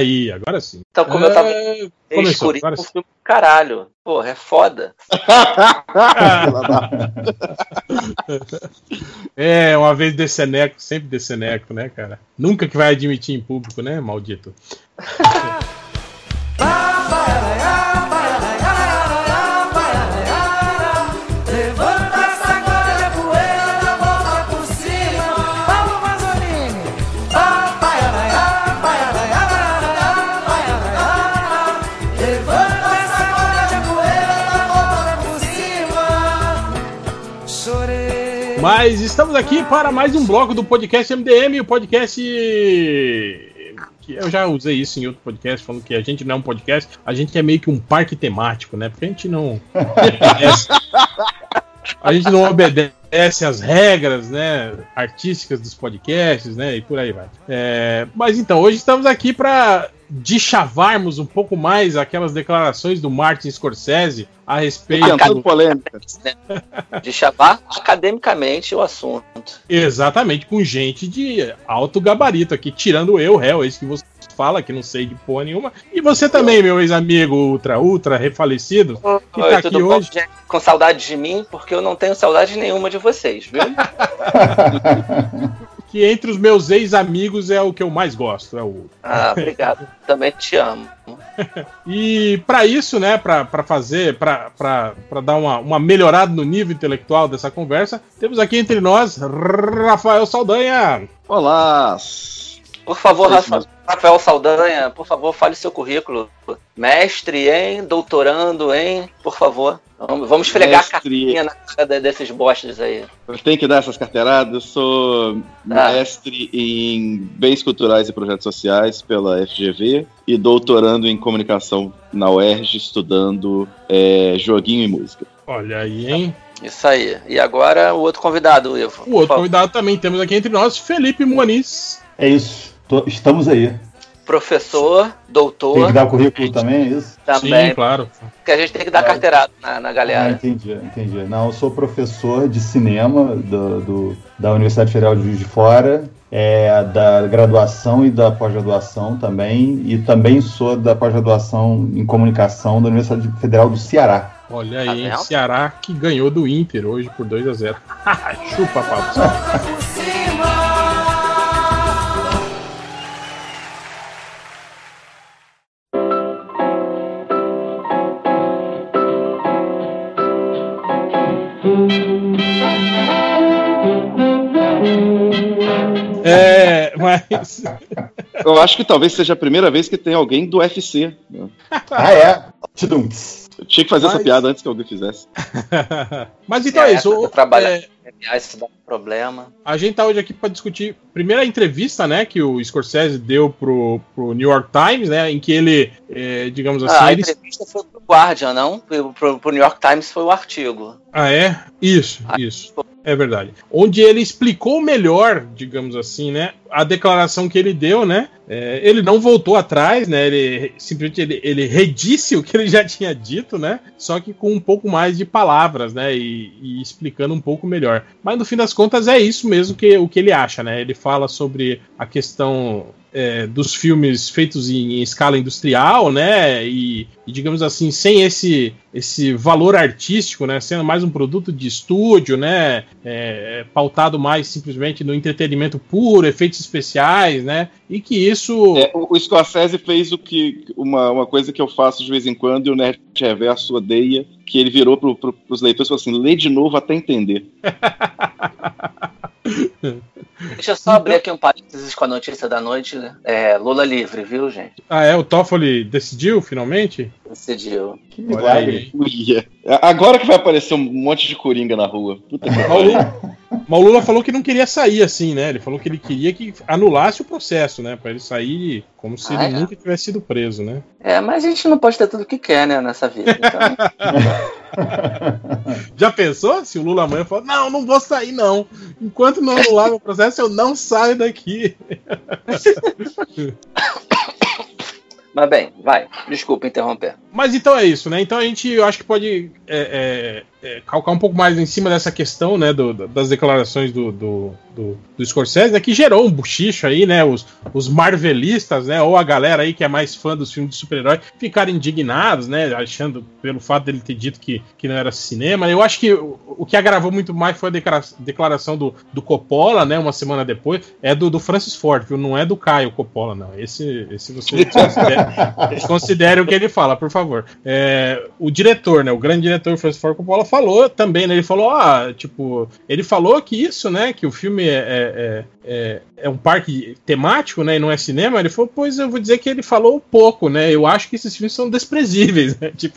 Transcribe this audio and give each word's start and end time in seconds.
aí, 0.00 0.30
agora 0.30 0.60
sim. 0.60 0.82
Então, 0.90 1.04
como 1.04 1.24
eu 1.24 1.32
tava 1.32 1.48
É, 1.48 1.88
começou, 2.10 2.30
escurinho, 2.30 2.66
agora 2.66 2.80
um 2.80 2.84
sim. 2.84 2.90
filme 2.92 3.06
caralho. 3.24 3.86
Porra, 4.04 4.28
é 4.30 4.34
foda. 4.34 4.94
É, 9.36 9.76
uma 9.76 9.94
vez 9.94 10.14
deceneco, 10.14 10.76
sempre 10.78 11.08
deceneco, 11.08 11.74
né, 11.74 11.88
cara? 11.88 12.18
Nunca 12.38 12.66
que 12.66 12.76
vai 12.76 12.92
admitir 12.92 13.34
em 13.34 13.40
público, 13.40 13.82
né, 13.82 14.00
maldito? 14.00 14.54
Mas 38.66 39.00
estamos 39.00 39.36
aqui 39.36 39.62
para 39.62 39.92
mais 39.92 40.16
um 40.16 40.26
bloco 40.26 40.52
do 40.52 40.64
podcast 40.64 41.14
MDM, 41.14 41.60
o 41.60 41.64
podcast. 41.64 42.20
Eu 44.08 44.28
já 44.28 44.44
usei 44.48 44.74
isso 44.74 44.98
em 44.98 45.06
outro 45.06 45.22
podcast, 45.22 45.64
falando 45.64 45.84
que 45.84 45.94
a 45.94 46.00
gente 46.00 46.24
não 46.24 46.34
é 46.34 46.38
um 46.38 46.42
podcast, 46.42 46.98
a 47.06 47.14
gente 47.14 47.38
é 47.38 47.42
meio 47.42 47.60
que 47.60 47.70
um 47.70 47.78
parque 47.78 48.16
temático, 48.16 48.76
né? 48.76 48.88
Porque 48.88 49.04
a 49.04 49.08
gente 49.08 49.28
não. 49.28 49.60
obedece- 49.72 50.68
a 52.02 52.12
gente 52.12 52.28
não 52.28 52.42
obedece 52.42 53.44
às 53.44 53.60
regras, 53.60 54.30
né? 54.30 54.72
Artísticas 54.96 55.60
dos 55.60 55.72
podcasts, 55.72 56.56
né? 56.56 56.74
E 56.74 56.82
por 56.82 56.98
aí 56.98 57.12
vai. 57.12 57.26
É, 57.48 58.08
mas 58.16 58.36
então, 58.36 58.58
hoje 58.60 58.78
estamos 58.78 59.06
aqui 59.06 59.32
para 59.32 59.88
deschavarmos 60.08 61.18
um 61.18 61.26
pouco 61.26 61.56
mais 61.56 61.96
aquelas 61.96 62.32
declarações 62.32 63.00
do 63.00 63.10
Martin 63.10 63.50
Scorsese 63.50 64.28
a 64.46 64.60
respeito. 64.60 65.06
Tentando 65.06 65.42
polêmica. 65.42 66.00
De 67.02 67.12
chavar 67.12 67.60
academicamente 67.68 68.74
o 68.74 68.80
assunto. 68.80 69.60
Exatamente, 69.68 70.46
com 70.46 70.62
gente 70.62 71.08
de 71.08 71.52
alto 71.66 72.00
gabarito 72.00 72.54
aqui, 72.54 72.70
tirando 72.70 73.18
eu, 73.18 73.36
réu, 73.36 73.64
esse 73.64 73.80
que 73.80 73.86
você 73.86 74.04
fala, 74.36 74.62
que 74.62 74.72
não 74.72 74.82
sei 74.82 75.06
de 75.06 75.14
porra 75.14 75.44
nenhuma. 75.44 75.72
E 75.92 76.00
você 76.00 76.28
também, 76.28 76.62
meu 76.62 76.80
ex-amigo 76.80 77.34
ultra, 77.34 77.80
ultra 77.80 78.16
refalecido, 78.16 79.00
que 79.32 79.40
Oi, 79.40 79.50
tá 79.50 79.58
aqui 79.58 79.70
bom, 79.70 79.96
hoje. 79.96 80.10
gente? 80.12 80.28
Com 80.46 80.60
saudade 80.60 81.06
de 81.06 81.16
mim, 81.16 81.44
porque 81.50 81.74
eu 81.74 81.82
não 81.82 81.96
tenho 81.96 82.14
saudade 82.14 82.56
nenhuma 82.56 82.88
de 82.88 82.98
vocês, 82.98 83.46
viu? 83.46 83.62
Que 85.88 86.04
entre 86.04 86.30
os 86.30 86.36
meus 86.36 86.70
ex-amigos 86.70 87.50
é 87.50 87.60
o 87.60 87.72
que 87.72 87.82
eu 87.82 87.90
mais 87.90 88.14
gosto, 88.14 88.58
é 88.58 88.62
o. 88.62 88.86
Ah, 89.02 89.32
obrigado. 89.32 89.86
Também 90.06 90.32
te 90.32 90.56
amo. 90.56 90.88
E 91.86 92.42
para 92.46 92.66
isso, 92.66 92.98
né, 92.98 93.16
para 93.16 93.62
fazer, 93.62 94.18
para 94.18 94.50
dar 95.22 95.36
uma, 95.36 95.58
uma 95.58 95.78
melhorada 95.78 96.32
no 96.32 96.42
nível 96.42 96.74
intelectual 96.74 97.28
dessa 97.28 97.50
conversa, 97.50 98.02
temos 98.18 98.38
aqui 98.38 98.56
entre 98.58 98.80
nós 98.80 99.18
Rafael 99.18 100.26
Saldanha. 100.26 101.06
Olá! 101.28 101.96
Por 102.86 102.96
favor, 102.96 103.28
Rafa- 103.28 103.66
Rafael 103.86 104.18
Saldanha, 104.18 104.90
por 104.90 105.06
favor, 105.06 105.32
fale 105.34 105.54
seu 105.56 105.70
currículo. 105.72 106.30
Mestre 106.76 107.48
em, 107.48 107.84
doutorando 107.84 108.72
em, 108.72 109.08
por 109.22 109.36
favor. 109.36 109.80
Vamos, 109.98 110.46
esfregar 110.46 110.78
Mestre. 110.80 110.96
a 110.96 111.00
cartinha 111.00 111.44
na 111.44 111.50
cara 111.54 111.86
de- 111.88 112.00
desses 112.00 112.30
bostes 112.30 112.78
aí. 112.78 113.04
Eu 113.26 113.38
tenho 113.38 113.58
que 113.58 113.66
dar 113.66 113.78
essas 113.78 113.96
carteiradas. 113.96 114.52
Eu 114.54 114.60
sou 114.60 115.34
Tá. 115.68 115.90
mestre 115.92 116.48
em 116.52 117.16
Bens 117.32 117.62
Culturais 117.62 118.08
e 118.08 118.12
Projetos 118.12 118.44
Sociais 118.44 119.02
pela 119.02 119.40
FGV 119.46 120.06
e 120.26 120.36
doutorando 120.38 121.08
em 121.08 121.16
Comunicação 121.16 121.92
na 122.12 122.30
UERJ, 122.30 122.76
estudando 122.76 123.66
é, 123.88 124.34
joguinho 124.38 124.84
e 124.84 124.88
música. 124.88 125.26
Olha 125.46 125.78
aí, 125.78 126.12
hein? 126.12 126.36
Isso 126.62 126.86
aí. 126.86 127.16
E 127.26 127.38
agora 127.40 127.94
o 127.94 128.00
outro 128.00 128.20
convidado, 128.22 128.78
Ivo. 128.78 129.02
O 129.06 129.16
outro 129.16 129.34
convidado 129.36 129.72
também 129.72 129.96
temos 129.96 130.20
aqui 130.20 130.34
entre 130.34 130.50
nós, 130.52 130.76
Felipe 130.78 131.24
Muniz. 131.24 132.02
É 132.18 132.28
isso. 132.28 132.75
Tô- 132.88 133.04
estamos 133.06 133.48
aí. 133.48 133.72
Professor, 134.24 135.04
Tem 135.04 135.12
doutor, 135.28 135.86
que 135.86 135.92
dar 135.92 136.04
o 136.04 136.08
currículo 136.10 136.50
também, 136.50 136.74
é 136.74 136.88
isso? 136.88 137.16
também. 137.24 137.68
Sim, 137.68 137.74
claro. 137.76 138.08
Que 138.44 138.50
a 138.50 138.56
gente 138.56 138.72
tem 138.72 138.84
que 138.84 138.90
dar 138.90 139.04
carteirada 139.04 139.52
na, 139.62 139.78
na 139.78 139.88
Ah, 139.90 139.92
galera. 139.92 140.30
entendi, 140.32 140.72
entendi. 140.72 141.18
Não, 141.28 141.46
eu 141.46 141.52
sou 141.52 141.70
professor 141.70 142.48
de 142.48 142.58
cinema 142.58 143.36
do, 143.36 143.80
do- 143.80 144.16
da 144.36 144.50
Universidade 144.52 144.92
Federal 144.92 145.14
de 145.14 145.22
Juiz 145.22 145.38
de 145.38 145.44
Fora, 145.44 146.04
é, 146.32 146.82
da 146.82 147.24
graduação 147.28 148.04
e 148.04 148.10
da 148.10 148.32
pós-graduação 148.32 149.16
também, 149.16 149.82
e 149.86 149.98
também 149.98 150.40
sou 150.40 150.76
da 150.76 150.96
pós-graduação 150.96 151.88
em 151.94 152.04
comunicação 152.04 152.82
da 152.82 152.88
Universidade 152.88 153.30
Federal 153.40 153.70
do 153.70 153.76
Ceará. 153.76 154.32
Olha 154.50 154.84
Tá 154.84 154.90
aí, 154.90 155.04
vendo? 155.04 155.18
Ceará 155.18 155.72
que 155.80 155.92
ganhou 155.92 156.30
do 156.32 156.48
Inter 156.48 156.84
hoje 156.84 157.08
por 157.16 157.24
2 157.26 157.46
a 157.46 157.52
0 157.52 157.76
Chupa, 158.56 158.82
papo. 158.82 159.20
Eu 178.44 178.60
acho 178.60 178.76
que 178.76 178.84
talvez 178.84 179.12
seja 179.12 179.32
a 179.32 179.36
primeira 179.36 179.70
vez 179.70 179.88
que 179.88 179.96
tem 179.96 180.14
alguém 180.14 180.46
do 180.48 180.58
UFC. 180.58 181.14
né? 181.30 181.48
Ah, 181.90 182.12
é? 182.12 182.44
Tidunks. 182.74 183.46
Eu 183.58 183.64
tinha 183.64 183.84
que 183.84 183.90
fazer 183.90 184.06
essa 184.06 184.16
Mas- 184.16 184.24
piada 184.24 184.48
antes 184.48 184.62
que 184.62 184.68
alguém 184.68 184.86
fizesse. 184.86 185.26
mas 186.46 186.66
então 186.66 186.82
é, 186.82 186.92
É, 186.92 186.94
isso. 186.94 187.10
o- 187.10 187.24
eu 187.24 187.28
trabalho- 187.30 187.66
é, 187.66 188.36
isso 188.36 188.58
dá 188.58 188.66
um 188.66 188.68
problema. 188.84 189.50
a 189.64 189.76
gente 189.78 189.94
tá 189.94 190.04
hoje 190.04 190.18
aqui 190.20 190.32
para 190.34 190.50
discutir 190.50 190.94
primeiro 191.14 191.40
a 191.40 191.44
entrevista, 191.44 192.06
né, 192.06 192.26
que 192.26 192.42
o 192.42 192.62
Scorsese 192.62 193.18
deu 193.18 193.48
pro, 193.48 193.98
pro 194.14 194.34
New 194.34 194.50
York 194.50 194.68
Times, 194.70 195.08
né, 195.08 195.30
em 195.30 195.40
que 195.40 195.52
ele, 195.52 195.90
é, 196.10 196.50
digamos 196.50 196.82
assim, 196.84 196.94
Ah, 196.96 197.06
a 197.06 197.12
ele- 197.12 197.22
entrevista 197.22 197.64
foi 197.64 197.82
pro 197.84 198.02
Guardian, 198.06 198.52
não? 198.52 198.78
Pro, 198.78 199.12
pro, 199.14 199.38
pro 199.38 199.50
New 199.50 199.62
York 199.62 199.80
Times 199.80 200.12
foi 200.12 200.22
o 200.22 200.30
artigo. 200.30 201.00
Ah, 201.10 201.32
é? 201.32 201.58
Isso, 201.80 202.22
Ah, 202.28 202.36
isso. 202.38 202.74
É 203.06 203.14
verdade. 203.14 203.52
Onde 203.70 204.00
ele 204.00 204.20
explicou 204.20 204.82
melhor, 204.82 205.46
digamos 205.54 205.94
assim, 205.94 206.32
né? 206.32 206.54
A 206.68 206.82
declaração 206.82 207.48
que 207.48 207.56
ele 207.56 207.72
deu, 207.72 208.04
né? 208.04 208.28
é, 208.48 208.80
ele 208.82 209.02
não 209.02 209.20
voltou 209.20 209.56
atrás, 209.56 210.06
né? 210.06 210.26
Ele 210.26 210.72
simplesmente 210.78 211.20
ele, 211.20 211.40
ele 211.42 211.66
redisse 211.66 212.36
o 212.36 212.42
que 212.42 212.56
ele 212.56 212.68
já 212.68 212.84
tinha 212.84 213.14
dito, 213.14 213.58
né? 213.58 213.80
Só 213.98 214.20
que 214.20 214.32
com 214.32 214.52
um 214.52 214.60
pouco 214.60 214.88
mais 214.88 215.18
de 215.18 215.24
palavras, 215.24 215.92
né? 215.92 216.16
E, 216.16 216.52
e 216.62 216.80
explicando 216.80 217.34
um 217.34 217.40
pouco 217.40 217.66
melhor. 217.66 218.04
Mas 218.22 218.38
no 218.38 218.44
fim 218.44 218.56
das 218.56 218.72
contas 218.72 219.08
é 219.08 219.18
isso 219.18 219.48
mesmo 219.48 219.76
que 219.76 219.98
o 219.98 220.08
que 220.08 220.20
ele 220.20 220.32
acha, 220.32 220.62
né? 220.62 220.80
Ele 220.80 220.94
fala 220.94 221.26
sobre 221.26 221.80
a 221.98 222.06
questão 222.06 222.86
é, 223.18 223.46
dos 223.46 223.74
filmes 223.74 224.28
feitos 224.28 224.68
em, 224.68 224.98
em 224.98 225.02
escala 225.02 225.38
industrial, 225.38 226.12
né? 226.12 226.66
E, 226.68 227.08
e, 227.26 227.32
digamos 227.32 227.62
assim, 227.62 227.90
sem 227.90 228.22
esse 228.22 228.74
esse 228.92 229.32
valor 229.32 229.74
artístico, 229.74 230.46
né? 230.46 230.60
Sendo 230.60 230.84
mais 230.84 231.02
um 231.02 231.08
produto 231.08 231.50
de 231.50 231.66
estúdio, 231.66 232.36
né? 232.36 232.84
é, 233.08 233.64
pautado 233.72 234.18
mais 234.18 234.48
simplesmente 234.48 235.04
no 235.04 235.14
entretenimento 235.14 235.78
puro, 235.78 236.26
efeitos 236.26 236.60
especiais, 236.60 237.42
né? 237.42 237.70
E 237.88 238.00
que 238.00 238.16
isso. 238.16 238.76
É, 238.76 238.90
o, 238.92 239.14
o 239.14 239.18
Scorsese 239.18 239.78
fez 239.78 240.12
o 240.12 240.18
que 240.18 240.64
uma, 240.76 241.10
uma 241.10 241.26
coisa 241.26 241.52
que 241.52 241.62
eu 241.62 241.68
faço 241.68 242.04
de 242.04 242.10
vez 242.10 242.26
em 242.26 242.34
quando 242.34 242.66
e 242.66 242.70
o 242.70 242.76
Nerd 242.76 243.00
Reverso 243.16 243.76
odeia, 243.76 244.26
que 244.44 244.58
ele 244.58 244.70
virou 244.70 244.96
pro, 244.96 245.14
pro, 245.14 245.32
pros 245.32 245.62
leitores 245.62 245.86
e 245.86 245.90
falou 245.90 246.00
assim, 246.00 246.22
lê 246.22 246.36
de 246.36 246.50
novo 246.50 246.76
até 246.76 246.94
entender. 246.94 247.46
Deixa 250.54 250.72
eu 250.72 250.76
só 250.76 250.92
abrir 250.92 251.14
aqui 251.14 251.30
um 251.30 251.36
parênteses 251.36 251.94
com 251.94 252.04
a 252.04 252.08
notícia 252.08 252.48
da 252.48 252.60
noite. 252.60 252.96
né? 252.96 253.16
É, 253.24 253.56
Lula 253.56 253.84
livre, 253.84 254.22
viu, 254.22 254.50
gente? 254.50 254.82
Ah, 254.88 255.04
é? 255.04 255.16
O 255.16 255.24
Toffoli 255.24 255.84
decidiu 255.84 256.40
finalmente? 256.42 257.10
Decidiu. 257.28 257.98
Que 258.10 258.22
milagre. 258.22 258.92
Agora 259.80 260.18
que 260.18 260.26
vai 260.26 260.36
aparecer 260.36 260.74
um 260.74 260.78
monte 260.78 261.26
de 261.26 261.36
coringa 261.36 261.76
na 261.76 261.86
rua. 261.86 262.18
Puta 262.28 262.48
que 262.48 262.56
Mas 263.68 263.80
o. 263.80 263.82
Lula, 263.82 264.02
falou 264.02 264.22
que 264.22 264.32
não 264.32 264.42
queria 264.42 264.66
sair 264.66 265.02
assim, 265.02 265.34
né? 265.34 265.50
Ele 265.50 265.60
falou 265.60 265.78
que 265.78 265.88
ele 265.88 265.98
queria 265.98 266.32
que 266.32 266.54
anulasse 266.66 267.22
o 267.22 267.24
processo, 267.24 267.82
né? 267.82 267.96
Pra 267.96 268.10
ele 268.10 268.20
sair 268.20 268.84
como 268.96 269.16
se 269.16 269.32
Ah, 269.34 269.44
ele 269.44 269.56
é? 269.56 269.60
nunca 269.60 269.76
tivesse 269.76 270.04
sido 270.04 270.20
preso, 270.20 270.62
né? 270.62 270.82
É, 271.00 271.20
mas 271.20 271.44
a 271.44 271.48
gente 271.48 271.68
não 271.68 271.78
pode 271.78 271.96
ter 271.96 272.06
tudo 272.08 272.22
o 272.22 272.26
que 272.26 272.38
quer, 272.38 272.66
né, 272.66 272.80
nessa 272.80 273.08
vida. 273.08 273.30
Então, 273.32 273.60
Já 275.96 276.12
pensou 276.12 276.64
se 276.64 276.78
o 276.78 276.82
Lula 276.82 277.04
amanhã 277.04 277.24
falou: 277.24 277.44
Não, 277.44 277.70
não 277.70 277.86
vou 277.86 278.00
sair, 278.00 278.32
não. 278.32 278.66
Enquanto 279.00 279.40
não 279.40 279.56
anular 279.56 279.92
o 279.92 280.00
processo, 280.00 280.40
eu 280.40 280.48
não 280.48 280.74
saio 280.76 281.16
daqui. 281.16 281.76
mas 285.34 285.48
bem, 285.48 285.72
vai. 285.82 286.08
Desculpa 286.28 286.66
interromper. 286.66 287.14
Mas 287.32 287.54
então 287.54 287.76
é 287.76 287.84
isso, 287.84 288.08
né? 288.10 288.20
Então 288.20 288.38
a 288.38 288.42
gente, 288.42 288.68
eu 288.68 288.84
acho 288.84 288.98
que 288.98 289.04
pode 289.04 289.50
é, 289.66 289.78
é, 289.78 290.42
é, 290.66 290.82
calcar 290.84 291.12
um 291.12 291.18
pouco 291.18 291.36
mais 291.36 291.56
em 291.56 291.64
cima 291.64 291.88
dessa 291.88 292.10
questão, 292.10 292.58
né, 292.58 292.72
do, 292.72 292.92
das 292.92 293.28
declarações 293.28 293.92
do, 293.92 294.10
do, 294.10 294.52
do, 294.74 294.98
do 295.16 295.24
Scorsese, 295.24 295.72
né, 295.72 295.78
que 295.78 295.94
gerou 295.94 296.26
um 296.26 296.30
buchicho 296.30 296.86
aí, 296.86 297.06
né, 297.06 297.24
os, 297.24 297.46
os 297.72 297.88
marvelistas, 297.88 298.88
né, 298.88 299.00
ou 299.00 299.16
a 299.16 299.22
galera 299.22 299.62
aí 299.62 299.72
que 299.72 299.84
é 299.84 299.88
mais 299.88 300.16
fã 300.16 300.36
dos 300.36 300.52
filmes 300.52 300.72
de 300.72 300.76
super-herói, 300.76 301.20
ficaram 301.38 301.70
indignados, 301.70 302.48
né, 302.48 302.74
achando 302.74 303.24
pelo 303.40 303.60
fato 303.60 303.84
dele 303.84 304.00
ter 304.04 304.14
dito 304.14 304.40
que, 304.40 304.60
que 304.76 304.88
não 304.88 304.96
era 304.96 305.12
cinema. 305.12 305.68
Eu 305.70 305.80
acho 305.82 306.00
que 306.00 306.12
o, 306.12 306.38
o 306.58 306.66
que 306.66 306.76
agravou 306.76 307.12
muito 307.12 307.32
mais 307.32 307.56
foi 307.56 307.68
a 307.68 308.02
declaração 308.18 308.76
do, 308.76 308.92
do 309.12 309.22
Coppola, 309.22 309.84
né, 309.84 309.96
uma 309.98 310.12
semana 310.12 310.44
depois, 310.44 310.92
é 311.00 311.14
do, 311.14 311.30
do 311.30 311.38
Francis 311.38 311.76
Ford, 311.76 312.04
viu, 312.08 312.18
não 312.18 312.36
é 312.36 312.44
do 312.44 312.56
Caio 312.56 312.90
Coppola, 312.90 313.36
não. 313.36 313.56
Esse, 313.56 314.08
esse 314.10 314.32
você 314.32 314.64
considera, 314.66 315.54
considere 315.86 316.40
o 316.40 316.46
que 316.46 316.54
ele 316.54 316.68
fala, 316.68 316.96
por 316.96 317.10
favor. 317.10 317.44
É, 317.64 318.28
o 318.38 318.50
diretor, 318.50 319.04
né, 319.04 319.12
o 319.12 319.18
grande 319.18 319.42
diretor 319.42 319.76
Francis 319.76 320.00
Ford 320.00 320.16
Coppola 320.16 320.44
falou 320.56 320.88
também, 320.88 321.26
né? 321.26 321.34
Ele 321.34 321.42
falou, 321.42 321.70
ah, 321.70 322.12
tipo, 322.16 322.68
ele 322.88 323.02
falou 323.02 323.40
que 323.42 323.62
isso, 323.62 323.90
né? 323.90 324.12
Que 324.12 324.26
o 324.26 324.32
filme 324.32 324.66
é, 324.66 324.74
é, 324.74 325.44
é, 325.64 326.02
é, 326.16 326.28
um 326.28 326.36
parque 326.36 326.96
temático, 327.04 327.62
né? 327.62 327.76
E 327.76 327.78
não 327.78 327.90
é 327.90 327.96
cinema. 327.96 328.40
Ele 328.40 328.48
falou, 328.48 328.70
pois 328.74 328.98
eu 328.98 329.10
vou 329.10 329.20
dizer 329.20 329.38
que 329.38 329.50
ele 329.50 329.62
falou 329.62 330.00
pouco, 330.00 330.48
né? 330.48 330.72
Eu 330.72 330.86
acho 330.86 331.10
que 331.10 331.16
esses 331.16 331.36
filmes 331.36 331.52
são 331.52 331.68
desprezíveis, 331.68 332.58
né? 332.58 332.72
Tipo, 332.76 332.96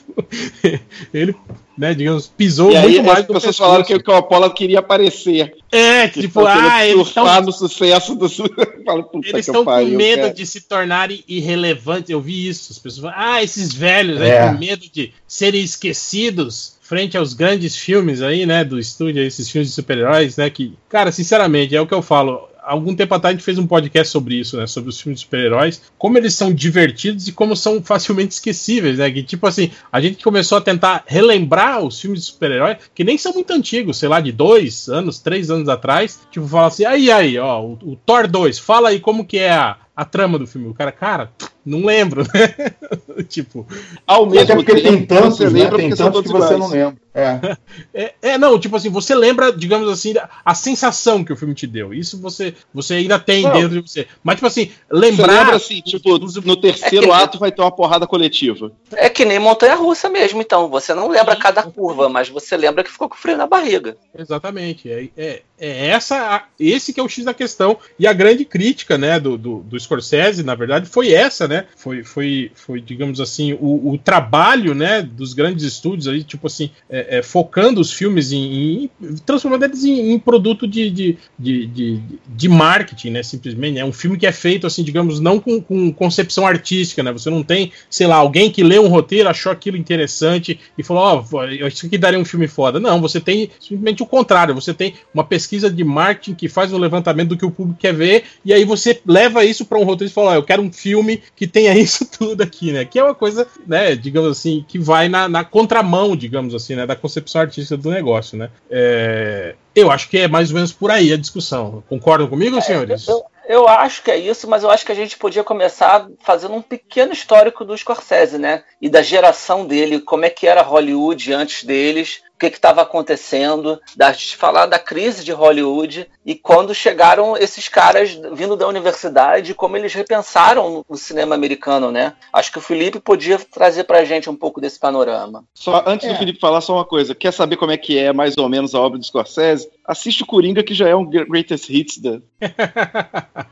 ele, 1.13 1.35
né, 1.77 1.93
digamos, 1.93 2.27
pisou 2.27 2.71
E 2.71 2.77
aí 2.77 2.93
muito 2.93 3.03
mais 3.03 3.19
as 3.19 3.25
pessoas 3.25 3.57
falaram 3.57 3.83
que 3.83 3.93
o 3.93 4.03
Coppola 4.03 4.53
queria 4.53 4.79
aparecer. 4.79 5.55
É, 5.71 6.07
Que 6.07 6.21
tipo, 6.21 6.45
ah, 6.45 6.85
eles 6.85 7.07
estão 7.07 7.41
no 7.41 7.51
sucesso 7.51 8.15
do. 8.15 8.29
Puta 9.11 9.29
eles 9.29 9.47
estão 9.47 9.65
com 9.65 9.85
medo 9.85 10.21
cara. 10.23 10.33
de 10.33 10.45
se 10.45 10.61
tornarem 10.61 11.23
irrelevantes. 11.27 12.09
Eu 12.09 12.21
vi 12.21 12.47
isso. 12.47 12.71
As 12.71 12.79
pessoas 12.79 13.11
falam, 13.11 13.15
ah, 13.17 13.43
esses 13.43 13.73
velhos 13.73 14.21
É. 14.21 14.39
aí 14.39 14.49
com 14.49 14.59
medo 14.59 14.85
de 14.91 15.13
serem 15.27 15.61
esquecidos 15.61 16.78
frente 16.89 17.15
aos 17.15 17.35
grandes 17.35 17.77
filmes 17.77 18.19
aí, 18.19 18.47
né, 18.47 18.65
do 18.65 18.79
estúdio, 18.79 19.21
esses 19.21 19.47
filmes 19.47 19.69
de 19.69 19.75
super-heróis, 19.75 20.35
né, 20.37 20.49
que, 20.49 20.73
cara, 20.89 21.11
sinceramente, 21.11 21.75
é 21.75 21.79
o 21.79 21.85
que 21.85 21.93
eu 21.93 22.01
falo. 22.01 22.49
Algum 22.63 22.95
tempo 22.95 23.13
atrás 23.13 23.33
a 23.33 23.35
gente 23.35 23.45
fez 23.45 23.59
um 23.59 23.65
podcast 23.65 24.11
sobre 24.11 24.35
isso, 24.35 24.55
né? 24.55 24.67
Sobre 24.67 24.91
os 24.91 25.01
filmes 25.01 25.21
de 25.21 25.25
super-heróis, 25.25 25.81
como 25.97 26.19
eles 26.19 26.35
são 26.35 26.53
divertidos 26.53 27.27
e 27.27 27.31
como 27.31 27.55
são 27.55 27.81
facilmente 27.81 28.33
esquecíveis, 28.33 28.99
né? 28.99 29.09
Que 29.09 29.23
tipo 29.23 29.47
assim, 29.47 29.71
a 29.91 29.99
gente 29.99 30.23
começou 30.23 30.57
a 30.57 30.61
tentar 30.61 31.03
relembrar 31.07 31.81
os 31.83 31.99
filmes 31.99 32.19
de 32.19 32.25
super-herói, 32.27 32.77
que 32.93 33.03
nem 33.03 33.17
são 33.17 33.33
muito 33.33 33.51
antigos, 33.53 33.97
sei 33.97 34.09
lá, 34.09 34.19
de 34.19 34.31
dois 34.31 34.87
anos, 34.87 35.19
três 35.19 35.49
anos 35.49 35.67
atrás. 35.67 36.19
Tipo, 36.29 36.47
fala 36.47 36.67
assim, 36.67 36.85
aí, 36.85 37.09
aí, 37.09 37.39
ó, 37.39 37.59
o, 37.59 37.73
o 37.81 37.95
Thor 37.95 38.27
2, 38.27 38.59
fala 38.59 38.89
aí 38.89 38.99
como 38.99 39.25
que 39.25 39.39
é 39.39 39.51
a, 39.51 39.77
a 40.01 40.05
trama 40.05 40.37
do 40.39 40.47
filme. 40.47 40.67
O 40.69 40.73
cara, 40.73 40.91
cara, 40.91 41.31
não 41.65 41.85
lembro, 41.85 42.23
né? 42.23 42.71
tipo, 43.27 43.67
Ao 44.07 44.23
Até 44.25 44.31
mesmo 44.35 44.55
porque 44.55 44.73
tem 44.81 44.83
tempo, 45.05 45.07
tantos, 45.07 45.37
você 45.37 45.45
né? 45.45 45.49
lembra 45.63 45.77
Tem 45.77 45.89
porque 45.89 45.95
são 45.97 46.11
tantos 46.11 46.21
que 46.23 46.29
todos 46.31 46.47
você 46.47 46.53
iguais. 46.55 46.71
não 46.71 46.77
lembra. 46.77 47.01
É. 47.13 47.57
É, 47.93 48.13
é, 48.21 48.37
não, 48.37 48.59
tipo 48.59 48.75
assim, 48.75 48.89
você 48.89 49.15
lembra, 49.15 49.51
digamos 49.51 49.89
assim, 49.89 50.13
a 50.45 50.53
sensação 50.53 51.23
que 51.23 51.31
o 51.33 51.35
filme 51.35 51.53
te 51.55 51.65
deu. 51.65 51.93
Isso 51.93 52.19
você, 52.21 52.53
você 52.73 52.95
ainda 52.95 53.17
tem 53.19 53.43
Não. 53.43 53.51
dentro 53.53 53.81
de 53.81 53.89
você. 53.89 54.07
Mas, 54.23 54.35
tipo 54.35 54.47
assim, 54.47 54.65
Você 54.67 54.73
lembrar. 54.91 55.39
lembra 55.39 55.55
assim, 55.55 55.81
tipo, 55.81 56.17
no 56.17 56.55
terceiro 56.55 57.05
É 57.07 57.09
que- 57.09 57.13
ato 57.23 57.39
vai 57.39 57.51
ter 57.51 57.61
uma 57.61 57.71
porrada 57.71 58.05
coletiva. 58.05 58.71
É 58.91 59.09
que 59.09 59.25
nem 59.25 59.39
montanha 59.39 59.75
russa 59.75 60.07
mesmo, 60.09 60.41
então. 60.41 60.69
Você 60.69 60.93
não 60.93 61.07
lembra 61.09 61.35
cada 61.35 61.63
curva, 61.63 62.07
mas 62.09 62.29
você 62.29 62.55
lembra 62.57 62.83
que 62.83 62.91
ficou 62.91 63.09
com 63.09 63.15
frio 63.15 63.37
na 63.37 63.47
barriga. 63.47 63.97
Exatamente. 64.17 64.89
É, 64.91 65.09
é, 65.17 65.41
é 65.59 65.87
essa, 65.87 66.35
a- 66.35 66.43
esse 66.59 66.93
que 66.93 66.99
é 66.99 67.03
o 67.03 67.09
X 67.09 67.25
da 67.25 67.33
questão. 67.33 67.77
E 67.97 68.05
a 68.07 68.13
grande 68.13 68.45
crítica, 68.45 68.97
né, 68.97 69.19
do, 69.19 69.37
do, 69.37 69.59
do 69.59 69.75
Scorsese, 69.89 70.43
na 70.43 70.53
verdade, 70.53 70.87
foi 70.87 71.11
essa, 71.11 71.47
né? 71.47 71.65
Foi, 71.75 72.03
foi, 72.03 72.51
foi 72.53 72.79
digamos 72.79 73.19
assim, 73.19 73.53
o, 73.53 73.91
o 73.91 73.97
trabalho, 73.97 74.75
né, 74.75 75.01
dos 75.01 75.33
grandes 75.33 75.65
estúdios 75.65 76.07
aí, 76.07 76.23
tipo 76.23 76.47
assim, 76.47 76.69
é, 76.89 77.17
é, 77.17 77.23
focando 77.23 77.81
os 77.81 77.91
filmes 77.91 78.31
em, 78.31 78.89
em 79.01 79.15
transformando 79.25 79.63
eles 79.63 79.83
em, 79.83 80.11
em 80.11 80.19
produto 80.19 80.67
de, 80.67 80.89
de, 80.89 81.17
de, 81.37 81.65
de, 81.67 82.01
de 82.27 82.49
marketing, 82.49 83.09
né? 83.11 83.23
Simplesmente. 83.23 83.79
É 83.79 83.85
um 83.85 83.93
filme 83.93 84.17
que 84.17 84.27
é 84.27 84.31
feito, 84.31 84.67
assim, 84.67 84.83
digamos, 84.83 85.19
não 85.19 85.39
com, 85.39 85.61
com 85.61 85.91
concepção 85.91 86.45
artística, 86.45 87.01
né? 87.01 87.11
Você 87.11 87.29
não 87.29 87.43
tem, 87.43 87.71
sei 87.89 88.07
lá, 88.07 88.15
alguém 88.15 88.51
que 88.51 88.63
lê 88.63 88.77
um 88.79 88.87
roteiro, 88.87 89.29
achou 89.29 89.51
aquilo 89.51 89.77
interessante 89.77 90.59
e 90.77 90.83
falou, 90.83 91.25
ó, 91.31 91.45
isso 91.67 91.85
aqui 91.85 91.97
daria 91.97 92.19
um 92.19 92.25
filme 92.25 92.47
foda. 92.47 92.79
Não, 92.79 93.01
você 93.01 93.19
tem 93.19 93.49
simplesmente 93.59 94.03
o 94.03 94.05
contrário. 94.05 94.53
Você 94.55 94.73
tem 94.73 94.93
uma 95.13 95.23
pesquisa 95.23 95.69
de 95.69 95.83
marketing 95.83 96.35
que 96.35 96.47
faz 96.47 96.71
um 96.71 96.77
levantamento 96.77 97.29
do 97.29 97.37
que 97.37 97.45
o 97.45 97.51
público 97.51 97.79
quer 97.79 97.93
ver, 97.93 98.23
e 98.43 98.53
aí 98.53 98.65
você 98.65 98.99
leva 99.05 99.43
isso 99.45 99.65
para 99.69 99.79
um 99.79 99.83
roteiro 99.83 100.11
e 100.11 100.13
fala, 100.13 100.31
ó, 100.31 100.35
eu 100.35 100.43
quero 100.43 100.61
um 100.61 100.73
filme 100.73 101.21
que 101.35 101.47
tenha 101.47 101.73
isso 101.77 102.05
tudo 102.09 102.41
aqui, 102.41 102.71
né? 102.71 102.83
Que 102.83 102.99
é 102.99 103.03
uma 103.03 103.15
coisa, 103.15 103.47
né, 103.65 103.95
digamos 103.95 104.31
assim, 104.31 104.65
que 104.67 104.79
vai 104.79 105.07
na, 105.07 105.29
na 105.29 105.43
contramão, 105.43 106.15
digamos 106.15 106.55
assim, 106.55 106.75
né, 106.75 106.85
da 106.85 106.95
concepção 106.95 107.41
artística 107.41 107.77
do 107.77 107.91
negócio, 107.91 108.37
né? 108.37 108.49
É, 108.69 109.55
eu 109.75 109.91
acho 109.91 110.09
que 110.09 110.17
é 110.17 110.27
mais 110.27 110.49
ou 110.49 110.55
menos 110.55 110.73
por 110.73 110.89
aí 110.91 111.13
a 111.13 111.17
discussão. 111.17 111.83
Concordam 111.87 112.27
comigo, 112.27 112.59
senhores? 112.61 113.07
Eu, 113.07 113.23
eu 113.47 113.67
acho 113.67 114.03
que 114.03 114.11
é 114.11 114.17
isso, 114.17 114.47
mas 114.47 114.63
eu 114.63 114.69
acho 114.69 114.85
que 114.85 114.91
a 114.91 114.95
gente 114.95 115.17
podia 115.17 115.43
começar 115.43 116.07
fazendo 116.19 116.53
um 116.53 116.61
pequeno 116.61 117.13
histórico 117.13 117.63
do 117.63 117.77
Scorsese, 117.77 118.37
né? 118.37 118.63
E 118.81 118.89
da 118.89 119.01
geração 119.01 119.65
dele, 119.65 120.01
como 120.01 120.25
é 120.25 120.29
que 120.29 120.47
era 120.47 120.61
Hollywood 120.61 121.33
antes 121.33 121.63
deles, 121.63 122.21
o 122.47 122.49
que 122.49 122.55
estava 122.55 122.81
acontecendo, 122.81 123.79
da, 123.95 124.11
de 124.11 124.37
falar 124.37 124.65
da 124.65 124.79
crise 124.79 125.23
de 125.23 125.31
Hollywood 125.31 126.09
e 126.25 126.35
quando 126.35 126.73
chegaram 126.73 127.35
esses 127.35 127.67
caras 127.67 128.11
vindo 128.33 128.55
da 128.55 128.67
universidade, 128.67 129.53
como 129.53 129.75
eles 129.75 129.93
repensaram 129.93 130.85
o 130.87 130.95
cinema 130.95 131.35
americano, 131.35 131.91
né? 131.91 132.13
Acho 132.31 132.51
que 132.51 132.57
o 132.57 132.61
Felipe 132.61 132.99
podia 132.99 133.37
trazer 133.39 133.83
pra 133.83 134.05
gente 134.05 134.29
um 134.29 134.35
pouco 134.35 134.61
desse 134.61 134.79
panorama. 134.79 135.43
Só 135.53 135.83
antes 135.85 136.07
É. 136.07 136.13
do 136.13 136.17
Felipe 136.19 136.39
falar 136.39 136.61
só 136.61 136.73
uma 136.75 136.85
coisa, 136.85 137.13
quer 137.13 137.33
saber 137.33 137.57
como 137.57 137.71
é 137.71 137.77
que 137.77 137.97
é 137.97 138.13
mais 138.13 138.37
ou 138.37 138.47
menos 138.47 138.73
a 138.73 138.79
obra 138.79 138.97
do 138.97 139.05
Scorsese? 139.05 139.69
Assiste 139.89 140.21
o 140.21 140.25
Coringa 140.27 140.61
que 140.61 140.75
já 140.75 140.87
é 140.87 140.95
um 140.95 141.03
greatest 141.03 141.67
hits 141.67 141.97
da 141.97 142.19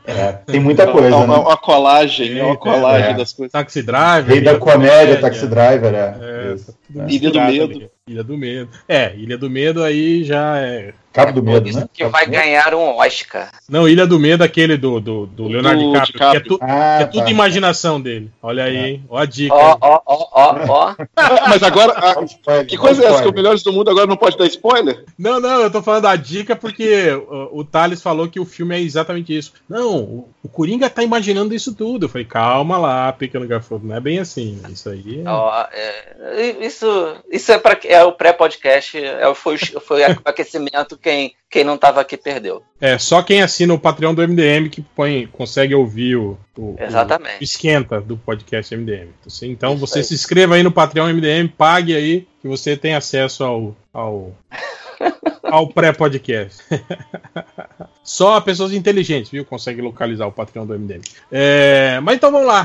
É, 0.06 0.32
tem 0.46 0.60
muita 0.60 0.86
coisa, 0.86 1.08
é 1.08 1.14
uma, 1.16 1.26
né? 1.26 1.42
uma 1.42 1.56
colagem, 1.56 2.38
é 2.38 2.42
uma 2.44 2.52
Eita, 2.52 2.60
colagem 2.60 3.10
é. 3.10 3.14
das 3.14 3.32
coisas. 3.32 3.50
Taxi 3.50 3.82
Driver. 3.82 4.34
Rei 4.34 4.40
da 4.40 4.56
comédia, 4.56 5.20
Taxi 5.20 5.48
Driver, 5.48 5.92
é. 5.92 6.14
É, 6.20 6.56
É. 6.96 7.10
Ilha 7.10 7.30
do 7.32 7.40
Medo. 7.40 7.74
ali. 7.74 7.90
Ilha 8.06 8.22
do 8.22 8.38
Medo. 8.38 8.70
É, 8.88 9.16
Ilha 9.16 9.36
do 9.36 9.50
Medo 9.50 9.82
aí 9.82 10.22
já 10.22 10.58
é. 10.58 10.94
Cabo 11.12 11.32
do 11.32 11.42
Por 11.42 11.52
Medo, 11.54 11.72
né? 11.72 11.88
que 11.92 12.00
Cabo 12.02 12.12
vai 12.12 12.26
do 12.26 12.32
ganhar 12.32 12.74
um 12.74 12.96
Oscar. 12.98 13.50
Não, 13.68 13.88
Ilha 13.88 14.06
do 14.06 14.18
Medo, 14.18 14.44
aquele 14.44 14.76
do, 14.76 15.00
do, 15.00 15.26
do 15.26 15.48
Leonardo 15.48 15.80
Do 15.80 15.92
DiCaprio, 16.00 16.12
DiCaprio. 16.12 16.40
que 16.42 16.54
é, 16.54 16.56
tu- 16.56 16.58
Ah, 16.62 16.98
é 17.00 17.04
tudo 17.06 17.24
tá. 17.24 17.30
imaginação 17.30 18.00
dele. 18.00 18.30
Olha 18.42 18.64
aí, 18.64 18.76
hein? 18.76 19.04
Ó 19.08 19.18
a 19.18 19.24
dica. 19.24 19.54
Ó, 19.54 19.76
ó, 19.80 20.00
ó, 20.06 20.28
ó, 20.32 20.56
ó. 20.68 20.94
Ah, 21.16 21.46
mas 21.48 21.62
agora, 21.62 21.92
ah, 21.96 22.22
spoiler, 22.24 22.66
que 22.66 22.76
coisa 22.76 23.02
é 23.04 23.06
essa? 23.08 23.22
Que 23.22 23.28
o. 23.28 23.32
Melhores 23.38 23.62
do 23.62 23.72
Mundo 23.72 23.88
agora 23.90 24.06
não 24.06 24.16
pode 24.16 24.36
dar 24.36 24.46
spoiler? 24.46 25.04
Não, 25.18 25.38
não, 25.40 25.60
eu 25.60 25.70
tô 25.70 25.80
falando 25.82 26.02
da 26.02 26.16
dica 26.16 26.54
porque 26.56 27.08
o, 27.10 27.60
o 27.60 27.64
Thales 27.64 28.02
falou 28.02 28.28
que 28.28 28.40
o 28.40 28.44
filme 28.44 28.74
é 28.76 28.80
exatamente 28.80 29.36
isso. 29.36 29.52
Não, 29.68 29.96
o, 29.98 30.28
o 30.42 30.48
Coringa 30.48 30.90
tá 30.90 31.02
imaginando 31.04 31.54
isso 31.54 31.72
tudo. 31.74 32.06
Eu 32.06 32.08
falei, 32.08 32.24
calma 32.26 32.76
lá, 32.78 33.12
pequeno 33.12 33.46
gafanhoto, 33.46 33.86
não 33.86 33.94
é 33.96 34.00
bem 34.00 34.18
assim. 34.18 34.60
Isso 34.70 34.88
aí 34.90 35.22
é... 35.24 35.28
Ó, 35.28 35.64
é, 35.72 36.66
isso, 36.66 36.86
isso 37.30 37.52
é, 37.52 37.58
pra, 37.58 37.78
é 37.84 38.02
o 38.02 38.12
pré-podcast, 38.12 38.98
é, 38.98 39.32
foi, 39.34 39.56
foi 39.58 40.02
o 40.02 40.18
aquecimento. 40.24 40.97
Quem, 41.02 41.32
quem 41.50 41.64
não 41.64 41.74
estava 41.76 42.00
aqui 42.00 42.16
perdeu. 42.16 42.62
É 42.80 42.98
só 42.98 43.22
quem 43.22 43.42
assina 43.42 43.72
o 43.74 43.78
Patreon 43.78 44.14
do 44.14 44.22
MDM 44.26 44.68
que 44.68 44.80
põe, 44.82 45.26
consegue 45.26 45.74
ouvir 45.74 46.16
o, 46.16 46.38
o- 46.56 46.76
Exatamente. 46.78 47.40
o 47.40 47.44
esquenta 47.44 48.00
do 48.00 48.16
podcast 48.16 48.76
MDM. 48.76 49.08
Então 49.42 49.72
Isso 49.74 49.80
você 49.80 49.98
aí. 50.00 50.04
se 50.04 50.14
inscreva 50.14 50.54
aí 50.56 50.62
no 50.62 50.70
Patreon 50.72 51.08
MDM, 51.14 51.48
pague 51.48 51.94
aí 51.96 52.26
que 52.40 52.48
você 52.48 52.76
tem 52.76 52.94
acesso 52.94 53.42
ao, 53.44 53.76
ao, 53.92 54.32
ao 55.50 55.66
pré-podcast. 55.68 56.62
Só 58.02 58.40
pessoas 58.40 58.72
inteligentes, 58.72 59.30
viu? 59.30 59.44
Conseguem 59.44 59.84
localizar 59.84 60.26
o 60.26 60.32
Patreon 60.32 60.64
do 60.66 60.78
MDM. 60.78 61.02
É, 61.30 62.00
mas 62.00 62.16
então 62.16 62.32
vamos 62.32 62.46
lá. 62.46 62.64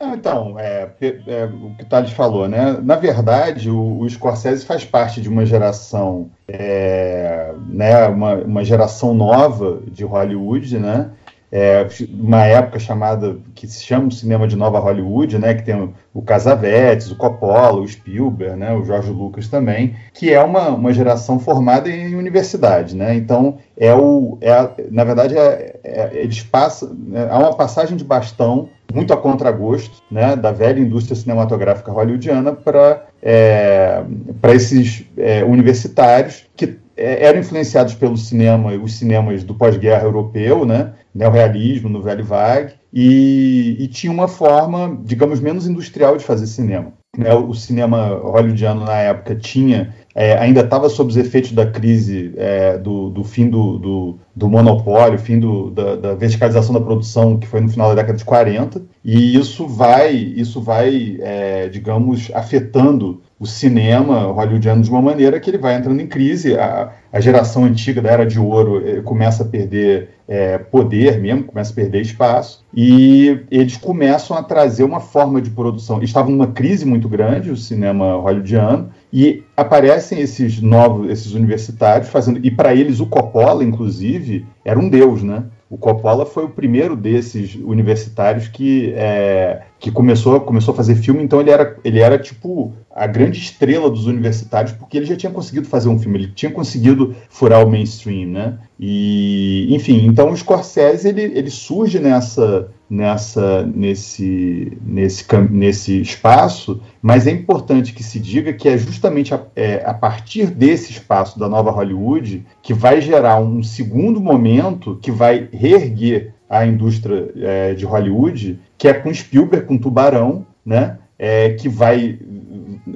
Ah, 0.00 0.14
Então, 0.14 0.58
é, 0.58 0.86
pe- 0.86 1.20
é, 1.26 1.44
o 1.44 1.74
que 1.76 1.82
o 1.82 1.86
Thales 1.86 2.12
falou, 2.12 2.48
né? 2.48 2.78
Na 2.82 2.96
verdade, 2.96 3.68
o, 3.70 3.98
o 4.00 4.08
Scorsese 4.08 4.64
faz 4.64 4.84
parte 4.84 5.20
de 5.20 5.28
uma 5.28 5.44
geração, 5.44 6.30
é, 6.46 7.52
né, 7.66 8.06
uma, 8.06 8.34
uma 8.36 8.64
geração 8.64 9.12
nova 9.12 9.80
de 9.86 10.04
Hollywood, 10.04 10.78
né? 10.78 11.10
É, 11.50 11.86
uma 12.10 12.44
época 12.44 12.78
chamada, 12.78 13.36
que 13.54 13.66
se 13.66 13.82
chama 13.82 14.08
o 14.08 14.12
cinema 14.12 14.46
de 14.46 14.54
Nova 14.54 14.78
Hollywood, 14.78 15.38
né? 15.38 15.54
Que 15.54 15.62
tem 15.62 15.74
o, 15.74 15.94
o 16.12 16.20
Casavetes, 16.20 17.10
o 17.10 17.16
Coppola, 17.16 17.80
o 17.80 17.88
Spielberg, 17.88 18.56
né? 18.56 18.74
O 18.74 18.84
Jorge 18.84 19.10
Lucas 19.10 19.48
também, 19.48 19.94
que 20.12 20.30
é 20.32 20.42
uma, 20.42 20.68
uma 20.68 20.92
geração 20.92 21.38
formada 21.38 21.88
em 21.88 22.14
universidade, 22.14 22.94
né? 22.94 23.14
Então, 23.14 23.56
é 23.76 23.94
o, 23.94 24.36
é 24.40 24.50
a- 24.52 24.70
na 24.90 25.04
verdade, 25.04 25.36
é, 25.38 25.76
é- 25.82 26.10
eles 26.14 26.42
passam, 26.42 26.94
é, 27.14 27.28
há 27.30 27.38
uma 27.38 27.54
passagem 27.56 27.96
de 27.96 28.04
bastão 28.04 28.68
muito 28.92 29.12
a 29.12 29.16
contragosto 29.18 30.02
né, 30.10 30.34
da 30.34 30.50
velha 30.50 30.80
indústria 30.80 31.14
cinematográfica 31.14 31.92
hollywoodiana 31.92 32.52
para 32.52 33.04
para 34.40 34.54
esses 34.54 35.04
é, 35.16 35.44
universitários 35.44 36.46
que 36.56 36.64
é, 36.64 36.70
eram 36.98 37.40
influenciados 37.40 37.94
pelo 37.94 38.16
cinema, 38.16 38.72
os 38.72 38.94
cinemas 38.94 39.44
do 39.44 39.54
pós-guerra 39.54 40.04
europeu, 40.04 40.66
né, 40.66 40.92
neorrealismo, 41.14 41.88
no 41.88 42.02
Velho 42.02 42.24
Vague, 42.24 42.74
e, 42.92 43.76
e 43.78 43.86
tinha 43.88 44.12
uma 44.12 44.28
forma, 44.28 44.98
digamos, 45.04 45.40
menos 45.40 45.66
industrial 45.66 46.16
de 46.16 46.24
fazer 46.24 46.46
cinema. 46.46 46.92
Né, 47.16 47.32
o 47.34 47.54
cinema 47.54 48.20
hollywoodiano 48.22 48.84
na 48.84 48.96
época 48.96 49.34
tinha 49.34 49.94
é, 50.14 50.36
ainda 50.36 50.62
estava 50.62 50.88
sob 50.88 51.10
os 51.10 51.16
efeitos 51.16 51.52
da 51.52 51.64
crise 51.64 52.34
é, 52.36 52.76
do, 52.76 53.08
do, 53.08 53.22
fim 53.22 53.48
do, 53.48 53.78
do, 53.78 54.18
do 54.34 54.48
monopólio, 54.48 55.16
fim 55.16 55.38
do, 55.38 55.70
da, 55.70 55.94
da, 55.94 56.14
verticalização 56.16 56.74
da 56.74 56.80
produção, 56.80 57.38
que 57.38 57.46
foi 57.46 57.60
no 57.60 57.68
final 57.68 57.90
da 57.90 58.02
década 58.02 58.18
de 58.18 58.24
40, 58.24 58.82
e 59.04 59.36
isso 59.36 59.68
vai, 59.68 60.12
isso 60.12 60.60
vai 60.60 61.18
é, 61.20 61.68
digamos, 61.68 62.32
afetando 62.34 63.22
o 63.40 63.46
cinema 63.46 64.32
hollywoodiano 64.32 64.82
de 64.82 64.90
uma 64.90 65.00
maneira 65.00 65.38
que 65.38 65.48
ele 65.48 65.58
vai 65.58 65.76
entrando 65.76 66.00
em 66.00 66.06
crise. 66.06 66.56
A, 66.56 66.92
a 67.12 67.20
geração 67.20 67.64
antiga 67.64 68.02
da 68.02 68.10
Era 68.10 68.26
de 68.26 68.38
Ouro 68.38 68.82
eh, 68.86 69.00
começa 69.02 69.42
a 69.42 69.46
perder 69.46 70.10
é, 70.28 70.58
poder 70.58 71.18
mesmo, 71.18 71.44
começa 71.44 71.72
a 71.72 71.74
perder 71.74 72.02
espaço, 72.02 72.62
e 72.74 73.40
eles 73.50 73.78
começam 73.78 74.36
a 74.36 74.42
trazer 74.42 74.84
uma 74.84 75.00
forma 75.00 75.40
de 75.40 75.48
produção. 75.48 76.02
Estavam 76.02 76.32
numa 76.32 76.48
crise 76.48 76.84
muito 76.84 77.08
grande, 77.08 77.50
o 77.50 77.56
cinema 77.56 78.16
hollywoodiano, 78.16 78.90
e 79.10 79.42
aparecem 79.56 80.20
esses 80.20 80.60
novos, 80.60 81.10
esses 81.10 81.32
universitários 81.32 82.10
fazendo, 82.10 82.40
e 82.44 82.50
para 82.50 82.74
eles 82.74 83.00
o 83.00 83.06
Coppola, 83.06 83.64
inclusive, 83.64 84.44
era 84.62 84.78
um 84.78 84.90
deus, 84.90 85.22
né? 85.22 85.44
O 85.70 85.76
Coppola 85.76 86.24
foi 86.24 86.44
o 86.44 86.48
primeiro 86.48 86.96
desses 86.96 87.54
universitários 87.54 88.48
que, 88.48 88.92
é, 88.96 89.64
que 89.78 89.90
começou, 89.90 90.40
começou 90.40 90.72
a 90.72 90.76
fazer 90.76 90.94
filme, 90.94 91.22
então 91.22 91.40
ele 91.40 91.50
era, 91.50 91.76
ele 91.84 92.00
era 92.00 92.18
tipo 92.18 92.72
a 92.90 93.06
grande 93.06 93.38
estrela 93.38 93.90
dos 93.90 94.06
universitários, 94.06 94.72
porque 94.72 94.96
ele 94.96 95.04
já 95.04 95.14
tinha 95.14 95.30
conseguido 95.30 95.68
fazer 95.68 95.90
um 95.90 95.98
filme, 95.98 96.18
ele 96.18 96.32
tinha 96.32 96.50
conseguido 96.50 97.14
furar 97.28 97.64
o 97.64 97.70
mainstream, 97.70 98.28
né? 98.28 98.58
E, 98.80 99.68
enfim, 99.74 100.06
então 100.06 100.30
o 100.30 100.36
Scorsese 100.36 101.08
ele, 101.08 101.22
ele 101.22 101.50
surge 101.50 101.98
nessa, 101.98 102.70
nessa, 102.88 103.62
nesse, 103.66 104.78
nesse, 104.82 105.24
nesse 105.50 106.00
espaço, 106.00 106.80
mas 107.02 107.26
é 107.26 107.30
importante 107.30 107.92
que 107.92 108.02
se 108.02 108.18
diga 108.18 108.52
que 108.52 108.68
é 108.68 108.78
justamente 108.78 109.34
a, 109.34 109.42
é, 109.54 109.82
a 109.84 109.92
partir 109.92 110.46
desse 110.46 110.92
espaço 110.92 111.38
da 111.38 111.48
nova 111.48 111.70
Hollywood 111.70 112.46
que 112.62 112.72
vai 112.72 113.00
gerar 113.00 113.40
um 113.40 113.62
segundo 113.62 114.20
momento 114.20 114.98
que 115.02 115.10
vai 115.10 115.48
reerguer 115.52 116.34
a 116.48 116.64
indústria 116.64 117.30
é, 117.36 117.74
de 117.74 117.84
Hollywood, 117.84 118.58
que 118.78 118.88
é 118.88 118.94
com 118.94 119.12
Spielberg, 119.12 119.66
com 119.66 119.76
Tubarão, 119.76 120.46
né? 120.64 120.98
É, 121.18 121.50
que 121.50 121.68
vai 121.68 122.18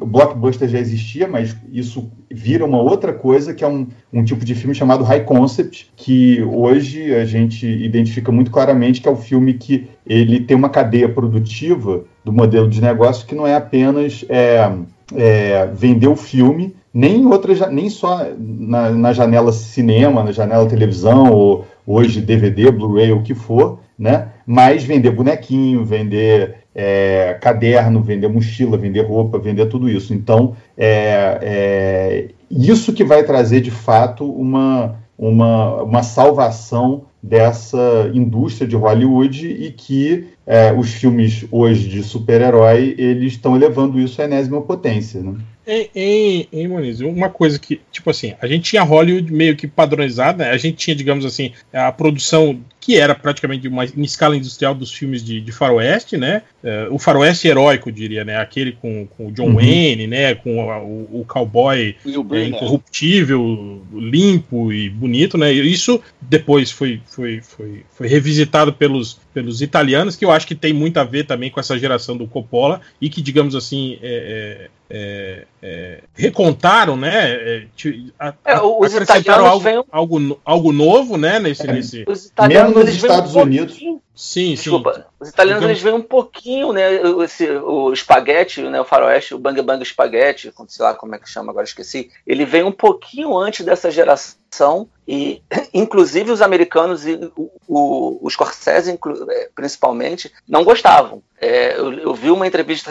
o 0.00 0.06
blockbuster 0.06 0.68
já 0.68 0.78
existia, 0.78 1.26
mas 1.26 1.56
isso 1.72 2.10
vira 2.30 2.64
uma 2.64 2.80
outra 2.80 3.12
coisa, 3.12 3.54
que 3.54 3.64
é 3.64 3.68
um, 3.68 3.86
um 4.12 4.24
tipo 4.24 4.44
de 4.44 4.54
filme 4.54 4.74
chamado 4.74 5.04
high 5.04 5.24
concept, 5.24 5.90
que 5.96 6.42
hoje 6.42 7.14
a 7.14 7.24
gente 7.24 7.66
identifica 7.66 8.32
muito 8.32 8.50
claramente 8.50 9.00
que 9.00 9.08
é 9.08 9.10
o 9.10 9.16
filme 9.16 9.54
que 9.54 9.88
ele 10.06 10.40
tem 10.40 10.56
uma 10.56 10.68
cadeia 10.68 11.08
produtiva 11.08 12.04
do 12.24 12.32
modelo 12.32 12.68
de 12.68 12.80
negócio 12.80 13.26
que 13.26 13.34
não 13.34 13.46
é 13.46 13.54
apenas 13.54 14.24
é, 14.28 14.70
é, 15.14 15.66
vender 15.66 16.08
o 16.08 16.16
filme, 16.16 16.74
nem 16.92 17.26
outra, 17.26 17.68
nem 17.68 17.88
só 17.88 18.26
na, 18.38 18.90
na 18.90 19.12
janela 19.12 19.52
cinema, 19.52 20.22
na 20.22 20.32
janela 20.32 20.68
televisão, 20.68 21.30
ou 21.32 21.66
hoje 21.86 22.20
DVD, 22.20 22.70
Blu-ray, 22.70 23.12
o 23.12 23.22
que 23.22 23.34
for, 23.34 23.80
né? 23.98 24.28
Mas 24.46 24.84
vender 24.84 25.10
bonequinho, 25.10 25.84
vender 25.84 26.61
é, 26.74 27.36
caderno, 27.40 28.02
vender 28.02 28.28
mochila, 28.28 28.76
vender 28.76 29.02
roupa, 29.02 29.38
vender 29.38 29.66
tudo 29.66 29.88
isso. 29.88 30.14
Então, 30.14 30.56
é, 30.76 31.38
é, 31.42 32.28
isso 32.50 32.92
que 32.92 33.04
vai 33.04 33.22
trazer 33.22 33.60
de 33.60 33.70
fato 33.70 34.30
uma, 34.30 34.96
uma, 35.18 35.82
uma 35.82 36.02
salvação 36.02 37.04
dessa 37.22 38.10
indústria 38.12 38.66
de 38.66 38.74
Hollywood 38.74 39.46
e 39.46 39.70
que 39.70 40.28
é, 40.44 40.72
os 40.72 40.92
filmes 40.92 41.46
hoje 41.52 41.88
de 41.88 42.02
super-herói 42.02 42.96
eles 42.98 43.34
estão 43.34 43.54
elevando 43.54 44.00
isso 44.00 44.20
à 44.20 44.24
enésima 44.24 44.60
potência. 44.60 45.20
Né? 45.20 45.34
Em, 45.66 45.88
em, 45.94 46.48
em 46.52 46.68
Moniz, 46.68 47.00
uma 47.00 47.30
coisa 47.30 47.58
que, 47.58 47.80
tipo 47.90 48.10
assim, 48.10 48.34
a 48.40 48.46
gente 48.46 48.70
tinha 48.70 48.82
Hollywood 48.82 49.32
meio 49.32 49.56
que 49.56 49.68
padronizada, 49.68 50.44
né? 50.44 50.50
a 50.50 50.56
gente 50.56 50.76
tinha, 50.76 50.96
digamos 50.96 51.24
assim, 51.24 51.52
a 51.72 51.92
produção 51.92 52.60
que 52.82 52.98
era 52.98 53.14
praticamente 53.14 53.68
uma, 53.68 53.84
em 53.84 54.02
escala 54.02 54.36
industrial 54.36 54.74
dos 54.74 54.92
filmes 54.92 55.24
de, 55.24 55.40
de 55.40 55.52
faroeste, 55.52 56.16
né? 56.16 56.42
Uh, 56.64 56.92
o 56.92 56.98
faroeste 56.98 57.46
heróico, 57.46 57.92
diria, 57.92 58.24
né? 58.24 58.36
Aquele 58.36 58.72
com, 58.72 59.06
com 59.06 59.28
o 59.28 59.32
John 59.32 59.50
uhum. 59.50 59.54
Wayne, 59.54 60.08
né? 60.08 60.34
Com 60.34 60.68
a, 60.68 60.82
o, 60.82 61.20
o, 61.20 61.24
cowboy 61.24 61.94
é, 62.04 62.44
incorruptível, 62.44 63.80
limpo 63.92 64.72
e 64.72 64.90
bonito, 64.90 65.38
né? 65.38 65.52
Isso 65.52 66.02
depois 66.20 66.72
foi, 66.72 67.00
foi, 67.06 67.40
foi, 67.40 67.84
foi 67.88 68.08
revisitado 68.08 68.72
pelos, 68.72 69.20
pelos 69.32 69.62
italianos, 69.62 70.16
que 70.16 70.24
eu 70.24 70.32
acho 70.32 70.46
que 70.46 70.54
tem 70.56 70.72
muito 70.72 70.98
a 70.98 71.04
ver 71.04 71.24
também 71.24 71.50
com 71.50 71.60
essa 71.60 71.78
geração 71.78 72.16
do 72.16 72.26
Coppola 72.26 72.80
e 73.00 73.08
que, 73.08 73.22
digamos 73.22 73.54
assim, 73.54 73.96
é, 74.02 74.68
é, 74.68 74.70
é, 74.92 75.46
é 75.62 76.00
recontaram, 76.14 76.96
né? 76.96 77.32
É, 77.32 77.66
a, 78.18 78.34
é, 78.44 78.60
os 78.60 78.94
italianos 78.94 79.46
algo, 79.46 79.60
vêm... 79.60 79.84
algo, 79.90 80.40
algo 80.44 80.72
novo, 80.72 81.16
né? 81.16 81.40
Nesse, 81.40 81.66
nesse... 81.66 82.04
Os 82.06 82.26
italianos 82.26 82.74
nos 82.74 82.88
Estados 82.88 83.34
um 83.34 83.40
Unidos. 83.42 83.78
Sim, 84.14 84.54
Desculpa, 84.54 84.94
sim. 84.94 85.02
Os 85.22 85.28
italianos 85.28 85.62
eles 85.62 85.80
veem 85.80 85.94
um 85.94 86.02
pouquinho, 86.02 86.72
né? 86.72 87.00
Esse, 87.24 87.48
o 87.48 87.92
espaguete, 87.92 88.60
né, 88.62 88.80
o 88.80 88.84
faroeste, 88.84 89.34
o 89.34 89.38
bang 89.38 89.62
bang 89.62 89.80
espaguete, 89.80 90.52
sei 90.68 90.84
lá 90.84 90.94
como 90.94 91.14
é 91.14 91.18
que 91.18 91.30
chama, 91.30 91.52
agora 91.52 91.64
esqueci. 91.64 92.10
Ele 92.26 92.44
vem 92.44 92.64
um 92.64 92.72
pouquinho 92.72 93.38
antes 93.38 93.64
dessa 93.64 93.88
geração 93.88 94.88
e, 95.06 95.42
inclusive, 95.72 96.30
os 96.30 96.42
americanos 96.42 97.06
e 97.06 97.14
o, 97.36 97.50
o, 97.66 98.26
o 98.26 98.30
Scorsese, 98.30 98.98
é, 99.30 99.48
principalmente, 99.54 100.32
não 100.48 100.64
gostavam. 100.64 101.22
É, 101.40 101.76
eu, 101.76 101.92
eu, 101.92 102.14
vi 102.14 102.30
uma 102.30 102.46
entrevista, 102.46 102.90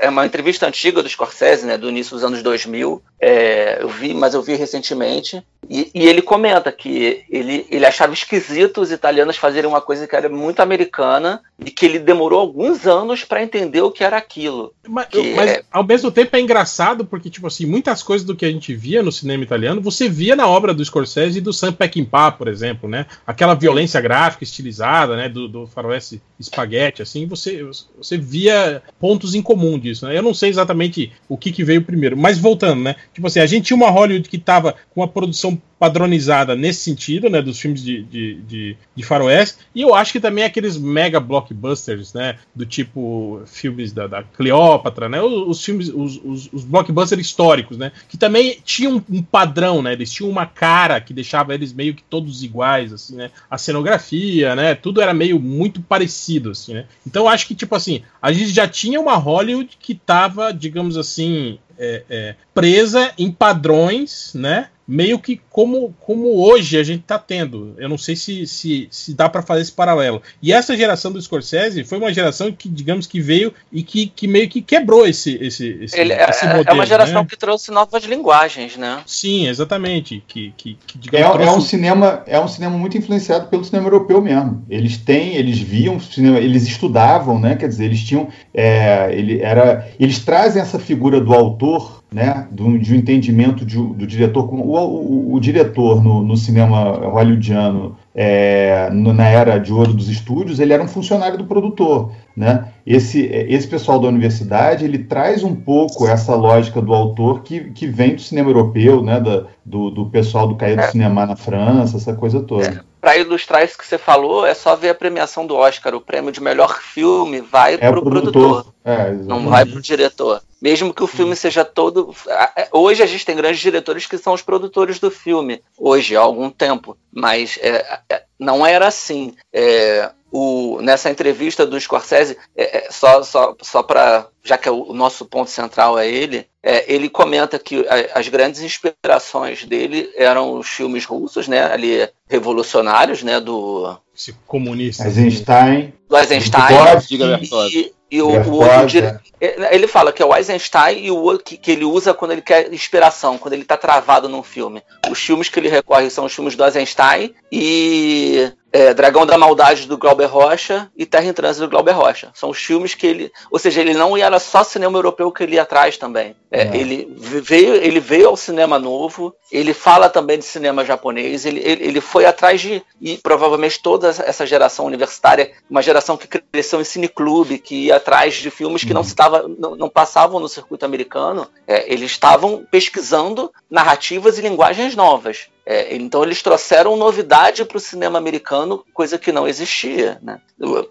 é 0.00 0.08
uma 0.08 0.24
entrevista 0.24 0.66
antiga 0.66 1.02
do 1.02 1.08
Scorsese, 1.08 1.66
né, 1.66 1.76
do 1.76 1.90
início 1.90 2.14
dos 2.14 2.24
anos 2.24 2.42
2000. 2.42 3.02
É, 3.20 3.82
eu 3.82 3.88
vi, 3.88 4.14
mas 4.14 4.32
eu 4.32 4.42
vi 4.42 4.54
recentemente. 4.54 5.44
E, 5.68 5.90
e, 5.94 6.08
ele 6.08 6.22
comenta 6.22 6.72
que 6.72 7.24
ele, 7.28 7.66
ele 7.70 7.86
achava 7.86 8.12
esquisito 8.12 8.80
os 8.80 8.90
italianos 8.90 9.36
fazerem 9.36 9.68
uma 9.68 9.80
coisa 9.80 10.06
que 10.06 10.16
era 10.16 10.28
muito 10.28 10.60
americana 10.60 11.42
e 11.64 11.70
que 11.70 11.86
ele 11.86 11.98
demorou 11.98 12.40
alguns 12.40 12.86
anos 12.86 13.24
para 13.24 13.42
entender 13.42 13.82
o 13.82 13.90
que 13.90 14.04
era 14.04 14.16
aquilo. 14.16 14.72
Mas, 14.86 15.06
mas 15.36 15.50
é... 15.50 15.62
ao 15.70 15.84
mesmo 15.84 16.10
tempo 16.10 16.34
é 16.36 16.40
engraçado 16.40 17.04
porque, 17.04 17.30
tipo 17.30 17.46
assim, 17.46 17.66
muitas 17.66 18.02
coisas 18.02 18.26
do 18.26 18.36
que 18.36 18.44
a 18.44 18.50
gente 18.50 18.74
via 18.74 19.02
no 19.02 19.12
cinema 19.12 19.42
italiano, 19.42 19.80
você 19.80 20.08
via 20.08 20.36
na 20.36 20.46
obra 20.46 20.74
do 20.74 20.84
Scorsese 20.84 21.38
e 21.38 21.42
do 21.42 21.52
Sam 21.52 21.72
Peckinpah, 21.72 22.32
por 22.32 22.48
exemplo, 22.48 22.88
né? 22.88 23.06
Aquela 23.26 23.54
violência 23.54 24.00
gráfica 24.00 24.44
estilizada, 24.44 25.16
né? 25.16 25.28
Do, 25.28 25.48
do 25.48 25.66
faroeste 25.66 26.20
espaguete, 26.38 27.02
assim, 27.02 27.26
você, 27.26 27.64
você 27.96 28.18
via 28.18 28.82
pontos 28.98 29.34
em 29.34 29.42
comum 29.42 29.78
disso, 29.78 30.06
né? 30.06 30.16
Eu 30.16 30.22
não 30.22 30.34
sei 30.34 30.50
exatamente 30.50 31.12
o 31.28 31.36
que, 31.36 31.52
que 31.52 31.64
veio 31.64 31.82
primeiro, 31.82 32.16
mas 32.16 32.38
voltando, 32.38 32.82
né? 32.82 32.96
Tipo 33.12 33.26
assim, 33.26 33.40
a 33.40 33.46
gente 33.46 33.66
tinha 33.66 33.76
uma 33.76 33.90
Hollywood 33.90 34.28
que 34.28 34.38
tava 34.38 34.74
com 34.90 35.00
uma 35.00 35.08
produção 35.08 35.60
padronizada 35.82 36.54
nesse 36.54 36.78
sentido, 36.78 37.28
né, 37.28 37.42
dos 37.42 37.58
filmes 37.58 37.82
de, 37.82 38.04
de, 38.04 38.34
de, 38.42 38.76
de, 38.94 39.02
faroeste, 39.02 39.56
e 39.74 39.82
eu 39.82 39.92
acho 39.92 40.12
que 40.12 40.20
também 40.20 40.44
aqueles 40.44 40.76
mega 40.76 41.18
blockbusters, 41.18 42.14
né, 42.14 42.38
do 42.54 42.64
tipo 42.64 43.42
filmes 43.46 43.90
da, 43.92 44.06
da 44.06 44.22
Cleópatra, 44.22 45.08
né, 45.08 45.20
os, 45.20 45.32
os 45.48 45.64
filmes, 45.64 45.88
os, 45.88 46.20
os, 46.24 46.48
os, 46.52 46.64
blockbusters 46.64 47.20
históricos, 47.20 47.76
né, 47.76 47.90
que 48.08 48.16
também 48.16 48.58
tinham 48.64 49.04
um 49.10 49.20
padrão, 49.20 49.82
né, 49.82 49.92
eles 49.92 50.12
tinham 50.12 50.30
uma 50.30 50.46
cara 50.46 51.00
que 51.00 51.12
deixava 51.12 51.52
eles 51.52 51.72
meio 51.72 51.94
que 51.94 52.04
todos 52.04 52.44
iguais, 52.44 52.92
assim, 52.92 53.16
né, 53.16 53.32
a 53.50 53.58
cenografia, 53.58 54.54
né, 54.54 54.76
tudo 54.76 55.00
era 55.00 55.12
meio 55.12 55.40
muito 55.40 55.80
parecido, 55.82 56.52
assim, 56.52 56.74
né, 56.74 56.84
então 57.04 57.24
eu 57.24 57.28
acho 57.28 57.44
que, 57.44 57.56
tipo 57.56 57.74
assim, 57.74 58.02
a 58.22 58.32
gente 58.32 58.50
já 58.50 58.68
tinha 58.68 59.00
uma 59.00 59.16
Hollywood 59.16 59.76
que 59.80 59.96
tava, 59.96 60.52
digamos 60.52 60.96
assim, 60.96 61.58
é, 61.76 62.04
é, 62.08 62.34
presa 62.54 63.12
em 63.18 63.32
padrões, 63.32 64.32
né? 64.34 64.68
Meio 64.86 65.18
que 65.18 65.40
como, 65.50 65.94
como 66.00 66.44
hoje 66.44 66.78
a 66.78 66.82
gente 66.82 67.02
está 67.02 67.18
tendo. 67.18 67.74
Eu 67.78 67.88
não 67.88 67.98
sei 67.98 68.16
se, 68.16 68.46
se, 68.46 68.88
se 68.90 69.14
dá 69.14 69.28
para 69.28 69.42
fazer 69.42 69.62
esse 69.62 69.72
paralelo. 69.72 70.22
E 70.42 70.52
essa 70.52 70.76
geração 70.76 71.12
do 71.12 71.20
Scorsese 71.20 71.84
foi 71.84 71.98
uma 71.98 72.12
geração 72.12 72.52
que, 72.52 72.68
digamos, 72.68 73.06
que 73.06 73.20
veio 73.20 73.52
e 73.70 73.82
que, 73.82 74.06
que 74.06 74.26
meio 74.26 74.48
que 74.48 74.60
quebrou 74.60 75.06
esse, 75.06 75.36
esse, 75.40 75.78
esse, 75.82 75.98
Ele, 75.98 76.12
esse 76.12 76.46
modelo. 76.46 76.64
É 76.68 76.72
uma 76.72 76.86
geração 76.86 77.22
né? 77.22 77.26
que 77.28 77.36
trouxe 77.36 77.70
novas 77.70 78.04
linguagens, 78.04 78.76
né? 78.76 79.02
Sim, 79.06 79.48
exatamente. 79.48 80.22
Que, 80.26 80.52
que, 80.56 80.78
que 80.86 80.98
digamos, 80.98 81.26
é, 81.26 81.32
trouxe... 81.32 81.48
é, 81.48 81.52
um 81.52 81.60
cinema, 81.60 82.22
é 82.26 82.40
um 82.40 82.48
cinema 82.48 82.76
muito 82.76 82.96
influenciado 82.98 83.48
pelo 83.48 83.64
cinema 83.64 83.86
europeu 83.86 84.20
mesmo. 84.20 84.64
Eles 84.68 84.96
têm, 84.96 85.36
eles 85.36 85.58
viam 85.58 86.00
cinema, 86.00 86.38
eles 86.38 86.64
estudavam, 86.66 87.38
né? 87.38 87.56
Quer 87.56 87.68
dizer, 87.68 87.86
eles 87.86 88.02
tinham. 88.02 88.28
É, 88.52 89.12
ele 89.12 89.40
era, 89.40 89.88
eles 89.98 90.18
trazem 90.18 90.60
essa 90.60 90.78
figura 90.78 91.20
do 91.20 91.32
autor 91.32 92.01
né, 92.12 92.46
do, 92.50 92.78
de 92.78 92.92
um 92.92 92.96
entendimento 92.96 93.64
de, 93.64 93.76
do 93.76 94.06
diretor. 94.06 94.44
O, 94.52 94.76
o, 94.76 95.34
o 95.34 95.40
diretor 95.40 96.02
no, 96.02 96.22
no, 96.22 96.36
cinema 96.36 96.92
hollywoodiano, 97.08 97.96
é, 98.14 98.90
na 98.90 99.28
era 99.28 99.58
de 99.58 99.72
ouro 99.72 99.94
dos 99.94 100.08
estúdios, 100.08 100.60
ele 100.60 100.72
era 100.72 100.82
um 100.82 100.88
funcionário 100.88 101.38
do 101.38 101.46
produtor. 101.46 102.12
Né? 102.36 102.68
Esse, 102.86 103.22
esse 103.22 103.66
pessoal 103.66 103.98
da 103.98 104.08
universidade 104.08 104.84
ele 104.84 104.98
traz 104.98 105.42
um 105.42 105.54
pouco 105.54 106.06
essa 106.06 106.34
lógica 106.34 106.80
do 106.80 106.92
autor 106.92 107.42
que, 107.42 107.70
que 107.70 107.86
vem 107.86 108.14
do 108.14 108.20
cinema 108.20 108.50
europeu, 108.50 109.02
né, 109.02 109.20
da, 109.20 109.44
do, 109.64 109.90
do 109.90 110.06
pessoal 110.06 110.46
do 110.46 110.56
Caia 110.56 110.76
do 110.76 110.82
é. 110.82 110.90
Cinema 110.90 111.26
na 111.26 111.36
França, 111.36 111.96
essa 111.96 112.14
coisa 112.14 112.40
toda. 112.40 112.66
É. 112.66 112.92
Para 113.00 113.16
ilustrar 113.16 113.64
isso 113.64 113.76
que 113.76 113.86
você 113.86 113.98
falou, 113.98 114.46
é 114.46 114.54
só 114.54 114.76
ver 114.76 114.90
a 114.90 114.94
premiação 114.94 115.44
do 115.44 115.56
Oscar. 115.56 115.92
O 115.94 116.00
prêmio 116.00 116.30
de 116.30 116.40
melhor 116.40 116.80
filme 116.80 117.40
vai 117.40 117.74
é 117.74 117.78
para 117.78 117.98
o 117.98 118.02
produtor, 118.02 118.62
produtor. 118.62 118.74
É, 118.84 119.12
não 119.12 119.48
vai 119.48 119.66
para 119.66 119.76
o 119.76 119.82
diretor. 119.82 120.40
Mesmo 120.62 120.94
que 120.94 121.02
o 121.02 121.08
filme 121.08 121.34
seja 121.34 121.64
todo. 121.64 122.14
Hoje 122.70 123.02
a 123.02 123.06
gente 123.06 123.26
tem 123.26 123.34
grandes 123.34 123.60
diretores 123.60 124.06
que 124.06 124.16
são 124.16 124.32
os 124.32 124.42
produtores 124.42 125.00
do 125.00 125.10
filme, 125.10 125.60
hoje, 125.76 126.16
há 126.16 126.20
algum 126.20 126.48
tempo. 126.48 126.96
Mas 127.12 127.58
é, 127.60 128.00
é, 128.08 128.22
não 128.38 128.64
era 128.64 128.86
assim. 128.86 129.34
É, 129.52 130.08
o, 130.30 130.80
nessa 130.80 131.10
entrevista 131.10 131.66
do 131.66 131.78
Scorsese, 131.78 132.38
é, 132.56 132.78
é, 132.78 132.90
só, 132.92 133.24
só, 133.24 133.56
só 133.60 133.82
para. 133.82 134.28
Já 134.44 134.56
que 134.56 134.68
é 134.68 134.72
o, 134.72 134.90
o 134.90 134.94
nosso 134.94 135.24
ponto 135.24 135.50
central 135.50 135.98
é 135.98 136.08
ele, 136.08 136.46
é, 136.62 136.92
ele 136.92 137.10
comenta 137.10 137.58
que 137.58 137.84
a, 137.88 138.18
as 138.18 138.28
grandes 138.28 138.62
inspirações 138.62 139.64
dele 139.64 140.10
eram 140.16 140.58
os 140.58 140.68
filmes 140.68 141.04
russos, 141.04 141.48
né? 141.48 141.64
Ali 141.64 142.08
revolucionários, 142.28 143.24
né? 143.24 143.40
Do. 143.40 143.98
Esse 144.16 144.32
comunista. 144.46 145.04
Eisenstein. 145.04 145.92
Do 146.08 146.16
Eisenstein. 146.16 146.98
Diga 147.08 147.40
e, 147.72 147.92
e 148.12 148.20
o, 148.20 148.28
o 148.28 148.54
outro 148.56 148.86
dire... 148.86 149.18
Ele 149.40 149.88
fala 149.88 150.12
que 150.12 150.22
é 150.22 150.26
o 150.26 150.36
Eisenstein 150.36 151.06
e 151.06 151.10
o 151.10 151.16
outro 151.16 151.44
que, 151.44 151.56
que 151.56 151.72
ele 151.72 151.84
usa 151.84 152.12
quando 152.12 152.32
ele 152.32 152.42
quer 152.42 152.72
inspiração, 152.72 153.38
quando 153.38 153.54
ele 153.54 153.62
está 153.62 153.76
travado 153.76 154.28
num 154.28 154.42
filme. 154.42 154.82
Os 155.10 155.18
filmes 155.18 155.48
que 155.48 155.58
ele 155.58 155.68
recorre 155.68 156.10
são 156.10 156.26
os 156.26 156.34
filmes 156.34 156.54
do 156.54 156.62
Eisenstein 156.62 157.34
e 157.50 158.52
é, 158.72 158.94
Dragão 158.94 159.26
da 159.26 159.36
Maldade 159.36 159.86
do 159.86 159.98
Glauber 159.98 160.26
Rocha 160.26 160.90
e 160.96 161.04
Terra 161.04 161.26
em 161.26 161.32
Trânsito 161.32 161.66
do 161.66 161.70
Glauber 161.70 161.92
Rocha. 161.92 162.30
São 162.34 162.48
os 162.48 162.58
filmes 162.58 162.94
que 162.94 163.06
ele. 163.06 163.32
Ou 163.50 163.58
seja, 163.58 163.80
ele 163.80 163.92
não 163.92 164.16
era 164.16 164.38
só 164.40 164.64
cinema 164.64 164.96
europeu 164.96 165.30
que 165.30 165.42
ele 165.42 165.56
ia 165.56 165.62
atrás 165.62 165.98
também. 165.98 166.34
É, 166.50 166.62
é. 166.62 166.76
Ele, 166.76 167.14
veio, 167.18 167.74
ele 167.74 168.00
veio 168.00 168.28
ao 168.28 168.36
cinema 168.36 168.78
novo, 168.78 169.34
ele 169.50 169.74
fala 169.74 170.08
também 170.08 170.38
de 170.38 170.44
cinema 170.44 170.84
japonês, 170.84 171.44
ele, 171.44 171.60
ele, 171.60 171.84
ele 171.84 172.00
foi 172.00 172.24
atrás 172.24 172.60
de. 172.60 172.82
E 173.00 173.18
provavelmente 173.18 173.80
toda 173.82 174.08
essa 174.08 174.46
geração 174.46 174.86
universitária, 174.86 175.52
uma 175.68 175.82
geração 175.82 176.16
que 176.16 176.26
cresceu 176.26 176.80
em 176.80 176.84
cineclube, 176.84 177.58
que 177.58 177.86
ia 177.86 177.96
atrás 177.96 178.34
de 178.34 178.50
filmes 178.50 178.84
que 178.84 178.90
uhum. 178.90 178.94
não, 178.94 179.04
se 179.04 179.14
tava, 179.14 179.46
não, 179.58 179.76
não, 179.76 179.88
passavam 179.88 180.40
no 180.40 180.48
circuito 180.48 180.84
americano, 180.86 181.46
é, 181.66 181.92
eles 181.92 182.10
estavam 182.10 182.66
pesquisando 182.70 183.52
narrativas 183.70 184.38
e 184.38 184.42
linguagens 184.42 184.96
novas. 184.96 185.48
É, 185.64 185.94
então 185.94 186.24
eles 186.24 186.42
trouxeram 186.42 186.96
novidade 186.96 187.64
para 187.64 187.76
o 187.76 187.80
cinema 187.80 188.18
americano, 188.18 188.84
coisa 188.92 189.16
que 189.16 189.30
não 189.30 189.46
existia, 189.46 190.18
né? 190.20 190.40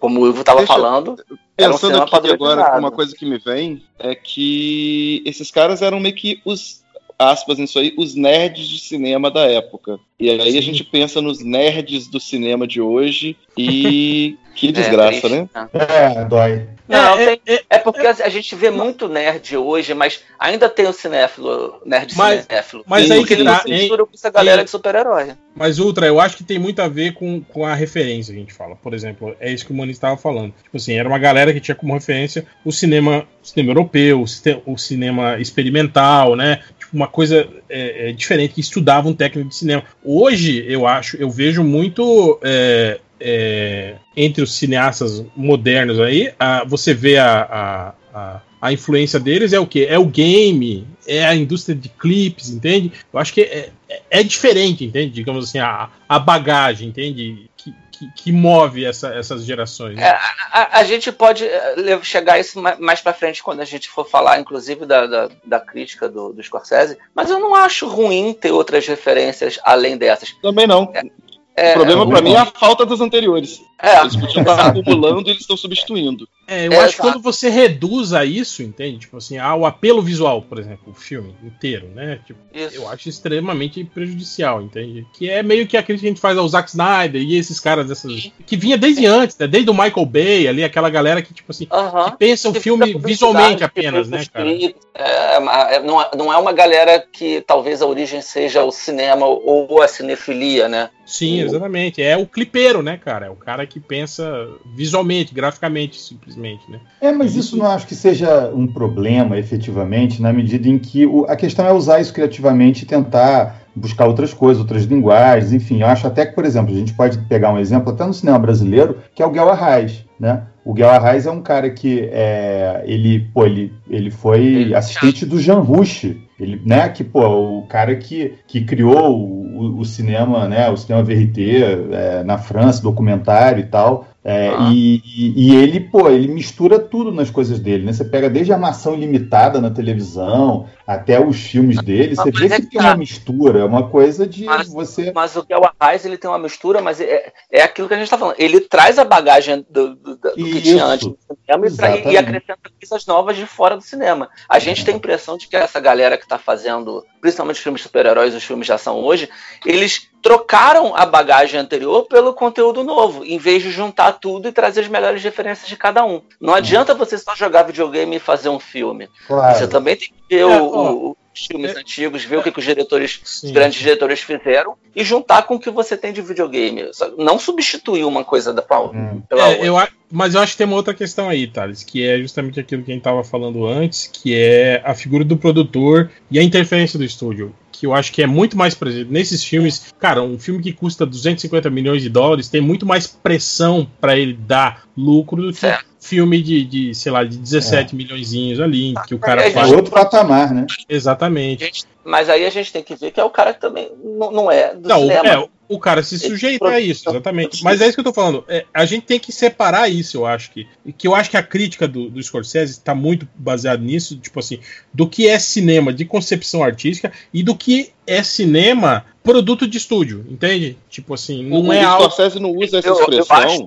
Como 0.00 0.20
o 0.20 0.28
Ivo 0.28 0.40
estava 0.40 0.66
falando. 0.66 1.16
Pensando 1.54 1.98
um 1.98 2.02
aqui 2.02 2.30
agora, 2.30 2.78
uma 2.78 2.90
coisa 2.90 3.14
que 3.14 3.26
me 3.26 3.38
vem 3.38 3.82
é 3.98 4.14
que 4.14 5.22
esses 5.26 5.50
caras 5.50 5.82
eram 5.82 6.00
meio 6.00 6.14
que 6.14 6.40
os 6.44 6.82
aspas 7.18 7.58
nisso 7.58 7.78
aí, 7.78 7.94
os 7.96 8.14
nerds 8.14 8.66
de 8.66 8.78
cinema 8.78 9.30
da 9.30 9.42
época. 9.42 9.98
E 10.18 10.30
aí 10.30 10.52
Sim. 10.52 10.58
a 10.58 10.62
gente 10.62 10.84
pensa 10.84 11.20
nos 11.20 11.40
nerds 11.40 12.08
do 12.08 12.18
cinema 12.18 12.66
de 12.66 12.80
hoje 12.80 13.36
e 13.56 14.36
que 14.56 14.68
é, 14.68 14.72
desgraça, 14.72 15.26
é, 15.26 15.30
né? 15.30 15.48
É, 15.72 16.24
dói. 16.24 16.68
Não, 16.92 17.18
é, 17.18 17.24
tem, 17.36 17.40
é, 17.46 17.64
é, 17.70 17.78
porque 17.78 18.06
a 18.06 18.28
gente 18.28 18.54
vê 18.54 18.70
muito 18.70 19.08
nerd 19.08 19.56
hoje, 19.56 19.94
mas 19.94 20.20
ainda 20.38 20.68
tem 20.68 20.86
o 20.86 20.92
cinéfilo, 20.92 21.80
nerd 21.86 22.14
mas, 22.16 22.44
cinéfilo. 22.44 22.84
Mas 22.86 23.10
aí 23.10 23.24
que 23.24 23.42
tá, 23.42 23.64
mistura 23.66 24.04
com 24.04 24.12
essa 24.14 24.30
galera 24.30 24.62
de 24.62 24.70
super-herói. 24.70 25.32
Mas, 25.54 25.78
Ultra, 25.78 26.06
eu 26.06 26.20
acho 26.20 26.36
que 26.36 26.44
tem 26.44 26.58
muito 26.58 26.80
a 26.80 26.88
ver 26.88 27.14
com, 27.14 27.40
com 27.40 27.64
a 27.64 27.74
referência 27.74 28.32
que 28.32 28.38
a 28.38 28.42
gente 28.42 28.54
fala. 28.54 28.76
Por 28.76 28.92
exemplo, 28.94 29.34
é 29.40 29.50
isso 29.50 29.64
que 29.64 29.72
o 29.72 29.74
Mani 29.74 29.92
estava 29.92 30.16
falando. 30.16 30.52
Tipo 30.62 30.76
assim, 30.76 30.94
era 30.94 31.08
uma 31.08 31.18
galera 31.18 31.52
que 31.52 31.60
tinha 31.60 31.74
como 31.74 31.94
referência 31.94 32.46
o 32.64 32.70
cinema, 32.70 33.26
o 33.42 33.46
cinema 33.46 33.70
europeu, 33.70 34.22
o, 34.66 34.78
cinema 34.78 35.38
experimental, 35.38 36.36
né? 36.36 36.62
Tipo, 36.78 36.96
uma 36.96 37.08
coisa 37.08 37.48
é, 37.68 38.10
é, 38.10 38.12
diferente, 38.12 38.54
que 38.54 38.60
estudavam 38.60 39.14
técnica 39.14 39.48
de 39.48 39.54
cinema. 39.54 39.84
Hoje, 40.04 40.64
eu 40.68 40.86
acho, 40.86 41.16
eu 41.16 41.30
vejo 41.30 41.62
muito 41.62 42.38
é, 42.42 43.00
é, 43.20 43.94
entre 44.16 44.42
os 44.42 44.54
cineastas 44.54 45.24
modernos 45.34 45.98
aí, 46.00 46.32
a, 46.38 46.64
você 46.64 46.92
vê 46.94 47.18
a, 47.18 47.42
a, 47.42 47.94
a, 48.14 48.40
a, 48.60 48.72
influência 48.72 49.18
deles 49.18 49.52
é 49.52 49.60
o 49.60 49.66
que? 49.66 49.84
É 49.86 49.98
o 49.98 50.06
game, 50.06 50.86
é 51.06 51.24
a 51.24 51.34
indústria 51.34 51.74
de 51.74 51.88
clipes, 51.88 52.50
entende? 52.50 52.92
Eu 53.12 53.18
acho 53.18 53.32
que 53.32 53.42
é, 53.42 53.70
é, 53.88 54.02
é 54.10 54.22
diferente, 54.22 54.84
entende? 54.84 55.10
Digamos 55.10 55.48
assim, 55.48 55.58
a, 55.58 55.88
a 56.08 56.18
bagagem, 56.18 56.88
entende? 56.88 57.50
Que, 57.56 57.74
que, 57.90 58.12
que 58.16 58.32
move 58.32 58.84
essa, 58.84 59.14
essas 59.14 59.44
gerações. 59.44 59.96
Né? 59.96 60.02
É, 60.02 60.18
a, 60.50 60.80
a, 60.80 60.84
gente 60.84 61.10
pode 61.12 61.44
eh, 61.44 62.00
chegar 62.02 62.34
a 62.34 62.38
isso 62.40 62.60
mais 62.60 63.00
para 63.00 63.12
frente 63.12 63.42
quando 63.42 63.60
a 63.60 63.64
gente 63.64 63.88
for 63.88 64.08
falar, 64.08 64.40
inclusive, 64.40 64.84
da, 64.84 65.06
da, 65.06 65.30
da, 65.44 65.60
crítica 65.60 66.08
do, 66.08 66.32
do 66.32 66.42
Scorsese, 66.42 66.98
mas 67.14 67.30
eu 67.30 67.38
não 67.38 67.54
acho 67.54 67.86
ruim 67.86 68.34
ter 68.34 68.50
outras 68.50 68.86
referências 68.86 69.58
além 69.62 69.96
dessas. 69.96 70.32
Também 70.42 70.66
não. 70.66 70.92
É, 71.56 71.68
é, 71.68 71.70
o 71.72 71.74
problema 71.74 72.08
para 72.08 72.22
mim 72.22 72.32
é 72.32 72.38
a 72.38 72.46
falta 72.46 72.86
dos 72.86 73.00
anteriores. 73.00 73.62
É. 73.80 74.00
Eles 74.00 74.16
podiam 74.16 74.40
estar 74.42 74.68
acumulando 74.68 75.28
e 75.28 75.30
eles 75.30 75.42
estão 75.42 75.56
substituindo. 75.56 76.26
É, 76.46 76.66
eu 76.66 76.72
é, 76.72 76.78
acho 76.78 76.96
que 76.96 77.02
quando 77.02 77.20
você 77.20 77.48
reduz 77.48 78.12
a 78.12 78.24
isso, 78.24 78.62
entende? 78.62 79.00
Tipo 79.00 79.18
assim, 79.18 79.38
ao 79.38 79.66
apelo 79.66 80.00
visual, 80.00 80.40
por 80.42 80.58
exemplo, 80.58 80.92
o 80.92 80.94
filme 80.94 81.34
inteiro, 81.42 81.88
né? 81.94 82.20
Tipo, 82.26 82.38
eu 82.52 82.88
acho 82.88 83.08
extremamente 83.08 83.84
prejudicial, 83.84 84.62
entende? 84.62 85.06
Que 85.12 85.28
é 85.28 85.42
meio 85.42 85.66
que 85.66 85.76
aquilo 85.76 85.98
que 85.98 86.06
a 86.06 86.08
gente 86.08 86.20
faz 86.20 86.38
ao 86.38 86.48
Zack 86.48 86.70
Snyder 86.70 87.20
e 87.20 87.36
esses 87.36 87.60
caras 87.60 87.86
dessas. 87.86 88.30
Que 88.46 88.56
vinha 88.56 88.78
desde 88.78 89.04
antes, 89.04 89.36
né? 89.36 89.46
Desde 89.46 89.70
o 89.70 89.74
Michael 89.74 90.06
Bay 90.06 90.48
ali, 90.48 90.64
aquela 90.64 90.88
galera 90.88 91.20
que, 91.20 91.34
tipo 91.34 91.50
assim, 91.50 91.64
uh 91.64 91.76
-huh. 91.76 92.10
que 92.10 92.18
pensa 92.18 92.48
o 92.48 92.54
filme 92.54 92.94
visualmente 92.98 93.62
apenas, 93.62 94.08
né, 94.08 94.24
cara? 94.32 94.48
É, 94.94 95.80
não, 95.80 96.04
não 96.16 96.32
é 96.32 96.36
uma 96.36 96.52
galera 96.52 97.04
que 97.12 97.40
talvez 97.42 97.82
a 97.82 97.86
origem 97.86 98.22
seja 98.22 98.64
o 98.64 98.70
cinema 98.70 99.26
ou 99.26 99.82
a 99.82 99.88
cinefilia, 99.88 100.68
né? 100.68 100.90
Sim, 101.12 101.40
exatamente. 101.40 102.02
É 102.02 102.16
o 102.16 102.26
clipeiro, 102.26 102.82
né, 102.82 102.96
cara? 102.96 103.26
É 103.26 103.30
o 103.30 103.36
cara 103.36 103.66
que 103.66 103.78
pensa 103.78 104.48
visualmente, 104.74 105.34
graficamente, 105.34 106.00
simplesmente, 106.00 106.70
né? 106.70 106.80
É, 107.02 107.12
mas 107.12 107.36
isso 107.36 107.54
não 107.54 107.66
acho 107.66 107.86
que 107.86 107.94
seja 107.94 108.50
um 108.54 108.66
problema, 108.66 109.38
efetivamente, 109.38 110.22
na 110.22 110.32
medida 110.32 110.66
em 110.66 110.78
que 110.78 111.04
o, 111.04 111.26
a 111.26 111.36
questão 111.36 111.66
é 111.66 111.72
usar 111.72 112.00
isso 112.00 112.14
criativamente 112.14 112.84
e 112.84 112.86
tentar 112.86 113.62
buscar 113.76 114.06
outras 114.06 114.32
coisas, 114.32 114.62
outras 114.62 114.84
linguagens, 114.84 115.52
enfim. 115.52 115.82
Eu 115.82 115.86
acho 115.88 116.06
até 116.06 116.24
que, 116.24 116.34
por 116.34 116.46
exemplo, 116.46 116.74
a 116.74 116.78
gente 116.78 116.94
pode 116.94 117.18
pegar 117.26 117.52
um 117.52 117.58
exemplo 117.58 117.92
até 117.92 118.06
no 118.06 118.14
cinema 118.14 118.38
brasileiro, 118.38 118.98
que 119.14 119.22
é 119.22 119.26
o 119.26 119.30
Guel 119.30 119.50
Arraes, 119.50 120.04
né? 120.18 120.44
O 120.64 120.72
Guel 120.72 120.90
Arraes 120.90 121.26
é 121.26 121.30
um 121.30 121.42
cara 121.42 121.68
que 121.70 122.08
é, 122.12 122.84
ele, 122.86 123.28
pô, 123.34 123.44
ele, 123.44 123.72
ele 123.90 124.10
foi 124.10 124.44
ele 124.44 124.74
assistente 124.74 125.26
do 125.26 125.40
Jean 125.40 125.58
Rouch, 125.58 126.16
ele, 126.38 126.60
né, 126.64 126.88
que, 126.88 127.02
pô, 127.02 127.58
o 127.58 127.66
cara 127.66 127.96
que, 127.96 128.34
que 128.46 128.64
criou 128.64 129.18
o, 129.18 129.41
o 129.78 129.84
cinema, 129.84 130.48
né, 130.48 130.68
o 130.70 130.76
cinema 130.76 131.02
VRT 131.02 131.62
é, 131.92 132.24
na 132.24 132.38
França, 132.38 132.82
documentário 132.82 133.60
e 133.60 133.66
tal, 133.66 134.06
é, 134.24 134.50
ah. 134.50 134.70
e, 134.72 135.02
e, 135.04 135.56
ele, 135.56 135.80
pô, 135.80 136.08
ele 136.08 136.28
mistura 136.28 136.78
tudo 136.78 137.10
nas 137.10 137.28
coisas 137.28 137.58
dele, 137.58 137.84
né? 137.84 137.92
Você 137.92 138.04
pega 138.04 138.30
desde 138.30 138.52
a 138.52 138.54
armação 138.54 138.94
ilimitada 138.94 139.60
na 139.60 139.68
televisão 139.68 140.68
até 140.86 141.20
os 141.20 141.40
filmes 141.40 141.78
dele, 141.78 142.14
você 142.14 142.30
vê 142.30 142.46
é 142.46 142.60
que, 142.60 142.66
tem 142.66 142.80
tá. 142.80 142.90
uma 142.90 142.96
mistura, 142.96 143.58
é 143.60 143.64
uma 143.64 143.88
coisa 143.88 144.24
de 144.24 144.44
mas, 144.44 144.68
você. 144.68 145.10
Mas 145.12 145.34
o 145.34 145.44
Kel 145.44 145.62
Arraes, 145.64 146.04
ele 146.04 146.16
tem 146.16 146.30
uma 146.30 146.38
mistura, 146.38 146.80
mas 146.80 147.00
é, 147.00 147.32
é 147.50 147.62
aquilo 147.62 147.88
que 147.88 147.94
a 147.94 147.98
gente 147.98 148.10
tá 148.10 148.16
falando. 148.16 148.36
Ele 148.38 148.60
traz 148.60 148.96
a 148.96 149.04
bagagem 149.04 149.66
do, 149.68 149.96
do, 149.96 150.16
do 150.16 150.34
que 150.34 150.62
tinha 150.62 150.84
antes 150.84 151.08
do 151.08 151.18
cinema 151.44 151.66
e, 151.66 152.12
e 152.12 152.16
acrescenta 152.16 152.70
coisas 152.78 153.06
novas 153.06 153.36
de 153.36 153.44
fora 153.44 153.76
do 153.76 153.82
cinema. 153.82 154.30
A 154.48 154.60
gente 154.60 154.84
tem 154.84 154.94
a 154.94 154.98
impressão 154.98 155.36
de 155.36 155.48
que 155.48 155.56
essa 155.56 155.80
galera 155.80 156.16
que 156.16 156.28
tá 156.28 156.38
fazendo, 156.38 157.04
principalmente 157.20 157.56
os 157.56 157.62
filmes 157.62 157.82
super-heróis, 157.82 158.36
os 158.36 158.44
filmes 158.44 158.66
de 158.66 158.72
ação 158.72 158.98
hoje, 159.00 159.28
eles 159.66 160.11
trocaram 160.22 160.94
a 160.94 161.04
bagagem 161.04 161.58
anterior 161.58 162.04
pelo 162.04 162.32
conteúdo 162.32 162.84
novo, 162.84 163.24
em 163.24 163.38
vez 163.38 163.62
de 163.62 163.70
juntar 163.70 164.12
tudo 164.12 164.48
e 164.48 164.52
trazer 164.52 164.82
as 164.82 164.88
melhores 164.88 165.22
referências 165.22 165.68
de 165.68 165.76
cada 165.76 166.04
um. 166.04 166.22
Não 166.40 166.54
adianta 166.54 166.94
você 166.94 167.18
só 167.18 167.34
jogar 167.34 167.64
videogame 167.64 168.16
e 168.16 168.20
fazer 168.20 168.48
um 168.48 168.60
filme. 168.60 169.08
Claro. 169.26 169.58
Você 169.58 169.66
também 169.66 169.96
tem 169.96 170.08
que 170.08 170.14
ver 170.30 170.42
é, 170.42 170.46
o, 170.46 170.64
o, 170.64 171.16
os 171.34 171.46
filmes 171.46 171.74
é, 171.74 171.80
antigos, 171.80 172.24
ver 172.24 172.36
é, 172.36 172.38
o 172.38 172.42
que, 172.42 172.52
que 172.52 172.58
os 172.58 172.64
diretores, 172.64 173.20
sim. 173.24 173.48
os 173.48 173.52
grandes 173.52 173.80
diretores 173.80 174.20
fizeram 174.20 174.76
e 174.94 175.02
juntar 175.02 175.42
com 175.42 175.56
o 175.56 175.60
que 175.60 175.70
você 175.70 175.96
tem 175.96 176.12
de 176.12 176.22
videogame. 176.22 176.90
Não 177.18 177.38
substituir 177.38 178.04
uma 178.04 178.24
coisa 178.24 178.52
da 178.52 178.62
hum. 178.62 179.22
pela 179.28 179.42
é, 179.42 179.48
outra. 179.48 179.66
Eu, 179.66 179.78
mas 180.12 180.34
eu 180.34 180.40
acho 180.40 180.52
que 180.52 180.58
tem 180.58 180.66
uma 180.66 180.76
outra 180.76 180.92
questão 180.92 181.28
aí, 181.28 181.46
Thales, 181.46 181.82
que 181.82 182.06
é 182.06 182.18
justamente 182.18 182.60
aquilo 182.60 182.82
que 182.82 182.90
a 182.90 182.94
gente 182.94 183.00
estava 183.00 183.24
falando 183.24 183.66
antes, 183.66 184.10
que 184.12 184.34
é 184.34 184.82
a 184.84 184.94
figura 184.94 185.24
do 185.24 185.36
produtor 185.36 186.10
e 186.30 186.38
a 186.38 186.42
interferência 186.42 186.98
do 186.98 187.04
estúdio 187.04 187.54
que 187.82 187.86
eu 187.86 187.92
acho 187.92 188.12
que 188.12 188.22
é 188.22 188.28
muito 188.28 188.56
mais 188.56 188.76
presente 188.76 189.10
nesses 189.10 189.42
filmes. 189.42 189.92
Cara, 189.98 190.22
um 190.22 190.38
filme 190.38 190.62
que 190.62 190.72
custa 190.72 191.04
250 191.04 191.68
milhões 191.68 192.00
de 192.00 192.08
dólares 192.08 192.48
tem 192.48 192.60
muito 192.60 192.86
mais 192.86 193.08
pressão 193.08 193.88
para 194.00 194.16
ele 194.16 194.34
dar 194.34 194.84
lucro 194.96 195.42
do 195.42 195.52
que 195.52 195.66
um 195.66 195.72
filme 195.98 196.40
de, 196.40 196.64
de, 196.64 196.94
sei 196.94 197.10
lá, 197.10 197.24
de 197.24 197.36
17 197.36 197.92
é. 197.92 197.96
milhões 197.96 198.60
ali, 198.60 198.94
que 199.08 199.16
o 199.16 199.18
cara 199.18 199.50
faz. 199.50 199.72
É 199.72 199.74
outro 199.74 199.90
patamar, 199.90 200.54
né? 200.54 200.64
Exatamente. 200.88 201.84
Mas 202.04 202.28
aí 202.28 202.46
a 202.46 202.50
gente 202.50 202.72
tem 202.72 202.84
que 202.84 202.94
ver 202.94 203.10
que 203.10 203.18
é 203.18 203.24
o 203.24 203.30
cara 203.30 203.52
que 203.52 203.60
também 203.60 203.90
não, 204.04 204.30
não 204.30 204.52
é 204.52 204.76
do 204.76 204.88
não, 204.88 205.00
cinema. 205.00 205.28
É, 205.28 205.48
o 205.72 205.78
cara 205.78 206.02
se 206.02 206.18
sujeita 206.18 206.68
a 206.68 206.78
isso, 206.78 207.08
exatamente. 207.08 207.64
Mas 207.64 207.80
é 207.80 207.86
isso 207.86 207.94
que 207.94 208.00
eu 208.00 208.04
tô 208.04 208.12
falando. 208.12 208.44
É, 208.46 208.66
a 208.72 208.84
gente 208.84 209.06
tem 209.06 209.18
que 209.18 209.32
separar 209.32 209.88
isso, 209.88 210.18
eu 210.18 210.26
acho 210.26 210.50
que. 210.50 210.66
Que 210.96 211.08
eu 211.08 211.14
acho 211.14 211.30
que 211.30 211.36
a 211.36 211.42
crítica 211.42 211.88
do, 211.88 212.10
do 212.10 212.22
Scorsese 212.22 212.72
está 212.72 212.94
muito 212.94 213.26
baseada 213.34 213.82
nisso, 213.82 214.16
tipo 214.16 214.38
assim, 214.38 214.58
do 214.92 215.08
que 215.08 215.28
é 215.28 215.38
cinema 215.38 215.92
de 215.92 216.04
concepção 216.04 216.62
artística 216.62 217.10
e 217.32 217.42
do 217.42 217.56
que 217.56 217.92
é 218.06 218.22
cinema 218.22 219.04
produto 219.22 219.66
de 219.68 219.78
estúdio, 219.78 220.24
entende? 220.28 220.76
Tipo 220.90 221.14
assim, 221.14 221.44
não 221.44 221.68
o, 221.68 221.72
é 221.72 221.82
o 221.84 221.88
algo. 221.88 222.02
Scorsese 222.04 222.40
não 222.40 222.50
usa 222.50 222.78
essa 222.78 222.88
Eu- 222.88 222.94
eu 222.96 223.20
expressão. 223.20 223.66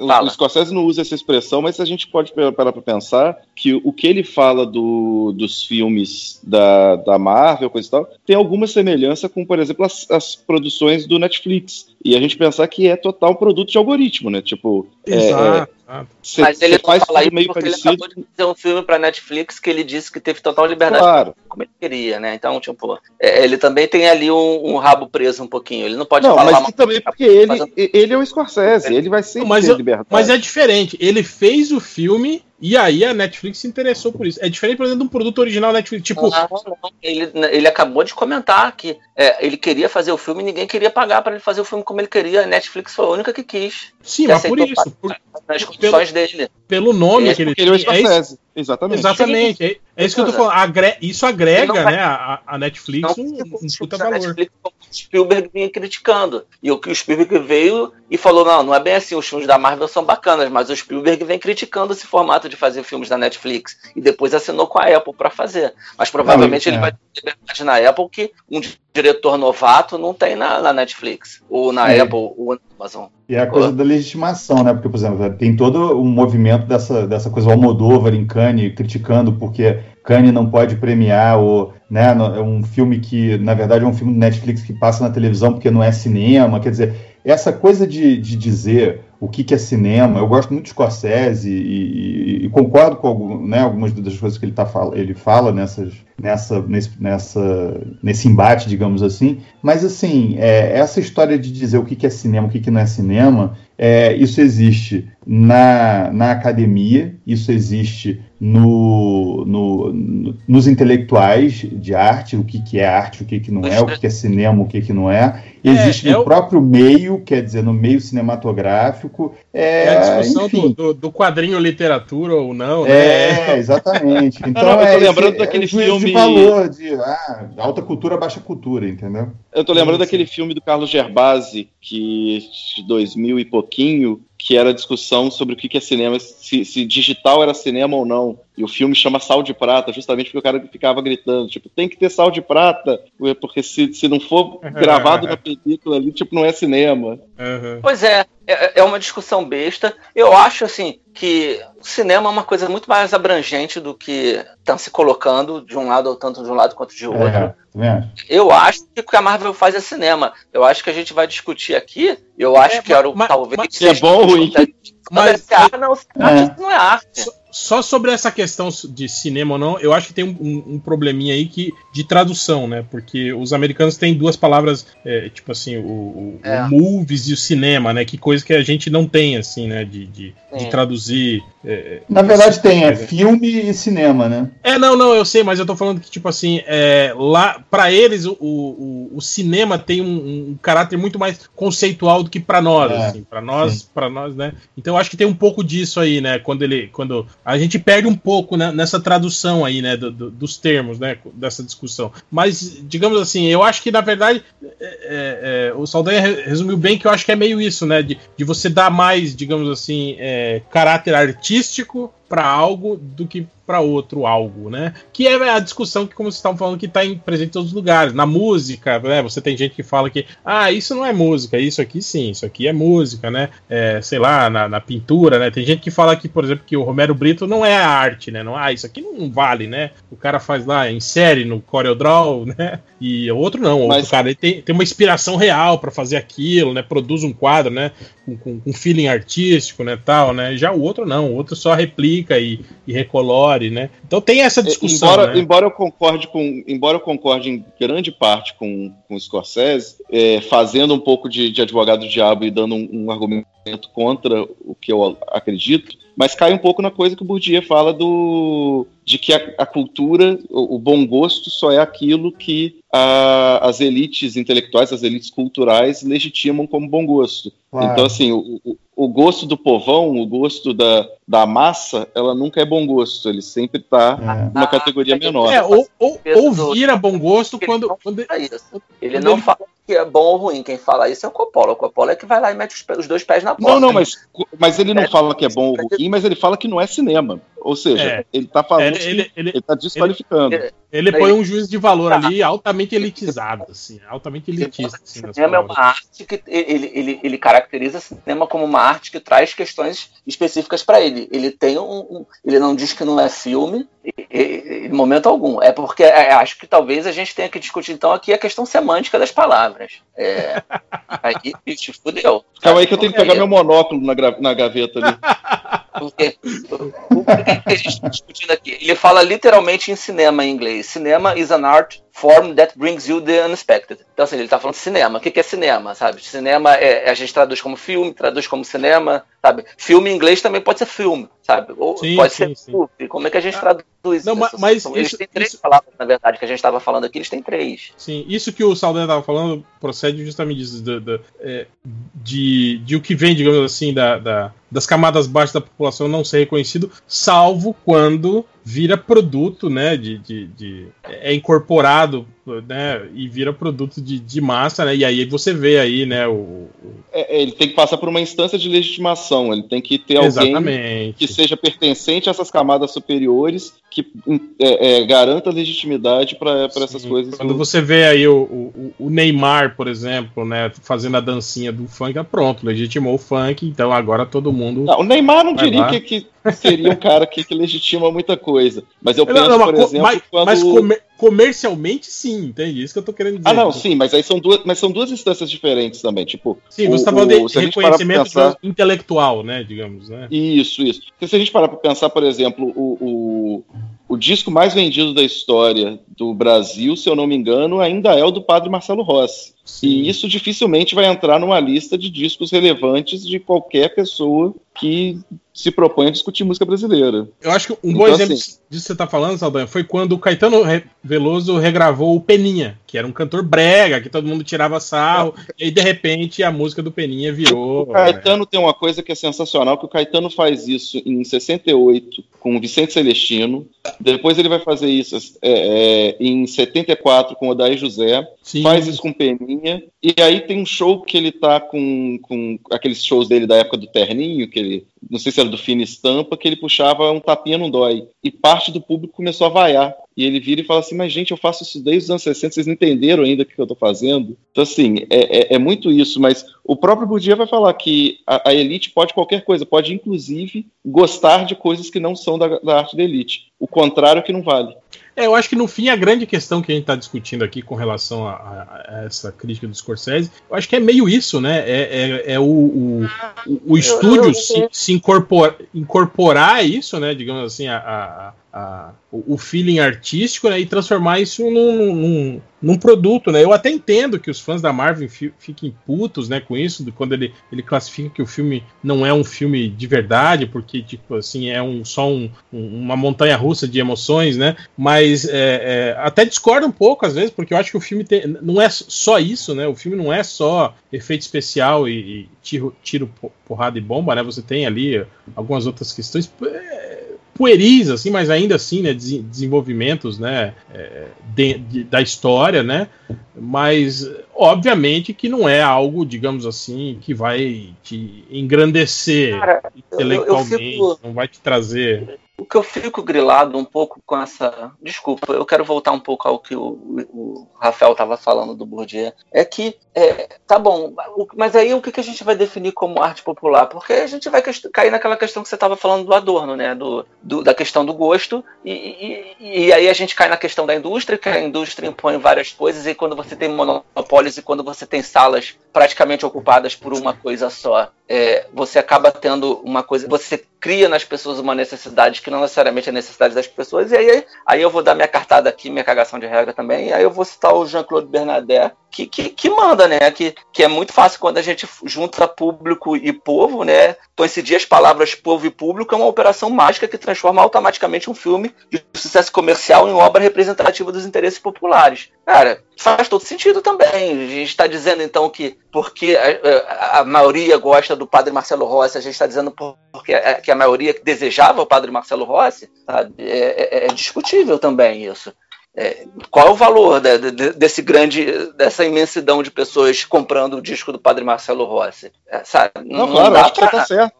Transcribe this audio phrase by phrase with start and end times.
[0.00, 0.26] O, Fala.
[0.26, 3.92] o Scorsese não usa essa expressão, mas a gente pode parar para pensar que o
[3.92, 9.28] que ele fala do- dos filmes da, da Marvel, coisa e tal, tem alguma semelhança
[9.28, 11.88] com, por exemplo, as, as produções do Netflix.
[12.04, 14.40] E a gente pensar que é total produto de algoritmo, né?
[14.40, 15.72] Tipo, é, é, Exato.
[16.22, 17.88] Cê- Mas ele faz não fala isso meio porque parecido.
[17.88, 21.02] ele acabou de fazer um filme pra Netflix que ele disse que teve total liberdade
[21.02, 21.34] Claro.
[21.48, 22.34] como ele queria, né?
[22.34, 25.86] Então, tipo, é, ele também tem ali um, um rabo preso um pouquinho.
[25.86, 28.94] Ele não pode Não, falar mas uma também porque ele, Fazendo- ele é o Scorsese,
[28.94, 30.08] ele vai sempre Mas ter eu- liberdade.
[30.10, 30.96] Mas é diferente.
[31.00, 34.38] Ele fez o filme e aí a Netflix se interessou por isso.
[34.42, 36.04] É diferente, por exemplo, de um produto original Netflix.
[36.06, 36.76] Tipo, Não, não.
[37.02, 40.90] Ele, ele acabou de comentar que é, ele queria fazer o filme e ninguém queria
[40.90, 42.42] pagar pra ele fazer o filme como ele queria.
[42.42, 44.90] A Netflix foi a única que quis, sim, que mas por isso.
[45.00, 45.16] por-
[45.46, 46.48] nas condições dele.
[46.66, 48.22] pelo nome É, que ele ele é é.
[48.56, 48.98] Exatamente.
[49.00, 49.64] exatamente.
[49.64, 50.52] É, é isso que eu tô falando.
[50.52, 54.12] Agre- isso agrega, vai- né, a, a Netflix Não um, um puta valor.
[54.12, 56.46] Netflix o Spielberg vinha criticando.
[56.62, 59.46] E o que o Spielberg veio e falou: não, não é bem assim, os filmes
[59.46, 63.18] da Marvel são bacanas, mas o Spielberg vem criticando esse formato de fazer filmes da
[63.18, 63.76] Netflix.
[63.96, 65.74] E depois assinou com a Apple pra fazer.
[65.98, 66.80] Mas provavelmente Não, ele é.
[66.80, 68.60] vai ter liberdade na Apple que um
[68.96, 71.42] diretor novato não tem na, na Netflix.
[71.48, 72.00] Ou na É.
[72.00, 73.06] Apple, ou na Amazon.
[73.28, 74.72] E é a coisa da legitimação, né?
[74.72, 79.32] Porque, por exemplo, tem todo um movimento dessa, dessa coisa, o Almodóvar em Cannes criticando
[79.32, 83.92] porque Cannes não pode premiar, ou, né, é um filme que, na verdade, é um
[83.92, 86.60] filme do Netflix que passa na televisão porque não é cinema.
[86.60, 90.64] Quer dizer, essa coisa de, de dizer o que, que é cinema, eu gosto muito
[90.64, 94.68] de Scorsese e, e- e concordo com algum- né, algumas das coisas que ele, tá,
[94.94, 101.38] ele fala nessas, nessa, nesse, nessa, nesse embate, digamos assim, mas assim, é, essa história
[101.38, 104.40] de dizer o que, que é cinema, o que, que não é cinema, é, isso
[104.40, 112.60] existe na, na academia, isso existe no, no- no- nos intelectuais de arte, o que,
[112.62, 114.80] que é arte, o que, que não é, o que, que é cinema, o que,
[114.82, 115.42] que não é.
[115.64, 119.34] Existe é no o- próprio meio, quer dizer, no meio cinematográfico.
[119.52, 122.90] É, É a discussão enfim, do, do, do quadrinho literatura ou não, né?
[122.90, 124.40] é, exatamente.
[124.46, 127.46] Então Não, não, eu tô é lembrando esse- daquele é filme- de valor de ah,
[127.58, 129.28] alta cultura, baixa cultura, entendeu?
[129.52, 132.38] Eu tô lembrando daquele filme do Carlos Gerbasi, que
[132.76, 136.64] de 2000 e pouquinho, que era a discussão sobre o que que é cinema, se,
[136.64, 138.38] se digital era cinema ou não.
[138.56, 141.88] E o filme chama Sal de Prata, justamente porque o cara ficava gritando, tipo, tem
[141.88, 143.02] que ter sal de prata,
[143.40, 147.18] porque se, se não for gravado na película ali, tipo, não é cinema.
[147.38, 147.80] Aham.
[147.82, 149.94] Pois é, é, é uma discussão besta.
[150.14, 154.78] Eu acho assim que o cinema é uma coisa muito mais abrangente do que estão
[154.78, 157.26] se colocando de um lado, ou tanto de um lado quanto de outro.
[157.26, 157.54] É, tá?
[158.28, 160.32] Eu acho que o que a Marvel faz é cinema.
[160.50, 162.16] Eu acho que a gente vai discutir aqui.
[162.38, 163.56] Eu acho É, que era o mas- talvez.
[163.58, 164.52] mas- Se é bom ruim.
[164.56, 164.68] Mas-
[165.10, 167.24] Mas, arte, não, arte não é arte.
[167.58, 170.78] Só, sobre essa questão de cinema ou não, eu acho que tem um, um- um
[170.78, 172.84] probleminha aí que, de tradução, né?
[172.90, 176.64] Porque os americanos têm duas palavras, é, tipo assim, o, o- É.
[176.64, 178.04] o movies e o cinema, né?
[178.04, 179.84] Que coisa que a gente não tem, assim, né?
[179.86, 181.42] De, de, de traduzir.
[181.64, 183.06] é, Na verdade tem, é coisa.
[183.06, 184.50] filme e cinema, né?
[184.62, 187.90] É, não, não, eu sei, mas eu tô falando que, tipo assim, é, lá, para
[187.90, 192.60] eles, o, o, o cinema tem um, um caráter muito mais conceitual do que pra
[192.60, 194.52] nós, É, assim, para nós, para nós, né?
[194.76, 196.38] Então eu acho que tem um pouco disso aí, né?
[196.38, 200.30] Quando ele, quando a gente perde um pouco né, nessa tradução aí, né, do- do-
[200.30, 202.12] dos termos, né, dessa discussão.
[202.30, 204.42] Mas, digamos assim, eu acho que na verdade
[204.80, 208.02] é, é, o Saldanha re- resumiu bem que eu acho que é meio isso, né?
[208.02, 213.80] De, de você dar mais, digamos assim, é, caráter artístico para algo do que para
[213.80, 214.94] outro algo, né?
[215.12, 217.74] Que é a discussão que, como vocês estavam falando, que está presente em todos os
[217.74, 218.14] lugares.
[218.14, 219.22] Na música, né?
[219.22, 222.46] Você tem gente que fala que, ah, isso não é música, isso aqui sim, isso
[222.46, 223.48] aqui é música, né?
[223.68, 225.50] É, sei lá, na, na pintura, né?
[225.50, 228.42] Tem gente que fala que, por exemplo, que o Romero Brito não é arte, né?
[228.42, 229.90] Não, ah, isso aqui não vale, né?
[230.10, 232.80] O cara faz lá, insere no CorelDRAW, né?
[233.00, 235.90] E o outro não, o Mas- outro cara ele tem, tem uma inspiração real para
[235.90, 236.82] fazer aquilo, né?
[236.82, 237.90] Produz um quadro, né?
[238.26, 239.96] Com, com, com feeling artístico, né?
[239.96, 240.56] Tal, né?
[240.56, 243.88] Já o outro não, o outro só replica e, e recolore, né?
[244.04, 245.08] Então tem essa discussão.
[245.08, 245.40] embora, né?
[245.40, 250.40] embora eu concorde com, embora eu concorde em grande parte com, com o Scorsese, é,
[250.40, 253.46] fazendo um pouco de, de advogado do diabo e dando um, um argumento
[253.92, 257.92] contra o que eu acredito, mas cai um pouco na coisa que o Bourdieu fala
[257.92, 263.60] do de que a, a cultura, o, o bom gosto só é aquilo que a-
[263.62, 267.52] as elites intelectuais, as elites culturais legitimam como bom gosto.
[267.70, 267.92] Claro.
[267.92, 272.60] Então, assim, o, o- o gosto do povão, o gosto da, da massa, ela nunca
[272.60, 274.54] é bom gosto, ele sempre está É.
[274.54, 275.52] numa categoria menor.
[275.52, 277.98] É, ou, ou, ou vira bom gosto Ele quando, não.
[279.02, 280.62] Ele não ele- fala que é bom ou ruim.
[280.62, 281.72] Quem fala isso é o Coppola.
[281.72, 283.72] O Coppola é que vai lá e mete os, dois pés na porta.
[283.74, 284.14] Não, não, mas,
[284.58, 285.08] mas ele não É.
[285.08, 287.40] fala que é bom ou ruim, mas ele fala que não é cinema.
[287.60, 288.24] Ou seja, É.
[288.32, 290.54] ele está falando ele, ele, ele, ele está desqualificando.
[290.54, 294.98] Ele- Ele põe um juiz de valor ali altamente elitizado, assim, altamente elitista.
[295.02, 298.80] Assim, o cinema é uma arte que ele, ele, ele caracteriza o cinema como uma
[298.80, 301.28] arte que traz questões específicas para ele.
[301.30, 303.86] Ele tem um, um, ele não diz que não é filme
[304.30, 305.62] em momento algum.
[305.62, 308.64] É porque é, acho que talvez a gente tenha que discutir então aqui a questão
[308.64, 310.00] semântica das palavras.
[310.16, 310.62] É,
[311.22, 312.44] aí, bicho, fudeu.
[312.60, 315.18] Calma aí que eu tenho que pegar meu monóculo na, na gaveta ali.
[315.98, 316.36] Porque
[317.10, 318.76] o que a gente está discutindo aqui?
[318.80, 320.86] Ele fala literalmente em cinema em inglês.
[320.86, 324.00] Cinema is an art form that brings you the unexpected.
[324.14, 325.18] Então, assim, ele está falando de cinema.
[325.18, 326.24] O que, que é cinema, sabe?
[326.24, 329.66] Cinema é, a gente traduz como filme, traduz como cinema, sabe?
[329.76, 331.74] Filme em inglês também pode ser filme, sabe?
[331.76, 333.06] Ou sim, pode sim, ser sim.
[333.06, 334.58] Como é que a gente traduz não, isso?
[334.58, 335.60] Mas eles isso, têm três isso...
[335.60, 337.92] palavras, na verdade, que a gente estava falando aqui, eles têm três.
[337.98, 341.66] Sim, isso que o Saldanha estava falando procede justamente disso, de, de, é,
[342.14, 346.24] de, de, o que vem, digamos assim, da, da, das camadas baixas da população não
[346.24, 349.96] ser reconhecido, salvo quando vira produto, né?
[349.96, 352.26] De, de, de, é incorporado,
[352.66, 353.08] né?
[353.14, 354.96] E vira produto de, de massa, né?
[354.96, 356.26] E aí você vê aí, né?
[356.26, 356.70] O, o...
[357.12, 359.52] É, ele tem que passar por uma instância de legitimação.
[359.52, 360.56] Ele tem que ter Exatamente.
[360.58, 364.04] alguém que seja pertencente a essas camadas superiores que
[364.58, 367.36] é, é, garanta legitimidade para essas coisas.
[367.36, 370.72] Quando você vê aí o, o, o, Neymar, por exemplo, né?
[370.82, 373.64] Fazendo a dancinha do funk, é pronto, legitimou o funk.
[373.64, 374.82] Então agora todo mundo.
[374.82, 378.84] Não, o Neymar não diria que, que seria um cara que, que legitima muita coisa.
[379.02, 380.46] Mas eu penso, não, não, por exemplo, mas, quando...
[380.46, 382.82] mas comer, comercialmente sim, entende?
[382.82, 383.48] Isso que eu tô querendo dizer.
[383.48, 386.58] Ah, não, sim, mas aí são duas, mas são duas instâncias diferentes também, tipo...
[386.68, 388.56] Sim, você tá falando de reconhecimento pensar...
[388.62, 390.28] intelectual, né, digamos, né?
[390.30, 391.02] Isso, isso.
[391.08, 393.64] Porque se a gente parar pra pensar, por exemplo, o, o,
[394.08, 398.24] o disco mais vendido da história do Brasil, se eu não me engano, ainda é
[398.24, 399.55] o do padre Marcelo Rossi.
[399.66, 399.88] Sim.
[399.88, 405.18] E isso dificilmente vai entrar numa lista de discos relevantes de qualquer pessoa que
[405.56, 407.26] se propõe a discutir música brasileira.
[407.40, 409.82] Eu acho que um então, bom exemplo assim, disso que você está falando, Saldanha, foi
[409.82, 410.62] quando o Caetano
[411.02, 415.64] Veloso regravou o Peninha, que era um cantor brega, que todo mundo tirava sarro, e
[415.64, 417.84] aí de repente a música do Peninha virou.
[417.84, 418.46] O Caetano é...
[418.46, 422.60] tem uma coisa que é sensacional, que o Caetano faz isso em 68 com o
[422.60, 423.66] Vicente Celestino,
[423.98, 428.62] depois ele vai fazer isso é, é, em 74 com o Odair José, Sim.
[428.62, 429.55] faz isso com Peninha,
[430.02, 433.76] e aí tem um show que ele tá com, com aqueles shows dele da época
[433.76, 437.20] do Terninho, que ele, não sei se era do Fina Estampa, que ele puxava um
[437.20, 438.06] tapinha não dói.
[438.22, 439.94] E parte do público começou a vaiar.
[440.16, 442.54] E ele vira e fala assim: Mas, gente, eu faço isso desde os anos 60,
[442.54, 444.36] vocês não entenderam ainda o que eu tô fazendo?
[444.50, 446.18] Então, assim, é, é, é muito isso.
[446.18, 450.66] Mas o próprio Bourdieu vai falar que a, a, elite pode qualquer coisa, pode inclusive
[450.84, 453.52] gostar de coisas que não são da, da arte da elite.
[453.60, 454.74] O contrário é que não vale.
[455.16, 457.62] É, eu acho que no fim a grande questão que a gente está discutindo aqui
[457.62, 461.40] com relação a, a, a, essa crítica do Scorsese, eu acho que é meio isso,
[461.40, 461.60] né?
[461.60, 461.80] É,
[462.26, 463.08] é, é o, o,
[463.66, 467.14] o, estúdio se, se incorpor, incorporar isso, né?
[467.14, 473.30] Digamos assim, a, a, o feeling artístico né, e transformar isso num, num, num, produto,
[473.30, 473.44] né?
[473.44, 477.34] Eu até entendo que os fãs da Marvel fiquem putos, né, com isso, quando ele,
[477.52, 481.62] ele classifica que o filme não é um filme de verdade, porque tipo assim é
[481.62, 484.56] um só um, uma montanha russa de emoções, né?
[484.76, 488.04] Mas é, é, até discordo um pouco às vezes, porque eu acho que o filme
[488.04, 489.66] tem, não é só isso, né?
[489.66, 493.10] O filme não é só efeito especial e, e tiro, tiro,
[493.46, 494.22] porrada e bomba, né?
[494.22, 496.32] Você tem ali algumas outras questões.
[496.42, 496.95] É,
[497.36, 502.88] pueris, assim, mas ainda assim, né, desenvolvimentos, né, é, de, de, da história, né,
[503.34, 510.58] mas obviamente que não é algo, digamos assim, que vai te engrandecer Cara, intelectualmente, eu,
[510.60, 511.00] eu fico...
[511.04, 514.72] não vai te trazer o que eu fico grilado um pouco com essa.
[514.82, 516.78] Desculpa, eu quero voltar um pouco ao que o,
[517.10, 519.12] o Rafael estava falando do Bourdieu.
[519.32, 520.92] É que, é, tá bom,
[521.34, 523.66] mas aí o que, a gente vai definir como arte popular?
[523.66, 526.74] Porque a gente vai cair naquela questão que você estava falando do Adorno, né?
[526.74, 530.66] Do, do, da questão do gosto, e, e, e, aí a gente cai na questão
[530.66, 534.62] da indústria, que a indústria impõe várias coisas, e quando você tem monopólios e quando
[534.62, 540.06] você tem salas praticamente ocupadas por uma coisa só, é, você acaba tendo uma coisa.
[540.08, 544.26] Você cria nas pessoas uma necessidade que não necessariamente é necessidade das pessoas, e aí,
[544.44, 547.10] aí eu vou dar minha cartada aqui, minha cagação de regra também, e aí eu
[547.10, 550.10] vou citar o Jean-Claude Bernadette, que, que, que, manda, né?
[550.10, 553.94] Que, que é muito fácil quando a gente junta público e povo, né?
[554.16, 558.54] Coincidir as palavras povo e público é uma operação mágica que transforma automaticamente um filme
[558.70, 562.08] de sucesso comercial em obra representativa dos interesses populares.
[562.24, 564.12] Cara, faz todo sentido também.
[564.12, 568.96] A gente está dizendo então que porque a, a, maioria gosta do padre Marcelo Rossi,
[568.96, 569.54] a gente está dizendo
[569.92, 573.14] porque a, que a maioria desejava o padre Marcelo Rossi, sabe?
[573.18, 575.32] É, é, é discutível também isso.
[575.78, 578.24] É, qual é o valor de, de, desse grande,
[578.54, 582.10] dessa imensidão de pessoas comprando o disco do Padre Marcelo Rossi?
[582.26, 582.72] É, sabe?
[582.82, 584.14] Não, não, claro, dá pra, tá certo.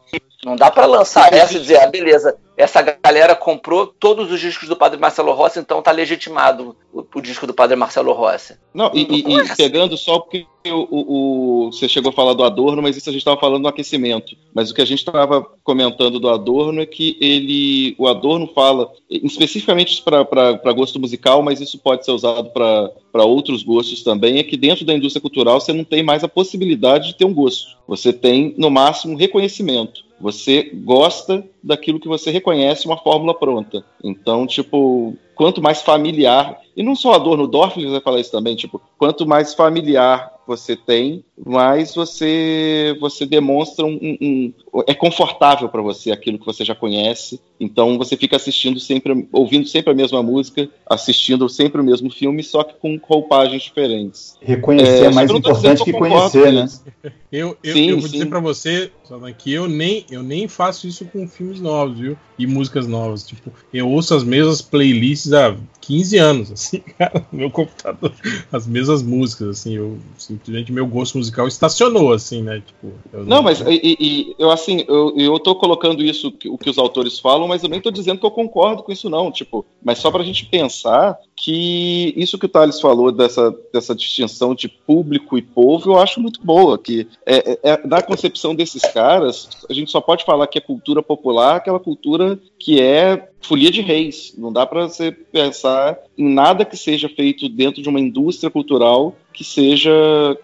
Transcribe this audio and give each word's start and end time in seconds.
Não 0.45 0.55
dá 0.55 0.71
para 0.71 0.85
lançar 0.85 1.33
essa 1.33 1.55
e 1.55 1.61
dizer, 1.61 1.81
ah, 1.81 1.87
beleza, 1.87 2.37
essa 2.59 2.83
galera 2.83 3.35
comprou 3.35 3.87
todos 3.87 4.31
os 4.31 4.39
discos 4.39 4.69
do 4.69 4.77
Padre 4.77 5.01
Marcelo 5.01 5.33
Rossi, 5.33 5.59
então 5.59 5.81
tá 5.81 5.91
legitimado 5.91 6.77
o, 6.97 7.19
o 7.19 7.21
disco 7.21 7.47
do 7.47 7.53
Padre 7.53 7.77
Marcelo 7.77 8.13
Rossi. 8.13 8.55
Não, 8.73 8.91
e, 8.95 9.03
e, 9.03 9.37
e 9.37 9.57
pegando 9.57 9.97
só 9.97 10.19
porque 10.19 10.47
o, 10.67 10.89
o, 10.91 11.67
o, 11.67 11.73
você 11.73 11.89
chegou 11.89 12.11
a 12.11 12.15
falar 12.15 12.33
do 12.33 12.43
Adorno, 12.43 12.83
mas 12.83 12.97
isso 12.97 13.09
a 13.09 13.13
gente 13.13 13.21
estava 13.21 13.39
falando 13.39 13.63
no 13.63 13.69
aquecimento. 13.69 14.37
Mas 14.55 14.71
o 14.71 14.75
que 14.75 14.81
a 14.81 14.87
gente 14.87 15.01
estava 15.01 15.43
comentando 15.63 16.19
do 16.19 16.29
Adorno 16.29 16.81
é 16.81 16.87
que 16.87 17.17
ele, 17.21 17.95
o 17.99 18.07
Adorno 18.07 18.47
fala, 18.49 18.91
especificamente 19.11 20.03
para 20.03 20.73
gosto 20.73 20.99
musical, 20.99 21.43
mas 21.43 21.61
isso 21.61 21.79
pode 21.79 22.05
ser 22.05 22.13
usado 22.13 22.51
para 22.51 23.25
outros 23.25 23.63
gostos 23.63 24.03
também, 24.03 24.39
é 24.39 24.43
que 24.43 24.57
dentro 24.57 24.85
da 24.85 24.95
indústria 24.95 25.21
cultural 25.21 25.61
você 25.61 25.73
não 25.73 25.85
tem 25.85 26.03
mais 26.03 26.25
a 26.25 26.29
possibilidade 26.29 27.09
de 27.09 27.17
ter 27.17 27.25
um 27.25 27.35
gosto. 27.35 27.77
Você 27.87 28.13
tem, 28.13 28.55
no 28.57 28.71
máximo, 28.71 29.17
reconhecimento. 29.17 30.07
Você 30.19 30.71
gosta 30.73 31.47
daquilo 31.63 32.01
que 32.01 32.09
você 32.09 32.31
reconhece 32.31 32.87
uma 32.87 32.97
fórmula 32.97 33.35
pronta. 33.35 33.85
Então, 34.03 34.47
tipo, 34.47 35.15
quanto 35.37 35.63
mais 35.63 35.83
familiar, 35.83 36.59
e 36.75 36.83
não 36.83 36.97
só 36.97 37.13
a 37.13 37.19
dor 37.19 37.37
no 37.37 37.47
Dorf, 37.47 37.77
vai 37.77 38.01
falar 38.01 38.21
isso 38.21 38.33
também, 38.33 38.57
tipo, 38.57 38.81
quanto 38.99 39.27
mais 39.27 39.55
familiar 39.55 40.36
você 40.47 40.77
tem, 40.77 41.25
mais 41.45 41.95
você 41.95 42.97
você 43.01 43.27
demonstra 43.27 43.85
um, 43.85 43.95
um, 43.95 44.17
um 44.21 44.53
é 44.87 44.95
confortável 44.95 45.69
para 45.69 45.83
você 45.83 46.11
aquilo 46.11 46.39
que 46.39 46.47
você 46.47 46.65
já 46.65 46.75
conhece. 46.75 47.41
Então 47.59 47.97
você 47.97 48.17
fica 48.17 48.37
assistindo 48.37 48.79
sempre, 48.79 49.27
ouvindo 49.33 49.67
sempre 49.67 49.93
a 49.93 49.97
mesma 49.97 50.23
música, 50.23 50.69
assistindo 50.87 51.49
sempre 51.49 51.81
o 51.81 51.85
mesmo 51.85 52.11
filme, 52.11 52.43
só 52.43 52.63
que 52.63 52.75
com 52.75 52.99
roupagens 53.03 53.63
diferentes. 53.63 54.37
Reconhecer 54.41 55.05
é, 55.05 55.07
é 55.07 55.11
mais 55.11 55.31
importante 55.31 55.85
que 55.85 55.93
conhecer, 55.93 56.53
né? 56.53 56.67
Eu, 57.33 57.59
eu, 57.63 57.75
sim, 57.75 57.91
eu 57.91 57.99
vou 57.99 58.09
sim. 58.09 58.13
dizer 58.13 58.27
para 58.27 58.41
você, 58.41 58.91
que 59.37 59.53
eu 59.53 59.69
nem 59.69 60.07
eu 60.11 60.23
nem 60.23 60.49
faço 60.49 60.87
isso 60.87 61.05
com 61.05 61.29
filmes 61.29 61.61
novos, 61.61 61.99
viu? 61.99 62.17
E 62.39 62.47
músicas 62.47 62.87
novas. 62.87 63.27
Tipo, 63.27 63.53
eu 63.75 63.91
ouço 63.91 64.15
as 64.15 64.25
mesmas 64.25 64.63
playlists 64.63 65.33
há 65.35 65.55
15 65.81 66.17
anos, 66.19 66.53
assim, 66.53 66.79
cara, 66.79 67.27
no 67.31 67.39
meu 67.39 67.51
computador, 67.51 68.13
as 68.51 68.67
mesmas 68.67 69.03
músicas, 69.03 69.49
assim, 69.49 69.75
eu 69.75 69.99
simplesmente 70.37 70.73
meu 70.73 70.87
gosto 70.87 71.19
musical 71.19 71.49
estacionou, 71.49 72.13
assim, 72.13 72.43
né? 72.43 72.63
Tipo, 72.65 72.93
não, 73.13 73.25
não, 73.25 73.43
mas 73.43 73.61
e, 73.61 73.97
e, 73.99 74.37
eu 74.39 74.51
assim, 74.51 74.85
eu, 74.87 75.15
eu 75.17 75.39
tô 75.39 75.55
colocando 75.55 76.03
isso, 76.03 76.33
o 76.47 76.59
que 76.59 76.71
os 76.71 76.79
autores 76.79 77.19
falam, 77.19 77.49
mas 77.49 77.63
eu 77.63 77.69
nem 77.69 77.81
tô 77.81 77.91
dizendo 77.91 78.21
que 78.21 78.27
eu 78.27 78.31
concordo 78.31 78.83
com 78.83 78.93
isso, 78.93 79.09
não. 79.09 79.33
Tipo, 79.33 79.65
mas 79.83 79.99
só 79.99 80.11
pra 80.11 80.23
gente 80.23 80.47
pensar 80.47 81.19
que 81.35 82.13
isso 82.17 82.39
que 82.39 82.47
o 82.47 82.49
Thales 82.49 82.81
falou 82.81 83.11
dessa, 83.11 83.55
dessa 83.73 83.95
distinção 83.95 84.55
de 84.55 84.69
público 84.69 85.37
e 85.37 85.43
povo, 85.43 85.91
eu 85.91 85.99
acho 85.99 86.21
muito 86.21 86.41
boa. 86.43 86.79
Que 86.79 87.07
é, 87.25 87.53
é, 87.53 87.59
é, 87.63 87.87
na 87.87 88.03
concepção 88.03 88.55
desses 88.55 88.83
caras, 88.93 89.49
a 89.69 89.73
gente 89.73 89.91
só 89.91 90.01
pode 90.01 90.25
falar 90.25 90.47
que 90.47 90.59
é 90.59 90.61
cultura 90.61 91.03
popular, 91.03 91.57
aquela 91.57 91.81
cultura 91.81 92.39
que 92.59 92.81
é 92.81 93.31
folia 93.47 93.71
de 93.71 93.81
reis. 93.81 94.35
Não 94.37 94.53
dá 94.53 94.67
para 94.67 94.89
você 94.89 95.11
pensar 95.11 95.99
em 96.19 96.33
nada 96.33 96.65
que 96.65 96.77
seja 96.77 97.09
feito 97.09 97.49
dentro 97.49 97.83
de 97.83 97.89
uma 97.89 98.01
indústria 98.01 98.51
cultural 98.51 99.15
que 99.33 99.45
seja, 99.45 99.91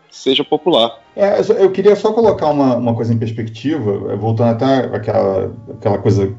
que 0.09 0.17
seja 0.17 0.45
popular. 0.45 1.01
É, 1.15 1.41
eu 1.59 1.71
queria 1.71 1.95
só 1.95 2.13
colocar 2.13 2.49
uma, 2.49 2.77
uma 2.77 2.95
coisa 2.95 3.13
em 3.13 3.19
perspectiva, 3.19 4.17
voltando 4.17 4.51
até 4.51 4.97
aquela, 4.97 5.53
aquela 5.71 5.99
coisa 5.99 6.35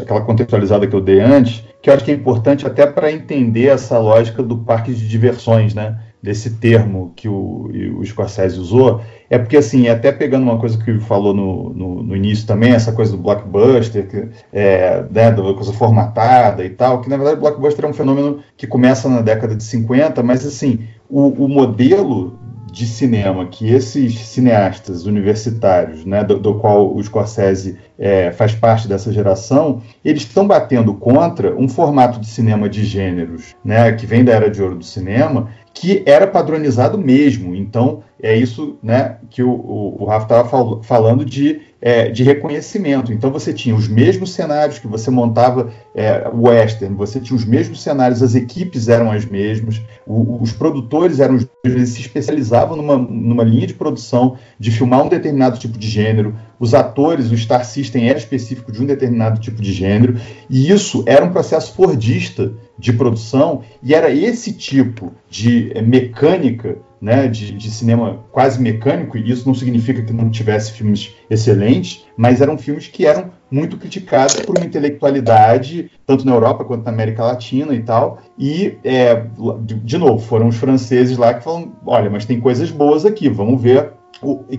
aquela 0.00 0.22
contextualizada 0.22 0.86
que 0.86 0.94
eu 0.94 1.00
dei 1.00 1.20
antes, 1.20 1.62
que 1.82 1.90
eu 1.90 1.94
acho 1.94 2.04
que 2.04 2.10
é 2.10 2.14
importante 2.14 2.66
até 2.66 2.86
para 2.86 3.12
entender 3.12 3.66
essa 3.66 3.98
lógica 3.98 4.42
do 4.42 4.58
parque 4.58 4.92
de 4.92 5.06
diversões, 5.06 5.74
né? 5.74 5.98
Desse 6.28 6.50
termo 6.50 7.14
que 7.16 7.26
o, 7.26 7.70
o 7.98 8.04
Scorsese 8.04 8.60
usou, 8.60 9.00
é 9.30 9.38
porque, 9.38 9.56
assim, 9.56 9.88
até 9.88 10.12
pegando 10.12 10.42
uma 10.42 10.58
coisa 10.58 10.76
que 10.76 10.90
ele 10.90 11.00
falou 11.00 11.32
no, 11.32 11.70
no, 11.72 12.02
no 12.02 12.14
início 12.14 12.46
também, 12.46 12.72
essa 12.72 12.92
coisa 12.92 13.12
do 13.12 13.16
blockbuster, 13.16 14.06
que, 14.06 14.28
é, 14.52 15.06
né, 15.10 15.30
da 15.30 15.54
coisa 15.54 15.72
formatada 15.72 16.62
e 16.62 16.68
tal, 16.68 17.00
que 17.00 17.08
na 17.08 17.16
verdade 17.16 17.38
o 17.38 17.40
blockbuster 17.40 17.86
é 17.86 17.88
um 17.88 17.94
fenômeno 17.94 18.40
que 18.58 18.66
começa 18.66 19.08
na 19.08 19.22
década 19.22 19.56
de 19.56 19.64
50, 19.64 20.22
mas, 20.22 20.44
assim, 20.44 20.80
o, 21.08 21.28
o 21.28 21.48
modelo 21.48 22.38
de 22.70 22.86
cinema 22.86 23.46
que 23.46 23.72
esses 23.72 24.18
cineastas 24.18 25.06
universitários, 25.06 26.04
né, 26.04 26.22
do, 26.22 26.38
do 26.38 26.54
qual 26.56 26.94
o 26.94 27.02
Scorsese 27.02 27.78
é, 27.98 28.30
faz 28.32 28.54
parte 28.54 28.86
dessa 28.86 29.12
geração, 29.12 29.80
eles 30.04 30.22
estão 30.22 30.46
batendo 30.46 30.92
contra 30.94 31.56
um 31.56 31.68
formato 31.68 32.20
de 32.20 32.26
cinema 32.26 32.68
de 32.68 32.84
gêneros, 32.84 33.56
né, 33.64 33.92
que 33.92 34.06
vem 34.06 34.24
da 34.24 34.32
era 34.32 34.50
de 34.50 34.62
ouro 34.62 34.76
do 34.76 34.84
cinema, 34.84 35.48
que 35.80 36.02
era 36.04 36.26
padronizado 36.26 36.98
mesmo. 36.98 37.54
Então, 37.54 38.02
é 38.20 38.36
isso 38.36 38.76
né, 38.82 39.18
que 39.30 39.44
o, 39.44 39.50
o, 39.50 40.02
o 40.02 40.04
Rafa 40.06 40.24
estava 40.24 40.48
fal 40.48 40.82
falando 40.82 41.24
de, 41.24 41.60
é, 41.80 42.08
de 42.10 42.24
reconhecimento. 42.24 43.12
Então, 43.12 43.30
você 43.30 43.52
tinha 43.52 43.76
os 43.76 43.86
mesmos 43.86 44.32
cenários 44.32 44.80
que 44.80 44.88
você 44.88 45.08
montava 45.08 45.70
é, 45.94 46.28
western, 46.34 46.96
você 46.96 47.20
tinha 47.20 47.36
os 47.36 47.44
mesmos 47.44 47.80
cenários, 47.80 48.24
as 48.24 48.34
equipes 48.34 48.88
eram 48.88 49.12
as 49.12 49.24
mesmas, 49.24 49.80
o, 50.04 50.42
os 50.42 50.50
produtores 50.50 51.20
eram 51.20 51.36
os 51.36 51.46
mesmos, 51.64 51.80
eles 51.80 51.90
se 51.90 52.00
especializavam 52.00 52.76
numa, 52.76 52.98
numa 52.98 53.44
linha 53.44 53.68
de 53.68 53.74
produção 53.74 54.36
de 54.58 54.72
filmar 54.72 55.04
um 55.04 55.08
determinado 55.08 55.58
tipo 55.58 55.78
de 55.78 55.88
gênero, 55.88 56.34
os 56.58 56.74
atores, 56.74 57.30
o 57.30 57.36
Star 57.36 57.64
System 57.64 58.08
era 58.08 58.18
específico 58.18 58.72
de 58.72 58.82
um 58.82 58.86
determinado 58.86 59.38
tipo 59.38 59.62
de 59.62 59.72
gênero, 59.72 60.16
e 60.50 60.72
isso 60.72 61.04
era 61.06 61.24
um 61.24 61.30
processo 61.30 61.72
fordista 61.72 62.52
de 62.78 62.92
produção, 62.92 63.62
e 63.82 63.94
era 63.94 64.10
esse 64.10 64.52
tipo 64.52 65.12
de 65.28 65.72
é, 65.74 65.82
mecânica 65.82 66.76
né, 67.00 67.28
de, 67.28 67.52
de, 67.52 67.70
cinema 67.70 68.24
quase 68.32 68.60
mecânico, 68.60 69.16
e 69.16 69.30
isso 69.30 69.46
não 69.46 69.54
significa 69.54 70.02
que 70.02 70.12
não 70.12 70.30
tivesse 70.30 70.72
filmes 70.72 71.14
excelentes, 71.30 72.04
mas 72.16 72.40
eram 72.40 72.58
filmes 72.58 72.88
que 72.88 73.06
eram 73.06 73.30
muito 73.50 73.76
criticados 73.76 74.36
por 74.36 74.56
uma 74.56 74.66
intelectualidade, 74.66 75.90
tanto 76.04 76.26
na 76.26 76.32
Europa 76.32 76.64
quanto 76.64 76.84
na 76.84 76.90
América 76.90 77.24
Latina 77.24 77.72
e 77.72 77.82
tal. 77.82 78.18
E, 78.36 78.76
é, 78.82 79.26
de, 79.62 79.74
de 79.74 79.98
novo, 79.98 80.18
foram 80.18 80.48
os 80.48 80.56
franceses 80.56 81.16
lá 81.16 81.34
que 81.34 81.44
falam: 81.44 81.72
olha, 81.86 82.10
mas 82.10 82.24
tem 82.24 82.40
coisas 82.40 82.70
boas 82.70 83.06
aqui, 83.06 83.28
vamos 83.28 83.62
ver 83.62 83.92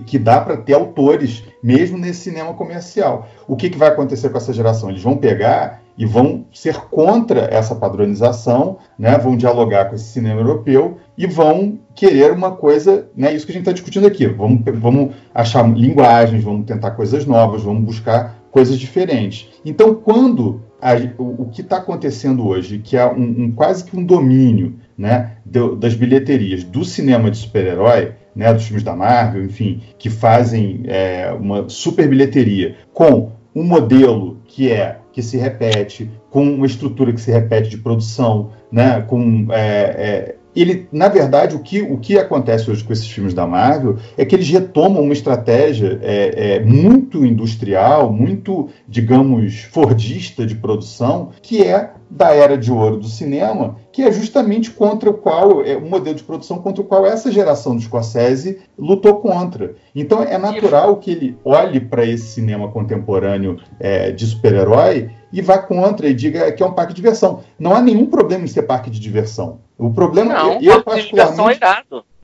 que 0.06 0.18
dá 0.18 0.40
para 0.40 0.56
ter 0.56 0.74
autores, 0.74 1.44
mesmo 1.62 1.98
nesse 1.98 2.20
cinema 2.20 2.54
comercial. 2.54 3.28
O 3.46 3.56
que, 3.56 3.68
que 3.68 3.78
vai 3.78 3.88
acontecer 3.88 4.30
com 4.30 4.38
essa 4.38 4.52
geração? 4.52 4.88
Eles 4.88 5.02
vão 5.02 5.16
pegar 5.16 5.82
e 5.98 6.06
vão 6.06 6.46
ser 6.50 6.76
contra 6.88 7.40
essa 7.40 7.74
padronização, 7.74 8.78
né? 8.98 9.18
vão 9.18 9.36
dialogar 9.36 9.86
com 9.86 9.94
esse 9.94 10.04
cinema 10.04 10.40
europeu 10.40 10.96
e 11.16 11.26
vão 11.26 11.78
querer 11.94 12.32
uma 12.32 12.52
coisa, 12.52 13.08
né? 13.14 13.34
isso 13.34 13.44
que 13.44 13.52
a 13.52 13.54
gente 13.54 13.62
está 13.62 13.72
discutindo 13.72 14.06
aqui. 14.06 14.26
Vamos, 14.26 14.62
vamos 14.76 15.14
achar 15.34 15.68
linguagens, 15.70 16.42
vamos 16.42 16.64
tentar 16.64 16.92
coisas 16.92 17.26
novas, 17.26 17.62
vamos 17.62 17.84
buscar 17.84 18.40
coisas 18.50 18.78
diferentes. 18.78 19.48
Então, 19.62 19.94
quando 19.94 20.62
a, 20.80 20.94
o, 21.18 21.42
o, 21.42 21.50
que 21.50 21.60
está 21.60 21.76
acontecendo 21.76 22.46
hoje, 22.46 22.78
que 22.78 22.96
é 22.96 23.06
um, 23.06 23.44
um, 23.44 23.52
quase 23.52 23.84
que 23.84 23.96
um 23.96 24.02
domínio 24.02 24.76
né, 24.96 25.32
das 25.44 25.94
bilheterias 25.94 26.64
do 26.64 26.84
cinema 26.84 27.30
de 27.30 27.36
super-herói, 27.36 28.14
né, 28.34 28.52
dos 28.52 28.64
filmes 28.64 28.82
da 28.82 28.94
Marvel, 28.94 29.44
enfim, 29.44 29.82
que 29.98 30.10
fazem 30.10 30.82
é, 30.86 31.32
uma 31.32 31.68
super 31.68 32.08
bilheteria 32.08 32.76
com 32.92 33.32
um 33.54 33.64
modelo 33.64 34.40
que 34.46 34.70
é 34.70 34.98
que 35.12 35.22
se 35.22 35.36
repete, 35.36 36.10
com 36.30 36.44
uma 36.44 36.66
estrutura 36.66 37.12
que 37.12 37.20
se 37.20 37.32
repete 37.32 37.68
de 37.68 37.78
produção, 37.78 38.50
né, 38.70 39.00
com 39.02 39.48
é, 39.50 39.56
é, 39.58 40.36
ele, 40.54 40.88
na 40.90 41.08
verdade, 41.08 41.54
o 41.54 41.60
que, 41.60 41.80
o 41.80 41.96
que 41.98 42.18
acontece 42.18 42.70
hoje 42.70 42.82
com 42.82 42.92
esses 42.92 43.08
filmes 43.08 43.32
da 43.32 43.46
Marvel 43.46 43.96
é 44.16 44.24
que 44.24 44.34
eles 44.34 44.48
retomam 44.48 45.02
uma 45.02 45.12
estratégia 45.12 45.98
é, 46.02 46.56
é, 46.56 46.60
muito 46.60 47.24
industrial, 47.24 48.12
muito, 48.12 48.68
digamos, 48.88 49.60
fordista 49.70 50.44
de 50.44 50.56
produção, 50.56 51.30
que 51.40 51.62
é 51.62 51.92
da 52.10 52.34
era 52.34 52.58
de 52.58 52.72
ouro 52.72 52.96
do 52.96 53.06
cinema, 53.06 53.76
que 53.92 54.02
é 54.02 54.10
justamente 54.10 54.70
contra 54.70 55.08
o 55.08 55.14
qual, 55.14 55.64
é 55.64 55.76
um 55.76 55.88
modelo 55.88 56.16
de 56.16 56.24
produção 56.24 56.58
contra 56.58 56.82
o 56.82 56.84
qual 56.84 57.06
essa 57.06 57.30
geração 57.30 57.76
de 57.76 57.84
Scorsese 57.84 58.60
lutou 58.76 59.20
contra. 59.20 59.76
Então 59.94 60.22
é 60.22 60.36
natural 60.36 60.96
que 60.96 61.12
ele 61.12 61.38
olhe 61.44 61.78
para 61.78 62.04
esse 62.04 62.26
cinema 62.26 62.68
contemporâneo 62.68 63.58
é, 63.78 64.10
de 64.10 64.26
super-herói 64.26 65.10
e 65.32 65.40
vá 65.40 65.58
contra 65.58 66.08
e 66.08 66.14
diga 66.14 66.50
que 66.50 66.62
é 66.62 66.66
um 66.66 66.72
parque 66.72 66.92
de 66.92 66.96
diversão. 66.96 67.42
Não 67.58 67.74
há 67.74 67.80
nenhum 67.80 68.06
problema 68.06 68.44
em 68.44 68.48
ser 68.48 68.62
parque 68.62 68.90
de 68.90 68.98
diversão. 68.98 69.60
O 69.78 69.90
problema 69.90 70.34
não, 70.34 70.52
eu, 70.54 70.72
eu 70.72 70.82
particularmente. 70.82 71.60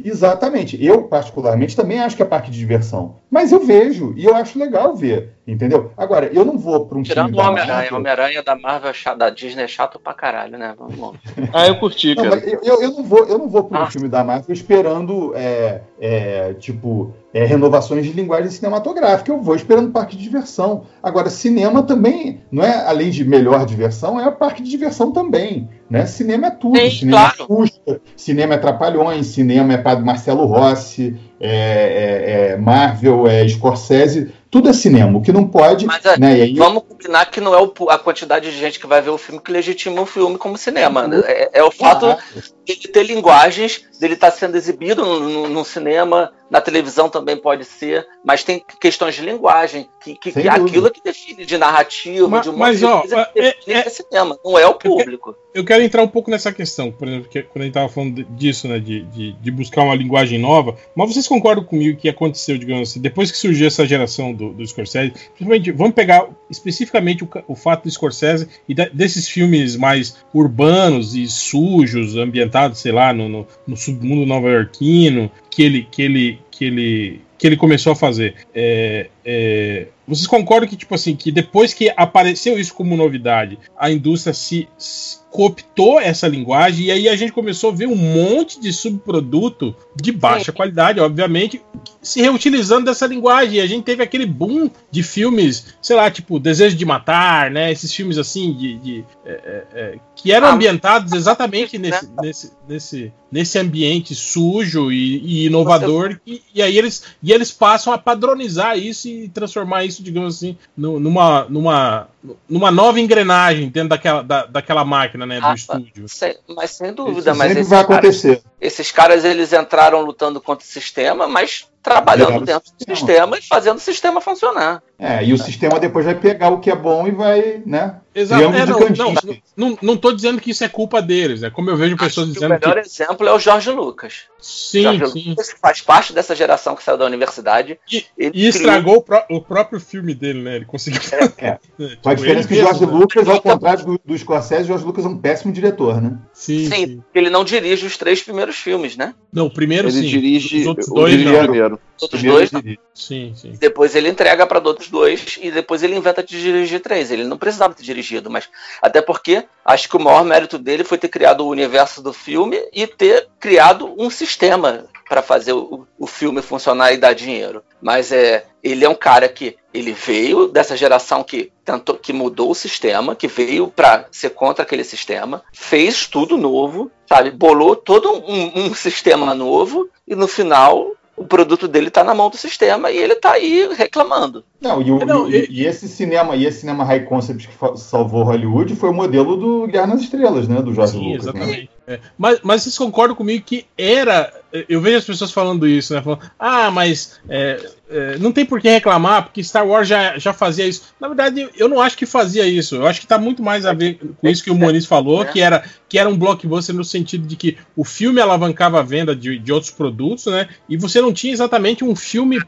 É 0.02 0.08
Exatamente. 0.08 0.82
Eu, 0.82 1.04
particularmente, 1.04 1.76
também 1.76 2.00
acho 2.00 2.16
que 2.16 2.22
é 2.22 2.26
parque 2.26 2.50
de 2.50 2.58
diversão. 2.58 3.16
Mas 3.30 3.52
eu 3.52 3.60
vejo, 3.60 4.14
e 4.16 4.24
eu 4.24 4.34
acho 4.34 4.58
legal 4.58 4.94
ver, 4.94 5.32
entendeu? 5.46 5.92
Agora, 5.96 6.26
eu 6.32 6.44
não 6.44 6.58
vou 6.58 6.86
para 6.86 6.98
um 6.98 7.02
Tirando 7.02 7.26
filme. 7.26 7.38
Tirando 7.38 7.48
o 7.48 7.52
Homem-Aranha. 7.52 7.94
Homem-Aranha 7.94 8.42
da 8.42 8.56
Marvel, 8.56 8.92
da 9.16 9.30
Disney 9.30 9.64
é 9.64 9.68
chato 9.68 9.98
pra 9.98 10.14
caralho, 10.14 10.56
né? 10.58 10.74
Vamos 10.78 11.16
ah, 11.52 11.66
eu 11.66 11.78
curti, 11.78 12.14
cara. 12.14 12.36
Não, 12.36 12.36
eu, 12.36 12.60
eu, 12.62 12.82
eu, 12.82 12.90
não 12.92 13.04
vou, 13.04 13.26
eu 13.26 13.38
não 13.38 13.48
vou 13.48 13.64
para 13.64 13.80
um 13.80 13.82
ah. 13.82 13.90
filme 13.90 14.08
da 14.08 14.22
Marvel 14.22 14.52
esperando, 14.52 15.32
é, 15.34 15.82
é, 16.00 16.54
tipo, 16.54 17.14
é, 17.36 17.44
renovações 17.44 18.06
de 18.06 18.12
linguagem 18.12 18.50
cinematográfica. 18.50 19.30
Eu 19.30 19.42
vou 19.42 19.54
esperando 19.54 19.90
parque 19.90 20.16
de 20.16 20.22
diversão. 20.22 20.84
Agora, 21.02 21.28
cinema 21.28 21.82
também, 21.82 22.40
não 22.50 22.64
é 22.64 22.86
além 22.86 23.10
de 23.10 23.26
melhor 23.26 23.66
diversão, 23.66 24.18
é 24.18 24.30
parque 24.30 24.62
de 24.62 24.70
diversão 24.70 25.12
também. 25.12 25.68
Né? 25.90 26.06
Cinema 26.06 26.46
é 26.46 26.50
tudo. 26.50 26.78
Sim, 26.78 26.90
cinema 26.90 27.18
claro. 27.18 27.36
é 27.38 27.46
custa, 27.46 28.00
cinema 28.16 28.54
é 28.54 28.56
trapalhões, 28.56 29.26
cinema 29.26 29.74
é 29.74 29.76
Padre 29.76 30.02
Marcelo 30.02 30.46
Rossi, 30.46 31.14
é, 31.38 31.50
é, 31.50 32.52
é 32.52 32.56
Marvel, 32.56 33.26
é 33.26 33.46
Scorsese. 33.46 34.32
Tudo 34.50 34.68
é 34.68 34.72
cinema. 34.72 35.18
O 35.18 35.22
que 35.22 35.32
não 35.32 35.46
pode. 35.46 35.86
Mas, 35.86 36.04
é, 36.04 36.18
né, 36.18 36.32
aí... 36.32 36.54
Vamos 36.54 36.84
combinar 36.84 37.26
que 37.26 37.40
não 37.40 37.54
é 37.54 37.60
o, 37.60 37.90
a 37.90 37.98
quantidade 37.98 38.50
de 38.50 38.58
gente 38.58 38.78
que 38.78 38.86
vai 38.86 39.02
ver 39.02 39.10
o 39.10 39.18
filme 39.18 39.40
que 39.40 39.52
legitima 39.52 40.00
o 40.00 40.06
filme 40.06 40.38
como 40.38 40.56
cinema. 40.56 41.06
Né? 41.06 41.22
É, 41.26 41.60
é, 41.60 41.64
o 41.64 41.70
fato 41.70 42.06
ah, 42.06 42.18
de 42.64 42.88
ter 42.88 43.04
linguagens, 43.04 43.82
dele 44.00 44.14
estar 44.14 44.30
tá 44.30 44.36
sendo 44.36 44.56
exibido 44.56 45.04
no, 45.04 45.20
no, 45.20 45.48
no, 45.48 45.64
cinema, 45.64 46.32
na 46.50 46.60
televisão 46.60 47.08
também 47.08 47.36
pode 47.36 47.64
ser, 47.64 48.06
mas 48.24 48.42
tem 48.42 48.62
questões 48.80 49.14
de 49.14 49.22
linguagem, 49.22 49.88
que, 50.02 50.16
que, 50.16 50.32
que 50.32 50.48
aquilo 50.48 50.86
é 50.86 50.90
que 50.90 51.02
define 51.02 51.44
de 51.44 51.58
narrativa, 51.58 52.28
mas, 52.28 52.42
de 52.42 52.50
uma 52.50 52.58
mas, 52.58 52.82
ó, 52.82 53.04
é, 53.34 53.48
é, 53.66 53.72
é, 53.72 53.88
cinema, 53.88 54.38
não 54.44 54.58
é 54.58 54.66
o 54.66 54.74
público. 54.74 55.34
Eu 55.54 55.64
quero, 55.64 55.82
entrar 55.82 56.02
um 56.02 56.08
pouco 56.08 56.30
nessa 56.30 56.52
questão, 56.52 56.92
por 56.92 57.08
exemplo, 57.08 57.28
que, 57.28 57.42
quando 57.42 57.62
a 57.62 57.64
gente 57.64 57.70
estava 57.70 57.88
falando 57.88 58.24
disso, 58.24 58.68
né, 58.68 58.78
de, 58.78 59.02
de, 59.02 59.32
de, 59.32 59.50
buscar 59.50 59.82
uma 59.82 59.94
linguagem 59.94 60.38
nova, 60.38 60.76
mas 60.94 61.12
vocês 61.12 61.26
concordam 61.26 61.64
comigo 61.64 61.98
que 61.98 62.08
aconteceu, 62.08 62.58
digamos 62.58 62.90
assim, 62.90 63.00
depois 63.00 63.30
que 63.30 63.38
surgiu 63.38 63.66
essa 63.66 63.86
geração 63.86 64.34
do, 64.36 64.52
do 64.52 64.66
Scorsese, 64.66 65.12
principalmente, 65.34 65.72
vamos 65.72 65.94
pegar 65.94 66.28
especificamente 66.50 67.24
o, 67.24 67.28
o 67.48 67.56
fato 67.56 67.84
do 67.84 67.90
Scorsese 67.90 68.48
e 68.68 68.74
da, 68.74 68.88
desses 68.88 69.28
filmes 69.28 69.76
mais 69.76 70.16
urbanos 70.32 71.14
e 71.14 71.26
sujos, 71.26 72.16
ambientados, 72.16 72.80
sei 72.80 72.92
lá, 72.92 73.12
no, 73.12 73.28
no, 73.28 73.46
no 73.66 73.76
submundo 73.76 74.26
nova-iorquino, 74.26 75.30
que 75.50 75.62
ele, 75.62 75.88
que 75.90 76.02
ele, 76.02 76.38
que 76.50 76.64
ele, 76.66 77.20
que 77.38 77.46
ele 77.46 77.56
começou 77.56 77.92
a 77.92 77.96
fazer. 77.96 78.34
É, 78.54 79.08
é, 79.24 79.86
vocês 80.06 80.26
concordam 80.26 80.68
que, 80.68 80.76
tipo 80.76 80.94
assim, 80.94 81.16
que 81.16 81.32
depois 81.32 81.74
que 81.74 81.92
apareceu 81.96 82.58
isso 82.58 82.74
como 82.74 82.96
novidade, 82.96 83.58
a 83.76 83.90
indústria 83.90 84.32
se, 84.32 84.68
se 84.78 85.18
cooptou 85.30 86.00
essa 86.00 86.26
linguagem 86.26 86.86
e 86.86 86.90
aí 86.90 87.08
a 87.10 87.16
gente 87.16 87.30
começou 87.30 87.70
a 87.70 87.74
ver 87.74 87.86
um 87.86 87.94
monte 87.94 88.58
de 88.58 88.72
subproduto 88.72 89.76
de 89.94 90.10
baixa 90.10 90.50
Sim. 90.50 90.56
qualidade, 90.56 90.98
obviamente, 90.98 91.60
se 92.00 92.22
reutilizando 92.22 92.86
dessa 92.86 93.06
linguagem. 93.06 93.56
E 93.56 93.60
a 93.60 93.66
gente 93.66 93.84
teve 93.84 94.02
aquele 94.02 94.24
boom 94.24 94.70
de 94.90 95.02
filmes, 95.02 95.74
sei 95.82 95.94
lá, 95.94 96.10
tipo 96.10 96.38
Desejo 96.38 96.74
de 96.74 96.84
Matar, 96.86 97.50
né? 97.50 97.70
Esses 97.70 97.92
filmes 97.92 98.16
assim 98.16 98.52
de, 98.54 98.78
de 98.78 99.04
é, 99.26 99.30
é, 99.30 99.66
é 99.74 99.98
que 100.26 100.32
eram 100.32 100.48
ah, 100.48 100.54
ambientados 100.54 101.12
exatamente 101.12 101.78
nesse, 101.78 102.10
nesse, 102.20 102.52
nesse, 102.68 103.12
nesse 103.30 103.58
ambiente 103.60 104.12
sujo 104.12 104.90
e, 104.90 105.18
e 105.18 105.46
inovador. 105.46 106.18
E, 106.26 106.42
e, 106.52 106.60
aí 106.60 106.76
eles, 106.76 107.04
e 107.22 107.32
eles 107.32 107.52
passam 107.52 107.92
a 107.92 107.98
padronizar 107.98 108.76
isso 108.76 109.06
e 109.06 109.28
transformar 109.28 109.84
isso, 109.84 110.02
digamos 110.02 110.34
assim, 110.34 110.58
numa, 110.76 111.46
numa, 111.48 112.08
numa 112.48 112.70
nova 112.70 113.00
engrenagem 113.00 113.68
dentro 113.68 113.90
daquela, 113.90 114.22
da, 114.22 114.46
daquela 114.46 114.84
máquina, 114.84 115.26
né, 115.26 115.40
do 115.40 115.46
ah, 115.46 115.54
estúdio. 115.54 116.06
mas 116.48 116.70
sem 116.70 116.92
dúvida, 116.92 117.30
isso 117.30 117.38
mas 117.38 117.48
sempre 117.48 117.62
vai 117.64 117.80
acontecer. 117.80 118.36
Caras, 118.36 118.44
esses 118.60 118.92
caras 118.92 119.24
eles 119.24 119.52
entraram 119.52 120.00
lutando 120.00 120.40
contra 120.40 120.64
o 120.64 120.68
sistema, 120.68 121.26
mas 121.26 121.66
trabalhando 121.86 122.44
dentro 122.44 122.72
do 122.72 122.96
sistema 122.96 123.38
e 123.38 123.42
fazendo 123.42 123.76
o 123.76 123.80
sistema 123.80 124.20
funcionar. 124.20 124.82
É, 124.98 125.24
e 125.24 125.32
o 125.32 125.38
sistema 125.38 125.78
depois 125.78 126.04
vai 126.04 126.16
pegar 126.16 126.48
o 126.48 126.58
que 126.58 126.68
é 126.68 126.74
bom 126.74 127.06
e 127.06 127.12
vai, 127.12 127.62
né? 127.64 128.00
Exato. 128.12 128.42
É, 128.42 128.66
não, 128.66 128.80
não, 128.80 129.36
não, 129.56 129.78
não 129.80 129.96
tô 129.96 130.10
dizendo 130.10 130.40
que 130.40 130.50
isso 130.50 130.64
é 130.64 130.68
culpa 130.68 131.00
deles, 131.00 131.44
é 131.44 131.50
como 131.50 131.70
eu 131.70 131.76
vejo 131.76 131.96
pessoas 131.96 132.32
dizendo 132.32 132.58
que. 132.58 132.64
O 132.64 132.68
melhor 132.68 132.82
que... 132.82 132.88
exemplo 132.88 133.28
é 133.28 133.32
o 133.32 133.38
Jorge 133.38 133.70
Lucas. 133.70 134.22
Sim, 134.40 134.82
Jorge 134.82 135.06
sim. 135.12 135.28
Lucas 135.28 135.54
faz 135.60 135.80
parte 135.80 136.12
dessa 136.12 136.34
geração 136.34 136.74
que 136.74 136.82
saiu 136.82 136.96
da 136.96 137.04
universidade. 137.04 137.78
E, 137.92 138.04
e 138.18 138.48
estragou 138.48 139.02
criou... 139.02 139.22
o, 139.30 139.40
próprio 139.40 139.78
filme 139.78 140.14
dele, 140.14 140.42
né? 140.42 140.56
Ele 140.56 140.64
conseguiu. 140.64 141.00
É, 141.38 141.46
é. 141.46 141.58
a 142.04 142.15
diferença 142.16 142.46
é 142.46 142.48
que 142.48 142.54
o 142.54 142.64
Jorge 142.64 142.84
Lucas, 142.84 143.28
ao 143.28 143.40
contrário 143.40 143.84
do, 143.84 144.00
do 144.04 144.18
Scorsese, 144.18 144.64
o 144.64 144.66
Jorge 144.66 144.84
Lucas 144.84 145.04
é 145.04 145.08
um 145.08 145.18
péssimo 145.18 145.52
diretor, 145.52 146.00
né? 146.00 146.18
Sim, 146.32 146.68
sim, 146.68 146.86
sim. 146.86 147.04
Ele 147.14 147.30
não 147.30 147.44
dirige 147.44 147.86
os 147.86 147.96
três 147.96 148.22
primeiros 148.22 148.56
filmes, 148.56 148.96
né? 148.96 149.14
Não, 149.32 149.46
o 149.46 149.50
primeiro 149.50 149.88
ele 149.88 150.00
sim. 150.00 150.06
dirige 150.06 150.60
os 150.60 150.66
outros 150.66 150.88
dois, 150.88 151.24
não. 151.24 151.42
primeiro. 151.44 151.80
Os 151.96 152.02
outros 152.02 152.22
dois, 152.22 152.50
Sim, 152.96 153.34
sim. 153.36 153.52
Depois 153.58 153.94
ele 153.94 154.08
entrega 154.08 154.46
para 154.46 154.58
outros 154.58 154.88
dois 154.88 155.38
e 155.40 155.50
depois 155.50 155.82
ele 155.82 155.94
inventa 155.94 156.22
de 156.22 156.40
dirigir 156.40 156.80
três. 156.80 157.10
Ele 157.10 157.24
não 157.24 157.36
precisava 157.36 157.74
ter 157.74 157.82
dirigido, 157.82 158.30
mas 158.30 158.48
até 158.80 159.02
porque 159.02 159.44
acho 159.64 159.88
que 159.88 159.96
o 159.96 160.00
maior 160.00 160.24
mérito 160.24 160.58
dele 160.58 160.82
foi 160.82 160.96
ter 160.96 161.08
criado 161.08 161.42
o 161.42 161.48
universo 161.48 162.02
do 162.02 162.12
filme 162.12 162.58
e 162.72 162.86
ter 162.86 163.28
criado 163.38 163.94
um 163.98 164.08
sistema 164.08 164.86
para 165.08 165.22
fazer 165.22 165.52
o, 165.52 165.86
o 165.98 166.06
filme 166.06 166.42
funcionar 166.42 166.92
e 166.92 166.96
dar 166.96 167.14
dinheiro. 167.14 167.62
Mas 167.80 168.10
é, 168.12 168.44
ele 168.62 168.84
é 168.84 168.88
um 168.88 168.94
cara 168.94 169.28
que 169.28 169.56
ele 169.78 169.92
veio 169.92 170.48
dessa 170.48 170.76
geração 170.76 171.22
que 171.22 171.52
tentou, 171.64 171.96
que 171.96 172.12
mudou 172.12 172.50
o 172.50 172.54
sistema, 172.54 173.14
que 173.14 173.28
veio 173.28 173.68
para 173.68 174.06
ser 174.10 174.30
contra 174.30 174.62
aquele 174.62 174.84
sistema, 174.84 175.42
fez 175.52 176.06
tudo 176.06 176.36
novo, 176.36 176.90
sabe? 177.08 177.30
Bolou 177.30 177.76
todo 177.76 178.10
um, 178.10 178.66
um 178.66 178.74
sistema 178.74 179.34
novo 179.34 179.88
e 180.06 180.14
no 180.14 180.26
final 180.26 180.92
o 181.16 181.24
produto 181.24 181.66
dele 181.66 181.88
está 181.88 182.04
na 182.04 182.14
mão 182.14 182.28
do 182.28 182.36
sistema 182.36 182.90
e 182.90 182.98
ele 182.98 183.14
está 183.14 183.32
aí 183.32 183.68
reclamando. 183.74 184.44
Não, 184.60 184.82
e, 184.82 184.92
o, 184.92 184.98
não, 184.98 185.28
e, 185.28 185.46
e, 185.50 185.66
esse 185.66 185.88
cinema, 185.88 186.36
e 186.36 186.44
esse 186.44 186.60
cinema 186.60 186.84
high 186.84 187.04
concept 187.04 187.48
que 187.48 187.78
salvou 187.78 188.22
Hollywood 188.22 188.76
foi 188.76 188.90
o 188.90 188.94
modelo 188.94 189.36
do 189.36 189.66
Guerra 189.66 189.86
nas 189.86 190.02
Estrelas, 190.02 190.46
né? 190.46 190.60
Do 190.60 190.74
Jorge 190.74 190.92
sim, 190.92 191.12
Lucas. 191.12 191.26
Né? 191.26 191.30
Exatamente. 191.32 191.62
Né? 191.62 191.75
É, 191.86 192.00
mas, 192.18 192.40
mas 192.42 192.62
vocês 192.62 192.76
concordam 192.76 193.14
comigo 193.14 193.44
que 193.44 193.64
era. 193.78 194.32
Eu 194.68 194.80
vejo 194.80 194.98
as 194.98 195.04
pessoas 195.04 195.30
falando 195.30 195.68
isso, 195.68 195.94
né? 195.94 196.02
Falando, 196.02 196.28
ah, 196.36 196.68
mas 196.70 197.20
é, 197.28 197.64
é, 197.88 198.18
não 198.18 198.32
tem 198.32 198.44
por 198.44 198.60
que 198.60 198.68
reclamar, 198.68 199.24
porque 199.24 199.44
Star 199.44 199.64
Wars 199.64 199.86
já, 199.86 200.18
já 200.18 200.32
fazia 200.32 200.66
isso. 200.66 200.82
Na 201.00 201.06
verdade, 201.06 201.48
eu 201.56 201.68
não 201.68 201.80
acho 201.80 201.96
que 201.96 202.04
fazia 202.04 202.44
isso. 202.44 202.74
Eu 202.74 202.86
acho 202.86 203.00
que 203.00 203.06
tá 203.06 203.18
muito 203.18 203.40
mais 203.40 203.64
a 203.64 203.72
ver 203.72 204.00
com 204.20 204.28
isso 204.28 204.42
que 204.42 204.50
o 204.50 204.54
Moniz 204.54 204.84
falou, 204.84 205.24
que 205.24 205.40
era, 205.40 205.64
que 205.88 205.98
era 205.98 206.08
um 206.08 206.18
blockbuster 206.18 206.74
no 206.74 206.84
sentido 206.84 207.24
de 207.26 207.36
que 207.36 207.56
o 207.76 207.84
filme 207.84 208.20
alavancava 208.20 208.80
a 208.80 208.82
venda 208.82 209.14
de, 209.14 209.38
de 209.38 209.52
outros 209.52 209.70
produtos, 209.70 210.26
né? 210.26 210.48
E 210.68 210.76
você 210.76 211.00
não 211.00 211.12
tinha 211.12 211.32
exatamente 211.32 211.84
um 211.84 211.94
filme 211.94 212.40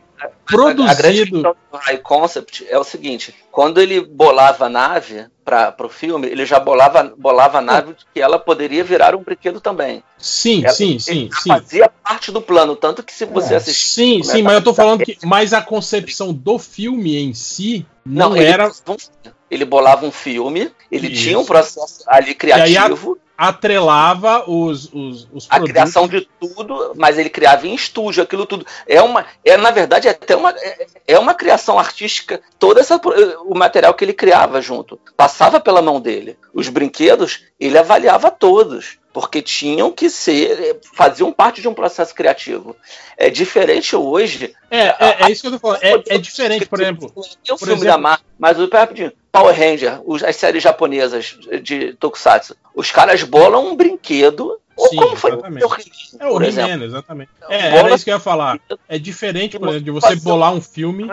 produzido. 0.45 0.83
A, 0.83 0.91
a 0.91 0.95
grande 0.95 1.31
questão 1.31 1.57
do 1.73 1.79
High 1.79 1.99
Concept 1.99 2.67
é 2.69 2.79
o 2.79 2.85
seguinte: 2.85 3.35
quando 3.51 3.81
ele 3.81 4.01
bolava 4.01 4.67
a 4.67 4.69
nave 4.69 5.27
para 5.45 5.75
o 5.81 5.89
filme, 5.89 6.27
ele 6.27 6.45
já 6.45 6.61
bolava, 6.61 7.15
bolava 7.17 7.59
a 7.59 7.63
nave 7.63 7.97
que 8.13 8.21
ela 8.21 8.39
poderia 8.39 8.85
virar 8.85 9.15
um 9.15 9.23
brinquedo 9.23 9.61
também. 9.61 10.03
Sim, 10.19 10.65
ela, 10.65 10.75
sim, 10.75 10.99
sim, 10.99 11.31
sim. 11.33 11.49
Fazia 11.49 11.89
parte 11.89 12.31
do 12.31 12.43
plano, 12.43 12.77
tanto 12.77 13.03
que 13.03 13.13
se 13.13 13.25
você 13.25 13.55
é, 13.55 13.57
assistir. 13.57 13.89
Sim, 13.89 14.23
sim, 14.23 14.43
mas 14.43 14.55
eu 14.55 14.63
tô 14.63 14.75
falando 14.75 15.05
que. 15.05 15.19
Mas 15.25 15.53
a 15.53 15.63
concepção 15.63 16.33
do 16.33 16.59
filme 16.59 17.17
em 17.17 17.33
si 17.33 17.87
não, 18.05 18.31
não 18.31 18.37
era. 18.37 18.71
Ele 19.51 19.65
bolava 19.65 20.07
um 20.07 20.13
filme, 20.13 20.71
ele 20.91 21.09
Isso. 21.09 21.23
tinha 21.23 21.39
um 21.39 21.45
processo 21.45 22.03
ali 22.07 22.35
criativo 22.35 23.19
atrelava 23.39 24.51
os, 24.51 24.93
os, 24.93 25.29
os 25.33 25.47
a 25.49 25.61
criação 25.61 26.09
de 26.09 26.29
tudo, 26.41 26.93
mas 26.97 27.17
ele 27.17 27.31
criava 27.31 27.69
em 27.69 27.75
estúdio 27.75 28.21
aquilo 28.21 28.45
tudo. 28.45 28.67
É 28.85 29.01
uma, 29.01 29.25
é 29.45 29.57
na 29.57 29.71
verdade 29.71 30.09
é 30.09 30.11
até 30.11 30.35
uma 30.35 30.51
é, 30.51 30.87
é 31.07 31.19
uma 31.21 31.33
criação 31.35 31.79
artística. 31.79 32.41
Todo 32.59 32.81
essa, 32.81 33.01
o 33.45 33.57
material 33.57 33.95
que 33.95 34.05
ele 34.05 34.13
criava 34.13 34.61
junto 34.61 34.99
passava 35.17 35.61
pela 35.61 35.81
mão 35.81 36.01
dele. 36.01 36.37
Os 36.53 36.69
brinquedos 36.69 37.45
ele 37.61 37.79
avaliava 37.79 38.29
todos 38.29 38.99
porque 39.19 39.43
tinham 39.43 39.91
que 39.91 40.09
ser, 40.09 40.79
faziam 40.95 41.33
parte 41.33 41.61
de 41.61 41.67
um 41.67 41.75
processo 41.75 42.15
criativo. 42.15 42.77
É 43.17 43.29
diferente 43.29 43.97
hoje. 43.97 44.55
É, 44.71 44.87
é, 44.87 45.17
é 45.23 45.31
isso 45.33 45.43
que 45.43 45.49
eu 45.49 45.53
tô 45.53 45.59
falando. 45.59 45.83
É, 45.83 46.15
é 46.15 46.19
diferente, 46.19 46.67
por 46.67 46.81
exemplo. 46.81 47.11
Tem 47.45 47.53
um 47.53 47.59
filme 47.59 47.73
exemplo, 47.73 47.85
da 47.85 47.99
Marvel, 47.99 48.25
mas 48.39 48.61
o 48.61 48.69
rapidinho. 48.69 49.13
Power 49.33 49.53
Ranger, 49.53 50.01
as 50.25 50.37
séries 50.37 50.63
japonesas 50.63 51.37
de 51.65 51.95
Tokusatsu. 51.95 52.57
Os 52.73 52.93
caras 52.93 53.25
bolam 53.25 53.73
um 53.73 53.77
brinquedo 53.77 54.57
Sim, 54.89 54.97
como 54.97 55.17
foi 55.17 55.33
exatamente. 55.33 55.65
o 55.65 55.69
É 56.21 56.29
o 56.29 56.41
He-Man, 56.41 56.85
exatamente. 56.85 57.31
É, 57.49 57.77
era 57.77 57.93
isso 57.93 58.05
que 58.05 58.11
eu 58.11 58.15
ia 58.15 58.21
falar. 58.21 58.61
É 58.89 58.99
diferente, 59.01 59.59
por 59.59 59.69
exemplo, 59.69 59.85
de 59.85 59.91
você 59.91 60.15
bolar 60.15 60.53
um 60.53 60.61
filme. 60.61 61.05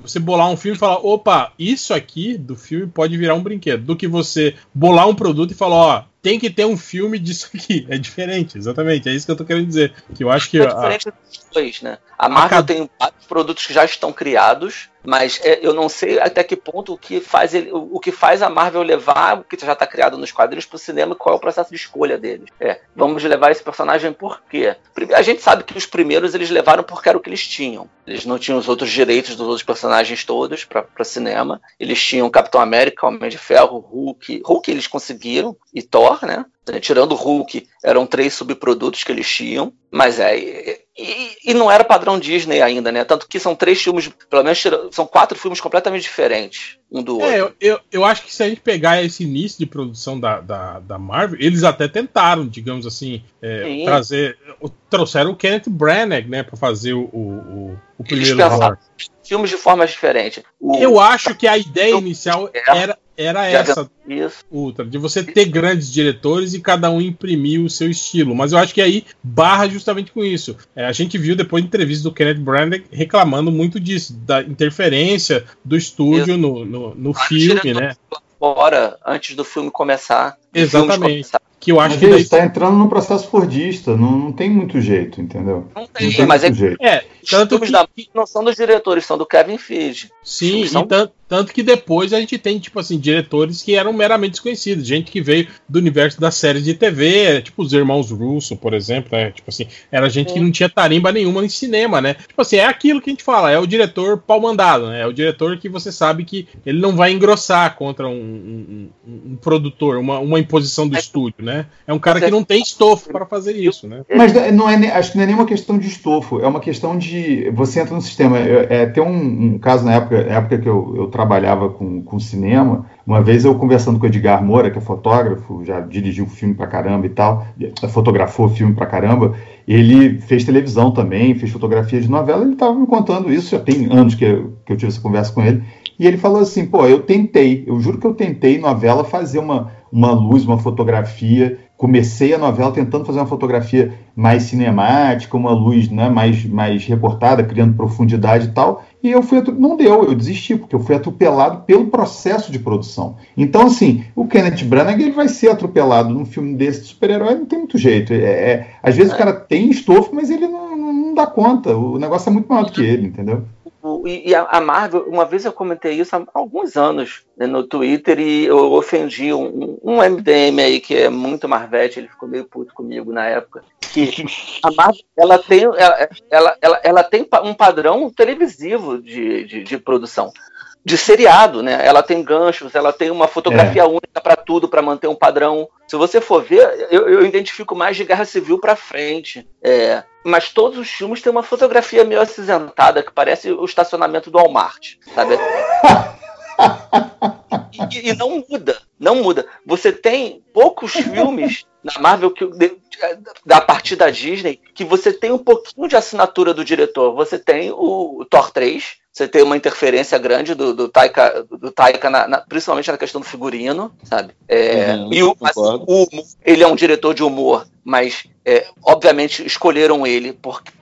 Você 0.00 0.18
bolar 0.18 0.50
um 0.50 0.56
filme 0.56 0.76
e 0.76 0.78
falar, 0.78 0.98
opa, 0.98 1.52
isso 1.58 1.94
aqui 1.94 2.36
do 2.36 2.56
filme 2.56 2.86
pode 2.86 3.16
virar 3.16 3.34
um 3.34 3.42
brinquedo. 3.42 3.82
Do 3.82 3.96
que 3.96 4.06
você 4.06 4.54
bolar 4.74 5.08
um 5.08 5.14
produto 5.14 5.52
e 5.52 5.54
falar, 5.54 5.76
ó, 5.76 6.04
tem 6.22 6.38
que 6.38 6.48
ter 6.48 6.64
um 6.64 6.76
filme 6.76 7.18
disso 7.18 7.50
aqui. 7.52 7.84
É 7.90 7.98
diferente, 7.98 8.56
exatamente. 8.56 9.08
É 9.08 9.12
isso 9.12 9.26
que 9.26 9.32
eu 9.32 9.36
tô 9.36 9.44
querendo 9.44 9.66
dizer. 9.66 9.92
Que 10.14 10.22
eu 10.22 10.30
acho 10.30 10.48
que. 10.48 10.60
É 10.60 10.66
diferente 10.66 11.08
a, 11.08 11.12
dos 11.12 11.46
dois, 11.52 11.82
né? 11.82 11.98
A 12.16 12.28
Marvel 12.28 12.60
a... 12.60 12.62
tem 12.62 12.90
vários 12.98 13.26
produtos 13.26 13.66
que 13.66 13.74
já 13.74 13.84
estão 13.84 14.12
criados 14.12 14.88
mas 15.04 15.40
é, 15.42 15.58
eu 15.62 15.74
não 15.74 15.88
sei 15.88 16.18
até 16.20 16.44
que 16.44 16.56
ponto 16.56 16.92
o 16.92 16.98
que 16.98 17.20
faz 17.20 17.54
ele, 17.54 17.72
o, 17.72 17.96
o 17.96 18.00
que 18.00 18.12
faz 18.12 18.40
a 18.42 18.48
Marvel 18.48 18.82
levar 18.82 19.38
o 19.38 19.44
que 19.44 19.58
já 19.58 19.72
está 19.72 19.86
criado 19.86 20.16
nos 20.16 20.30
quadrinhos 20.30 20.66
para 20.66 20.76
o 20.76 20.78
cinema, 20.78 21.14
qual 21.14 21.34
é 21.34 21.36
o 21.36 21.40
processo 21.40 21.70
de 21.70 21.76
escolha 21.76 22.16
deles. 22.16 22.48
É, 22.60 22.80
vamos 22.94 23.22
levar 23.24 23.50
esse 23.50 23.62
personagem 23.62 24.12
por 24.12 24.42
quê? 24.48 24.76
A 25.14 25.22
gente 25.22 25.42
sabe 25.42 25.64
que 25.64 25.76
os 25.76 25.86
primeiros 25.86 26.34
eles 26.34 26.50
levaram 26.50 26.84
porque 26.84 27.08
era 27.08 27.18
o 27.18 27.20
que 27.20 27.28
eles 27.28 27.46
tinham. 27.46 27.88
Eles 28.06 28.26
não 28.26 28.38
tinham 28.38 28.58
os 28.58 28.68
outros 28.68 28.90
direitos 28.90 29.36
dos 29.36 29.46
outros 29.46 29.62
personagens 29.62 30.24
todos 30.24 30.64
para 30.64 31.04
cinema. 31.04 31.60
Eles 31.78 32.02
tinham 32.02 32.28
Capitão 32.28 32.60
América, 32.60 33.06
Homem 33.06 33.30
de 33.30 33.38
Ferro, 33.38 33.78
Hulk. 33.78 34.42
Hulk 34.44 34.70
eles 34.70 34.86
conseguiram 34.86 35.56
e 35.72 35.82
Thor, 35.82 36.24
né? 36.24 36.44
Tirando 36.80 37.14
Hulk, 37.14 37.68
eram 37.82 38.06
três 38.06 38.34
subprodutos 38.34 39.04
que 39.04 39.12
eles 39.12 39.28
tinham. 39.28 39.72
Mas 39.90 40.18
é, 40.18 40.81
e, 40.96 41.50
e 41.50 41.54
não 41.54 41.70
era 41.70 41.84
padrão 41.84 42.18
Disney 42.18 42.60
ainda, 42.60 42.92
né? 42.92 43.04
Tanto 43.04 43.26
que 43.26 43.40
são 43.40 43.54
três 43.54 43.82
filmes, 43.82 44.10
pelo 44.28 44.42
menos 44.44 44.62
são 44.90 45.06
quatro 45.06 45.38
filmes 45.38 45.60
completamente 45.60 46.02
diferentes 46.02 46.76
um 46.90 47.02
do 47.02 47.20
É, 47.22 47.42
outro. 47.42 47.56
eu, 47.60 47.72
eu, 47.74 47.80
eu 47.90 48.04
acho 48.04 48.22
que 48.22 48.34
se 48.34 48.42
a 48.42 48.48
gente 48.48 48.60
pegar 48.60 49.02
esse 49.02 49.22
início 49.24 49.58
de 49.58 49.64
produção 49.64 50.20
da, 50.20 50.40
da, 50.40 50.80
da 50.80 50.98
Marvel, 50.98 51.38
eles 51.40 51.64
até 51.64 51.88
tentaram, 51.88 52.46
digamos 52.46 52.86
assim, 52.86 53.22
é, 53.40 53.84
trazer. 53.84 54.36
Trouxeram 54.90 55.30
o 55.30 55.36
Kenneth 55.36 55.68
Branagh, 55.68 56.28
né, 56.28 56.42
pra 56.42 56.56
fazer 56.56 56.92
o, 56.92 57.04
o, 57.04 57.78
o 57.98 58.04
primeiro 58.04 58.36
Thor. 58.36 58.76
filmes 59.24 59.48
de 59.48 59.56
formas 59.56 59.90
diferentes. 59.90 60.42
O- 60.60 60.76
Eu 60.76 61.00
acho 61.00 61.34
que 61.34 61.46
a 61.46 61.56
ideia 61.56 61.94
inicial 61.96 62.50
era, 62.52 62.98
era 63.16 63.50
Já 63.50 63.58
essa, 63.58 63.90
Isso. 64.08 64.44
Ultra, 64.50 64.84
de 64.84 64.98
você 64.98 65.22
ter 65.22 65.44
grandes 65.46 65.92
diretores 65.92 66.54
e 66.54 66.60
cada 66.60 66.90
um 66.90 67.00
imprimir 67.00 67.60
o 67.62 67.70
seu 67.70 67.90
estilo. 67.90 68.34
Mas 68.34 68.52
eu 68.52 68.58
acho 68.58 68.74
que 68.74 68.80
aí 68.82 69.04
barra 69.22 69.68
justamente 69.68 70.10
com 70.12 70.24
isso. 70.24 70.56
É, 70.74 70.84
a 70.86 70.92
gente 70.92 71.16
viu 71.18 71.36
depois 71.36 71.62
de 71.62 71.68
entrevista 71.68 72.04
do 72.04 72.12
Kenneth 72.14 72.40
Branagh 72.40 72.82
reclamando 72.90 73.50
muito 73.52 73.78
disso, 73.78 74.14
da 74.14 74.42
interferência 74.42 75.44
do 75.64 75.76
estúdio 75.76 76.36
no, 76.36 76.64
no, 76.64 76.94
no 76.94 77.14
filme, 77.14 77.74
né? 77.74 77.94
Fora, 78.38 78.98
antes 79.06 79.36
do 79.36 79.44
filme 79.44 79.70
começar. 79.70 80.36
Exatamente. 80.52 81.24
filme. 81.28 81.42
Que 81.60 81.70
eu 81.70 81.78
acho 81.78 81.90
Mas 81.90 81.98
que 82.00 82.06
daí. 82.06 82.14
ele 82.14 82.22
está 82.22 82.44
entrando 82.44 82.76
num 82.76 82.88
processo 82.88 83.28
fordista, 83.28 83.96
não, 83.96 84.10
não 84.18 84.32
tem 84.32 84.50
muito 84.50 84.80
jeito, 84.80 85.20
entendeu? 85.20 85.68
Não 85.76 85.82
Não 85.82 85.86
tem, 85.86 86.10
tem 86.12 86.26
mas 86.26 86.42
é 86.42 86.48
muito 86.48 86.58
jeito. 86.58 86.82
É, 86.84 87.04
os 87.22 87.30
tanto 87.30 87.50
filmes 87.50 87.68
que, 87.68 87.72
da 87.72 87.88
não 88.12 88.26
são 88.26 88.42
dos 88.42 88.56
diretores, 88.56 89.06
são 89.06 89.16
do 89.16 89.24
Kevin 89.24 89.58
Feige. 89.58 90.10
sim, 90.24 90.66
são- 90.66 90.82
e 90.82 90.86
tanto, 90.88 91.12
tanto 91.32 91.54
que 91.54 91.62
depois 91.62 92.12
a 92.12 92.20
gente 92.20 92.36
tem, 92.36 92.58
tipo 92.58 92.78
assim, 92.78 92.98
diretores 92.98 93.62
que 93.62 93.74
eram 93.74 93.90
meramente 93.90 94.32
desconhecidos, 94.32 94.86
gente 94.86 95.10
que 95.10 95.22
veio 95.22 95.48
do 95.66 95.78
universo 95.78 96.20
das 96.20 96.34
séries 96.34 96.62
de 96.62 96.74
TV, 96.74 97.40
tipo 97.40 97.62
os 97.62 97.72
irmãos 97.72 98.10
Russo, 98.10 98.54
por 98.54 98.74
exemplo, 98.74 99.08
né? 99.12 99.30
Tipo 99.30 99.48
assim, 99.48 99.66
era 99.90 100.10
gente 100.10 100.34
que 100.34 100.38
não 100.38 100.50
tinha 100.52 100.68
tarimba 100.68 101.10
nenhuma 101.10 101.42
em 101.42 101.48
cinema, 101.48 102.02
né? 102.02 102.16
Tipo 102.28 102.42
assim, 102.42 102.56
é 102.56 102.66
aquilo 102.66 103.00
que 103.00 103.08
a 103.08 103.14
gente 103.14 103.24
fala, 103.24 103.50
é 103.50 103.58
o 103.58 103.66
diretor 103.66 104.18
pau 104.18 104.42
mandado, 104.42 104.88
né? 104.88 105.00
É 105.00 105.06
o 105.06 105.12
diretor 105.14 105.56
que 105.56 105.70
você 105.70 105.90
sabe 105.90 106.26
que 106.26 106.46
ele 106.66 106.78
não 106.82 106.94
vai 106.94 107.12
engrossar 107.12 107.76
contra 107.76 108.06
um, 108.06 108.12
um- 108.12 108.90
um- 109.08 109.36
produtor, 109.36 109.96
uma, 109.96 110.18
uma 110.18 110.38
imposição 110.38 110.86
do 110.86 110.96
É. 110.96 110.98
estúdio, 111.00 111.42
né? 111.42 111.64
É 111.86 111.94
um 111.94 111.98
cara 111.98 112.20
que 112.20 112.30
não 112.30 112.44
tem 112.44 112.60
estofo 112.60 113.08
para 113.10 113.24
fazer 113.24 113.56
isso, 113.56 113.88
né? 113.88 114.02
Mas 114.14 114.34
não 114.52 114.68
é, 114.68 114.90
acho 114.90 115.12
que 115.12 115.16
não 115.16 115.24
é 115.24 115.26
nenhuma 115.28 115.46
questão 115.46 115.78
de 115.78 115.86
estofo, 115.88 116.40
é 116.40 116.46
uma 116.46 116.60
questão 116.60 116.98
de. 116.98 117.48
Você 117.54 117.80
entra 117.80 117.94
no 117.94 118.02
sistema. 118.02 118.38
É, 118.38 118.66
é, 118.82 118.86
tem 118.86 119.02
um, 119.02 119.54
um 119.54 119.58
caso 119.58 119.86
na 119.86 119.94
época, 119.94 120.16
época 120.16 120.58
que 120.58 120.68
eu, 120.68 120.94
eu 120.94 121.08
trabalhava 121.22 121.68
com, 121.70 122.02
com 122.02 122.18
cinema. 122.18 122.86
Uma 123.06 123.22
vez 123.22 123.44
eu 123.44 123.54
conversando 123.54 123.98
com 123.98 124.04
o 124.04 124.08
Edgar 124.08 124.44
Moura, 124.44 124.70
que 124.70 124.78
é 124.78 124.80
fotógrafo, 124.80 125.64
já 125.64 125.80
dirigiu 125.80 126.26
filme 126.26 126.54
pra 126.54 126.66
caramba 126.66 127.06
e 127.06 127.10
tal, 127.10 127.46
fotografou 127.88 128.48
filme 128.48 128.74
pra 128.74 128.86
caramba. 128.86 129.34
Ele 129.66 130.20
fez 130.20 130.44
televisão 130.44 130.90
também, 130.90 131.34
fez 131.34 131.52
fotografia 131.52 132.00
de 132.00 132.10
novela. 132.10 132.42
Ele 132.42 132.54
estava 132.54 132.74
me 132.74 132.86
contando 132.86 133.32
isso, 133.32 133.50
já 133.50 133.60
tem 133.60 133.86
anos 133.90 134.14
que 134.14 134.24
eu, 134.24 134.54
que 134.66 134.72
eu 134.72 134.76
tive 134.76 134.90
essa 134.90 135.00
conversa 135.00 135.32
com 135.32 135.42
ele. 135.42 135.62
E 135.98 136.06
ele 136.06 136.16
falou 136.16 136.42
assim: 136.42 136.66
pô, 136.66 136.86
eu 136.86 137.02
tentei, 137.02 137.64
eu 137.66 137.78
juro 137.80 137.98
que 137.98 138.06
eu 138.06 138.14
tentei 138.14 138.58
novela 138.58 139.04
fazer 139.04 139.38
uma, 139.38 139.70
uma 139.90 140.12
luz, 140.12 140.44
uma 140.44 140.58
fotografia. 140.58 141.58
Comecei 141.76 142.32
a 142.32 142.38
novela 142.38 142.72
tentando 142.72 143.04
fazer 143.04 143.18
uma 143.18 143.26
fotografia 143.26 143.92
mais 144.14 144.44
cinemática, 144.44 145.36
uma 145.36 145.52
luz 145.52 145.88
né, 145.90 146.08
mais, 146.08 146.44
mais 146.44 146.84
recortada, 146.86 147.42
criando 147.42 147.74
profundidade 147.74 148.48
e 148.48 148.50
tal. 148.52 148.84
E 149.02 149.10
eu 149.10 149.22
fui 149.22 149.42
não 149.58 149.76
deu, 149.76 150.04
eu 150.04 150.14
desisti, 150.14 150.54
porque 150.56 150.74
eu 150.74 150.80
fui 150.80 150.94
atropelado 150.94 151.62
pelo 151.62 151.86
processo 151.86 152.52
de 152.52 152.58
produção. 152.58 153.16
Então, 153.36 153.66
assim, 153.66 154.04
o 154.14 154.26
Kenneth 154.26 154.64
Branagh 154.64 155.00
ele 155.00 155.10
vai 155.10 155.28
ser 155.28 155.48
atropelado 155.50 156.14
num 156.14 156.24
filme 156.24 156.54
desse 156.54 156.82
de 156.82 156.86
super-herói, 156.88 157.34
não 157.34 157.46
tem 157.46 157.58
muito 157.58 157.76
jeito. 157.76 158.12
É, 158.12 158.16
é- 158.16 158.66
às 158.82 158.96
vezes 158.96 159.12
o 159.12 159.16
cara 159.16 159.32
tem 159.32 159.70
estofo, 159.70 160.14
mas 160.14 160.30
ele 160.30 160.46
não, 160.46 160.76
não- 160.76 160.92
não 160.92 161.14
dá 161.14 161.26
conta. 161.26 161.76
O 161.76 161.98
negócio 161.98 162.28
é 162.28 162.32
muito 162.32 162.48
maior 162.48 162.64
do 162.66 162.72
que 162.72 162.82
ele, 162.82 163.06
entendeu? 163.08 163.42
O- 163.82 164.06
E 164.06 164.32
a 164.34 164.60
Marvel, 164.60 165.04
uma 165.08 165.24
vez 165.24 165.44
eu 165.44 165.52
comentei 165.52 165.94
isso 165.94 166.14
há 166.14 166.22
alguns 166.34 166.76
anos 166.76 167.24
né, 167.36 167.46
no 167.46 167.64
Twitter 167.64 168.18
e 168.20 168.44
eu 168.46 168.72
ofendi 168.72 169.32
um, 169.32 169.78
um 169.82 169.96
MDM 170.02 170.60
aí 170.62 170.80
que 170.80 170.96
é 170.96 171.08
muito 171.08 171.48
Marvete, 171.48 171.98
ele 171.98 172.08
ficou 172.08 172.28
meio 172.28 172.44
puto 172.44 172.72
comigo 172.74 173.12
na 173.12 173.26
época. 173.26 173.62
Que 173.92 174.10
a 174.62 174.70
Marvel 174.70 175.02
ela 175.18 175.38
tem, 175.38 175.64
ela, 175.64 176.08
ela, 176.30 176.56
ela, 176.62 176.80
ela 176.84 177.02
tem 177.04 177.26
um 177.44 177.52
padrão 177.54 178.08
televisivo 178.10 179.02
de, 179.02 179.44
de, 179.44 179.62
de 179.64 179.78
produção. 179.78 180.32
De 180.84 180.98
seriado, 180.98 181.62
né? 181.62 181.78
Ela 181.86 182.02
tem 182.02 182.24
ganchos, 182.24 182.74
ela 182.74 182.92
tem 182.92 183.08
uma 183.10 183.28
fotografia 183.28 183.86
única 183.86 184.20
para 184.20 184.34
tudo, 184.34 184.68
para 184.68 184.82
manter 184.82 185.06
um 185.06 185.14
padrão. 185.14 185.68
Se 185.86 185.94
você 185.94 186.20
for 186.20 186.42
ver, 186.42 186.88
eu, 186.90 187.08
eu 187.08 187.24
identifico 187.24 187.74
mais 187.76 187.96
de 187.96 188.02
Guerra 188.04 188.24
Civil 188.24 188.58
para 188.58 188.74
frente. 188.74 189.46
É, 189.62 190.02
mas 190.24 190.50
todos 190.50 190.78
os 190.78 190.88
filmes 190.88 191.20
têm 191.20 191.32
uma 191.32 191.42
fotografia 191.42 192.04
meio 192.04 192.20
acinzentada, 192.20 193.02
que 193.02 193.12
parece 193.12 193.50
o 193.50 193.64
estacionamento 193.64 194.30
do 194.30 194.38
Walmart, 194.38 194.96
sabe? 195.14 195.36
E, 197.90 198.10
e 198.10 198.14
não 198.14 198.44
muda, 198.48 198.80
não 198.98 199.16
muda. 199.16 199.46
Você 199.66 199.92
tem 199.92 200.42
poucos 200.52 200.92
filmes 200.92 201.64
na 201.82 201.98
Marvel 201.98 202.30
que 202.30 202.48
da 203.44 203.60
partir 203.60 203.96
da 203.96 204.10
Disney 204.10 204.60
que 204.74 204.84
você 204.84 205.12
tem 205.12 205.32
um 205.32 205.38
pouquinho 205.38 205.88
de 205.88 205.96
assinatura 205.96 206.54
do 206.54 206.64
diretor. 206.64 207.14
Você 207.14 207.38
tem 207.38 207.70
o 207.72 208.24
Thor 208.28 208.50
3, 208.50 208.98
você 209.12 209.28
tem 209.28 209.42
uma 209.42 209.56
interferência 209.56 210.16
grande 210.18 210.54
do, 210.54 210.72
do 210.74 210.88
Taika, 210.88 211.44
do 211.50 211.70
Taika 211.70 212.08
na- 212.08 212.26
na- 212.26 212.38
principalmente 212.40 212.90
na 212.90 212.96
questão 212.96 213.20
do 213.20 213.26
figurino, 213.26 213.92
sabe? 214.04 214.32
É, 214.48 214.94
Uhum, 214.94 215.12
e 215.12 215.22
o, 215.22 215.36
assim, 215.42 215.60
o 215.86 216.06
ele 216.44 216.62
é 216.62 216.66
um 216.66 216.74
diretor 216.74 217.12
de 217.14 217.22
humor, 217.22 217.66
mas 217.84 218.24
é, 218.44 218.66
obviamente 218.82 219.46
escolheram 219.46 220.06
ele 220.06 220.36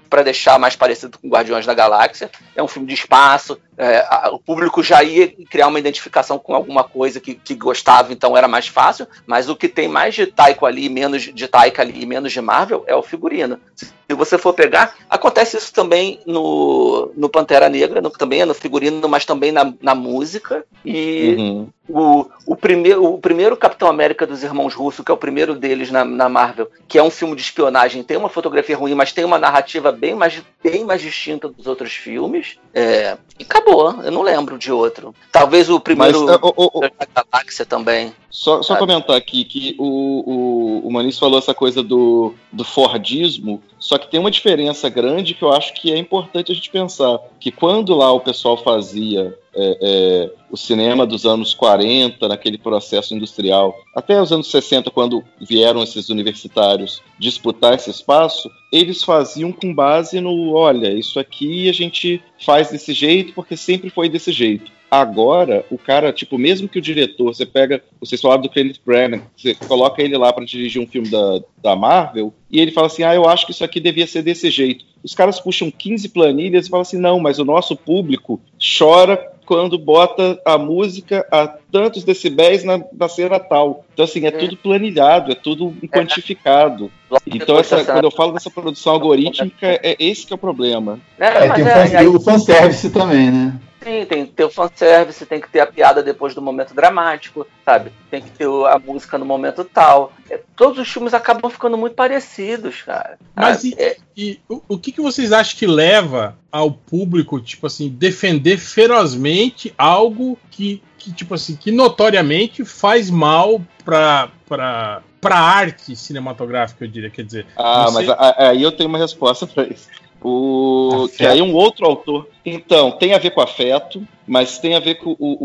para 0.09 0.23
deixar 0.23 0.59
mais 0.59 0.77
parecido 0.77 1.19
com 1.19 1.29
Guardiões 1.29 1.67
da 1.67 1.75
Galáxia. 1.75 2.31
É 2.55 2.63
um 2.63 2.69
filme 2.69 2.87
de 2.87 2.95
espaço, 2.95 3.59
é, 3.81 4.29
o 4.31 4.39
público 4.39 4.83
já 4.83 5.03
ia 5.03 5.27
criar 5.49 5.69
uma 5.69 5.79
identificação 5.79 6.39
com 6.39 6.55
alguma 6.55 6.85
coisa 6.85 7.19
que, 7.19 7.35
que 7.35 7.55
gostava, 7.55 8.13
então 8.13 8.37
era 8.37 8.47
mais 8.47 8.69
fácil. 8.69 9.07
Mas 9.27 9.49
o 9.49 9.57
que 9.57 9.69
tem 9.69 9.89
mais 9.89 10.15
de 10.15 10.27
Taika 10.27 10.67
ali, 10.67 10.91
menos 10.91 11.23
de 11.23 11.49
Taika 11.49 11.81
ali 11.81 12.03
e 12.03 12.07
menos 12.07 12.31
de 12.31 12.43
Marvel 12.43 12.85
é 12.87 12.95
o 12.95 13.03
figurino. 13.03 13.59
Se 13.75 13.89
você 14.15 14.37
for 14.37 14.53
pegar, 14.53 14.97
acontece 15.09 15.57
isso 15.57 15.73
também 15.73 16.21
no, 16.27 17.13
no 17.17 17.29
Pantera 17.29 17.69
Negra, 17.69 18.03
no, 18.03 18.11
também 18.11 18.41
é 18.41 18.45
no 18.45 18.53
figurino, 18.53 19.09
mas 19.09 19.25
também 19.25 19.53
na, 19.53 19.73
na 19.81 19.95
música. 19.95 20.65
E 20.85 21.37
Uhum. 21.39 21.69
o, 21.89 22.27
o, 22.45 22.57
primeiro, 22.57 23.05
o 23.05 23.19
primeiro 23.19 23.57
Capitão 23.57 23.89
América 23.89 24.27
dos 24.27 24.43
Irmãos 24.43 24.75
Russo, 24.75 25.05
que 25.05 25.13
é 25.13 25.15
o 25.15 25.17
primeiro 25.17 25.55
deles 25.55 25.93
na, 25.93 26.05
na 26.05 26.29
Marvel, 26.29 26.69
que 26.89 26.99
é 26.99 27.03
um 27.03 27.11
filme 27.11 27.37
de 27.37 27.43
espionagem, 27.43 28.03
tem 28.03 28.17
uma 28.17 28.29
fotografia 28.29 28.77
ruim, 28.77 28.95
mas 28.95 29.13
tem 29.13 29.25
uma 29.25 29.39
narrativa 29.39 29.93
bem 29.93 30.17
mais, 30.17 30.43
bem 30.61 30.85
mais 30.85 31.01
distinta 31.01 31.49
dos 31.49 31.69
outros 31.69 31.93
filmes. 31.93 32.59
É, 32.75 33.17
e 33.39 33.45
acabou, 33.45 33.70
eu 34.05 34.11
não 34.11 34.23
lembro 34.23 34.59
de 34.59 34.71
outro. 34.73 35.15
Talvez 35.33 35.69
o 35.69 35.75
Mas 35.75 35.83
primeiro 35.83 36.31
é, 36.31 36.37
o- 36.37 36.55
o- 36.57 36.71
o- 36.79 36.81
da 36.81 37.25
Galáxia 37.33 37.65
também. 37.65 38.15
Só, 38.31 38.63
só 38.63 38.77
comentar 38.77 39.17
aqui 39.17 39.45
que 39.45 39.75
o, 39.77 40.85
o, 40.85 40.87
o 40.87 40.93
Manis 40.93 41.19
falou 41.19 41.39
essa 41.39 41.53
coisa 41.53 41.83
do, 41.83 42.33
do 42.53 42.63
Fordismo, 42.63 43.61
só 43.79 43.99
que 43.99 44.09
tem 44.09 44.21
uma 44.21 44.31
diferença 44.31 44.89
grande 44.89 45.35
que 45.35 45.43
eu 45.43 45.53
acho 45.53 45.75
que 45.75 45.93
é 45.93 45.99
importante 45.99 46.53
a 46.53 46.55
gente 46.55 46.71
pensar. 46.71 47.19
Que 47.41 47.51
quando 47.51 47.95
lá 47.95 48.13
o 48.13 48.21
pessoal 48.21 48.57
fazia 48.57 49.37
é, 49.53 49.79
é, 49.83 50.31
o 50.49 50.57
cinema 50.57 51.05
dos 51.05 51.27
anos 51.27 51.53
40, 51.55 52.29
naquele 52.29 52.57
processo 52.57 53.15
industrial, 53.17 53.77
até 53.97 54.23
os 54.23 54.31
anos 54.31 54.49
60, 54.49 54.93
quando 54.93 55.25
vieram 55.41 55.83
esses 55.83 56.09
universitários 56.09 57.03
disputar 57.19 57.75
esse 57.75 57.91
espaço, 57.91 58.49
eles 58.73 59.03
faziam 59.03 59.51
com 59.51 59.75
base 59.75 60.21
no: 60.21 60.53
olha, 60.55 60.93
isso 60.93 61.19
aqui 61.19 61.69
a 61.69 61.73
gente 61.73 62.23
faz 62.39 62.71
desse 62.71 62.93
jeito 62.93 63.33
porque 63.33 63.57
sempre 63.57 63.91
foi 63.91 64.09
desse 64.09 64.31
jeito. 64.31 64.71
Agora, 64.91 65.65
o 65.71 65.79
cara, 65.79 66.13
tipo, 66.13 66.37
mesmo 66.37 66.69
que 66.69 66.79
o 66.79 66.83
diretor, 66.83 67.33
você 67.33 67.47
pega, 67.47 67.81
vocês 68.01 68.21
falaram 68.21 68.43
do 68.43 68.49
Kenneth 68.49 68.81
Branagh, 68.85 69.23
você 69.37 69.55
coloca 69.55 70.03
ele 70.03 70.17
lá 70.17 70.33
para 70.33 70.45
dirigir 70.45 70.83
um 70.83 70.87
filme 70.87 71.09
da, 71.09 71.41
da 71.63 71.77
Marvel, 71.77 72.35
e 72.51 72.59
ele 72.59 72.73
fala 72.73 72.89
assim: 72.89 73.05
ah, 73.05 73.15
eu 73.15 73.29
acho 73.29 73.47
que 73.47 73.53
isso 73.53 73.65
aqui 73.65 73.79
devia 73.79 74.07
ser 74.07 74.23
desse 74.23 74.51
jeito. 74.51 74.85
Os 75.03 75.15
caras 75.15 75.39
puxam 75.39 75.71
15 75.71 76.09
planilhas 76.09 76.67
e 76.67 76.71
falam 76.71 76.83
assim: 76.83 76.99
não, 76.99 77.21
mas 77.21 77.39
o 77.39 77.45
nosso 77.45 77.77
público 77.77 78.41
chora 78.79 79.31
quando 79.47 79.77
bota 79.77 80.41
a 80.45 80.57
música 80.57 81.27
a 81.29 81.49
tantos 81.49 82.05
decibéis 82.05 82.63
na, 82.63 82.81
na 82.93 83.09
cena 83.09 83.39
tal. 83.41 83.85
Então, 83.93 84.05
assim, 84.05 84.25
é 84.25 84.31
tudo 84.31 84.57
planilhado, 84.57 85.33
é 85.33 85.35
tudo 85.35 85.75
quantificado. 85.93 86.89
Logo 87.11 87.23
Então, 87.27 87.59
essa, 87.59 87.85
quando 87.85 88.05
eu 88.05 88.13
falo 88.13 88.33
dessa 88.33 88.49
produção 88.49 88.93
algorítmica, 88.93 89.67
é 89.83 89.97
esse 89.99 90.25
que 90.25 90.33
é 90.33 90.37
o 90.37 90.39
problema. 90.39 91.01
É, 91.19 91.27
É, 91.27 91.53
tem 91.53 91.65
o, 91.65 91.69
é, 91.69 91.89
fan, 91.89 92.11
o 92.11 92.21
fanservice 92.21 92.91
também, 92.91 93.33
né? 93.33 93.61
Sim, 93.83 94.05
tem 94.05 94.27
que 94.27 94.33
ter 94.33 94.45
o 94.45 94.51
fanservice, 94.51 95.25
tem 95.25 95.41
que 95.41 95.49
ter 95.49 95.61
a 95.61 95.67
piada 95.67 96.03
depois 96.03 96.35
do 96.35 96.43
momento 96.43 96.75
dramático, 96.75 97.47
sabe? 97.65 97.91
Tem 98.11 98.21
que 98.21 98.31
ter 98.31 98.45
a 98.45 98.79
música 98.79 99.17
no 99.17 99.25
momento 99.25 99.65
tal. 99.65 100.13
É, 100.29 100.39
todos 100.55 100.79
os 100.79 100.89
filmes 100.89 101.15
acabam 101.15 101.51
ficando 101.51 101.79
muito 101.79 101.95
parecidos, 101.95 102.83
cara. 102.83 103.19
Mas 103.35 103.65
Ah, 103.65 103.67
e- 103.69 103.75
é, 103.79 103.97
E 104.17 104.41
o, 104.49 104.61
o 104.69 104.79
que, 104.79 104.93
que 104.93 105.01
vocês 105.01 105.33
acham 105.33 105.59
que 105.59 105.67
leva 105.67 106.37
ao 106.53 106.71
público, 106.71 107.41
tipo 107.41 107.67
assim, 107.67 107.89
defender 107.89 108.59
ferozmente 108.59 109.73
algo 109.79 110.39
que, 110.51 110.83
que 110.99 111.13
tipo 111.13 111.33
assim, 111.35 111.57
que 111.57 111.71
notoriamente 111.73 112.65
faz 112.65 113.09
mal 113.09 113.63
pra, 113.85 114.29
pra, 114.47 115.01
pra 115.21 115.37
arte 115.39 115.97
cinematográfica, 115.97 116.85
eu 116.85 116.89
diria. 116.89 117.09
Quer 117.09 117.25
dizer, 117.25 117.47
Ah, 117.57 117.85
Você- 117.87 118.07
mas 118.07 118.35
aí 118.37 118.63
eu 118.63 118.73
tenho 118.73 118.89
uma 118.91 118.99
resposta 118.99 119.47
para 119.47 119.65
isso. 119.65 119.89
O, 120.23 121.05
Afeto. 121.05 121.17
que 121.17 121.27
aí 121.27 121.41
um 121.43 121.55
outro 121.55 121.87
autor. 121.87 122.29
Então, 122.45 122.91
tem 122.93 123.15
a 123.15 123.19
ver 123.19 123.31
com 123.31 123.41
afeto, 123.41 124.07
mas 124.27 124.59
tem 124.59 124.75
a 124.75 124.81
ver 124.81 124.97
com 124.97 125.17
o. 125.19 125.37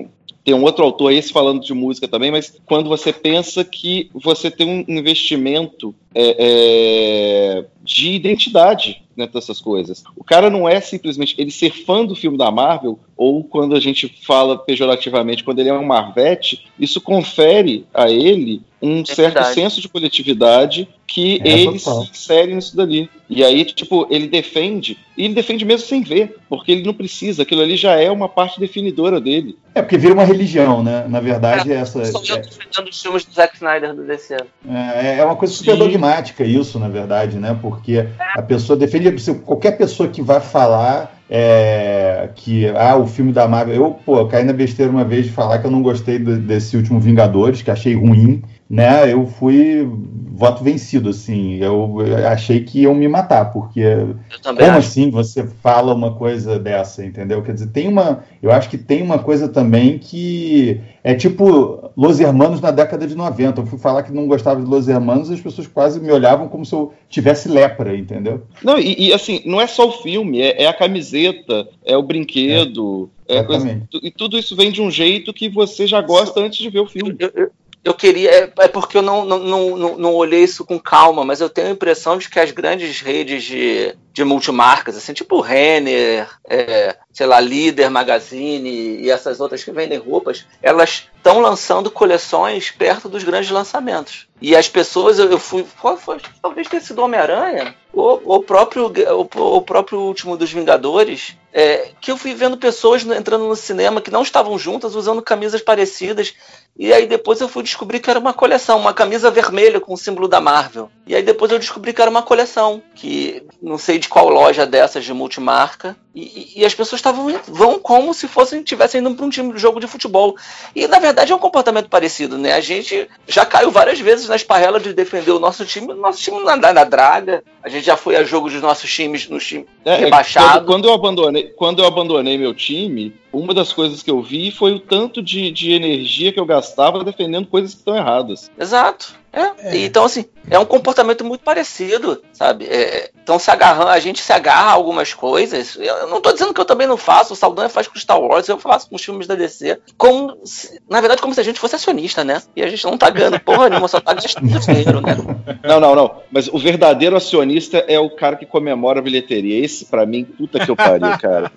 o- 0.00 0.06
tem 0.42 0.54
um 0.54 0.62
outro 0.62 0.82
autor, 0.82 1.12
esse 1.12 1.30
falando 1.32 1.60
de 1.62 1.74
música 1.74 2.08
também, 2.08 2.30
mas 2.30 2.58
quando 2.64 2.88
você 2.88 3.12
pensa 3.12 3.62
que 3.62 4.10
você 4.14 4.50
tem 4.50 4.66
um 4.66 4.98
investimento 4.98 5.94
é, 6.14 6.36
é, 6.38 7.64
de 7.84 8.12
identidade 8.12 9.02
dentro 9.14 9.34
dessas 9.34 9.60
coisas. 9.60 10.02
O 10.16 10.24
cara 10.24 10.48
não 10.48 10.66
é 10.66 10.80
simplesmente 10.80 11.34
ele 11.36 11.50
ser 11.50 11.70
fã 11.70 12.04
do 12.06 12.14
filme 12.16 12.38
da 12.38 12.50
Marvel, 12.50 12.98
ou 13.16 13.44
quando 13.44 13.76
a 13.76 13.80
gente 13.80 14.08
fala 14.26 14.56
pejorativamente, 14.56 15.44
quando 15.44 15.58
ele 15.58 15.68
é 15.68 15.74
um 15.74 15.84
Marvete, 15.84 16.66
isso 16.78 17.00
confere 17.02 17.84
a 17.92 18.10
ele 18.10 18.62
um 18.82 19.04
certo 19.04 19.34
verdade. 19.34 19.54
senso 19.54 19.80
de 19.80 19.88
coletividade 19.88 20.88
que 21.06 21.40
É, 21.44 21.48
ele 21.50 21.78
total. 21.78 22.04
se 22.04 22.10
insere 22.12 22.54
nisso 22.54 22.76
dali. 22.76 23.10
E 23.28 23.42
aí, 23.44 23.64
tipo, 23.64 24.06
ele 24.10 24.28
defende, 24.28 24.96
e 25.16 25.24
ele 25.24 25.34
defende 25.34 25.64
mesmo 25.64 25.86
sem 25.86 26.02
ver, 26.02 26.36
porque 26.48 26.70
ele 26.72 26.84
não 26.84 26.94
precisa, 26.94 27.42
aquilo 27.42 27.62
ali 27.62 27.76
já 27.76 28.00
é 28.00 28.10
uma 28.10 28.28
parte 28.28 28.58
definidora 28.60 29.20
dele. 29.20 29.56
É 29.74 29.82
porque 29.82 29.98
vira 29.98 30.14
uma 30.14 30.24
religião, 30.24 30.82
né? 30.82 31.04
Na 31.08 31.20
verdade, 31.20 31.72
essa. 31.72 32.04
Sou 32.06 32.22
eu 32.28 32.36
é- 32.36 32.38
defendendo 32.40 32.88
os 32.90 33.02
filmes 33.02 33.24
do 33.24 33.32
Zack 33.34 33.56
Snyder 33.56 33.94
do 33.94 34.04
DC. 34.06 34.36
É, 34.68 35.18
é 35.18 35.24
uma 35.24 35.36
coisa 35.36 35.52
super 35.52 35.72
Sim. 35.72 35.78
dogmática 35.78 36.44
isso, 36.44 36.78
na 36.78 36.88
verdade, 36.88 37.38
né? 37.38 37.58
Porque 37.60 38.06
a 38.34 38.42
pessoa 38.42 38.76
defende 38.76 39.10
qualquer 39.44 39.72
pessoa 39.76 40.08
que 40.08 40.22
vai 40.22 40.40
falar 40.40 41.20
é, 41.28 42.30
que 42.34 42.66
ah, 42.68 42.96
o 42.96 43.06
filme 43.06 43.32
da 43.32 43.46
Marvel. 43.46 43.74
Eu, 43.76 43.90
pô, 44.04 44.18
eu 44.18 44.26
caí 44.28 44.42
na 44.44 44.52
besteira 44.52 44.90
uma 44.90 45.04
vez 45.04 45.26
de 45.26 45.32
falar 45.32 45.58
que 45.58 45.66
eu 45.66 45.70
não 45.70 45.82
gostei 45.82 46.18
do- 46.18 46.36
desse 46.38 46.76
último 46.76 46.98
Vingadores, 47.00 47.62
que 47.62 47.70
achei 47.70 47.94
ruim, 47.94 48.42
né? 48.70 49.12
Eu 49.12 49.26
fui 49.26 49.84
voto 50.32 50.62
vencido, 50.62 51.10
assim. 51.10 51.56
Eu, 51.56 51.96
achei 52.28 52.60
que 52.60 52.82
iam 52.82 52.94
me 52.94 53.08
matar, 53.08 53.52
porque 53.52 53.80
Eu 53.80 54.16
também 54.40 54.64
como 54.64 54.78
acho. 54.78 54.88
assim 54.88 55.10
você 55.10 55.44
fala 55.44 55.92
uma 55.92 56.14
coisa 56.14 56.56
dessa, 56.58 57.04
entendeu? 57.04 57.42
Quer 57.42 57.54
dizer, 57.54 57.66
tem 57.72 57.88
uma. 57.88 58.22
Eu 58.40 58.52
acho 58.52 58.70
que 58.70 58.78
tem 58.78 59.02
uma 59.02 59.18
coisa 59.18 59.48
também 59.48 59.98
que 59.98 60.80
é 61.02 61.14
tipo 61.14 61.90
Los 61.96 62.20
Hermanos 62.20 62.60
na 62.60 62.70
década 62.70 63.06
de 63.06 63.16
90. 63.16 63.60
Eu 63.60 63.66
fui 63.66 63.78
falar 63.78 64.04
que 64.04 64.12
não 64.12 64.28
gostava 64.28 64.62
de 64.62 64.70
Los 64.70 64.86
Hermanos 64.88 65.28
e 65.30 65.34
as 65.34 65.40
pessoas 65.40 65.66
quase 65.66 65.98
me 66.00 66.12
olhavam 66.12 66.46
como 66.48 66.64
se 66.64 66.72
eu 66.72 66.92
tivesse 67.08 67.48
lepra, 67.48 67.96
entendeu? 67.96 68.42
Não, 68.62 68.78
e, 68.78 69.08
e, 69.08 69.12
assim, 69.12 69.42
não 69.44 69.60
é 69.60 69.66
só 69.66 69.88
o 69.88 69.92
filme, 70.00 70.40
é, 70.40 70.62
é 70.62 70.66
a 70.68 70.72
camiseta, 70.72 71.68
é 71.84 71.96
o 71.96 72.02
brinquedo, 72.02 73.10
é, 73.28 73.38
a 73.38 73.44
coisa, 73.44 73.80
e 74.02 74.10
tudo 74.10 74.38
isso 74.38 74.54
vem 74.56 74.70
de 74.70 74.80
um 74.80 74.90
jeito 74.90 75.32
que 75.32 75.48
você 75.48 75.86
já 75.86 76.00
gosta 76.00 76.40
antes 76.40 76.58
de 76.60 76.70
ver 76.70 76.80
o 76.80 76.86
filme. 76.86 77.16
Eu, 77.18 77.30
eu- 77.34 77.50
eu 77.82 77.94
queria. 77.94 78.30
É, 78.30 78.52
é 78.60 78.68
porque 78.68 78.98
eu 78.98 79.02
não, 79.02 79.24
não, 79.24 79.38
não, 79.38 79.98
não, 79.98 80.14
olhei 80.14 80.44
isso 80.44 80.64
com 80.64 80.78
calma, 80.78 81.24
mas 81.24 81.40
eu 81.40 81.48
tenho 81.48 81.68
a 81.68 81.72
impressão 81.72 82.18
de 82.18 82.28
que 82.28 82.38
as 82.38 82.50
grandes 82.50 83.00
redes 83.00 83.42
de, 83.42 83.96
de 84.12 84.24
multimarcas, 84.24 84.96
assim, 84.96 85.12
tipo 85.12 85.40
Renner, 85.40 86.28
é, 86.48 86.96
sei 87.12 87.26
lá, 87.26 87.40
Líder 87.40 87.90
Magazine 87.90 88.68
e 89.00 89.10
essas 89.10 89.40
outras 89.40 89.64
que 89.64 89.70
vendem 89.70 89.98
roupas, 89.98 90.46
elas 90.62 91.08
estão 91.16 91.40
lançando 91.40 91.90
coleções 91.90 92.70
perto 92.70 93.08
dos 93.08 93.24
grandes 93.24 93.50
lançamentos. 93.50 94.28
E 94.40 94.56
as 94.56 94.68
pessoas, 94.68 95.18
eu, 95.18 95.30
eu 95.30 95.38
fui. 95.38 95.64
Foi? 95.64 96.18
Talvez 96.40 96.68
tenha 96.68 96.82
sido 96.82 97.02
Homem-Aranha, 97.02 97.74
ou 97.92 98.22
ou 98.24 98.38
o 98.38 98.42
próprio, 98.42 98.86
o, 98.86 99.56
o 99.56 99.62
próprio 99.62 100.00
último 100.00 100.36
dos 100.36 100.50
Vingadores, 100.50 101.36
é, 101.52 101.90
que 102.00 102.10
eu 102.10 102.16
fui 102.16 102.34
vendo 102.34 102.56
pessoas 102.56 103.04
entrando 103.04 103.46
no 103.46 103.56
cinema 103.56 104.00
que 104.00 104.10
não 104.10 104.22
estavam 104.22 104.58
juntas, 104.58 104.94
usando 104.94 105.20
camisas 105.22 105.60
parecidas. 105.60 106.34
E 106.78 106.92
aí 106.92 107.06
depois 107.06 107.40
eu 107.40 107.48
fui 107.48 107.62
descobrir 107.62 108.00
que 108.00 108.08
era 108.08 108.18
uma 108.18 108.32
coleção, 108.32 108.78
uma 108.78 108.94
camisa 108.94 109.30
vermelha 109.30 109.80
com 109.80 109.92
o 109.92 109.98
símbolo 109.98 110.26
da 110.26 110.40
Marvel. 110.40 110.90
E 111.06 111.14
aí 111.14 111.22
depois 111.22 111.52
eu 111.52 111.58
descobri 111.58 111.92
que 111.92 112.00
era 112.00 112.10
uma 112.10 112.22
coleção, 112.22 112.82
que 112.94 113.42
não 113.60 113.76
sei 113.76 113.98
de 113.98 114.08
qual 114.08 114.28
loja 114.28 114.66
dessas 114.66 115.04
de 115.04 115.12
multimarca. 115.12 115.96
E, 116.14 116.52
e- 116.56 116.64
as 116.64 116.74
pessoas 116.74 116.98
estavam 116.98 117.26
vão 117.46 117.78
como 117.78 118.12
se 118.12 118.26
fossem 118.26 118.62
tivessem 118.62 119.00
indo 119.00 119.14
para 119.14 119.24
um 119.24 119.30
time 119.30 119.52
de 119.52 119.58
jogo 119.60 119.78
de 119.78 119.86
futebol. 119.86 120.36
E 120.74 120.86
na 120.88 120.98
verdade 120.98 121.30
é 121.32 121.34
um 121.34 121.38
comportamento 121.38 121.88
parecido, 121.88 122.36
né? 122.36 122.52
A 122.52 122.60
gente 122.60 123.08
já 123.28 123.46
caiu 123.46 123.70
várias 123.70 124.00
vezes 124.00 124.28
na 124.28 124.34
esparrela 124.34 124.80
de 124.80 124.92
defender 124.92 125.30
o 125.30 125.38
nosso 125.38 125.64
time, 125.64 125.92
o 125.92 125.96
nosso 125.96 126.20
time 126.20 126.42
na, 126.42 126.56
na 126.56 126.84
draga. 126.84 127.44
A 127.62 127.68
gente 127.68 127.84
já 127.86 127.96
foi 127.96 128.16
a 128.16 128.24
jogo 128.24 128.50
dos 128.50 128.60
nossos 128.60 128.92
times 128.92 129.28
nos 129.28 129.46
times 129.46 129.66
É, 129.84 129.92
é, 129.92 129.96
rebaixado. 129.96 130.64
quando, 130.64 130.66
quando 130.66 130.88
eu 130.88 130.94
abandonei, 130.94 131.42
quando 131.56 131.78
eu 131.80 131.86
abandonei 131.86 132.36
meu 132.36 132.54
time, 132.54 133.14
uma 133.32 133.54
das 133.54 133.72
coisas 133.72 134.02
que 134.02 134.10
eu 134.10 134.20
vi 134.20 134.50
foi 134.50 134.72
o 134.72 134.80
tanto 134.80 135.22
de, 135.22 135.50
de 135.52 135.72
energia 135.72 136.32
que 136.32 136.40
eu 136.40 136.46
gastava 136.46 137.04
defendendo 137.04 137.46
coisas 137.46 137.72
que 137.72 137.78
estão 137.78 137.96
erradas. 137.96 138.50
Exato. 138.58 139.19
É. 139.32 139.40
É. 139.68 139.76
Então, 139.84 140.04
assim, 140.04 140.24
é 140.50 140.58
um 140.58 140.64
comportamento 140.64 141.24
muito 141.24 141.42
parecido, 141.42 142.20
sabe? 142.32 142.64
É, 142.66 143.10
então, 143.22 143.38
se 143.38 143.50
agarrando, 143.50 143.90
a 143.90 143.98
gente 144.00 144.20
se 144.22 144.32
agarra 144.32 144.70
a 144.70 144.72
algumas 144.72 145.14
coisas. 145.14 145.76
Eu 145.76 146.08
não 146.08 146.20
tô 146.20 146.32
dizendo 146.32 146.52
que 146.52 146.60
eu 146.60 146.64
também 146.64 146.86
não 146.86 146.96
faço, 146.96 147.32
o 147.32 147.36
Saldanha 147.36 147.68
faz 147.68 147.86
com 147.86 147.96
Star 147.98 148.20
Wars, 148.20 148.48
eu 148.48 148.58
faço 148.58 148.88
com 148.88 148.96
os 148.96 149.04
filmes 149.04 149.26
da 149.28 149.36
DC. 149.36 149.78
Como 149.96 150.36
se- 150.44 150.80
na 150.88 151.00
verdade, 151.00 151.22
como 151.22 151.32
se 151.32 151.40
a 151.40 151.44
gente 151.44 151.60
fosse 151.60 151.76
acionista, 151.76 152.24
né? 152.24 152.42
E 152.56 152.62
a 152.62 152.68
gente 152.68 152.84
não 152.84 152.98
tá 152.98 153.08
ganhando 153.10 153.38
porra 153.38 153.68
nenhuma, 153.68 153.86
só 153.86 154.00
tá 154.00 154.14
gastando 154.14 154.46
dinheiro, 154.58 155.00
né? 155.00 155.16
Não, 155.62 155.78
não, 155.78 155.94
não. 155.94 156.16
Mas 156.32 156.48
o 156.48 156.58
verdadeiro 156.58 157.14
acionista 157.16 157.84
é 157.86 157.98
o 158.00 158.10
cara 158.10 158.34
que 158.36 158.46
comemora 158.46 158.98
a 158.98 159.02
bilheteria. 159.02 159.64
Esse, 159.64 159.84
pra 159.84 160.04
mim, 160.06 160.24
puta 160.24 160.58
que 160.64 160.70
eu 160.70 160.76
pariu, 160.76 161.16
cara. 161.20 161.52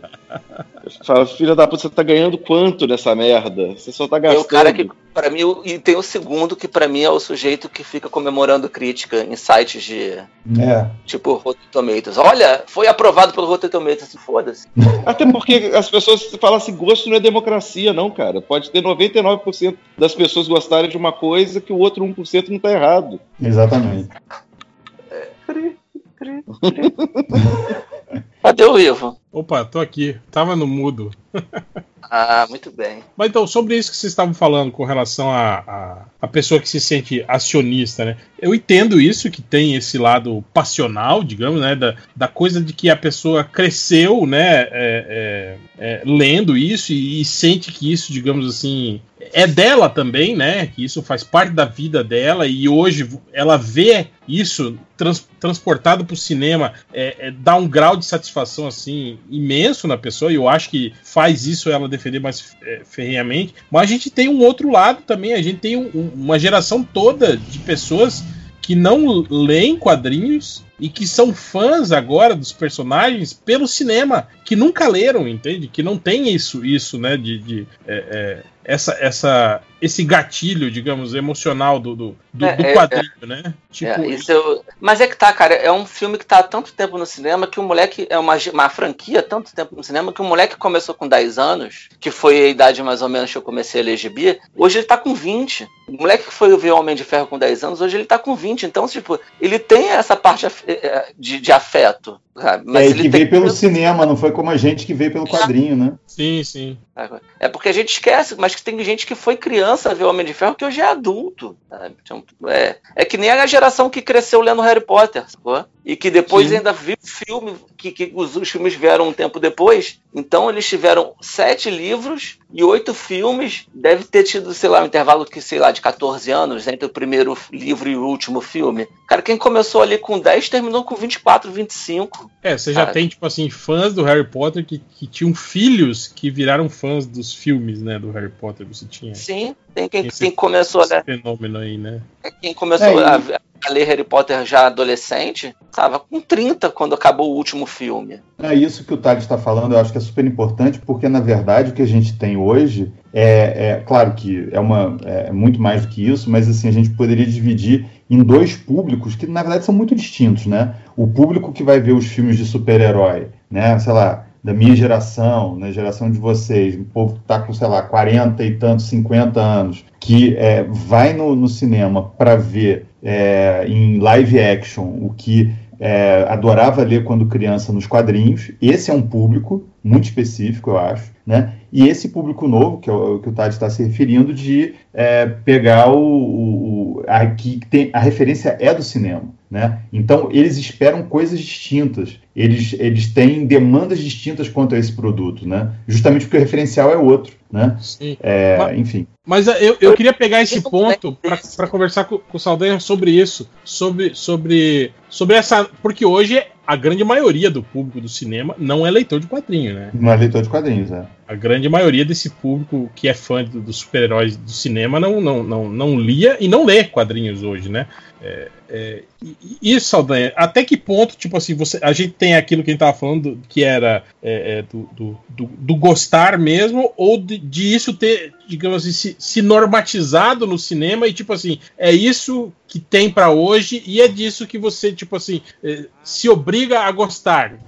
Eu 0.84 0.92
falo, 1.06 1.26
filha 1.26 1.56
da 1.56 1.68
puta, 1.68 1.84
você 1.84 1.90
tá 1.90 2.04
ganhando 2.04 2.38
quanto 2.38 2.86
nessa 2.86 3.16
merda? 3.16 3.68
Você 3.78 3.92
só 3.92 4.08
tá 4.08 4.18
É 4.18 4.20
gastando. 4.20 4.42
o 4.42 4.48
cara 4.48 4.74
que, 4.74 4.90
pra 5.14 5.30
mim, 5.30 5.40
e 5.64 5.80
tem 5.80 5.96
o 5.96 6.02
segundo, 6.04 6.56
que 6.56 6.68
pra 6.68 6.88
mim 6.88 7.02
é 7.02 7.10
o 7.10 7.20
sujeito 7.20 7.63
que 7.70 7.84
fica 7.84 8.10
comemorando 8.10 8.70
crítica 8.70 9.24
em 9.24 9.36
sites 9.36 9.84
de, 9.84 10.12
É. 10.60 10.90
tipo, 11.06 11.34
Rotten 11.36 11.68
Tomatoes. 11.72 12.18
Olha, 12.18 12.64
foi 12.68 12.88
aprovado 12.88 13.34
pelo 13.34 13.48
Rotten 13.48 13.70
Tomatoes, 13.70 14.04
assim, 14.04 14.18
foda-se. 14.18 14.68
Até 15.06 15.30
porque 15.32 15.72
as 15.76 15.90
pessoas 15.90 16.24
falam 16.40 16.58
assim, 16.58 16.76
gosto 16.76 17.10
não 17.10 17.18
é 17.18 17.20
democracia, 17.20 17.92
não, 17.94 18.10
cara. 18.12 18.42
Pode 18.42 18.70
ter 18.72 18.82
99% 18.82 19.76
das 19.98 20.14
pessoas 20.16 20.48
gostarem 20.48 20.90
de 20.90 20.98
uma 20.98 21.12
coisa 21.12 21.60
que 21.62 21.74
o 21.74 21.78
outro 21.78 22.04
1% 22.06 22.50
não 22.50 22.60
tá 22.60 22.72
errado. 22.72 23.20
Exatamente. 23.42 24.10
Cadê 28.42 28.66
o 28.66 28.78
Ivo? 28.78 29.18
Opa, 29.32 29.66
tô 29.66 29.80
aqui. 29.80 30.18
Tava 30.32 30.56
no 30.56 30.68
mudo. 30.68 31.12
Ah, 32.16 32.46
muito 32.48 32.70
bem. 32.70 33.00
Mas 33.18 33.30
então, 33.30 33.48
sobre 33.48 33.76
isso 33.76 33.90
que 33.90 33.98
vocês 33.98 34.12
estavam 34.12 34.36
falando 34.36 34.72
com 34.72 34.86
relação 34.86 35.32
a, 35.32 35.64
a, 35.66 36.06
a 36.22 36.28
pessoa 36.28 36.62
que 36.62 36.70
se 36.70 36.80
sente 36.80 37.26
acionista, 37.28 38.06
né? 38.06 38.18
Eu 38.40 38.54
entendo 38.54 39.02
isso, 39.02 39.32
que 39.32 39.42
tem 39.42 39.74
esse 39.74 39.98
lado 39.98 40.46
passional, 40.54 41.24
digamos, 41.24 41.60
né? 41.60 41.76
Da, 41.76 41.96
da 42.16 42.28
coisa 42.28 42.62
de 42.62 42.72
que 42.72 42.88
a 42.88 42.96
pessoa 42.96 43.44
cresceu, 43.44 44.28
né? 44.28 44.62
é, 44.62 44.68
é, 44.72 45.58
é, 45.80 46.02
lendo 46.06 46.56
isso 46.56 46.94
e, 46.94 47.20
e 47.22 47.26
sente 47.26 47.72
que 47.72 47.92
isso, 47.92 48.14
digamos 48.14 48.48
assim, 48.48 49.02
é 49.34 49.48
dela 49.48 49.90
também, 49.90 50.36
né? 50.36 50.68
Que 50.68 50.84
isso 50.84 51.02
faz 51.02 51.24
parte 51.24 51.52
da 51.52 51.66
vida 51.66 52.04
dela 52.04 52.46
e 52.46 52.70
hoje 52.70 53.10
ela 53.32 53.58
vê 53.58 54.08
isso 54.28 54.78
trans- 54.98 55.28
transportado 55.40 56.06
para 56.06 56.14
o 56.14 56.18
cinema, 56.18 56.74
é, 56.94 57.28
é, 57.28 57.32
dá 57.32 57.56
um 57.56 57.68
grau 57.68 57.98
de 57.98 58.06
satisfação 58.06 58.68
assim 58.68 59.18
imenso 59.30 59.88
na 59.88 59.98
pessoa 59.98 60.32
e 60.32 60.36
eu 60.36 60.48
acho 60.48 60.70
que 60.70 60.94
faz 61.04 61.46
isso 61.46 61.70
ela 61.70 61.88
defender 61.90 62.20
mais 62.20 62.56
é, 62.64 62.82
ferrenhamente. 62.86 63.54
Mas 63.70 63.84
a 63.84 63.86
gente 63.86 64.10
tem 64.10 64.30
um 64.30 64.40
outro 64.42 64.72
lado 64.72 65.02
também, 65.04 65.34
a 65.34 65.42
gente 65.42 65.60
tem 65.60 65.76
um- 65.76 66.12
uma 66.16 66.40
geração 66.40 66.84
toda 66.84 67.36
de 67.38 67.60
pessoas 67.60 68.24
que 68.62 68.76
não 68.76 69.26
leem 69.30 69.78
quadrinhos 69.78 70.64
e 70.80 70.88
que 70.88 71.06
são 71.06 71.34
fãs 71.34 71.92
agora 71.92 72.34
dos 72.34 72.54
personagens 72.54 73.34
pelo 73.34 73.68
cinema, 73.68 74.28
que 74.46 74.56
nunca 74.56 74.88
leram, 74.88 75.28
entende? 75.28 75.68
Que 75.68 75.84
não 75.84 75.98
tem 75.98 76.34
isso, 76.34 76.66
isso, 76.66 76.98
né? 76.98 77.18
De, 77.18 77.40
de, 77.40 77.68
é, 77.86 77.94
é, 77.96 78.44
essa, 78.66 78.94
essa, 79.00 79.62
esse 79.82 80.04
gatilho, 80.04 80.72
digamos, 80.72 81.14
emocional 81.14 81.80
do, 81.80 81.96
do, 81.96 82.18
do- 82.34 82.46
É, 82.46 82.56
do 82.56 82.66
é, 82.66 82.74
quadrinho, 82.74 83.12
né? 83.24 83.54
Tipo, 83.72 84.02
É, 84.02 84.08
isso 84.08 84.32
eu- 84.32 84.64
Mas 84.80 85.02
é 85.02 85.08
que 85.08 85.16
tá, 85.18 85.32
cara, 85.34 85.54
é 85.54 85.72
um 85.72 85.86
filme 85.86 86.18
que 86.18 86.26
tá 86.26 86.40
há 86.40 86.44
tanto 86.44 86.74
tempo 86.74 86.98
no 86.98 87.06
cinema 87.06 87.48
que 87.48 87.60
o 87.60 87.64
moleque. 87.64 88.08
É 88.10 88.18
uma, 88.18 88.36
uma 88.54 88.70
franquia 88.70 89.22
tanto 89.22 89.54
tempo 89.54 89.76
no 89.76 89.84
cinema 89.84 90.14
que 90.14 90.22
o 90.22 90.26
moleque 90.26 90.56
começou 90.58 90.94
com 90.96 91.08
10 91.08 91.38
anos, 91.38 91.90
que 92.00 92.12
foi 92.12 92.42
a 92.42 92.48
idade 92.50 92.82
mais 92.84 93.02
ou 93.02 93.10
menos 93.10 93.32
que 93.32 93.38
eu 93.38 93.42
comecei 93.42 93.82
a 93.82 93.84
ler 93.84 93.98
gibi, 93.98 94.40
hoje 94.56 94.80
ele 94.80 94.88
tá 94.88 94.98
com 94.98 95.14
20. 95.14 95.68
O 95.88 95.94
moleque 95.94 96.26
que 96.26 96.34
foi 96.34 96.56
ver 96.58 96.72
o 96.72 96.78
Homem 96.80 96.96
de 96.96 97.04
Ferro 97.04 97.28
com 97.28 97.38
10 97.38 97.64
anos, 97.64 97.82
hoje 97.82 97.98
ele 97.98 98.06
tá 98.06 98.18
com 98.18 98.36
20. 98.36 98.66
Então, 98.66 98.88
tipo, 98.88 99.20
ele 99.42 99.60
tem 99.60 99.90
essa 99.90 100.16
parte 100.16 100.46
af- 100.46 100.64
eh, 100.68 101.12
de, 101.18 101.40
de 101.40 101.52
afeto. 101.52 102.20
Mas 102.66 102.92
é, 102.92 102.94
que 102.96 103.10
veio 103.10 103.30
pelo 103.30 103.50
cinema, 103.50 104.06
não 104.06 104.18
foi 104.18 104.32
como 104.32 104.50
a 104.50 104.58
gente 104.58 104.86
que 104.86 104.94
veio 104.94 105.12
pelo 105.12 105.28
quadrinho, 105.28 105.76
né? 105.76 105.94
Sim, 106.08 106.44
sim. 106.44 106.78
É 107.40 107.48
porque 107.48 107.70
a 107.70 107.74
gente 107.74 107.90
esquece, 107.90 108.36
mas 108.38 108.56
que 108.56 108.64
tem 108.64 108.84
gente 108.84 109.06
que 109.06 109.14
foi 109.14 109.38
criança 109.38 109.94
ver 109.94 110.06
o 110.06 110.10
Homem 110.10 110.26
de 110.26 110.34
Ferro 110.34 110.56
que 110.56 110.66
hoje 110.66 110.82
é 110.82 110.86
adulto. 110.86 111.56
Então, 112.04 112.24
é, 112.48 112.78
é 112.96 113.06
que 113.06 113.18
nem 113.18 113.30
a 113.30 113.46
geração 113.46 113.90
que 113.90 114.02
cresceu 114.02 114.42
lendo 114.42 114.62
Harry 114.64 114.82
Potter, 114.82 115.30
sacou? 115.30 115.64
E 115.86 115.98
que 115.98 116.10
depois 116.10 116.48
Sim. 116.48 116.58
ainda 116.58 116.72
viu 116.72 116.96
o 117.02 117.08
filme, 117.08 117.56
que, 117.76 117.92
que 117.92 118.12
os, 118.16 118.36
os, 118.38 118.50
filmes 118.50 118.74
vieram 118.74 119.10
um 119.10 119.14
tempo 119.14 119.40
depois. 119.40 120.00
Então 120.16 120.50
eles 120.50 120.68
tiveram 120.68 121.14
sete 121.20 121.70
livros 121.70 122.38
e 122.54 122.64
oito 122.64 122.94
filmes. 122.94 123.66
Deve 123.74 124.06
ter 124.06 124.24
tido, 124.24 124.54
sei 124.54 124.70
lá, 124.70 124.82
um 124.82 124.86
intervalo 124.86 125.26
que, 125.26 125.42
sei 125.42 125.60
lá, 125.60 125.72
de 125.72 125.82
14 125.82 126.32
anos 126.32 126.68
entre 126.68 126.86
o 126.86 126.90
primeiro 126.90 127.38
livro 127.52 127.90
e 127.90 127.98
o 127.98 128.06
último 128.06 128.40
filme. 128.40 128.88
Cara, 129.08 129.22
quem 129.22 129.38
começou 129.38 129.82
ali 129.82 129.98
com 129.98 130.18
10 130.18 130.48
terminou 130.48 130.86
com 130.86 130.96
24, 130.96 131.52
25. 131.52 132.32
É, 132.42 132.58
você 132.58 132.72
já 132.72 132.86
tem, 132.86 133.08
tipo 133.08 133.26
assim, 133.26 133.50
fãs 133.50 133.94
do 133.94 134.04
Harry 134.04 134.26
Potter 134.26 134.66
que, 134.66 134.80
que 134.80 135.06
tinham 135.06 135.36
filhos 135.36 136.08
que 136.08 136.30
viraram 136.30 136.70
fãs 136.70 137.06
dos 137.06 137.34
filmes, 137.34 137.82
né, 137.82 138.00
do 138.00 138.12
Harry 138.12 138.32
Potter. 138.32 138.66
Você 138.68 138.86
tinha. 138.86 139.14
Sim, 139.16 139.54
tem 139.74 139.90
quem, 139.90 140.08
quem 140.08 140.32
começou, 140.32 140.88
né? 140.88 141.04
fenômeno 141.04 141.58
aí, 141.58 141.78
né? 141.78 142.02
Quem 142.42 142.54
começou 142.54 143.02
é, 143.02 143.04
a, 143.04 143.16
a, 143.16 143.70
ler 143.72 143.86
Harry 143.86 144.04
Potter 144.04 144.46
já 144.46 144.68
adolescente, 144.68 145.56
estava 145.70 146.00
com 146.00 146.22
30 146.22 146.70
quando 146.70 146.94
acabou 146.94 147.32
o 147.32 147.36
último 147.36 147.66
filme. 147.66 148.20
É 148.42 148.54
isso 148.54 148.86
que 148.86 148.94
o 148.94 148.98
Thales 148.98 149.24
está 149.24 149.38
falando, 149.38 149.74
eu 149.74 149.80
acho 149.80 149.92
que 149.92 149.98
é 149.98 150.02
super 150.02 150.26
importante, 150.26 150.80
porque 150.80 151.10
na 151.10 151.20
verdade 151.20 151.72
o 151.72 151.74
que 151.74 151.82
a 151.82 151.88
gente 151.88 152.18
tem 152.18 152.38
hoje 152.38 152.92
é, 153.14 153.70
é 153.70 153.84
claro 153.86 154.14
que 154.14 154.48
é, 154.52 154.60
uma, 154.60 154.98
é 155.04 155.32
muito 155.32 155.62
mais 155.62 155.86
do 155.86 155.88
que 155.88 156.08
isso, 156.08 156.30
mas 156.30 156.48
assim, 156.48 156.68
a 156.68 156.74
gente 156.74 156.92
poderia 156.92 157.26
dividir 157.26 157.86
em 158.10 158.22
dois 158.24 158.56
públicos 158.56 159.16
que 159.16 159.26
na 159.26 159.42
verdade 159.42 159.66
são 159.66 159.74
muito 159.74 159.96
distintos, 159.96 160.46
né? 160.46 160.76
O 160.96 161.08
público 161.08 161.52
que 161.52 161.64
vai 161.64 161.80
ver 161.80 161.94
os 161.94 162.06
filmes 162.06 162.38
de 162.38 162.46
super-herói, 162.46 163.30
né? 163.50 163.80
Sei 163.80 163.92
lá, 163.92 164.28
da 164.44 164.54
minha 164.54 164.76
geração, 164.76 165.56
na 165.56 165.68
né, 165.68 165.72
geração 165.72 166.12
de 166.12 166.20
vocês, 166.20 166.76
um 166.76 166.84
povo 166.84 167.14
que 167.14 167.22
está 167.22 167.40
com, 167.40 167.54
sei 167.54 167.68
lá, 167.68 167.82
40 167.82 168.44
e 168.44 168.56
tantos, 168.56 168.86
50 168.88 169.40
anos, 169.40 169.86
que 170.00 170.36
é, 170.36 170.64
vai 170.64 171.14
no, 171.14 171.34
no 171.36 171.48
cinema 171.48 172.04
para 172.18 172.36
ver 172.36 172.86
é, 173.02 173.66
em 173.68 174.00
live 174.00 174.40
action 174.40 174.84
o 174.84 175.14
que 175.16 175.54
é, 175.80 176.26
adorava 176.30 176.84
ler 176.84 177.04
quando 177.04 177.26
criança 177.26 177.74
nos 177.74 177.88
quadrinhos, 177.88 178.52
esse 178.62 178.92
é 178.92 178.94
um 178.94 179.02
público 179.02 179.64
muito 179.84 180.06
específico, 180.06 180.72
eu 180.72 180.78
acho, 180.78 181.12
né? 181.26 181.56
E 181.72 181.88
esse 181.88 182.10
público 182.10 182.48
novo, 182.48 182.78
que 182.78 182.90
é 182.90 182.94
o 182.94 183.20
que 183.20 183.30
o 183.30 183.32
Tade 183.32 183.56
está 183.56 183.70
se 183.70 183.84
referindo, 183.84 184.34
de 184.34 184.76
é, 184.94 185.26
pegar 185.26 185.92
o, 185.92 185.98
o, 185.98 187.04
a, 187.08 187.26
que 187.26 187.60
tem, 187.70 187.90
a 187.92 188.00
referência 188.00 188.56
é 188.60 188.74
do 188.74 188.84
cinema. 188.84 189.24
Né? 189.50 189.80
Então, 189.92 190.30
eles 190.32 190.58
esperam 190.58 191.04
coisas 191.04 191.40
distintas, 191.40 192.20
eles, 192.36 192.74
eles 192.74 193.08
têm 193.08 193.46
demandas 193.46 194.00
distintas 194.00 194.50
quanto 194.50 194.74
a 194.76 194.78
esse 194.78 194.92
produto, 194.92 195.48
né? 195.48 195.72
justamente 195.88 196.26
porque 196.26 196.38
o 196.38 196.40
referencial 196.40 196.92
é 196.92 196.98
outro. 196.98 197.34
Né? 197.52 197.78
É, 198.20 198.58
mas, 198.58 198.80
enfim. 198.80 199.08
Mas 199.28 199.46
eu, 199.48 199.78
eu 199.80 199.94
queria 199.94 200.12
pegar 200.12 200.42
esse 200.42 200.60
ponto 200.60 201.16
para 201.22 201.68
conversar 201.68 202.06
com, 202.06 202.18
com 202.18 202.38
o 202.38 202.40
Saldanha 202.40 202.80
sobre 202.80 203.12
isso, 203.12 203.48
sobre, 203.64 204.16
sobre, 204.16 204.92
sobre 205.08 205.36
essa. 205.36 205.70
Porque 205.84 206.04
hoje 206.04 206.44
a 206.66 206.76
grande 206.76 207.04
maioria 207.04 207.52
do 207.52 207.62
público 207.62 208.02
do 208.02 208.10
cinema 208.10 208.56
não 208.58 208.88
é 208.88 208.92
leitor 208.92 209.20
de 209.20 209.28
quadrinho, 209.28 209.76
né? 209.76 209.92
Não 209.94 210.12
é 210.12 210.16
leitor 210.16 210.42
de 210.42 210.50
quadrinhos, 210.50 210.92
é. 210.92 211.06
A 211.28 211.36
grande 211.36 211.68
maioria 211.70 212.06
desse 212.06 212.30
público 212.30 212.90
que 212.96 213.08
é 213.08 213.14
fã 213.14 213.44
dos 213.44 213.64
do 213.64 213.74
super-heróis 213.74 214.36
do 214.36 214.50
cinema 214.50 215.00
não, 215.00 215.22
não, 215.22 215.44
não, 215.44 215.70
não 215.70 216.00
lia 216.00 216.38
e 216.40 216.48
não 216.48 216.66
lê 216.66 216.86
quadrinhos 216.86 217.44
hoje, 217.44 217.70
né? 217.70 217.86
É, 218.26 218.48
é, 218.70 219.04
e, 219.62 219.78
Saldanha, 219.82 220.32
até 220.38 220.64
que 220.64 220.78
ponto, 220.78 221.18
tipo 221.18 221.36
assim, 221.36 221.54
você, 221.54 221.78
a 221.82 221.92
gente 221.92 222.14
tem 222.14 222.36
aquilo 222.36 222.64
que 222.64 222.70
a 222.70 222.74
gente 222.74 222.80
tava 222.80 222.98
falando, 222.98 223.38
que 223.50 223.66
era 223.66 224.02
é, 224.22 224.60
é 224.60 224.62
do, 224.62 224.90
do, 224.94 225.20
do, 225.28 225.46
do, 225.46 225.76
gostar 225.76 226.40
mesmo, 226.40 226.94
ou 226.96 227.18
de, 227.18 227.38
de, 227.38 227.76
isso 227.76 227.94
ter, 227.94 228.34
digamos 228.48 228.84
assim, 228.84 228.94
se, 228.94 229.16
se, 229.20 229.42
normatizado 229.42 230.48
no 230.48 230.58
cinema 230.58 231.06
e, 231.06 231.12
tipo 231.12 231.34
assim, 231.34 231.60
é 231.78 231.92
isso 231.92 232.54
que 232.66 232.80
tem 232.80 233.10
para 233.10 233.30
hoje 233.30 233.84
e 233.86 234.00
é 234.00 234.08
disso 234.08 234.48
que 234.48 234.58
você, 234.58 234.94
tipo 234.94 235.18
assim, 235.18 235.42
é, 235.62 235.88
se 236.02 236.30
obriga 236.30 236.80
a 236.80 236.92
gostar. 236.94 237.60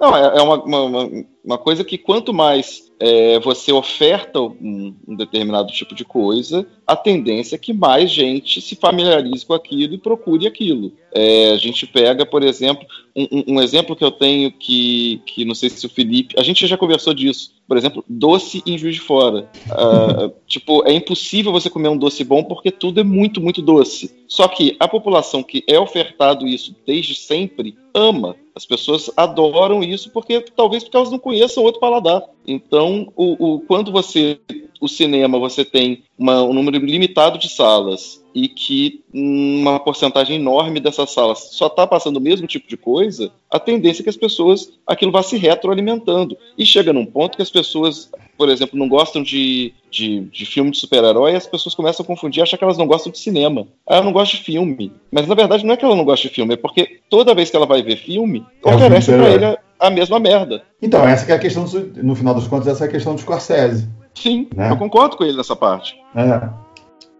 Não, 0.00 0.16
é, 0.16 0.38
é 0.38 0.40
uma, 0.40 0.64
uma, 0.64 1.10
uma 1.48 1.56
coisa 1.56 1.82
que 1.82 1.96
quanto 1.96 2.34
mais 2.34 2.92
é, 3.00 3.40
você 3.40 3.72
oferta 3.72 4.38
um, 4.38 4.94
um, 5.08 5.16
determinado 5.16 5.72
tipo 5.72 5.94
de 5.94 6.04
coisa, 6.04 6.66
a 6.86 6.94
tendência 6.94 7.54
é 7.54 7.58
que 7.58 7.72
mais 7.72 8.10
gente 8.10 8.60
se 8.60 8.76
familiarize 8.76 9.46
com 9.46 9.54
aquilo 9.54 9.94
e 9.94 9.98
procure 9.98 10.46
aquilo. 10.46 10.92
É, 11.10 11.52
a 11.52 11.56
gente 11.56 11.86
pega, 11.86 12.26
por 12.26 12.42
exemplo, 12.42 12.86
um, 13.16 13.54
um, 13.54 13.62
exemplo 13.62 13.96
que 13.96 14.04
eu 14.04 14.10
tenho 14.10 14.52
que, 14.52 15.22
que 15.24 15.44
não 15.46 15.54
sei 15.54 15.70
se 15.70 15.86
o 15.86 15.88
Felipe. 15.88 16.34
A 16.38 16.42
gente 16.42 16.66
já 16.66 16.76
conversou 16.76 17.14
disso. 17.14 17.56
Por 17.66 17.76
exemplo, 17.76 18.04
doce 18.06 18.62
em 18.66 18.76
Juiz 18.76 18.96
de 18.96 19.00
Fora. 19.00 19.50
Uh, 19.68 20.32
tipo, 20.46 20.86
é 20.86 20.92
impossível 20.92 21.50
você 21.50 21.70
comer 21.70 21.88
um 21.88 21.96
doce 21.96 22.24
bom 22.24 22.44
porque 22.44 22.70
tudo 22.70 23.00
é 23.00 23.04
muito, 23.04 23.40
muito 23.40 23.62
doce. 23.62 24.14
Só 24.28 24.46
que 24.48 24.76
a 24.78 24.86
população 24.86 25.42
que 25.42 25.64
é 25.66 25.80
ofertado 25.80 26.46
isso 26.46 26.76
desde 26.86 27.14
sempre 27.14 27.74
ama. 27.94 28.36
As 28.54 28.66
pessoas 28.66 29.08
adoram 29.16 29.84
isso 29.84 30.10
porque 30.10 30.40
talvez 30.40 30.82
porque 30.82 30.96
elas 30.96 31.12
não 31.12 31.18
conheçam 31.18 31.37
outro 31.42 31.80
paladar. 31.80 32.22
Então, 32.46 33.12
o, 33.16 33.54
o 33.56 33.60
quando 33.60 33.92
você 33.92 34.40
o 34.80 34.88
cinema 34.88 35.38
você 35.38 35.64
tem 35.64 36.02
uma, 36.16 36.42
um 36.42 36.52
número 36.52 36.84
limitado 36.84 37.38
de 37.38 37.48
salas 37.48 38.22
e 38.34 38.48
que 38.48 39.02
uma 39.12 39.80
porcentagem 39.80 40.36
enorme 40.36 40.78
dessas 40.78 41.10
salas 41.10 41.48
só 41.52 41.66
está 41.66 41.86
passando 41.86 42.18
o 42.18 42.20
mesmo 42.20 42.46
tipo 42.46 42.68
de 42.68 42.76
coisa, 42.76 43.32
a 43.50 43.58
tendência 43.58 44.02
é 44.02 44.04
que 44.04 44.10
as 44.10 44.16
pessoas 44.16 44.72
aquilo 44.86 45.10
vá 45.10 45.22
se 45.22 45.36
retroalimentando. 45.36 46.36
E 46.56 46.64
chega 46.64 46.92
num 46.92 47.06
ponto 47.06 47.36
que 47.36 47.42
as 47.42 47.50
pessoas, 47.50 48.10
por 48.36 48.48
exemplo, 48.48 48.78
não 48.78 48.88
gostam 48.88 49.22
de, 49.22 49.72
de, 49.90 50.20
de 50.20 50.46
filme 50.46 50.70
de 50.70 50.78
super-herói, 50.78 51.34
as 51.34 51.46
pessoas 51.46 51.74
começam 51.74 52.04
a 52.04 52.06
confundir, 52.06 52.42
achar 52.42 52.56
que 52.56 52.64
elas 52.64 52.78
não 52.78 52.86
gostam 52.86 53.10
de 53.10 53.18
cinema. 53.18 53.66
Ah, 53.86 53.96
eu 53.96 54.04
não 54.04 54.12
gosto 54.12 54.36
de 54.36 54.42
filme. 54.42 54.92
Mas 55.10 55.26
na 55.26 55.34
verdade 55.34 55.66
não 55.66 55.74
é 55.74 55.76
que 55.76 55.84
ela 55.84 55.96
não 55.96 56.04
gosta 56.04 56.28
de 56.28 56.34
filme, 56.34 56.54
é 56.54 56.56
porque 56.56 57.00
toda 57.10 57.34
vez 57.34 57.50
que 57.50 57.56
ela 57.56 57.66
vai 57.66 57.82
ver 57.82 57.96
filme, 57.96 58.44
é 58.64 58.74
oferece 58.74 59.12
para 59.12 59.30
ele 59.30 59.58
a, 59.78 59.86
a, 59.86 59.90
mesma 59.90 60.18
merda. 60.18 60.62
Então, 60.80 61.06
essa 61.06 61.30
é 61.30 61.34
a 61.34 61.38
questão, 61.38 61.64
do, 61.64 62.02
no 62.02 62.14
final 62.14 62.34
dos 62.34 62.46
contos, 62.46 62.68
essa 62.68 62.84
é 62.84 62.88
a 62.88 62.90
questão 62.90 63.14
do 63.14 63.20
Scorsese. 63.20 63.88
Sim, 64.14 64.48
né? 64.54 64.70
eu 64.70 64.76
concordo 64.76 65.16
com 65.16 65.24
ele 65.24 65.36
nessa 65.36 65.54
parte. 65.54 65.96
É. 66.14 66.68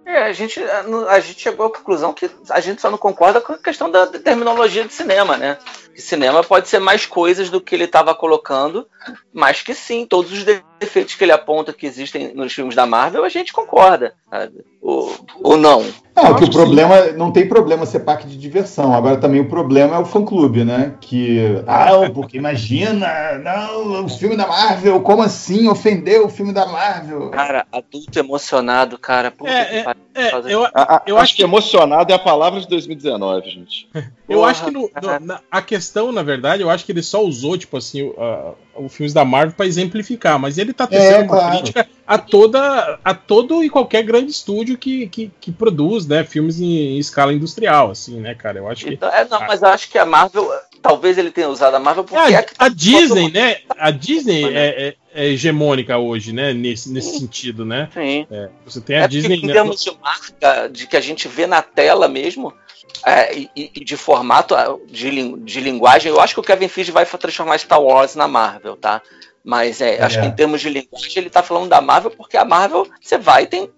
É, 0.09 0.25
a 0.25 0.33
gente, 0.33 0.59
a 0.63 1.21
gente 1.21 1.39
chegou 1.39 1.67
à 1.67 1.71
conclusão 1.71 2.15
que 2.15 2.31
a 2.49 2.61
gente 2.61 2.81
só 2.81 2.91
não 2.91 2.97
concorda 2.97 3.43
com 3.43 3.53
a 3.53 3.59
questão 3.59 3.91
da 3.91 4.07
terminologia 4.07 4.83
de 4.85 4.93
cinema, 4.95 5.37
né? 5.37 5.59
Que 5.99 6.03
cinema 6.03 6.45
pode 6.45 6.69
ser 6.69 6.79
mais 6.79 7.05
coisas 7.05 7.51
do 7.51 7.61
que 7.61 7.75
ele 7.75 7.83
estava 7.83 8.15
colocando, 8.15 8.87
mas 9.35 9.63
que 9.63 9.75
sim, 9.75 10.07
todos 10.07 10.31
os 10.31 10.45
defeitos 10.79 11.17
que 11.17 11.25
ele 11.25 11.33
aponta 11.33 11.73
que 11.73 11.87
existem 11.87 12.33
nos 12.35 12.53
filmes 12.53 12.77
da 12.77 12.87
Marvel, 12.87 13.25
a 13.25 13.29
gente 13.29 13.53
concorda. 13.53 14.15
Ou, 14.81 15.13
ou 15.43 15.57
não. 15.57 15.85
Não, 16.15 16.35
que 16.35 16.45
o 16.45 16.51
problema 16.51 17.03
sim. 17.03 17.13
não 17.13 17.31
tem 17.31 17.49
problema 17.49 17.87
ser 17.87 18.01
parque 18.01 18.27
de 18.27 18.37
diversão. 18.37 18.93
Agora 18.93 19.17
também 19.17 19.41
o 19.41 19.49
problema 19.49 19.97
é 19.97 19.99
o 19.99 20.05
fã 20.05 20.25
clube, 20.25 20.65
né? 20.65 20.95
Que 21.01 21.63
ah, 21.67 22.11
porque 22.13 22.37
imagina, 22.37 23.39
não, 23.39 24.05
o 24.05 24.09
filme 24.09 24.37
da 24.37 24.47
Marvel, 24.47 25.01
como 25.01 25.23
assim 25.23 25.69
ofendeu 25.69 26.27
o 26.27 26.29
filme 26.29 26.53
da 26.53 26.67
Marvel? 26.67 27.31
Cara, 27.31 27.67
adulto 27.73 28.19
emocionado, 28.19 28.99
cara. 28.99 29.31
Puta 29.31 29.51
é, 29.51 29.65
que 29.65 29.89
é, 30.19 30.29
é, 30.29 30.35
eu, 30.47 30.67
eu 31.07 31.19
acho 31.19 31.37
que 31.37 31.43
emocionado 31.43 32.13
é 32.13 32.17
a 32.17 32.19
palavra 32.19 32.61
de 32.61 32.69
2019, 32.69 33.51
gente. 33.51 33.89
eu 34.29 34.39
Porra, 34.39 34.51
acho 34.51 34.65
que 34.65 34.71
no, 34.73 34.91
no, 35.01 35.21
na, 35.21 35.41
a 35.51 35.63
questão, 35.63 35.88
na 36.13 36.23
verdade, 36.23 36.63
eu 36.63 36.71
acho 36.71 36.85
que 36.85 36.93
ele 36.93 37.03
só 37.03 37.23
usou, 37.23 37.57
tipo 37.57 37.77
assim, 37.77 38.03
uh, 38.03 38.55
os 38.77 38.95
filmes 38.95 39.13
da 39.13 39.25
Marvel 39.25 39.55
para 39.57 39.67
exemplificar, 39.67 40.39
mas 40.39 40.59
ele 40.59 40.73
tá 40.73 40.87
tecendo 40.87 41.15
é, 41.15 41.23
uma 41.23 41.29
claro. 41.29 41.57
crítica 41.57 41.89
a 42.07 42.19
toda 42.19 42.99
a 43.05 43.15
todo 43.15 43.63
e 43.63 43.69
qualquer 43.69 44.03
grande 44.03 44.31
estúdio 44.31 44.79
que, 44.79 45.09
que, 45.09 45.31
que 45.41 45.53
produz, 45.53 46.07
né, 46.07 46.25
filmes 46.25 46.61
em, 46.61 46.97
em, 46.97 46.99
escala 46.99 47.33
industrial, 47.33 47.91
assim, 47.91 48.21
né, 48.21 48.35
cara? 48.35 48.59
Eu 48.59 48.69
acho 48.69 48.87
que 48.87 48.95
então, 48.95 49.09
é, 49.11 49.27
não, 49.27 49.41
mas 49.41 49.63
eu 49.63 49.69
acho 49.69 49.91
que 49.91 49.99
a 49.99 50.07
Marvel, 50.07 50.51
talvez 50.81 51.19
ele 51.19 51.31
tenha 51.31 51.49
usado 51.49 51.75
a 51.75 51.79
Marvel 51.79 52.05
porque 52.05 52.33
é, 52.33 52.39
a, 52.39 52.47
a 52.59 52.69
Disney, 52.69 53.31
né? 53.31 53.59
A 53.71 53.91
Disney 53.91 54.45
é, 54.45 54.89
é, 54.89 54.97
é, 55.15 55.27
hegemônica 55.29 55.97
hoje, 55.99 56.33
né, 56.33 56.53
nesse, 56.53 56.91
nesse 56.91 57.19
sentido, 57.19 57.65
né? 57.65 57.89
Sim. 57.93 58.27
É, 58.31 58.49
você 58.65 58.81
tem 58.81 58.99
a 58.99 59.07
Disney, 59.07 59.37
em 59.37 59.47
né? 59.47 59.53
termos 59.53 59.83
de 59.83 59.93
marca, 60.01 60.69
de 60.69 60.87
que 60.87 60.97
a 60.97 61.01
gente 61.01 61.29
vê 61.29 61.47
na 61.47 61.63
tela 61.63 62.09
mesmo. 62.09 62.53
É, 63.05 63.37
e, 63.37 63.51
e, 63.55 63.85
de 63.85 63.97
formato 63.97 64.55
de, 64.87 65.37
de 65.39 65.61
linguagem, 65.61 66.11
eu 66.11 66.21
acho 66.21 66.35
que 66.35 66.41
o 66.41 66.43
Kevin 66.43 66.69
Feige 66.69 66.91
vai 66.91 67.05
transformar 67.05 67.59
Star 67.59 67.81
Wars 67.81 68.17
na 68.17 68.27
Marvel, 68.27 68.77
tá? 68.77 69.03
Mas 69.45 69.81
é, 69.81 70.03
acho 70.03 70.21
que 70.21 70.27
em 70.27 70.33
termos 70.33 70.61
de 70.61 70.69
linguagem 70.69 71.13
ele 71.17 71.31
tá 71.31 71.43
falando 71.43 71.69
da 71.69 71.81
Marvel, 71.81 72.11
porque 72.11 72.37
a 72.37 72.45
Marvel, 72.45 72.87
você 73.01 73.19
vai 73.19 73.47
tem 73.47 73.71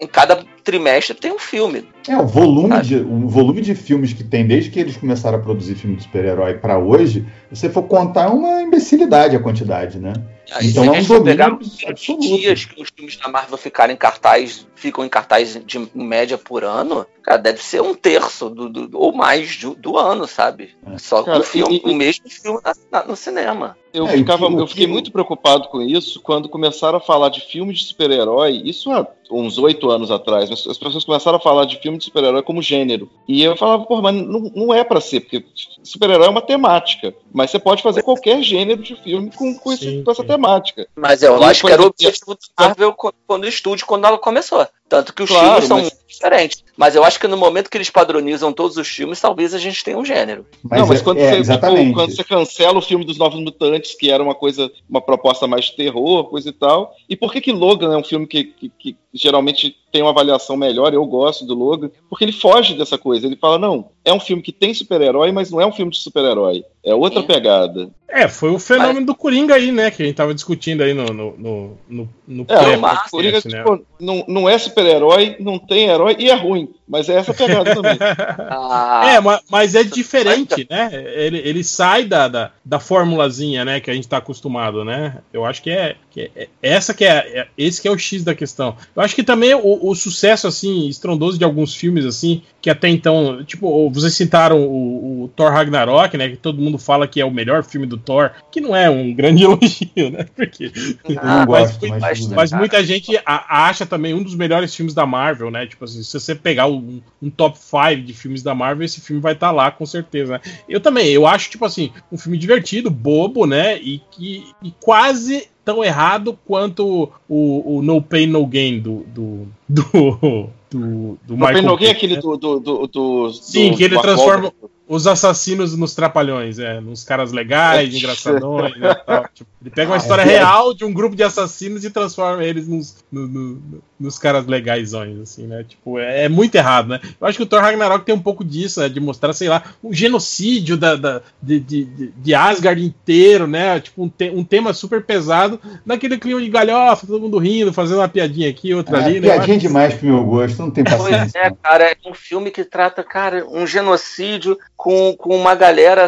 em 0.00 0.06
cada 0.06 0.44
trimestre 0.66 1.14
tem 1.14 1.32
um 1.32 1.38
filme. 1.38 1.88
É, 2.08 2.16
o 2.18 2.26
volume, 2.26 2.68
Sabe? 2.68 2.86
de, 2.88 2.96
o 2.96 3.28
volume 3.28 3.60
de 3.62 3.74
filmes 3.74 4.12
que 4.12 4.22
tem 4.22 4.46
desde 4.46 4.70
que 4.70 4.78
eles 4.78 4.96
começaram 4.96 5.38
a 5.38 5.40
produzir 5.40 5.74
filme 5.76 5.96
de 5.96 6.02
super-herói 6.02 6.54
pra 6.54 6.78
hoje, 6.78 7.24
se 7.52 7.56
você 7.60 7.70
for 7.70 7.84
contar, 7.84 8.24
é 8.24 8.28
uma 8.28 8.60
imbecilidade 8.62 9.34
a 9.34 9.40
quantidade, 9.40 9.98
né? 9.98 10.12
Aí, 10.52 10.68
Então 10.68 10.84
se 10.84 10.88
é 10.88 10.92
um 11.00 11.04
domínio 11.18 11.44
absoluto. 11.44 12.20
dias 12.20 12.64
que 12.64 12.80
os 12.80 12.88
filmes 12.94 13.16
da 13.16 13.28
Marvel 13.28 13.58
ficaram 13.58 13.92
em 13.92 13.96
cartaz, 13.96 14.64
ficam 14.76 15.04
em 15.04 15.08
cartaz 15.08 15.58
de 15.66 15.78
em 15.78 15.88
média 15.94 16.38
por 16.38 16.62
ano, 16.62 17.04
cara, 17.20 17.38
deve 17.38 17.60
ser 17.60 17.82
um 17.82 17.92
terço 17.94 18.48
do, 18.48 18.68
do- 18.68 18.96
ou 18.96 19.12
mais 19.12 19.56
do, 19.56 19.74
do 19.74 19.98
ano, 19.98 20.24
sabe? 20.28 20.70
É. 20.86 20.98
Só 20.98 21.24
Cara, 21.24 21.40
o 21.40 21.42
filme, 21.42 21.82
e- 21.84 21.90
o 21.90 21.94
mesmo 21.96 22.28
filme 22.30 22.60
na- 22.64 22.74
na- 23.00 23.04
no 23.08 23.16
cinema. 23.16 23.76
Eu, 23.92 24.06
É, 24.06 24.12
ficava, 24.18 24.46
eu 24.46 24.66
fiquei 24.68 24.86
que- 24.86 24.92
muito 24.92 25.10
preocupado 25.10 25.66
com 25.68 25.80
isso 25.82 26.20
quando 26.20 26.48
começaram 26.48 26.98
a 26.98 27.00
falar 27.00 27.30
de 27.30 27.40
filme 27.40 27.72
de 27.74 27.82
super-herói, 27.82 28.62
isso 28.64 28.92
há 28.92 29.04
uns 29.30 29.58
oito 29.58 29.90
anos 29.90 30.12
atrás, 30.12 30.48
mas 30.64 30.66
as 30.66 30.78
pessoas 30.78 31.04
começaram 31.04 31.38
a 31.38 31.40
falar 31.40 31.64
de 31.64 31.78
filme 31.80 31.98
de 31.98 32.04
super-herói 32.04 32.42
como 32.42 32.62
gênero. 32.62 33.08
E 33.28 33.42
eu 33.42 33.56
falava, 33.56 33.84
pô, 33.84 34.00
mas 34.00 34.14
não, 34.14 34.50
não 34.54 34.74
é 34.74 34.82
pra 34.84 35.00
ser, 35.00 35.20
porque 35.20 35.44
super-herói 35.82 36.26
é 36.26 36.30
uma 36.30 36.42
temática, 36.42 37.14
mas 37.32 37.50
você 37.50 37.58
pode 37.58 37.82
fazer 37.82 38.02
qualquer 38.02 38.42
gênero 38.42 38.82
de 38.82 38.94
filme 38.96 39.30
com, 39.30 39.54
com, 39.58 39.72
esse- 39.72 39.84
Sim, 39.84 40.04
com 40.04 40.10
essa 40.10 40.24
temática. 40.24 40.88
Mas 40.96 41.22
eu 41.22 41.38
E, 41.40 41.44
acho 41.44 41.66
que 41.66 41.72
era 41.72 41.82
o 41.82 41.86
objetivo 41.86 42.34
da 42.58 42.66
Marvel 42.66 42.94
quando 43.26 43.44
o 43.44 43.48
estúdio, 43.48 43.86
quando 43.86 44.06
ela 44.06 44.18
começou. 44.18 44.66
Tanto 44.88 45.12
que 45.12 45.22
os 45.24 45.28
Claro, 45.28 45.46
filmes 45.48 45.64
são 45.66 45.76
mas- 45.78 45.86
muito 45.90 46.06
diferentes. 46.06 46.64
Mas 46.76 46.94
eu 46.94 47.02
acho 47.02 47.18
que 47.18 47.26
no 47.26 47.36
momento 47.36 47.68
que 47.68 47.76
eles 47.76 47.90
padronizam 47.90 48.52
todos 48.52 48.76
os 48.76 48.86
filmes, 48.86 49.20
talvez 49.20 49.52
a 49.52 49.58
gente 49.58 49.82
tenha 49.82 49.98
um 49.98 50.04
gênero. 50.04 50.46
não, 50.70 50.86
mas 50.86 51.00
é- 51.00 51.02
quando, 51.02 51.18
é, 51.18 51.36
você, 51.42 51.52
tipo, 51.54 51.92
quando 51.92 52.14
você 52.14 52.22
cancela 52.22 52.78
o 52.78 52.82
filme 52.82 53.04
dos 53.04 53.18
Novos 53.18 53.40
Mutantes, 53.40 53.96
que 53.96 54.10
era 54.10 54.22
uma 54.22 54.34
coisa, 54.34 54.70
uma 54.88 55.00
proposta 55.00 55.46
mais 55.48 55.64
de 55.66 55.76
terror, 55.76 56.24
coisa 56.30 56.48
e 56.50 56.52
tal. 56.52 56.94
E 57.08 57.16
por 57.16 57.32
que 57.32 57.40
que 57.40 57.50
Logan 57.52 57.92
é 57.94 57.96
um 57.96 58.04
filme 58.04 58.26
que, 58.28 58.44
que- 58.44 58.68
que 58.78 58.96
geralmente 59.12 59.74
tem 59.90 60.02
uma 60.02 60.10
avaliação 60.12 60.56
melhor? 60.56 60.94
Eu 60.94 61.04
gosto 61.04 61.44
do 61.44 61.54
Logan, 61.54 61.90
porque 62.08 62.24
ele 62.24 62.32
foge 62.32 62.74
dessa 62.74 62.96
coisa. 62.96 63.26
Ele 63.26 63.36
fala, 63.36 63.58
não, 63.58 63.90
é 64.06 64.12
um 64.12 64.20
filme 64.20 64.40
que 64.42 64.52
tem 64.52 64.72
super-herói, 64.72 65.32
mas 65.32 65.50
não 65.50 65.60
é 65.60 65.66
um 65.66 65.72
filme 65.72 65.90
de 65.90 65.98
super-herói. 65.98 66.64
É 66.82 66.94
outra 66.94 67.18
É. 67.20 67.22
pegada. 67.24 67.90
É, 68.08 68.28
foi 68.28 68.50
o 68.50 68.58
fenômeno 68.58 69.04
do 69.04 69.14
Coringa 69.16 69.56
aí, 69.56 69.72
né? 69.72 69.90
Que 69.90 70.02
a 70.04 70.06
gente 70.06 70.14
tava 70.14 70.32
discutindo 70.32 70.82
aí 70.82 70.94
no, 70.94 71.06
no, 71.06 71.36
no, 71.36 71.78
no, 71.88 72.08
no 72.26 72.42
É, 72.48 72.56
pré- 72.56 72.76
o 72.76 72.80
mas- 72.80 73.10
Coringa, 73.10 73.40
né? 73.44 73.58
tipo, 73.58 73.84
não, 74.00 74.24
não 74.28 74.48
é 74.48 74.56
super-herói, 74.56 75.36
não 75.40 75.58
tem 75.58 75.88
herói 75.88 76.14
e 76.18 76.30
é 76.30 76.34
ruim. 76.34 76.68
Mas 76.88 77.08
é 77.08 77.14
essa 77.14 77.34
pegada 77.34 77.74
também. 77.74 77.98
Ah, 78.38 79.02
É, 79.14 79.20
ma- 79.20 79.40
mas 79.50 79.74
é 79.74 79.82
diferente, 79.82 80.66
né? 80.70 80.90
Ele, 81.16 81.38
ele 81.38 81.64
sai 81.64 82.04
da, 82.04 82.28
da, 82.28 82.50
da 82.64 82.78
formulazinha, 82.78 83.64
né, 83.64 83.80
que 83.80 83.90
a 83.90 83.94
gente 83.94 84.06
tá 84.08 84.18
acostumado, 84.18 84.84
né? 84.84 85.16
Eu 85.32 85.44
acho 85.44 85.62
que 85.62 85.70
é, 85.70 85.96
que 86.10 86.20
é- 86.22 86.30
é- 86.36 86.48
essa 86.62 86.94
que 86.94 87.04
é, 87.04 87.40
é- 87.40 87.46
esse 87.58 87.80
que 87.82 87.88
é 87.88 87.90
o 87.90 87.98
X 87.98 88.22
da 88.24 88.34
questão. 88.34 88.76
Eu 88.94 89.02
acho 89.02 89.14
que 89.14 89.22
também 89.22 89.54
o, 89.54 89.88
o 89.90 89.94
sucesso 89.94 90.46
assim 90.46 90.86
estrondoso 90.88 91.38
de 91.38 91.44
alguns 91.44 91.74
filmes 91.74 92.04
assim, 92.04 92.42
que 92.60 92.70
até 92.70 92.88
então, 92.88 93.42
tipo, 93.44 93.90
vocês 93.90 94.14
citaram 94.14 94.60
o, 94.60 95.24
o 95.24 95.28
Thor 95.28 95.50
Ragnarok, 95.52 96.16
né, 96.16 96.28
que 96.30 96.36
todo 96.36 96.60
mundo 96.62 96.78
fala 96.78 97.06
que 97.08 97.20
é 97.20 97.24
o 97.24 97.30
melhor 97.30 97.62
filme 97.64 97.86
do 97.86 97.96
Thor, 97.98 98.30
que 98.50 98.60
não 98.60 98.74
é 98.74 98.88
um 98.90 99.12
grande 99.12 99.42
elogio, 99.44 100.10
né? 100.10 100.26
Porque 100.34 100.70
Ah, 101.18 101.44
gosto, 101.44 101.80
mas- 101.88 102.00
mas, 102.00 102.00
mas- 102.20 102.30
mas 102.30 102.52
muita 102.52 102.82
gente 102.84 103.16
a- 103.24 103.66
acha 103.68 103.84
também 103.86 104.14
um 104.14 104.22
dos 104.22 104.34
melhores 104.34 104.74
filmes 104.74 104.94
da 104.94 105.04
Marvel, 105.06 105.50
né? 105.50 105.66
Tipo 105.66 105.84
assim, 105.84 106.02
se 106.02 106.18
você 106.18 106.34
pegar 106.34 106.66
um, 106.76 107.00
um 107.22 107.30
top 107.30 107.58
5 107.58 108.02
de 108.02 108.12
filmes 108.12 108.42
da 108.42 108.54
Marvel, 108.54 108.84
esse 108.84 109.00
filme 109.00 109.20
vai 109.20 109.32
estar 109.32 109.50
lá, 109.50 109.70
com 109.70 109.84
certeza. 109.86 110.34
né? 110.34 110.40
Eu 110.68 110.80
também, 110.80 111.08
eu 111.08 111.26
acho, 111.26 111.50
tipo 111.50 111.64
assim, 111.64 111.90
um 112.10 112.16
filme 112.18 112.38
divertido, 112.38 112.90
bobo, 112.90 113.46
né? 113.46 113.78
E 113.78 114.00
que 114.10 114.46
e 114.62 114.72
quase 114.80 115.48
tão 115.64 115.82
errado 115.82 116.38
quanto 116.46 117.10
o, 117.28 117.76
o 117.78 117.82
No 117.82 118.00
Pain 118.00 118.26
No 118.28 118.46
Gain 118.46 118.78
do. 118.80 119.04
do. 119.08 119.48
do. 119.68 120.50
do, 120.70 121.18
do 121.26 121.28
tem 121.28 121.36
Michael 121.36 121.68
alguém 121.68 121.88
Bay, 121.88 121.96
aquele 121.96 122.14
né? 122.16 122.20
do, 122.20 122.36
do, 122.36 122.60
do, 122.60 122.86
do- 122.86 123.32
Sim, 123.32 123.70
do 123.70 123.76
que 123.76 123.84
ele 123.84 123.98
transforma-. 124.00 124.52
Os 124.88 125.06
assassinos 125.08 125.76
nos 125.76 125.94
trapalhões, 125.96 126.58
é, 126.60 126.80
nos 126.80 127.02
caras 127.02 127.32
legais, 127.32 127.92
engraçadões, 127.92 128.76
né, 128.76 128.94
tal. 128.94 129.26
Tipo, 129.34 129.50
ele 129.60 129.70
pega 129.70 129.90
uma 129.90 129.96
Ah, 129.96 129.98
história 129.98 130.22
é. 130.22 130.24
real 130.24 130.72
de 130.72 130.84
um 130.84 130.92
grupo 130.92 131.16
de 131.16 131.24
assassinos 131.24 131.84
e 131.84 131.90
transforma 131.90 132.44
eles 132.44 132.68
nos, 132.68 132.96
no- 133.10 133.26
no- 133.26 133.82
nos 133.98 134.16
caras 134.18 134.46
legaisões, 134.46 135.18
assim, 135.18 135.46
né? 135.46 135.64
Tipo, 135.64 135.98
é, 135.98 136.24
é 136.24 136.28
muito 136.28 136.54
errado, 136.54 136.88
né? 136.88 137.00
Eu 137.20 137.26
acho 137.26 137.36
que 137.36 137.42
o 137.42 137.46
Thor 137.46 137.60
Ragnarok 137.62 138.04
tem 138.04 138.14
um 138.14 138.20
pouco 138.22 138.44
disso, 138.44 138.78
né? 138.80 138.88
De 138.88 139.00
mostrar, 139.00 139.32
sei 139.32 139.48
lá, 139.48 139.62
o 139.82 139.92
genocídio 139.92 140.76
da, 140.76 140.94
da- 140.94 141.22
de, 141.42 141.58
de, 141.58 141.84
de- 142.16 142.34
Asgard 142.34 142.84
inteiro, 142.84 143.46
né? 143.48 143.80
Tipo, 143.80 144.04
um, 144.04 144.08
te- 144.08 144.30
um 144.30 144.44
tema 144.44 144.72
super 144.72 145.02
pesado, 145.02 145.58
naquele 145.84 146.16
clima 146.18 146.40
de 146.40 146.48
galhofa, 146.48 147.06
todo 147.06 147.20
mundo 147.20 147.38
rindo, 147.38 147.72
fazendo 147.72 147.98
uma 147.98 148.08
piadinha 148.08 148.48
aqui, 148.48 148.72
outra 148.74 148.98
É, 149.00 149.04
ali, 149.04 149.14
né? 149.20 149.32
Piadinha 149.34 149.58
demais 149.58 149.94
pro 149.94 150.06
meu 150.06 150.22
gosto, 150.24 150.58
não 150.62 150.70
tem 150.70 150.84
Pois 150.84 150.96
paciência. 150.98 151.38
é, 151.40 151.50
cara, 151.50 151.84
é 151.90 151.96
um 152.06 152.14
filme 152.14 152.50
que 152.52 152.64
trata, 152.64 153.02
cara, 153.02 153.44
um 153.50 153.66
genocídio 153.66 154.56
com, 154.76 155.16
com 155.16 155.34
uma 155.34 155.54
galera 155.54 156.06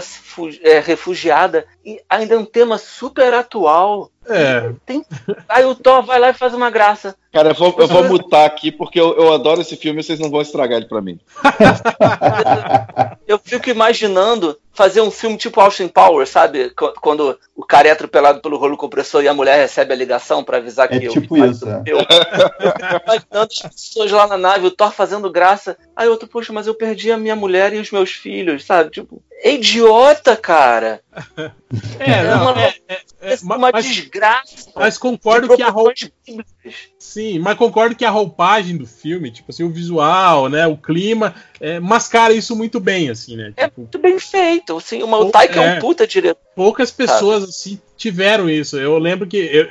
é, 0.62 0.79
refugiada 0.79 1.66
e 1.85 2.01
ainda 2.09 2.35
é 2.35 2.39
um 2.39 2.45
tema 2.45 2.79
super 2.79 3.33
atual. 3.33 4.11
É, 4.29 4.72
Tem... 4.85 5.05
Aí 5.49 5.64
o 5.64 5.74
Thor 5.74 6.03
vai 6.03 6.18
lá 6.18 6.31
e 6.31 6.35
faz 6.35 6.53
uma 6.55 6.70
graça. 6.70 7.14
Cara, 7.33 7.51
eu 7.51 7.55
vou, 7.55 7.74
eu 7.79 7.87
vou 7.87 8.05
mutar 8.05 8.47
aqui 8.47 8.70
porque 8.72 8.99
eu, 9.01 9.14
eu 9.16 9.33
adoro 9.33 9.61
esse 9.61 9.76
filme 9.76 10.01
e 10.01 10.03
vocês 10.03 10.18
não 10.18 10.31
vão 10.31 10.41
estragar 10.41 10.79
ele 10.79 10.89
pra 10.89 11.01
mim. 11.03 11.18
Eu 13.26 13.39
fico 13.39 13.68
imaginando 13.68 14.59
fazer 14.72 15.01
um 15.03 15.11
filme 15.11 15.37
tipo 15.37 15.61
Austin 15.61 15.89
Powers, 15.89 16.31
sabe? 16.31 16.70
Qu- 16.70 16.95
Quando 17.01 17.39
o 17.55 17.64
cara 17.64 17.89
é 17.89 17.91
atropelado 17.91 18.41
pelo 18.41 18.57
rolo 18.57 18.76
compressor 18.76 19.22
e 19.22 19.29
a 19.29 19.35
mulher 19.35 19.57
recebe 19.59 19.93
a 19.93 19.97
ligação 19.97 20.43
pra 20.43 20.57
avisar 20.59 20.89
que 20.89 21.05
É 21.05 21.09
o 21.11 21.12
tipo 21.12 21.37
isso, 21.37 21.68
é. 21.68 21.76
morreu. 21.79 21.99
Imaginando 23.05 23.49
as 23.53 23.70
pessoas 23.74 24.11
lá 24.11 24.26
na 24.26 24.39
nave, 24.39 24.66
o 24.66 24.70
Thor 24.70 24.91
fazendo 24.93 25.31
graça. 25.31 25.76
Aí 25.95 26.09
outro, 26.09 26.26
poxa, 26.29 26.53
mas 26.53 26.66
eu 26.66 26.74
perdi 26.74 27.12
a 27.12 27.18
minha 27.18 27.37
mulher 27.37 27.74
e 27.74 27.79
os 27.79 27.91
meus 27.91 28.12
filhos, 28.12 28.64
sabe? 28.64 28.91
Tipo, 28.91 29.20
é 29.43 29.55
idiota, 29.55 30.36
cara. 30.36 31.01
é, 31.99 32.11
É 32.11 32.24
não, 32.24 32.53
uma- 32.53 32.62
é, 32.62 32.74
é, 32.89 32.95
é, 33.20 33.34
É 33.34 33.39
uma 33.43 33.59
mas, 33.72 33.84
desgraça. 33.86 34.70
mas 34.74 34.95
de 34.95 35.01
concordo 35.01 35.55
que 35.57 35.62
a 35.62 35.68
roupa. 35.70 35.93
proporções 35.95 36.12
bíblicas. 36.26 36.74
Sim, 36.99 37.39
mas 37.39 37.57
concordo 37.57 37.95
que 37.97 38.05
a 38.05 38.11
roupagem 38.11 38.76
do 38.76 38.86
filme, 38.86 39.30
tipo 39.30 39.51
assim, 39.51 39.64
o 39.64 39.70
visual, 39.70 40.49
né, 40.49 40.66
o 40.66 40.76
clima, 40.76 41.34
é, 41.61 41.80
mascara 41.80 42.32
isso 42.34 42.55
muito 42.55 42.78
bem, 42.78 43.09
assim, 43.11 43.36
né? 43.36 43.53
É 43.57 43.64
Tipo, 43.68 43.80
muito 43.82 43.99
bem 43.99 44.18
feito. 44.18 44.76
Assim, 44.76 45.03
uma, 45.03 45.18
o 45.18 45.30
Taika 45.30 45.61
é. 45.62 45.66
é. 45.66 45.76
um 45.76 45.80
puta 45.80 46.07
diretor. 46.07 46.41
poucas 46.55 46.91
pessoas 46.91 47.45
assim 47.45 47.80
tiveram 47.97 48.49
isso. 48.51 48.76
Eu 48.76 48.99
lembro 48.99 49.26
que 49.26 49.36
eu- 49.39 49.68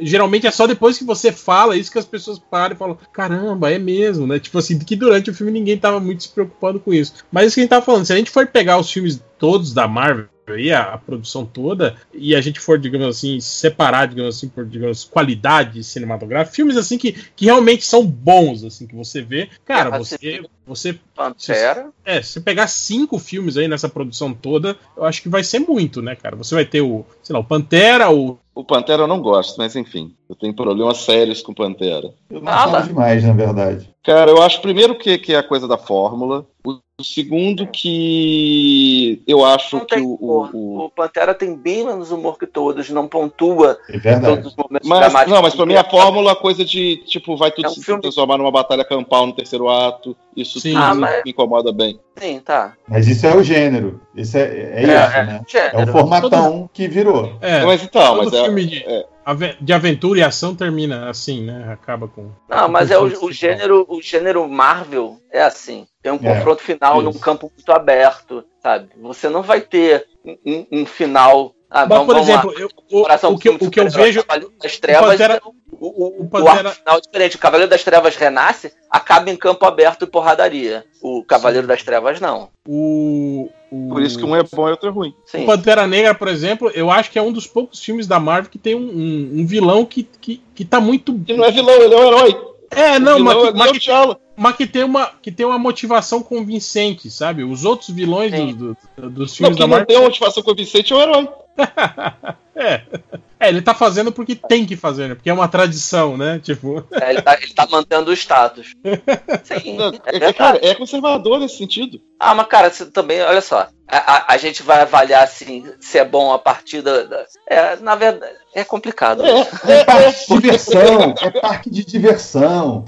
geralmente 0.00 0.46
é 0.46 0.50
só 0.50 0.66
depois 0.66 0.98
que 0.98 1.04
você 1.04 1.32
fala 1.32 1.76
isso 1.76 1.90
que 1.90 1.98
as 1.98 2.04
pessoas 2.04 2.38
param 2.38 2.74
e 2.74 2.78
falam: 2.78 2.98
caramba, 3.12 3.70
é 3.70 3.78
mesmo, 3.78 4.26
né? 4.26 4.38
Tipo 4.38 4.58
assim, 4.58 4.78
que 4.78 4.96
durante 4.96 5.30
o 5.30 5.34
filme 5.34 5.52
ninguém 5.52 5.78
tava 5.78 6.00
muito 6.00 6.22
se 6.22 6.28
preocupando 6.28 6.80
com 6.80 6.92
isso. 6.92 7.14
Mas 7.30 7.46
isso 7.46 7.54
que 7.54 7.60
a 7.60 7.62
gente 7.62 7.70
tava 7.70 7.84
falando, 7.84 8.04
se 8.04 8.12
a 8.12 8.16
gente 8.16 8.30
for 8.30 8.46
pegar 8.46 8.78
os 8.78 8.90
filmes 8.90 9.22
todos 9.38 9.72
da 9.72 9.86
Marvel 9.86 10.28
aí, 10.54 10.72
a, 10.72 10.94
a 10.94 10.98
produção 10.98 11.44
toda, 11.44 11.96
e 12.14 12.34
a 12.34 12.40
gente 12.40 12.60
for, 12.60 12.78
digamos 12.78 13.06
assim, 13.08 13.40
separar, 13.40 14.06
digamos 14.08 14.36
assim, 14.36 14.48
por 14.48 14.64
digamos, 14.64 15.04
qualidade 15.04 15.82
cinematográfica, 15.82 16.54
filmes 16.54 16.76
assim 16.76 16.96
que, 16.98 17.12
que 17.34 17.44
realmente 17.46 17.84
são 17.84 18.06
bons, 18.06 18.64
assim, 18.64 18.86
que 18.86 18.94
você 18.94 19.22
vê, 19.22 19.48
cara, 19.64 19.94
É, 19.94 19.98
você, 19.98 20.44
você- 20.66 20.98
Pantera. 21.14 21.88
é, 22.04 22.22
se 22.22 22.32
você 22.34 22.40
pegar 22.40 22.66
cinco 22.68 23.18
filmes 23.18 23.56
aí 23.56 23.66
nessa 23.68 23.88
produção 23.88 24.32
toda, 24.32 24.76
eu 24.96 25.04
acho 25.04 25.22
que 25.22 25.28
vai 25.28 25.42
ser 25.42 25.58
muito, 25.60 26.00
né, 26.02 26.14
cara? 26.14 26.36
Você 26.36 26.54
vai 26.54 26.64
ter 26.64 26.80
o, 26.80 27.04
sei 27.22 27.34
lá, 27.34 27.40
o 27.40 27.44
Pantera, 27.44 28.10
o. 28.10 28.38
O 28.54 28.64
Pantera 28.64 29.02
eu 29.02 29.06
não 29.06 29.20
gosto, 29.20 29.58
mas 29.58 29.76
enfim, 29.76 30.14
eu 30.30 30.34
tenho 30.34 30.54
problemas 30.54 30.98
sérios 30.98 31.42
com 31.42 31.52
Pantera. 31.52 32.14
Eu 32.30 32.40
não 32.40 32.50
falo 32.52 32.86
demais, 32.86 33.22
na 33.22 33.32
verdade. 33.34 33.90
Cara, 34.02 34.30
eu 34.30 34.40
acho 34.40 34.62
primeiro 34.62 34.96
que, 34.96 35.18
que 35.18 35.34
é 35.34 35.38
a 35.38 35.42
coisa 35.42 35.68
da 35.68 35.76
fórmula. 35.76 36.46
O, 36.64 36.78
o 36.98 37.04
segundo 37.04 37.66
que 37.66 39.22
eu 39.26 39.44
acho 39.44 39.84
que 39.84 40.00
o, 40.00 40.16
o- 40.18 40.84
o- 40.86 40.90
Pantera 40.90 41.34
tem 41.34 41.54
bem 41.54 41.84
menos 41.84 42.10
humor 42.10 42.38
que 42.38 42.46
todos, 42.46 42.88
não 42.88 43.06
pontua 43.06 43.78
É 43.86 43.96
em 43.96 43.98
verdade. 43.98 44.34
todos 44.36 44.46
os 44.52 44.56
momentos 44.56 44.88
Mas, 44.88 45.00
dramáticos. 45.00 45.34
não, 45.34 45.42
mas 45.42 45.54
pra 45.54 45.66
mim 45.66 45.74
a 45.74 45.84
fórmula, 45.84 46.32
a 46.32 46.36
coisa 46.36 46.64
de, 46.64 46.96
tipo, 47.04 47.36
vai 47.36 47.50
tudo 47.50 47.66
É 47.66 47.68
um 47.68 47.72
se 47.74 47.84
filme- 47.84 48.00
transformar 48.00 48.38
numa 48.38 48.50
batalha 48.50 48.82
campal 48.82 49.26
no 49.26 49.34
terceiro 49.34 49.68
ato. 49.68 50.16
Isso 50.34 50.58
Sim. 50.58 50.72
tudo 50.72 50.82
Ah, 50.82 50.94
mas- 50.94 51.22
me 51.24 51.30
incomoda 51.32 51.70
bem. 51.70 52.00
Sim, 52.16 52.40
tá. 52.40 52.72
Mas 52.88 53.06
isso 53.06 53.26
é 53.26 53.36
o 53.36 53.42
gênero. 53.42 54.00
Isso 54.14 54.38
é, 54.38 54.42
é, 54.42 54.78
isso, 54.80 54.86
né? 54.88 55.40
É 55.46 55.50
Gênero. 55.50 55.90
o 55.90 55.92
formatão 55.92 56.70
que 56.72 56.88
virou. 56.88 57.36
É, 57.42 57.62
mas 57.66 57.82
então, 57.82 58.16
todo 58.16 58.24
mas 58.30 58.32
é, 58.40 58.44
filme 58.44 58.64
de, 58.64 58.82
é. 58.86 59.04
ave- 59.24 59.56
de 59.60 59.72
aventura 59.74 60.20
e 60.20 60.22
ação 60.22 60.54
termina 60.54 61.10
assim, 61.10 61.42
né? 61.42 61.68
Acaba 61.70 62.08
com. 62.08 62.30
Não, 62.48 62.68
mas 62.70 62.90
é 62.90 62.98
o, 62.98 63.02
o 63.02 63.06
Principal. 63.08 63.32
gênero, 63.32 63.84
o 63.86 64.00
gênero 64.00 64.48
Marvel 64.48 65.18
é 65.30 65.42
assim. 65.42 65.86
Tem 66.06 66.12
um 66.12 66.20
É, 66.22 66.34
confronto 66.36 66.62
final 66.62 66.94
isso. 66.98 67.02
num 67.04 67.12
campo 67.14 67.50
muito 67.52 67.72
aberto, 67.72 68.44
sabe? 68.62 68.90
Você 69.02 69.28
não 69.28 69.42
vai 69.42 69.60
ter 69.60 70.06
um, 70.24 70.36
um- 70.46 70.66
um 70.70 70.86
final. 70.86 71.52
Ah, 71.68 71.80
Mas, 71.80 71.88
vamos, 71.88 72.06
por 72.06 72.14
vamos 72.14 72.28
lá. 72.28 72.34
exemplo, 72.34 72.54
eu- 72.60 72.68
o, 72.92 73.34
o 73.34 73.38
que, 73.38 73.48
o 73.48 73.70
que 73.70 73.80
eu 73.80 73.90
vejo. 73.90 74.22
Cavaleiro 74.22 74.52
das 74.62 74.78
Trevas, 74.78 75.10
Pantera- 75.10 75.40
não. 75.44 75.52
o, 75.72 75.86
o, 75.88 76.20
o 76.20 76.22
o 76.22 76.28
Pantera- 76.28 76.68
arco 76.68 76.78
final 76.80 76.96
é 76.96 77.00
diferente. 77.00 77.34
O 77.34 77.38
Cavaleiro 77.40 77.68
das 77.70 77.82
Trevas 77.82 78.14
renasce, 78.14 78.72
acaba 78.88 79.28
em 79.30 79.36
campo 79.36 79.66
aberto 79.66 80.04
e 80.04 80.06
porradaria. 80.06 80.84
O 81.02 81.24
Cavaleiro 81.24 81.66
das 81.66 81.82
Trevas 81.82 82.20
não. 82.20 82.50
O, 82.68 83.48
o, 83.72 83.88
Por 83.88 84.00
isso 84.00 84.16
que 84.16 84.24
um 84.24 84.36
é 84.36 84.44
bom 84.44 84.68
e 84.68 84.70
outro 84.70 84.88
é 84.88 84.92
ruim. 84.92 85.12
Sim. 85.24 85.42
O 85.42 85.46
Pantera 85.46 85.88
Negra, 85.88 86.14
por 86.14 86.28
exemplo, 86.28 86.70
eu 86.72 86.88
acho 86.88 87.10
que 87.10 87.18
é 87.18 87.22
um 87.22 87.32
dos 87.32 87.48
poucos 87.48 87.82
filmes 87.82 88.06
da 88.06 88.20
Marvel 88.20 88.48
que 88.48 88.58
tem 88.58 88.76
um, 88.76 88.78
um- 88.86 89.40
um 89.40 89.44
vilão 89.46 89.84
que, 89.84 90.04
que, 90.20 90.40
que 90.54 90.64
tá 90.64 90.80
muito. 90.80 91.20
E 91.26 91.32
não 91.32 91.44
é 91.44 91.50
vilão, 91.50 91.74
ele 91.74 91.94
é 91.94 91.98
um 91.98 92.06
herói. 92.06 92.46
É, 92.70 92.98
não, 92.98 93.18
mas, 93.20 93.36
é 93.36 93.52
mas 93.52 93.70
que, 93.78 93.88
mas 94.36 94.56
que 94.56 94.66
tem 94.66 94.84
uma, 94.84 95.10
que 95.22 95.30
tem 95.32 95.46
uma 95.46 95.58
motivação 95.58 96.22
convincente, 96.22 97.10
sabe? 97.10 97.44
Os 97.44 97.64
outros 97.64 97.90
vilões 97.90 98.32
do- 98.32 98.76
do- 98.96 99.10
dos 99.10 99.30
Não, 99.30 99.36
filmes 99.36 99.56
quem 99.56 99.68
da 99.68 99.76
não 99.78 99.84
tem 99.84 99.96
Marvel. 99.96 99.96
uma 100.00 100.04
motivação 100.08 100.42
convincente 100.42 100.92
é 100.92 100.96
o 100.96 101.00
herói. 101.00 101.28
é. 102.56 102.82
é, 103.38 103.48
ele 103.48 103.60
tá 103.62 103.74
fazendo 103.74 104.10
porque 104.10 104.34
tem 104.34 104.64
que 104.66 104.76
fazer, 104.76 105.08
né? 105.08 105.14
Porque 105.14 105.30
é 105.30 105.32
uma 105.32 105.48
tradição, 105.48 106.16
né? 106.16 106.38
Tipo. 106.42 106.84
É, 106.92 107.10
ele, 107.10 107.22
tá, 107.22 107.34
ele 107.40 107.52
tá 107.54 107.66
mantendo 107.70 108.10
o 108.10 108.14
status. 108.14 108.72
Sim, 109.44 109.76
Não, 109.76 109.92
é 110.06 110.16
é, 110.28 110.32
cara, 110.32 110.58
é 110.62 110.74
conservador 110.74 111.38
nesse 111.40 111.58
sentido. 111.58 112.00
Ah, 112.18 112.34
mas 112.34 112.46
cara, 112.46 112.70
você 112.70 112.86
também, 112.86 113.20
olha 113.22 113.42
só, 113.42 113.68
a, 113.86 113.96
a- 114.16 114.24
a 114.28 114.36
gente 114.38 114.62
vai 114.62 114.80
avaliar 114.80 115.22
assim 115.22 115.64
se 115.80 115.98
é 115.98 116.04
bom 116.04 116.32
a 116.32 116.38
partir 116.38 116.80
da. 116.82 117.26
é, 117.48 117.76
na 117.76 117.94
verdade, 117.94 118.32
é 118.54 118.64
complicado. 118.64 119.22
É, 119.24 119.40
É 119.70 119.84
parque 119.84 120.24
de 120.28 120.40
diversão, 120.40 121.14
é 121.20 121.30
parque 121.30 121.70
de 121.70 121.84
diversão. 121.84 122.84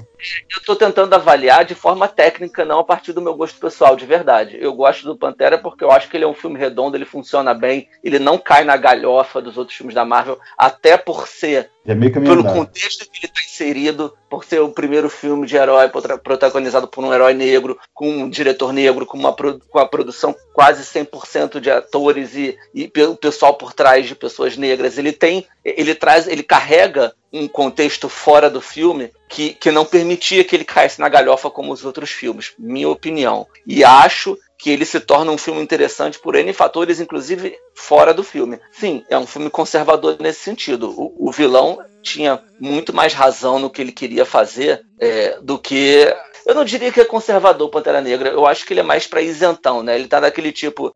Eu 0.53 0.61
tô 0.65 0.75
tentando 0.75 1.13
avaliar 1.13 1.63
de 1.63 1.73
forma 1.73 2.05
técnica, 2.05 2.65
não 2.65 2.79
a 2.79 2.83
partir 2.83 3.13
do 3.13 3.21
meu 3.21 3.35
gosto 3.35 3.57
pessoal, 3.57 3.95
de 3.95 4.05
verdade. 4.05 4.57
Eu 4.59 4.73
gosto 4.73 5.05
do 5.05 5.15
Pantera 5.17 5.57
porque 5.57 5.81
eu 5.81 5.91
acho 5.91 6.09
que 6.09 6.17
ele 6.17 6.25
é 6.25 6.27
um 6.27 6.33
filme 6.33 6.59
redondo, 6.59 6.97
ele 6.97 7.05
funciona 7.05 7.53
bem, 7.53 7.87
ele 8.03 8.19
não 8.19 8.37
cai 8.37 8.65
na 8.65 8.75
galhofa 8.75 9.41
dos 9.41 9.55
outros 9.59 9.77
filmes 9.77 9.95
da 9.95 10.05
Marvel, 10.05 10.39
até 10.57 10.97
por 10.97 11.27
ser 11.27 11.69
É 11.85 11.95
pelo 11.95 12.43
contexto 12.43 13.09
que 13.09 13.19
ele 13.19 13.25
está 13.25 13.41
inserido, 13.41 14.13
por 14.29 14.43
ser 14.43 14.59
o 14.61 14.69
primeiro 14.69 15.09
filme 15.09 15.45
de 15.45 15.55
herói 15.55 15.89
protagonizado 16.23 16.87
por 16.87 17.03
um 17.03 17.13
herói 17.13 17.33
negro, 17.33 17.77
com 17.93 18.09
um 18.09 18.29
diretor 18.29 18.71
negro, 18.73 19.05
com 19.05 19.17
uma 19.17 19.33
com 19.33 19.79
a 19.79 19.85
produção 19.85 20.35
quase 20.53 20.83
100% 20.83 21.59
de 21.59 21.71
atores 21.71 22.35
e, 22.35 22.57
e 22.73 22.91
o 23.03 23.15
pessoal 23.15 23.55
por 23.55 23.73
trás 23.73 24.07
de 24.07 24.15
pessoas 24.15 24.57
negras. 24.57 24.97
Ele 24.97 25.11
tem, 25.11 25.45
ele 25.63 25.95
traz, 25.95 26.27
ele 26.27 26.43
carrega 26.43 27.13
um 27.31 27.47
contexto 27.47 28.09
fora 28.09 28.49
do 28.49 28.59
filme 28.59 29.11
que, 29.27 29.53
que 29.53 29.71
não 29.71 29.85
permitia 29.85 30.43
que 30.43 30.55
ele 30.55 30.65
caísse 30.65 30.99
na 30.99 31.07
galhofa 31.07 31.49
como 31.49 31.71
os 31.71 31.85
outros 31.85 32.09
filmes, 32.09 32.53
minha 32.57 32.89
opinião. 32.89 33.47
E 33.65 33.83
acho 33.83 34.37
que 34.59 34.69
ele 34.69 34.85
se 34.85 34.99
torna 34.99 35.31
um 35.31 35.37
filme 35.37 35.61
interessante 35.61 36.19
por 36.19 36.35
N 36.35 36.51
fatores, 36.51 36.99
inclusive 36.99 37.57
fora 37.73 38.13
do 38.13 38.25
filme. 38.25 38.59
Sim, 38.73 39.05
é 39.09 39.17
um 39.17 39.25
filme 39.25 39.49
conservador 39.49 40.17
nesse 40.19 40.41
sentido. 40.41 40.91
O, 40.91 41.29
o 41.29 41.31
vilão 41.31 41.79
tinha 42.03 42.43
muito 42.59 42.93
mais 42.93 43.13
razão 43.13 43.57
no 43.57 43.69
que 43.69 43.81
ele 43.81 43.93
queria 43.93 44.25
fazer 44.25 44.85
é, 44.99 45.39
do 45.41 45.57
que. 45.57 46.13
Eu 46.45 46.53
não 46.53 46.65
diria 46.65 46.91
que 46.91 46.99
é 46.99 47.05
conservador 47.05 47.69
Pantera 47.69 48.01
Negra, 48.01 48.29
eu 48.29 48.45
acho 48.45 48.65
que 48.65 48.73
ele 48.73 48.81
é 48.81 48.83
mais 48.83 49.07
pra 49.07 49.21
isentão, 49.21 49.81
né? 49.81 49.95
Ele 49.95 50.09
tá 50.09 50.19
daquele 50.19 50.51
tipo. 50.51 50.91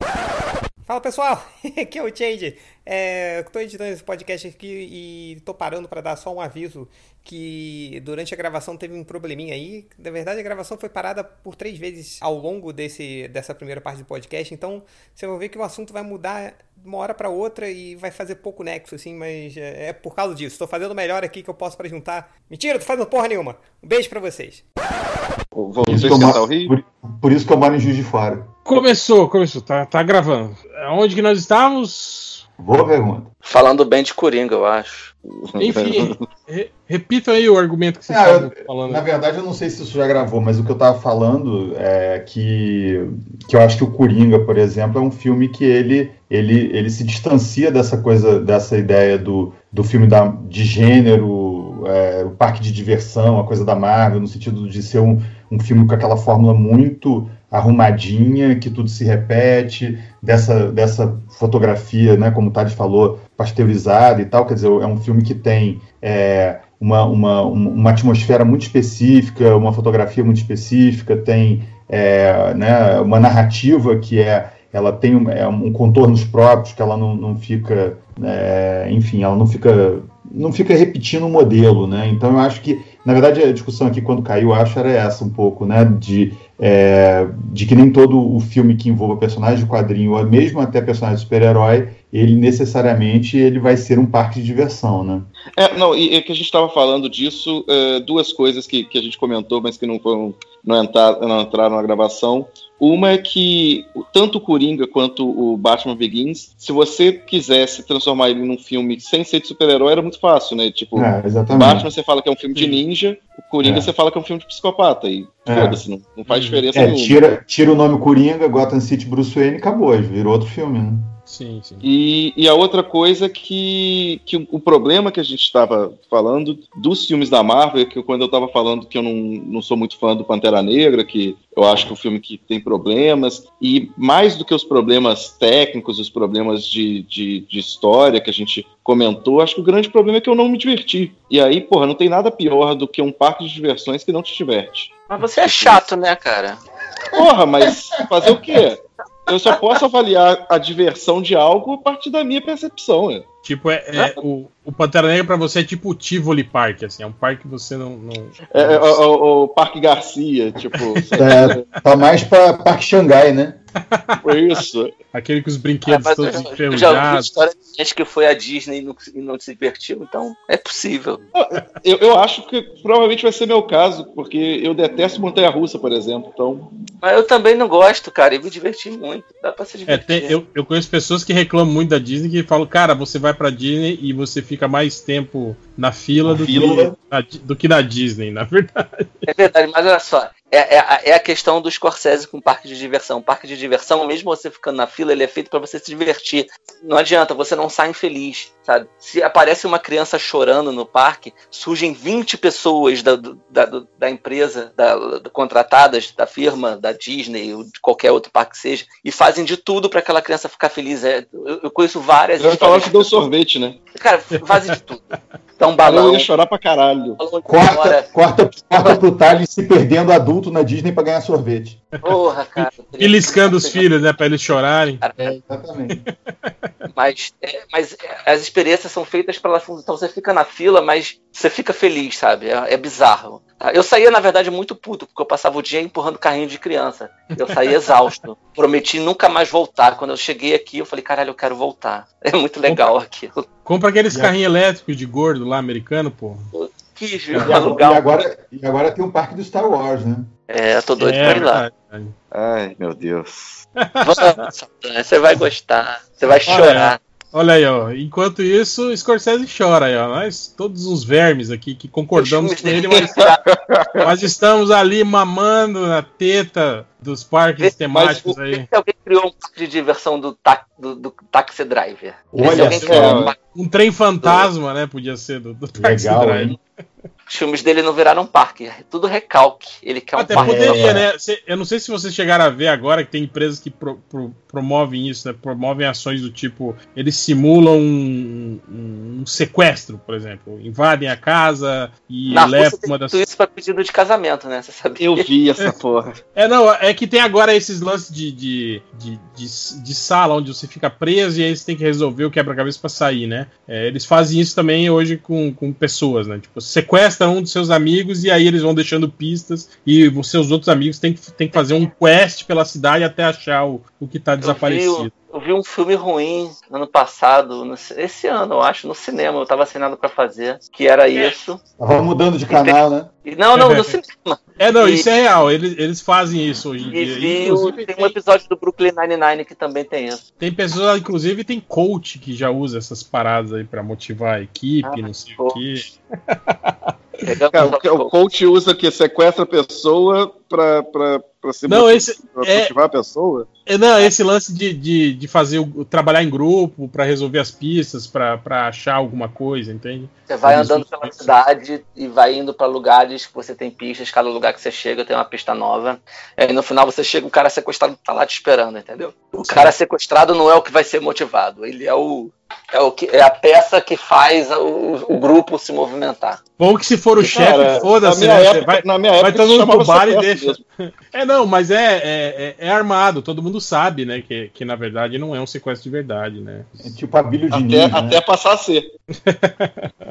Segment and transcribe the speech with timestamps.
[0.86, 1.42] Fala pessoal,
[1.80, 2.58] aqui é o Change.
[2.86, 6.88] É, eu tô editando esse podcast aqui e tô parando para dar só um aviso
[7.24, 9.88] que durante a gravação teve um probleminha aí.
[9.98, 14.00] Na verdade, a gravação foi parada por três vezes ao longo desse, dessa primeira parte
[14.00, 14.54] do podcast.
[14.54, 14.84] Então,
[15.16, 18.12] você vai ver que o assunto vai mudar de uma hora para outra e vai
[18.12, 20.60] fazer pouco nexo, assim, mas é, é por causa disso.
[20.60, 22.36] Tô fazendo o melhor aqui que eu posso para juntar.
[22.50, 23.58] Mentira, tô fazendo porra nenhuma.
[23.82, 24.64] Um beijo para vocês.
[25.50, 26.68] Vou Por isso, que eu moro, Rio.
[26.68, 26.84] por,
[27.22, 28.46] por isso que eu moro em Juiz de Fora.
[28.64, 30.58] Começou, começou, tá, tá gravando.
[30.90, 32.43] Onde que nós estávamos?
[32.58, 33.24] Boa pergunta.
[33.42, 35.14] Falando bem de Coringa, eu acho.
[35.56, 36.16] Enfim,
[36.48, 38.92] re, repita aí o argumento que vocês Ah, estavam eu- falando.
[38.92, 41.74] Na verdade, eu não sei se isso já gravou, mas o que eu tava falando
[41.78, 43.10] é que,
[43.48, 46.90] que eu acho que o Coringa, por exemplo, é um filme que ele, ele, ele
[46.90, 52.62] se distancia dessa coisa, dessa ideia do, do filme da, de gênero, é, o parque
[52.62, 56.16] de diversão, a coisa da Marvel, no sentido de ser um, um filme com aquela
[56.18, 63.20] fórmula muito arrumadinha, que tudo se repete, dessa, dessa fotografia, né, como o Tade falou,
[63.38, 68.44] pasteurizada e tal, quer dizer, é um filme que tem é, uma, uma, uma atmosfera
[68.44, 75.16] muito específica, uma fotografia muito específica, tem é, né, uma narrativa que é ela tem
[75.16, 80.00] um, é, um contornos próprios que ela não, não fica é, enfim ela não fica
[80.32, 82.10] não fica repetindo o modelo né.
[82.12, 85.30] Então eu acho que na verdade a discussão aqui quando caiu acho era essa um
[85.30, 90.12] pouco né de é, de que nem todo o filme que envolva personagem de quadrinho
[90.12, 95.04] ou mesmo até personagem de super-herói ele necessariamente ele vai ser um parque de diversão
[95.04, 95.22] né
[95.58, 98.98] É, não, e, e que a gente estava falando disso, é, duas coisas que, que
[98.98, 100.34] a gente comentou, mas que não, foram,
[100.64, 102.48] não, entrar, não entraram na gravação.
[102.80, 108.42] Uma é que tanto o Coringa quanto o Batman Begins, se você quisesse transformar ele
[108.46, 110.70] num filme sem ser de super-herói, era muito fácil, né?
[110.72, 111.22] Tipo, é,
[111.58, 113.82] Batman você fala que é um filme de ninja, o Coringa É.
[113.82, 115.08] você fala que é um filme de psicopata.
[115.08, 115.56] E É.
[115.62, 116.46] foda-se, não, não faz Hum.
[116.46, 117.06] diferença é, nenhuma.
[117.06, 120.94] tira, tira o nome Coringa, Gotham City, Bruce Wayne, acabou, virou outro filme, né?
[121.34, 121.80] Sim, sim.
[121.82, 127.08] E, e a outra coisa que, que o, problema que a gente estava falando dos
[127.08, 129.98] filmes da Marvel, é que quando eu estava falando que eu não, não sou muito
[129.98, 133.92] fã do Pantera Negra, que eu acho que é um filme que tem problemas, e
[133.98, 138.68] mais do que os problemas técnicos, os problemas de, de, de história que a gente
[138.84, 141.16] comentou, acho que o grande problema é que eu não me diverti.
[141.32, 144.22] E aí, porra, não tem nada pior do que um parque de diversões que não
[144.22, 144.92] te diverte.
[145.10, 146.60] Mas você é chato, né, cara?
[147.10, 148.80] Porra, mas fazer o quê?
[149.28, 153.10] Eu só posso avaliar a diversão de algo a partir da minha percepção.
[153.10, 153.22] né?
[153.42, 157.04] Tipo, é, é- o, o Pantera Negra pra você é tipo o Tivoli Park, assim,
[157.04, 157.92] é um parque que você não.
[157.92, 158.14] não...
[158.54, 160.78] É, é, o, o- o Parque Garcia, tipo,
[161.12, 163.56] É, tá mais pra Parque Xangai, né?
[164.22, 164.92] Foi isso.
[165.12, 167.26] Aquele com os brinquedos Ah, todos eu, eu já ouvi enferrujados.
[167.26, 170.58] história de gente que foi à Disney e não, e não se divertiu, então é
[170.58, 171.22] possível.
[171.84, 175.92] Eu, eu acho que provavelmente vai ser meu caso, porque eu detesto Montanha Russa, por
[175.92, 176.32] exemplo.
[176.34, 176.72] Então,
[177.02, 179.26] Mas eu também não gosto, cara, e me diverti muito.
[179.42, 180.06] Dá pra se É, divertir.
[180.08, 183.34] tem- eu, eu conheço pessoas que reclamam muito da Disney que falam, cara, você vai
[183.34, 186.92] pra Disney e você fica mais tempo na fila, Na do, fila.
[186.92, 189.08] Que, na, do que na Disney, na verdade.
[189.28, 192.68] É verdade, mas olha só, é, é, a- é a questão do Scorsese com parque
[192.68, 193.22] de diversão.
[193.22, 196.48] Parque de diversão, mesmo você ficando na fila, ele é feito pra você se divertir.
[196.84, 198.88] Não adianta, você não sai infeliz, sabe?
[199.00, 203.16] Se aparece uma criança chorando no parque, surgem 20 pessoas da,
[203.50, 203.66] da,
[203.98, 208.58] da empresa, da, da- contratadas da firma, da Disney, ou de qualquer outro parque que
[208.60, 211.04] seja, e fazem de tudo pra aquela criança ficar feliz.
[211.04, 212.84] É, eu, eu conheço várias Eu histórias.
[212.86, 213.76] que deu sorvete, né?
[214.00, 215.02] Cara, fazem de tudo.
[215.64, 217.16] Um Cara, eu balão, ia chorar pra caralho.
[217.16, 221.82] balão Corta, corta, corta pro Thales se perdendo adulto na Disney pra ganhar sorvete.
[222.02, 222.72] Porra, cara.
[222.92, 224.12] Beliscando os filhos, né?
[224.14, 225.00] Pra eles chorarem.
[225.18, 226.02] Exatamente.
[226.96, 227.94] Mas, é, mas
[228.26, 232.16] é, as experiências são feitas pela Então você fica na fila, mas você fica feliz,
[232.18, 232.50] sabe?
[232.50, 233.42] É, é bizarro.
[233.58, 233.72] tá?
[233.74, 237.10] Eu saía, na verdade, muito puto, porque eu passava o dia empurrando carrinho de criança.
[237.36, 238.38] Eu saía exausto.
[238.54, 239.98] Prometi nunca mais voltar.
[239.98, 242.08] Quando eu cheguei aqui, eu falei, caralho, eu quero voltar.
[242.22, 243.44] É muito legal aquilo.
[243.64, 246.38] Compra aqueles E carrinhos elétricos de gordo lá, americano, pô.
[246.94, 247.96] Quis E alugar.
[247.96, 250.18] agora, e, agora, e agora tem um parque do Star Wars, né?
[250.48, 251.72] É, tô doido É, pra ir lá.
[252.32, 253.68] Ai, meu Deus.
[254.98, 256.02] Você vai gostar.
[256.14, 257.02] Você vai chorar.
[257.36, 257.92] Olha aí, ó.
[257.92, 260.08] Enquanto isso, Scorsese chora aí, ó.
[260.08, 263.12] Nós, todos uns vermes aqui que concordamos Os com ele, mas,
[263.96, 268.56] mas estamos ali mamando na teta dos parques temáticos Vê aí.
[268.56, 272.14] se alguém criou um parque de diversão do, ta do, do Taxi Driver.
[272.32, 272.86] Olha alguém só.
[272.86, 273.34] criou um
[273.64, 274.86] Um trem fantasma, né?
[274.86, 276.50] Podia ser do, do Taxi Legal, Driver.
[276.50, 276.60] hein?
[277.28, 279.68] Os filmes dele não viraram parque, é tudo recalque.
[279.82, 280.52] Ele quer um Até parque.
[280.52, 281.18] poderia, né?
[281.18, 283.98] Cê- eu não sei se vocês chegaram a ver agora que tem empresas que pro-
[284.10, 285.34] pro- promovem isso, né?
[285.42, 290.60] Promovem ações do tipo, eles simulam um, um- um sequestro, por exemplo.
[290.62, 293.12] Invadem a casa e Na levam uma das.
[293.12, 294.62] tudo isso pra pedido de casamento, né?
[294.62, 295.06] Você sabia?
[295.08, 296.14] Eu vi essa porra.
[296.36, 300.54] É, não, é que tem agora esses lances de, de, de, de- de sala onde
[300.54, 303.48] você fica preso e aí você tem que resolver o quebra-cabeça pra sair, né?
[303.68, 306.38] É, eles fazem isso também hoje com, com pessoas, né?
[306.40, 306.60] Tipo,
[306.94, 310.70] sequestram um dos seus amigos e aí eles vão deixando pistas e os seus outros
[310.70, 314.20] amigos têm que, têm que fazer um quest pela cidade até achar o, o que
[314.20, 315.12] tá vi, desaparecido.
[315.34, 319.40] Eu vi um filme ruim ano passado, no esse ano, eu acho, no cinema.
[319.40, 321.60] Eu tava assinado pra fazer, que era isso.
[321.78, 323.10] Tava mudando de canal, né?
[323.26, 324.40] E, não, não, no cinema.
[324.60, 325.52] É, não, E- isso é real.
[325.52, 327.16] Eles, eles fazem isso hoje em E dia.
[327.16, 330.32] vi, o- Inclusive, tem um episódio do Brooklyn Nine-Nine que também tem isso.
[330.38, 334.88] Tem pessoas, inclusive, tem coach que já usa essas paradas aí pra motivar a equipe,
[334.88, 336.00] Ah, não sei o coach.
[336.00, 336.18] quê.
[337.26, 341.82] Pegamos Cara, só o, que- o coach usa que sequestra a pessoa pra, se Não,
[341.82, 343.48] motiv- esse pra é- motivar a pessoa?
[343.66, 347.50] É, não, esse lance de, de, de fazer o, trabalhar em grupo pra resolver as
[347.50, 350.10] pistas, pra pra achar alguma coisa, entende?
[350.26, 354.28] Você vai andando pela cidade e vai indo pra lugares que você tem pistas, cada
[354.30, 356.00] lugar que você chega tem uma pista nova.
[356.38, 359.14] E aí no final você chega, o cara sequestrado tá lá te esperando, entendeu?
[359.32, 362.30] O cara sequestrado não é o que vai ser motivado, ele é o
[362.72, 366.42] é, o que, é a peça que faz o, o grupo se movimentar.
[366.58, 368.46] Bom que se for o chefe, foda-se, na né?
[368.46, 370.43] época, vai, na minha vai época todo isso mundo pro bar e deixa.
[370.46, 370.66] Mesmo.
[371.14, 374.22] É, não, mas é, é, é- é armado, todo mundo sabe, né?
[374.22, 376.66] Que, que na verdade não é um sequestro de verdade, né?
[376.84, 377.92] É tipo a Bíblia de Até, Ninho, né?
[377.94, 378.84] até passar a ser.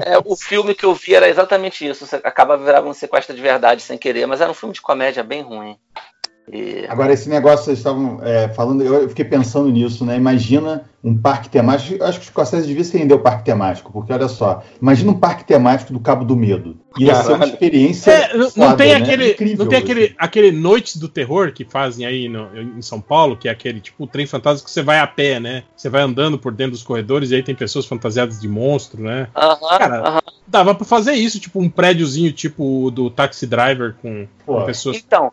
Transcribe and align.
É, 0.04 0.18
o 0.24 0.34
filme 0.36 0.74
que 0.74 0.84
eu 0.84 0.94
vi 0.94 1.14
era 1.14 1.28
exatamente 1.28 1.86
isso. 1.86 2.06
Você 2.06 2.16
acaba 2.16 2.56
virando 2.56 2.88
um 2.88 2.94
sequestro 2.94 3.34
de 3.36 3.42
verdade 3.42 3.82
sem 3.82 3.96
querer, 3.96 4.26
mas 4.26 4.40
era 4.40 4.50
um 4.50 4.54
filme 4.54 4.74
de 4.74 4.80
comédia 4.80 5.22
bem 5.22 5.42
ruim. 5.42 5.76
E- 6.50 6.84
Agora, 6.88 7.12
esse 7.12 7.28
negócio 7.28 7.64
vocês 7.66 7.78
estavam 7.78 8.18
é, 8.22 8.48
falando, 8.48 8.82
eu 8.82 9.08
fiquei 9.08 9.24
pensando 9.24 9.70
nisso, 9.70 10.04
né? 10.04 10.16
Imagina 10.16 10.84
um 11.02 11.16
parque 11.16 11.48
temático. 11.48 11.94
Eu 12.00 12.06
acho 12.06 12.18
que 12.18 12.24
os 12.24 12.30
Scorsese 12.30 12.66
devia 12.66 12.84
se 12.84 12.96
render 12.96 13.14
o 13.14 13.20
parque 13.20 13.44
temático, 13.44 13.92
porque 13.92 14.12
olha 14.12 14.28
só, 14.28 14.62
imagina 14.80 15.10
um 15.12 15.18
parque 15.18 15.44
temático 15.44 15.92
do 15.92 16.00
Cabo 16.00 16.24
do 16.24 16.36
Medo. 16.36 16.76
Ia 16.98 17.14
ser 17.14 17.28
uma 17.28 17.38
Caralho. 17.38 17.52
experiência. 17.52 18.10
É, 18.10 18.36
não, 18.36 18.50
foda, 18.50 18.76
tem 18.76 18.88
né? 18.88 18.94
aquele, 18.96 19.30
Incrível, 19.32 19.64
não 19.64 19.66
tem 19.70 19.78
aquele, 19.78 20.04
assim. 20.04 20.14
aquele 20.18 20.52
Noites 20.52 20.96
do 20.96 21.08
Terror 21.08 21.52
que 21.52 21.64
fazem 21.64 22.04
aí 22.04 22.28
no- 22.28 22.48
em 22.56 22.82
São 22.82 23.00
Paulo, 23.00 23.36
que 23.36 23.48
é 23.48 23.50
aquele 23.50 23.80
tipo 23.80 24.06
trem 24.06 24.26
fantasma 24.26 24.64
que 24.64 24.70
você 24.70 24.82
vai 24.82 24.98
a 24.98 25.06
pé, 25.06 25.40
né? 25.40 25.64
Você 25.76 25.88
vai 25.88 26.02
andando 26.02 26.38
por 26.38 26.52
dentro 26.52 26.72
dos 26.72 26.82
corredores 26.82 27.30
e 27.30 27.36
aí 27.36 27.42
tem 27.42 27.54
pessoas 27.54 27.86
fantasiadas 27.86 28.40
de 28.40 28.48
monstro, 28.48 29.02
né? 29.02 29.28
Aham, 29.34 29.78
Cara, 29.78 30.00
aham. 30.08 30.20
Dava 30.52 30.74
pra 30.74 30.84
fazer 30.84 31.14
isso, 31.14 31.40
tipo 31.40 31.58
um 31.58 31.68
prédiozinho 31.70 32.30
tipo 32.30 32.90
do 32.90 33.08
Taxi 33.08 33.46
Driver 33.46 33.94
com, 34.02 34.28
com 34.44 34.64
pessoas. 34.66 34.98
Então, 34.98 35.32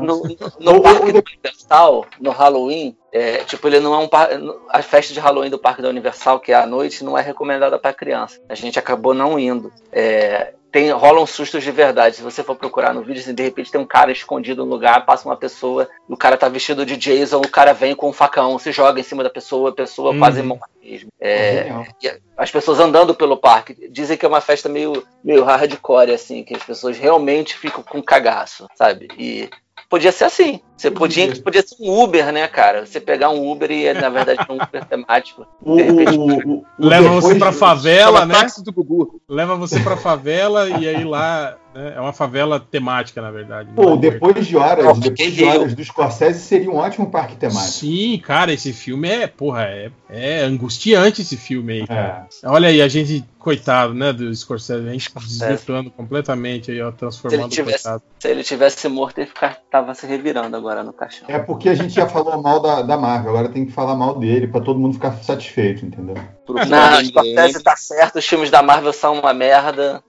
no, 0.00 0.22
no- 0.22 0.74
no 0.74 0.82
parque 0.82 1.12
do 1.12 1.18
Universal, 1.18 2.06
no 2.18 2.30
Halloween, 2.30 2.96
é, 3.12 3.44
tipo, 3.44 3.68
ele 3.68 3.80
não 3.80 3.92
é 3.92 3.98
um 3.98 4.08
par... 4.08 4.30
A 4.70 4.80
festa 4.80 5.12
de 5.12 5.20
Halloween 5.20 5.50
do 5.50 5.58
Parque 5.58 5.82
da 5.82 5.90
Universal, 5.90 6.40
que 6.40 6.52
é 6.52 6.54
à 6.54 6.66
noite, 6.66 7.04
não 7.04 7.18
é 7.18 7.20
recomendada 7.22 7.78
para 7.78 7.92
criança. 7.92 8.40
A 8.48 8.54
gente 8.54 8.78
acabou 8.78 9.12
não 9.12 9.38
indo. 9.38 9.70
É, 9.92 10.54
tem, 10.76 10.90
rolam 10.90 11.24
sustos 11.24 11.64
de 11.64 11.70
verdade. 11.70 12.16
Se 12.16 12.22
você 12.22 12.42
for 12.42 12.54
procurar 12.54 12.92
no 12.92 13.00
vídeo, 13.02 13.22
assim, 13.22 13.34
de 13.34 13.42
repente 13.42 13.70
tem 13.72 13.80
um 13.80 13.86
cara 13.86 14.12
escondido 14.12 14.62
no 14.62 14.70
lugar, 14.70 15.06
passa 15.06 15.26
uma 15.26 15.36
pessoa, 15.36 15.88
o 16.06 16.18
cara 16.18 16.36
tá 16.36 16.50
vestido 16.50 16.84
de 16.84 16.98
Jason, 16.98 17.38
o 17.38 17.48
cara 17.48 17.72
vem 17.72 17.94
com 17.94 18.10
um 18.10 18.12
facão, 18.12 18.58
se 18.58 18.70
joga 18.72 19.00
em 19.00 19.02
cima 19.02 19.22
da 19.22 19.30
pessoa, 19.30 19.70
a 19.70 19.74
pessoa 19.74 20.12
Uhum. 20.12 20.18
quase 20.18 20.42
morre 20.42 20.60
mesmo. 20.82 21.08
É, 21.18 21.66
e 22.02 22.12
as 22.36 22.50
pessoas 22.50 22.78
andando 22.78 23.14
pelo 23.14 23.38
parque 23.38 23.88
dizem 23.90 24.18
que 24.18 24.26
é 24.26 24.28
uma 24.28 24.42
festa 24.42 24.68
meio, 24.68 25.02
meio 25.24 25.44
hardcore, 25.44 26.12
assim, 26.12 26.44
que 26.44 26.54
as 26.54 26.62
pessoas 26.62 26.98
realmente 26.98 27.56
ficam 27.56 27.82
com 27.82 28.02
cagaço, 28.02 28.66
sabe? 28.74 29.08
E 29.16 29.48
podia 29.88 30.12
ser 30.12 30.24
assim. 30.24 30.60
Você 30.76 30.90
podia, 30.90 31.34
podia 31.42 31.62
ser 31.66 31.76
um 31.80 32.02
Uber, 32.02 32.32
né, 32.32 32.46
cara? 32.48 32.84
Você 32.84 33.00
pegar 33.00 33.30
um 33.30 33.50
Uber 33.50 33.70
e 33.70 33.86
é, 33.86 33.94
na 33.94 34.08
verdade, 34.10 34.40
um 34.50 34.54
Uber 34.62 34.84
temático. 34.84 35.46
O, 35.62 35.76
De 35.76 35.82
repente, 35.82 36.18
o- 36.18 36.22
o- 36.26 36.64
o 36.78 36.86
Leva 36.86 37.08
você 37.08 37.34
pra 37.36 37.50
favela, 37.52 38.26
né? 38.26 38.34
táxi 38.34 38.62
do 38.62 38.72
Gugu. 38.72 39.20
Leva 39.28 39.56
você 39.56 39.80
pra 39.80 39.96
favela 39.96 40.68
e 40.68 40.86
aí 40.88 41.02
lá 41.04 41.56
é 41.96 42.00
uma 42.00 42.12
favela 42.12 42.58
temática, 42.58 43.20
na 43.20 43.30
verdade. 43.30 43.70
Pô, 43.74 43.90
né? 43.94 43.96
depois 43.98 44.46
de 44.46 44.56
horas, 44.56 44.98
depois 44.98 45.32
de 45.34 45.44
horas 45.44 45.74
do 45.74 45.84
Scorsese 45.84 46.40
seria 46.40 46.70
um 46.70 46.76
ótimo 46.76 47.10
parque 47.10 47.36
temático. 47.36 47.70
Sim, 47.72 48.18
cara, 48.24 48.52
esse 48.52 48.72
filme 48.72 49.08
é, 49.08 49.26
porra, 49.26 49.64
é, 49.64 49.90
é 50.08 50.40
angustiante 50.42 51.22
esse 51.22 51.36
filme 51.36 51.72
aí. 51.72 51.84
É. 51.88 52.22
Olha 52.44 52.68
aí, 52.68 52.80
a 52.80 52.88
gente, 52.88 53.24
coitado, 53.38 53.94
né, 53.94 54.12
do 54.12 54.34
Scorsese, 54.34 54.86
a 54.88 54.92
gente 54.92 55.04
Scorsese. 55.10 55.38
desvirtuando 55.38 55.90
completamente 55.90 56.70
aí, 56.70 56.80
ó, 56.80 56.90
Se 56.90 56.96
transformando 56.98 57.40
ele 57.40 57.44
o 57.44 57.48
tivesse- 57.48 57.82
coitado. 57.84 58.02
Se 58.18 58.28
ele 58.28 58.42
tivesse 58.42 58.88
morto, 58.88 59.18
ele 59.18 59.26
ficar, 59.26 59.58
tava 59.70 59.94
se 59.94 60.06
revirando 60.06 60.56
agora 60.56 60.82
no 60.82 60.92
caixão. 60.92 61.26
É 61.28 61.38
porque 61.38 61.68
a 61.68 61.74
gente 61.74 61.94
já 61.94 62.06
falou 62.08 62.40
mal 62.42 62.60
da, 62.60 62.82
da 62.82 62.96
Marvel, 62.96 63.30
agora 63.30 63.48
tem 63.48 63.66
que 63.66 63.72
falar 63.72 63.94
mal 63.94 64.18
dele 64.18 64.46
pra 64.46 64.60
todo 64.60 64.78
mundo 64.80 64.94
ficar 64.94 65.12
satisfeito, 65.22 65.84
entendeu? 65.84 66.16
Pro 66.46 66.54
Não, 66.66 66.98
o 67.00 67.04
Scorsese 67.04 67.62
tá 67.62 67.76
certo, 67.76 68.18
os 68.18 68.24
filmes 68.26 68.50
da 68.50 68.62
Marvel 68.62 68.92
são 68.92 69.18
uma 69.18 69.34
merda. 69.34 70.02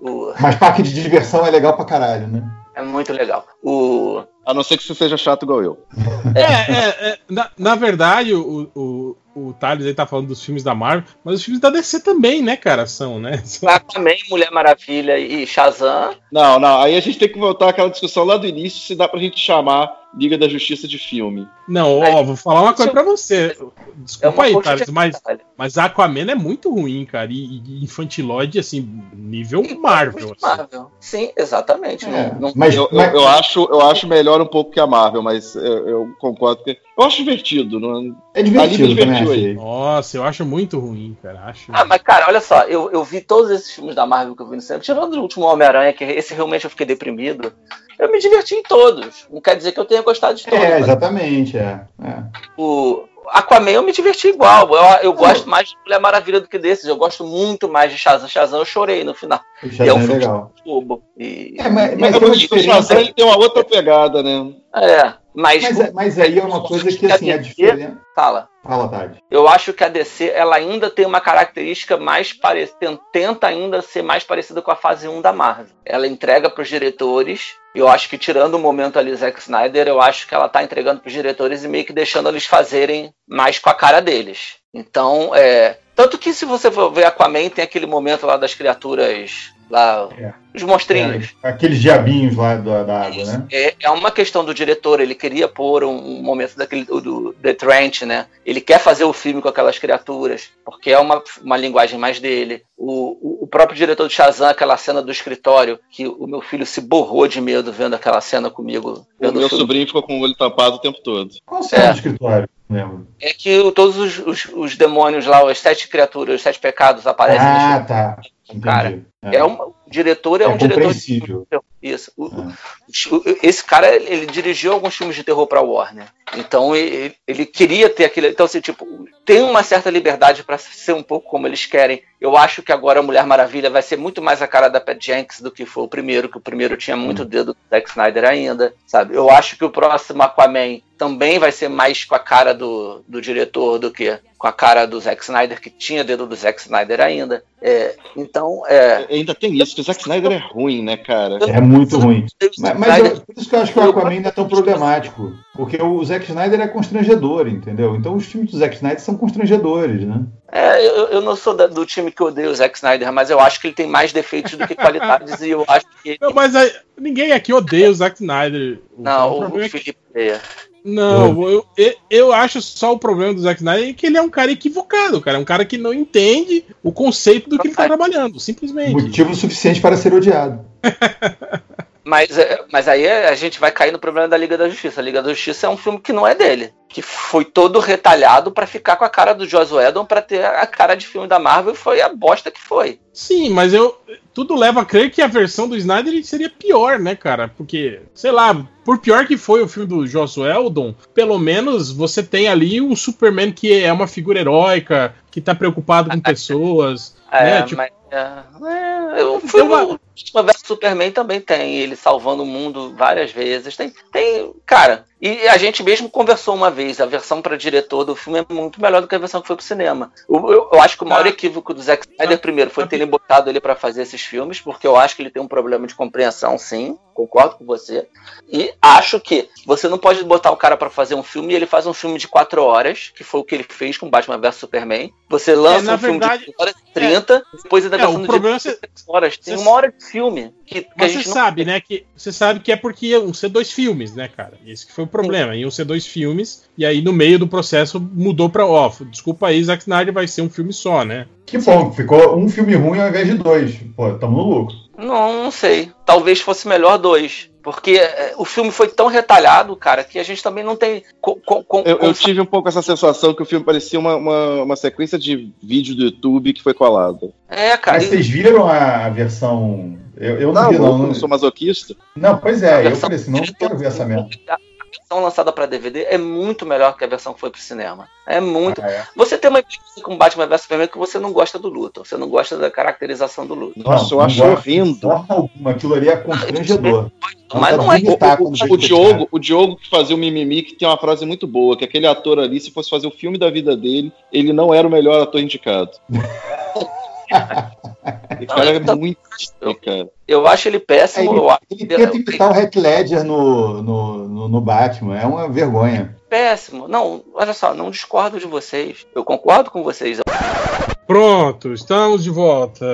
O- 0.00 0.32
Mas 0.40 0.56
parque 0.56 0.82
de 0.82 0.94
diversão 0.94 1.44
é 1.44 1.50
legal 1.50 1.74
pra 1.76 1.84
caralho, 1.84 2.26
né? 2.28 2.42
É 2.74 2.82
muito 2.82 3.12
legal. 3.12 3.44
O... 3.62 4.22
A 4.46 4.54
não 4.54 4.62
ser 4.62 4.78
que 4.78 4.84
você 4.84 4.94
seja 4.94 5.16
chato 5.16 5.42
igual 5.42 5.62
eu. 5.62 5.78
É, 6.34 6.40
é, 6.40 7.10
é, 7.10 7.18
na, 7.28 7.50
na 7.58 7.74
verdade, 7.74 8.32
o, 8.34 8.70
o, 8.74 9.16
o 9.34 9.52
Thales 9.52 9.84
aí 9.84 9.92
tá 9.92 10.06
falando 10.06 10.28
dos 10.28 10.42
filmes 10.42 10.62
da 10.62 10.74
Marvel, 10.74 11.04
mas 11.24 11.36
os 11.36 11.44
filmes 11.44 11.60
da 11.60 11.68
DC 11.70 12.00
também, 12.00 12.42
né, 12.42 12.56
cara? 12.56 12.86
São, 12.86 13.20
né? 13.20 13.38
São... 13.44 13.68
também 13.92 14.18
Mulher 14.30 14.50
Maravilha 14.50 15.18
e 15.18 15.46
Shazam. 15.46 16.14
Não, 16.32 16.58
não, 16.58 16.80
aí 16.80 16.96
a 16.96 17.00
gente 17.00 17.18
tem 17.18 17.28
que 17.28 17.38
voltar 17.38 17.68
àquela 17.68 17.90
discussão 17.90 18.24
lá 18.24 18.36
do 18.36 18.46
início, 18.46 18.80
se 18.80 18.94
dá 18.94 19.06
pra 19.06 19.20
gente 19.20 19.38
chamar 19.38 19.92
Liga 20.16 20.36
da 20.36 20.48
Justiça 20.48 20.88
de 20.88 20.98
filme. 20.98 21.46
Não, 21.68 22.00
ó, 22.00 22.22
vou 22.24 22.34
falar 22.34 22.62
uma 22.62 22.74
coisa 22.74 22.90
pra 22.90 23.02
você. 23.02 23.56
É 23.56 23.64
Desculpa 24.04 24.36
uma 24.36 24.44
aí, 24.44 24.62
Thales, 24.62 24.88
mas, 24.88 25.22
mas 25.56 25.78
Aquaman 25.78 26.30
é 26.30 26.34
muito 26.34 26.72
ruim, 26.72 27.04
cara. 27.04 27.30
E, 27.30 27.62
e 27.64 27.84
infantilóide, 27.84 28.58
assim, 28.58 29.02
nível 29.14 29.62
Marvel. 29.80 30.32
assim. 30.36 30.46
Marvel. 30.58 30.90
Sim, 30.98 31.30
exatamente. 31.36 32.06
É, 32.06 32.32
Não, 32.32 32.40
não- 32.40 32.52
mas, 32.56 32.74
Eu, 32.74 32.88
eu, 32.90 32.96
mas- 32.96 33.14
eu 33.14 33.28
acho, 33.28 33.68
eu 33.70 33.80
acho 33.82 34.08
melhor 34.08 34.40
um 34.40 34.46
pouco 34.46 34.72
que 34.72 34.80
a 34.80 34.86
Marvel, 34.86 35.22
mas 35.22 35.54
eu, 35.54 35.88
eu 35.88 36.14
concordo 36.18 36.64
que. 36.64 36.76
Eu 36.98 37.04
acho 37.04 37.18
divertido. 37.18 37.78
Não... 37.78 38.16
é 38.34 38.42
divertido 38.42 38.84
Ali 38.84 38.94
me 38.94 39.00
também, 39.00 39.18
divertiu 39.22 39.48
aí. 39.48 39.54
Nossa, 39.54 40.16
eu 40.16 40.24
acho 40.24 40.44
muito 40.44 40.78
ruim, 40.78 41.16
cara. 41.22 41.44
Acho. 41.44 41.70
Ah, 41.72 41.84
mas 41.84 42.02
cara, 42.02 42.26
olha 42.28 42.40
só, 42.40 42.62
eu, 42.64 42.90
eu 42.90 43.04
vi 43.04 43.20
todos 43.20 43.50
esses 43.50 43.70
filmes 43.72 43.94
da 43.94 44.04
Marvel 44.06 44.34
que 44.34 44.42
eu 44.42 44.48
vi 44.48 44.56
no 44.56 44.62
cinema, 44.62 44.82
tirando 44.82 45.14
o 45.14 45.22
último 45.22 45.44
Homem-Aranha, 45.46 45.92
que 45.92 46.02
esse 46.04 46.34
realmente 46.34 46.64
eu 46.64 46.70
fiquei 46.70 46.84
deprimido. 46.86 47.52
Eu 47.98 48.10
me 48.10 48.18
diverti 48.18 48.54
em 48.54 48.62
todos. 48.62 49.26
Não 49.30 49.42
quer 49.42 49.56
dizer 49.56 49.72
que 49.72 49.80
eu 49.80 49.84
tenha 49.84 49.99
gostado 50.02 50.34
de 50.34 50.44
todos. 50.44 50.64
É, 50.64 50.70
mas 50.70 50.82
exatamente, 50.82 51.56
é. 51.56 51.80
é. 52.02 52.22
o 52.56 53.04
Aquaman 53.28 53.70
eu 53.70 53.82
me 53.82 53.92
diverti 53.92 54.28
igual. 54.28 54.68
Eu, 54.74 54.82
eu 55.02 55.12
gosto 55.12 55.48
mais 55.48 55.68
de 55.68 55.76
Mulher 55.84 56.00
Maravilha 56.00 56.40
do 56.40 56.48
que 56.48 56.58
desses. 56.58 56.84
Eu 56.84 56.96
gosto 56.96 57.24
muito 57.24 57.68
mais 57.68 57.92
de 57.92 57.98
Shazam. 57.98 58.28
Shazam 58.28 58.58
eu 58.58 58.64
chorei 58.64 59.04
no 59.04 59.14
final. 59.14 59.40
O 59.62 59.66
E 59.66 59.88
é 59.88 59.94
um 59.94 59.98
é 59.98 60.00
filme 60.00 60.14
legal. 60.14 60.52
bobo. 60.64 61.02
E... 61.16 61.54
É, 61.58 61.68
mas, 61.68 61.96
mas 61.96 62.10
Mas 62.12 62.18
tem 62.18 62.28
uma 62.28 62.34
o 62.34 62.62
Shazam 62.62 63.12
tem 63.12 63.24
uma 63.24 63.36
outra 63.38 63.64
pegada, 63.64 64.22
né? 64.22 64.52
É, 64.74 65.12
mas, 65.34 65.62
Mas, 65.62 65.80
é- 65.80 65.92
mas 65.92 66.18
aí 66.18 66.38
é 66.38 66.42
uma 66.42 66.62
coisa 66.62 66.90
que, 66.90 67.10
assim, 67.10 67.30
a 67.30 67.36
diferença. 67.36 67.98
Fala. 68.14 68.48
Fala, 68.62 68.88
Tade. 68.88 69.22
Eu 69.30 69.48
acho 69.48 69.72
que 69.72 69.82
a 69.82 69.88
DC 69.88 70.28
ela 70.34 70.56
ainda 70.56 70.90
tem 70.90 71.06
uma 71.06 71.20
característica 71.20 71.96
mais 71.96 72.32
parecida, 72.32 72.98
tenta 73.12 73.46
ainda 73.46 73.80
ser 73.80 74.02
mais 74.02 74.22
parecida 74.22 74.60
com 74.60 74.70
a 74.70 74.76
fase 74.76 75.08
1 75.08 75.22
da 75.22 75.32
Marvel. 75.32 75.74
Ela 75.84 76.06
entrega 76.06 76.50
para 76.50 76.62
os 76.62 76.68
diretores. 76.68 77.54
Eu 77.74 77.88
acho 77.88 78.08
que 78.08 78.18
tirando 78.18 78.54
o 78.54 78.58
momento 78.58 78.98
ali 78.98 79.14
Zack 79.14 79.40
Snyder, 79.40 79.88
eu 79.88 80.00
acho 80.00 80.26
que 80.26 80.34
ela 80.34 80.48
tá 80.48 80.62
entregando 80.62 81.00
para 81.00 81.08
os 81.08 81.12
diretores 81.12 81.64
e 81.64 81.68
meio 81.68 81.84
que 81.84 81.92
deixando 81.92 82.28
eles 82.28 82.44
fazerem 82.44 83.14
mais 83.28 83.58
com 83.58 83.70
a 83.70 83.74
cara 83.74 84.00
deles. 84.00 84.56
Então, 84.74 85.34
é, 85.34 85.78
tanto 85.94 86.18
que 86.18 86.32
se 86.34 86.44
você 86.44 86.70
for 86.70 86.90
ver 86.92 87.06
Aquaman, 87.06 87.48
tem 87.48 87.64
aquele 87.64 87.86
momento 87.86 88.26
lá 88.26 88.36
das 88.36 88.54
criaturas 88.54 89.52
lá, 89.70 90.08
É. 90.18 90.32
os 90.54 90.62
monstrinhos. 90.64 91.34
É, 91.42 91.48
aqueles 91.48 91.80
diabinhos 91.80 92.36
lá 92.36 92.56
da, 92.56 92.82
da 92.82 93.02
água, 93.06 93.24
né? 93.24 93.46
É, 93.52 93.74
é 93.80 93.90
uma 93.90 94.10
questão 94.10 94.44
do 94.44 94.52
diretor, 94.52 95.00
ele 95.00 95.14
queria 95.14 95.46
pôr 95.46 95.84
um, 95.84 95.96
um 96.18 96.22
momento 96.22 96.56
daquele 96.56 96.84
do, 96.84 97.00
do 97.00 97.32
The 97.34 97.54
Trench, 97.54 98.04
né? 98.04 98.26
Ele 98.44 98.60
quer 98.60 98.80
fazer 98.80 99.04
o 99.04 99.12
filme 99.12 99.40
com 99.40 99.48
aquelas 99.48 99.78
criaturas, 99.78 100.50
porque 100.64 100.90
é 100.90 100.98
uma, 100.98 101.22
uma 101.42 101.56
linguagem 101.56 101.98
mais 101.98 102.18
dele. 102.18 102.62
O, 102.76 103.40
o, 103.40 103.44
o 103.44 103.46
próprio 103.46 103.76
diretor 103.76 104.04
do 104.08 104.12
Shazam, 104.12 104.48
aquela 104.48 104.76
cena 104.76 105.00
do 105.00 105.12
escritório, 105.12 105.78
que 105.90 106.08
o 106.08 106.26
meu 106.26 106.40
filho 106.40 106.66
se 106.66 106.80
borrou 106.80 107.28
de 107.28 107.40
medo 107.40 107.70
vendo 107.72 107.94
aquela 107.94 108.20
cena 108.20 108.50
comigo. 108.50 108.90
O 108.90 109.06
Vendo 109.20 109.38
meu 109.38 109.46
o 109.46 109.50
sobrinho 109.50 109.86
ficou 109.86 110.02
com 110.02 110.18
o 110.18 110.22
olho 110.22 110.34
tampado 110.34 110.76
o 110.76 110.80
tempo 110.80 110.98
todo. 111.02 111.30
Qual 111.46 111.62
cena 111.62 111.84
É. 111.84 111.90
do 111.92 111.94
escritório? 111.96 112.48
Lembro. 112.70 113.08
É 113.20 113.34
que 113.34 113.72
todos 113.72 113.96
os, 113.96 114.18
os, 114.18 114.44
os 114.54 114.76
demônios 114.76 115.26
lá, 115.26 115.50
as 115.50 115.58
sete 115.58 115.88
criaturas, 115.88 116.36
os 116.36 116.42
sete 116.42 116.60
pecados 116.60 117.04
aparecem 117.04 117.44
Ah, 117.44 117.84
tá. 117.86 118.20
Entendi. 118.48 118.60
Cara, 118.64 119.02
É 119.22 119.44
um, 119.44 119.54
o 119.54 119.74
diretor 119.88 120.40
é, 120.40 120.44
É 120.44 120.48
um 120.48 120.56
diretor. 120.56 120.92
Isso. 121.82 122.12
O- 122.16 122.26
o- 122.26 123.22
esse 123.42 123.64
cara, 123.64 123.94
ele 123.94 124.26
dirigiu 124.26 124.72
alguns 124.72 124.94
filmes 124.96 125.16
de 125.16 125.24
terror 125.24 125.46
pra 125.46 125.62
Warner. 125.62 126.06
Então 126.36 126.76
ele, 126.76 127.14
ele 127.26 127.44
queria 127.46 127.88
ter 127.88 128.04
aquele. 128.04 128.28
Então, 128.28 128.46
assim, 128.46 128.60
tipo, 128.60 128.86
tem 129.24 129.42
uma 129.42 129.62
certa 129.62 129.90
liberdade 129.90 130.44
pra 130.44 130.58
ser 130.58 130.92
um 130.92 131.02
pouco 131.02 131.28
como 131.28 131.46
eles 131.46 131.66
querem. 131.66 132.02
Eu 132.20 132.36
acho 132.36 132.62
que 132.62 132.70
agora 132.70 133.00
a 133.00 133.02
Mulher 133.02 133.24
Maravilha 133.26 133.70
vai 133.70 133.80
ser 133.82 133.96
muito 133.96 134.20
mais 134.20 134.42
a 134.42 134.46
cara 134.46 134.68
da 134.68 134.80
Pat 134.80 135.02
Jenks 135.02 135.40
do 135.40 135.50
que 135.50 135.64
foi 135.64 135.84
o 135.84 135.88
primeiro, 135.88 136.28
que 136.28 136.36
o 136.36 136.40
primeiro 136.40 136.76
tinha 136.76 136.96
muito 136.96 137.24
dedo 137.24 137.54
do 137.54 137.58
Zack 137.70 137.88
Snyder 137.88 138.24
ainda, 138.24 138.74
sabe? 138.86 139.14
Eu 139.16 139.30
acho 139.30 139.56
que 139.56 139.64
o 139.64 139.70
próximo 139.70 140.22
Aquaman 140.22 140.80
também 140.98 141.38
vai 141.38 141.50
ser 141.50 141.68
mais 141.68 142.04
com 142.04 142.14
a 142.14 142.18
cara 142.18 142.52
do, 142.52 143.02
do 143.08 143.20
diretor 143.22 143.78
do 143.78 143.90
que 143.90 144.18
com 144.36 144.46
a 144.46 144.52
cara 144.52 144.86
do 144.86 145.00
Zack 145.00 145.22
Snyder, 145.22 145.60
que 145.60 145.70
tinha 145.70 146.04
dedo 146.04 146.26
do 146.26 146.36
Zack 146.36 146.60
Snyder 146.60 147.00
ainda. 147.00 147.42
É, 147.60 147.94
então, 148.16 148.62
é. 148.68 149.06
Ainda 149.10 149.34
tem 149.34 149.54
isso, 149.60 149.74
que 149.74 149.80
o 149.80 149.84
Zack 149.84 150.00
Snyder 150.00 150.32
é 150.32 150.36
ruim, 150.38 150.82
né, 150.82 150.96
cara? 150.98 151.38
É 151.48 151.60
muito 151.70 151.98
ruim. 151.98 152.26
Mas, 152.58 152.78
mas 152.78 152.98
eu- 152.98 153.20
por 153.22 153.34
isso 153.36 153.48
que 153.48 153.56
eu 153.56 153.60
acho 153.60 153.72
que 153.72 153.78
o 153.78 153.82
Aquaman 153.90 154.20
não 154.20 154.28
é 154.28 154.32
tão 154.32 154.48
problemático. 154.48 155.32
Porque 155.54 155.80
o 155.82 156.02
Zack 156.04 156.24
Snyder 156.28 156.60
é 156.60 156.68
constrangedor, 156.68 157.46
entendeu? 157.48 157.94
Então 157.96 158.14
os 158.14 158.24
filmes 158.26 158.50
do 158.50 158.58
Zack 158.58 158.76
Snyder 158.76 159.00
são 159.00 159.16
constrangedores, 159.16 160.06
né? 160.06 160.22
É, 160.50 160.86
eu, 160.86 161.06
eu 161.08 161.20
não 161.20 161.36
sou 161.36 161.54
da- 161.54 161.66
do 161.66 161.84
time 161.86 162.10
que 162.10 162.22
odeia 162.22 162.50
o 162.50 162.54
Zack 162.54 162.76
Snyder, 162.76 163.12
mas 163.12 163.30
eu 163.30 163.38
acho 163.38 163.60
que 163.60 163.66
ele 163.68 163.74
tem 163.74 163.86
mais 163.86 164.12
defeitos 164.12 164.54
do 164.56 164.66
que 164.66 164.74
qualidades 164.74 165.40
e 165.40 165.50
eu 165.50 165.64
acho 165.68 165.86
que. 166.02 166.16
Não, 166.20 166.32
mas 166.32 166.54
aí, 166.56 166.72
ninguém 166.98 167.32
aqui 167.32 167.52
odeia 167.52 167.90
o 167.90 167.94
Zack 167.94 168.16
Snyder. 168.20 168.78
O 168.96 169.02
Não, 169.02 169.38
o 169.50 169.60
é 169.60 169.68
que- 169.68 169.78
Felipe 169.78 169.98
odeia. 170.10 170.40
Não, 170.84 171.48
eu, 171.48 171.66
eu, 171.76 171.94
eu 172.10 172.32
acho 172.32 172.62
só 172.62 172.92
o 172.92 172.98
problema 172.98 173.34
do 173.34 173.40
Zack 173.40 173.60
Snyder 173.60 173.90
é 173.90 173.92
que 173.92 174.06
ele 174.06 174.16
é 174.16 174.22
um 174.22 174.30
cara 174.30 174.50
equivocado, 174.50 175.20
cara. 175.20 175.36
É 175.36 175.40
um 175.40 175.44
cara 175.44 175.64
que 175.64 175.76
não 175.76 175.92
entende 175.92 176.64
o 176.82 176.90
conceito 176.92 177.50
do 177.50 177.58
que 177.58 177.68
ele 177.68 177.74
tá 177.74 177.86
trabalhando, 177.86 178.40
simplesmente. 178.40 178.92
Motivo 178.92 179.34
suficiente 179.34 179.80
para 179.80 179.96
ser 179.96 180.14
odiado. 180.14 180.64
Mas, 182.02 182.36
é, 182.36 182.64
mas 182.72 182.88
aí 182.88 183.04
é- 183.04 183.28
a 183.28 183.34
gente 183.36 183.60
vai 183.60 183.70
cair 183.70 183.92
no 183.92 183.98
problema 183.98 184.26
da 184.26 184.36
Liga 184.36 184.56
da 184.58 184.68
Justiça. 184.68 185.00
A 185.00 185.04
Liga 185.04 185.22
da 185.22 185.32
Justiça 185.32 185.66
é 185.66 185.70
um 185.70 185.76
filme 185.76 186.00
que 186.00 186.12
não 186.12 186.26
é 186.26 186.34
dele. 186.34 186.72
Que 186.88 187.02
foi 187.02 187.44
todo 187.44 187.78
retalhado 187.78 188.50
pra 188.50 188.66
ficar 188.66 188.96
com 188.96 189.04
a 189.04 189.08
cara 189.08 189.32
do 189.32 189.46
Joss 189.46 189.72
Whedon 189.72 190.04
pra 190.04 190.20
ter 190.20 190.44
a 190.44 190.66
cara 190.66 190.96
de 190.96 191.06
filme 191.06 191.28
da 191.28 191.38
Marvel 191.38 191.72
e 191.74 191.76
foi 191.76 192.00
a 192.00 192.08
bosta 192.08 192.50
que 192.50 192.60
foi. 192.60 192.98
Sim, 193.12 193.50
mas 193.50 193.72
eu. 193.72 193.96
Tudo 194.40 194.54
leva 194.54 194.80
a 194.80 194.84
crer 194.86 195.10
que 195.10 195.20
a 195.20 195.26
versão 195.26 195.68
do 195.68 195.76
Snyder 195.76 196.24
seria 196.24 196.48
pior, 196.48 196.98
né, 196.98 197.14
cara? 197.14 197.46
Porque, 197.46 198.00
sei 198.14 198.32
lá, 198.32 198.66
por 198.82 198.96
pior 198.96 199.26
que 199.26 199.36
foi 199.36 199.62
o 199.62 199.68
filme 199.68 199.86
do 199.86 200.06
Joss 200.06 200.40
Whedon, 200.40 200.94
pelo 201.12 201.38
menos 201.38 201.92
você 201.92 202.22
tem 202.22 202.48
ali 202.48 202.80
um 202.80 202.96
Superman 202.96 203.52
que 203.52 203.84
é 203.84 203.92
uma 203.92 204.06
figura 204.06 204.40
heróica, 204.40 205.14
que 205.30 205.42
tá 205.42 205.54
preocupado 205.54 206.08
com 206.08 206.18
pessoas. 206.18 207.14
É, 207.30 207.44
né? 207.44 207.62
Tipo, 207.64 207.76
mas. 207.76 207.90
É, 208.10 209.20
é, 209.20 209.24
o 209.24 209.40
filme 209.40 209.74
Eu- 209.74 209.90
o 209.90 209.98
Batman 209.98 210.42
vs 210.42 210.62
Superman 210.64 211.12
também 211.12 211.38
tem, 211.38 211.76
ele 211.76 211.94
salvando 211.94 212.42
o 212.42 212.46
mundo 212.46 212.94
várias 212.96 213.30
vezes. 213.30 213.76
Tem, 213.76 213.92
tem. 214.10 214.54
Cara, 214.64 215.04
e 215.20 215.46
a 215.48 215.56
gente 215.58 215.82
mesmo 215.82 216.08
conversou 216.08 216.54
uma 216.54 216.70
vez, 216.70 217.00
a 217.00 217.06
versão 217.06 217.42
para 217.42 217.56
diretor 217.56 218.04
do 218.04 218.16
filme 218.16 218.38
é 218.40 218.52
muito 218.54 218.80
melhor 218.80 219.00
do 219.02 219.08
que 219.08 219.14
a 219.14 219.18
versão 219.18 219.40
que 219.40 219.46
foi 219.46 219.56
pro 219.56 219.64
cinema. 219.64 220.12
Eu, 220.28 220.50
eu- 220.50 220.70
eu 220.72 220.80
acho 220.80 220.96
que 220.96 221.04
o 221.04 221.06
maior 221.06 221.22
Tá. 221.24 221.28
equívoco 221.28 221.74
do 221.74 221.82
Zack 221.82 222.06
Snyder, 222.10 222.38
Tá. 222.38 222.42
primeiro, 222.42 222.70
foi 222.70 222.84
Tá. 222.84 222.90
terem 222.90 223.06
botado 223.06 223.50
ele 223.50 223.60
para 223.60 223.76
fazer 223.76 224.02
esses 224.02 224.22
filmes, 224.22 224.60
porque 224.60 224.86
eu 224.86 224.96
acho 224.96 225.14
que 225.16 225.22
ele 225.22 225.30
tem 225.30 225.42
um 225.42 225.48
problema 225.48 225.86
de 225.86 225.94
compreensão, 225.94 226.56
sim. 226.58 226.98
Concordo 227.20 227.56
com 227.56 227.64
você. 227.66 228.06
E 228.50 228.72
acho 228.80 229.20
que 229.20 229.48
você 229.66 229.88
não 229.88 229.98
pode 229.98 230.24
botar 230.24 230.50
o 230.50 230.56
cara 230.56 230.76
para 230.76 230.88
fazer 230.88 231.14
um 231.14 231.22
filme 231.22 231.52
e 231.52 231.56
ele 231.56 231.66
faz 231.66 231.86
um 231.86 231.92
filme 231.92 232.18
de 232.18 232.26
quatro 232.26 232.62
horas, 232.62 233.12
que 233.14 233.22
foi 233.22 233.40
o 233.40 233.44
que 233.44 233.54
ele 233.54 233.66
fez 233.68 233.98
com 233.98 234.08
Batman 234.08 234.38
vs 234.38 234.54
Superman. 234.56 235.12
Você 235.28 235.54
lança 235.54 235.82
na 235.82 235.94
um 235.94 235.98
filme 235.98 236.18
verdade- 236.18 236.44
de 236.46 236.50
1 236.50 236.54
hora 236.58 236.70
e 236.70 236.92
30, 236.92 237.42
depois 237.62 237.84
ainda 237.84 237.96
é, 237.98 238.06
o 238.08 238.20
problema 238.24 238.56
é 238.56 238.58
você- 238.58 238.70
de 238.70 238.76
seis 238.94 239.04
horas. 239.08 239.36
Tem 239.36 239.54
você- 239.54 239.62
uma 239.62 239.70
hora 239.70 239.92
de 239.92 240.04
filme 240.04 240.52
que, 240.66 240.80
que 240.82 240.88
você 240.98 241.14
não 241.16 241.22
sabe, 241.22 241.64
né? 241.64 241.80
Que 241.80 242.06
você 242.16 242.32
sabe 242.32 242.60
que 242.60 242.72
é 242.72 242.76
porque 242.76 243.08
iam 243.08 243.32
ser 243.34 243.48
dois 243.50 243.70
filmes, 243.70 244.14
né, 244.14 244.28
cara? 244.34 244.54
Esse 244.66 244.86
que 244.86 244.92
foi 244.92 245.04
o 245.04 245.06
problema. 245.08 245.54
Iam 245.54 245.70
ser 245.70 245.84
dois 245.84 246.06
filmes, 246.06 246.64
e 246.76 246.84
aí 246.86 247.02
no 247.02 247.12
meio 247.12 247.38
do 247.38 247.46
processo 247.46 248.00
mudou 248.00 248.48
pra 248.48 248.66
ó, 248.66 248.90
desculpa 249.10 249.48
aí, 249.48 249.62
Zack 249.62 249.82
Snyder 249.82 250.12
vai 250.14 250.26
ser 250.26 250.42
um 250.42 250.50
filme 250.50 250.72
só, 250.72 251.04
né? 251.04 251.26
Que 251.46 251.58
bom, 251.58 251.92
ficou 251.92 252.36
um 252.36 252.48
filme 252.48 252.74
ruim 252.76 253.00
ao 253.00 253.08
invés 253.08 253.26
de 253.26 253.34
dois. 253.34 253.74
Pô, 253.96 254.12
tamo 254.14 254.36
no 254.38 254.44
lucro. 254.44 254.76
Não, 255.00 255.44
não 255.44 255.50
sei. 255.50 255.90
Talvez 256.04 256.40
fosse 256.40 256.68
melhor 256.68 256.98
dois. 256.98 257.48
Porque 257.62 257.90
é, 257.92 258.32
o 258.38 258.44
filme 258.46 258.70
foi 258.70 258.88
tão 258.88 259.06
retalhado, 259.06 259.76
cara, 259.76 260.02
que 260.02 260.18
a 260.18 260.22
gente 260.22 260.42
também 260.42 260.64
não 260.64 260.74
tem. 260.76 261.02
co- 261.20 261.36
co- 261.44 261.62
co- 261.62 261.82
Eu, 261.84 261.98
eu 261.98 262.14
tive 262.14 262.40
um 262.40 262.46
pouco 262.46 262.68
essa 262.70 262.80
sensação 262.80 263.34
que 263.34 263.42
o 263.42 263.44
filme 263.44 263.62
parecia 263.64 263.98
uma, 263.98 264.16
uma, 264.16 264.62
uma 264.62 264.76
sequência 264.76 265.18
de 265.18 265.52
vídeo 265.62 265.94
do 265.94 266.04
YouTube 266.04 266.54
que 266.54 266.62
foi 266.62 266.72
colado. 266.72 267.34
É, 267.48 267.76
cara. 267.76 267.98
Mas 267.98 268.06
e- 268.06 268.08
vocês 268.08 268.26
viram 268.28 268.66
a 268.66 269.10
versão. 269.10 269.98
Eu, 270.16 270.38
eu 270.40 270.52
não, 270.52 270.62
Não, 270.62 270.70
vi, 270.70 270.78
não. 270.78 270.98
não 270.98 271.06
Não, 271.08 271.14
sou 271.14 271.28
masoquista. 271.28 271.94
não, 272.16 272.38
pois 272.38 272.62
é, 272.62 272.86
eu 272.86 272.96
falei 272.96 273.16
assim, 273.16 273.30
não 273.30 273.40
quero 273.42 273.76
ver 273.76 273.88
essa 273.88 274.04
merda. 274.06 274.28
A 274.92 274.98
versão 274.98 275.22
lançada 275.22 275.52
pra 275.52 275.66
DVD 275.66 276.04
é 276.04 276.18
muito 276.18 276.66
melhor 276.66 276.96
que 276.96 277.04
a 277.04 277.06
versão 277.06 277.32
que 277.32 277.40
foi 277.40 277.50
pro 277.50 277.60
cinema. 277.60 278.08
É 278.26 278.40
muito. 278.40 278.82
Ah, 278.82 278.90
é. 278.90 279.06
Você 279.14 279.38
tem 279.38 279.48
uma 279.48 279.60
experiência 279.60 280.02
com 280.02 280.16
Batman 280.16 280.46
vs 280.46 280.62
Superman 280.62 280.88
que 280.88 280.98
você 280.98 281.18
não 281.18 281.32
gosta 281.32 281.58
do 281.58 281.68
luto. 281.68 282.04
Você 282.04 282.16
não 282.16 282.28
gosta 282.28 282.56
da 282.56 282.70
caracterização 282.70 283.46
do 283.46 283.54
luto. 283.54 283.80
Nossa, 283.80 284.14
eu 284.14 284.20
acho 284.20 284.42
alguma, 284.42 285.70
Aquilo 285.70 285.94
ali 285.94 286.08
é 286.08 286.16
constrangedor. 286.16 287.10
Mas 287.52 287.76
não 287.76 287.92
é. 287.92 287.98
O, 288.38 288.74
o, 288.74 288.76
Diogo, 288.76 289.28
o 289.30 289.38
Diogo 289.38 289.76
que 289.76 289.90
fazia 289.90 290.14
o 290.14 290.18
Mimimi, 290.18 290.62
que 290.62 290.74
tem 290.74 290.86
uma 290.86 290.98
frase 290.98 291.26
muito 291.26 291.46
boa, 291.46 291.76
que 291.76 291.84
aquele 291.84 292.06
ator 292.06 292.38
ali, 292.38 292.60
se 292.60 292.70
fosse 292.70 292.88
fazer 292.88 293.06
o 293.06 293.10
filme 293.10 293.38
da 293.38 293.50
vida 293.50 293.76
dele, 293.76 294.12
ele 294.32 294.52
não 294.52 294.72
era 294.72 294.86
o 294.86 294.90
melhor 294.90 295.20
ator 295.20 295.40
indicado. 295.40 295.90
O 297.30 298.46
cara 298.46 298.70
é 298.70 298.94
muito 298.94 299.18
cara. 299.84 300.08
Eu 300.26 300.46
acho 300.46 300.68
ele 300.68 300.76
É, 300.78 300.80
péssimo. 300.80 301.36
eu 301.36 301.50
acho 301.50 301.60
ele, 301.70 301.82
ele 301.82 301.96
tenta 302.06 302.16
imitar 302.16 302.50
o 302.52 302.54
Heath 302.56 302.76
Ledger 302.76 303.24
no, 303.24 303.82
no, 303.82 304.28
no, 304.28 304.48
no 304.48 304.60
Batman. 304.60 305.18
É 305.18 305.26
uma 305.26 305.48
vergonha. 305.48 306.16
péssimo. 306.28 306.86
Não, 306.88 307.22
olha 307.34 307.52
só, 307.52 307.74
não 307.74 307.90
discordo 307.90 308.38
de 308.38 308.46
vocês. 308.46 309.06
Eu 309.14 309.24
concordo 309.24 309.70
com 309.70 309.82
vocês. 309.82 310.20
Pronto, 311.06 311.72
estamos 311.72 312.22
de 312.22 312.30
volta. 312.30 312.86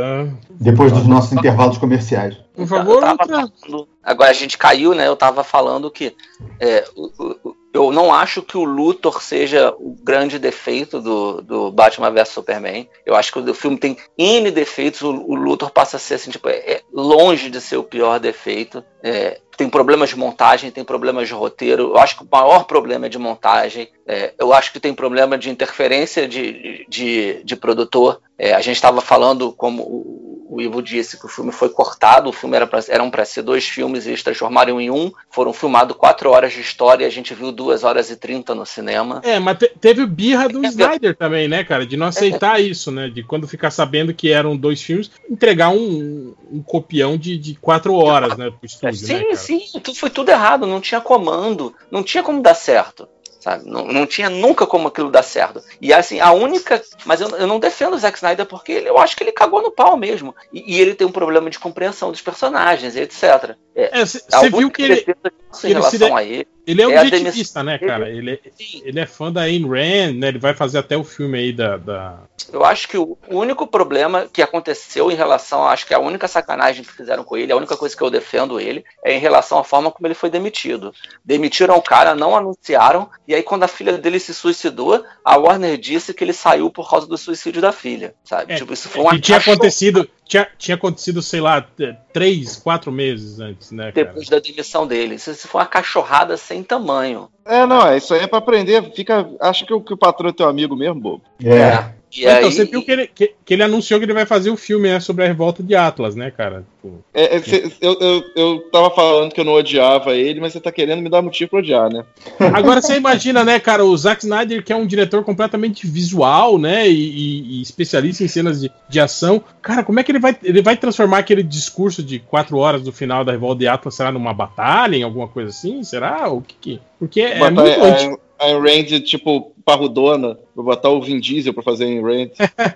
Depois 0.50 0.90
dos 0.92 1.06
nossos 1.06 1.32
intervalos 1.32 1.76
comerciais. 1.76 2.36
Por 2.54 2.66
favor, 2.66 2.94
eu 2.94 3.00
tava 3.00 3.12
Lutra. 3.12 3.26
falando- 3.60 3.88
agora 4.02 4.30
a 4.30 4.34
gente 4.34 4.56
caiu, 4.56 4.94
né? 4.94 5.06
Eu 5.06 5.16
tava 5.16 5.44
falando 5.44 5.90
que 5.90 6.16
é, 6.58 6.84
o- 6.96 7.10
o- 7.22 7.54
eu 7.76 7.92
não 7.92 8.12
acho 8.12 8.42
que 8.42 8.56
o 8.56 8.64
Luthor 8.64 9.22
seja 9.22 9.70
o 9.78 9.94
grande 10.02 10.38
defeito 10.38 10.98
do, 10.98 11.42
do 11.42 11.70
Batman 11.70 12.10
vs 12.10 12.30
Superman. 12.30 12.88
Eu 13.04 13.14
acho 13.14 13.30
que 13.30 13.38
o 13.38 13.54
filme 13.54 13.76
tem 13.76 13.98
N 14.16 14.50
defeitos. 14.50 15.02
O, 15.02 15.10
o 15.10 15.34
Luthor 15.34 15.70
passa 15.70 15.98
a 15.98 16.00
ser 16.00 16.14
assim, 16.14 16.30
tipo, 16.30 16.48
é, 16.48 16.56
é 16.56 16.82
longe 16.90 17.50
de 17.50 17.60
ser 17.60 17.76
o 17.76 17.84
pior 17.84 18.18
defeito. 18.18 18.82
É, 19.08 19.38
tem 19.56 19.70
problemas 19.70 20.10
de 20.10 20.16
montagem, 20.16 20.70
tem 20.70 20.84
problemas 20.84 21.28
de 21.28 21.34
roteiro. 21.34 21.90
Eu 21.94 21.98
acho 21.98 22.16
que 22.16 22.24
o 22.24 22.28
maior 22.30 22.64
problema 22.64 23.06
é 23.06 23.08
de 23.08 23.18
montagem. 23.18 23.88
É, 24.06 24.34
eu 24.38 24.52
acho 24.52 24.72
que 24.72 24.80
tem 24.80 24.92
problema 24.92 25.38
de 25.38 25.48
interferência 25.48 26.26
de, 26.28 26.84
de, 26.88 27.40
de 27.44 27.56
produtor. 27.56 28.20
É, 28.38 28.52
a 28.52 28.60
gente 28.60 28.76
estava 28.76 29.00
falando, 29.00 29.50
como 29.52 29.82
o, 29.82 30.46
o 30.50 30.60
Ivo 30.60 30.82
disse, 30.82 31.18
que 31.18 31.24
o 31.24 31.28
filme 31.28 31.52
foi 31.52 31.70
cortado. 31.70 32.28
O 32.28 32.32
filme 32.32 32.54
era 32.54 32.66
pra, 32.66 32.80
eram 32.88 33.10
para 33.10 33.24
ser 33.24 33.42
dois 33.42 33.64
filmes 33.66 34.04
e 34.04 34.10
eles 34.10 34.22
transformaram 34.22 34.78
em 34.78 34.90
um. 34.90 35.10
Foram 35.30 35.52
filmados 35.54 35.96
quatro 35.96 36.30
horas 36.30 36.52
de 36.52 36.60
história 36.60 37.04
e 37.04 37.06
a 37.06 37.10
gente 37.10 37.32
viu 37.34 37.50
duas 37.50 37.82
horas 37.82 38.10
e 38.10 38.16
trinta 38.16 38.54
no 38.54 38.66
cinema. 38.66 39.22
É, 39.24 39.38
mas 39.38 39.58
te- 39.58 39.72
teve 39.80 40.04
birra 40.04 40.48
do 40.48 40.64
É, 40.64 40.68
Snyder 40.68 41.16
também, 41.16 41.48
né, 41.48 41.64
cara? 41.64 41.86
De 41.86 41.96
não 41.96 42.06
aceitar 42.08 42.60
isso, 42.60 42.90
né? 42.90 43.08
De 43.08 43.22
quando 43.22 43.48
ficar 43.48 43.70
sabendo 43.70 44.12
que 44.12 44.30
eram 44.30 44.54
dois 44.54 44.82
filmes, 44.82 45.10
entregar 45.30 45.70
um, 45.70 46.34
um 46.52 46.62
copião 46.62 47.16
de, 47.16 47.38
de 47.38 47.54
quatro 47.54 47.94
horas, 47.94 48.36
né, 48.36 48.50
pro 48.50 48.66
estúdio, 48.66 48.95
sim, 48.96 49.28
né, 49.28 49.36
sim, 49.36 49.60
tu- 49.80 49.94
foi 49.94 50.10
tudo 50.10 50.30
errado. 50.30 50.66
Não 50.66 50.80
tinha 50.80 51.00
comando, 51.00 51.74
não 51.90 52.02
tinha 52.02 52.22
como 52.22 52.42
dar 52.42 52.54
certo. 52.54 53.08
Sabe? 53.40 53.64
Não, 53.68 53.86
não 53.86 54.06
tinha 54.06 54.28
nunca 54.28 54.66
como 54.66 54.88
aquilo 54.88 55.08
dar 55.10 55.22
certo. 55.22 55.62
E 55.80 55.92
assim, 55.92 56.18
a 56.18 56.32
única. 56.32 56.82
Mas 57.04 57.20
eu, 57.20 57.28
eu 57.30 57.46
não 57.46 57.60
defendo 57.60 57.94
o 57.94 57.98
Zack 57.98 58.16
Snyder 58.18 58.44
porque 58.46 58.72
ele- 58.72 58.88
eu 58.88 58.98
acho 58.98 59.16
que 59.16 59.22
ele 59.22 59.30
cagou 59.30 59.62
no 59.62 59.70
pau 59.70 59.96
mesmo. 59.96 60.34
E, 60.52 60.74
e 60.76 60.80
ele 60.80 60.94
tem 60.94 61.06
um 61.06 61.12
problema 61.12 61.48
de 61.48 61.58
compreensão 61.58 62.10
dos 62.10 62.20
personagens, 62.22 62.96
etc. 62.96 63.56
É, 63.76 64.00
É, 64.00 64.04
você 64.06 64.48
viu 64.50 64.70
que 64.70 64.82
ele, 64.82 64.96
que 64.96 65.10
ele 65.10 65.82
se 65.82 65.98
de- 65.98 66.04
ele. 66.04 66.48
ele 66.66 66.82
é 66.82 66.84
é 66.84 67.00
objetivista, 67.02 67.62
né, 67.62 67.76
demissão 67.78 67.88
cara? 67.98 68.10
Ele, 68.10 68.30
é- 68.32 68.40
ele 68.84 69.00
é 69.00 69.04
fã 69.06 69.30
da 69.30 69.42
Ayn 69.42 69.66
Rand, 69.68 70.14
né? 70.18 70.28
Ele 70.28 70.38
vai 70.38 70.54
fazer 70.54 70.78
até 70.78 70.96
o 70.96 71.04
filme 71.04 71.38
aí 71.38 71.52
da. 71.52 71.76
da... 71.76 72.18
Eu 72.50 72.64
acho 72.64 72.88
que 72.88 72.96
o 72.96 73.18
único 73.28 73.66
problema 73.66 74.26
que 74.32 74.40
aconteceu 74.40 75.10
em 75.10 75.14
relação, 75.14 75.66
acho 75.66 75.86
que 75.86 75.92
a 75.92 75.98
única 75.98 76.26
sacanagem 76.26 76.82
que 76.84 76.92
fizeram 76.92 77.22
com 77.22 77.36
ele, 77.36 77.52
a 77.52 77.56
única 77.56 77.76
coisa 77.76 77.94
que 77.94 78.02
eu 78.02 78.08
defendo 78.10 78.58
ele, 78.58 78.82
é 79.04 79.12
em 79.14 79.18
relação 79.20 79.58
à 79.58 79.64
forma 79.64 79.90
como 79.90 80.06
ele 80.06 80.14
foi 80.14 80.30
demitido. 80.30 80.92
Demitiram 81.24 81.76
o 81.76 81.82
cara, 81.82 82.14
não 82.14 82.34
anunciaram, 82.34 83.10
e 83.28 83.34
aí 83.34 83.42
quando 83.42 83.64
a 83.64 83.68
filha 83.68 83.98
dele 83.98 84.18
se 84.18 84.32
suicidou, 84.32 85.04
a 85.24 85.36
Warner 85.36 85.76
disse 85.76 86.14
que 86.14 86.24
ele 86.24 86.32
saiu 86.32 86.70
por 86.70 86.88
causa 86.88 87.06
do 87.06 87.18
suicídio 87.18 87.60
da 87.60 87.72
filha, 87.72 88.14
sabe? 88.24 88.54
É, 88.54 88.56
tipo, 88.56 88.72
isso 88.72 88.88
foi 88.88 89.02
uma 89.02 89.10
que 89.10 89.20
tinha 89.20 89.38
acontecido, 89.38 90.08
tinha, 90.26 90.46
tinha 90.58 90.74
acontecido, 90.74 91.22
sei 91.22 91.40
lá, 91.40 91.64
três, 92.12 92.56
quatro 92.56 92.90
meses 92.90 93.38
antes, 93.38 93.70
né, 93.70 93.92
cara? 93.92 94.06
depois 94.06 94.28
da 94.28 94.38
demissão 94.40 94.86
dele. 94.86 95.14
Isso, 95.14 95.30
isso 95.30 95.48
foi 95.48 95.60
uma 95.60 95.66
cachorrada 95.66 96.36
sem 96.36 96.62
tamanho. 96.62 97.28
É, 97.44 97.64
não, 97.64 97.86
é, 97.86 97.96
isso 97.96 98.12
aí 98.12 98.22
é 98.22 98.26
pra 98.26 98.38
aprender. 98.38 98.92
Fica, 98.92 99.28
acha 99.40 99.64
que 99.64 99.72
o, 99.72 99.80
que 99.80 99.94
o 99.94 99.96
patrão 99.96 100.28
é 100.28 100.32
teu 100.32 100.48
amigo 100.48 100.74
mesmo, 100.74 101.00
bobo. 101.00 101.22
É. 101.42 101.94
E 102.16 102.24
então, 102.24 102.36
aí, 102.36 102.44
você 102.44 102.64
viu 102.64 102.82
que 102.82 102.90
ele, 102.90 103.06
que, 103.06 103.32
que 103.44 103.54
ele 103.54 103.62
anunciou 103.62 103.98
que 104.00 104.06
ele 104.06 104.12
vai 104.14 104.26
fazer 104.26 104.50
o 104.50 104.56
filme 104.56 104.88
né, 104.88 105.00
sobre 105.00 105.24
a 105.24 105.26
revolta 105.28 105.62
de 105.62 105.74
Atlas, 105.74 106.14
né, 106.14 106.30
cara? 106.30 106.64
Tipo, 106.82 107.04
É, 107.12 107.36
é, 107.36 107.42
cê- 107.42 107.70
eu, 107.80 107.94
eu, 108.00 108.22
eu 108.36 108.58
tava 108.70 108.90
falando 108.90 109.32
que 109.32 109.40
eu 109.40 109.44
não 109.44 109.52
odiava 109.54 110.14
ele, 110.14 110.40
mas 110.40 110.52
você 110.52 110.60
tá 110.60 110.70
querendo 110.72 111.02
me 111.02 111.08
dar 111.10 111.22
motivo 111.22 111.50
pra 111.50 111.58
odiar, 111.58 111.90
né? 111.92 112.04
Agora 112.54 112.80
você 112.80 112.96
imagina, 112.96 113.44
né, 113.44 113.58
cara, 113.60 113.84
o 113.84 113.96
Zack 113.96 114.24
Snyder, 114.24 114.64
que 114.64 114.72
é 114.72 114.76
um 114.76 114.86
diretor 114.86 115.22
completamente 115.24 115.86
visual, 115.86 116.58
né, 116.58 116.88
e, 116.88 116.92
e- 116.92 117.58
e 117.58 117.62
especialista 117.62 118.24
em 118.24 118.28
cenas 118.28 118.60
de, 118.60 118.70
de 118.88 119.00
ação. 119.00 119.42
Cara, 119.60 119.82
como 119.84 120.00
é 120.00 120.02
que 120.04 120.10
ele 120.12 120.18
vai, 120.20 120.36
ele 120.42 120.62
vai 120.62 120.76
transformar 120.76 121.18
aquele 121.18 121.42
discurso 121.42 122.02
de 122.02 122.18
quatro 122.18 122.56
horas 122.58 122.82
do 122.82 122.92
final 122.92 123.24
da 123.24 123.32
Revolta 123.32 123.58
de 123.58 123.68
Atlas, 123.68 123.94
será 123.94 124.10
numa 124.12 124.32
batalha, 124.32 124.96
em 124.96 125.02
alguma 125.02 125.28
coisa 125.28 125.50
assim? 125.50 125.82
Será? 125.82 126.28
O 126.28 126.40
que 126.40 126.54
que... 126.60 126.80
Porque 126.98 127.20
é 127.20 127.38
botar 127.38 127.50
muito 127.62 127.84
anti... 127.84 128.18
a 128.38 128.44
Ayn 128.46 128.60
Rand, 128.60 129.00
tipo, 129.02 129.52
parrudona. 129.64 130.38
Vou 130.54 130.64
botar 130.64 130.90
o 130.90 131.00
Vin 131.02 131.18
Diesel 131.20 131.52
pra 131.54 131.62
fazer 131.62 131.84
Ayn 131.84 132.02
Rand. 132.02 132.30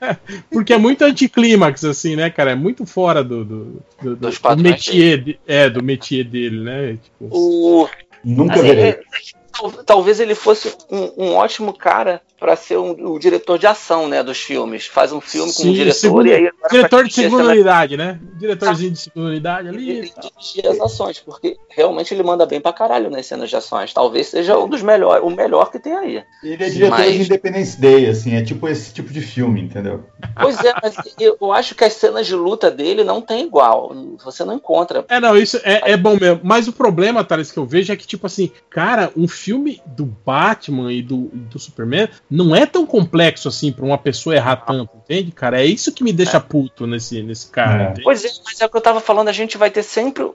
Porque 0.50 0.72
é 0.72 0.78
muito 0.78 1.02
anticlímax, 1.04 1.84
assim, 1.84 2.16
né, 2.16 2.30
cara? 2.30 2.52
É 2.52 2.54
muito 2.54 2.84
fora 2.86 3.22
do, 3.22 3.44
do, 3.44 3.64
do, 4.02 4.16
do, 4.16 4.16
Dos 4.16 4.38
do 4.38 4.56
métier, 4.58 5.22
de- 5.22 5.40
é, 5.46 5.68
do 5.70 5.82
métier 5.82 6.24
dele, 6.24 6.60
né? 6.60 6.98
Tipo, 7.02 7.28
o, 7.36 7.88
Nunca 8.24 8.54
Assim, 8.54 8.62
verei. 8.62 8.96
tal- 9.52 9.72
talvez 9.84 10.20
ele 10.20 10.34
fosse 10.34 10.74
um, 10.90 11.24
um 11.26 11.34
ótimo 11.34 11.72
cara 11.72 12.20
para 12.40 12.56
ser 12.56 12.78
um- 12.78 13.12
o 13.12 13.18
diretor 13.18 13.58
de 13.58 13.66
ação, 13.66 14.08
né, 14.08 14.22
dos 14.22 14.38
filmes. 14.38 14.86
Faz 14.86 15.12
um 15.12 15.20
filme 15.20 15.52
com 15.52 15.62
Sim, 15.62 15.70
um 15.70 15.74
diretor 15.74 15.94
segundo- 15.98 16.26
e 16.26 16.32
aí 16.32 16.50
diretor 16.70 17.04
de 17.06 17.12
segunda 17.14 17.44
unidade, 17.50 17.96
né? 17.98 18.18
Diretorzinho 18.38 18.90
de 18.92 18.98
segunda 18.98 19.28
unidade 19.28 19.68
ali. 19.68 19.90
e 19.90 20.04
e 20.06 20.08
tal. 20.10 20.30
dirigir 20.40 20.66
as 20.66 20.80
ações, 20.80 21.18
porque 21.20 21.56
realmente 21.68 22.14
ele 22.14 22.22
manda 22.22 22.46
bem 22.46 22.60
pra 22.60 22.72
caralho 22.72 23.10
nas 23.10 23.26
cenas 23.26 23.50
de 23.50 23.56
ações. 23.56 23.92
Talvez 23.92 24.28
seja 24.28 24.58
um 24.58 24.66
dos 24.68 24.82
melhores, 24.82 25.22
o 25.22 25.28
melhor 25.30 25.70
que 25.70 25.78
tem 25.78 25.92
aí. 25.92 26.22
Ele 26.42 26.64
é 26.64 26.68
diretor 26.70 26.98
Mas- 26.98 27.12
de 27.14 27.22
Independence 27.22 27.78
Day, 27.80 28.06
assim, 28.06 28.34
é 28.34 28.42
tipo 28.42 28.66
esse 28.68 28.92
tipo 28.94 29.12
de 29.12 29.20
filme, 29.20 29.60
entendeu? 29.60 30.04
Pois 30.40 30.58
é, 30.64 30.72
mas 30.82 30.94
eu 31.20 31.52
acho 31.52 31.74
que 31.74 31.84
as 31.84 31.92
cenas 31.92 32.26
de 32.26 32.34
luta 32.34 32.70
dele 32.70 33.04
não 33.04 33.20
tem 33.20 33.44
igual. 33.44 33.94
Você 34.24 34.44
não 34.44 34.54
encontra. 34.54 35.04
É, 35.08 35.20
não, 35.20 35.36
isso 35.36 35.58
é, 35.62 35.92
é 35.92 35.96
bom 35.96 36.16
mesmo. 36.18 36.40
Mas 36.42 36.66
o 36.66 36.72
problema, 36.72 37.22
Thales, 37.22 37.52
que 37.52 37.58
eu 37.58 37.66
vejo 37.66 37.92
é 37.92 37.96
que, 37.96 38.06
tipo 38.06 38.26
assim, 38.26 38.50
cara, 38.70 39.10
um 39.16 39.28
filme 39.28 39.82
do 39.84 40.06
Batman 40.06 40.90
e 40.92 41.02
do, 41.02 41.28
do 41.32 41.58
Superman 41.58 42.08
não 42.30 42.54
é 42.54 42.64
tão 42.64 42.86
complexo 42.86 43.48
assim 43.48 43.72
pra 43.72 43.84
uma 43.84 43.98
pessoa 43.98 44.36
errar 44.36 44.56
tanto, 44.56 44.90
entende, 44.96 45.32
cara? 45.32 45.60
É 45.60 45.64
isso 45.64 45.92
que 45.92 46.04
me 46.04 46.12
deixa 46.12 46.38
puto 46.40 46.86
nesse, 46.86 47.22
nesse 47.22 47.48
cara. 47.50 47.94
É. 47.98 48.02
Pois 48.02 48.24
é, 48.24 48.28
mas 48.44 48.60
é 48.60 48.66
o 48.66 48.70
que 48.70 48.76
eu 48.76 48.80
tava 48.80 49.00
falando, 49.00 49.28
a 49.28 49.32
gente 49.32 49.58
vai 49.58 49.70
ter 49.70 49.82
sempre. 49.82 50.30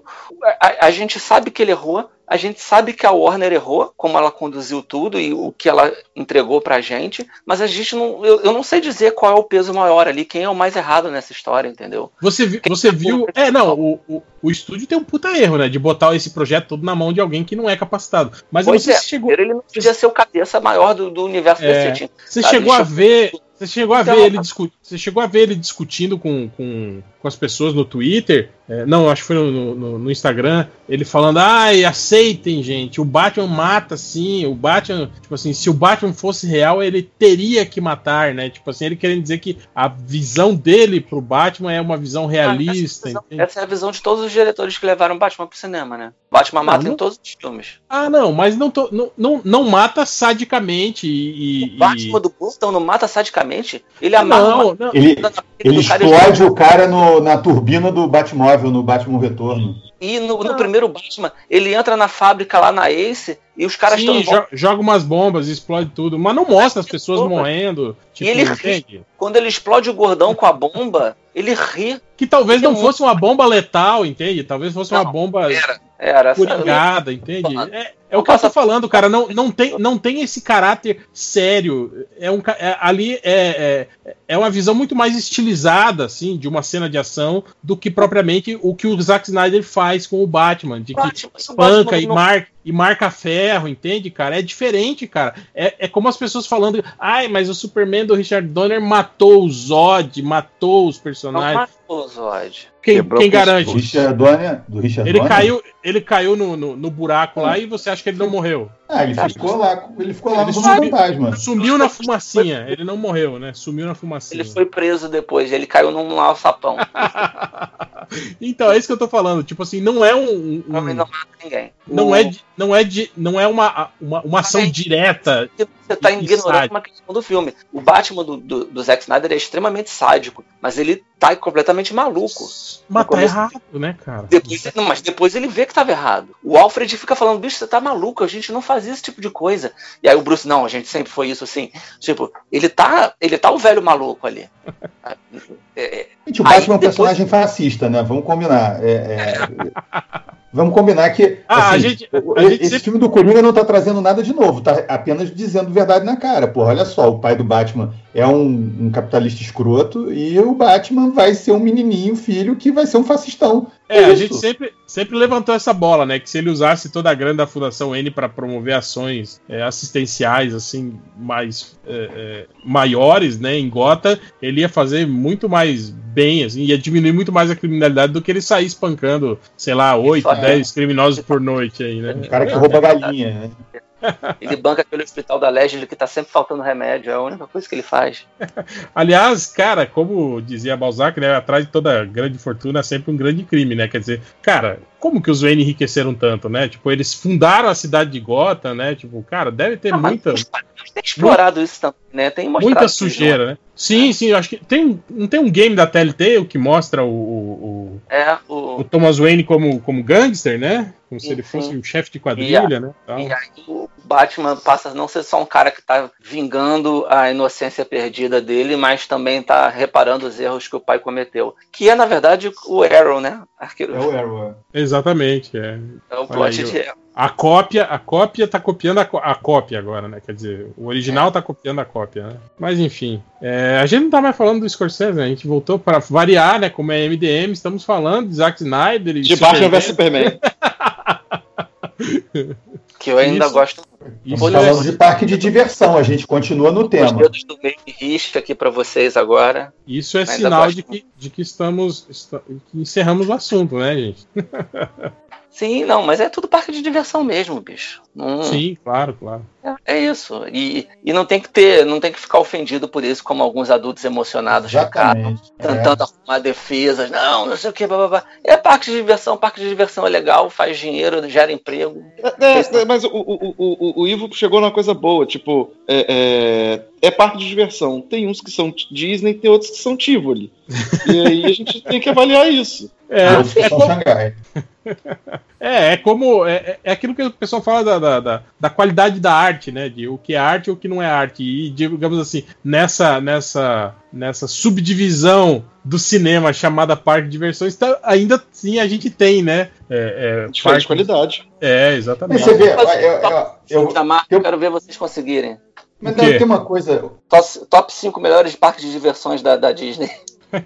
a- 0.61 0.85
a 0.87 0.91
gente 0.91 1.19
sabe 1.19 1.49
que 1.51 1.61
ele 1.61 1.71
errou, 1.71 2.09
a 2.27 2.37
gente 2.37 2.59
sabe 2.61 2.93
que 2.93 3.05
a 3.05 3.11
Warner 3.11 3.53
errou, 3.53 3.93
como 3.95 4.17
ela 4.17 4.31
conduziu 4.31 4.81
tudo 4.81 5.19
e 5.19 5.33
o 5.33 5.51
que 5.57 5.69
ela 5.69 5.91
entregou 6.15 6.59
pra 6.61 6.81
gente, 6.81 7.25
mas 7.45 7.61
a 7.61 7.67
gente 7.67 7.95
não. 7.95 8.25
Eu, 8.25 8.41
eu 8.41 8.53
não 8.53 8.63
sei 8.63 8.81
dizer 8.81 9.11
qual 9.13 9.31
é 9.31 9.39
o 9.39 9.43
peso 9.43 9.73
maior 9.73 10.07
ali, 10.07 10.25
quem 10.25 10.43
é 10.43 10.49
o 10.49 10.55
mais 10.55 10.75
errado 10.75 11.09
nessa 11.11 11.31
história, 11.33 11.67
entendeu? 11.69 12.11
Você, 12.21 12.45
vi- 12.45 12.61
você 12.67 12.91
viu. 12.91 13.27
É, 13.35 13.51
não, 13.51 13.73
o, 13.79 13.99
o, 14.07 14.21
o 14.41 14.51
estúdio 14.51 14.87
tem 14.87 14.97
um 14.97 15.03
puta 15.03 15.37
erro, 15.37 15.57
né? 15.57 15.69
De 15.69 15.77
botar 15.79 16.15
esse 16.15 16.31
projeto 16.31 16.67
todo 16.69 16.83
na 16.85 16.95
mão 16.95 17.11
de 17.13 17.21
alguém 17.21 17.43
que 17.43 17.55
não 17.55 17.69
é 17.69 17.75
capacitado. 17.75 18.31
Mas 18.51 18.65
eu 18.65 18.71
não 18.73 18.79
Pois 18.79 18.83
sei 18.83 18.93
é, 18.93 18.97
se 18.97 19.07
chegou. 19.07 19.31
ele 19.31 19.45
não 19.53 19.61
podia 19.61 19.93
ser 19.93 20.05
o 20.05 20.11
cabeça 20.11 20.59
maior 20.59 20.93
do, 20.93 21.09
do 21.11 21.23
universo 21.25 21.63
É. 21.63 21.91
DC. 21.91 22.09
Você 22.25 22.41
sabe, 22.41 22.55
chegou 22.57 22.73
a 22.73 22.81
ver. 22.83 23.31
Você 23.57 23.67
chegou 23.67 23.95
a 23.95 24.01
Então, 24.01 24.15
ver 24.15 24.25
ele 24.25 24.37
discu 24.37 24.69
Você 24.83 24.97
chegou 24.97 25.23
a 25.23 25.27
ver 25.27 25.43
ele 25.43 25.55
discutindo 25.55 26.19
com, 26.19 26.49
com, 26.49 27.01
com 27.21 27.27
as 27.27 27.37
pessoas 27.37 27.73
no 27.73 27.85
Twitter? 27.85 28.49
É, 28.67 28.83
não, 28.85 29.09
acho 29.09 29.21
que 29.21 29.27
foi 29.27 29.35
no, 29.35 29.75
no- 29.75 29.99
no 29.99 30.11
Instagram. 30.11 30.65
Ele 30.89 31.05
falando, 31.05 31.37
ai, 31.37 31.83
aceitem, 31.85 32.63
gente. 32.63 32.99
O 32.99 33.05
Batman 33.05 33.45
mata 33.47 33.95
sim. 33.95 34.45
O 34.47 34.55
Batman, 34.55 35.09
tipo 35.21 35.35
assim, 35.35 35.53
se 35.53 35.69
o 35.69 35.73
Batman 35.73 36.13
fosse 36.13 36.47
real, 36.47 36.81
ele 36.81 37.03
teria 37.03 37.63
que 37.65 37.79
matar, 37.79 38.33
né? 38.33 38.49
Tipo 38.49 38.69
assim, 38.71 38.85
ele 38.85 38.95
querendo 38.95 39.21
dizer 39.21 39.37
que 39.37 39.57
a 39.75 39.87
visão 39.87 40.55
dele 40.55 40.99
pro 40.99 41.21
Batman 41.21 41.73
é 41.73 41.79
uma 41.81 41.95
visão 41.97 42.25
realista. 42.25 43.07
essa, 43.09 43.19
visão- 43.19 43.23
entende? 43.27 43.41
essa 43.43 43.59
é 43.59 43.63
a 43.63 43.67
visão 43.67 43.91
de 43.91 44.01
todos 44.01 44.23
os 44.23 44.31
diretores 44.31 44.77
que 44.77 44.85
levaram 44.85 45.17
Batman 45.17 45.45
pro 45.47 45.57
cinema, 45.57 45.95
né? 45.97 46.11
Batman 46.31 46.63
mata 46.63 46.83
não- 46.83 46.93
em 46.93 46.95
todos 46.97 47.19
os 47.23 47.35
filmes. 47.39 47.67
Ah, 47.89 48.09
não, 48.09 48.31
mas 48.33 48.57
não, 48.57 48.69
tô- 48.71 48.89
não, 48.91 49.11
não, 49.17 49.41
não 49.45 49.63
mata 49.63 50.05
sadicamente 50.05 51.07
e. 51.07 51.65
e- 51.65 51.75
O 51.75 51.77
Batman 51.77 52.19
do 52.21 52.29
Burton 52.37 52.71
não 52.71 52.79
mata 52.79 53.07
sadicamente. 53.07 53.83
Ele 54.01 54.15
Ah, 54.15 54.21
amarra 54.21 54.41
não, 54.49 54.65
uma 54.71 54.75
não. 54.79 54.91
Ele, 54.93 55.15
ele 55.59 55.77
e 55.77 55.79
explode 55.79 56.43
o 56.43 56.53
cara 56.53 56.87
no- 56.87 57.19
na 57.21 57.37
turbina 57.37 57.91
do 57.91 58.07
Batmóvel, 58.07 58.54
no 58.63 58.81
Batman 58.83 59.19
Retorno. 59.19 59.75
E 59.99 60.19
no, 60.19 60.43
no 60.43 60.55
primeiro 60.55 60.87
Batman, 60.87 61.31
ele 61.49 61.73
entra 61.73 61.95
na 61.95 62.07
fábrica 62.07 62.59
lá 62.59 62.71
na 62.71 62.91
Ace 62.91 63.37
e 63.57 63.65
os 63.65 63.75
caras 63.75 63.99
estão. 63.99 64.21
Jo- 64.21 64.45
joga 64.51 64.81
umas 64.81 65.03
bombas, 65.03 65.47
explode 65.47 65.89
tudo, 65.95 66.19
mas 66.19 66.35
não 66.35 66.45
mostra 66.45 66.81
as 66.81 66.85
pessoas 66.87 67.19
Bomba. 67.21 67.35
morrendo. 67.37 67.95
Tipo, 68.13 68.27
E 68.29 68.31
ele 68.31 68.43
entende? 68.43 69.01
Quando 69.17 69.37
ele 69.37 69.47
explode 69.47 69.89
o 69.89 69.93
gordão 69.93 70.35
com 70.35 70.45
a 70.45 70.51
bomba, 70.53 71.15
ele 71.33 71.53
ri. 71.53 71.99
Que 72.17 72.27
talvez 72.27 72.61
não 72.61 72.71
um- 72.73 72.75
fosse 72.75 73.01
uma 73.01 73.15
bomba 73.15 73.45
letal, 73.45 74.05
entende? 74.05 74.43
Talvez 74.43 74.73
fosse 74.73 74.91
uma 74.93 75.03
Não, 75.03 75.11
bomba 75.11 75.51
Era. 75.51 75.79
Era 76.09 76.29
essa- 76.31 76.45
coringada, 76.45 77.11
entende? 77.11 77.55
É, 77.71 77.93
é 78.11 78.17
o 78.17 78.23
que 78.23 78.31
eu 78.31 78.37
tô 78.39 78.49
falando, 78.49 78.87
cara. 78.87 79.09
Não, 79.09 79.27
não, 79.29 79.49
tem, 79.51 79.77
não 79.79 79.97
tem 79.97 80.21
esse 80.21 80.41
caráter 80.41 81.05
sério. 81.11 82.05
É 82.19 82.29
um, 82.29 82.41
é- 82.59 82.77
ali 82.79 83.15
é, 83.23 83.87
é, 84.05 84.15
é 84.27 84.37
uma 84.37 84.49
visão 84.49 84.75
muito 84.75 84.95
mais 84.95 85.17
estilizada, 85.17 86.05
assim, 86.05 86.37
de 86.37 86.47
uma 86.47 86.61
cena 86.61 86.89
de 86.89 86.97
ação 86.97 87.43
do 87.63 87.75
que 87.75 87.89
propriamente 87.89 88.57
o 88.61 88.75
que 88.75 88.87
o 88.87 89.01
Zack 89.01 89.27
Snyder 89.29 89.63
faz 89.63 90.05
com 90.07 90.23
o 90.23 90.27
Batman, 90.27 90.81
de 90.81 90.93
que 90.93 91.01
Batman, 91.01 91.31
espanca 91.37 91.83
Batman 91.83 91.97
e 91.97 92.07
não- 92.07 92.15
marca, 92.15 92.47
e 92.65 92.71
marca 92.71 93.11
ferro, 93.11 93.67
entende, 93.67 94.09
cara? 94.09 94.39
É 94.39 94.41
diferente, 94.41 95.05
cara. 95.05 95.35
É, 95.53 95.75
é 95.85 95.87
como 95.87 96.07
as 96.09 96.17
pessoas 96.17 96.47
falando, 96.47 96.83
ai, 96.99 97.27
mas 97.27 97.47
o 97.47 97.53
Superman 97.53 98.07
do 98.07 98.15
Richard 98.15 98.47
Donner 98.47 98.81
matou 98.81 99.43
o 99.45 99.49
Zod, 99.51 100.19
matou 100.23 100.87
os 100.87 100.97
Não 100.97 101.03
personagens. 101.03 101.55
matou 101.55 102.05
o 102.05 102.07
Zod. 102.07 102.67
Quem, 102.81 103.03
quem 103.03 103.29
garante? 103.31 103.65
Do 103.71 103.73
Richard 103.77 104.13
Donner, 104.15 104.61
do 104.67 104.79
Richard 104.79 105.09
Ele 105.09 105.17
Donner? 105.19 105.31
caiu, 105.35 105.61
ele 105.83 106.01
caiu 106.01 106.35
no, 106.35 106.55
no, 106.57 106.75
no 106.75 106.91
buraco 106.91 107.41
lá 107.41 107.57
e 107.57 107.65
você 107.65 107.89
acha 107.89 108.01
que 108.03 108.09
ele 108.09 108.17
não 108.19 108.29
morreu. 108.29 108.69
Ah, 108.87 109.03
ele 109.03 109.15
ficou 109.15 109.55
lá, 109.57 109.89
ele 109.99 110.13
ficou 110.13 110.31
lá 110.33 110.39
Ele 110.43 110.47
no 110.47 110.53
subiu- 110.53 110.83
fantasma. 110.91 111.35
Sumiu 111.35 111.77
na 111.79 111.89
fumacinha. 111.89 112.65
Ele 112.67 112.83
não 112.83 112.95
morreu, 112.97 113.39
né? 113.39 113.53
Sumiu 113.53 113.87
na 113.87 113.95
fumacinha. 113.95 114.41
Ele 114.41 114.49
foi 114.49 114.65
preso 114.65 115.09
depois, 115.09 115.51
ele 115.51 115.65
caiu 115.65 115.89
num 115.91 116.19
alçapão. 116.19 116.77
então, 118.41 118.71
é 118.71 118.77
isso 118.77 118.87
que 118.87 118.93
eu 118.93 118.97
tô 118.97 119.07
falando. 119.07 119.43
Tipo 119.43 119.63
assim, 119.63 119.81
não 119.81 120.03
é 120.03 120.15
um. 120.15 120.63
Homem 120.69 120.93
um 120.93 120.97
não 120.97 121.05
mata 121.05 121.27
ninguém. 121.43 121.71
não, 121.87 122.07
O- 122.09 122.15
é, 122.15 122.31
não 122.57 122.75
é 122.75 122.83
de. 122.83 123.11
Não 123.15 123.39
é 123.39 123.47
uma, 123.47 123.89
uma, 123.99 124.21
uma 124.21 124.39
ação 124.39 124.61
Mas- 124.61 124.71
direta. 124.71 125.49
Você 125.87 125.95
tá 125.95 126.09
ignorando 126.09 126.71
uma 126.71 126.81
questão 126.81 127.13
do 127.13 127.21
filme. 127.21 127.53
O 127.71 127.79
Batman 127.79 128.23
do, 128.23 128.37
do, 128.37 128.65
do 128.65 128.81
Zack 128.83 129.03
Snyder 129.03 129.31
é 129.31 129.35
extremamente 129.35 129.91
sádico, 129.91 130.43
mas 130.59 130.79
ele 130.79 131.03
tá 131.19 131.35
completamente 131.35 131.93
maluco. 131.93 132.49
Mas 132.89 133.05
tá 133.07 133.21
errado, 133.21 133.61
né, 133.73 133.95
cara? 134.03 134.23
Depois, 134.23 134.63
não, 134.73 134.83
mas 134.83 135.01
depois 135.01 135.35
ele 135.35 135.47
vê 135.47 135.63
que 135.67 135.75
tava 135.75 135.91
errado. 135.91 136.35
O 136.43 136.57
Alfred 136.57 136.97
fica 136.97 137.15
falando, 137.15 137.39
bicho, 137.39 137.57
você 137.57 137.67
tá 137.67 137.79
maluco, 137.79 138.23
a 138.23 138.27
gente 138.27 138.51
não 138.51 138.63
fazia 138.63 138.93
esse 138.93 139.03
tipo 139.03 139.21
de 139.21 139.29
coisa. 139.29 139.73
E 140.01 140.09
aí 140.09 140.15
o 140.15 140.23
Bruce, 140.23 140.47
não, 140.47 140.65
a 140.65 140.69
gente 140.69 140.87
sempre 140.87 141.11
foi 141.11 141.29
isso 141.29 141.43
assim. 141.43 141.69
Tipo, 141.99 142.33
ele 142.51 142.67
tá, 142.67 143.13
ele 143.21 143.37
tá 143.37 143.51
o 143.51 143.59
velho 143.59 143.81
maluco 143.83 144.25
ali. 144.25 144.49
É, 145.75 145.99
é, 146.01 146.07
Gente, 146.25 146.41
o 146.41 146.43
Batman 146.45 146.75
é 146.75 146.77
um 146.77 146.79
personagem 146.79 147.27
fascista, 147.27 147.89
né? 147.89 147.94
Vamos 148.03 148.23
combinar. 148.25 148.83
É, 148.83 148.91
é- 148.93 149.71
Vamos 150.55 150.73
combinar 150.73 151.09
que 151.09 151.39
Ah, 151.49 151.71
assim, 151.71 151.75
a 151.75 151.77
gente- 151.89 152.09
a 152.37 152.43
esse 152.45 152.79
filme 152.79 152.97
do 152.97 153.09
Coringa 153.09 153.41
não 153.41 153.51
tá 153.51 153.65
trazendo 153.65 153.99
nada 153.99 154.23
de 154.23 154.33
novo, 154.33 154.61
tá 154.61 154.85
apenas 154.87 155.29
dizendo 155.35 155.69
verdade 155.69 156.05
na 156.05 156.15
cara. 156.15 156.47
Porra, 156.47 156.69
olha 156.69 156.85
só, 156.85 157.09
o 157.11 157.19
pai 157.19 157.35
do 157.35 157.43
Batman 157.43 157.93
é 158.13 158.25
um, 158.25 158.45
um 158.79 158.89
capitalista 158.89 159.41
escroto 159.41 160.13
e 160.13 160.39
o 160.39 160.55
Batman 160.55 161.11
vai 161.11 161.33
ser 161.33 161.51
um 161.51 161.59
menininho, 161.59 162.15
filho, 162.15 162.55
que 162.55 162.71
vai 162.71 162.87
ser 162.87 162.97
um 162.97 163.03
fascistão. 163.03 163.67
É, 163.87 164.05
a 164.05 164.09
isso. 164.09 164.15
gente 164.23 164.35
sempre, 164.37 164.71
sempre 164.87 165.15
levantou 165.15 165.53
essa 165.53 165.71
bola, 165.71 166.07
né? 166.07 166.17
Que 166.17 166.27
se 166.27 166.39
ele 166.39 166.49
usasse 166.49 166.89
toda 166.89 167.11
a 167.11 167.13
grana 167.13 167.35
da 167.35 167.45
Fundação 167.47 167.95
N 167.95 168.09
para 168.09 168.27
promover 168.27 168.73
ações 168.73 169.39
é, 169.47 169.61
assistenciais, 169.61 170.55
assim, 170.55 170.97
mais 171.15 171.77
é, 171.85 172.09
é, 172.15 172.45
maiores, 172.65 173.39
né, 173.39 173.57
em 173.59 173.69
Gota, 173.69 174.19
ele 174.41 174.61
ia 174.61 174.69
fazer 174.69 175.05
muito 175.05 175.47
mais 175.47 175.89
bem, 175.89 176.43
assim, 176.45 176.61
ia 176.63 176.77
diminuir 176.77 177.11
muito 177.11 177.31
mais 177.31 177.51
a 177.51 177.55
criminalidade 177.55 178.13
do 178.13 178.21
que 178.21 178.31
ele 178.31 178.41
sair 178.41 178.65
espancando, 178.65 179.37
sei 179.57 179.73
lá, 179.75 179.95
8, 179.97 180.23
Só- 180.23 180.33
10 180.47 180.71
criminosos 180.71 181.23
por 181.23 181.39
noite 181.39 181.83
aí, 181.83 182.01
né? 182.01 182.13
O 182.13 182.29
cara 182.29 182.45
que 182.45 182.53
rouba 182.53 182.79
galinha, 182.79 183.31
né? 183.31 183.51
ele 184.39 184.55
banca 184.55 184.81
aquele 184.81 185.03
hospital 185.03 185.39
da 185.39 185.49
Leslie 185.49 185.87
que 185.87 185.95
tá 185.95 186.07
sempre 186.07 186.31
faltando 186.31 186.61
remédio. 186.61 187.11
É 187.11 187.15
a 187.15 187.21
única 187.21 187.47
coisa 187.47 187.67
que 187.67 187.75
ele 187.75 187.81
faz. 187.81 188.25
Aliás, 188.93 189.47
cara, 189.47 189.85
como 189.85 190.41
dizia 190.41 190.77
Balzac, 190.77 191.19
né, 191.19 191.35
atrás 191.35 191.65
de 191.65 191.71
toda 191.71 192.05
grande 192.05 192.37
fortuna 192.37 192.79
há 192.79 192.83
sempre 192.83 193.11
um 193.11 193.17
grande 193.17 193.43
crime, 193.43 193.75
né? 193.75 193.87
Quer 193.87 193.99
dizer, 193.99 194.21
cara, 194.41 194.79
como 195.05 195.21
que 195.21 195.29
os 195.29 195.43
Wayne 195.43 195.61
enriqueceram 195.61 196.15
tanto, 196.15 196.49
né? 196.49 196.67
Tipo, 196.67 196.91
eles 196.91 197.13
fundaram 197.13 197.69
a 197.69 197.75
cidade 197.75 198.09
de 198.09 198.19
Gotham, 198.19 198.73
né? 198.73 198.95
Tipo, 198.95 199.21
cara, 199.21 199.51
deve 199.51 199.77
ter 199.77 199.91
mas 199.91 200.01
muita, 200.01 200.33
tem 200.33 201.03
explorado 201.03 201.61
isso 201.61 201.79
também, 201.79 201.95
né? 202.11 202.31
Tem 202.31 202.49
muita 202.49 202.79
que 202.79 202.87
sujeira, 202.89 203.45
né? 203.45 203.57
Sim, 203.75 204.11
sim, 204.11 204.27
eu 204.29 204.37
acho 204.37 204.49
que 204.49 204.57
tem, 204.57 204.83
um- 204.83 204.99
não 205.07 205.27
tem 205.27 205.39
um 205.39 205.51
game 205.51 205.75
da 205.75 205.85
Telltale 205.85 206.45
que 206.45 206.57
mostra 206.57 207.03
o, 207.03 207.07
o, 207.07 208.01
É, 208.09 208.35
o- 208.47 208.79
o, 208.79 208.83
Thomas 208.83 209.19
Wayne 209.19 209.43
como, 209.43 209.79
como 209.81 210.01
gangster, 210.03 210.57
né? 210.57 210.91
Como 211.07 211.21
se 211.21 211.29
ele 211.31 211.43
fosse 211.43 211.69
sim. 211.69 211.77
um 211.77 211.83
chefe 211.83 212.09
de 212.13 212.19
quadrilha, 212.19 212.79
né? 212.79 212.89
Tal. 213.05 213.19
E 213.19 213.31
aí 213.31 213.49
o 213.67 213.87
Batman 214.05 214.55
passa 214.55 214.89
a 214.89 214.93
não 214.93 215.07
ser 215.07 215.23
só 215.23 215.41
um 215.41 215.45
cara 215.45 215.71
que 215.71 215.81
tá 215.81 216.09
vingando 216.23 217.05
a 217.09 217.31
inocência 217.31 217.83
perdida 217.83 218.39
dele, 218.39 218.75
mas 218.75 219.07
também 219.07 219.41
tá 219.41 219.67
reparando 219.67 220.27
os 220.27 220.39
erros 220.39 220.67
que 220.67 220.75
o 220.75 220.79
pai 220.79 220.99
cometeu. 220.99 221.55
Que 221.71 221.89
é, 221.89 221.95
na 221.95 222.05
verdade, 222.05 222.51
o 222.67 222.83
Arrow, 222.83 223.19
né? 223.19 223.41
Arqueiro, 223.59 223.95
É 223.95 223.99
o 223.99 224.17
Arrow. 224.17 224.55
Exatamente, 224.73 225.57
é. 225.57 225.79
é 226.09 226.17
o 226.17 226.27
plot 226.27 226.63
de 226.63 226.81
Arrow. 226.81 227.05
A 227.15 227.29
cópia, 227.29 227.85
a 227.85 227.97
cópia 227.97 228.45
tá 228.45 228.59
copiando 228.59 228.99
a, 228.99 229.03
a 229.03 229.35
cópia 229.35 229.79
agora, 229.79 230.05
né? 230.05 230.21
Quer 230.23 230.33
dizer, 230.33 230.67
o 230.77 230.87
original 230.87 231.31
tá 231.31 231.41
copiando 231.41 231.79
a 231.79 231.85
cópia, 231.85 232.27
né? 232.27 232.33
Mas 232.59 232.77
enfim, 232.77 233.23
é, 233.41 233.79
a 233.81 233.85
gente 233.85 234.03
não 234.03 234.09
tá 234.09 234.21
mais 234.21 234.35
falando 234.35 234.59
do 234.59 234.69
Scorsese, 234.69 235.17
né? 235.17 235.23
A 235.23 235.27
gente 235.29 235.47
voltou 235.47 235.79
para 235.79 235.99
variar, 235.99 236.59
né? 236.59 236.69
Como 236.69 236.91
é 236.91 237.07
MDM, 237.07 237.53
estamos 237.53 237.85
falando 237.85 238.27
de 238.27 238.35
Zack 238.35 238.61
Snyder 238.61 239.15
e 239.15 239.21
De 239.21 239.35
Batman 239.37 239.69
vs 239.69 239.83
Superman. 239.85 240.37
Que 242.99 243.09
eu 243.11 243.17
ainda 243.17 243.45
Isso. 243.45 243.53
gosto. 243.53 243.81
Isso 244.25 244.37
Falando 244.37 244.83
de 244.83 244.91
parque 244.93 245.25
de 245.25 245.37
diversão, 245.37 245.97
a 245.97 246.03
gente 246.03 246.27
continua 246.27 246.71
no 246.71 246.83
Os 246.83 246.89
tema. 246.89 247.11
dedos 247.13 247.43
do 247.43 247.57
meio 247.63 247.75
de 247.85 247.93
risco 247.93 248.37
aqui 248.37 248.53
pra 248.53 248.69
vocês 248.69 249.15
agora. 249.17 249.73
Isso 249.87 250.17
é 250.17 250.25
sinal 250.25 250.69
de 250.71 250.83
que, 250.83 251.05
de 251.17 251.29
que 251.29 251.41
estamos. 251.41 252.05
esta- 252.09 252.39
que 252.71 252.79
encerramos 252.79 253.27
o 253.29 253.33
assunto, 253.33 253.77
né, 253.77 253.95
gente? 253.95 254.27
Sim, 255.55 255.85
não, 255.85 256.03
mas 256.03 256.19
é 256.19 256.27
tudo 256.27 256.49
parque 256.49 256.69
de 256.73 256.81
diversão 256.81 257.23
mesmo, 257.23 257.61
bicho. 257.61 258.01
Não- 258.13 258.43
Sim, 258.43 258.75
claro, 258.83 259.15
claro. 259.17 259.41
É, 259.63 259.95
é 259.95 259.99
isso. 259.99 260.43
E, 260.51 260.85
e 261.03 261.13
não 261.13 261.25
tem 261.25 261.39
que 261.39 261.47
ter, 261.47 261.85
não 261.85 261.97
tem 262.01 262.11
que 262.11 262.19
ficar 262.19 262.39
ofendido 262.39 262.89
por 262.89 263.05
isso, 263.05 263.23
como 263.23 263.41
alguns 263.41 263.69
adultos 263.69 264.03
emocionados 264.03 264.69
ficaram. 264.69 265.17
Exatamente. 265.17 265.53
É. 265.57 265.67
Tentando 265.67 266.03
arrumar 266.03 266.39
defesas, 266.39 267.09
não, 267.09 267.45
não 267.45 267.55
sei 267.55 267.69
o 267.69 267.73
que, 267.73 267.87
blá, 267.87 267.97
blá, 267.99 268.07
blá. 268.09 268.23
É 268.43 268.57
parque 268.57 268.91
de 268.91 268.97
diversão, 268.97 269.37
parque 269.37 269.61
de 269.61 269.69
diversão 269.69 270.05
é 270.05 270.09
legal, 270.09 270.49
faz 270.49 270.77
dinheiro, 270.77 271.27
gera 271.29 271.53
emprego. 271.53 272.03
É, 272.41 272.59
é, 272.81 272.85
mas 272.85 273.05
o, 273.05 273.07
o, 273.07 273.33
o, 273.33 273.55
o, 273.57 274.01
o 274.01 274.07
Ivo 274.07 274.27
chegou 274.33 274.59
numa 274.59 274.71
coisa 274.73 274.93
boa, 274.93 275.25
tipo, 275.25 275.71
é, 275.87 276.81
é, 277.01 277.07
é 277.07 277.11
parque 277.11 277.37
de 277.37 277.47
diversão. 277.47 278.01
Tem 278.01 278.27
uns 278.27 278.41
que 278.41 278.51
são 278.51 278.73
Disney, 278.91 279.33
tem 279.35 279.49
outros 279.49 279.71
que 279.71 279.77
são 279.77 279.95
Tivoli. 279.95 280.51
E 281.07 281.19
aí 281.27 281.45
a 281.45 281.49
gente 281.53 281.81
tem 281.81 281.99
que 281.99 282.09
avaliar 282.09 282.51
isso. 282.51 282.91
É, 283.09 283.25
É, 283.25 283.69
são 283.69 283.79
Xangai. 283.79 284.35
É, 285.59 285.93
é 285.93 285.97
como. 285.97 286.45
É, 286.45 286.55
é- 286.55 286.79
é 286.83 286.91
aquilo 286.91 287.15
que 287.15 287.23
o 287.23 287.31
pessoal 287.31 287.59
fala 287.61 287.83
da, 287.83 287.97
da, 287.97 288.19
da- 288.19 288.43
da 288.59 288.69
qualidade 288.69 289.19
da 289.19 289.33
arte, 289.33 289.71
né? 289.71 289.89
De 289.89 290.07
o 290.07 290.15
que 290.15 290.35
é 290.35 290.37
arte 290.37 290.67
e 290.67 290.71
o 290.71 290.75
que 290.75 290.87
não 290.87 291.01
é 291.01 291.07
arte. 291.07 291.41
E, 291.41 291.71
digamos 291.71 292.19
assim, 292.19 292.43
nessa, 292.63 293.19
nessa, 293.19 293.95
nessa 294.13 294.47
subdivisão 294.47 295.65
do 295.83 295.97
cinema 295.97 296.53
chamada 296.53 296.95
parque 296.95 297.23
de 297.25 297.31
diversões, 297.31 297.75
tá- 297.75 297.99
ainda 298.03 298.39
sim 298.51 298.79
a 298.79 298.87
gente 298.87 299.09
tem, 299.09 299.41
né? 299.41 299.69
É, 299.89 300.43
é, 300.45 300.51
Diferente 300.51 300.63
parque- 300.63 300.85
qualidade. 300.87 301.49
É, 301.59 301.95
exatamente. 301.95 302.43
você 302.43 302.53
vê, 302.53 302.65
eu, 302.65 302.77
eu, 303.69 303.91
eu- 303.95 304.03
marca, 304.05 304.27
eu- 304.29 304.37
eu 304.37 304.43
quero 304.43 304.59
ver 304.59 304.69
vocês 304.69 304.95
conseguirem. 304.95 305.57
mas 305.99 306.13
tem 306.15 306.43
uma 306.43 306.63
coisa, 306.63 307.09
Top, 307.27 307.47
top 307.69 307.91
5 307.93 308.19
melhores 308.21 308.55
parques 308.55 308.83
de 308.85 308.91
diversões 308.91 309.41
da, 309.41 309.55
da 309.57 309.71
Disney 309.71 310.11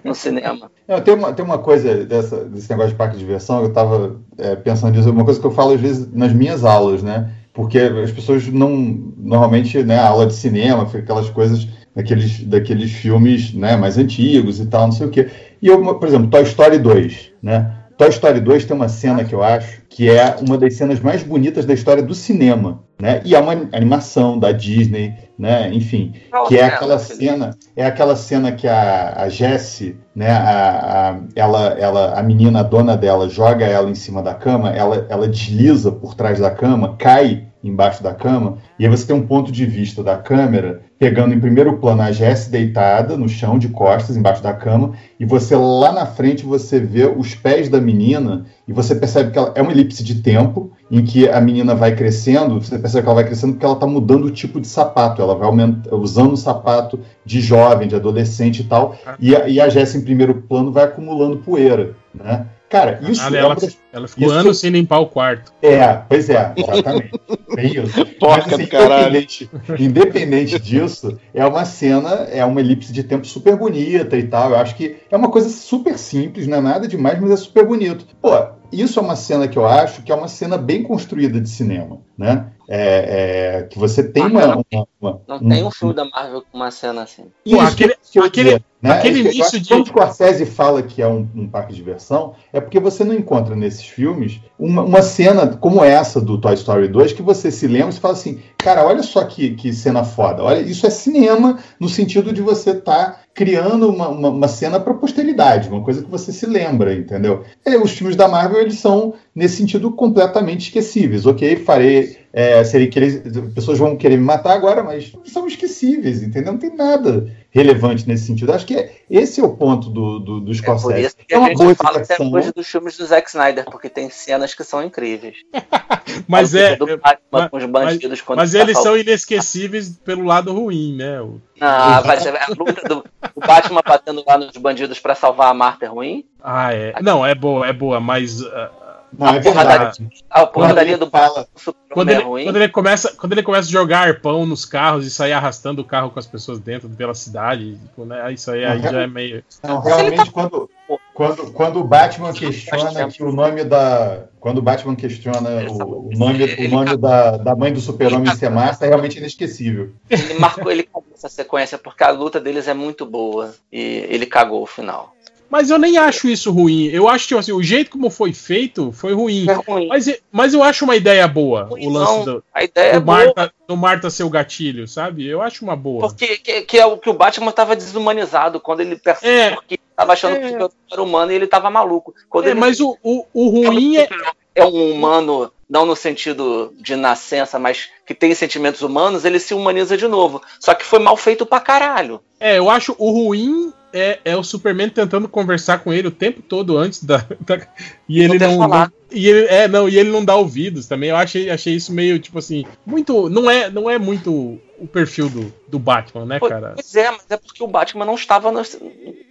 no 0.04 0.14
cinema. 0.14 0.70
Não, 0.86 1.00
tem, 1.00 1.14
uma, 1.14 1.32
tem 1.32 1.44
uma 1.44 1.58
coisa 1.58 2.04
dessa, 2.04 2.44
desse 2.44 2.68
negócio 2.70 2.92
de 2.92 2.96
parque 2.96 3.14
de 3.14 3.20
diversão, 3.20 3.62
eu 3.62 3.72
tava 3.72 4.16
é, 4.38 4.56
pensando 4.56 4.96
nisso, 4.96 5.10
uma 5.10 5.24
coisa 5.24 5.40
que 5.40 5.46
eu 5.46 5.50
falo 5.50 5.72
às 5.72 5.80
vezes 5.80 6.12
nas 6.12 6.32
minhas 6.32 6.64
aulas, 6.64 7.02
né? 7.02 7.30
Porque 7.52 7.78
as 7.78 8.12
pessoas 8.12 8.46
não. 8.46 8.70
Normalmente, 9.16 9.82
né, 9.82 9.98
a 9.98 10.08
aula 10.08 10.26
de 10.26 10.34
cinema, 10.34 10.82
aquelas 10.82 11.28
coisas 11.30 11.66
daqueles, 11.94 12.44
daqueles 12.44 12.92
filmes 12.92 13.52
né, 13.52 13.76
mais 13.76 13.98
antigos 13.98 14.60
e 14.60 14.66
tal, 14.66 14.86
não 14.86 14.92
sei 14.92 15.06
o 15.06 15.10
quê. 15.10 15.28
E 15.60 15.66
eu, 15.66 15.82
por 15.98 16.08
exemplo, 16.08 16.30
Toy 16.30 16.42
Story 16.42 16.78
2, 16.78 17.32
né? 17.42 17.79
Toy 18.00 18.08
Story 18.08 18.40
2 18.40 18.64
tem 18.64 18.74
uma 18.74 18.88
cena 18.88 19.24
que 19.24 19.34
eu 19.34 19.42
acho 19.42 19.82
que 19.86 20.08
é 20.08 20.34
uma 20.40 20.56
das 20.56 20.72
cenas 20.72 21.00
mais 21.00 21.22
bonitas 21.22 21.66
da 21.66 21.74
história 21.74 22.02
do 22.02 22.14
cinema, 22.14 22.82
né? 22.98 23.20
E 23.26 23.34
é 23.34 23.38
uma 23.38 23.52
animação 23.52 24.38
da 24.38 24.52
Disney, 24.52 25.12
né? 25.38 25.68
Enfim, 25.70 26.14
que 26.48 26.56
é 26.56 26.64
aquela 26.64 26.98
cena, 26.98 27.50
é 27.76 27.84
aquela 27.84 28.16
cena 28.16 28.52
que 28.52 28.66
a, 28.66 29.12
a 29.18 29.28
Jessie, 29.28 29.98
né, 30.14 30.30
a, 30.30 31.10
a, 31.10 31.20
ela, 31.36 31.76
ela, 31.78 32.18
a 32.18 32.22
menina 32.22 32.60
a 32.60 32.62
dona 32.62 32.96
dela 32.96 33.28
joga 33.28 33.66
ela 33.66 33.90
em 33.90 33.94
cima 33.94 34.22
da 34.22 34.32
cama, 34.32 34.70
ela, 34.70 35.06
ela 35.10 35.28
desliza 35.28 35.92
por 35.92 36.14
trás 36.14 36.38
da 36.38 36.50
cama, 36.50 36.96
cai 36.96 37.49
embaixo 37.62 38.02
da 38.02 38.14
cama, 38.14 38.58
e 38.78 38.84
aí 38.84 38.90
você 38.90 39.06
tem 39.06 39.14
um 39.14 39.26
ponto 39.26 39.52
de 39.52 39.66
vista 39.66 40.02
da 40.02 40.16
câmera 40.16 40.82
pegando 40.98 41.34
em 41.34 41.40
primeiro 41.40 41.78
plano 41.78 42.02
a 42.02 42.12
Jessie 42.12 42.50
deitada 42.50 43.16
no 43.16 43.28
chão 43.28 43.58
de 43.58 43.68
costas 43.68 44.16
embaixo 44.16 44.42
da 44.42 44.52
cama, 44.52 44.92
e 45.18 45.24
você 45.24 45.56
lá 45.56 45.92
na 45.92 46.06
frente 46.06 46.44
você 46.44 46.78
vê 46.78 47.06
os 47.06 47.34
pés 47.34 47.68
da 47.68 47.80
menina 47.80 48.46
e 48.68 48.72
você 48.72 48.94
percebe 48.94 49.30
que 49.30 49.38
ela 49.38 49.52
é 49.54 49.62
uma 49.62 49.72
elipse 49.72 50.04
de 50.04 50.16
tempo 50.16 50.72
em 50.90 51.02
que 51.04 51.28
a 51.28 51.40
menina 51.40 51.74
vai 51.74 51.94
crescendo, 51.94 52.60
você 52.60 52.78
percebe 52.78 53.02
que 53.02 53.08
ela 53.08 53.14
vai 53.14 53.24
crescendo 53.24 53.52
porque 53.54 53.64
ela 53.64 53.74
está 53.74 53.86
mudando 53.86 54.24
o 54.24 54.30
tipo 54.30 54.60
de 54.60 54.66
sapato, 54.66 55.22
ela 55.22 55.34
vai 55.34 55.46
aumenta, 55.46 55.94
usando 55.94 56.32
o 56.32 56.36
sapato 56.36 57.00
de 57.24 57.40
jovem, 57.40 57.88
de 57.88 57.96
adolescente 57.96 58.60
e 58.60 58.64
tal, 58.64 58.94
e 59.18 59.34
a, 59.34 59.48
e 59.48 59.60
a 59.60 59.68
Jéssica 59.68 59.98
em 60.00 60.04
primeiro 60.04 60.34
plano 60.34 60.70
vai 60.70 60.84
acumulando 60.84 61.38
poeira, 61.38 61.94
né? 62.14 62.46
Cara, 62.70 63.00
isso 63.02 63.20
Ah, 63.22 63.30
é 63.34 63.38
ela, 63.38 63.48
uma 63.48 63.54
das- 63.56 63.76
ela 63.92 64.06
ficou 64.08 64.26
isso- 64.28 64.34
anos 64.34 64.60
sem 64.60 64.70
limpar 64.70 65.00
o 65.00 65.06
quarto. 65.06 65.52
é, 65.60 65.92
pois 66.08 66.30
é, 66.30 66.52
exatamente. 66.56 67.10
Bem 67.56 67.66
isso. 67.84 68.06
Porca 68.20 68.42
Mas, 68.44 68.52
assim, 68.54 68.62
do 68.62 68.68
caralho. 68.70 69.08
independente, 69.08 69.50
independente 69.78 70.58
disso, 70.58 71.18
é 71.34 71.44
uma 71.44 71.64
cena, 71.64 72.10
é 72.30 72.44
uma 72.44 72.60
elipse 72.60 72.92
de 72.92 73.02
tempo 73.02 73.26
super 73.26 73.56
bonita 73.56 74.16
e 74.16 74.22
tal. 74.22 74.50
Eu 74.50 74.56
acho 74.56 74.76
que 74.76 74.96
é 75.10 75.16
uma 75.16 75.30
coisa 75.30 75.48
super 75.48 75.98
simples, 75.98 76.46
não 76.46 76.58
é 76.58 76.60
nada 76.60 76.86
demais, 76.86 77.20
mas 77.20 77.30
é 77.32 77.36
super 77.36 77.66
bonito. 77.66 78.06
Pô, 78.22 78.30
isso 78.72 78.98
é 78.98 79.02
uma 79.02 79.16
cena 79.16 79.48
que 79.48 79.58
eu 79.58 79.66
acho 79.66 80.02
que 80.02 80.12
é 80.12 80.14
uma 80.14 80.28
cena 80.28 80.56
bem 80.56 80.82
construída 80.82 81.40
de 81.40 81.48
cinema, 81.48 81.98
né? 82.16 82.46
É, 82.72 83.56
é, 83.58 83.62
que 83.64 83.76
você 83.76 84.00
tem 84.00 84.22
uma, 84.24 84.46
não. 84.46 84.64
uma- 84.72 84.86
uma- 85.00 85.20
Não 85.26 85.38
tem 85.40 85.64
um 85.64 85.72
filme 85.72 85.92
da 85.92 86.04
Marvel 86.04 86.42
com 86.52 86.56
uma 86.56 86.70
cena 86.70 87.02
assim. 87.02 87.24
Isso 87.44 87.56
Pô, 87.56 87.62
aquele- 87.62 87.96
que 88.12 88.18
eu 88.20 88.22
aquele- 88.24 88.48
dizer, 88.50 88.64
né? 88.80 88.90
aquele 88.92 89.18
É 89.18 89.22
que 89.22 89.28
eu 89.28 89.32
início 89.32 89.60
de- 89.60 89.68
Quando 89.68 89.82
o 89.82 89.86
Scorsese 89.88 90.46
fala 90.46 90.80
que 90.80 91.02
é 91.02 91.08
um, 91.08 91.26
um 91.34 91.48
parque 91.48 91.70
de 91.72 91.76
diversão, 91.76 92.34
é 92.52 92.60
porque 92.60 92.78
você 92.78 93.02
não 93.02 93.12
encontra 93.12 93.56
nesses 93.56 93.84
filmes 93.84 94.40
uma, 94.56 94.82
uma 94.84 95.02
cena 95.02 95.48
como 95.48 95.82
essa 95.82 96.20
do 96.20 96.38
Toy 96.40 96.54
Story 96.54 96.86
2 96.86 97.12
que 97.12 97.22
você 97.22 97.50
se 97.50 97.66
lembra 97.66 97.90
e 97.90 97.98
fala 97.98 98.14
assim, 98.14 98.38
cara, 98.56 98.86
olha 98.86 99.02
só 99.02 99.24
que, 99.24 99.50
que 99.56 99.72
cena 99.72 100.04
foda. 100.04 100.44
Olha, 100.44 100.60
isso 100.60 100.86
é 100.86 100.90
cinema 100.90 101.58
no 101.80 101.88
sentido 101.88 102.32
de 102.32 102.40
você 102.40 102.70
estar 102.70 103.22
criando 103.34 103.88
uma, 103.88 104.08
uma, 104.08 104.28
uma 104.28 104.48
cena 104.48 104.78
para 104.78 104.94
posteridade, 104.94 105.68
uma 105.68 105.82
coisa 105.82 106.02
que 106.04 106.10
você 106.10 106.30
se 106.30 106.46
lembra, 106.46 106.94
entendeu? 106.94 107.42
E 107.66 107.76
os 107.76 107.90
filmes 107.90 108.14
da 108.14 108.28
Marvel, 108.28 108.60
eles 108.60 108.78
são, 108.78 109.14
nesse 109.34 109.56
sentido, 109.56 109.90
completamente 109.90 110.68
esquecíveis. 110.68 111.26
Ok, 111.26 111.56
farei. 111.56 112.19
É, 112.32 112.62
seria 112.62 112.88
querer, 112.88 113.22
pessoas 113.52 113.76
vão 113.78 113.96
querer 113.96 114.16
me 114.16 114.22
matar 114.24 114.52
agora, 114.52 114.84
mas 114.84 115.12
são 115.24 115.46
esquecíveis, 115.48 116.22
entendeu? 116.22 116.52
Não 116.52 116.60
tem 116.60 116.74
nada 116.76 117.26
relevante 117.50 118.06
nesse 118.06 118.24
sentido. 118.26 118.52
Acho 118.52 118.64
que 118.66 118.76
é, 118.76 118.92
esse 119.10 119.40
é 119.40 119.44
o 119.44 119.56
ponto 119.56 119.90
do, 119.90 120.20
do, 120.20 120.40
do 120.40 120.52
É 120.52 120.54
por 120.54 120.54
Scorsese. 120.54 121.06
isso 121.06 121.16
que 121.16 121.34
É 121.34 121.36
a 121.36 121.40
uma 121.40 121.48
gente 121.48 121.58
boa 121.58 121.74
fala 121.74 121.98
até 121.98 122.16
hoje 122.22 122.52
dos 122.54 122.68
filmes 122.68 122.96
do 122.96 123.04
Zack 123.04 123.28
Snyder, 123.28 123.64
porque 123.64 123.88
tem 123.88 124.08
cenas 124.10 124.54
que 124.54 124.62
são 124.62 124.80
incríveis. 124.84 125.38
Mas 126.28 126.54
é. 126.54 126.76
do 126.76 126.86
Batman 126.86 127.18
mas- 127.32 127.50
com 127.50 127.56
os 127.56 127.64
bandidos 127.64 128.20
quando 128.20 128.38
Mas 128.38 128.52
tá 128.52 128.58
eles 128.60 128.78
são 128.78 128.96
inesquecíveis 128.96 129.88
pelo 130.04 130.24
lado 130.24 130.52
ruim, 130.52 130.96
né? 130.96 131.20
O- 131.20 131.40
Ah, 131.60 132.02
mas 132.06 132.26
a 132.26 132.32
luta 132.56 132.88
do 132.88 133.04
o 133.34 133.40
Batman 133.40 133.82
batendo 133.86 134.24
lá 134.26 134.38
nos 134.38 134.56
bandidos 134.56 134.98
pra 134.98 135.14
salvar 135.14 135.50
a 135.50 135.54
Marta 135.54 135.84
é 135.84 135.88
ruim? 135.88 136.24
Ah, 136.42 136.72
é. 136.72 136.94
Não, 137.02 137.24
é 137.24 137.34
boa, 137.34 137.66
é 137.66 137.72
boa, 137.72 138.00
mas 138.00 138.42
ah, 138.42 138.70
Não, 139.18 139.26
é 139.28 139.38
a 139.38 139.42
porradaria- 139.42 139.78
verdade. 139.78 140.08
A 140.30 140.46
porradaria 140.46 140.98
do 140.98 141.10
fala, 141.10 141.46
Superman 141.56 141.88
quando 141.92 142.08
é 142.10 142.14
ele, 142.14 142.22
ruim? 142.22 142.44
quando, 142.44 142.56
ele 142.56 142.68
começa, 142.68 143.12
quando 143.16 143.32
ele 143.32 143.42
começa 143.42 143.68
a 143.68 143.72
jogar 143.72 144.00
arpão 144.08 144.46
nos 144.46 144.64
carros 144.64 145.06
e 145.06 145.10
sair 145.10 145.32
arrastando 145.32 145.82
o 145.82 145.84
carro 145.84 146.10
com 146.10 146.18
as 146.18 146.26
pessoas 146.26 146.60
dentro 146.60 146.88
pela 146.88 147.14
cidade, 147.14 147.76
tipo, 147.76 148.04
né? 148.04 148.32
Isso 148.32 148.50
aí, 148.50 148.64
aí 148.64 148.80
já 148.80 149.02
é 149.02 149.06
meio. 149.06 149.42
Não, 149.62 149.82
ele 149.82 149.94
realmente, 150.10 150.30
quando, 150.30 150.70
quando, 151.12 151.52
quando 151.52 151.80
o 151.80 151.84
Batman 151.84 152.32
questiona 152.32 153.08
que 153.08 153.22
o 153.22 153.32
nome 153.32 153.64
da. 153.64 154.24
Quando 154.38 154.58
o 154.58 154.62
Batman 154.62 154.96
questiona 154.96 155.50
o, 155.70 156.08
o 156.08 156.10
nome, 156.16 156.44
o 156.44 156.68
nome 156.70 156.96
da, 156.96 157.36
da 157.36 157.54
mãe 157.54 157.70
do 157.72 157.80
super-homem 157.80 158.34
ser 158.36 158.48
massa, 158.48 158.86
é 158.86 158.88
realmente 158.88 159.18
inesquecível. 159.18 159.90
Ele 160.08 160.34
marcou, 160.38 160.72
ele 160.72 160.82
cagou 160.84 161.04
essa 161.14 161.28
sequência, 161.28 161.76
porque 161.76 162.02
a 162.02 162.10
luta 162.10 162.40
deles 162.40 162.66
é 162.66 162.72
muito 162.72 163.04
boa. 163.04 163.54
E 163.70 164.06
ele 164.08 164.24
cagou 164.24 164.62
o 164.62 164.66
final. 164.66 165.14
Mas 165.50 165.68
eu 165.68 165.78
nem 165.78 165.98
acho 165.98 166.28
isso 166.28 166.52
ruim. 166.52 166.86
Eu 166.86 167.08
acho 167.08 167.26
que 167.26 167.34
assim, 167.34 167.52
o 167.52 167.62
jeito 167.62 167.90
como 167.90 168.08
foi 168.08 168.32
feito 168.32 168.92
foi 168.92 169.12
ruim. 169.12 169.46
É 169.48 169.54
ruim. 169.54 169.88
Mas, 169.88 170.08
mas 170.30 170.54
eu 170.54 170.62
acho 170.62 170.84
uma 170.84 170.94
ideia 170.94 171.26
boa 171.26 171.64
Ruim 171.64 171.86
o 171.86 171.90
lance 171.90 172.24
do, 172.24 172.44
A 172.54 172.62
ideia 172.62 172.90
é 172.92 172.92
do, 172.94 173.00
boa, 173.00 173.18
Marta, 173.24 173.52
do 173.66 173.76
Marta 173.76 174.10
ser 174.10 174.22
o 174.22 174.30
gatilho, 174.30 174.86
sabe? 174.86 175.26
Eu 175.26 175.42
acho 175.42 175.64
uma 175.64 175.74
boa. 175.74 176.06
porque 176.08 176.36
que, 176.36 176.62
que 176.62 176.78
é 176.78 176.86
o 176.86 176.96
que 176.96 177.10
o 177.10 177.14
Batman 177.14 177.50
tava 177.50 177.74
desumanizado 177.74 178.60
quando 178.60 178.80
ele 178.80 178.96
percebe 178.96 179.32
É. 179.32 179.50
porque 179.56 179.78
tava 179.96 180.12
achando 180.12 180.36
É. 180.36 180.52
que 180.52 180.68
era 180.92 181.02
humano 181.02 181.32
e 181.32 181.34
ele 181.34 181.46
tava 181.48 181.68
maluco. 181.68 182.14
Quando 182.28 182.46
É, 182.46 182.50
ele 182.50 182.60
mas 182.60 182.80
o, 182.80 182.96
o, 183.02 183.26
o 183.34 183.48
ruim 183.48 183.96
é. 183.96 184.08
é 184.54 184.64
um 184.64 184.92
humano, 184.92 185.50
não 185.68 185.84
no 185.84 185.96
sentido 185.96 186.72
de 186.80 186.94
nascença, 186.94 187.58
mas 187.58 187.88
que 188.06 188.14
tem 188.14 188.32
sentimentos 188.34 188.82
humanos, 188.82 189.24
ele 189.24 189.40
se 189.40 189.52
humaniza 189.52 189.96
de 189.96 190.06
novo. 190.06 190.40
Só 190.60 190.74
que 190.74 190.84
foi 190.84 191.00
mal 191.00 191.16
feito 191.16 191.44
pra 191.44 191.58
caralho. 191.60 192.20
É, 192.38 192.56
eu 192.58 192.70
acho 192.70 192.94
o 192.98 193.10
ruim 193.10 193.72
é, 193.92 194.20
é 194.24 194.36
o 194.36 194.42
Superman 194.42 194.88
tentando 194.88 195.28
conversar 195.28 195.78
com 195.78 195.92
ele 195.92 196.08
o 196.08 196.12
tempo 196.12 196.42
todo 196.42 196.76
antes 196.76 197.02
da. 197.04 197.18
da- 197.40 197.66
e 198.08 198.20
ele 198.20 198.38
não. 198.38 198.58
não- 198.58 198.92
e 199.10 199.28
ele, 199.28 199.46
é, 199.46 199.68
não, 199.68 199.88
e 199.88 199.98
ele 199.98 200.10
não 200.10 200.24
dá 200.24 200.36
ouvidos 200.36 200.86
também. 200.86 201.10
Eu 201.10 201.16
achei, 201.16 201.50
achei 201.50 201.74
isso 201.74 201.92
meio, 201.92 202.18
tipo 202.18 202.38
assim, 202.38 202.64
muito. 202.86 203.28
Não 203.28 203.50
é, 203.50 203.70
não 203.70 203.88
é 203.90 203.98
muito 203.98 204.58
o 204.78 204.86
perfil 204.86 205.28
do, 205.28 205.52
do 205.68 205.78
Batman, 205.78 206.24
né, 206.24 206.40
cara? 206.40 206.72
Pois 206.74 206.94
é, 206.96 207.10
mas 207.10 207.24
é 207.28 207.36
porque 207.36 207.62
o 207.62 207.66
Batman 207.66 208.04
não 208.06 208.14
estava 208.14 208.50
no- 208.50 208.62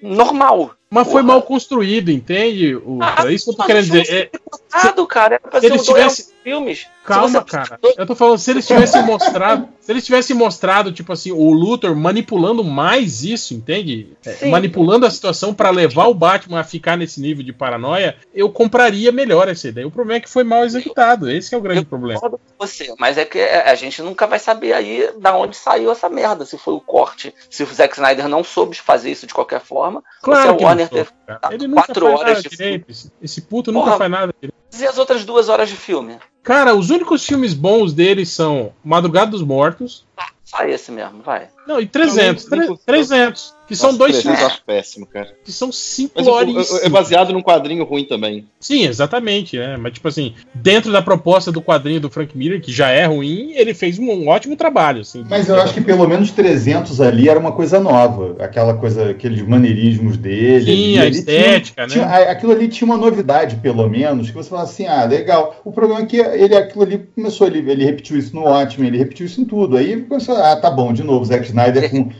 normal. 0.01 0.71
Mas 0.91 1.05
foi 1.05 1.21
porra. 1.21 1.33
mal 1.33 1.41
construído, 1.43 2.09
entende? 2.09 2.75
O, 2.75 2.99
é 3.03 3.31
isso 3.33 3.45
que 3.45 3.51
eu 3.51 3.55
tô 3.55 3.63
querendo 3.65 3.85
dizer. 3.85 4.09
É, 4.11 4.29
foi 4.31 4.39
cortado, 4.43 5.07
cara. 5.07 5.35
Era 5.35 5.39
pra 5.49 5.59
se 5.61 5.67
ser 5.67 5.73
eles 5.73 5.85
tivessem- 5.85 6.25
filmes. 6.43 6.87
Calma, 7.05 7.27
você- 7.41 7.45
cara. 7.45 7.79
Eu 7.97 8.05
tô 8.07 8.15
falando, 8.15 8.37
se 8.39 8.49
eles 8.49 8.65
tivessem 8.65 9.03
mostrado. 9.03 9.69
Se 9.81 9.91
eles 9.91 10.03
tivessem 10.05 10.35
mostrado, 10.35 10.91
tipo 10.91 11.11
assim, 11.13 11.31
o 11.31 11.51
Luthor 11.51 11.95
manipulando 11.95 12.63
mais 12.63 13.23
isso, 13.23 13.53
entende? 13.53 14.09
É, 14.25 14.47
manipulando 14.47 15.05
a 15.05 15.11
situação 15.11 15.53
pra 15.53 15.69
levar 15.69 16.07
o 16.07 16.13
Batman 16.13 16.59
a 16.59 16.63
ficar 16.63 16.97
nesse 16.97 17.21
nível 17.21 17.43
de 17.43 17.53
paranoia, 17.53 18.15
eu 18.33 18.49
compraria 18.49 19.11
melhor 19.11 19.47
ideia. 19.69 19.87
O 19.87 19.91
problema 19.91 20.17
é 20.17 20.19
que 20.21 20.29
foi 20.29 20.43
mal 20.43 20.63
executado. 20.65 21.29
Esse 21.29 21.49
que 21.49 21.55
é 21.55 21.57
o 21.57 21.61
grande 21.61 21.81
Eu 21.81 21.85
problema. 21.85 22.19
com 22.19 22.39
você, 22.57 22.93
mas 22.97 23.17
é 23.17 23.25
que 23.25 23.39
a 23.39 23.75
gente 23.75 24.01
nunca 24.01 24.27
vai 24.27 24.39
saber 24.39 24.73
aí 24.73 25.11
da 25.17 25.35
onde 25.35 25.55
saiu 25.55 25.91
essa 25.91 26.09
merda. 26.09 26.45
Se 26.45 26.57
foi 26.57 26.73
o 26.73 26.81
corte, 26.81 27.33
se 27.49 27.63
o 27.63 27.65
Zack 27.67 27.93
Snyder 27.95 28.27
não 28.27 28.43
soube 28.43 28.75
fazer 28.77 29.11
isso 29.11 29.25
de 29.27 29.33
qualquer 29.33 29.61
forma, 29.61 30.03
Claro 30.21 30.51
se 30.51 30.57
que 30.57 30.63
a 30.63 30.67
Warner 30.67 30.89
teve 30.89 31.09
Ele 31.51 31.67
nunca 31.67 31.85
quatro 31.85 32.05
faz 32.05 32.19
horas 32.19 32.35
nada 32.37 32.41
de 32.41 32.49
direito. 32.49 32.91
Esse, 32.91 33.11
esse 33.21 33.41
puto 33.41 33.71
nunca 33.71 33.85
Porra. 33.85 33.97
faz 33.97 34.11
nada 34.11 34.33
direito. 34.41 34.55
E 34.79 34.85
as 34.85 34.97
outras 34.97 35.25
duas 35.25 35.49
horas 35.49 35.69
de 35.69 35.75
filme? 35.75 36.17
Cara, 36.43 36.73
os 36.75 36.89
únicos 36.89 37.25
filmes 37.25 37.53
bons 37.53 37.93
dele 37.93 38.25
são 38.25 38.73
Madrugada 38.83 39.31
dos 39.31 39.41
Mortos. 39.41 40.05
Sai 40.45 40.71
esse 40.71 40.91
mesmo, 40.91 41.21
vai. 41.21 41.47
Não, 41.69 41.79
e 41.79 41.85
300. 41.85 42.49
Não, 42.49 42.57
nem- 42.57 42.67
nem- 42.67 42.75
tre- 42.77 42.85
300. 42.87 43.59
Que 43.69 43.75
são 43.75 43.89
Nossa, 43.89 43.99
dois 43.99 44.13
300 44.13 44.39
filmes 44.39 44.61
péssimo, 44.65 45.05
cara. 45.05 45.27
que 45.45 45.51
são 45.51 45.71
cinco 45.71 46.27
horas. 46.27 46.83
é 46.83 46.89
baseado 46.89 47.31
num 47.31 47.41
quadrinho 47.43 47.83
ruim 47.83 48.03
também. 48.03 48.47
Sim, 48.59 48.87
exatamente, 48.87 49.59
né? 49.59 49.77
Mas, 49.77 49.93
tipo 49.93 50.07
assim, 50.07 50.33
dentro 50.55 50.91
da 50.91 51.03
proposta 51.03 51.51
do 51.51 51.61
quadrinho 51.61 52.01
do 52.01 52.09
Frank 52.09 52.35
Miller, 52.35 52.59
que 52.59 52.71
já 52.71 52.89
é 52.89 53.05
ruim, 53.05 53.51
ele 53.53 53.75
fez 53.75 53.99
um, 53.99 54.09
um 54.09 54.27
ótimo 54.27 54.55
trabalho, 54.55 55.01
assim. 55.01 55.23
Mas 55.29 55.47
eu 55.47 55.61
acho 55.61 55.75
que 55.75 55.81
pelo 55.81 56.07
menos 56.07 56.31
300 56.31 56.99
ali 56.99 57.29
era 57.29 57.39
uma 57.39 57.51
coisa 57.51 57.79
nova. 57.79 58.35
Aquela 58.43 58.73
coisa, 58.73 59.11
aqueles 59.11 59.47
maneirismos 59.47 60.17
dele. 60.17 60.65
Sim, 60.65 60.97
ali. 60.97 60.99
a 60.99 61.05
Ele 61.05 61.15
estética, 61.19 61.87
tinha- 61.87 62.05
né? 62.07 62.11
tinha- 62.17 62.31
aquilo 62.31 62.51
ali 62.53 62.67
tinha 62.69 62.87
uma 62.87 62.97
novidade, 62.97 63.57
pelo 63.57 63.87
menos, 63.87 64.29
que 64.31 64.35
você 64.35 64.49
fala 64.49 64.63
assim, 64.63 64.87
ah, 64.87 65.05
legal. 65.05 65.61
O 65.63 65.71
problema 65.71 66.01
é 66.01 66.05
que 66.07 66.17
ele, 66.17 66.55
aquilo 66.57 66.83
ali 66.83 66.97
começou, 67.15 67.45
ele, 67.45 67.59
ele 67.71 67.85
repetiu 67.85 68.17
isso 68.17 68.35
no 68.35 68.45
Watchmen, 68.45 68.87
ele 68.87 68.97
repetiu 68.97 69.27
isso 69.27 69.39
em 69.39 69.45
tudo. 69.45 69.77
Aí 69.77 70.01
começou, 70.01 70.35
ah, 70.35 70.55
tá 70.55 70.71
bom, 70.71 70.91
de 70.91 71.03
novo, 71.03 71.23
Zack 71.23 71.45
Snyder 71.45 71.58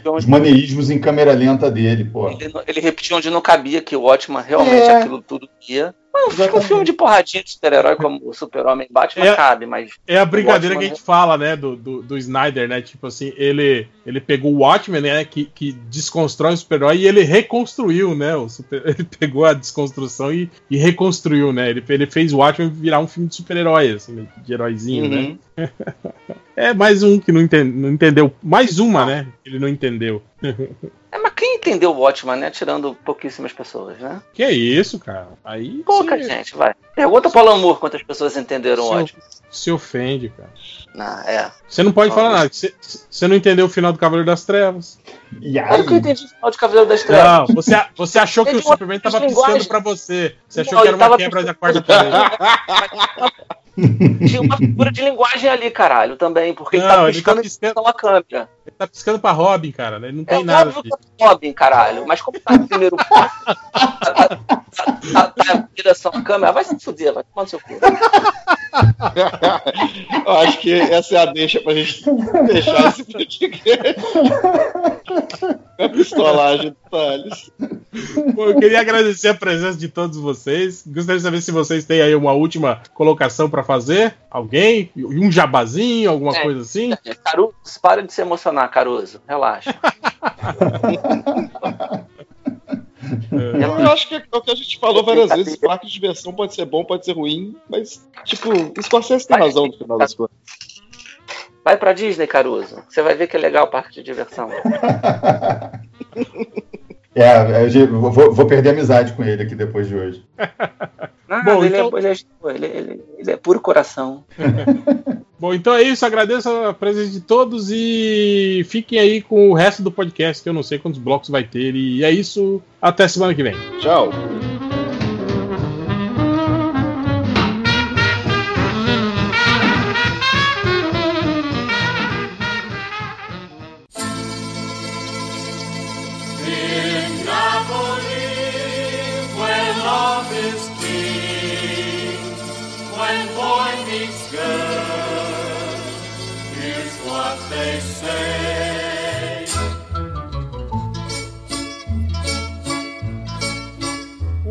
com 0.04 0.16
os 0.16 0.26
maneirismos 0.26 0.90
em 0.90 1.00
câmera 1.00 1.34
lenta 1.34 1.70
dele, 1.70 2.04
pô. 2.06 2.30
Ele, 2.30 2.52
ele 2.68 2.80
repetiu 2.80 3.18
onde 3.18 3.30
não 3.30 3.42
cabia 3.42 3.82
que 3.82 3.96
o 3.96 4.02
Watchman 4.04 4.44
realmente 4.44 4.90
É. 4.90 4.98
aquilo 5.00 5.22
tudo 5.22 5.48
ia. 5.68 5.94
Mas 6.12 6.24
um, 6.24 6.32
Exatamente. 6.32 6.68
filme 6.68 6.84
de 6.86 6.94
porradinha 6.94 7.44
de 7.44 7.52
super-herói 7.52 7.96
como 7.96 8.20
o 8.28 8.34
Super-Homem 8.34 8.88
Batman 8.90 9.26
É. 9.28 9.36
cabe, 9.36 9.68
mas 9.68 9.92
É 10.08 10.18
a 10.18 10.26
brincadeira 10.26 10.74
Watchmen, 10.76 10.80
que 10.80 10.86
a 10.86 10.96
gente 10.96 11.06
fala, 11.06 11.38
né, 11.38 11.56
do, 11.56 11.76
do, 11.76 12.02
do 12.02 12.18
Snyder, 12.18 12.68
né? 12.68 12.82
Tipo 12.82 13.08
assim, 13.08 13.32
ele, 13.38 13.88
ele 14.06 14.20
pegou 14.20 14.52
o 14.52 14.58
Watchmen, 14.60 15.02
né, 15.02 15.24
que, 15.24 15.46
que 15.46 15.72
desconstrói 15.72 16.54
o 16.54 16.58
super-herói 16.58 16.98
e 16.98 17.08
ele 17.08 17.22
reconstruiu, 17.22 18.16
né? 18.16 18.36
O 18.36 18.50
super, 18.50 18.82
ele 18.90 19.04
pegou 19.20 19.46
a 19.46 19.54
desconstrução 19.54 20.34
e, 20.34 20.50
e 20.70 20.78
reconstruiu, 20.78 21.54
né? 21.54 21.70
Ele, 21.70 21.84
ele 21.88 22.08
fez 22.08 22.34
o 22.34 22.38
Watchmen 22.38 22.70
virar 22.72 23.00
um 23.00 23.08
filme 23.08 23.30
de 23.30 23.36
super-herói, 23.36 23.92
assim, 23.92 24.28
de 24.44 24.54
heróizinho, 24.54 25.08
né? 25.08 25.38
É 26.62 26.74
mais 26.74 27.04
um 27.04 27.18
que 27.20 27.32
não, 27.32 27.42
não 27.74 27.90
entendeu. 27.92 28.34
Mais 28.44 28.80
uma, 28.80 29.06
né? 29.06 29.28
que 29.42 29.50
Ele 29.50 29.60
não 29.60 29.68
entendeu. 29.68 30.22
É, 31.12 31.18
mas 31.18 31.32
quem 31.34 31.56
entendeu 31.56 31.92
o 31.92 32.00
Watchman, 32.00 32.36
né? 32.36 32.52
Tirando 32.52 32.94
pouquíssimas 33.06 33.54
pessoas, 33.54 33.98
né? 33.98 34.22
Que 34.34 34.44
é 34.44 34.52
isso, 34.52 35.00
cara? 35.00 35.30
Aí 35.44 35.82
Pouca 35.86 36.18
se, 36.18 36.24
gente, 36.24 36.56
vai. 36.58 36.74
Pergunta 36.94 37.30
pro 37.30 37.40
Alan 37.40 37.58
Moore 37.60 37.80
quantas 37.80 38.04
pessoas 38.04 38.36
entenderam 38.36 38.84
o 38.84 38.88
se, 38.88 38.94
Watchman. 38.94 39.24
se 39.50 39.72
ofende, 39.72 40.30
cara. 40.36 40.50
Não, 40.94 41.20
é. 41.22 41.50
Você 41.68 41.82
não 41.82 41.94
pode 41.94 42.10
Não, 42.10 42.16
falar 42.16 42.30
mas- 42.32 42.40
nada. 42.40 42.50
Você, 42.54 42.74
você 43.10 43.28
não 43.28 43.36
entendeu 43.38 43.66
o 43.66 43.70
final 43.70 43.94
do 43.94 43.98
Cavaleiro 44.00 44.26
das 44.26 44.44
Trevas. 44.44 45.00
E 45.42 45.58
aí, 45.58 45.66
Olha 45.72 45.84
o 45.84 45.88
que 45.88 45.94
eu 45.94 45.98
entendi 45.98 46.24
no 46.24 46.30
final 46.30 46.52
de 46.52 46.58
Cavaleiro 46.58 46.90
das 46.90 47.04
Trevas. 47.04 47.26
Não, 47.50 47.56
você, 47.56 47.86
você 47.96 48.20
achou 48.20 48.46
que 48.46 48.56
o 48.56 48.62
Superman 48.62 49.00
tava 49.00 49.20
linguagem. 49.20 49.56
piscando 49.60 49.68
pra 49.68 49.80
você. 49.80 50.36
Você 50.48 50.62
achou 50.62 50.74
Não, 50.74 50.82
que 50.82 50.88
era 50.90 50.98
ele 50.98 51.06
uma 51.06 51.18
quebra 51.18 51.44
da 51.44 51.54
piscando. 51.54 51.84
quarta 51.84 52.10
parede. 53.02 53.34
Tinha 54.28 54.42
uma 54.42 54.58
figura 54.58 54.92
de 54.92 55.02
linguagem 55.02 55.50
ali, 55.50 55.70
caralho, 55.72 56.16
também, 56.16 56.54
porque 56.54 56.78
ele 56.78 56.84
Não, 56.86 56.90
tá 56.90 56.96
ele 56.96 57.06
tá 57.08 57.14
piscando 57.14 57.40
em 57.40 57.44
piscando- 57.44 57.74
direção 57.74 57.88
à 57.88 57.94
câmera. 57.94 58.50
Ele 58.66 58.76
tá 58.78 58.88
piscando 58.88 59.20
pra 59.20 59.32
Robin, 59.32 59.72
cara. 59.72 59.98
Ele 59.98 60.18
não 60.18 60.24
tem 60.26 60.42
é 60.42 60.44
nada 60.44 60.70
óbvio 60.70 60.84
que 60.84 61.24
é 61.24 61.28
Robin, 61.28 61.54
caralho, 61.54 62.06
mas 62.08 62.22
como 62.22 62.40
tá 62.40 62.58
no 62.58 62.68
primeiro 62.68 62.96
plano, 63.08 63.30
tá, 64.76 64.84
tá, 64.86 65.28
tá, 65.28 65.64
tá, 65.94 66.10
à 66.14 66.22
câmera, 66.22 66.52
vai 66.52 66.64
se 66.64 66.80
fuder, 66.80 67.14
vai 67.14 67.24
tomar 67.24 67.44
no 67.44 67.50
seu 67.50 67.60
cu. 67.60 67.74
Eu 70.26 70.32
acho 70.38 70.60
que 70.60 70.74
essa 70.74 71.16
é 71.16 71.22
a 71.22 71.26
deixa 71.26 71.60
pra 71.62 71.74
gente 71.74 72.04
deixar 72.48 72.90
esse 72.90 73.04
podcast. 73.04 73.64
A 75.80 75.90
pistolagem 75.90 76.70
do 76.72 76.78
Thales. 76.92 77.52
Pô, 78.36 78.46
eu 78.46 78.60
queria 78.60 78.82
agradecer 78.82 79.30
a 79.30 79.34
presença 79.34 79.78
de 79.78 79.88
todos 79.88 80.18
vocês. 80.18 80.84
Gostaria 80.86 81.18
de 81.18 81.24
saber 81.24 81.42
se 81.42 81.52
vocês 81.52 81.86
têm 81.86 82.02
aí 82.02 82.14
uma 82.14 82.34
última 82.34 82.82
colocação 82.94 83.50
pra 83.50 83.64
fazer. 83.64 84.14
Alguém? 84.30 84.92
Um 84.96 85.32
jabazinho, 85.32 86.10
alguma 86.10 86.36
É. 86.36 86.42
coisa 86.44 86.62
assim? 86.62 86.92
Caruso, 87.24 87.54
para 87.82 88.04
de 88.04 88.14
se 88.14 88.22
emocionar, 88.22 88.70
Caruso, 88.70 89.22
relaxa. 89.28 89.74
Eu 93.82 93.92
acho 93.92 94.08
que 94.08 94.16
é 94.16 94.24
o 94.32 94.42
que 94.42 94.52
a 94.52 94.56
gente 94.56 94.80
falou 94.80 95.04
várias 95.04 95.30
vezes: 95.30 95.56
parque 95.56 95.88
de 95.88 95.94
diversão 95.94 96.34
pode 96.34 96.54
ser 96.56 96.66
bom, 96.66 96.84
pode 96.84 97.06
ser 97.06 97.14
ruim, 97.14 97.56
mas, 97.70 98.08
tipo, 98.26 98.50
o 98.52 98.82
Scorsese 98.84 99.28
tem 99.28 99.38
razão 99.38 99.68
no 99.68 99.74
final 99.74 99.98
das 99.98 100.14
contas. 100.14 100.36
Vai 101.64 101.78
pra 101.78 101.94
Disney, 101.94 102.26
Caruso. 102.26 102.82
Você 102.90 103.02
vai 103.02 103.16
ver 103.16 103.28
que 103.28 103.36
é 103.36 103.40
legal 103.40 103.66
o 103.66 103.70
parque 103.70 103.96
de 103.96 104.04
diversão. 104.04 104.50
É, 107.16 107.66
eu 107.76 108.00
vou, 108.00 108.32
vou 108.32 108.46
perder 108.46 108.70
amizade 108.70 109.14
com 109.14 109.24
ele 109.24 109.42
aqui 109.44 109.56
depois 109.56 109.88
de 109.88 109.96
hoje. 109.96 110.26
Não, 111.28 111.44
Bom, 111.44 111.66
ele, 111.66 111.76
então- 111.76 111.98
é, 111.98 112.00
ele, 112.00 112.08
é, 112.08 112.50
ele, 112.56 112.66
ele- 112.66 113.04
ele 113.20 113.32
é 113.32 113.38
puro 113.38 113.60
coração. 113.60 114.24
Bom, 115.38 115.54
então 115.54 115.74
é 115.74 115.84
isso. 115.84 116.06
Agradeço 116.06 116.50
a 116.50 116.74
presença 116.74 117.12
de 117.12 117.22
todos 117.22 117.70
e 117.70 118.66
fiquem 118.68 119.00
aí 119.00 119.22
com 119.22 119.50
o 119.50 119.54
resto 119.54 119.84
do 119.84 119.92
podcast, 119.92 120.42
que 120.42 120.50
eu 120.50 120.54
não 120.54 120.64
sei 120.64 120.80
quantos 120.80 121.00
blocos 121.00 121.30
vai 121.30 121.44
ter. 121.44 121.76
E 121.76 122.04
é 122.04 122.12
isso. 122.12 122.62
Até 122.82 123.08
semana 123.08 123.36
que 123.36 123.44
vem. 123.44 123.56
Tchau. 123.80 124.10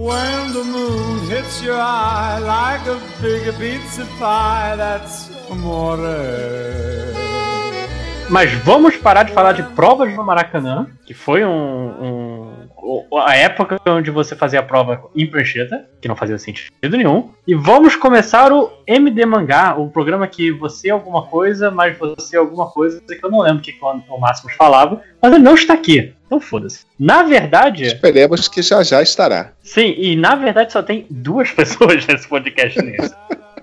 When 0.08 0.52
the 0.54 0.64
moon 0.64 1.28
hits 1.28 1.60
your 1.62 1.76
eye 1.76 2.38
like 2.40 2.88
a 2.88 2.98
big 3.20 3.44
pizza 3.58 4.06
pie, 4.18 4.74
that's 4.76 5.30
amore. 5.50 5.98
Mas 8.30 8.50
vamos 8.64 8.96
parar 8.96 9.24
de 9.24 9.32
falar 9.32 9.52
de 9.52 9.62
provas 9.74 10.14
no 10.14 10.24
Maracanã, 10.24 10.86
que 11.04 11.12
foi 11.14 11.44
um, 11.44 11.50
um- 11.50 13.18
a 13.18 13.36
época 13.36 13.78
onde 13.86 14.10
você 14.10 14.34
fazia 14.36 14.60
a 14.60 14.62
prova 14.62 15.02
em 15.14 15.26
prancheta, 15.26 15.86
que 16.00 16.08
não 16.08 16.16
fazia 16.16 16.38
sentido 16.38 16.70
nenhum. 16.96 17.30
E 17.46 17.54
vamos 17.54 17.94
começar 17.96 18.50
o 18.52 18.70
MD 18.86 19.26
Mangá, 19.26 19.74
o 19.78 19.90
programa 19.90 20.26
que 20.26 20.50
você 20.50 20.88
é 20.88 20.92
alguma 20.92 21.22
coisa, 21.26 21.70
mas 21.70 21.98
você 21.98 22.36
é 22.36 22.38
alguma 22.38 22.66
coisa 22.70 22.98
que 23.00 23.18
eu 23.22 23.30
não 23.30 23.40
lembro 23.40 23.62
que 23.62 23.74
o 23.82 24.18
Máximos 24.18 24.54
falava, 24.54 25.02
mas 25.22 25.32
ele 25.32 25.42
não 25.42 25.54
está 25.54 25.74
aqui. 25.74 26.14
Então 26.28 26.38
foda-se. 26.40 26.80
Na 27.00 27.22
verdade, 27.22 27.84
Esperemos 27.86 28.46
que 28.48 28.60
já 28.62 28.82
já 28.82 29.02
estará. 29.02 29.52
sim, 29.62 29.94
e 29.96 30.14
na 30.14 30.34
verdade 30.34 30.72
só 30.72 30.82
tem 30.82 31.06
duas 31.08 31.50
pessoas 31.56 32.06
nesse 32.06 32.28
podcast 32.28 32.80
nesse. 32.82 33.14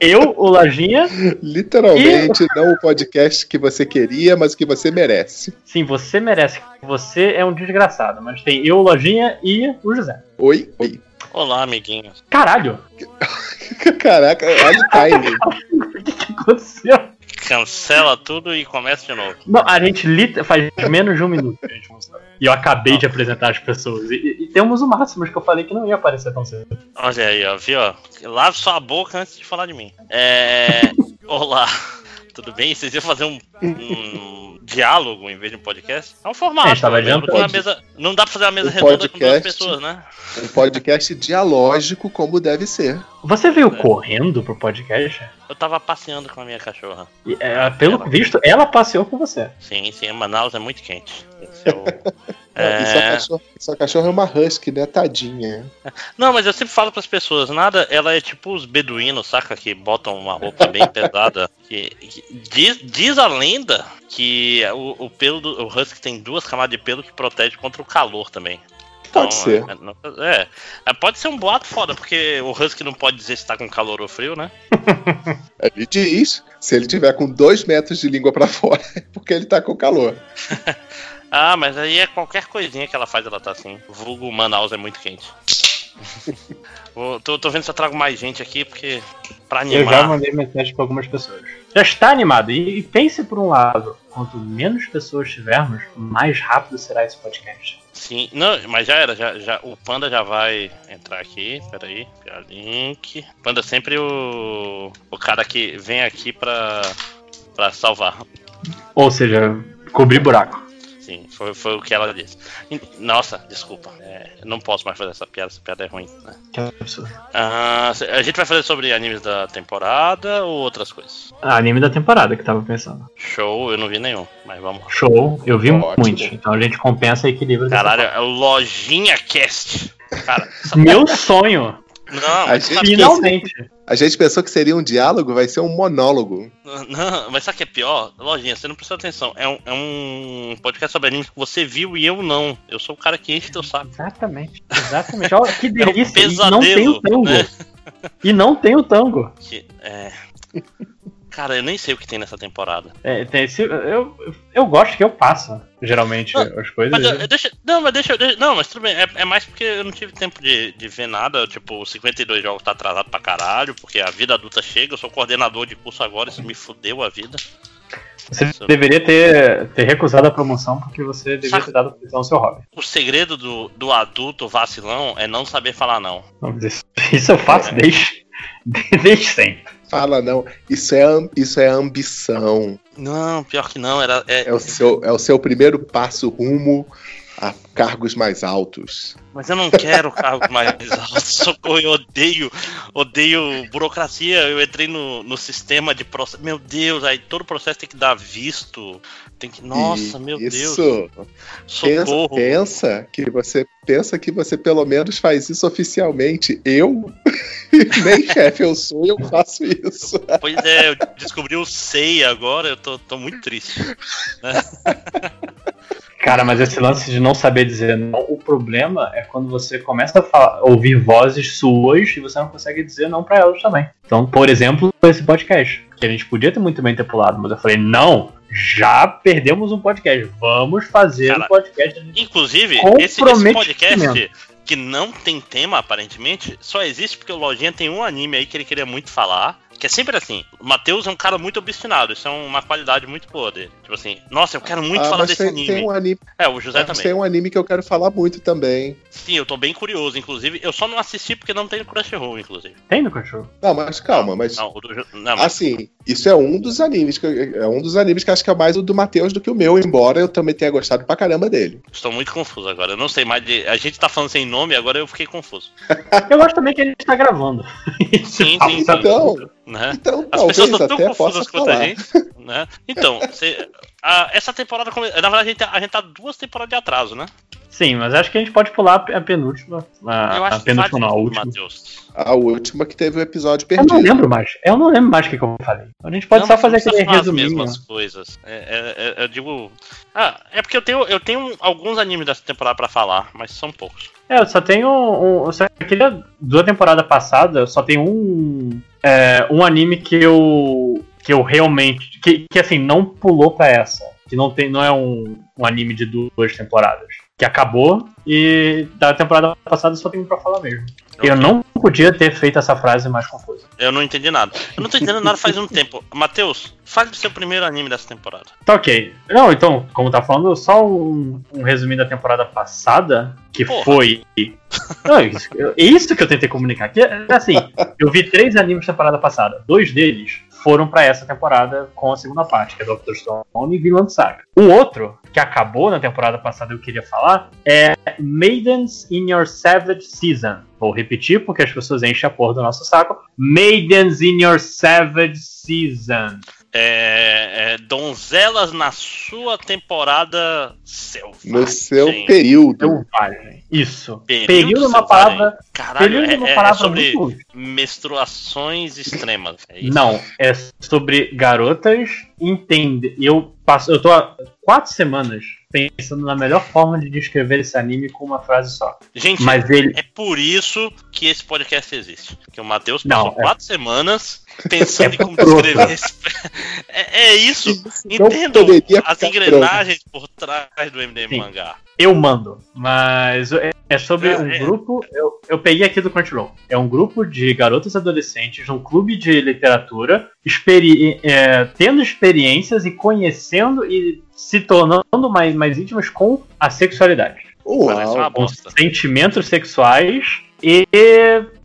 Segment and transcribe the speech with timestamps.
[0.01, 1.07] Eu, o Lajinha,
[1.41, 5.53] Literalmente, não o podcast que você queria, mas que você merece.
[5.63, 6.59] sim, você merece.
[6.81, 10.21] Você é um desgraçado, mas tem eu, o Lojinha e o José.
[10.37, 10.99] Oi, oi.
[11.31, 12.23] Olá, amiguinhos.
[12.29, 12.77] Caralho!
[13.99, 15.35] Caraca, olha o timing.
[15.95, 16.99] O que, que aconteceu?
[17.47, 19.35] Cancela tudo e começa de novo.
[19.47, 20.07] Não, a gente
[20.43, 21.87] faz menos de um minuto que a gente.
[22.39, 24.09] E eu acabei de apresentar as pessoas.
[24.11, 26.77] E, e- temos o Máximos que eu falei que não ia aparecer tão cedo.
[26.95, 27.79] Olha aí, ó, viu?
[27.79, 27.93] ó?
[28.23, 29.91] Lave sua boca antes de falar de mim.
[30.09, 30.81] É.
[31.27, 31.67] Olá,
[32.33, 32.73] tudo bem?
[32.73, 36.15] Vocês iam fazer um, um diálogo em vez de um podcast?
[36.23, 36.67] É um formato.
[36.67, 37.15] É, a gente tava né?
[37.15, 39.43] Uma mesa- Não dá pra fazer uma mesa Um redonda com duas podcast.
[39.43, 40.03] pessoas, né?
[40.43, 42.99] Um podcast dialógico como deve ser.
[43.23, 43.81] Você veio É.
[43.81, 45.21] correndo pro podcast?
[45.47, 47.07] Eu tava passeando com a minha cachorra.
[47.25, 49.49] E, é, pelo visto, ela passeou com você.
[49.59, 51.25] Sim, sim, Manaus é muito quente.
[51.41, 51.85] Esse é o-
[52.55, 52.81] É.
[52.81, 53.11] E sua, É...
[53.11, 54.85] cachorra, sua cachorra é uma husky, né?
[54.85, 55.65] Tadinha.
[56.17, 59.55] Não, mas eu sempre falo pras pessoas, nada, ela é tipo os beduínos, saca?
[59.57, 61.49] Que botam uma roupa bem pesada.
[61.67, 66.45] Que, que- diz, diz a lenda que o, o pelo do o husky tem duas
[66.45, 68.59] camadas de pelo que protege contra o calor também.
[69.11, 69.63] Pode ser.
[69.69, 70.47] É, é,
[70.87, 73.69] é, pode ser um boato foda, porque o husky não pode dizer se tá com
[73.69, 74.51] calor ou frio, né?
[75.73, 79.45] Ele diz, se ele tiver com dois metros de língua pra fora, é porque ele
[79.45, 80.15] tá com calor.
[81.37, 83.77] Ah, mas aí é qualquer coisinha que ela faz, ela tá assim.
[83.89, 85.27] Vulgo Manaus é muito quente.
[86.95, 89.01] Vou- tô, tô vendo se eu trago mais gente aqui, porque
[89.49, 90.07] pra Eu já animar.
[90.07, 91.41] mandei mensagem pra algumas pessoas.
[91.75, 92.51] Já está animado.
[92.51, 97.83] E, e pense por um lado: quanto menos pessoas tivermos, mais rápido será esse podcast.
[97.91, 102.41] Sim, não, mas já era, já, já, o Panda já vai entrar aqui, peraí, pegar
[102.49, 103.25] link.
[103.43, 106.81] Panda é sempre o, o cara que vem aqui pra,
[107.55, 108.19] pra salvar.
[108.93, 109.57] Ou seja,
[109.91, 110.64] cobrir buraco.
[111.05, 112.35] Sim, foi, foi o que ela disse.
[112.97, 116.07] Nossa, desculpa, é, não posso mais fazer essa piada, essa piada é ruim.
[116.23, 116.33] Né?
[116.51, 117.11] Que absurdo.
[117.31, 121.31] Ah, a gente vai fazer sobre animes da temporada ou outras coisas?
[121.43, 123.07] Ah, anime da temporada que eu tava pensando.
[123.15, 124.89] Show, eu não vi nenhum, mas vamos lá.
[124.89, 125.93] Show, eu vi Ótimo.
[125.95, 126.23] muitos.
[126.23, 127.69] Então a gente compensa e equilibra.
[127.69, 129.93] Caralho, é o Lojinha Cast.
[130.25, 130.49] Cara.
[130.75, 131.77] Meu sonho,
[132.11, 133.69] não, A gente finalmente.
[133.87, 136.51] A gente pensou que seria um diálogo, vai ser um monólogo.
[136.89, 138.13] não, mas sabe o que é pior?
[138.17, 139.33] Lojinha, você não prestou atenção.
[139.35, 142.57] É um, é um podcast sobre animes que você viu e eu não.
[142.67, 143.89] Eu sou o cara que enche teu saco.
[143.91, 145.33] Exatamente, exatamente.
[145.35, 146.19] Olha que delícia.
[146.19, 147.29] e não pesadelo, tem o tango.
[147.29, 147.47] né?
[148.23, 149.31] E não tem o tango.
[149.39, 150.11] Que, é...
[151.35, 152.91] Cara, eu nem sei o que tem nessa temporada.
[153.03, 154.15] É, tem esse- eu,
[154.53, 156.91] eu gosto que eu passo, geralmente, Ah, as coisas.
[156.97, 158.95] Mas eu- deixa, não, mas deixa, deixa- Não, mas tudo bem.
[158.95, 161.45] É, é mais porque eu não tive tempo de, de ver nada.
[161.45, 164.93] Tipo, os 52 jogos tá atrasado pra caralho, porque a vida adulta chega.
[164.93, 167.37] Eu sou coordenador de curso agora, isso me fudeu a vida.
[168.29, 172.37] Você deveria ter, ter recusado a promoção porque você deveria ter dado atenção ao seu
[172.37, 172.63] hobby.
[172.75, 176.23] O segredo do, do adulto vacilão é não saber falar não.
[176.41, 178.25] Não, Isso, isso eu faço desde,
[179.03, 179.74] desde sempre.
[179.87, 181.03] Fala não, isso é,
[181.35, 182.79] isso é ambição.
[182.97, 184.01] Não, pior que não.
[184.01, 186.85] Era, é, É o, seu, é o seu primeiro passo rumo
[187.37, 189.15] a cargos mais altos.
[189.33, 191.21] Mas eu não quero cargo mais alto.
[191.21, 192.51] Socorro, eu odeio,
[192.93, 194.41] odeio burocracia.
[194.43, 196.41] Eu entrei no, no sistema de processo.
[196.43, 199.01] Meu Deus, aí todo processo tem que dar visto.
[199.37, 199.61] Tem que.
[199.61, 201.27] Nossa, E meu isso, Deus.
[201.81, 202.35] Pensa, Socorro.
[202.35, 206.61] pensa que você pensa que você pelo menos faz isso oficialmente.
[206.63, 207.11] Eu
[208.05, 210.17] nem chefe eu sou, eu faço isso.
[210.39, 213.79] Pois é, eu descobri o SEI agora, eu tô, tô muito triste.
[216.25, 220.17] Cara, mas esse lance de não saber dizer não, o problema é quando você começa
[220.17, 223.87] a falar- ouvir vozes suas e você não consegue dizer não pra elas também.
[224.03, 227.51] Então, por exemplo, esse podcast, que a gente podia ter muito bem ter pulado, mas
[227.51, 232.11] eu falei, não, já perdemos um podcast, vamos fazer Cara, um podcast.
[232.15, 234.31] Inclusive, esse, esse podcast
[234.65, 238.57] que não tem tema, aparentemente, só existe porque o Lojinha tem um anime aí que
[238.57, 239.59] ele queria muito falar.
[239.79, 240.43] Que é sempre assim.
[240.59, 242.13] O Matheus é um cara muito obstinado.
[242.13, 243.71] Isso é uma qualidade muito boa dele.
[243.81, 245.67] Tipo assim, nossa, eu quero muito Ah, falar mas desse tem, anime.
[245.67, 247.03] tem um anime, É, o José mas também.
[247.03, 248.95] tem um anime que eu quero falar muito também.
[249.09, 250.59] Sim, eu tô bem curioso, inclusive.
[250.63, 252.75] Eu só não assisti porque não tem no Crunchyroll, inclusive.
[252.89, 253.49] Tem no cachorro?
[253.61, 254.87] Não, mas calma, mas Não, o do.
[255.13, 258.29] Não, mas assim, isso é um dos animes que eu- é um dos animes que
[258.29, 260.55] eu acho que é mais o do Matheus do que o meu, embora eu também
[260.55, 261.81] tenha gostado pra caramba dele.
[261.91, 262.93] estou muito confuso agora.
[262.93, 263.67] Eu não sei mais de.
[263.67, 265.69] A gente tá falando sem nome, agora eu fiquei confuso.
[266.29, 267.63] Eu acho também que a gente tá gravando.
[268.23, 268.77] Sim, sim, sim.
[268.79, 269.35] Então,
[269.67, 269.93] Né?
[269.95, 272.03] então As talvez pessoas estão tão confusas quanto a gente,
[272.37, 272.67] né?
[272.87, 273.67] Então, cê-
[274.03, 277.15] a- essa temporada, na verdade, a gente, tá- a gente tá duas temporadas de atraso,
[277.15, 277.25] né?
[277.75, 279.85] Sim, mas acho que a gente pode pular a penúltima.
[280.07, 281.43] A, Eu a acho que penúltima não, a última.
[281.43, 282.07] Matheus.
[282.15, 284.07] A última que teve o episódio Eu não perdido.
[284.07, 284.51] lembro mais.
[284.63, 285.87] Eu não lembro mais o que, que eu falei.
[286.01, 288.39] A gente pode Não, só fazer aquele falar as mesmas coisas.
[288.45, 289.69] É, é- é- eu digo.
[290.13, 293.73] Ah, é porque eu tenho, eu tenho alguns animes dessa temporada pra falar, mas são
[293.73, 294.09] poucos.
[294.29, 295.51] É, eu só tenho um.
[295.51, 296.23] só queria.
[296.39, 298.79] Da temporada passada, eu só tenho um.
[299.03, 301.03] é, um anime que eu.
[301.21, 302.21] Que eu realmente.
[302.21, 304.01] Que, que assim, não pulou pra essa.
[304.29, 307.07] Que não, tem, não é um, um anime de duas temporadas.
[307.37, 310.85] Que acabou e da temporada passada só tenho pra falar mesmo.
[311.21, 313.65] Eu não podia ter feito essa frase mais confusa.
[313.77, 314.53] Eu não entendi nada.
[314.75, 316.01] Eu não tô entendendo nada faz um tempo.
[316.13, 318.45] Matheus, fale do seu primeiro anime dessa temporada.
[318.65, 319.13] Tá ok.
[319.29, 323.83] Não, então, como tá falando, só um, um resuminho da temporada passada, que Porra.
[323.83, 324.23] foi.
[325.05, 326.87] Não, isso, eu- é isso que eu tentei comunicar.
[326.89, 327.55] Que, é, assim,
[327.99, 329.61] eu vi três animes da temporada passada.
[329.67, 333.77] Dois deles foram pra essa temporada com a segunda parte, que é Doctor Stone e
[333.77, 334.39] Vinland Saga.
[334.55, 340.05] O outro, que acabou na temporada passada eu queria falar, é Maidens in Your Savage
[340.05, 340.61] Season.
[340.79, 343.15] Vou repetir porque as pessoas enchem a porra do nosso saco.
[343.37, 346.39] Maidens in Your Savage Season.
[346.77, 351.51] É, é, Donzelas na sua temporada selvagem.
[351.53, 353.05] No seu período.
[353.13, 353.63] Selvagem.
[353.71, 354.17] Isso.
[354.27, 355.57] Período Período é uma palavra.
[355.71, 359.57] Caralho, período é uma é, é palavra sobre muito menstruações extremas.
[359.69, 359.93] É isso?
[359.93, 363.15] Não, é sobre garotas entender.
[363.19, 365.45] Eu passo, eu tô há quatro semanas
[365.97, 368.97] pensando na melhor forma de descrever esse anime com uma frase só.
[369.13, 372.37] Gente, Mas ele é por isso que esse podcast existe.
[372.51, 375.61] Que o Matheus Não, passou é- quatro semanas pensando É em como pronto.
[375.61, 376.13] descrever esse.
[376.87, 377.83] É, é isso.
[378.05, 378.65] Não Entendam
[379.03, 381.37] as engrenagens por trás do MDM Sim.
[381.39, 381.75] mangá.
[381.97, 382.59] Eu mando.
[382.73, 384.59] Mas é, é sobre É, um é.
[384.59, 385.05] grupo.
[385.13, 386.51] Eu, eu peguei aqui do Crunchyroll.
[386.69, 392.91] É um grupo de garotas adolescentes num clube de literatura, experi é, tendo experiências e
[392.91, 397.41] conhecendo e se tornando mais, mais íntimas com a sexualidade.
[397.63, 398.31] Parece uma Uau.
[398.31, 398.69] com bosta.
[398.77, 400.85] sentimentos sexuais e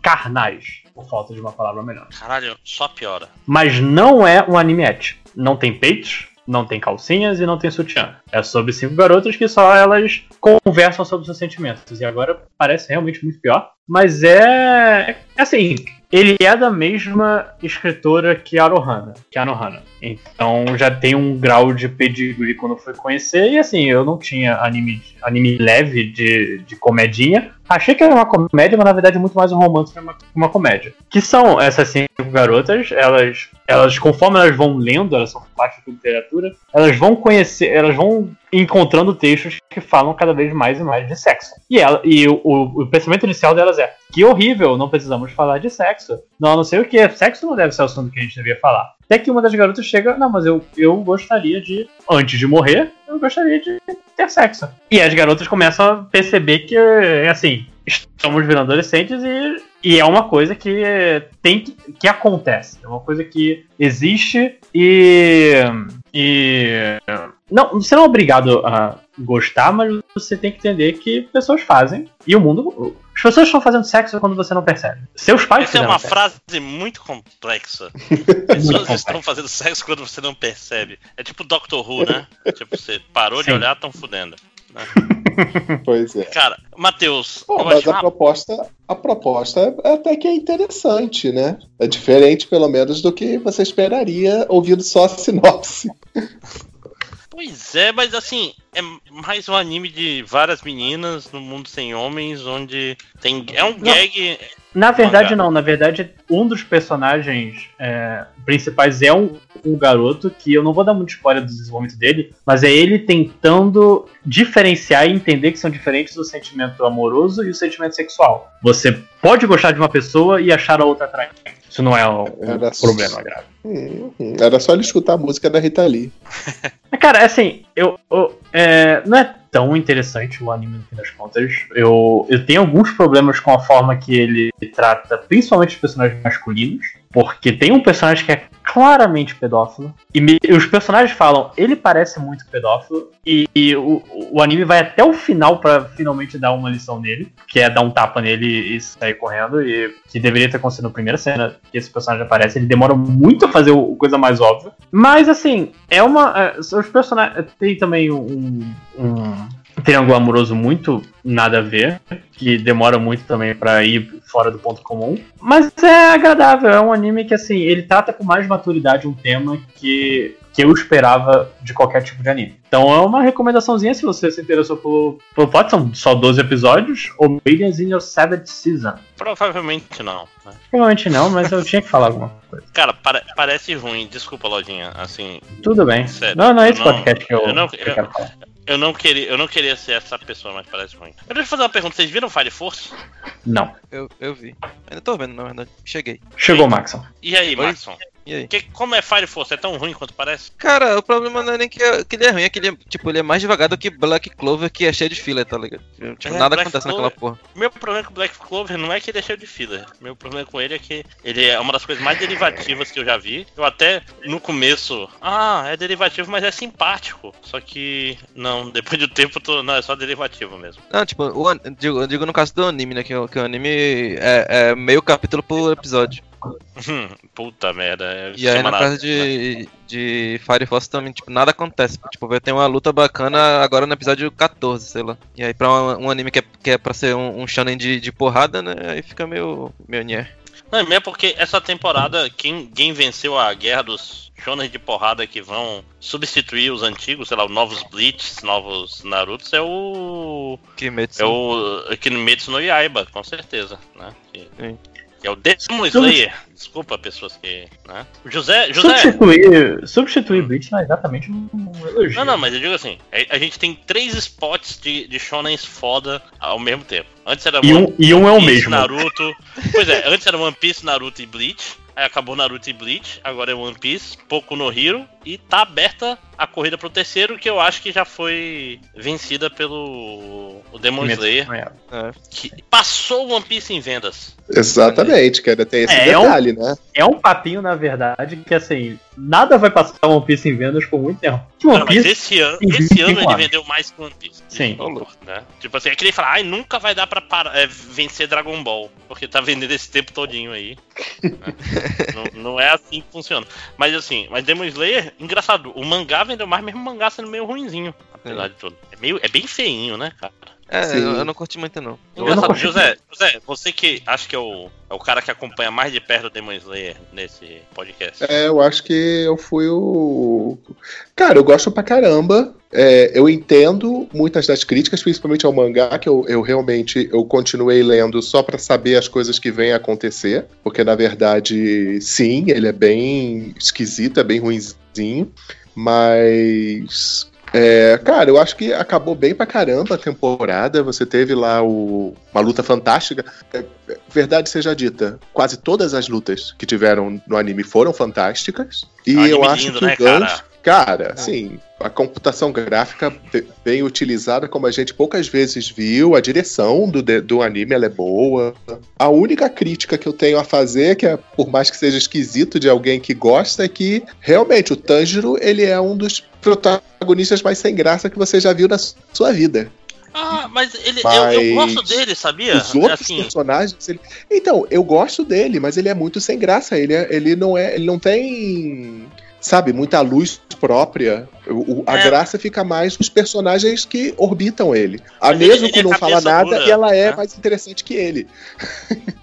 [0.02, 2.09] carnais, por falta de uma palavra melhor.
[2.19, 3.28] Caralho, só piora.
[3.47, 5.19] Mas não é um anime eti.
[5.36, 8.17] Não tem peitos, não tem calcinhas e não tem sutiã.
[8.33, 12.01] É sobre cinco garotas que só elas conversam sobre seus sentimentos.
[12.01, 13.71] E agora parece realmente muito pior.
[13.89, 15.17] Mas é.
[15.37, 15.77] É assim.
[16.13, 19.15] Ele é da mesma escritora que a Anohana.
[19.31, 19.81] Que Anohana.
[20.03, 23.53] Então já tem um grau de pedigree quando fui conhecer.
[23.53, 27.53] E assim, eu não tinha anime, anime leve de, de comedinha.
[27.71, 30.17] Achei que era uma comédia, mas na verdade é muito mais um romance que uma,
[30.35, 30.93] uma comédia.
[31.09, 35.93] Que são essas cinco garotas, elas, elas, conforme elas vão lendo, elas são parte da
[35.93, 41.07] literatura, elas vão conhecer, elas vão encontrando textos que falam cada vez mais e mais
[41.07, 41.53] de sexo.
[41.71, 45.59] E, ela, e o, o, o pensamento inicial delas é: que horrível, não precisamos falar
[45.59, 46.19] de sexo.
[46.41, 48.59] Não, não sei o que, sexo não deve ser o assunto que a gente devia
[48.59, 48.95] falar.
[49.11, 52.93] Até que uma das garotas chega, não, mas eu, eu gostaria de, antes de morrer,
[53.09, 53.78] eu gostaria de
[54.16, 54.69] ter sexo.
[54.89, 56.77] E as garotas começam a perceber que,
[57.28, 60.85] assim, estamos virando adolescentes e, e é uma coisa que
[61.43, 62.78] tem que, que acontece.
[62.85, 65.55] É uma coisa que existe e.
[66.15, 66.69] E.
[67.51, 72.07] Não, você não é obrigado a gostar, mas você tem que entender que pessoas fazem
[72.24, 72.95] e o mundo.
[73.21, 75.03] As pessoas estão fazendo sexo quando você não percebe.
[75.15, 76.09] Seus pais Essa é uma sexo.
[76.09, 77.91] frase muito complexa.
[78.11, 80.99] Muito Pessoas estão fazendo sexo quando você não percebe.
[81.19, 82.27] É tipo Doctor Who, né?
[82.57, 83.57] tipo, você parou de Sim.
[83.57, 84.37] olhar, estão fudendo.
[85.85, 86.25] Pois é.
[86.25, 91.59] Cara, Matheus, mas a proposta, a proposta é até que é interessante, né?
[91.79, 95.89] É diferente, pelo menos, do que você esperaria ouvindo só a sinopse.
[97.31, 102.44] Pois é, mas assim, é mais um anime de várias meninas no mundo sem homens,
[102.44, 103.47] onde tem.
[103.55, 104.39] É um gag.
[104.74, 105.48] Na verdade, não.
[105.48, 110.82] Na verdade, um dos personagens é, principais é um, um garoto que eu não vou
[110.82, 115.70] dar muito spoiler do desenvolvimento dele, mas é ele tentando diferenciar e entender que são
[115.70, 118.52] diferentes o sentimento amoroso e o sentimento sexual.
[118.61, 118.93] Você
[119.23, 121.60] pode gostar de uma pessoa e achar a outra atraente.
[121.71, 123.47] Isso não é um, Era problema grave.
[123.65, 124.37] Hum, hum.
[124.41, 126.13] Era só ele escutar a música da Rita Lee.
[127.01, 131.53] Cara, assim, eu, eu- é, não é tão interessante o anime no fim das contas.
[131.75, 136.87] Eu, eu tenho alguns problemas com a forma que ele trata, principalmente os personagens masculinos,
[137.12, 141.74] porque tem um personagem que é claramente pedófilo, e, me- e os personagens falam, ele
[141.74, 144.01] parece muito pedófilo, e, e o,
[144.31, 147.81] o anime vai até o final pra finalmente dar uma lição nele, que é dar
[147.81, 148.47] um tapa nele
[148.77, 152.59] e sair correndo, e que deveria ter acontecido na primeira cena que esse personagem aparece.
[152.61, 154.70] Ele demora muito a fazer o, coisa mais óbvia.
[154.93, 156.32] Mas assim, é uma.
[156.39, 157.47] é, os personagens.
[157.59, 159.49] Tem também um, um
[159.81, 162.01] triângulo amoroso muito nada a ver,
[162.32, 165.19] que demora muito também pra ir fora do ponto comum.
[165.40, 169.59] Mas é agradável, é um anime que assim, ele trata com mais maturidade um tema
[169.77, 172.59] que, que eu esperava de qualquer tipo de anime.
[172.69, 177.12] Então é uma recomendaçãozinha se você se interessou pelo, pelo plot, são só 12 episódios,
[177.19, 178.94] ou Millions in Your Savage Season.
[179.16, 180.27] Provavelmente não.
[180.47, 180.52] né?
[180.70, 182.65] Provavelmente não, mas eu tinha que falar alguma coisa.
[182.73, 184.90] Cara, pare- parece ruim, desculpa, Lojinha.
[184.94, 186.07] Assim, Tudo bem.
[186.07, 188.31] Sério, não, não é esse não- podcast que eu, eu não- eu eu- quero falar.
[188.66, 191.12] Eu não, queria, eu não queria ser essa pessoa, mas parece ruim.
[191.28, 192.91] Eu deixa eu fazer uma pergunta: vocês viram Fire Force?
[193.45, 193.74] Não.
[193.91, 194.55] Eu, eu vi.
[194.89, 195.70] Ainda tô vendo, na verdade.
[195.85, 196.20] Cheguei.
[196.37, 197.05] Chegou Maxon.
[197.23, 197.57] E aí, Oi?
[197.57, 197.97] Maxon?
[198.49, 199.53] Que, como é Fire Force?
[199.55, 200.51] É tão ruim quanto parece?
[200.53, 202.73] Cara, o problema não é nem que, que ele é ruim, é que ele é,
[202.89, 205.57] tipo, ele é mais devagar do que Black Clover, que é cheio de filler, tá
[205.59, 205.83] ligado?
[206.19, 207.39] Tipo, É, nada Black acontece Clover- naquela porra.
[207.55, 209.85] Meu problema com Black Clover não é que ele é cheio de filler.
[210.01, 213.05] Meu problema com ele é que ele é uma das coisas mais derivativas que eu
[213.05, 213.47] já vi.
[213.57, 217.35] Eu até, no começo, ah, é derivativo, mas é simpático.
[217.43, 220.83] Só que, não, depois do tempo, tô, não, é só derivativo mesmo.
[220.93, 223.03] Não, tipo, o, digo, eu digo no caso do anime, né?
[223.03, 223.69] Que, o- que o anime
[224.19, 226.23] é, é meio capítulo por episódio.
[226.89, 228.05] Hum, Puta merda.
[228.05, 231.99] é E aí semanal, caso de, de Fire Force também, tipo, nada acontece.
[232.11, 235.17] Tipo, vai ter uma luta bacana agora no episódio 14, sei lá.
[235.37, 237.77] E aí pra um, um anime que é, que é pra ser um, um shonen
[237.77, 238.75] de, de porrada, né?
[238.89, 239.73] Aí fica meio.
[239.89, 240.31] meio nhé.
[240.71, 245.27] Não, é mesmo porque essa temporada, quem, quem venceu a guerra dos shonen de porrada
[245.27, 250.59] que vão substituir os antigos, sei lá, os novos Bleach, novos Narutos, é o.
[250.77, 251.23] Kimetsu.
[251.23, 254.15] É o Kimetsu no Yaiba, com certeza, né?
[254.33, 254.79] Que, Sim.
[255.21, 256.33] Que é o Demon Slayer.
[256.55, 257.67] Desculpa, pessoas que.
[257.87, 258.07] Né?
[258.27, 258.73] José.
[258.73, 258.97] José.
[258.99, 261.49] Substituir, substituir Bleach não é exatamente um
[261.87, 262.17] elogio.
[262.17, 265.65] Não, não, mas eu digo assim, a, a gente tem três spots de, de shonens
[265.65, 267.09] foda ao mesmo tempo.
[267.27, 268.71] Antes era E um, e um é o Piece, mesmo.
[268.71, 269.35] Naruto.
[269.73, 271.77] Pois é, antes era One Piece, Naruto e Bleach.
[271.95, 275.07] Aí acabou Naruto e Bleach, agora é One Piece, pouco no Hero.
[275.25, 280.63] E tá aberta a corrida pro terceiro, que eu acho que já foi vencida pelo
[280.73, 281.47] o Demon Slayer.
[281.53, 281.71] É.
[282.31, 284.35] que passou o One Piece em vendas.
[284.49, 286.75] Exatamente, que ainda tem esse É, é um- detalhe, né?
[286.95, 290.99] É um papinho, na verdade, que assim, nada vai passar One Piece em vendas por
[291.01, 291.41] muito tempo.
[291.59, 292.09] Que One Não, mas Piece.
[292.09, 294.43] esse ano, esse 25 ano ele vendeu mais que One Piece.
[294.49, 294.79] Sim.
[295.27, 295.43] Né?
[295.61, 298.63] Tipo assim, é que ele fala, ai, nunca vai dar pra parar- é, vencer Dragon
[298.63, 300.77] Ball, porque tá vendendo esse tempo todinho aí.
[301.23, 301.31] né?
[302.35, 303.47] não, não é assim que funciona.
[303.77, 307.45] Mas assim, mas Demon Slayer, engraçado, o mangá vendeu mais, mesmo o mangá sendo meio
[307.45, 308.77] ruinzinho, apesar de tudo.
[308.93, 310.32] É, meio, é bem feinho, né, cara?
[310.71, 310.99] É, Sim.
[310.99, 311.99] eu, eu não curti muito não.
[312.17, 315.93] não José, José, você que acha que é o, é o cara que acompanha mais
[315.93, 318.25] de perto o Demon Slayer nesse podcast.
[318.29, 320.57] É, eu acho que eu fui o.
[321.17, 322.55] Cara, eu gosto pra caramba.
[322.73, 327.83] É, eu entendo muitas das críticas, principalmente ao mangá, que eu, eu realmente eu continuei
[327.83, 330.47] lendo só pra saber as coisas que vêm a acontecer.
[330.63, 335.33] Porque, na verdade, sim, ele é bem esquisito, é bem ruinzinho.
[335.75, 337.30] Mas.
[337.53, 340.83] É, cara, eu acho que acabou bem pra caramba a temporada.
[340.83, 343.25] Você teve lá o- uma luta fantástica.
[343.53, 343.65] É,
[344.09, 348.85] verdade seja dita, quase todas as lutas que tiveram no anime foram fantásticas.
[349.07, 350.37] E É um eu acho lindo, que né, o gancho.
[350.37, 350.50] cara?
[350.62, 356.20] Cara, assim, a computação gráfica be- bem utilizada, como a gente poucas vezes viu, a
[356.20, 358.55] direção do, do anime ela é boa.
[358.99, 362.61] A única crítica que eu tenho a fazer, que é por mais que seja esquisito
[362.61, 367.57] de alguém que gosta, é que realmente o Tanjiro ele é um dos protagonistas mais
[367.59, 368.77] sem graça que você já viu na
[369.12, 369.70] sua vida.
[370.12, 372.57] Ah, mas ele, eu, eu Mas gosto dele, sabia?
[372.57, 373.89] Os outros Assim, personagens.
[373.89, 376.77] ele- Então, eu gosto dele, mas ele é muito sem graça.
[376.77, 377.77] Ele, é- ele não é.
[377.77, 379.07] Ele não tem.
[379.41, 381.29] Sabe, muita luz própria.
[381.47, 382.05] O- o- a É.
[382.05, 385.01] graça fica mais nos personagens que orbitam ele.
[385.21, 387.17] A mesmo que não fala nada, dura, ela é né?
[387.17, 388.27] mais interessante que ele.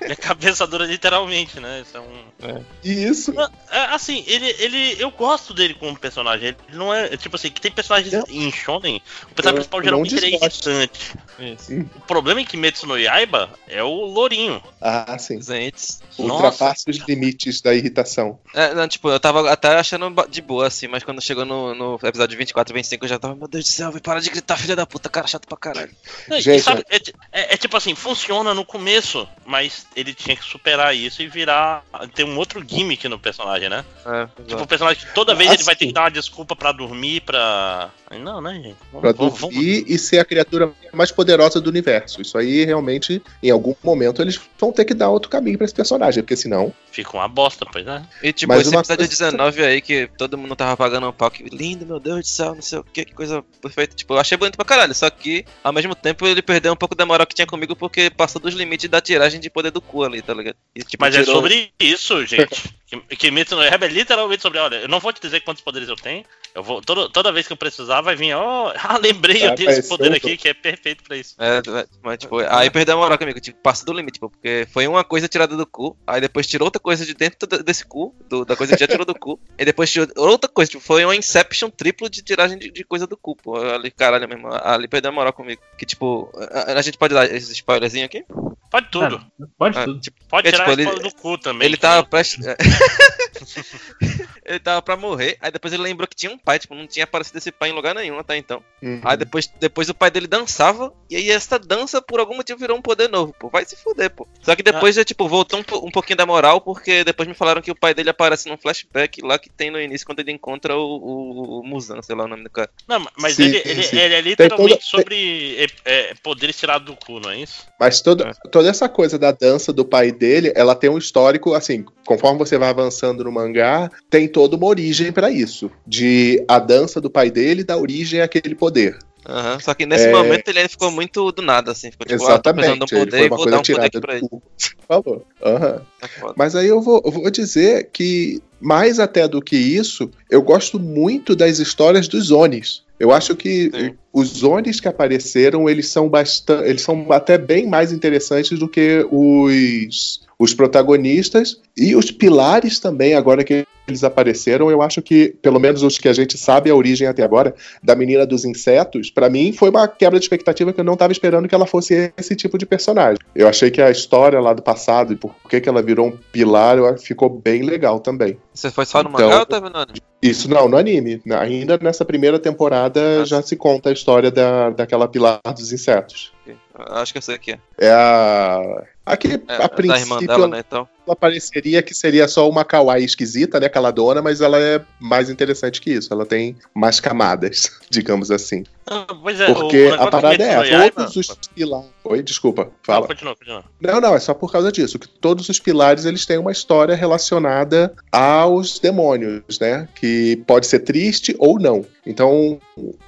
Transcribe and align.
Ele 0.00 0.12
é 0.12 0.14
cabeça 0.14 0.64
dura 0.64 0.86
literalmente, 0.86 1.58
né? 1.58 1.82
Isso 1.84 1.98
é. 2.42 2.60
E 2.84 2.92
isso. 3.04 3.32
É, 3.70 3.78
assim, 3.94 4.22
ele, 4.26 4.46
ele. 4.58 4.96
Eu 5.02 5.10
gosto 5.10 5.54
dele 5.54 5.74
como 5.74 5.98
personagem. 5.98 6.48
Ele 6.48 6.56
não 6.76 6.92
é. 6.92 7.16
Tipo 7.16 7.36
assim, 7.36 7.50
que 7.50 7.60
tem 7.60 7.70
personagens 7.72 8.12
Eu- 8.12 8.24
em 8.28 8.50
Shonen. 8.52 9.00
O 9.30 9.34
personagem 9.34 9.64
eu 9.64 9.68
principal 9.68 9.80
não 9.80 9.84
geralmente 9.84 10.24
é 10.24 10.28
irritante. 10.28 11.00
Isso. 11.38 11.72
O 11.96 12.00
problema 12.06 12.40
em 12.40 12.44
Kimetsu 12.44 12.86
no 12.86 12.98
Yaiba 12.98 13.50
é 13.68 13.82
o 13.82 13.88
Lourinho. 14.06 14.62
Ah, 14.80 15.16
sim. 15.18 15.40
Zentes. 15.40 16.00
Ultrapassa 16.18 16.90
os 16.90 16.96
limites 16.98 17.60
da 17.60 17.74
irritação. 17.74 18.38
É, 18.54 18.74
não, 18.74 18.86
tipo, 18.88 19.08
eu 19.10 19.20
tava 19.20 19.50
até 19.50 19.68
achando 19.76 20.12
de 20.28 20.40
boa, 20.40 20.66
assim, 20.66 20.86
mas 20.88 21.04
quando 21.04 21.20
chegou 21.20 21.44
no, 21.44 21.74
no 21.74 21.98
episódio 22.02 22.36
24, 22.38 22.72
25, 22.74 23.04
eu 23.04 23.08
já 23.08 23.18
tava, 23.18 23.34
meu 23.34 23.48
Deus 23.48 23.64
do 23.64 23.68
céu, 23.70 23.92
vai 23.92 24.00
parar 24.00 24.20
de 24.20 24.30
gritar, 24.30 24.56
filha 24.56 24.76
da 24.76 24.86
puta, 24.86 25.08
cara 25.08 25.26
chato 25.26 25.46
pra 25.46 25.56
caralho. 25.58 25.94
E 26.30 26.40
Gente, 26.40 26.62
sabe, 26.62 26.84
é, 26.88 26.96
é- 27.32 27.54
é 27.54 27.56
tipo 27.56 27.76
assim, 27.76 27.94
funciona 27.94 28.54
no 28.54 28.64
começo, 28.64 29.28
mas 29.44 29.86
ele 29.94 30.14
tinha 30.14 30.36
que 30.36 30.44
superar 30.44 30.94
isso 30.96 31.22
e 31.22 31.28
virar. 31.28 31.84
ter 32.14 32.25
um 32.26 32.36
outro 32.38 32.62
gimmick 32.66 33.08
no 33.08 33.18
personagem, 33.18 33.68
né? 33.68 33.84
É, 34.04 34.28
Tipo, 34.46 34.62
o 34.62 34.66
personagem 34.66 35.04
que 35.04 35.14
toda 35.14 35.34
vez 35.34 35.52
ele 35.52 35.62
vai 35.62 35.74
ter 35.74 35.84
Assim. 35.84 35.88
que 35.88 35.94
dar 35.94 36.02
uma 36.02 36.10
desculpa 36.10 36.54
pra 36.56 36.72
dormir, 36.72 37.20
pra. 37.22 37.90
Não, 38.20 38.40
né, 38.40 38.54
gente? 38.54 38.76
Vamos- 38.92 39.00
Pra 39.00 39.12
vamos- 39.12 39.40
vamos- 39.40 39.56
e 39.56 39.98
ser 39.98 40.18
a 40.20 40.24
criatura 40.24 40.72
mais 40.92 41.10
poderosa 41.10 41.60
do 41.60 41.68
universo. 41.68 42.22
Isso 42.22 42.38
aí, 42.38 42.64
realmente, 42.64 43.20
em 43.42 43.50
algum 43.50 43.74
momento, 43.82 44.22
eles 44.22 44.40
vão 44.58 44.72
ter 44.72 44.84
que 44.84 44.94
dar 44.94 45.10
outro 45.10 45.28
caminho 45.28 45.58
pra 45.58 45.64
esse 45.64 45.74
personagem, 45.74 46.22
porque 46.22 46.36
senão. 46.36 46.72
Fica 46.92 47.10
uma 47.16 47.28
bosta, 47.28 47.66
pois 47.70 47.86
é. 47.86 48.02
E 48.22 48.32
tipo, 48.32 48.52
Mas 48.52 48.62
esse 48.62 48.70
uma 48.70 48.80
episódio 48.80 48.98
coisa- 49.06 49.10
19 49.10 49.62
aí, 49.64 49.80
que 49.82 50.08
todo 50.16 50.38
mundo 50.38 50.54
tava 50.56 50.76
pagando 50.76 51.08
um 51.08 51.12
pau, 51.12 51.30
que 51.30 51.42
lindo, 51.44 51.84
meu 51.84 51.98
Deus 52.00 52.20
do 52.20 52.26
céu, 52.26 52.54
não 52.54 52.62
sei 52.62 52.78
o 52.78 52.84
que, 52.84 53.04
que 53.04 53.12
coisa 53.14 53.44
perfeita. 53.60 53.94
Tipo, 53.94 54.14
eu 54.14 54.18
achei 54.18 54.38
bonito 54.38 54.56
pra 54.56 54.64
caralho, 54.64 54.94
só 54.94 55.10
que, 55.10 55.44
ao 55.62 55.72
mesmo 55.72 55.94
tempo, 55.94 56.26
ele 56.26 56.40
perdeu 56.40 56.72
um 56.72 56.76
pouco 56.76 56.94
da 56.94 57.04
moral 57.04 57.26
que 57.26 57.34
tinha 57.34 57.46
comigo, 57.46 57.74
porque 57.76 58.08
passou 58.08 58.40
dos 58.40 58.54
limites 58.54 58.88
da 58.88 59.00
tiragem 59.00 59.40
de 59.40 59.50
poder 59.50 59.70
do 59.70 59.80
cu 59.82 60.04
ali, 60.04 60.22
tá 60.22 60.32
ligado? 60.32 60.56
E, 60.74 60.82
tipo, 60.82 61.02
Mas 61.04 61.14
é 61.14 61.20
tirou- 61.20 61.34
sobre 61.34 61.70
isso, 61.78 62.24
gente. 62.24 62.48
Que- 62.86 63.16
Kimetsu 63.16 63.56
no 63.56 63.62
Yaiba 63.64 63.86
é 63.86 63.88
literalmente 63.88 64.40
sobre, 64.42 64.58
olha, 64.60 64.76
eu 64.76 64.88
não 64.88 65.00
vou 65.00 65.12
te 65.12 65.20
dizer 65.20 65.40
quantos 65.40 65.60
poderes 65.62 65.88
eu 65.88 65.96
tenho. 65.96 66.24
Eu 66.56 66.62
vou, 66.62 66.80
toda, 66.80 67.06
toda 67.10 67.30
vez 67.30 67.46
que 67.46 67.52
eu 67.52 67.56
precisar, 67.56 68.00
vai 68.00 68.16
vir, 68.16 68.32
ó, 68.34 68.72
ah, 68.82 68.96
lembrei, 68.96 69.44
eu 69.44 69.50
Ah, 69.50 69.54
tenho 69.54 69.68
esse 69.68 69.86
poder 69.86 70.10
aqui 70.14 70.38
que 70.38 70.48
é 70.48 70.54
perfeito 70.54 71.04
pra 71.04 71.14
isso. 71.14 71.34
É, 71.38 71.58
é, 71.58 71.86
mas, 72.02 72.16
tipo, 72.16 72.38
aí 72.38 72.70
perdeu 72.70 72.94
a 72.94 72.98
moral 72.98 73.18
comigo, 73.18 73.38
tipo, 73.38 73.60
passou 73.60 73.84
do 73.84 73.92
limite, 73.92 74.14
tipo, 74.14 74.30
porque 74.30 74.66
foi 74.72 74.88
uma 74.88 75.04
coisa 75.04 75.28
tirada 75.28 75.54
do 75.54 75.66
cu, 75.66 75.94
aí 76.06 76.18
depois 76.18 76.46
tirou 76.46 76.66
outra 76.66 76.80
coisa 76.80 77.04
de 77.04 77.12
dentro 77.12 77.46
desse 77.62 77.84
cu, 77.84 78.14
do- 78.26 78.46
da 78.46 78.56
coisa 78.56 78.72
que 78.74 78.80
já 78.80 78.86
tirou 78.88 79.04
do 79.04 79.14
cu, 79.14 79.38
e 79.58 79.66
depois 79.66 79.92
tirou 79.92 80.08
outra 80.16 80.48
coisa, 80.48 80.70
tipo, 80.70 80.82
foi 80.82 81.04
uma 81.04 81.14
Inception 81.14 81.68
triplo 81.68 82.08
de 82.08 82.22
tiragem 82.22 82.56
de, 82.58 82.70
de 82.70 82.84
coisa 82.84 83.06
do 83.06 83.18
cu, 83.18 83.36
pô. 83.36 83.56
Ali, 83.56 83.90
caralho 83.90 84.26
mesmo, 84.26 84.48
ali 84.50 84.88
perdeu 84.88 85.10
a 85.10 85.14
moral 85.14 85.34
comigo. 85.34 85.60
Que, 85.76 85.84
tipo, 85.84 86.30
a, 86.50 86.72
a 86.78 86.80
gente 86.82 86.96
pode 86.96 87.12
dar 87.12 87.26
esse 87.30 87.52
spoilerzinho 87.52 88.06
aqui? 88.06 88.24
Pode 88.70 88.88
tudo. 88.90 89.22
Pode 89.58 89.78
Ah, 89.78 89.84
tudo. 89.84 90.00
tipo, 90.00 90.16
Pode 90.26 90.48
é, 90.48 90.52
tirar 90.52 90.64
tipo, 90.64 90.70
a 90.70 90.72
ele- 90.72 90.82
spoiler 90.90 91.12
do 91.12 91.16
cu 91.20 91.36
também. 91.38 91.66
ele 91.66 91.76
tava 91.76 92.02
prestes. 92.08 92.46
ele 94.46 94.60
tava 94.60 94.80
pra 94.82 94.96
morrer, 94.96 95.36
aí 95.40 95.50
depois 95.50 95.72
ele 95.72 95.82
lembrou 95.82 96.06
que 96.06 96.16
tinha 96.16 96.30
um 96.32 96.38
pai, 96.38 96.58
tipo, 96.58 96.74
não 96.74 96.86
tinha 96.86 97.04
aparecido 97.04 97.38
esse 97.38 97.50
pai 97.52 97.70
em 97.70 97.72
lugar 97.72 97.94
nenhum 97.94 98.18
até 98.18 98.36
então. 98.36 98.62
Uhum. 98.82 99.00
Aí 99.04 99.16
depois, 99.16 99.46
depois 99.60 99.88
o 99.88 99.94
pai 99.94 100.10
dele 100.10 100.26
dançava, 100.26 100.92
e 101.10 101.16
aí 101.16 101.30
essa 101.30 101.58
dança, 101.58 102.00
por 102.00 102.20
algum 102.20 102.36
motivo, 102.36 102.58
virou 102.58 102.76
um 102.76 102.82
poder 102.82 103.08
novo, 103.08 103.34
pô. 103.38 103.48
Vai 103.48 103.64
se 103.64 103.76
fuder, 103.76 104.10
pô. 104.10 104.26
Só 104.42 104.54
que 104.54 104.62
depois 104.62 104.94
já, 104.94 105.04
tipo, 105.04 105.28
voltou 105.28 105.58
um, 105.60 105.86
um 105.86 105.90
pouquinho 105.90 106.16
da 106.16 106.26
moral, 106.26 106.60
porque 106.60 107.04
depois 107.04 107.28
me 107.28 107.34
falaram 107.34 107.60
que 107.60 107.70
o 107.70 107.74
pai 107.78 107.92
dele 107.94 108.10
aparece 108.10 108.48
num 108.48 108.56
flashback 108.56 109.20
lá 109.22 109.38
que 109.38 109.50
tem 109.50 109.70
no 109.70 109.80
início, 109.80 110.06
quando 110.06 110.20
ele 110.20 110.32
encontra 110.32 110.76
o, 110.76 110.80
o, 110.80 111.60
o 111.60 111.66
Muzan, 111.66 112.00
sei 112.02 112.14
lá 112.14 112.24
o 112.24 112.28
nome 112.28 112.44
do 112.44 112.50
cara. 112.50 112.70
Não, 112.88 113.04
mas 113.18 113.34
Sim, 113.34 113.44
ele, 113.44 113.62
ele, 113.64 113.82
sim. 113.82 113.98
ele 113.98 114.14
é 114.14 114.20
literalmente 114.20 114.70
toda- 114.70 114.82
sobre 114.82 115.56
é, 115.58 115.66
é, 115.84 116.14
poderes 116.22 116.56
tirados 116.56 116.86
do 116.86 116.96
cu, 116.96 117.18
não 117.20 117.30
é 117.30 117.40
isso? 117.40 117.66
Mas 117.78 118.00
toda, 118.00 118.32
toda 118.50 118.68
essa 118.68 118.88
coisa 118.88 119.18
da 119.18 119.32
dança 119.32 119.72
do 119.72 119.84
pai 119.84 120.12
dele, 120.12 120.52
ela 120.54 120.74
tem 120.74 120.88
um 120.90 120.98
histórico, 120.98 121.54
assim, 121.54 121.84
conforme 122.04 122.38
você 122.38 122.56
vai 122.58 122.70
avançando 122.70 123.24
no 123.24 123.32
mangá, 123.32 123.90
tem 124.08 124.28
toda 124.36 124.54
uma 124.54 124.66
origem 124.66 125.10
pra 125.10 125.30
isso. 125.30 125.70
De 125.86 126.44
a 126.46 126.58
dança 126.58 127.00
do 127.00 127.08
pai 127.08 127.30
dele 127.30 127.64
dar 127.64 127.78
origem 127.78 128.20
àquele 128.20 128.54
poder. 128.54 128.98
Aham, 129.26 129.58
Só 129.58 129.72
que 129.72 129.86
nesse 129.86 130.08
É. 130.08 130.12
momento 130.12 130.46
ele 130.48 130.68
ficou 130.68 130.90
muito 130.90 131.32
do 131.32 131.40
nada, 131.40 131.72
assim. 131.72 131.90
Ficou 131.90 132.04
tipo, 132.06 132.22
ah, 132.24 132.38
tô 132.38 132.50
Exatamente. 132.50 132.82
um 132.82 132.98
poder 132.98 133.24
e 133.24 133.28
vou 133.30 133.38
dar 133.46 133.56
coisa 133.56 133.56
um 133.56 133.62
poder 133.62 133.86
aqui 133.86 133.98
pra 133.98 134.16
ele. 134.16 134.28
Falou. 134.86 135.26
Aham. 135.42 135.80
É. 136.02 136.08
Mas 136.36 136.54
aí 136.54 136.66
eu 136.66 136.82
vou, 136.82 137.00
eu 137.02 137.10
vou 137.10 137.30
dizer 137.30 137.88
que, 137.94 138.42
mais 138.60 139.00
até 139.00 139.26
do 139.26 139.40
que 139.40 139.56
isso, 139.56 140.10
eu 140.30 140.42
gosto 140.42 140.78
muito 140.78 141.34
das 141.34 141.58
histórias 141.58 142.06
dos 142.06 142.26
Zones. 142.26 142.82
Eu 143.00 143.10
acho 143.12 143.34
que 143.34 143.70
Sim. 143.74 143.94
os 144.12 144.28
Zones 144.28 144.80
que 144.80 144.86
apareceram, 144.88 145.66
eles 145.66 145.88
são 145.88 146.10
bastante. 146.10 146.68
Eles 146.68 146.82
são 146.82 147.06
até 147.10 147.38
bem 147.38 147.66
mais 147.66 147.90
interessantes 147.90 148.58
do 148.58 148.68
que 148.68 149.06
os, 149.10 150.20
os 150.38 150.52
protagonistas. 150.52 151.56
E 151.74 151.96
os 151.96 152.10
pilares 152.10 152.78
também, 152.78 153.14
agora 153.14 153.42
que 153.42 153.66
eles 153.86 154.04
apareceram, 154.04 154.70
eu 154.70 154.82
acho 154.82 155.00
que, 155.02 155.34
pelo 155.42 155.58
menos 155.60 155.82
os 155.82 155.98
que 155.98 156.08
a 156.08 156.12
gente 156.12 156.36
sabe 156.36 156.70
a 156.70 156.74
origem 156.74 157.06
até 157.06 157.22
agora, 157.22 157.54
da 157.82 157.94
menina 157.94 158.26
dos 158.26 158.44
insetos, 158.44 159.10
pra 159.10 159.28
mim 159.30 159.52
foi 159.52 159.70
uma 159.70 159.86
quebra 159.88 160.18
de 160.18 160.24
expectativa 160.24 160.72
que 160.72 160.80
eu 160.80 160.84
não 160.84 160.94
estava 160.94 161.12
esperando 161.12 161.48
que 161.48 161.54
ela 161.54 161.66
fosse 161.66 162.12
esse 162.16 162.34
tipo 162.34 162.58
de 162.58 162.66
personagem. 162.66 163.18
Eu 163.34 163.48
achei 163.48 163.70
que 163.70 163.80
a 163.80 163.90
história 163.90 164.40
lá 164.40 164.52
do 164.52 164.62
passado 164.62 165.12
e 165.12 165.16
por 165.16 165.34
que, 165.48 165.60
que 165.60 165.68
ela 165.68 165.82
virou 165.82 166.08
um 166.08 166.16
pilar 166.32 166.76
ficou 166.98 167.28
bem 167.28 167.62
legal 167.62 168.00
também. 168.00 168.38
Você 168.52 168.70
foi 168.70 168.84
só 168.86 169.02
no 169.02 169.10
Então- 169.10 169.26
mangá 169.28 169.40
ou 169.40 169.46
tava 169.46 169.70
no 169.70 169.78
anime? 169.78 170.00
Isso 170.22 170.50
não, 170.50 170.68
no 170.68 170.76
anime. 170.76 171.20
Ainda 171.38 171.78
nessa 171.80 172.04
primeira 172.04 172.38
temporada 172.38 173.24
já 173.24 173.42
se 173.42 173.54
conta 173.54 173.90
a 173.90 173.92
história 173.92 174.30
da, 174.30 174.70
daquela 174.70 175.06
pilar 175.06 175.40
dos 175.54 175.72
insetos. 175.72 176.32
Acho 176.74 177.12
que 177.12 177.18
eu 177.18 177.22
sei 177.22 177.34
aqui. 177.34 177.52
É, 177.52 177.86
É 177.86 177.90
a. 177.92 178.82
Aqui, 179.04 179.28
é 179.48 179.54
a 179.54 179.58
da 179.58 179.64
irmã 179.64 179.68
princípio, 179.68 180.26
dela, 180.26 180.48
né? 180.48 180.62
Então. 180.66 180.88
Ela 181.06 181.14
pareceria 181.14 181.82
que 181.82 181.94
seria 181.94 182.26
só 182.26 182.48
uma 182.48 182.64
kawaii 182.64 183.04
esquisita, 183.04 183.60
né? 183.60 183.66
Aquela 183.66 183.90
dona, 183.90 184.20
mas 184.20 184.40
ela 184.40 184.58
é 184.58 184.80
mais 185.00 185.30
interessante 185.30 185.80
que 185.80 185.92
isso. 185.92 186.12
Ela 186.12 186.26
tem 186.26 186.56
mais 186.74 186.98
camadas, 186.98 187.70
digamos 187.88 188.30
assim. 188.30 188.64
Ah, 188.88 189.06
pois 189.20 189.40
é, 189.40 189.52
Porque 189.52 189.90
a 189.98 190.06
parada 190.08 190.42
é, 190.42 190.90
todos 190.90 191.16
os 191.16 191.38
pilares. 191.54 191.88
Oi, 192.04 192.22
desculpa, 192.22 192.64
Não, 192.64 192.70
fala. 192.82 193.06
continua, 193.06 193.34
continua. 193.34 193.64
Não, 193.80 194.00
não, 194.00 194.14
é 194.14 194.20
só 194.20 194.32
por 194.32 194.52
causa 194.52 194.70
disso. 194.70 194.96
Que 194.96 195.08
todos 195.08 195.48
os 195.48 195.58
pilares 195.58 196.04
eles 196.04 196.24
têm 196.24 196.38
uma 196.38 196.52
história 196.52 196.94
relacionada 196.94 197.92
aos 198.12 198.78
demônios, 198.78 199.58
né? 199.60 199.88
Que 199.96 200.36
pode 200.46 200.66
ser 200.68 200.80
triste 200.80 201.34
ou 201.38 201.58
não. 201.58 201.84
Então, 202.06 202.60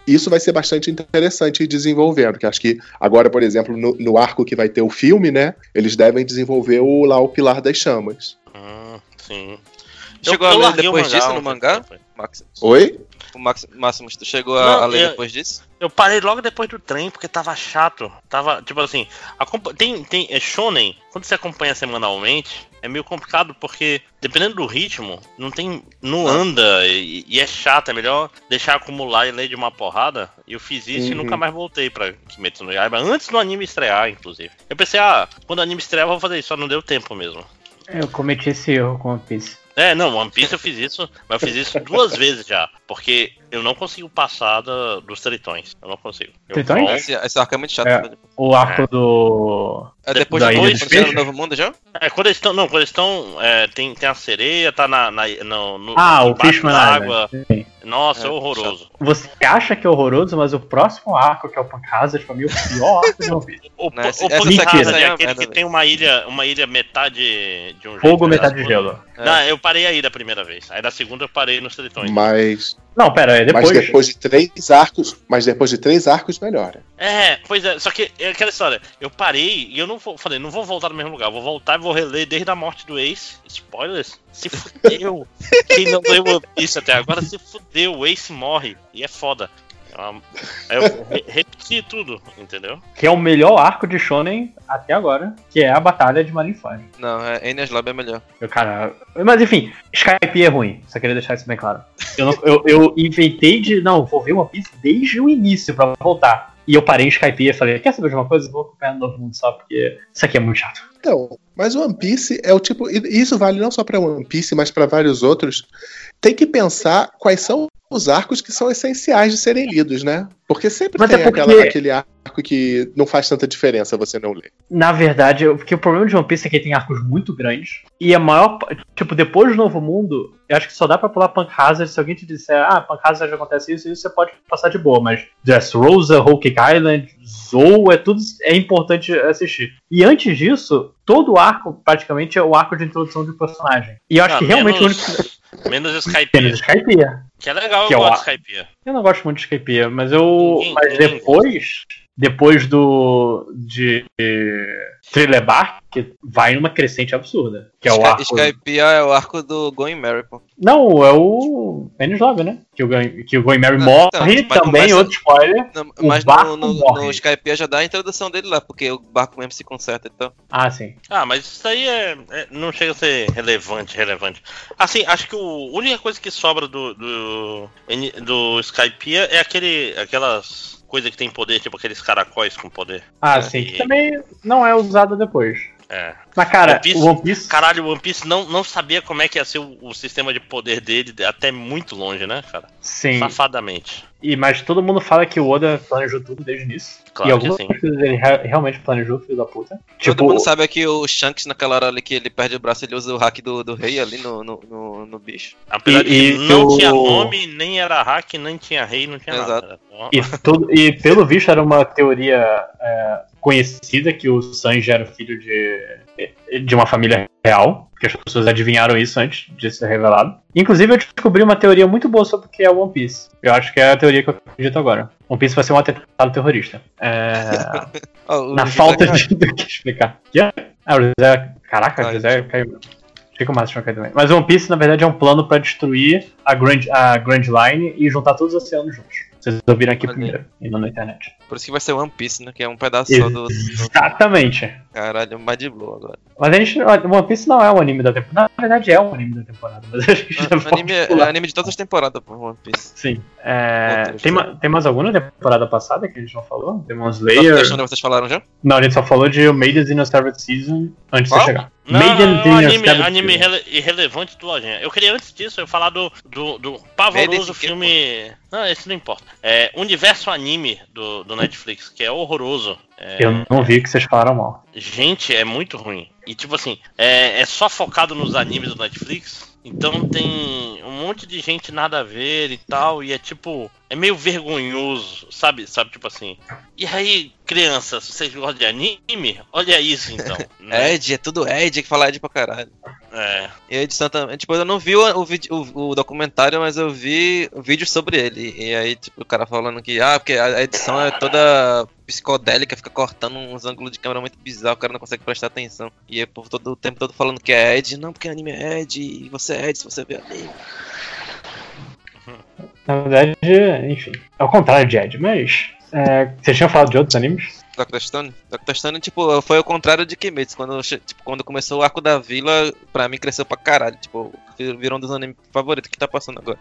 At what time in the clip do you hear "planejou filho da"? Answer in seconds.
198.81-199.44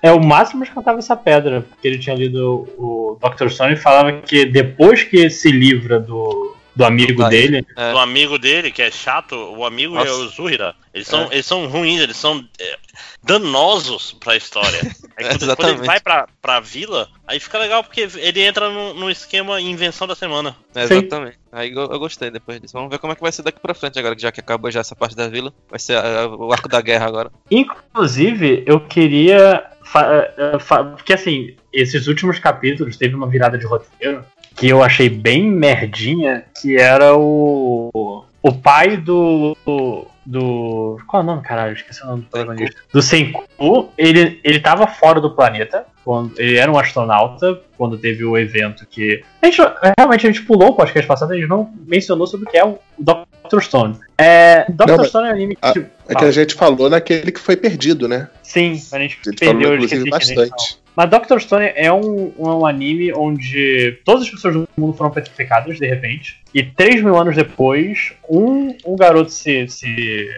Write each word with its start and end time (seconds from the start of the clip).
É 0.00 0.10
o 0.12 0.20
máximo 0.20 0.66
cantava 0.66 0.98
essa 0.98 1.16
pedra, 1.16 1.62
porque 1.62 1.86
ele 1.86 1.98
tinha 1.98 2.14
lido 2.14 2.68
o 2.76 3.18
Dr. 3.20 3.48
Stone 3.48 3.74
e 3.74 3.76
falava 3.76 4.20
que 4.20 4.44
depois 4.44 5.04
que 5.04 5.30
se 5.30 5.50
livra 5.50 6.00
do, 6.00 6.56
do 6.74 6.84
amigo 6.84 7.28
dele, 7.28 7.66
É. 7.76 7.92
do 7.92 7.98
amigo 7.98 8.38
dele, 8.38 8.70
que 8.70 8.80
é 8.82 8.90
chato, 8.90 9.34
o 9.34 9.64
amigo 9.64 9.94
Nossa. 9.94 10.08
é 10.08 10.12
o 10.12 10.28
Zuhira. 10.28 10.74
Eles 10.94 11.06
são, 11.06 11.28
eles 11.32 11.46
são 11.46 11.66
ruins, 11.68 12.00
eles 12.00 12.16
são 12.16 12.44
é, 12.58 12.76
danosos 13.22 14.12
pra 14.12 14.36
história. 14.36 14.80
Aí 15.16 15.26
quando, 15.38 15.56
quando 15.56 15.68
ele 15.78 15.86
vai 15.86 16.00
pra, 16.00 16.26
pra 16.40 16.58
vila, 16.60 17.06
aí 17.26 17.38
fica 17.38 17.58
legal 17.58 17.84
porque 17.84 18.08
ele 18.16 18.40
entra 18.42 18.70
no, 18.70 18.94
no 18.94 19.10
esquema 19.10 19.60
invenção 19.60 20.06
da 20.06 20.14
semana. 20.14 20.56
É, 20.74 20.84
exatamente. 20.84 21.38
Aí 21.52 21.70
eu, 21.70 21.82
eu 21.82 21.98
gostei 21.98 22.30
depois 22.30 22.58
disso. 22.58 22.72
Vamos 22.72 22.88
ver 22.90 22.98
como 22.98 23.12
é 23.12 23.16
que 23.16 23.20
vai 23.22 23.30
ser 23.30 23.42
daqui 23.42 23.60
pra 23.60 23.74
frente 23.74 23.98
agora, 23.98 24.16
que 24.16 24.22
já 24.22 24.32
que 24.32 24.40
acabou 24.40 24.70
já 24.70 24.80
essa 24.80 24.96
parte 24.96 25.14
da 25.14 25.28
vila. 25.28 25.52
Vai 25.68 25.78
ser 25.78 25.96
a- 25.98 26.22
a- 26.22 26.28
o 26.28 26.50
arco 26.50 26.66
da 26.68 26.80
guerra 26.80 27.06
agora. 27.06 27.30
Inclusive, 27.50 28.62
eu 28.66 28.80
queria. 28.80 29.62
Eh, 30.00 30.58
fa- 30.58 30.84
Porque 30.84 31.12
assim, 31.12 31.54
esses 31.72 32.06
últimos 32.06 32.38
capítulos 32.38 32.96
teve 32.96 33.14
uma 33.14 33.26
virada 33.26 33.58
de 33.58 33.66
roteiro 33.66 34.24
que 34.56 34.68
eu 34.68 34.82
achei 34.82 35.08
bem 35.08 35.50
merdinha, 35.50 36.44
que 36.60 36.76
era 36.76 37.16
o. 37.16 38.24
O 38.42 38.52
pai 38.52 38.96
do. 38.96 39.56
do. 39.64 40.06
Qual 40.30 41.22
é 41.22 41.24
o 41.24 41.26
nome, 41.26 41.42
caralho? 41.42 41.74
Esqueci 41.74 42.02
o 42.02 42.06
nome 42.06 42.22
do 42.22 42.28
protagonista. 42.28 42.80
Do 42.92 43.02
Senku, 43.02 43.44
ele, 43.98 44.40
ele 44.44 44.60
tava 44.60 44.86
fora 44.86 45.20
do 45.20 45.30
planeta. 45.30 45.86
Quando, 46.04 46.32
ele 46.36 46.56
era 46.56 46.70
um 46.70 46.76
astronauta 46.76 47.60
quando 47.78 47.96
teve 47.96 48.24
o 48.24 48.36
evento 48.36 48.84
que. 48.86 49.22
A 49.40 49.46
gente, 49.46 49.60
realmente 49.96 50.26
a 50.26 50.32
gente 50.32 50.42
pulou 50.42 50.70
o 50.70 50.74
podcast 50.74 51.06
passado, 51.06 51.32
a 51.32 51.36
gente 51.36 51.48
não 51.48 51.72
mencionou 51.86 52.26
sobre 52.26 52.48
o 52.48 52.50
que 52.50 52.58
é 52.58 52.64
o 52.64 52.78
Dr. 52.98 53.60
Stone. 53.60 53.96
É, 54.18 54.64
Dr. 54.68 54.86
Não, 54.88 55.04
Stone 55.04 55.28
é 55.28 55.30
um 55.30 55.34
anime 55.34 55.56
que. 55.56 55.72
Tipo, 55.72 55.90
É 56.08 56.14
que 56.14 56.24
a 56.24 56.30
gente 56.32 56.54
falou 56.54 56.90
naquele 56.90 57.30
que 57.30 57.38
foi 57.38 57.56
perdido, 57.56 58.08
né? 58.08 58.28
Sim, 58.42 58.72
a 58.92 58.98
gente 58.98 59.18
A 59.24 59.30
gente 59.30 59.38
perdeu, 59.38 59.62
falou, 59.62 59.74
inclusive, 59.74 60.08
a 60.08 60.10
bastante. 60.10 60.81
Mas 60.94 61.10
Dr. 61.10 61.38
Stone 61.38 61.72
é 61.74 61.92
um, 61.92 62.32
um 62.38 62.66
anime 62.66 63.12
onde 63.14 63.98
todas 64.04 64.22
as 64.22 64.30
pessoas 64.30 64.54
do 64.54 64.68
mundo 64.76 64.92
foram 64.92 65.10
petrificadas 65.10 65.78
de 65.78 65.86
repente. 65.86 66.40
E 66.54 66.62
3 66.62 67.02
mil 67.02 67.16
anos 67.16 67.34
depois, 67.34 68.12
um, 68.28 68.76
um 68.84 68.96
garoto 68.96 69.30
se, 69.30 69.66
se 69.68 70.28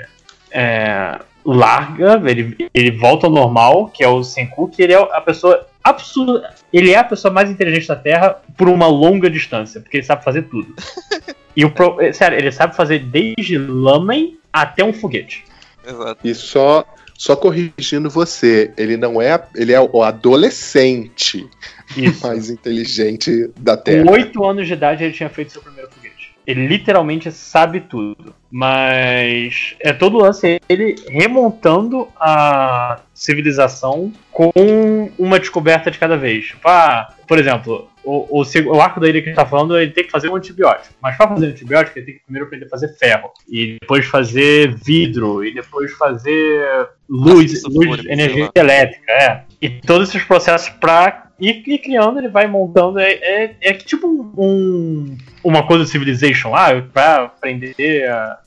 é, 0.50 1.18
larga, 1.44 2.22
ele, 2.30 2.56
ele 2.72 2.90
volta 2.92 3.26
ao 3.26 3.32
normal, 3.32 3.88
que 3.88 4.04
é 4.04 4.08
o 4.08 4.22
Senku, 4.22 4.68
que 4.68 4.82
ele 4.82 4.92
é 4.92 4.96
a 4.96 5.20
pessoa 5.20 5.66
absurda. 5.82 6.54
Ele 6.72 6.92
é 6.92 6.98
a 6.98 7.04
pessoa 7.04 7.32
mais 7.32 7.50
inteligente 7.50 7.88
da 7.88 7.96
Terra 7.96 8.40
por 8.56 8.68
uma 8.68 8.86
longa 8.86 9.28
distância, 9.28 9.80
porque 9.80 9.98
ele 9.98 10.04
sabe 10.04 10.24
fazer 10.24 10.42
tudo. 10.42 10.74
E 11.56 11.64
o 11.64 11.70
pro, 11.70 12.00
é, 12.00 12.12
sério, 12.12 12.36
ele 12.36 12.50
sabe 12.50 12.74
fazer 12.74 12.98
desde 12.98 13.56
lamen 13.56 14.36
até 14.52 14.82
um 14.84 14.92
foguete. 14.92 15.44
Exato. 15.86 16.18
E 16.24 16.34
só, 16.34 16.84
só 17.16 17.36
corrigindo 17.36 18.10
você, 18.10 18.72
ele 18.76 18.96
não 18.96 19.20
é. 19.22 19.42
Ele 19.54 19.72
é 19.72 19.80
o 19.80 20.02
adolescente 20.02 21.48
Isso. 21.96 22.26
mais 22.26 22.50
inteligente 22.50 23.50
da 23.56 23.76
Com 23.76 23.84
Terra. 23.84 24.10
8 24.10 24.44
anos 24.44 24.66
de 24.66 24.72
idade 24.72 25.04
ele 25.04 25.12
tinha 25.12 25.28
feito 25.28 25.52
seu 25.52 25.62
primeiro 25.62 25.90
foguete. 25.90 26.34
Ele 26.46 26.66
literalmente 26.66 27.30
sabe 27.32 27.80
tudo. 27.80 28.34
Mas 28.50 29.74
é 29.80 29.92
todo 29.92 30.16
o 30.16 30.20
lance 30.22 30.60
ele 30.68 30.96
remontando 31.08 32.08
a 32.16 33.00
civilização 33.12 34.12
com 34.30 35.10
uma 35.18 35.40
descoberta 35.40 35.90
de 35.90 35.98
cada 35.98 36.16
vez. 36.16 36.46
Tipo, 36.46 36.68
ah, 36.68 37.12
por 37.26 37.38
exemplo, 37.38 37.88
o, 38.04 38.40
o, 38.40 38.74
o 38.76 38.80
arco 38.80 39.00
da 39.00 39.08
ilha 39.08 39.20
que 39.20 39.28
a 39.28 39.32
gente 39.32 39.36
tá 39.36 39.46
falando, 39.46 39.78
ele 39.78 39.90
tem 39.90 40.04
que 40.04 40.10
fazer 40.10 40.28
um 40.28 40.36
antibiótico. 40.36 40.94
Mas 41.00 41.16
para 41.16 41.28
fazer 41.28 41.46
antibiótico, 41.46 41.98
ele 41.98 42.06
tem 42.06 42.14
que 42.16 42.24
primeiro 42.24 42.46
aprender 42.46 42.66
a 42.66 42.68
fazer 42.68 42.88
ferro. 42.96 43.30
E 43.48 43.78
depois 43.80 44.06
fazer 44.06 44.74
vidro. 44.74 45.44
E 45.44 45.54
depois 45.54 45.92
fazer 45.92 46.88
luz, 47.08 47.62
luz 47.64 48.04
energia 48.04 48.50
elétrica. 48.54 49.12
É. 49.12 49.42
E 49.60 49.68
todos 49.68 50.08
esses 50.08 50.22
processos 50.22 50.68
pra 50.68 51.30
ir, 51.40 51.62
ir 51.66 51.78
criando, 51.78 52.18
ele 52.18 52.28
vai 52.28 52.46
montando. 52.46 52.98
É, 52.98 53.12
é, 53.12 53.56
é 53.60 53.72
tipo 53.72 54.06
um, 54.36 55.16
uma 55.42 55.66
coisa 55.66 55.84
do 55.84 55.90
Civilization. 55.90 56.54
Ah, 56.54 56.82
pra 56.92 57.24
aprender 57.24 58.08
a, 58.08 58.38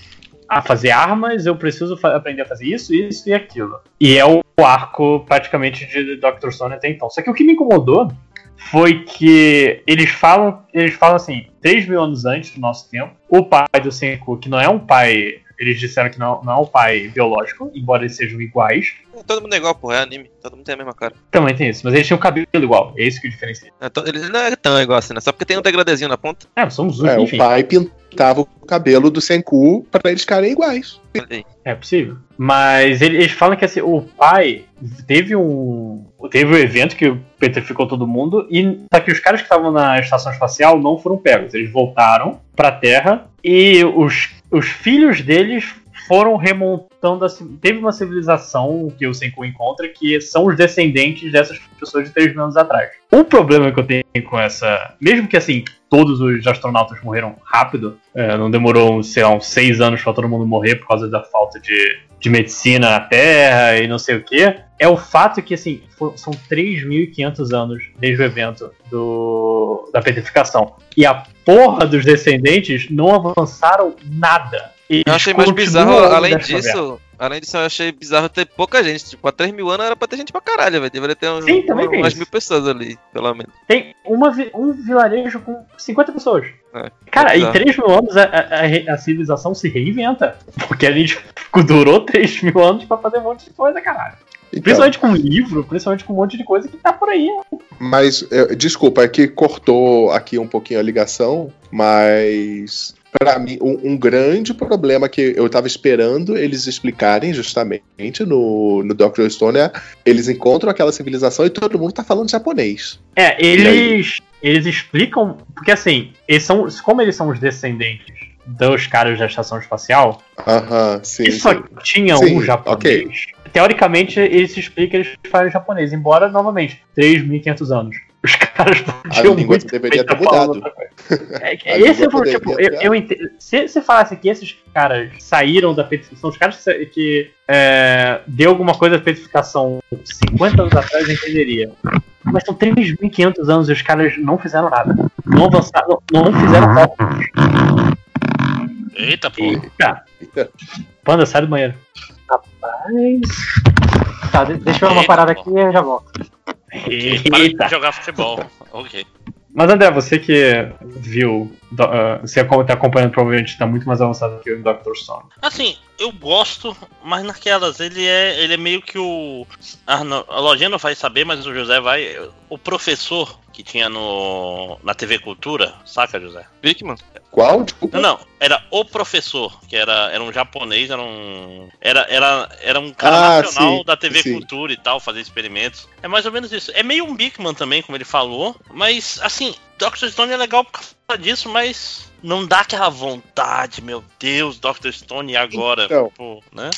a 0.50 0.62
fazer 0.62 0.92
armas, 0.92 1.46
eu 1.46 1.56
preciso 1.56 1.98
fa- 1.98 2.16
aprender 2.16 2.44
a 2.44 2.46
fazer 2.46 2.66
isso, 2.66 2.94
isso 2.94 3.28
e 3.30 3.34
aquilo. 3.34 3.80
E 4.00 4.18
é 4.18 4.26
o 4.26 4.42
arco 4.64 5.24
praticamente 5.28 5.86
de 5.86 6.16
Dr. 6.18 6.52
Stone 6.52 6.74
até 6.76 6.90
então. 6.90 7.10
Só 7.10 7.22
que 7.22 7.30
o 7.30 7.34
que 7.34 7.44
me 7.44 7.54
incomodou 7.54 8.12
foi 8.58 9.04
que 9.04 9.82
eles 9.88 10.10
falam, 10.10 10.64
eles 10.74 10.96
falam 10.96 11.16
assim, 11.16 11.48
3 11.62 11.88
mil 11.88 12.02
anos 12.02 12.26
antes 12.26 12.52
do 12.52 12.60
nosso 12.60 12.90
tempo, 12.90 13.14
o 13.30 13.44
pai 13.44 13.68
do 13.82 13.92
Senku, 13.92 14.38
que 14.38 14.50
não 14.50 14.60
é 14.60 14.68
um 14.68 14.80
pai, 14.80 15.40
eles 15.60 15.80
disseram 15.80 16.10
que 16.10 16.20
não, 16.20 16.42
não 16.44 16.54
é 16.54 16.58
um 16.58 16.66
pai 16.66 17.08
biológico, 17.10 17.72
embora 17.74 18.04
eles 18.04 18.16
sejam 18.16 18.40
iguais, 18.42 18.94
Todo 19.26 19.42
mundo 19.42 19.56
é 19.56 19.58
igual, 19.58 19.74
porra, 19.74 19.96
é 19.96 20.02
anime. 20.04 20.30
Todo 20.44 20.56
mundo 20.56 20.64
tem 20.66 20.76
a 20.76 20.78
mesma 20.78 20.94
cara. 20.94 21.16
também 21.32 21.56
tem 21.56 21.70
isso, 21.70 21.82
mas 21.84 21.96
eles 21.96 22.06
tinham 22.06 22.20
cabelo 22.20 22.46
igual, 22.54 22.94
é 22.96 23.04
isso 23.04 23.20
que 23.20 23.28
diferencia. 23.28 23.72
É, 23.82 23.90
to- 23.90 24.04
ele 24.06 24.20
não 24.30 24.40
é 24.42 24.56
tão 24.56 24.80
igual 24.80 25.00
assim, 25.00 25.12
né? 25.16 25.20
Só 25.20 25.32
porque 25.32 25.44
tem 25.46 25.58
um 25.58 25.62
degradezinho 25.64 26.08
na 26.08 26.18
ponta. 26.20 26.46
É, 26.56 26.70
somos 26.70 27.04
É, 27.04 27.20
enfim, 27.20 27.36
o 27.36 27.40
pai 27.40 27.64
pintava 27.64 28.42
o 28.42 28.46
cabelo 28.68 29.10
do 29.10 29.20
Senku 29.20 29.84
pra 29.90 30.12
eles 30.12 30.22
ficarem 30.22 30.52
iguais. 30.52 31.02
É 31.66 31.74
possível. 31.74 32.18
Mas 32.38 33.02
ele- 33.02 33.18
eles 33.18 33.32
falam 33.32 33.58
que 33.58 33.66
assim, 33.66 33.82
o 33.82 34.02
pai 34.02 34.66
teve 35.08 35.36
um. 35.36 36.06
Teve 36.30 36.54
um 36.54 36.58
evento 36.58 36.96
que 36.96 37.12
petrificou 37.40 37.88
todo 37.88 38.06
mundo, 38.08 38.48
e 38.52 38.82
só 38.94 39.00
que 39.00 39.12
os 39.12 39.20
caras 39.20 39.42
que 39.42 39.46
estavam 39.46 39.72
na 39.72 40.00
estação 40.00 40.32
espacial 40.32 40.80
não 40.80 40.98
foram 41.00 41.18
pegos. 41.18 41.56
Eles 41.56 41.72
voltaram 41.72 42.40
pra 42.56 42.72
Terra 42.72 43.28
e 43.44 43.84
os, 43.84 44.30
os 44.52 44.68
filhos 44.68 45.22
deles 45.22 45.76
foram 46.08 46.36
remontando 46.36 47.26
a, 47.26 47.28
teve 47.62 47.80
uma 47.80 47.92
civilização 47.92 48.94
que 48.98 49.06
o 49.08 49.14
Senku 49.14 49.44
encontra 49.44 49.88
que 49.90 50.22
são 50.22 50.46
os 50.46 50.56
descendentes 50.56 51.32
dessas 51.32 51.60
pessoas 51.80 52.06
de 52.06 52.14
3 52.14 52.34
mil 52.34 52.44
anos 52.44 52.56
atrás. 52.56 52.90
O 53.12 53.24
problema 53.24 53.72
que 53.72 53.80
eu 53.80 53.86
tenho 53.86 54.04
com 54.26 54.40
essa, 54.40 54.96
mesmo 55.02 55.28
que 55.28 55.38
assim 55.38 55.64
todos 55.90 56.20
os 56.22 56.46
astronautas 56.46 57.02
morreram 57.02 57.36
rápido, 57.44 57.98
é, 58.16 58.38
não 58.38 58.50
demorou, 58.52 59.02
sei 59.04 59.24
lá, 59.24 59.30
uns 59.34 59.48
6 59.48 59.80
anos 59.82 60.02
pra 60.04 60.14
todo 60.14 60.28
mundo 60.28 60.46
morrer 60.46 60.76
por 60.76 60.88
causa 60.88 61.08
da 61.10 61.24
falta 61.24 61.60
de, 61.60 61.98
de 62.20 62.30
medicina 62.30 62.90
na 62.92 63.00
Terra 63.00 63.78
e 63.78 63.88
não 63.88 63.98
sei 63.98 64.18
o 64.18 64.24
que, 64.24 64.56
é 64.80 64.88
o 64.88 64.98
fato 64.98 65.42
que 65.42 65.54
assim 65.54 65.82
fo- 65.98 66.14
são 66.16 66.34
3.500 66.50 67.54
anos 67.56 67.84
desde 68.00 68.22
o 68.22 68.26
evento 68.26 68.72
do, 68.92 69.90
da 69.94 70.02
petrificação. 70.02 70.76
E 70.96 71.06
a 71.06 71.24
porra 71.46 71.86
dos 71.86 72.04
descendentes 72.06 72.90
não 72.90 73.14
avançaram 73.16 73.96
nada. 74.12 74.72
Eles 74.90 75.04
Eu 75.06 75.14
achei 75.14 75.34
mais 75.34 75.50
bizarro, 75.52 75.98
além 76.16 76.38
disso, 76.38 77.00
além 77.20 77.40
disso, 77.42 77.58
eu 77.58 77.62
achei 77.66 77.92
bizarro 77.92 78.30
ter 78.30 78.46
pouca 78.46 78.84
gente. 78.84 79.06
Tipo, 79.12 79.28
há 79.28 79.32
3 79.32 79.52
mil 79.54 79.70
anos 79.70 79.86
era 79.86 79.96
pra 79.96 80.08
ter 80.08 80.18
gente 80.18 80.32
pra 80.32 80.42
caralho, 80.42 80.80
velho. 80.80 80.92
Deveria 80.92 81.16
ter 81.16 81.30
uns, 81.30 81.46
Sim, 81.46 81.62
também 81.64 81.90
tem 81.90 82.00
umas 82.00 82.10
isso. 82.14 82.18
mil 82.18 82.28
pessoas 82.28 82.68
ali, 82.68 82.98
pelo 83.14 83.34
menos. 83.34 83.52
Tem 83.68 83.96
uma, 84.06 84.32
vi- 84.32 84.52
um 84.54 84.72
vilarejo 84.72 85.40
com 85.42 85.66
50 85.78 86.12
pessoas. 86.12 86.48
É, 86.74 86.92
Cara, 87.12 87.36
é 87.36 87.40
em 87.40 87.52
3 87.52 87.78
mil 87.78 87.90
anos 87.90 88.16
a, 88.18 88.24
a- 88.24 88.94
a 88.94 88.98
civilização 88.98 89.54
se 89.56 89.68
reinventa. 89.70 90.38
Porque 90.68 90.86
a 90.86 90.92
gente 90.92 91.20
durou 91.66 92.02
3 92.06 92.42
mil 92.44 92.60
anos 92.64 92.86
pra 92.86 92.98
fazer 92.98 93.18
um 93.20 93.24
monte 93.24 93.46
de 93.46 93.52
coisa, 93.52 93.82
caralho. 93.82 94.16
Então, 94.50 94.62
Principalmente 94.64 94.98
com 95.00 95.12
livro, 95.14 95.64
principalmente 95.66 96.06
com 96.06 96.14
um 96.14 96.16
monte 96.16 96.38
de 96.38 96.44
coisa 96.46 96.70
que 96.70 96.78
tá 96.78 96.94
por 96.94 97.10
aí. 97.10 97.28
Mas, 97.78 98.26
é, 98.32 98.56
desculpa, 98.56 99.04
é 99.04 99.08
que 99.10 99.28
cortou 99.28 100.10
aqui 100.12 100.40
um 100.40 100.48
pouquinho 100.48 100.80
a 100.80 100.84
ligação, 100.84 101.52
mas 101.70 102.96
para 103.12 103.40
mim, 103.40 103.58
um, 103.62 103.92
um 103.92 103.98
grande 103.98 104.54
problema 104.54 105.08
que 105.08 105.34
eu 105.36 105.50
tava 105.50 105.68
esperando 105.68 106.38
eles 106.38 106.68
explicarem 106.68 107.34
justamente 107.34 108.26
no, 108.26 108.84
no 108.84 108.94
Dr. 108.94 109.30
Stone 109.30 109.58
é 109.58 109.72
eles 110.06 110.28
encontram 110.28 110.70
aquela 110.70 110.92
civilização 110.92 111.46
e 111.46 111.50
todo 111.50 111.80
mundo 111.80 111.94
tá 111.94 112.04
falando 112.04 112.30
japonês. 112.30 113.00
É, 113.16 113.44
eles, 113.44 114.20
eles 114.42 114.66
explicam. 114.66 115.38
Porque 115.56 115.72
assim, 115.72 116.12
eles 116.28 116.44
são, 116.44 116.68
como 116.84 117.02
eles 117.02 117.16
são 117.16 117.30
os 117.30 117.40
descendentes 117.40 118.28
dos 118.46 118.88
caras 118.88 119.20
da 119.20 119.26
estação 119.26 119.60
espacial, 119.60 120.22
Aham, 120.48 121.02
sim. 121.04 121.24
e 121.24 121.32
só 121.34 121.54
sim. 121.54 121.64
tinha 121.84 122.16
Sim, 122.16 122.38
um 122.38 122.42
japonês. 122.42 123.26
Teoricamente, 123.52 124.20
ele 124.20 124.48
se 124.48 124.60
explica 124.60 124.92
que 124.92 124.98
eles 124.98 125.16
falam 125.30 125.50
japonês, 125.50 125.92
embora, 125.92 126.30
novamente, 126.30 126.82
3.500 126.98 127.78
anos. 127.78 127.98
Os 128.24 128.36
caras 128.36 128.82
podiam 128.82 129.36
língua 129.36 129.46
muito 129.58 129.68
deveria 129.68 130.04
bem 130.04 130.06
tá 130.06 130.16
ter 130.16 130.24
mudado. 130.24 130.62
É, 131.40 131.74
A 131.74 131.80
esse 131.80 132.02
é 132.04 132.06
língua 132.06 132.22
o 132.22 132.24
tipo, 132.26 132.60
eu, 132.60 132.74
eu 132.82 132.96
entendo. 132.96 133.30
Se 133.40 133.68
você 133.68 133.82
falasse 133.82 134.16
que 134.18 134.28
esses 134.28 134.58
caras 134.74 135.12
saíram 135.20 135.74
da 135.74 135.84
petrificação, 135.84 136.20
são 136.20 136.30
os 136.32 136.38
caras 136.38 136.62
que, 136.94 137.32
é, 137.48 138.20
deu 138.28 138.50
alguma 138.50 138.74
coisa 138.74 138.98
da 138.98 139.04
petrificação 139.04 139.80
50 140.04 140.62
anos 140.64 140.76
atrás, 140.76 141.08
eu 141.08 141.14
entenderia. 141.14 141.72
Mas 142.24 142.44
são 142.44 142.54
3.500 142.54 143.48
anos 143.50 143.70
e 143.70 143.72
os 143.72 143.82
caras 143.82 144.18
não 144.18 144.38
fizeram 144.38 144.70
nada. 144.70 144.94
Não 145.26 145.46
avançaram, 145.46 146.02
não, 146.12 146.34
fizeram 146.34 146.74
cálculos. 146.76 147.26
Eita, 148.96 149.30
pô. 149.32 149.44
Eita. 149.44 150.04
Eita. 150.20 150.50
Panda, 151.04 151.26
sai 151.26 151.42
do 151.42 151.48
banheiro. 151.48 151.74
Rapaz. 152.30 153.22
Tá, 154.32 154.44
de- 154.44 154.56
deixa 154.56 154.84
eu 154.86 154.90
ver 154.90 154.96
uma 154.96 155.06
parada 155.06 155.32
aqui 155.32 155.50
e 155.50 155.58
eu 155.60 155.72
já 155.72 155.82
volto. 155.82 156.12
Para 157.58 157.68
jogar 157.68 157.92
futebol. 157.92 158.40
Ok. 158.70 159.06
Mas 159.58 159.72
André, 159.72 159.90
você 159.90 160.20
que 160.20 160.72
viu, 160.82 161.52
ah, 161.80 162.20
você 162.22 162.42
está 162.42 162.74
acompanhando 162.74 163.12
provavelmente 163.12 163.54
está 163.54 163.66
muito 163.66 163.88
mais 163.88 164.00
avançado 164.00 164.40
que 164.42 164.52
o 164.52 164.62
Dr. 164.62 164.94
Stone. 164.94 165.24
Assim, 165.42 165.76
eu 165.98 166.12
gosto, 166.12 166.78
mas 167.04 167.24
naquelas, 167.24 167.80
ele 167.80 168.06
é, 168.06 168.40
ele 168.44 168.54
é 168.54 168.58
meio 168.58 168.84
que 168.84 169.00
o. 169.00 169.48
Não, 170.06 170.26
a 170.28 170.40
lojinha 170.40 170.70
não 170.70 170.78
vai 170.78 170.94
saber, 170.94 171.26
mas 171.26 171.48
o 171.48 171.54
José 171.56 171.82
vai. 171.82 172.30
O 172.50 172.58
professor 172.58 173.40
que 173.58 173.64
tinha 173.64 173.90
no 173.90 174.78
na 174.84 174.94
TV 174.94 175.18
Cultura, 175.18 175.74
saca, 175.84 176.20
José? 176.20 176.46
Bigman? 176.62 176.96
Qual? 177.32 177.64
Desculpa. 177.64 178.00
Não, 178.00 178.12
não, 178.16 178.20
era 178.40 178.64
o 178.70 178.86
professor, 178.86 179.60
que 179.68 179.76
era, 179.76 180.12
era 180.12 180.24
um 180.24 180.32
japonês, 180.32 180.92
era 180.92 181.02
um. 181.02 181.68
Era, 181.82 182.06
era, 182.08 182.50
era 182.62 182.80
um 182.80 182.94
cara 182.94 183.16
Ah, 183.18 183.42
nacional 183.42 183.78
sim, 183.80 183.84
da 183.84 183.98
TV 183.98 184.22
sim. 184.22 184.34
Cultura 184.34 184.72
e 184.72 184.78
tal, 184.78 185.00
fazer 185.00 185.22
experimentos. 185.22 185.88
É 186.04 186.08
mais 186.08 186.24
ou 186.28 186.32
menos 186.32 186.52
isso. 186.52 186.72
É 186.76 186.84
meio 186.84 187.04
um 187.06 187.16
Bigman 187.16 187.56
também, 187.56 187.82
como 187.82 187.98
ele 187.98 188.06
falou, 188.06 188.56
mas 188.72 189.20
assim, 189.24 189.56
Dr. 189.80 190.08
Stone 190.08 190.32
é 190.32 190.38
legal 190.38 190.64
por 190.64 190.80
causa 191.08 191.20
disso, 191.20 191.50
mas 191.50 192.12
não 192.22 192.46
dá 192.46 192.60
aquela 192.60 192.90
vontade, 192.90 193.82
meu 193.82 194.04
Deus, 194.20 194.60
Dr. 194.60 194.92
Stone 194.92 195.36
agora, 195.36 195.86
Então. 195.86 196.12
pô, 196.16 196.44
né? 196.54 196.70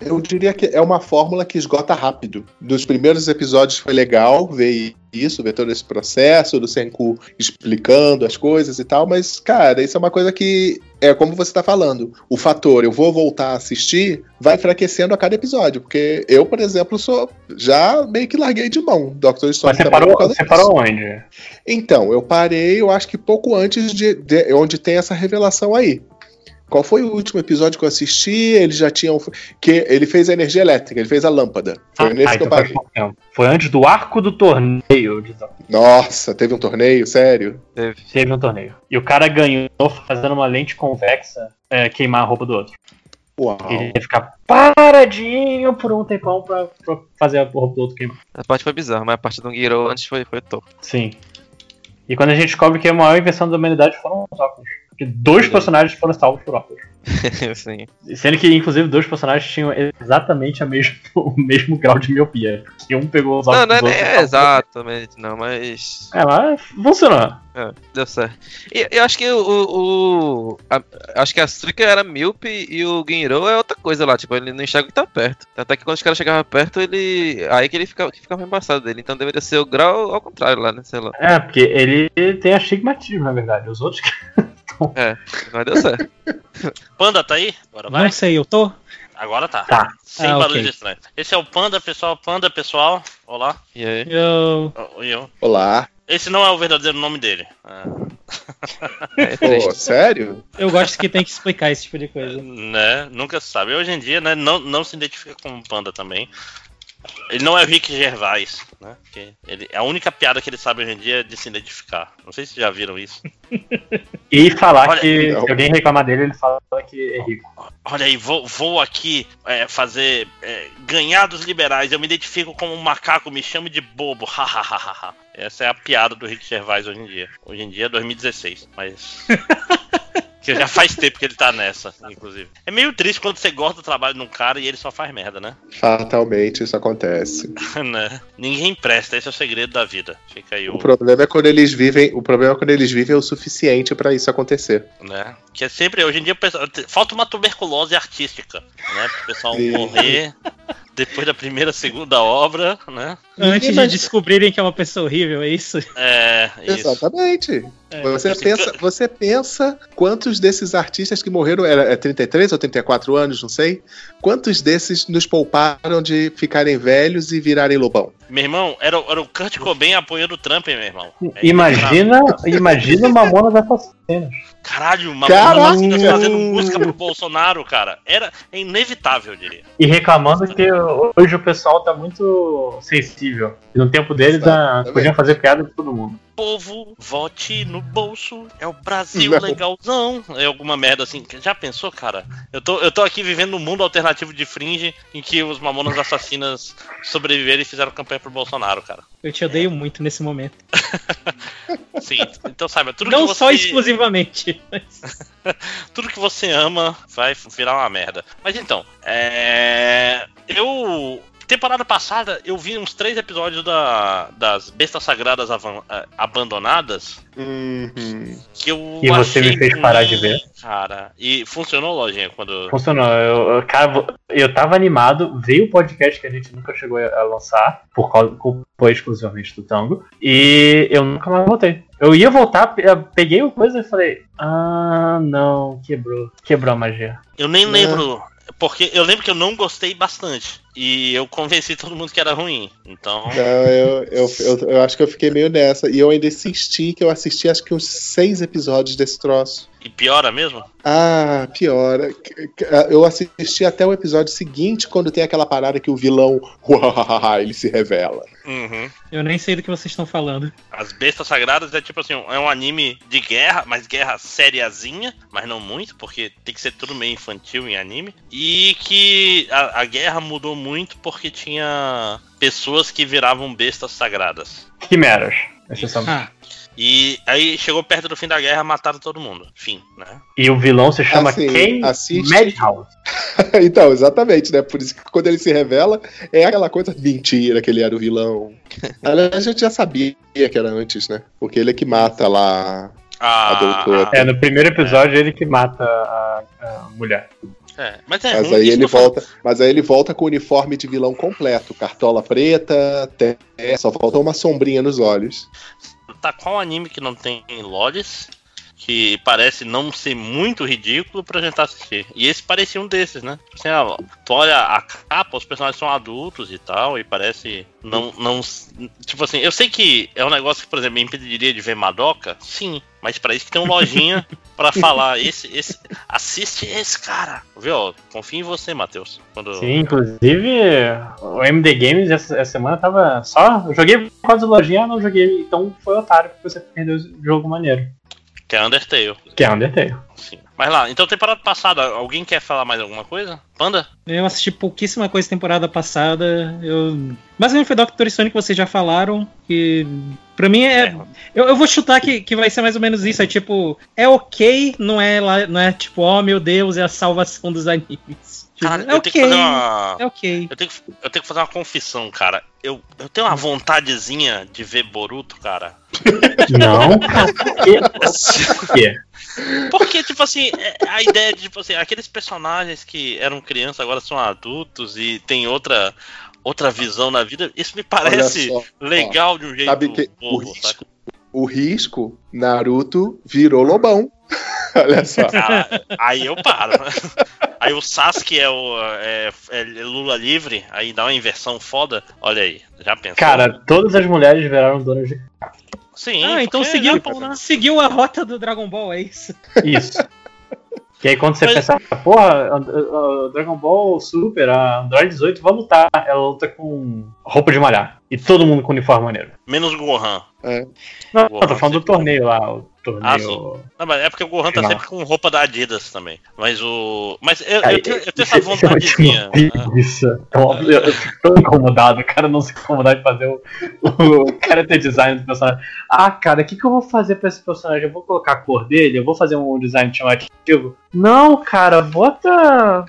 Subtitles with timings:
[0.00, 2.44] Eu diria que é uma fórmula que esgota rápido.
[2.60, 8.36] Dos primeiros episódios foi legal ver isso, ver todo esse processo do Senku explicando as
[8.36, 12.12] coisas e tal, mas, cara, isso é uma coisa que é como você tá falando.
[12.28, 16.60] O fator eu vou voltar a assistir vai enfraquecendo a cada episódio, porque eu, por
[16.60, 19.72] exemplo, sou já meio que larguei de mão Doctor Stone.
[19.72, 21.22] Mas você parou, você parou onde?
[21.66, 26.00] Então, eu parei, eu acho que pouco antes de, de- onde tem essa revelação aí.
[26.70, 28.30] Qual foi o último episódio que eu assisti?
[28.30, 29.12] Ele já tinha.
[29.12, 29.18] um-
[29.60, 31.76] Que ele fez a energia elétrica, ele fez a lâmpada.
[31.94, 32.72] Foi nesse Ah, que eu então faz parei.
[32.72, 33.16] pouco tempo.
[33.34, 35.24] Foi antes do arco do torneio.
[35.68, 37.60] Nossa, teve um torneio, sério?
[37.74, 37.96] Teve.
[38.12, 38.74] Teve um torneio.
[38.90, 39.68] E o cara ganhou
[40.06, 42.72] fazendo uma lente convexa é, queimar a roupa do outro.
[43.38, 43.56] Uau.
[43.70, 48.18] Ele ia ficar paradinho por um tempão pra, pra fazer a roupa do outro queimar.
[48.34, 50.66] A parte foi bizarra, mas a parte do Giro antes foi, foi top.
[50.82, 51.12] Sim.
[52.08, 54.68] E quando a gente descobre que a maior invenção da humanidade foram os óculos.
[55.00, 56.82] Porque dois personagens foram salvos por óculos.
[57.56, 57.86] Sim.
[58.14, 62.64] Sendo que, inclusive, dois personagens tinham exatamente a mesmo, o mesmo grau de miopia.
[62.86, 66.10] Que um pegou os óculos Não, não é, é exatamente, não, mas.
[66.14, 67.32] É, mas funcionou.
[67.54, 68.36] É, deu certo.
[68.74, 69.40] E eu acho que o.
[69.40, 70.82] o- a-
[71.16, 74.18] acho que a Suika era míope e o Ginro é outra coisa lá.
[74.18, 75.46] Tipo, ele não enxerga que tá perto.
[75.56, 77.46] Até que quando os caras chegavam perto, ele.
[77.50, 79.00] Aí que ele ficava, que ficava embaçado dele.
[79.00, 80.82] Então deveria ser o grau ao contrário lá, né?
[80.84, 81.10] Sei lá.
[81.18, 83.70] É, porque ele tem astigmatismo, na verdade.
[83.70, 84.02] Os outros.
[84.94, 85.16] É,
[85.52, 86.10] mas deu certo.
[86.98, 87.54] Panda tá aí?
[87.72, 88.04] Agora vai?
[88.04, 88.70] Não sei, eu tô?
[89.14, 89.64] Agora tá.
[89.64, 89.92] Tá.
[90.02, 90.70] Sem Ah, barulho ok.
[90.70, 90.96] estranho.
[91.16, 92.16] Esse é o Panda, pessoal.
[92.16, 93.02] Panda, pessoal.
[93.26, 93.56] Olá.
[93.74, 94.06] E aí?
[94.08, 94.72] Eu.
[94.96, 95.30] Oh, eu.
[95.40, 95.88] Olá.
[96.08, 97.46] Esse não é o verdadeiro nome dele.
[97.62, 97.84] Ah,
[99.16, 99.76] É Pô, triste.
[99.76, 100.42] sério?
[100.58, 102.40] Eu gosto que tem que explicar esse tipo de coisa.
[102.42, 103.08] né?
[103.12, 103.74] Nunca se sabe.
[103.74, 104.34] Hoje em dia, né?
[104.34, 106.28] Não, não se identifica como Panda também.
[107.30, 108.96] Ele não é o Rick Gervais, né?
[109.02, 112.12] Porque ele, a única piada que ele sabe hoje em dia é de se identificar.
[112.24, 113.22] Não sei se já viram isso.
[114.32, 117.52] E falar Olha, que se alguém reclamar dele, ele fala que é rico.
[117.84, 120.28] Olha aí, vou, vou aqui é, fazer.
[120.40, 121.90] é, ganhar dos liberais.
[121.90, 124.24] Eu me identifico como um macaco, me chame de bobo.
[124.24, 125.14] Hahaha.
[125.34, 127.28] Essa é a piada do Rick Gervais hoje em dia.
[127.44, 129.26] Hoje em dia é 2016, mas.
[130.42, 132.48] que já faz tempo que ele tá nessa, inclusive.
[132.64, 135.12] É meio triste quando você gosta do trabalho de um cara e ele só faz
[135.12, 135.56] merda, né?
[135.70, 137.52] Fatalmente isso acontece.
[137.84, 138.20] né?
[138.38, 140.16] Ninguém presta, esse é o segredo da vida.
[140.32, 140.76] Fica aí o.
[140.76, 142.12] O problema é quando eles vivem.
[142.14, 144.84] O problema é quando eles vivem o suficiente pra isso acontecer.
[145.02, 145.36] né?
[145.52, 146.36] Que é sempre, hoje em dia,
[146.88, 149.08] falta uma tuberculose artística, né?
[149.08, 150.34] Pro pessoal morrer
[151.00, 153.16] depois da primeira, segunda obra, né?
[153.38, 155.78] Antes de descobrirem que é uma pessoa horrível, é isso?
[155.96, 156.88] É, isso.
[156.88, 157.64] Exatamente.
[157.90, 163.16] É, você, pensa, você pensa quantos desses artistas que morreram, era, é 33 ou 34
[163.16, 163.82] anos, não sei,
[164.20, 168.12] quantos desses nos pouparam de ficarem velhos e virarem lobão?
[168.28, 171.12] Meu irmão, era, o- era o Kurt Cobain apoiando o Trump, hein, meu irmão.
[171.34, 174.30] É Imagina, imagina Mamonas Assassinas.
[174.62, 175.80] Caralho, uma Caralho!
[175.80, 177.98] Mamonas fazendo música pro Bolsonaro, cara.
[178.06, 179.62] Era é inevitável, eu diria.
[179.78, 180.68] E reclamando que
[181.16, 183.56] hoje o pessoal tá muito sensível.
[183.74, 184.92] E no tempo deles ah, Exatamente.
[184.92, 186.18] podiam fazer piada com todo mundo.
[186.40, 188.48] Povo, vote no bolso.
[188.58, 189.40] É o Brasil Não.
[189.40, 190.24] legalzão.
[190.38, 191.22] É alguma merda assim.
[191.38, 192.24] Já pensou, cara?
[192.50, 195.98] Eu tô, eu tô aqui vivendo um mundo alternativo de fringe em que os mamonas
[195.98, 199.02] assassinas sobreviveram e fizeram campanha pro Bolsonaro, cara.
[199.22, 200.56] Eu te odeio muito nesse momento.
[202.00, 204.58] Sim, então saiba, tudo Não que você, só exclusivamente.
[204.72, 205.28] mas-
[205.92, 208.24] tudo que você ama vai virar uma merda.
[208.42, 210.26] Mas então, é.
[210.48, 211.22] Eu.
[211.50, 217.18] Temporada passada eu vi uns três episódios da, das Bestas Sagradas Avan- eh, Abandonadas.
[217.36, 218.38] Uhum.
[218.54, 220.38] Que eu E você me fez parar de ver?
[220.62, 222.70] Cara, e funcionou, lojinha, quando.
[222.70, 223.04] Funcionou.
[223.08, 227.22] Eu, eu, cara, eu tava animado, veio o podcast que a gente nunca chegou a
[227.24, 231.82] lançar, por causa culpa exclusivamente do Tango, e eu nunca mais voltei.
[231.98, 236.30] Eu ia voltar, eu peguei o coisa e falei, ah, não, quebrou.
[236.44, 237.18] Quebrou a magia.
[237.36, 237.66] Eu nem É.
[237.66, 238.22] lembro.
[238.58, 240.60] Porque eu lembro que eu não gostei bastante.
[240.82, 242.70] E eu convenci todo mundo que era ruim.
[242.86, 243.24] Então.
[243.26, 245.90] Não, eu, eu, eu, eu acho que eu fiquei meio nessa.
[245.90, 249.68] E eu ainda insisti que eu assisti acho que uns seis episódios desse troço.
[249.84, 250.64] E piora mesmo?
[250.82, 252.10] Ah, piora.
[252.88, 256.40] Eu assisti até o episódio seguinte, quando tem aquela parada que o vilão,
[257.38, 258.24] ele se revela.
[258.44, 258.90] Uhum.
[259.10, 260.52] Eu nem sei do que vocês estão falando.
[260.70, 265.48] As Bestas Sagradas é tipo assim, é um anime de guerra, mas guerra sériazinha, mas
[265.48, 268.14] não muito, porque tem que ser tudo meio infantil em anime.
[268.30, 274.66] E que a, a guerra mudou muito porque tinha pessoas que viravam bestas sagradas.
[274.88, 275.34] Quimeras,
[275.70, 276.10] essencialmente.
[276.10, 276.39] Ah,
[276.82, 279.46] E aí chegou perto do fim da guerra, mataram todo mundo.
[279.54, 280.18] Fim, né?
[280.34, 282.88] E o vilão se chama Assim, Ken assiste- Madhouse.
[283.62, 284.62] então, exatamente, né?
[284.62, 286.00] Por isso que quando ele se revela,
[286.32, 288.54] é aquela coisa mentira que ele era o vilão.
[289.04, 291.20] Aliás, a gente já sabia que era antes, né?
[291.38, 292.90] Porque ele é que mata lá.
[293.18, 293.54] A, A
[293.84, 294.10] doutora.
[294.14, 297.28] É, no primeiro episódio ele que mata a, a mulher.
[297.76, 300.76] É, mas é Mas aí isso ele volta, mas aí ele volta com o uniforme
[300.76, 303.36] de vilão completo, cartola preta, até
[303.76, 305.46] só falta uma sombrinha nos olhos.
[306.20, 308.28] Tá qual anime que não tem lolis?
[308.76, 312.06] Que parece não ser muito ridículo pra gente assistir.
[312.14, 313.38] E esse parecia um desses, né?
[313.54, 317.66] Assim, ah, tu olha a capa, os personagens são adultos e tal, e parece.
[317.82, 318.40] Não, não.
[319.04, 321.76] Tipo assim, eu sei que é um negócio que, por exemplo, me impediria de ver
[321.76, 322.80] Madoka, sim.
[323.02, 325.78] Mas pra isso que tem um lojinha pra falar, esse, esse.
[326.08, 327.42] Assiste esse cara.
[327.58, 327.74] Viu?
[327.74, 329.20] ó, Confio em você, Matheus.
[329.32, 329.54] Quando...
[329.54, 330.60] Sim, inclusive
[331.20, 333.64] o MD Games essa, essa semana tava só.
[333.66, 337.24] Eu joguei por causa do lojinha, não joguei, então foi otário porque você perdeu o
[337.24, 337.88] jogo maneiro.
[338.46, 339.16] Que é Undertale.
[339.36, 339.96] Que é Undertale.
[340.16, 340.38] Sim.
[340.60, 343.40] Mas lá, então temporada passada, alguém quer falar mais alguma coisa?
[343.56, 343.88] Panda?
[344.06, 346.60] Eu assisti pouquíssima coisa temporada passada.
[346.62, 347.16] Eu...
[347.38, 349.26] Basicamente foi Doctor Stone que vocês já falaram.
[349.48, 349.86] E
[350.36, 350.94] pra mim é.
[351.34, 353.22] Eu, eu vou chutar que, que vai ser mais ou menos isso.
[353.22, 356.88] É tipo, é ok, não é, lá, não é tipo, oh meu Deus, é a
[356.88, 358.50] salvação dos animes.
[358.54, 359.22] Tipo, Cara, é eu tenho que ok.
[359.22, 359.96] fazer uma.
[359.98, 360.48] É ok.
[360.50, 362.44] Eu tenho, que, eu tenho que fazer uma confissão, cara.
[362.62, 365.74] Eu, eu tenho uma vontadezinha de ver Boruto, cara.
[366.50, 366.98] Não.
[368.58, 369.00] Por quê?
[369.70, 374.00] Porque, tipo assim, é- a ideia de, tipo assim, aqueles personagens que eram crianças agora
[374.00, 375.94] são adultos e tem outra,
[376.42, 380.30] outra visão na vida, isso me parece só, legal de um jeito Sabe que o
[380.38, 380.68] bobo, saca?
[380.68, 380.86] risco,
[381.32, 384.10] o risco, Naruto virou lobão.
[384.74, 385.26] Olha só.
[385.28, 386.72] Cara, aí eu paro.
[387.58, 392.02] Aí o Sasuke é o é, é Lula livre, aí dá uma inversão foda.
[392.20, 393.16] Olha aí, já pensou?
[393.16, 395.20] Cara, todas as mulheres viraram donas de
[396.00, 397.34] Sim, Ah, então porque seguiu, Japão, né?
[397.36, 399.34] seguiu a rota do Dragon Ball, é isso?
[399.62, 399.98] Isso.
[400.98, 405.42] Que aí quando você Mas- pensa, porra, a- a- Dragon Ball Super, a Android 18
[405.42, 405.88] vai lutar.
[405.94, 408.00] Ela luta com roupa de malhar.
[408.10, 409.30] E todo mundo com uniforme maneiro.
[409.46, 410.22] Menos o Gohan.
[410.42, 410.66] É.
[411.12, 413.12] Não, Gohan tô falando do torneio lá, o torneio.
[413.14, 413.60] Ah, sim.
[413.78, 414.68] Não, mas é porque o Gohan tá Não.
[414.70, 416.18] sempre com roupa da Adidas também.
[416.36, 417.18] Mas o.
[417.20, 419.22] Mas eu, Aí, eu tenho, eu tenho isso- essa isso é vontadezinha.
[419.34, 419.50] né?
[419.50, 420.20] preguiça.
[420.28, 423.40] Então, eu, eu fico tão incomodado, o cara não se incomodar de fazer o,
[423.82, 425.60] o cara ter design do personagem.
[425.90, 427.84] Ah, cara, o que, que eu vou fazer pra esse personagem?
[427.84, 428.98] Eu vou colocar a cor dele?
[428.98, 430.76] Eu vou fazer um design chamativo?
[430.92, 432.84] Não, cara, bota.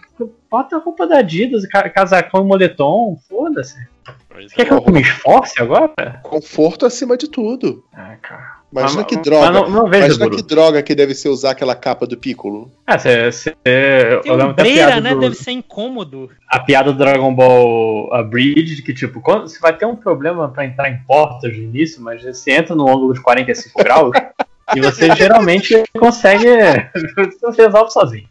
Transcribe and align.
Bota 0.49 0.75
a 0.75 0.79
roupa 0.79 1.07
da 1.07 1.19
Adidas, 1.19 1.65
ca- 1.65 1.89
casacão 1.89 2.41
e 2.41 2.45
moletom, 2.45 3.17
foda-se. 3.29 3.87
Pois 4.29 4.51
Quer 4.53 4.61
é. 4.63 4.65
que 4.65 4.73
eu 4.73 4.83
me 4.91 5.01
esforce 5.01 5.61
agora? 5.61 6.19
Conforto 6.23 6.85
acima 6.85 7.15
de 7.17 7.27
tudo. 7.29 7.83
Ah, 7.93 8.15
cara. 8.21 8.61
Imagina 8.71 9.01
Mas- 9.01 9.09
que 9.09 9.15
mas 9.15 9.23
droga. 9.25 9.51
não, 9.51 9.69
não 9.69 9.83
vejo 9.89 10.05
Imagina 10.05 10.25
Boruto. 10.25 10.43
que 10.43 10.49
droga 10.49 10.81
que 10.81 10.95
deve 10.95 11.13
ser 11.13 11.27
usar 11.27 11.51
aquela 11.51 11.75
capa 11.75 12.07
do 12.07 12.17
Piccolo. 12.17 12.71
Ah, 12.87 12.97
cê, 12.97 13.29
cê, 13.31 13.51
Tem 13.63 13.73
eu 13.73 14.35
lembro 14.35 14.51
até 14.51 14.61
a 14.61 14.65
ombreira, 14.65 14.87
piada 14.87 15.01
né? 15.01 15.13
do- 15.13 15.19
Deve 15.19 15.35
ser 15.35 15.51
incômodo. 15.51 16.29
a 16.49 16.59
piada 16.59 16.93
do 16.93 16.97
Dragon 16.97 17.33
Ball 17.35 18.13
a 18.13 18.23
Bridge, 18.23 18.81
que 18.81 18.93
tipo, 18.93 19.19
quando 19.19 19.49
você 19.49 19.59
vai 19.59 19.75
ter 19.75 19.85
um 19.85 19.95
problema 19.95 20.47
pra 20.49 20.65
entrar 20.65 20.89
em 20.89 20.97
portas 21.03 21.51
no 21.55 21.61
início, 21.63 22.01
mas 22.01 22.23
você 22.23 22.51
entra 22.51 22.73
no 22.73 22.87
ângulo 22.87 23.13
de 23.13 23.21
45 23.21 23.83
graus 23.83 24.11
e 24.73 24.79
você 24.79 25.13
geralmente 25.17 25.83
consegue. 25.99 26.45
Você 27.41 27.63
resolve 27.63 27.91
sozinho. 27.91 28.27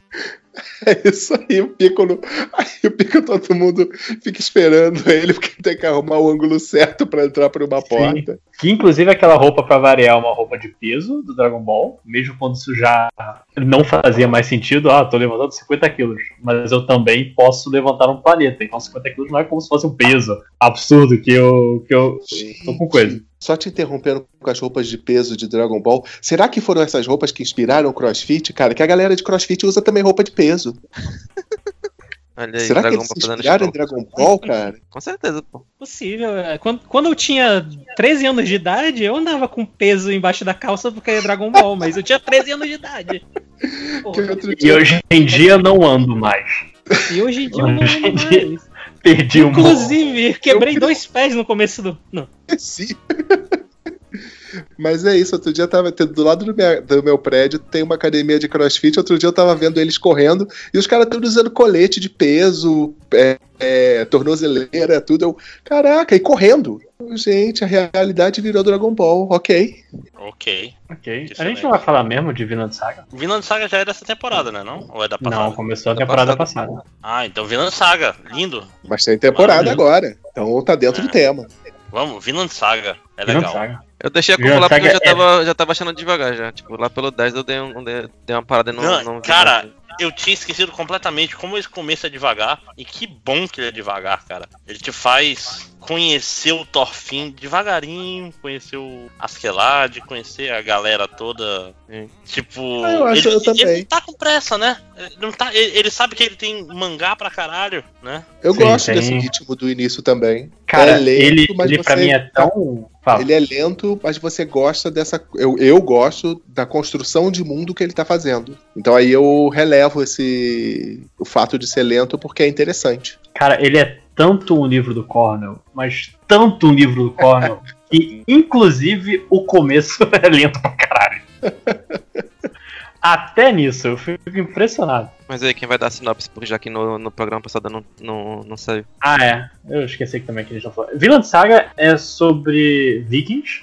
É 0.87 1.09
isso 1.09 1.35
aí, 1.35 1.61
o 1.61 1.69
Piccolo. 1.69 2.21
Aí 2.53 2.67
o 2.85 2.91
Piccolo, 2.91 3.25
todo 3.25 3.55
mundo 3.55 3.89
fica 4.23 4.41
esperando 4.41 5.09
ele, 5.09 5.35
porque 5.35 5.63
tem 5.63 5.77
que 5.77 5.87
arrumar 5.87 6.19
o 6.19 6.31
ângulo 6.31 6.59
certo 6.59 7.07
pra 7.07 7.25
entrar 7.25 7.51
por 7.51 7.63
uma 7.63 7.83
porta. 7.83 8.39
Que 8.61 8.71
inclusive 8.71 9.11
aquela 9.11 9.37
roupa 9.37 9.63
pra 9.63 9.79
variar 9.79 10.15
é 10.15 10.19
uma 10.19 10.35
roupa 10.35 10.59
de 10.59 10.69
peso 10.69 11.23
do 11.23 11.35
Dragon 11.35 11.61
Ball, 11.63 11.99
mesmo 12.05 12.37
quando 12.39 12.57
isso 12.57 12.75
já 12.75 13.09
não 13.57 13.83
fazia 13.83 14.29
mais 14.29 14.47
sentido. 14.47 14.91
Ah, 14.91 15.03
tô 15.03 15.17
levantando 15.17 15.53
50 15.53 15.89
quilos, 15.91 16.21
mas 16.43 16.71
eu 16.71 16.85
também 16.85 17.33
posso 17.35 17.71
levantar 17.71 18.11
um 18.11 18.21
planeta. 18.21 18.63
Então 18.63 18.79
50 18.79 19.11
quilos 19.15 19.33
não 19.33 19.39
é 19.39 19.45
como 19.45 19.63
se 19.63 19.69
fosse 19.69 19.87
um 19.87 19.97
peso 19.97 20.37
absurdo 20.61 21.19
que 21.23 21.33
eu, 21.33 21.83
que 21.89 21.95
eu 21.95 22.21
tô 22.67 22.77
com 22.77 22.87
coisa. 22.87 23.23
Só 23.39 23.57
te 23.57 23.71
interrompendo 23.71 24.27
com 24.39 24.51
as 24.51 24.61
roupas 24.61 24.87
de 24.87 24.99
peso 24.99 25.35
de 25.35 25.49
Dragon 25.49 25.81
Ball. 25.81 26.05
Será 26.21 26.47
que 26.47 26.61
foram 26.61 26.83
essas 26.83 27.07
roupas 27.07 27.33
que 27.33 27.43
inspiraram 27.43 27.89
o 27.89 27.95
CrossFit, 27.95 28.53
cara? 28.53 28.75
Que 28.75 28.83
a 28.83 28.87
galera 28.87 29.17
de 29.17 29.23
CrossFit 29.23 29.65
usa 29.65 29.81
também 29.81 30.03
roupa 30.03 30.23
de 30.23 30.33
peso. 30.33 30.77
Olha 32.41 32.59
aí, 32.59 32.67
Será 32.67 32.81
que 32.81 32.89
Dragon 32.89 32.97
eles 32.97 33.09
Ball 33.09 33.17
se 33.21 33.29
inspiraram 33.29 33.67
em. 33.67 33.71
Dragon 33.71 34.07
Ball, 34.17 34.39
cara? 34.39 34.81
Com 34.89 35.01
certeza, 35.01 35.43
pô. 35.43 35.67
Possível. 35.79 36.39
é. 36.39 36.57
Quando, 36.57 36.81
quando 36.89 37.07
eu 37.07 37.15
tinha 37.15 37.67
13 37.97 38.27
anos 38.27 38.49
de 38.49 38.55
idade, 38.55 39.05
eu 39.05 39.15
andava 39.15 39.47
com 39.47 39.67
peso 39.67 40.11
embaixo 40.11 40.43
da 40.43 40.55
calça 40.55 40.91
porque 40.91 41.11
era 41.11 41.21
Dragon 41.21 41.51
Ball, 41.51 41.77
mas 41.77 41.99
eu 41.99 42.03
tinha 42.03 42.19
13 42.19 42.53
anos 42.53 42.67
de 42.67 42.75
idade. 42.75 43.27
Que 44.15 44.23
outro 44.23 44.55
E 44.59 44.73
hoje 44.73 45.01
em 45.11 45.27
dia 45.27 45.59
não 45.59 45.83
ando 45.83 46.17
mais. 46.17 46.51
E 47.13 47.21
hoje 47.21 47.45
em 47.45 47.51
dia 47.51 47.61
eu 47.61 47.67
não 47.67 47.83
ando 47.83 48.25
mais. 48.25 48.71
Perdi 49.03 49.45
um 49.45 49.51
Inclusive, 49.51 50.33
quebrei 50.41 50.79
dois 50.79 51.07
pés 51.07 51.35
no 51.35 51.45
começo 51.45 51.83
do. 51.83 51.99
Não. 52.11 52.27
Sim. 52.57 52.97
Mas 54.79 55.05
é 55.05 55.17
isso, 55.17 55.35
outro 55.35 55.53
dia 55.53 55.65
eu 55.65 55.69
tava 55.69 55.91
do 55.91 56.23
lado 56.25 56.45
do 56.45 56.55
meu, 56.55 56.83
do 56.83 57.03
meu 57.03 57.19
prédio 57.19 57.59
tem 57.59 57.83
uma 57.83 57.95
academia 57.95 58.39
de 58.39 58.49
crossfit, 58.49 58.99
outro 58.99 59.19
dia 59.19 59.29
eu 59.29 59.33
tava 59.33 59.55
vendo 59.55 59.81
eles 59.81 59.99
correndo 59.99 60.47
e 60.73 60.79
os 60.79 60.87
caras 60.87 61.07
todos 61.07 61.31
usando 61.31 61.51
colete 61.51 62.01
de 62.01 62.09
peso, 62.09 62.95
é, 63.13 63.39
é, 63.59 64.05
tornozeleira, 64.07 65.01
tudo. 65.01 65.25
Eu, 65.25 65.37
caraca, 65.65 66.15
e 66.15 66.21
correndo. 66.21 66.81
Gente, 67.15 67.65
a 67.65 67.67
realidade 67.67 68.41
virou 68.43 68.63
Dragon 68.63 68.93
Ball, 68.95 69.27
ok. 69.31 69.75
Ok. 70.19 70.75
Ok. 70.91 71.03
Que 71.03 71.11
A 71.11 71.15
gente 71.15 71.33
excelente. 71.33 71.63
não 71.63 71.71
vai 71.71 71.79
falar 71.81 72.05
mesmo 72.05 72.33
de 72.33 72.45
Vinland 72.45 72.75
Saga? 72.77 73.07
Vinland 73.13 73.45
Saga 73.45 73.67
já 73.69 73.79
é 73.79 73.85
dessa 73.87 74.05
temporada, 74.05 74.53
né? 74.53 74.63
Não? 74.63 74.87
Ou 74.93 75.03
é 75.03 75.09
da 75.09 75.17
passada? 75.17 75.43
Não, 75.45 75.53
começou 75.53 75.93
a 75.93 75.95
Da 75.95 76.01
temporada 76.01 76.37
passada. 76.37 76.67
passada. 76.69 76.85
Ah, 77.03 77.25
então 77.25 77.47
Vinland 77.47 77.75
Saga. 77.75 78.15
Lindo. 78.33 78.63
Mas 78.87 79.05
tem 79.05 79.17
temporada 79.19 79.63
Maravilha. 79.63 79.73
agora, 79.73 80.17
então 80.31 80.63
tá 80.63 80.75
dentro 80.75 81.01
do 81.03 81.09
É. 81.09 81.11
tema. 81.11 81.47
Vamos, 81.91 82.23
Vinland 82.25 82.53
Saga. 82.53 82.97
É 83.17 83.25
Vinland 83.25 83.47
legal. 83.47 83.53
Saga. 83.53 83.81
Eu 84.03 84.11
deixei 84.11 84.35
acumular 84.35 84.69
porque 84.69 84.87
eu 84.87 84.91
já 84.93 84.97
é- 84.97 85.01
tava, 85.01 85.45
já 85.45 85.55
tava 85.55 85.73
achando 85.73 85.93
devagar 85.93 86.35
já. 86.35 86.51
Tipo, 86.53 86.77
lá 86.81 86.89
pelo 86.89 87.11
10 87.11 87.35
eu 87.35 87.43
dei, 87.43 87.61
um, 87.61 87.85
dei, 87.85 88.09
dei 88.25 88.35
uma 88.37 88.43
parada 88.43 88.71
e 88.71 88.73
não, 88.75 88.83
Não, 88.83 89.05
não 89.05 89.21
cara. 89.21 89.69
Eu 89.99 90.13
tinha 90.13 90.35
esquecido 90.35 90.73
completamente 90.73 91.37
como 91.37 91.57
esse 91.59 91.69
começo 91.69 92.07
é 92.07 92.11
devagar. 92.11 92.61
E 92.77 92.85
que 92.85 93.07
bom 93.07 93.47
que 93.49 93.61
ele 93.61 93.69
é 93.69 93.73
devagar, 93.73 94.25
cara. 94.27 94.49
Ele 94.67 94.79
te 94.79 94.93
faz 94.93 95.71
conhecer 95.81 96.53
o 96.53 96.65
Thorfinn 96.67 97.31
devagarinho, 97.31 98.33
conhecer 98.43 98.77
o 98.77 99.09
Askeladd, 99.19 100.01
conhecer 100.03 100.53
a 100.53 100.61
galera 100.61 101.09
toda. 101.09 101.75
Tipo, 102.27 102.85
Ah, 102.85 102.93
eu 102.93 103.07
acho, 103.07 103.29
ele, 103.29 103.37
eu 103.37 103.43
também. 103.43 103.63
ele 103.67 103.79
não 103.79 103.85
tá 103.87 104.01
com 104.03 104.13
pressa, 104.13 104.59
né? 104.59 104.77
Ele, 104.97 105.17
não 105.21 105.33
tá, 105.33 105.55
ele, 105.55 105.79
ele 105.79 105.91
sabe 105.91 106.15
que 106.15 106.23
ele 106.23 106.37
tem 106.37 106.65
mangá 106.67 107.17
pra 107.17 107.31
caralho, 107.31 107.83
né? 108.03 108.25
Eu 108.43 108.53
Sim, 108.53 108.61
gosto 108.61 108.87
tem- 108.87 108.95
desse 108.97 109.13
ritmo 109.15 109.57
do 109.57 109.71
início 109.71 110.03
também. 110.03 110.51
Cara, 110.67 110.93
É 110.93 110.97
lento, 110.99 111.23
ele, 111.23 111.55
mas 111.57 111.71
ele 111.71 111.83
pra 111.83 111.97
mim 111.97 112.11
é 112.11 112.19
tão. 112.19 112.89
Fala. 113.03 113.23
Ele 113.23 113.33
é 113.33 113.41
lento, 113.41 113.99
mas 114.03 114.19
você 114.19 114.45
gosta 114.45 114.91
dessa. 114.91 115.21
Eu, 115.35 115.57
eu 115.59 115.81
gosto 115.81 116.41
da 116.47 116.67
construção 116.67 117.31
de 117.31 117.43
mundo 117.43 117.75
que 117.75 117.83
ele 117.83 117.95
tá 117.95 118.05
fazendo. 118.05 118.57
Então 118.77 118.95
aí 118.95 119.11
eu 119.11 119.49
relevo 119.49 119.80
esse. 120.03 121.07
o 121.19 121.25
fato 121.25 121.59
de 121.59 121.67
ser 121.67 121.83
lento 121.83 122.19
porque 122.19 122.43
é 122.43 122.49
interessante. 122.49 123.19
Cara, 123.35 123.65
ele 123.65 123.79
é 123.79 123.99
tanto 124.15 124.61
um 124.61 124.67
livro 124.67 124.93
do 124.93 125.05
Cornell, 125.05 125.61
mas 125.75 126.15
tanto 126.29 126.69
um 126.69 126.75
livro 126.75 127.05
do 127.05 127.11
Cornell, 127.13 127.61
que 127.91 128.23
inclusive 128.29 129.25
o 129.31 129.45
começo 129.45 130.03
é 130.23 130.29
lento 130.29 130.61
pra 130.61 130.73
caralho. 130.73 131.23
Até 133.01 133.51
nisso, 133.51 133.89
eu 133.89 133.97
fico 133.97 134.39
impressionado. 134.39 135.11
Mas 135.27 135.43
aí, 135.43 135.55
quem 135.55 135.67
vai 135.67 135.79
dar 135.79 135.87
a 135.87 135.91
sinopse? 135.91 136.29
Porque 136.29 136.45
já 136.45 136.59
que 136.59 136.69
no, 136.69 136.99
no 136.99 137.11
programa 137.11 137.41
passado 137.41 137.71
não, 137.71 137.83
não, 137.99 138.43
não 138.43 138.57
saiu. 138.59 138.85
Ah, 139.01 139.17
é. 139.25 139.51
Eu 139.67 139.87
esqueci 139.87 140.21
que 140.21 140.27
também 140.27 140.45
que 140.45 140.53
eles 140.53 140.63
já 140.63 140.71
falaram. 140.71 140.99
Vinland 140.99 141.27
Saga 141.27 141.71
é 141.79 141.97
sobre 141.97 143.03
vikings, 143.09 143.63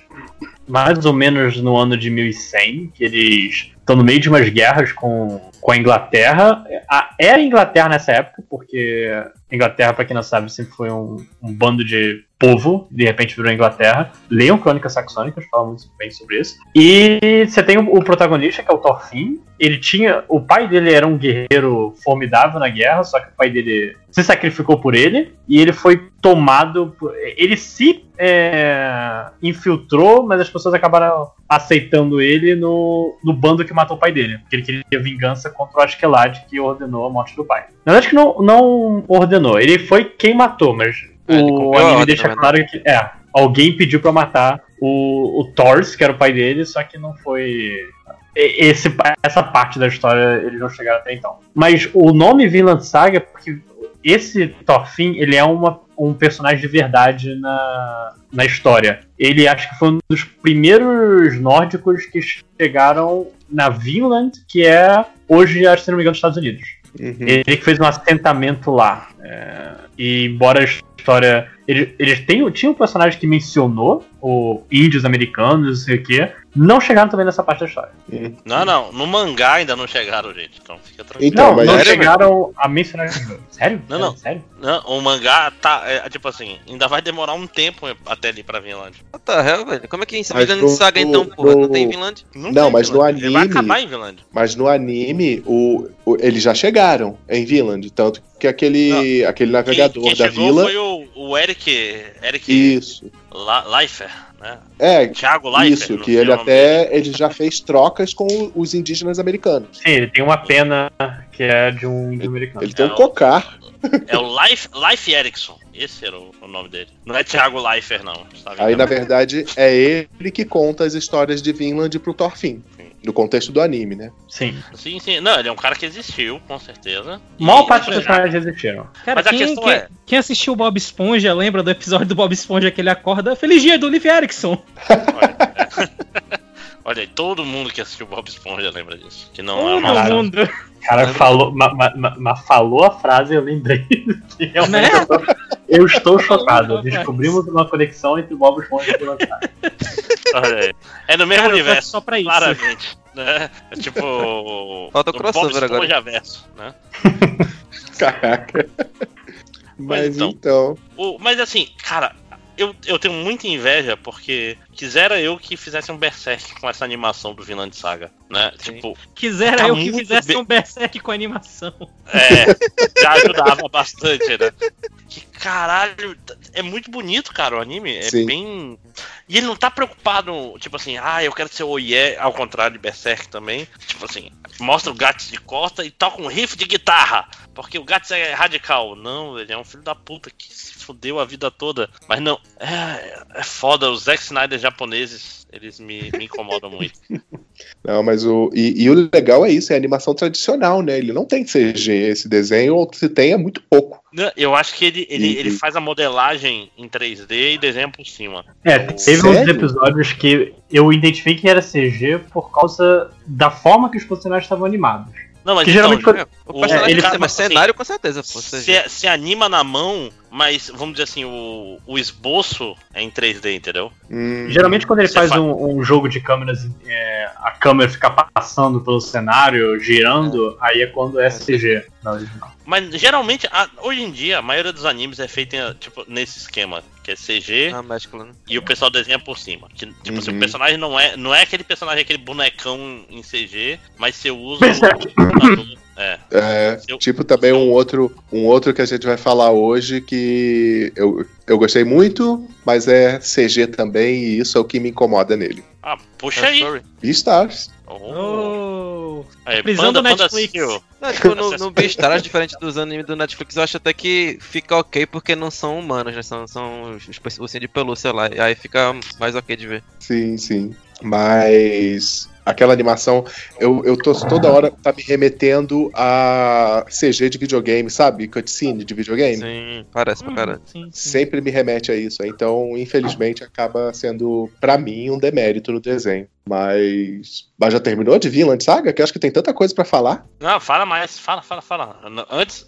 mais 0.68 1.06
ou 1.06 1.14
menos 1.14 1.62
no 1.62 1.78
ano 1.78 1.96
de 1.96 2.10
1100, 2.10 2.88
que 2.96 3.04
eles 3.04 3.77
estão 3.88 3.96
no 3.96 4.04
meio 4.04 4.20
de 4.20 4.28
umas 4.28 4.50
guerras 4.50 4.92
com, 4.92 5.40
com 5.62 5.72
a 5.72 5.78
Inglaterra. 5.78 6.66
A, 6.90 7.16
era 7.18 7.38
a 7.38 7.42
Inglaterra 7.42 7.88
nessa 7.88 8.12
época, 8.12 8.44
porque 8.50 9.10
Inglaterra, 9.50 9.94
pra 9.94 10.04
quem 10.04 10.14
não 10.14 10.22
sabe, 10.22 10.52
sempre 10.52 10.74
foi 10.74 10.92
um, 10.92 11.26
um 11.42 11.54
bando 11.54 11.86
de 11.86 12.26
povo, 12.40 12.88
de 12.92 13.04
repente 13.04 13.36
virou 13.36 13.52
Inglaterra. 13.52 14.12
Leiam 14.30 14.58
Crônicas 14.58 14.94
Saxônicas, 14.94 15.46
falam 15.50 15.68
muito 15.68 15.84
bem 15.98 16.12
sobre 16.12 16.40
isso. 16.40 16.58
E 16.76 17.46
você 17.48 17.64
tem 17.64 17.78
o, 17.78 17.96
o 17.96 18.04
protagonista, 18.04 18.64
que 18.64 18.72
é 18.72 18.74
o 18.74 18.78
Thorfinn. 18.78 19.40
Ele 19.60 19.78
tinha. 19.78 20.24
O 20.28 20.40
pai 20.40 20.68
dele 20.68 20.94
era 20.94 21.08
um 21.08 21.18
guerreiro 21.18 21.96
formidável 22.04 22.60
na 22.60 22.70
guerra, 22.70 23.04
só 23.04 23.20
que 23.20 23.30
o 23.30 23.36
pai 23.36 23.50
dele 23.50 23.96
se 24.12 24.24
sacrificou 24.24 24.80
por 24.80 24.94
ele 24.94 25.34
e 25.48 25.60
ele 25.60 25.74
foi 25.74 26.10
tomado. 26.22 26.96
Por, 27.00 27.14
ele 27.16 27.58
se 27.58 28.06
é, 28.20 29.26
infiltrou, 29.42 30.28
mas 30.28 30.42
as 30.42 30.50
pessoas 30.50 30.76
acabaram 30.76 31.32
aceitando 31.50 32.22
ele 32.22 32.56
no, 32.56 33.18
no 33.24 33.34
bando 33.34 33.66
que 33.66 33.74
matou 33.74 33.98
o 33.98 34.00
pai 34.00 34.12
dele. 34.12 34.38
Porque 34.38 34.56
ele 34.58 34.64
queria 34.64 35.04
vingança 35.04 35.50
contra 35.50 35.80
o 35.80 35.84
Askeladd, 35.84 36.46
que 36.48 36.60
ordenou 36.60 37.08
a 37.08 37.10
morte 37.10 37.36
do 37.36 37.44
pai. 37.44 37.66
Na 37.84 37.94
verdade, 37.94 38.10
que 38.10 38.16
não, 38.16 38.40
não 38.42 39.04
ordenou. 39.08 39.60
Ele 39.60 39.80
foi 39.80 40.06
quem 40.06 40.36
matou, 40.36 40.76
mas 40.76 41.17
É, 41.28 41.42
o 41.42 41.74
anime 41.76 41.92
ordem, 41.92 42.06
deixa 42.06 42.28
na 42.28 42.36
claro 42.36 42.66
que 42.66 42.82
é, 42.86 43.10
alguém 43.34 43.76
pediu 43.76 44.00
pra 44.00 44.12
matar 44.12 44.62
o, 44.80 45.42
o 45.42 45.46
Thors, 45.54 45.96
que 45.96 46.04
era 46.04 46.14
o 46.14 46.18
pai 46.18 46.34
dele, 46.34 46.66
só 46.66 46.84
que 46.84 46.98
não 46.98 47.14
foi. 47.16 47.90
Esse, 48.36 48.96
essa 49.24 49.42
parte 49.42 49.80
da 49.80 49.88
história 49.88 50.44
eles 50.46 50.60
não 50.60 50.70
chegaram 50.70 51.00
até 51.00 51.14
então. 51.14 51.40
Mas 51.56 51.90
o 51.94 52.14
nome 52.14 52.48
Vinland 52.48 52.86
Saga, 52.86 53.20
porque 53.20 53.60
esse 54.04 54.48
Thorfinn, 54.66 55.16
ele 55.16 55.36
é 55.36 55.44
uma, 55.44 55.82
um 55.98 56.14
personagem 56.14 56.60
de 56.60 56.68
verdade 56.68 57.36
na, 57.36 58.14
na 58.32 58.46
história. 58.46 59.02
Ele 59.18 59.48
acho 59.48 59.70
que 59.70 59.80
foi 59.80 59.90
um 59.90 60.00
dos 60.08 60.24
primeiros 60.24 61.40
nórdicos 61.40 62.06
que 62.06 62.20
chegaram 62.60 63.28
na 63.50 63.70
Vinland, 63.70 64.34
que 64.48 64.66
é 64.66 65.04
hoje, 65.28 65.66
acho 65.66 65.78
que 65.78 65.86
se 65.86 65.92
não 65.92 65.98
me 65.98 66.04
engano, 66.04 66.12
nos 66.12 66.18
Estados 66.18 66.38
Unidos. 66.38 66.64
Uhum. 67.00 67.16
Ele 67.20 67.44
que 67.44 67.64
fez 67.64 67.80
um 67.80 67.86
assentamento 67.86 68.72
lá. 68.72 69.10
É, 69.22 69.87
e 69.98 70.26
embora 70.26 70.62
a 70.62 70.64
história. 70.64 71.48
Ele, 71.68 71.94
eles 72.00 72.20
têm, 72.22 72.50
tinha 72.52 72.72
um 72.72 72.76
personagem 72.76 73.20
que 73.20 73.28
mencionou 73.28 74.06
o 74.22 74.62
índios 74.72 75.04
americanos, 75.04 75.80
não 75.80 75.86
sei 75.86 75.96
o 75.98 76.04
quê. 76.04 76.32
Não 76.58 76.82
chegaram 76.82 77.10
também 77.10 77.26
nessa 77.26 77.44
parte 77.44 77.60
da 77.60 77.66
história. 77.68 77.92
Não, 78.44 78.66
não. 78.66 78.92
No 78.92 79.06
mangá 79.06 79.54
ainda 79.54 79.76
não 79.76 79.86
chegaram, 79.88 80.34
gente. 80.34 80.60
Então 80.62 80.78
fica 80.84 81.04
tranquilo. 81.04 81.32
Então, 81.32 81.48
não, 81.50 81.56
mas 81.56 81.68
não 81.68 81.80
chegaram 81.80 82.54
a 82.58 82.68
mencionar. 82.68 83.10
Sério? 83.52 83.82
Não, 83.88 84.00
não. 84.00 84.18
Sério? 84.18 84.44
Não, 84.60 84.80
o 84.88 85.02
mangá 85.02 85.52
tá. 85.62 85.84
é, 85.86 86.10
tipo 86.10 86.28
assim, 86.28 86.58
ainda 86.68 86.88
vai 86.88 87.02
demorar 87.02 87.34
um 87.34 87.46
tempo 87.46 87.88
até 88.06 88.30
ali 88.30 88.42
pra 88.44 88.60
Vinland. 88.60 88.98
What 89.14 89.24
the 89.26 89.34
hell, 89.50 89.66
velho? 89.66 89.88
Como 89.88 90.04
é 90.04 90.06
que 90.06 90.16
é 90.16 90.20
isso? 90.20 90.34
Mas 90.34 90.46
Vinland 90.46 90.64
no- 90.64 90.70
Saga 90.70 91.00
então, 91.00 91.24
no- 91.26 91.36
porra? 91.36 91.56
Não 91.56 91.70
tem 91.70 91.88
Vinland? 91.88 92.26
Não, 92.34 92.52
tem 92.52 92.72
mas 92.72 92.90
no 92.90 92.94
Vinland. 92.96 93.22
Ele 93.24 93.34
vai 93.34 93.42
anime- 93.44 93.58
acabar 93.60 93.80
em 93.82 93.88
Vinland. 93.88 94.26
Mas 94.32 94.56
no 94.56 94.68
anime, 94.68 95.44
o, 95.46 95.88
o- 96.06 96.18
eles 96.20 96.42
já 96.44 96.54
chegaram 96.56 97.18
em 97.30 97.46
Vinland. 97.46 97.90
Tanto 97.92 98.22
que 98.40 98.48
aquele, 98.48 99.24
aquele 99.26 99.52
Quem, 99.52 99.60
navegador 99.60 100.04
quem 100.04 100.16
da 100.16 100.26
chegou 100.30 100.46
vila. 100.48 100.64
foi 100.64 100.78
o, 100.78 101.08
o 101.16 101.38
Eric. 101.38 101.70
Eric 102.24 102.52
Isso. 102.76 103.12
La, 103.32 103.64
Leifer, 103.78 104.10
né? 104.40 104.58
É, 104.80 105.08
Thiago 105.08 105.50
Leifer. 105.50 105.74
isso, 105.74 105.98
que 105.98 106.12
ele 106.16 106.32
até 106.32 106.96
ele 106.96 107.12
já 107.12 107.30
fez 107.30 107.60
trocas 107.60 108.14
com 108.14 108.52
os 108.56 108.74
indígenas 108.74 109.20
americanos. 109.20 109.70
Sim, 109.78 109.90
ele 109.90 110.08
tem 110.08 110.24
uma 110.24 110.38
pena 110.38 110.92
que 111.32 111.44
é 111.44 111.72
de 111.72 111.86
um 111.88 112.14
índio 112.14 112.30
americano. 112.30 112.64
Ele 112.64 112.74
tem 112.74 112.86
É, 112.86 112.90
um 112.90 112.94
o- 112.94 112.96
cocar. 112.96 113.58
É 114.08 114.18
o 114.18 114.44
Life, 114.44 114.68
Life 114.74 115.14
Erickson. 115.14 115.58
Esse 115.74 116.04
era 116.06 116.18
o, 116.18 116.32
o 116.42 116.48
nome 116.48 116.68
dele. 116.68 116.88
Não 117.06 117.16
é 117.16 117.24
Thiago 117.24 117.62
Leifer, 117.62 118.04
não. 118.04 118.26
Tá? 118.44 118.56
Aí, 118.58 118.76
na 118.76 118.86
verdade, 118.86 119.46
é 119.56 119.72
ele 119.74 120.32
que 120.32 120.44
conta 120.44 120.84
as 120.84 120.96
histórias 120.96 121.44
de 121.44 121.54
Vinland 121.54 121.98
pro 122.00 122.12
Thorfinn. 122.14 122.64
No 123.08 123.14
contexto 123.14 123.54
do 123.54 123.62
anime, 123.62 123.96
né? 123.96 124.12
Sim. 124.28 124.54
Sim, 124.74 125.00
sim. 125.00 125.22
Não, 125.22 125.40
ele 125.40 125.48
é 125.48 125.52
um 125.52 125.56
cara 125.56 125.74
que 125.76 125.86
existiu, 125.86 126.42
com 126.46 126.60
certeza. 126.60 127.22
A 127.40 127.44
maior 127.44 127.64
E- 127.64 127.68
parte 127.68 127.86
dos 127.86 127.96
personagens 127.96 128.36
existiram. 128.36 128.86
Cara, 129.06 129.16
Mas 129.16 129.28
a 129.28 129.30
quem, 129.30 129.40
questão 129.40 129.64
quem- 129.64 129.74
é- 129.74 129.88
quem 130.06 130.20
assistiu 130.20 130.52
o 130.52 130.56
Bob 130.58 130.78
Esponja 130.78 131.34
lembra 131.34 131.64
do 131.64 131.72
episódio 131.72 132.06
do 132.06 132.16
Bob 132.16 132.34
Esponja 132.34 132.70
que 132.70 132.82
ele 132.82 132.90
acorda 132.90 133.34
Feliz 133.34 133.62
dia 133.62 133.80
do 133.80 133.88
Liv 133.88 134.06
Erickson. 134.06 134.62
Olha 136.84 137.02
aí, 137.02 137.08
todo 137.08 137.44
mundo 137.44 137.70
que 137.72 137.82
assistiu 137.82 138.06
Bob 138.08 138.28
Esponja 138.30 138.70
lembra 138.72 138.98
disso. 138.98 139.30
Que 139.34 139.42
não 139.42 139.58
é 139.60 139.72
Todo 139.74 139.78
uma 139.80 139.94
Caralho. 139.94 140.16
mundo. 140.16 140.44
O 140.44 140.80
cara 140.88 141.08
falou, 141.10 141.52
ma, 141.54 141.74
ma- 141.74 142.16
ma- 142.18 142.36
falou 142.38 142.86
a 142.86 142.92
frase 142.92 143.36
eu 143.36 143.42
lembrei. 143.42 143.86
que 144.38 144.46
realmente 144.46 144.92
Né? 144.94 145.00
eu, 145.00 145.06
tô, 145.08 145.22
eu 145.68 145.86
estou 145.86 146.20
chocado. 146.20 146.82
Descobrimos 146.82 147.46
uma 147.48 147.68
conexão 147.68 148.18
entre 148.18 148.34
Bob 148.36 148.62
Esponja 148.62 148.92
e 148.92 149.00
Saga. 149.06 149.52
Olha 150.44 150.58
aí. 150.66 150.74
É 151.08 151.18
no 151.18 151.28
mesmo 151.28 151.44
Cara, 151.44 151.54
universo. 151.56 151.90
só 151.90 152.02
pra 152.02 152.20
isso. 152.20 152.30
Claramente. 152.30 152.98
Né? 153.16 153.50
É 153.72 153.76
tipo. 153.76 154.90
Falta 154.94 155.12
o 155.12 155.14
crossover 155.14 155.64
agora. 155.64 156.02
Verso, 156.02 156.46
né? 156.56 156.74
Caraca. 157.98 158.70
Mas 159.78 160.08
Mas 160.08 160.16
então. 160.16 160.30
então. 160.30 160.78
O- 160.96 161.18
mas 161.20 161.40
assim, 161.40 161.68
cara, 161.84 162.16
eu, 162.58 162.76
eu 162.86 162.98
tenho 162.98 163.14
muita 163.14 163.48
inveja 163.48 163.96
porque 163.96 164.58
quisera 164.74 165.20
eu 165.22 165.38
que 165.38 165.56
fizesse 165.56 165.92
um 165.92 165.98
Berserk 165.98 166.60
com 166.60 166.68
essa 166.70 166.84
animação 166.84 167.34
do 167.34 167.44
Vinland 167.44 167.76
Saga, 167.76 168.12
né? 168.30 168.52
Sim. 168.58 168.76
Tipo, 168.76 168.98
Quisera 169.14 169.58
Tá 169.58 169.68
eu 169.68 169.76
que 169.76 169.94
fizesse 169.94 170.28
bem- 170.30 170.38
um 170.38 170.46
Berserk 170.46 171.00
com 171.00 171.12
animação. 171.12 171.74
é, 172.08 173.02
já 173.02 173.12
ajudava 173.14 173.68
bastante, 173.70 174.28
né? 174.30 174.52
Que 175.18 175.26
caralho, 175.40 176.16
é 176.54 176.62
muito 176.62 176.92
bonito, 176.92 177.34
cara, 177.34 177.58
o 177.58 177.60
anime. 177.60 177.96
É 177.96 178.04
Sim. 178.04 178.26
bem. 178.26 178.80
E 179.28 179.38
ele 179.38 179.48
não 179.48 179.56
tá 179.56 179.72
preocupado, 179.72 180.56
tipo 180.60 180.76
assim, 180.76 180.98
ah, 180.98 181.24
eu 181.24 181.34
quero 181.34 181.52
ser 181.52 181.64
o 181.64 181.70
Oye, 181.70 182.16
ao 182.18 182.32
contrário 182.32 182.74
de 182.74 182.82
Berserk 182.82 183.28
também. 183.28 183.68
Tipo 183.88 184.06
assim, 184.06 184.32
mostra 184.60 184.92
o 184.92 184.96
Gats 184.96 185.30
de 185.30 185.40
costa 185.40 185.84
e 185.84 185.90
toca 185.90 186.22
um 186.22 186.28
riff 186.28 186.56
de 186.56 186.66
guitarra. 186.66 187.28
Porque 187.56 187.80
o 187.80 187.84
Gats 187.84 188.12
é 188.12 188.34
radical. 188.34 188.96
Não, 188.96 189.40
ele 189.40 189.52
é 189.52 189.58
um 189.58 189.64
filho 189.64 189.82
da 189.82 189.96
puta 189.96 190.30
que 190.30 190.54
se 190.54 190.74
fudeu 190.74 191.20
a 191.20 191.26
vida 191.26 191.50
toda. 191.50 191.90
Mas 192.08 192.22
não, 192.22 192.40
é, 192.60 193.24
é 193.40 193.44
foda, 193.44 193.90
os 193.90 194.04
Zack 194.04 194.22
Snyder 194.22 194.60
japoneses, 194.60 195.37
eles 195.52 195.80
me, 195.80 196.12
me 196.18 196.26
incomodam 196.26 196.70
muito. 196.70 196.94
Não, 197.84 198.04
mas 198.04 198.26
o. 198.26 198.50
E, 198.54 198.84
e 198.84 198.90
o 198.90 199.10
legal 199.14 199.46
é 199.46 199.52
isso, 199.52 199.74
é 199.74 199.76
animação 199.76 200.14
tradicional, 200.14 200.82
né? 200.82 200.98
Ele 200.98 201.12
não 201.14 201.26
tem 201.26 201.44
CG. 201.44 201.92
Esse 201.92 202.28
desenho, 202.30 202.76
ou 202.76 202.90
se 202.94 203.08
tem, 203.10 203.32
é 203.34 203.38
muito 203.38 203.62
pouco. 203.70 204.00
Não, 204.14 204.32
Eu 204.36 204.54
acho 204.54 204.76
que 204.76 204.86
ele, 204.86 205.08
ele, 205.10 205.34
Uhum. 205.34 205.40
ele 205.40 205.52
faz 205.52 205.76
a 205.76 205.80
modelagem 205.80 206.72
em 206.78 206.88
3D 206.88 207.54
e 207.54 207.58
desenha 207.58 207.90
por 207.90 208.06
cima. 208.06 208.46
É, 208.64 208.78
O- 208.78 208.88
teve 208.94 209.28
uns 209.28 209.36
Sério? 209.36 209.52
episódios 209.56 210.14
que 210.14 210.54
eu 210.72 210.92
identifiquei 210.94 211.36
que 211.36 211.50
era 211.50 211.62
CG 211.62 212.20
por 212.32 212.52
causa 212.52 213.10
da 213.26 213.50
forma 213.50 213.90
que 213.90 213.98
os 213.98 214.04
personagens 214.06 214.46
estavam 214.46 214.66
animados. 214.66 215.14
Não, 215.46 215.56
mas 215.56 215.64
Que 215.64 215.72
então, 215.72 215.84
geralmente 215.84 216.04
quando- 216.04 216.18
É, 216.20 216.24
o 216.46 216.58
O- 216.58 216.60
personagem 216.60 216.92
ele 216.92 217.02
tem 217.02 217.12
tá- 217.12 217.18
mas 217.20 217.32
assim, 217.32 217.44
cenário 217.48 217.74
com 217.74 217.84
certeza, 217.86 218.22
pô. 218.22 218.42
se, 218.42 218.90
se 218.90 219.08
anima 219.08 219.48
na 219.48 219.64
mão, 219.64 220.10
mas 220.30 220.70
vamos 220.74 220.94
dizer 220.94 221.04
assim, 221.04 221.26
o, 221.26 221.80
o 221.86 221.98
esboço 221.98 222.76
é 222.94 223.02
em 223.02 223.10
3D, 223.10 223.56
entendeu? 223.56 223.92
Hum, 224.10 224.46
Geralmente 224.50 224.86
quando 224.88 225.00
ele 225.00 225.08
faz 225.10 225.30
fa- 225.32 225.40
um, 225.40 225.78
um 225.78 225.84
jogo 225.84 226.08
de 226.10 226.20
câmeras, 226.20 226.68
é, 226.86 227.30
a 227.38 227.52
câmera 227.52 227.90
fica 227.90 228.10
passando 228.10 228.82
pelo 228.82 229.00
cenário, 229.02 229.80
girando, 229.80 230.58
aí 230.62 230.82
é 230.82 230.88
quando 230.88 231.20
é 231.20 231.30
CG 231.30 231.86
na 232.04 232.14
original. 232.14 232.52
Mas 232.66 232.90
geralmente, 233.00 233.48
a- 233.52 233.70
hoje 233.82 234.02
em 234.02 234.12
dia, 234.12 234.40
a 234.40 234.42
maioria 234.42 234.74
dos 234.74 234.86
animes 234.86 235.20
é 235.20 235.28
feita 235.28 235.76
tipo, 235.80 236.04
nesse 236.08 236.38
esquema, 236.40 236.84
que 237.04 237.12
é 237.12 237.16
CG 237.16 237.72
Ah, 237.74 237.82
mescla, 237.82 238.26
né? 238.26 238.32
e 238.48 238.58
o 238.58 238.62
pessoal 238.62 238.92
desenha 238.92 239.18
por 239.20 239.38
cima. 239.38 239.70
Que, 239.74 239.86
tipo 240.04 240.20
assim, 240.20 240.32
Uhum. 240.32 240.38
o 240.38 240.40
personagem 240.40 240.78
não 240.78 241.00
é, 241.00 241.16
não 241.16 241.34
é 241.34 241.44
aquele 241.44 241.64
personagem, 241.64 242.02
aquele 242.02 242.20
bonecão 242.20 243.06
em 243.10 243.22
CG, 243.22 243.80
mas 243.98 244.16
você 244.16 244.32
usa 244.32 244.66
o 244.66 245.14
computador. 245.16 245.78
É. 245.98 246.20
É, 246.32 246.80
Eu- 246.88 246.98
tipo 247.00 247.24
também 247.24 247.52
um 247.52 247.72
outro, 247.72 248.16
um 248.32 248.46
outro 248.46 248.74
que 248.74 248.82
a 248.82 248.86
gente 248.86 249.06
vai 249.08 249.18
falar 249.18 249.52
hoje 249.52 250.00
que 250.00 250.94
eu, 250.96 251.26
eu 251.48 251.58
gostei 251.58 251.84
muito, 251.84 252.48
mas 252.66 252.88
é 252.88 253.20
CG 253.20 253.68
também 253.68 254.16
e 254.24 254.40
isso 254.40 254.58
é 254.58 254.62
o 254.62 254.66
que 254.66 254.80
me 254.80 254.90
incomoda 254.90 255.36
nele. 255.36 255.64
Ah, 255.82 255.98
puxa 256.18 256.42
Toy 256.42 256.64
aí. 256.64 256.82
Beastars. 257.02 257.72
Oh. 257.88 259.22
Oh. 259.22 259.26
Aí, 259.46 259.64
prisão 259.64 259.92
do 259.94 260.04
Panda- 260.04 260.10
Panda 260.10 260.24
Netflix. 260.36 260.82
Não, 261.02 261.14
tipo, 261.14 261.34
no, 261.36 261.52
no 261.58 261.72
Beastars, 261.72 262.22
diferente 262.22 262.56
dos 262.60 262.78
animes 262.78 263.06
do 263.06 263.16
Netflix, 263.16 263.56
eu 263.56 263.64
acho 263.64 263.78
até 263.78 263.94
que 263.94 264.38
fica 264.42 264.76
ok 264.76 265.06
porque 265.06 265.36
não 265.36 265.50
são 265.50 265.80
humanos, 265.80 266.14
né? 266.16 266.22
São, 266.22 266.46
são 266.48 266.96
os 266.96 267.08
os 267.08 267.40
ursinhos 267.40 267.62
de 267.62 267.68
pelúcia 267.68 268.12
lá. 268.12 268.28
E 268.28 268.40
aí 268.40 268.54
fica 268.56 268.94
mais 269.20 269.36
ok 269.36 269.56
de 269.56 269.66
ver. 269.68 269.84
Sim, 270.00 270.38
sim. 270.38 270.76
Mas 271.02 272.30
aquela 272.48 272.74
animação, 272.74 273.26
eu, 273.60 273.84
eu 273.84 273.98
tô 273.98 274.14
toda 274.14 274.50
hora 274.50 274.72
tá 274.72 274.94
me 274.94 275.04
remetendo 275.04 275.92
a 275.94 276.86
CG 276.90 277.30
de 277.30 277.38
videogame, 277.38 277.90
sabe? 277.90 278.28
Cutscene 278.28 278.86
de 278.86 278.94
videogame. 278.94 279.38
Sim, 279.38 279.86
parece 279.92 280.24
pra 280.24 280.34
caralho. 280.34 280.62
Sempre 280.92 281.42
me 281.42 281.52
remete 281.52 281.92
a 281.92 281.96
isso. 281.96 282.24
Então, 282.24 282.78
infelizmente, 282.78 283.44
acaba 283.44 283.94
sendo, 283.94 284.50
pra 284.62 284.78
mim, 284.78 285.10
um 285.10 285.20
demérito 285.20 285.72
no 285.72 285.82
desenho. 285.82 286.28
Mas. 286.48 287.48
Mas 287.60 287.74
já 287.74 287.80
terminou 287.80 288.18
de 288.20 288.30
Vinland 288.30 288.64
Saga? 288.64 288.94
Que 288.94 289.02
eu 289.02 289.04
acho 289.04 289.14
que 289.14 289.20
tem 289.20 289.32
tanta 289.32 289.54
coisa 289.54 289.74
pra 289.74 289.84
falar. 289.84 290.26
Não, 290.40 290.60
fala 290.60 290.86
mais, 290.86 291.18
fala, 291.18 291.42
fala, 291.42 291.62
fala. 291.62 292.00
Antes, 292.30 292.66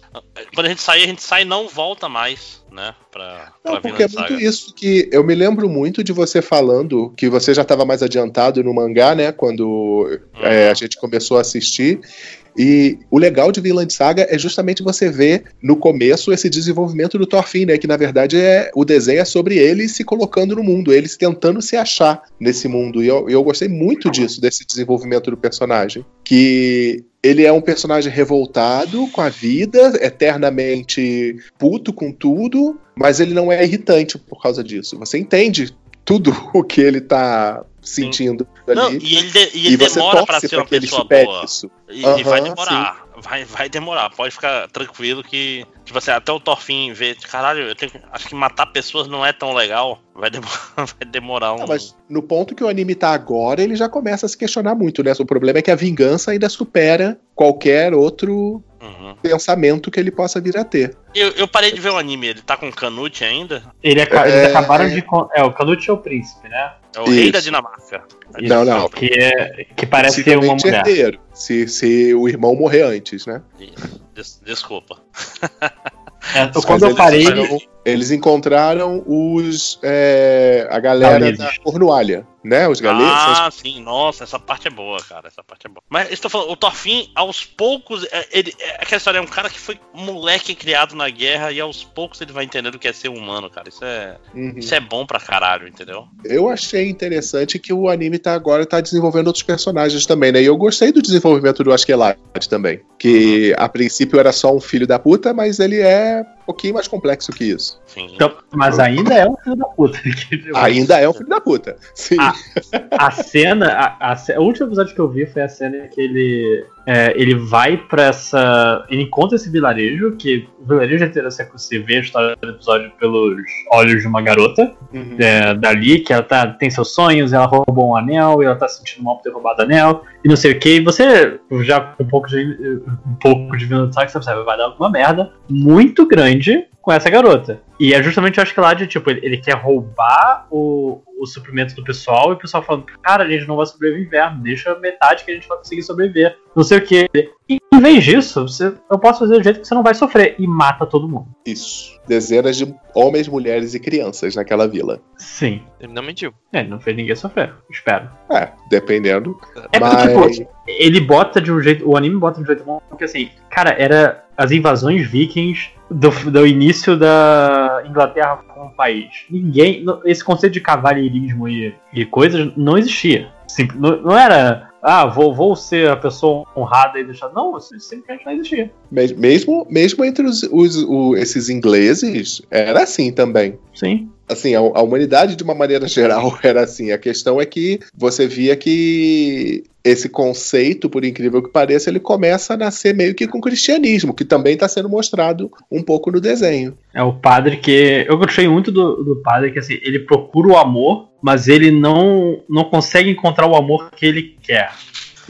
quando 0.54 0.66
a 0.66 0.68
gente 0.68 0.82
sair, 0.82 1.04
a 1.04 1.06
gente 1.06 1.22
sai 1.22 1.42
e 1.42 1.44
não 1.44 1.68
volta 1.68 2.08
mais, 2.08 2.62
né? 2.70 2.94
Pra, 3.10 3.52
pra 3.62 3.72
Não, 3.72 3.80
porque 3.80 4.02
é 4.02 4.08
muito 4.08 4.34
isso 4.34 4.74
que 4.74 5.08
eu 5.12 5.24
me 5.24 5.34
lembro 5.34 5.68
muito 5.68 6.02
de 6.02 6.12
você 6.12 6.42
falando 6.42 7.12
que 7.16 7.28
você 7.28 7.54
já 7.54 7.62
estava 7.62 7.84
mais 7.84 8.02
adiantado 8.02 8.62
no 8.64 8.74
mangá, 8.74 9.14
né? 9.14 9.32
Quando 9.32 10.20
é, 10.40 10.70
a 10.70 10.74
gente 10.74 10.96
começou 10.96 11.38
a 11.38 11.40
assistir. 11.40 12.00
E 12.56 12.98
o 13.10 13.18
legal 13.18 13.52
de 13.52 13.60
Vinland 13.60 13.92
Saga 13.92 14.26
é 14.28 14.38
justamente 14.38 14.82
você 14.82 15.10
ver 15.10 15.44
no 15.62 15.76
começo 15.76 16.32
esse 16.32 16.48
desenvolvimento 16.48 17.18
do 17.18 17.26
Thorfinn, 17.26 17.66
né? 17.66 17.78
Que 17.78 17.86
na 17.86 17.96
verdade 17.96 18.36
é 18.36 18.70
o 18.74 18.84
desenho 18.84 19.20
é 19.20 19.24
sobre 19.24 19.56
ele 19.56 19.88
se 19.88 20.04
colocando 20.04 20.56
no 20.56 20.62
mundo, 20.62 20.92
ele 20.92 21.08
tentando 21.08 21.62
se 21.62 21.76
achar 21.76 22.22
nesse 22.38 22.68
mundo. 22.68 23.02
E 23.02 23.08
eu, 23.08 23.28
eu 23.28 23.42
gostei 23.42 23.68
muito 23.68 24.10
disso, 24.10 24.40
desse 24.40 24.66
desenvolvimento 24.66 25.30
do 25.30 25.36
personagem. 25.36 26.04
Que 26.24 27.04
ele 27.22 27.44
é 27.44 27.52
um 27.52 27.60
personagem 27.60 28.10
revoltado 28.10 29.06
com 29.08 29.20
a 29.20 29.28
vida, 29.28 29.98
eternamente 30.00 31.36
puto 31.58 31.92
com 31.92 32.10
tudo, 32.10 32.78
mas 32.96 33.20
ele 33.20 33.34
não 33.34 33.52
é 33.52 33.62
irritante 33.62 34.18
por 34.18 34.42
causa 34.42 34.64
disso. 34.64 34.98
Você 34.98 35.18
entende 35.18 35.74
tudo 36.10 36.34
o 36.52 36.62
que 36.64 36.80
ele 36.80 37.00
tá 37.00 37.64
sentindo 37.82 38.46
Não, 38.66 38.86
ali. 38.88 38.98
e 39.02 39.16
ele, 39.16 39.30
de- 39.30 39.50
e 39.56 39.66
ele 39.68 39.76
você 39.78 39.94
demora 39.94 40.24
pra 40.26 40.34
torce 40.34 40.48
ser 40.48 40.56
uma 40.56 40.66
ele 40.70 40.80
pessoa 40.80 41.04
boa. 41.04 41.44
isso. 41.44 41.70
E, 41.88 42.04
e 42.04 42.22
vai 42.24 42.40
demorar. 42.42 43.08
Vai, 43.22 43.44
vai 43.44 43.68
demorar. 43.68 44.10
Pode 44.10 44.34
ficar 44.34 44.68
tranquilo 44.68 45.22
que. 45.22 45.66
Tipo 45.84 45.98
assim, 45.98 46.10
até 46.10 46.30
o 46.32 46.38
Thorfinn 46.40 46.92
ver. 46.94 47.16
Caralho, 47.16 47.62
eu 47.68 47.74
tenho, 47.74 47.92
acho 48.12 48.28
que 48.28 48.34
matar 48.34 48.66
pessoas 48.66 49.08
não 49.08 49.24
é 49.24 49.32
tão 49.32 49.52
legal. 49.54 49.98
Vai 50.14 50.28
demorar, 50.30 50.58
vai 50.76 51.08
demorar 51.10 51.54
um. 51.54 51.58
Não, 51.60 51.66
mas 51.66 51.96
no 52.08 52.22
ponto 52.22 52.54
que 52.54 52.62
o 52.62 52.68
anime 52.68 52.94
tá 52.94 53.10
agora, 53.10 53.62
ele 53.62 53.74
já 53.74 53.88
começa 53.88 54.26
a 54.26 54.28
se 54.28 54.36
questionar 54.36 54.74
muito, 54.74 55.02
né? 55.02 55.12
O 55.18 55.24
problema 55.24 55.58
é 55.58 55.62
que 55.62 55.70
a 55.70 55.74
vingança 55.74 56.30
ainda 56.32 56.46
supera 56.50 57.18
qualquer 57.34 57.94
outro 57.94 58.62
Uhum. 58.98 59.14
pensamento 59.22 59.90
que 59.90 59.98
ele 60.00 60.10
possa 60.10 60.40
vir 60.40 60.56
a 60.56 60.64
ter. 60.64 60.96
Eu, 61.14 61.28
eu 61.30 61.48
parei 61.48 61.72
de 61.72 61.80
ver 61.80 61.90
o 61.90 61.96
anime, 61.96 62.28
ele 62.28 62.42
tá 62.42 62.56
com 62.56 62.70
Canute 62.70 63.24
ainda? 63.24 63.62
Ele 63.82 64.00
aca- 64.02 64.26
É, 64.28 64.44
Eles 64.44 64.48
acabaram 64.56 64.84
é. 64.84 64.88
de. 64.88 65.04
É, 65.34 65.42
o 65.44 65.52
Canute 65.52 65.88
é 65.90 65.92
o 65.92 65.98
príncipe, 65.98 66.48
né? 66.48 66.72
É 66.96 67.00
o 67.00 67.04
rei 67.04 67.22
Isso. 67.24 67.32
da 67.32 67.40
Dinamarca. 67.40 68.04
Não, 68.40 68.64
não. 68.64 68.88
Que, 68.88 69.06
é, 69.06 69.64
que 69.76 69.86
parece 69.86 70.22
ser 70.24 70.36
uma 70.38 70.54
mulher. 70.54 70.74
herdeiro, 70.86 71.20
se, 71.32 71.68
se 71.68 72.14
o 72.14 72.28
irmão 72.28 72.54
morrer 72.56 72.82
antes, 72.82 73.26
né? 73.26 73.42
Des- 74.14 74.40
desculpa. 74.44 74.96
É, 76.34 76.50
Mas 76.54 76.64
quando 76.64 76.82
eu 76.82 76.88
eles 76.88 76.98
parei. 76.98 77.22
encontraram- 77.22 77.58
Eles 77.84 78.10
encontraram 78.10 79.02
os. 79.06 79.78
é, 79.82 80.66
a 80.70 80.78
galera 80.78 81.18
Galeses. 81.18 81.38
da 81.38 81.52
Cornualha, 81.62 82.26
né? 82.44 82.68
Os 82.68 82.78
galeses. 82.80 83.12
Ah, 83.14 83.48
sim, 83.50 83.82
nossa, 83.82 84.24
essa 84.24 84.38
parte 84.38 84.68
é 84.68 84.70
boa, 84.70 84.98
cara. 85.02 85.28
Essa 85.28 85.42
parte 85.42 85.66
é 85.66 85.70
boa. 85.70 85.82
Mas 85.88 86.10
estou 86.12 86.30
falando, 86.30 86.50
o 86.50 86.56
Thorfinn, 86.56 87.08
aos 87.14 87.44
poucos, 87.44 88.04
é, 88.12 88.26
ele, 88.32 88.52
é, 88.58 88.76
aquela 88.82 88.98
história 88.98 89.18
é 89.18 89.20
um 89.22 89.26
cara 89.26 89.48
que 89.48 89.58
foi 89.58 89.78
moleque 89.94 90.54
criado 90.54 90.94
na 90.94 91.08
guerra 91.08 91.52
e 91.52 91.60
aos 91.60 91.82
poucos 91.82 92.20
ele 92.20 92.32
vai 92.32 92.44
entendendo 92.44 92.74
o 92.74 92.78
que 92.78 92.86
é 92.88 92.92
ser 92.92 93.08
humano, 93.08 93.48
cara. 93.48 93.68
Isso 93.68 93.84
é, 93.84 94.16
Uhum. 94.34 94.52
isso 94.56 94.74
é 94.74 94.80
bom 94.80 95.06
pra 95.06 95.18
caralho, 95.18 95.66
entendeu? 95.66 96.04
Eu 96.24 96.48
achei 96.48 96.88
interessante 96.88 97.58
que 97.58 97.72
o 97.72 97.88
anime 97.88 98.18
tá 98.18 98.34
agora 98.34 98.66
tá 98.66 98.80
desenvolvendo 98.80 99.28
outros 99.28 99.42
personagens 99.42 100.04
também, 100.06 100.32
né? 100.32 100.42
E 100.42 100.46
eu 100.46 100.56
gostei 100.56 100.92
do 100.92 101.00
desenvolvimento 101.00 101.64
do 101.64 101.72
Askeladd 101.72 102.18
também. 102.48 102.80
Que 102.98 103.54
a 103.56 103.68
princípio 103.68 104.20
era 104.20 104.32
só 104.32 104.54
um 104.54 104.60
filho 104.60 104.86
da 104.86 104.98
puta, 104.98 105.32
mas 105.32 105.58
ele 105.58 105.80
é 105.80 106.24
pouquinho 106.50 106.74
mais 106.74 106.88
complexo 106.88 107.32
que 107.32 107.44
isso. 107.44 107.80
Sim. 107.86 108.10
Então, 108.14 108.34
mas 108.52 108.78
ainda 108.78 109.14
é 109.14 109.28
um 109.28 109.36
filho 109.36 109.56
da 109.56 109.66
puta. 109.66 109.98
Ainda 110.54 111.00
é 111.00 111.08
um 111.08 111.12
filho 111.12 111.28
da 111.28 111.40
puta. 111.40 111.76
Sim. 111.94 112.16
Ah, 112.18 112.34
A 112.98 113.10
cena, 113.10 113.68
a, 114.00 114.12
a 114.12 114.40
o 114.40 114.42
último 114.42 114.66
episódio 114.66 114.94
que 114.94 115.00
eu 115.00 115.08
vi 115.08 115.26
foi 115.26 115.42
a 115.42 115.48
cena 115.48 115.86
que 115.88 116.00
ele, 116.00 116.66
é, 116.90 117.12
ele 117.14 117.36
vai 117.36 117.76
pra 117.76 118.06
essa. 118.06 118.84
Ele 118.88 119.02
encontra 119.02 119.36
esse 119.36 119.48
vilarejo, 119.48 120.16
que 120.16 120.48
o 120.58 120.66
vilarejo 120.66 121.04
inteiro 121.04 121.30
você, 121.30 121.48
você 121.48 121.78
vê 121.78 121.98
a 121.98 122.00
história 122.00 122.36
do 122.42 122.50
episódio 122.50 122.90
pelos 122.98 123.36
olhos 123.70 124.02
de 124.02 124.08
uma 124.08 124.20
garota 124.20 124.72
Uhum. 124.92 125.16
é, 125.20 125.54
dali, 125.54 126.00
que 126.00 126.12
ela 126.12 126.24
tá, 126.24 126.48
tem 126.48 126.68
seus 126.68 126.92
sonhos, 126.92 127.32
ela 127.32 127.46
roubou 127.46 127.90
um 127.90 127.96
anel, 127.96 128.42
e 128.42 128.46
ela 128.46 128.56
tá 128.56 128.66
se 128.66 128.78
sentindo 128.78 129.04
mal 129.04 129.18
por 129.18 129.22
ter 129.22 129.30
roubado 129.30 129.62
o 129.62 129.64
anel, 129.64 130.02
e 130.24 130.28
não 130.28 130.34
sei 130.34 130.50
o 130.50 130.58
que. 130.58 130.78
E 130.78 130.80
você, 130.80 131.38
já 131.62 131.80
com 131.80 132.02
um 132.02 132.08
pouco 132.08 132.26
de, 132.26 132.82
um 133.06 133.14
pouco 133.20 133.56
de 133.56 133.66
Vinland 133.66 133.94
Saga, 133.94 134.08
você 134.08 134.18
percebe, 134.18 134.42
vai 134.42 134.58
dar 134.58 134.64
alguma 134.64 134.90
merda 134.90 135.32
muito 135.48 136.08
grande 136.08 136.66
com 136.90 136.94
essa 136.94 137.08
garota. 137.08 137.62
E 137.78 137.94
é 137.94 138.02
justamente, 138.02 138.38
eu 138.38 138.42
acho 138.42 138.52
que 138.52 138.60
lá 138.60 138.74
de, 138.74 138.86
tipo, 138.86 139.08
ele, 139.08 139.20
ele 139.22 139.38
quer 139.38 139.54
roubar 139.54 140.46
o, 140.50 141.00
o 141.20 141.24
suprimento 141.24 141.74
do 141.74 141.84
pessoal, 141.84 142.30
e 142.30 142.34
o 142.34 142.36
pessoal 142.36 142.62
falando, 142.64 142.84
cara, 143.00 143.22
a 143.24 143.28
gente 143.28 143.46
não 143.46 143.56
vai 143.56 143.64
sobreviver 143.64 144.06
inverno, 144.06 144.42
deixa 144.42 144.76
metade 144.80 145.24
que 145.24 145.30
a 145.30 145.34
gente 145.34 145.46
vai 145.46 145.56
conseguir 145.56 145.82
sobreviver, 145.82 146.36
não 146.54 146.64
sei 146.64 146.78
o 146.78 146.82
que. 146.82 147.08
E 147.48 147.58
em 147.72 147.80
vez 147.80 148.04
disso, 148.04 148.46
você, 148.46 148.74
eu 148.90 148.98
posso 148.98 149.20
fazer 149.20 149.36
do 149.38 149.42
jeito 149.42 149.60
que 149.60 149.66
você 149.66 149.74
não 149.74 149.84
vai 149.84 149.94
sofrer, 149.94 150.34
e 150.38 150.46
mata 150.46 150.84
todo 150.84 151.08
mundo. 151.08 151.28
Isso. 151.46 151.98
Dezenas 152.08 152.56
de 152.56 152.74
homens, 152.92 153.28
mulheres 153.28 153.72
e 153.72 153.80
crianças 153.80 154.34
naquela 154.34 154.66
vila. 154.66 155.00
Sim. 155.16 155.62
Ele 155.80 155.92
não 155.92 156.02
mentiu. 156.02 156.34
É, 156.52 156.64
não 156.64 156.80
fez 156.80 156.96
ninguém 156.96 157.14
sofrer, 157.14 157.54
espero. 157.70 158.10
É, 158.30 158.48
dependendo. 158.68 159.38
É 159.72 159.78
Mas- 159.78 160.12
porque, 160.12 160.32
tipo, 160.32 160.50
ele 160.66 161.00
bota 161.00 161.40
de 161.40 161.52
um 161.52 161.60
jeito. 161.60 161.88
O 161.88 161.96
anime 161.96 162.16
bota 162.18 162.38
de 162.38 162.42
um 162.42 162.46
jeito 162.46 162.64
bom, 162.64 162.82
porque 162.88 163.04
assim, 163.04 163.30
cara, 163.48 163.70
era 163.78 164.24
as 164.42 164.50
invasões 164.50 165.06
vikings 165.06 165.68
do, 165.90 166.08
do 166.30 166.46
início 166.46 166.96
da 166.96 167.82
Inglaterra 167.86 168.38
como 168.48 168.70
país. 168.74 169.06
Ninguém. 169.30 169.84
Esse 170.04 170.24
conceito 170.24 170.54
de 170.54 170.60
cavalheirismo 170.60 171.46
e, 171.48 171.74
e 171.92 172.06
coisas 172.06 172.50
não 172.56 172.78
existia. 172.78 173.28
Sim, 173.46 173.68
não, 173.74 174.00
não 174.00 174.16
era. 174.16 174.70
Ah, 174.82 175.04
vou, 175.04 175.34
vou 175.34 175.54
ser 175.54 175.90
a 175.90 175.96
pessoa 175.96 176.46
honrada 176.56 176.98
e 176.98 177.04
deixar. 177.04 177.28
Não, 177.34 177.58
isso 177.58 177.78
simplesmente 177.80 178.24
não 178.24 178.32
existia. 178.32 178.70
Mes- 178.90 179.12
Mesmo, 179.12 179.66
mesmo 179.68 180.02
entre 180.06 180.24
os, 180.24 180.42
os- 180.44 180.82
o- 180.84 181.14
esses 181.16 181.50
ingleses, 181.50 182.40
era 182.50 182.82
assim 182.84 183.12
também. 183.12 183.58
Sim. 183.74 184.08
Assim, 184.30 184.54
a, 184.54 184.58
a 184.58 184.82
humanidade 184.82 185.36
de 185.36 185.42
uma 185.42 185.54
maneira 185.54 185.86
geral 185.88 186.38
era 186.42 186.62
assim. 186.62 186.92
A 186.92 186.98
questão 186.98 187.40
é 187.40 187.46
que 187.46 187.80
você 187.96 188.26
via 188.26 188.56
que 188.56 189.64
esse 189.82 190.08
conceito, 190.08 190.90
por 190.90 191.04
incrível 191.04 191.42
que 191.42 191.50
pareça, 191.50 191.88
ele 191.88 192.00
começa 192.00 192.54
a 192.54 192.56
nascer 192.56 192.94
meio 192.94 193.14
que 193.14 193.26
com 193.26 193.38
o 193.38 193.40
cristianismo, 193.40 194.14
que 194.14 194.24
também 194.24 194.54
está 194.54 194.68
sendo 194.68 194.88
mostrado 194.88 195.50
um 195.70 195.82
pouco 195.82 196.10
no 196.10 196.20
desenho. 196.20 196.76
É 196.94 197.02
o 197.02 197.14
padre 197.14 197.56
que. 197.56 198.04
Eu 198.08 198.18
gostei 198.18 198.46
muito 198.46 198.70
do, 198.70 199.02
do 199.02 199.16
padre 199.16 199.50
que 199.50 199.58
assim, 199.58 199.78
ele 199.82 200.00
procura 200.00 200.48
o 200.48 200.56
amor, 200.56 201.08
mas 201.22 201.48
ele 201.48 201.70
não, 201.70 202.42
não 202.48 202.64
consegue 202.64 203.10
encontrar 203.10 203.46
o 203.46 203.56
amor 203.56 203.90
que 203.90 204.04
ele 204.04 204.36
quer. 204.42 204.70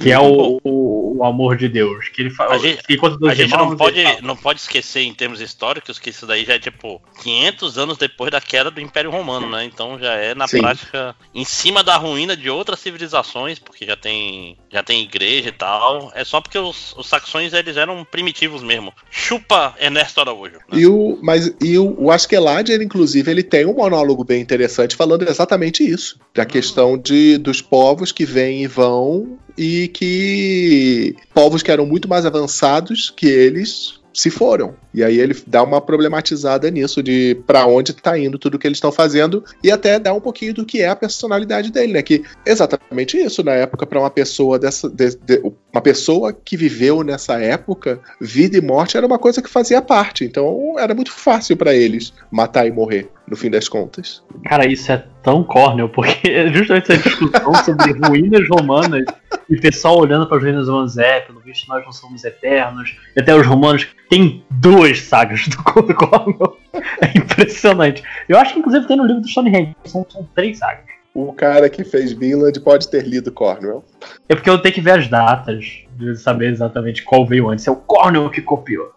Que 0.00 0.10
é 0.10 0.18
o, 0.18 0.58
o, 0.64 1.18
o 1.18 1.24
amor 1.24 1.56
de 1.56 1.68
Deus. 1.68 2.08
Que 2.08 2.22
ele 2.22 2.30
fala. 2.30 2.54
A 2.54 2.58
gente- 2.58 2.82
A 3.28 3.34
gente 3.34 3.50
não 3.50 3.76
pode, 3.76 3.98
ele 3.98 4.08
fala- 4.08 4.22
não 4.22 4.36
pode 4.36 4.60
esquecer, 4.60 5.02
em 5.02 5.12
termos 5.14 5.40
históricos, 5.40 5.98
que 5.98 6.10
isso 6.10 6.26
daí 6.26 6.44
já 6.44 6.54
é 6.54 6.58
tipo 6.58 7.02
500 7.22 7.76
anos 7.78 7.98
depois 7.98 8.30
da 8.30 8.40
queda 8.40 8.70
do 8.70 8.80
Império 8.80 9.10
Romano, 9.10 9.48
né? 9.50 9.64
Então 9.64 9.98
já 9.98 10.14
é, 10.14 10.34
na 10.34 10.48
Sim. 10.48 10.60
prática, 10.60 11.14
em 11.34 11.44
cima 11.44 11.84
da 11.84 11.96
ruína 11.96 12.36
de 12.36 12.48
outras 12.48 12.80
civilizações, 12.80 13.58
porque 13.58 13.84
já 13.84 13.96
tem, 13.96 14.56
já 14.72 14.82
tem 14.82 15.02
igreja 15.02 15.48
e 15.48 15.52
tal. 15.52 16.12
É 16.14 16.24
só 16.24 16.40
porque 16.40 16.58
os, 16.58 16.94
os 16.96 17.06
saxões 17.06 17.52
eles 17.52 17.76
eram 17.76 18.04
primitivos 18.04 18.62
mesmo. 18.62 18.92
Chupa 19.10 19.74
Ernesto 19.80 20.20
Araújo. 20.20 20.54
né? 20.54 20.60
E 20.72 20.86
o, 20.86 21.18
mas 21.22 21.52
e 21.60 21.78
o, 21.78 21.94
o 21.98 22.10
Askeladd, 22.10 22.70
ele, 22.70 22.84
inclusive, 22.84 23.30
ele 23.30 23.42
tem 23.42 23.66
um 23.66 23.74
monólogo 23.74 24.24
bem 24.24 24.40
interessante 24.40 24.96
falando 24.96 25.28
exatamente 25.28 25.82
isso. 25.82 26.18
Da 26.34 26.44
questão 26.44 26.96
de, 26.96 27.36
dos 27.38 27.60
povos 27.60 28.12
que 28.12 28.24
vêm 28.24 28.62
e 28.62 28.66
vão 28.66 29.38
e 29.58 29.88
que 29.88 31.14
povos 31.34 31.62
que 31.62 31.70
eram 31.70 31.84
muito 31.84 32.08
mais 32.08 32.24
avançados 32.24 33.10
que 33.10 33.26
eles 33.26 33.99
se 34.12 34.30
foram. 34.30 34.74
E 34.92 35.04
aí 35.04 35.18
ele 35.18 35.36
dá 35.46 35.62
uma 35.62 35.80
problematizada 35.80 36.70
nisso 36.70 37.02
de 37.02 37.36
pra 37.46 37.66
onde 37.66 37.92
tá 37.92 38.18
indo 38.18 38.38
tudo 38.38 38.58
que 38.58 38.66
eles 38.66 38.76
estão 38.76 38.90
fazendo 38.90 39.44
e 39.62 39.70
até 39.70 39.98
dá 39.98 40.12
um 40.12 40.20
pouquinho 40.20 40.52
do 40.54 40.64
que 40.66 40.80
é 40.82 40.88
a 40.88 40.96
personalidade 40.96 41.70
dele, 41.70 41.92
né? 41.92 42.02
Que 42.02 42.24
exatamente 42.44 43.16
isso 43.16 43.42
na 43.44 43.52
época 43.52 43.86
pra 43.86 44.00
uma 44.00 44.10
pessoa 44.10 44.58
dessa 44.58 44.88
de- 44.88 45.16
de- 45.16 45.42
uma 45.72 45.80
pessoa 45.80 46.32
que 46.32 46.56
viveu 46.56 47.02
nessa 47.04 47.40
época, 47.40 48.00
vida 48.20 48.56
e 48.56 48.60
morte 48.60 48.96
era 48.96 49.06
uma 49.06 49.18
coisa 49.18 49.40
que 49.40 49.48
fazia 49.48 49.80
parte. 49.80 50.24
Então 50.24 50.74
era 50.78 50.94
muito 50.94 51.12
fácil 51.12 51.56
pra 51.56 51.74
eles 51.74 52.12
matar 52.30 52.66
e 52.66 52.70
morrer 52.72 53.08
no 53.28 53.36
fim 53.36 53.48
das 53.48 53.68
contas. 53.68 54.22
Cara, 54.44 54.66
isso 54.66 54.90
é 54.90 55.04
tão 55.22 55.44
cornel, 55.44 55.88
porque 55.88 56.48
justamente 56.52 56.90
essa 56.92 57.02
discussão 57.08 57.54
sobre 57.64 57.92
ruínas 58.08 58.48
romanas 58.48 59.04
e 59.50 59.56
o 59.56 59.60
pessoal 59.60 59.98
olhando 59.98 60.26
para 60.26 60.36
as 60.36 60.42
ruínas 60.42 60.68
romanas, 60.68 60.96
é, 60.96 61.20
pelo 61.20 61.40
visto 61.40 61.68
nós 61.68 61.84
não 61.84 61.92
somos 61.92 62.24
eternos, 62.24 62.96
e 63.16 63.20
até 63.20 63.34
os 63.34 63.46
romanos 63.46 63.88
tem 64.08 64.44
duas 64.48 65.02
sagas 65.02 65.48
do 65.48 65.56
Cornel. 65.62 66.56
É 67.02 67.18
impressionante. 67.18 68.02
Eu 68.28 68.38
acho 68.38 68.52
que 68.54 68.60
inclusive 68.60 68.86
tem 68.86 68.96
no 68.96 69.04
livro 69.04 69.20
do 69.20 69.28
Stonehenge, 69.28 69.74
são, 69.84 70.06
são 70.08 70.26
três 70.34 70.58
sagas. 70.58 70.84
O 71.12 71.32
cara 71.32 71.68
que 71.68 71.82
fez 71.82 72.12
Vinland 72.12 72.60
pode 72.60 72.88
ter 72.88 73.04
lido 73.04 73.32
Cornwell. 73.32 73.84
É 74.28 74.34
porque 74.36 74.48
eu 74.48 74.58
tenho 74.62 74.74
que 74.74 74.80
ver 74.80 74.92
as 74.92 75.08
datas, 75.08 75.82
de 75.96 76.16
saber 76.16 76.50
exatamente 76.52 77.02
qual 77.02 77.26
veio 77.26 77.48
antes. 77.48 77.66
É 77.66 77.70
o 77.70 77.76
Cornell 77.76 78.30
que 78.30 78.40
copiou. 78.40 78.92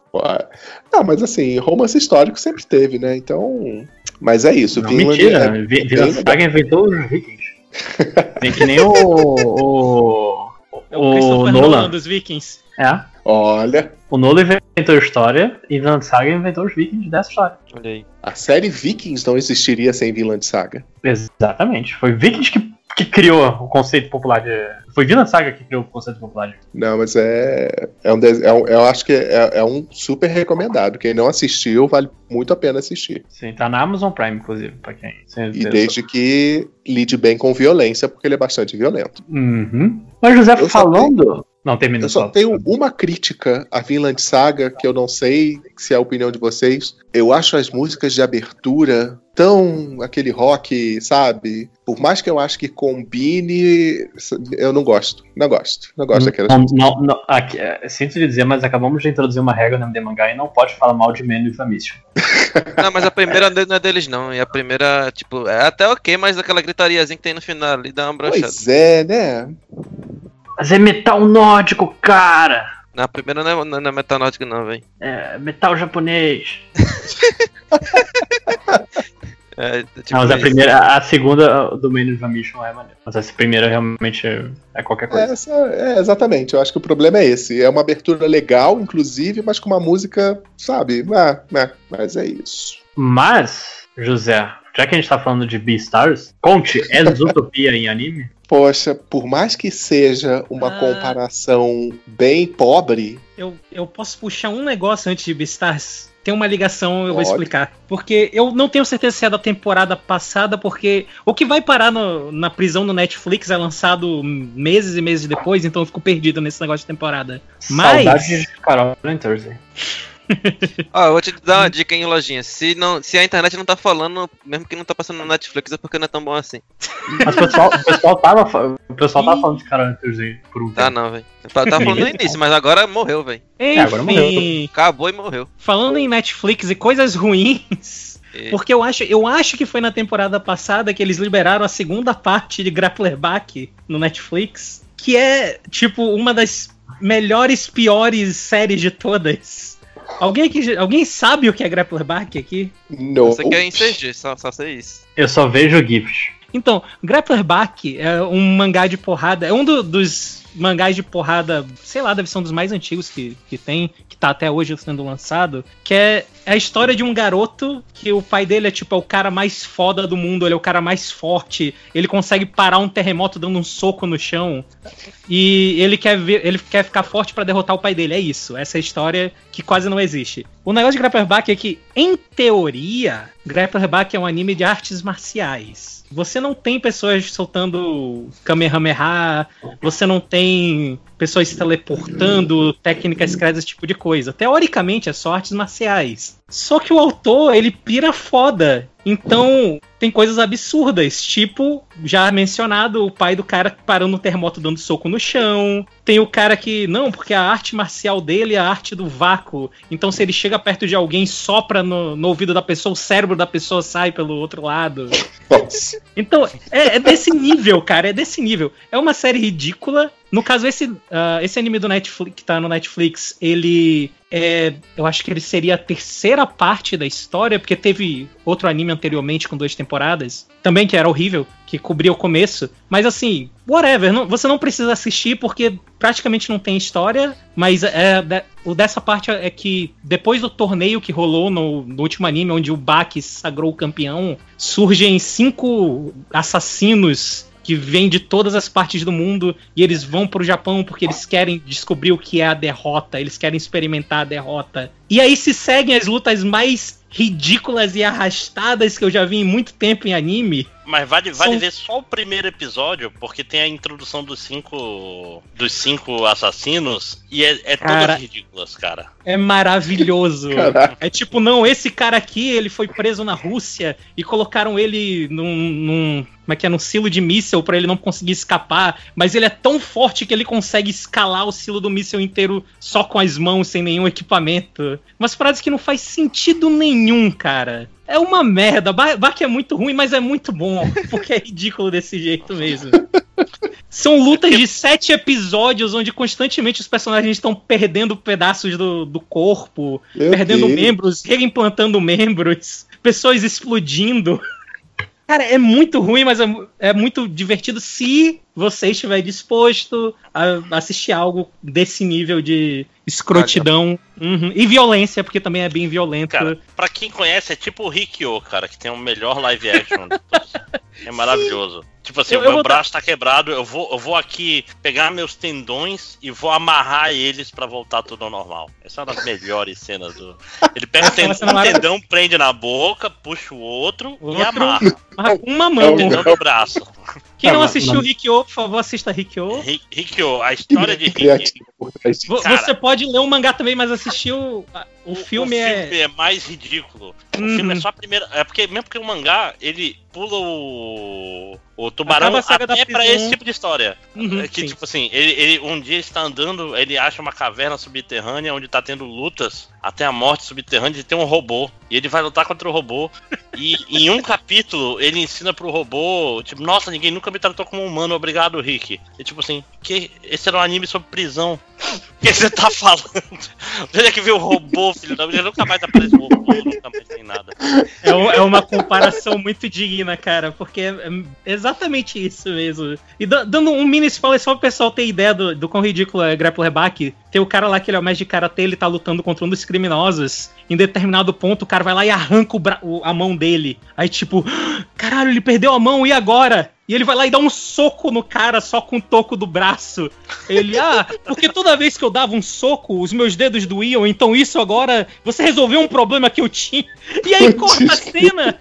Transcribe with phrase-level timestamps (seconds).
[0.91, 3.17] Não, mas assim, romance histórico sempre teve, né?
[3.17, 3.83] Então.
[4.21, 4.81] Mas é isso.
[4.81, 6.23] Não, Vinland mentira, é Vi- bem Vila legal.
[6.23, 7.43] Saga inventou os vikings.
[8.39, 8.93] Tem que nem o.
[8.93, 10.22] O,
[10.93, 11.89] É o Christopher o Nolan Nolan.
[11.89, 12.59] dos Vikings.
[12.79, 12.99] É.
[13.25, 17.55] Olha, O Nolan inventou a história e Vinland Saga inventou os vikings dessa história.
[17.75, 18.05] Olha aí.
[18.21, 20.83] a série Vikings não existiria sem Vinland Saga.
[21.03, 21.95] Exatamente.
[21.95, 24.51] Foi Vikings que, que criou o conceito popular de.
[24.93, 26.55] Foi Vinland Saga que criou o conceito popular de.
[26.73, 27.89] Não, mas é.
[28.03, 30.99] é, um, é um- eu acho que é, é um super recomendado.
[30.99, 33.23] Quem não assistiu, vale muito a pena assistir.
[33.29, 35.13] Sim, tá na Amazon Prime, inclusive, pra quem.
[35.25, 39.23] sem E desde que lide bem com violência, porque ele é bastante violento.
[39.29, 40.05] Uhum.
[40.21, 41.45] Mas José, Eu falando.
[41.63, 45.93] Não, termina Eu só tenho uma crítica à Vinland Saga, que eu não sei se
[45.93, 46.95] é a opinião de vocês.
[47.13, 51.69] Eu acho as músicas de abertura tão aquele rock, sabe?
[51.85, 54.07] Por mais que eu acho que combine,
[54.57, 55.23] eu não gosto.
[55.35, 55.89] Não gosto.
[55.97, 59.41] Não gosto daquelas Não, não, não, aqui, é, sinto lhe dizer, mas acabamos de introduzir
[59.41, 61.95] uma regra no MD Mangá e não pode falar mal de Menu e Famício.
[62.77, 64.31] Não, mas a primeira não é deles, não.
[64.31, 67.91] E a primeira, tipo, é até ok, mas aquela gritariazinha que tem no final ali
[67.91, 68.41] dá uma brochada.
[68.41, 69.49] Pois é, né?
[70.57, 72.71] Mas é metal nórdico, cara!
[72.93, 74.83] Na primeira não é, não é metal nórdico, não, velho.
[74.99, 76.59] É metal japonês.
[79.57, 82.97] É, tipo não, mas a primeira, a segunda do e Famício não é maneiro.
[83.05, 85.31] Mas essa primeira realmente é, é qualquer coisa.
[85.31, 86.53] Essa, é, exatamente.
[86.53, 87.61] Eu acho que o problema é esse.
[87.61, 91.05] É uma abertura legal, inclusive, mas com uma música, sabe?
[91.13, 92.77] Ah, ah, mas é isso.
[92.95, 98.29] Mas, José, já que a gente tá falando de Beastars, conte, é Zootopia em anime?
[98.47, 100.79] Poxa, por mais que seja uma Ah.
[100.79, 106.11] comparação bem pobre, Eu, eu posso puxar um negócio antes de Beastars?
[106.23, 107.29] Tem uma ligação, eu vou Pode.
[107.29, 107.73] explicar.
[107.87, 111.91] Porque eu não tenho certeza se é da temporada passada, porque o que vai parar
[111.91, 116.39] no- na prisão do Netflix é lançado meses e meses depois, então eu fico perdido
[116.39, 117.41] nesse negócio de temporada.
[117.69, 118.03] Mas.
[118.05, 119.57] Saudade de Carol Thursday.
[120.93, 122.43] Ó, eu vou te dar uma dica, hein, lojinha.
[122.43, 125.71] Se, não, se a internet não tá falando, mesmo que não tá passando no Netflix,
[125.71, 126.61] é porque não é tão bom assim.
[127.25, 130.63] Mas o pessoal, o pessoal tava, o pessoal tava falando de Carol em Thursday por
[130.63, 130.99] um Tá tempo.
[130.99, 131.25] não, velho.
[131.53, 133.41] Tá tá falando no início, mas agora morreu, velho.
[133.59, 134.65] Enfim, agora morreu.
[134.71, 135.47] Acabou e morreu.
[135.57, 138.19] falando em Netflix e coisas ruins.
[138.33, 141.67] E- Porque eu acho, eu acho que foi na temporada passada que eles liberaram a
[141.67, 146.69] segunda parte de Grappler Back no Netflix, que é tipo uma das
[146.99, 149.72] melhores, piores séries de todas.
[150.19, 152.71] Alguém aqui, alguém sabe o que é Grappler Back aqui?
[152.89, 153.27] não.
[153.31, 155.01] Você quer em CG, só, só sei isso.
[155.17, 156.29] Eu só vejo GIFs.
[156.53, 161.65] Então, Grappler Back é um mangá de porrada, é um do- dos mangás de porrada,
[161.83, 164.75] sei lá, deve ser um dos mais antigos que, que tem, que tá até hoje
[164.77, 168.93] sendo lançado, que é, a história de um garoto que o pai dele é tipo
[168.95, 172.45] é o cara mais foda do mundo, ele é o cara mais forte, ele consegue
[172.45, 174.63] parar um terremoto dando um soco no chão
[175.29, 178.57] e ele quer ver, ele quer ficar forte pra derrotar o pai dele, é isso.
[178.57, 180.45] Essa é a história que quase não existe.
[180.65, 184.63] O negócio de Grappler Back é que, em teoria, Grappler Back é um anime de
[184.63, 186.05] artes marciais.
[186.09, 189.47] Você não tem pessoas soltando Kamehameha,
[189.81, 194.33] você não tem pessoas se teleportando, técnicas secretas, esse tipo de coisa.
[194.33, 196.41] Teoricamente é só artes marciais.
[196.49, 198.89] Só que o autor, ele pira foda.
[199.05, 204.79] Então, tem coisas absurdas, tipo, já mencionado, o pai do cara parando no terremoto dando
[204.79, 205.85] soco no chão.
[206.05, 209.69] Tem o cara que, não, porque a arte marcial dele é a arte do vácuo.
[209.91, 213.35] Então, se ele chega perto de alguém, sopra no, no ouvido da pessoa, o cérebro
[213.35, 215.09] da pessoa sai pelo outro lado.
[216.15, 218.71] Então, é, é desse nível, cara, é desse nível.
[218.91, 220.11] É uma série ridícula.
[220.33, 224.73] No caso, esse, ah, esse anime do Netflix, que tá no Netflix, ele é.
[224.97, 229.47] Eu acho que ele seria a terceira parte da história, porque teve outro anime anteriormente
[229.47, 232.67] com duas temporadas, também que era horrível, que cobria o começo.
[232.89, 238.19] Mas assim, whatever, não- você não precisa assistir porque praticamente não tem história, mas é,
[238.23, 242.49] de- o dessa parte é que depois do torneio que rolou no, no último anime,
[242.53, 249.11] onde o Baki sagrou campeão, surgem cinco assassinos que vêm de todas as partes do
[249.11, 253.19] mundo e eles vão pro Japão porque eles querem descobrir o que é a derrota,
[253.19, 254.91] eles querem experimentar a derrota.
[255.09, 259.43] E aí se seguem as lutas mais ridículas e arrastadas que eu já vi em
[259.43, 260.67] muito tempo em anime.
[260.85, 265.41] Mas vale, vale São- ver só o primeiro episódio, porque tem a introdução dos cinco.
[265.55, 268.01] dos cinco assassinos e é, é Cara.
[268.07, 269.07] todas ridículas, cara.
[269.25, 270.49] É maravilhoso.
[270.55, 270.97] Caraca.
[270.99, 275.55] É tipo, não, esse cara aqui, ele foi preso na Rússia e colocaram ele num.
[275.55, 276.69] num como é que é?
[276.69, 278.99] Num silo de míssel pra ele não conseguir escapar.
[279.15, 283.01] Mas ele é tão forte que ele consegue escalar o silo do míssel inteiro só
[283.01, 284.99] com as mãos, sem nenhum equipamento.
[285.17, 287.89] Umas frases que não faz sentido nenhum, cara.
[288.07, 288.91] É uma merda.
[288.91, 290.89] Ba- Baki é muito ruim, mas é muito bom.
[291.09, 292.91] Porque é ridículo desse jeito mesmo.
[293.89, 300.01] São lutas de sete episódios onde constantemente os personagens estão perdendo pedaços do, do corpo,
[300.15, 300.79] Meu perdendo Deus.
[300.79, 304.41] membros, reimplantando membros, pessoas explodindo.
[305.27, 306.45] Cara, é muito ruim, mas é,
[306.79, 314.51] é muito divertido se você estiver disposto a assistir algo desse nível de escrotidão Uhum.
[314.55, 316.29] e violência, porque também é bem violento.
[316.31, 320.07] Cara, pra quem conhece, é tipo o Rikyo, cara, que tem o melhor live action
[320.07, 320.53] de todos.
[321.05, 321.83] É maravilhoso.
[322.03, 324.65] Tipo assim, Eu- o eu meu vou braço tá quebrado, eu vou, eu vou aqui
[324.81, 328.69] pegar meus tendões e vou amarrar eles pra voltar tudo ao normal.
[328.83, 330.37] Essa é uma das melhores cenas do.
[330.75, 334.25] Ele pega o é uma tendão, um tendão, prende na boca, puxa o outro, e
[334.25, 334.43] Outro.
[334.47, 334.95] amarra.
[335.17, 335.95] Mas com uma O mão.
[335.95, 336.79] tendão do braço.
[337.43, 338.01] Quem não Não, assistiu não.
[338.01, 339.59] Rikyo, por favor, assista Rikyo.
[339.59, 341.83] Ri- Rikyo, a história de Rikyo.
[342.29, 344.63] Você pode ler o mangá também, mas assistir o,
[345.05, 345.81] o, filme é.
[345.87, 347.13] filme é mais ridículo.
[347.37, 347.55] O Uhum.
[347.57, 348.29] filme é só a primeira.
[348.31, 351.59] É porque, mesmo porque o mangá, ele pula o.
[351.75, 353.97] O tubarão até pra esse tipo de história.
[354.15, 354.67] Uhum, É que, sim.
[354.67, 358.79] tipo assim, ele, ele- um dia está andando, ele acha uma caverna subterrânea onde tá
[358.79, 361.69] tendo lutas até a morte subterrânea e tem um robô.
[361.89, 363.09] E ele vai lutar contra o robô.
[363.55, 367.85] E em um capítulo, ele ensina pro robô, tipo, nossa, ninguém nunca me tratou como
[367.85, 368.99] humano, obrigado, Rick.
[369.19, 371.59] E tipo assim, que esse era um anime sobre prisão.
[372.21, 373.03] Que você tá falando?
[373.93, 375.25] Onde é que viu o robô, filho da?
[375.25, 377.51] Ele nunca mais aparece robô, nunca mais tem nada.
[378.01, 380.95] É, é uma comparação muito digna, cara, porque é,
[381.45, 382.97] é exatamente isso mesmo.
[383.19, 386.23] E da- dando um mini spoiler só pro pessoal ter ideia do, do quão ridículo
[386.23, 388.75] é Grapple Reback, tem o cara lá que ele é o mestre de karatê, ele
[388.75, 390.49] tá lutando contra um dos criminosos.
[390.69, 393.77] Em determinado ponto, o cara vai lá e arranca o a mão dele.
[393.97, 394.45] Aí, tipo,
[394.95, 396.71] caralho, ele perdeu a mão, e agora?
[396.87, 399.47] E ele vai lá e dá um soco no cara só com o toco do
[399.47, 400.11] braço.
[400.49, 404.35] Ele, ah, porque toda vez que eu dava um soco, os meus dedos doíam, então
[404.35, 405.07] isso agora.
[405.23, 406.85] Você resolveu um problema que eu tinha.
[407.25, 408.59] E aí corta a cena.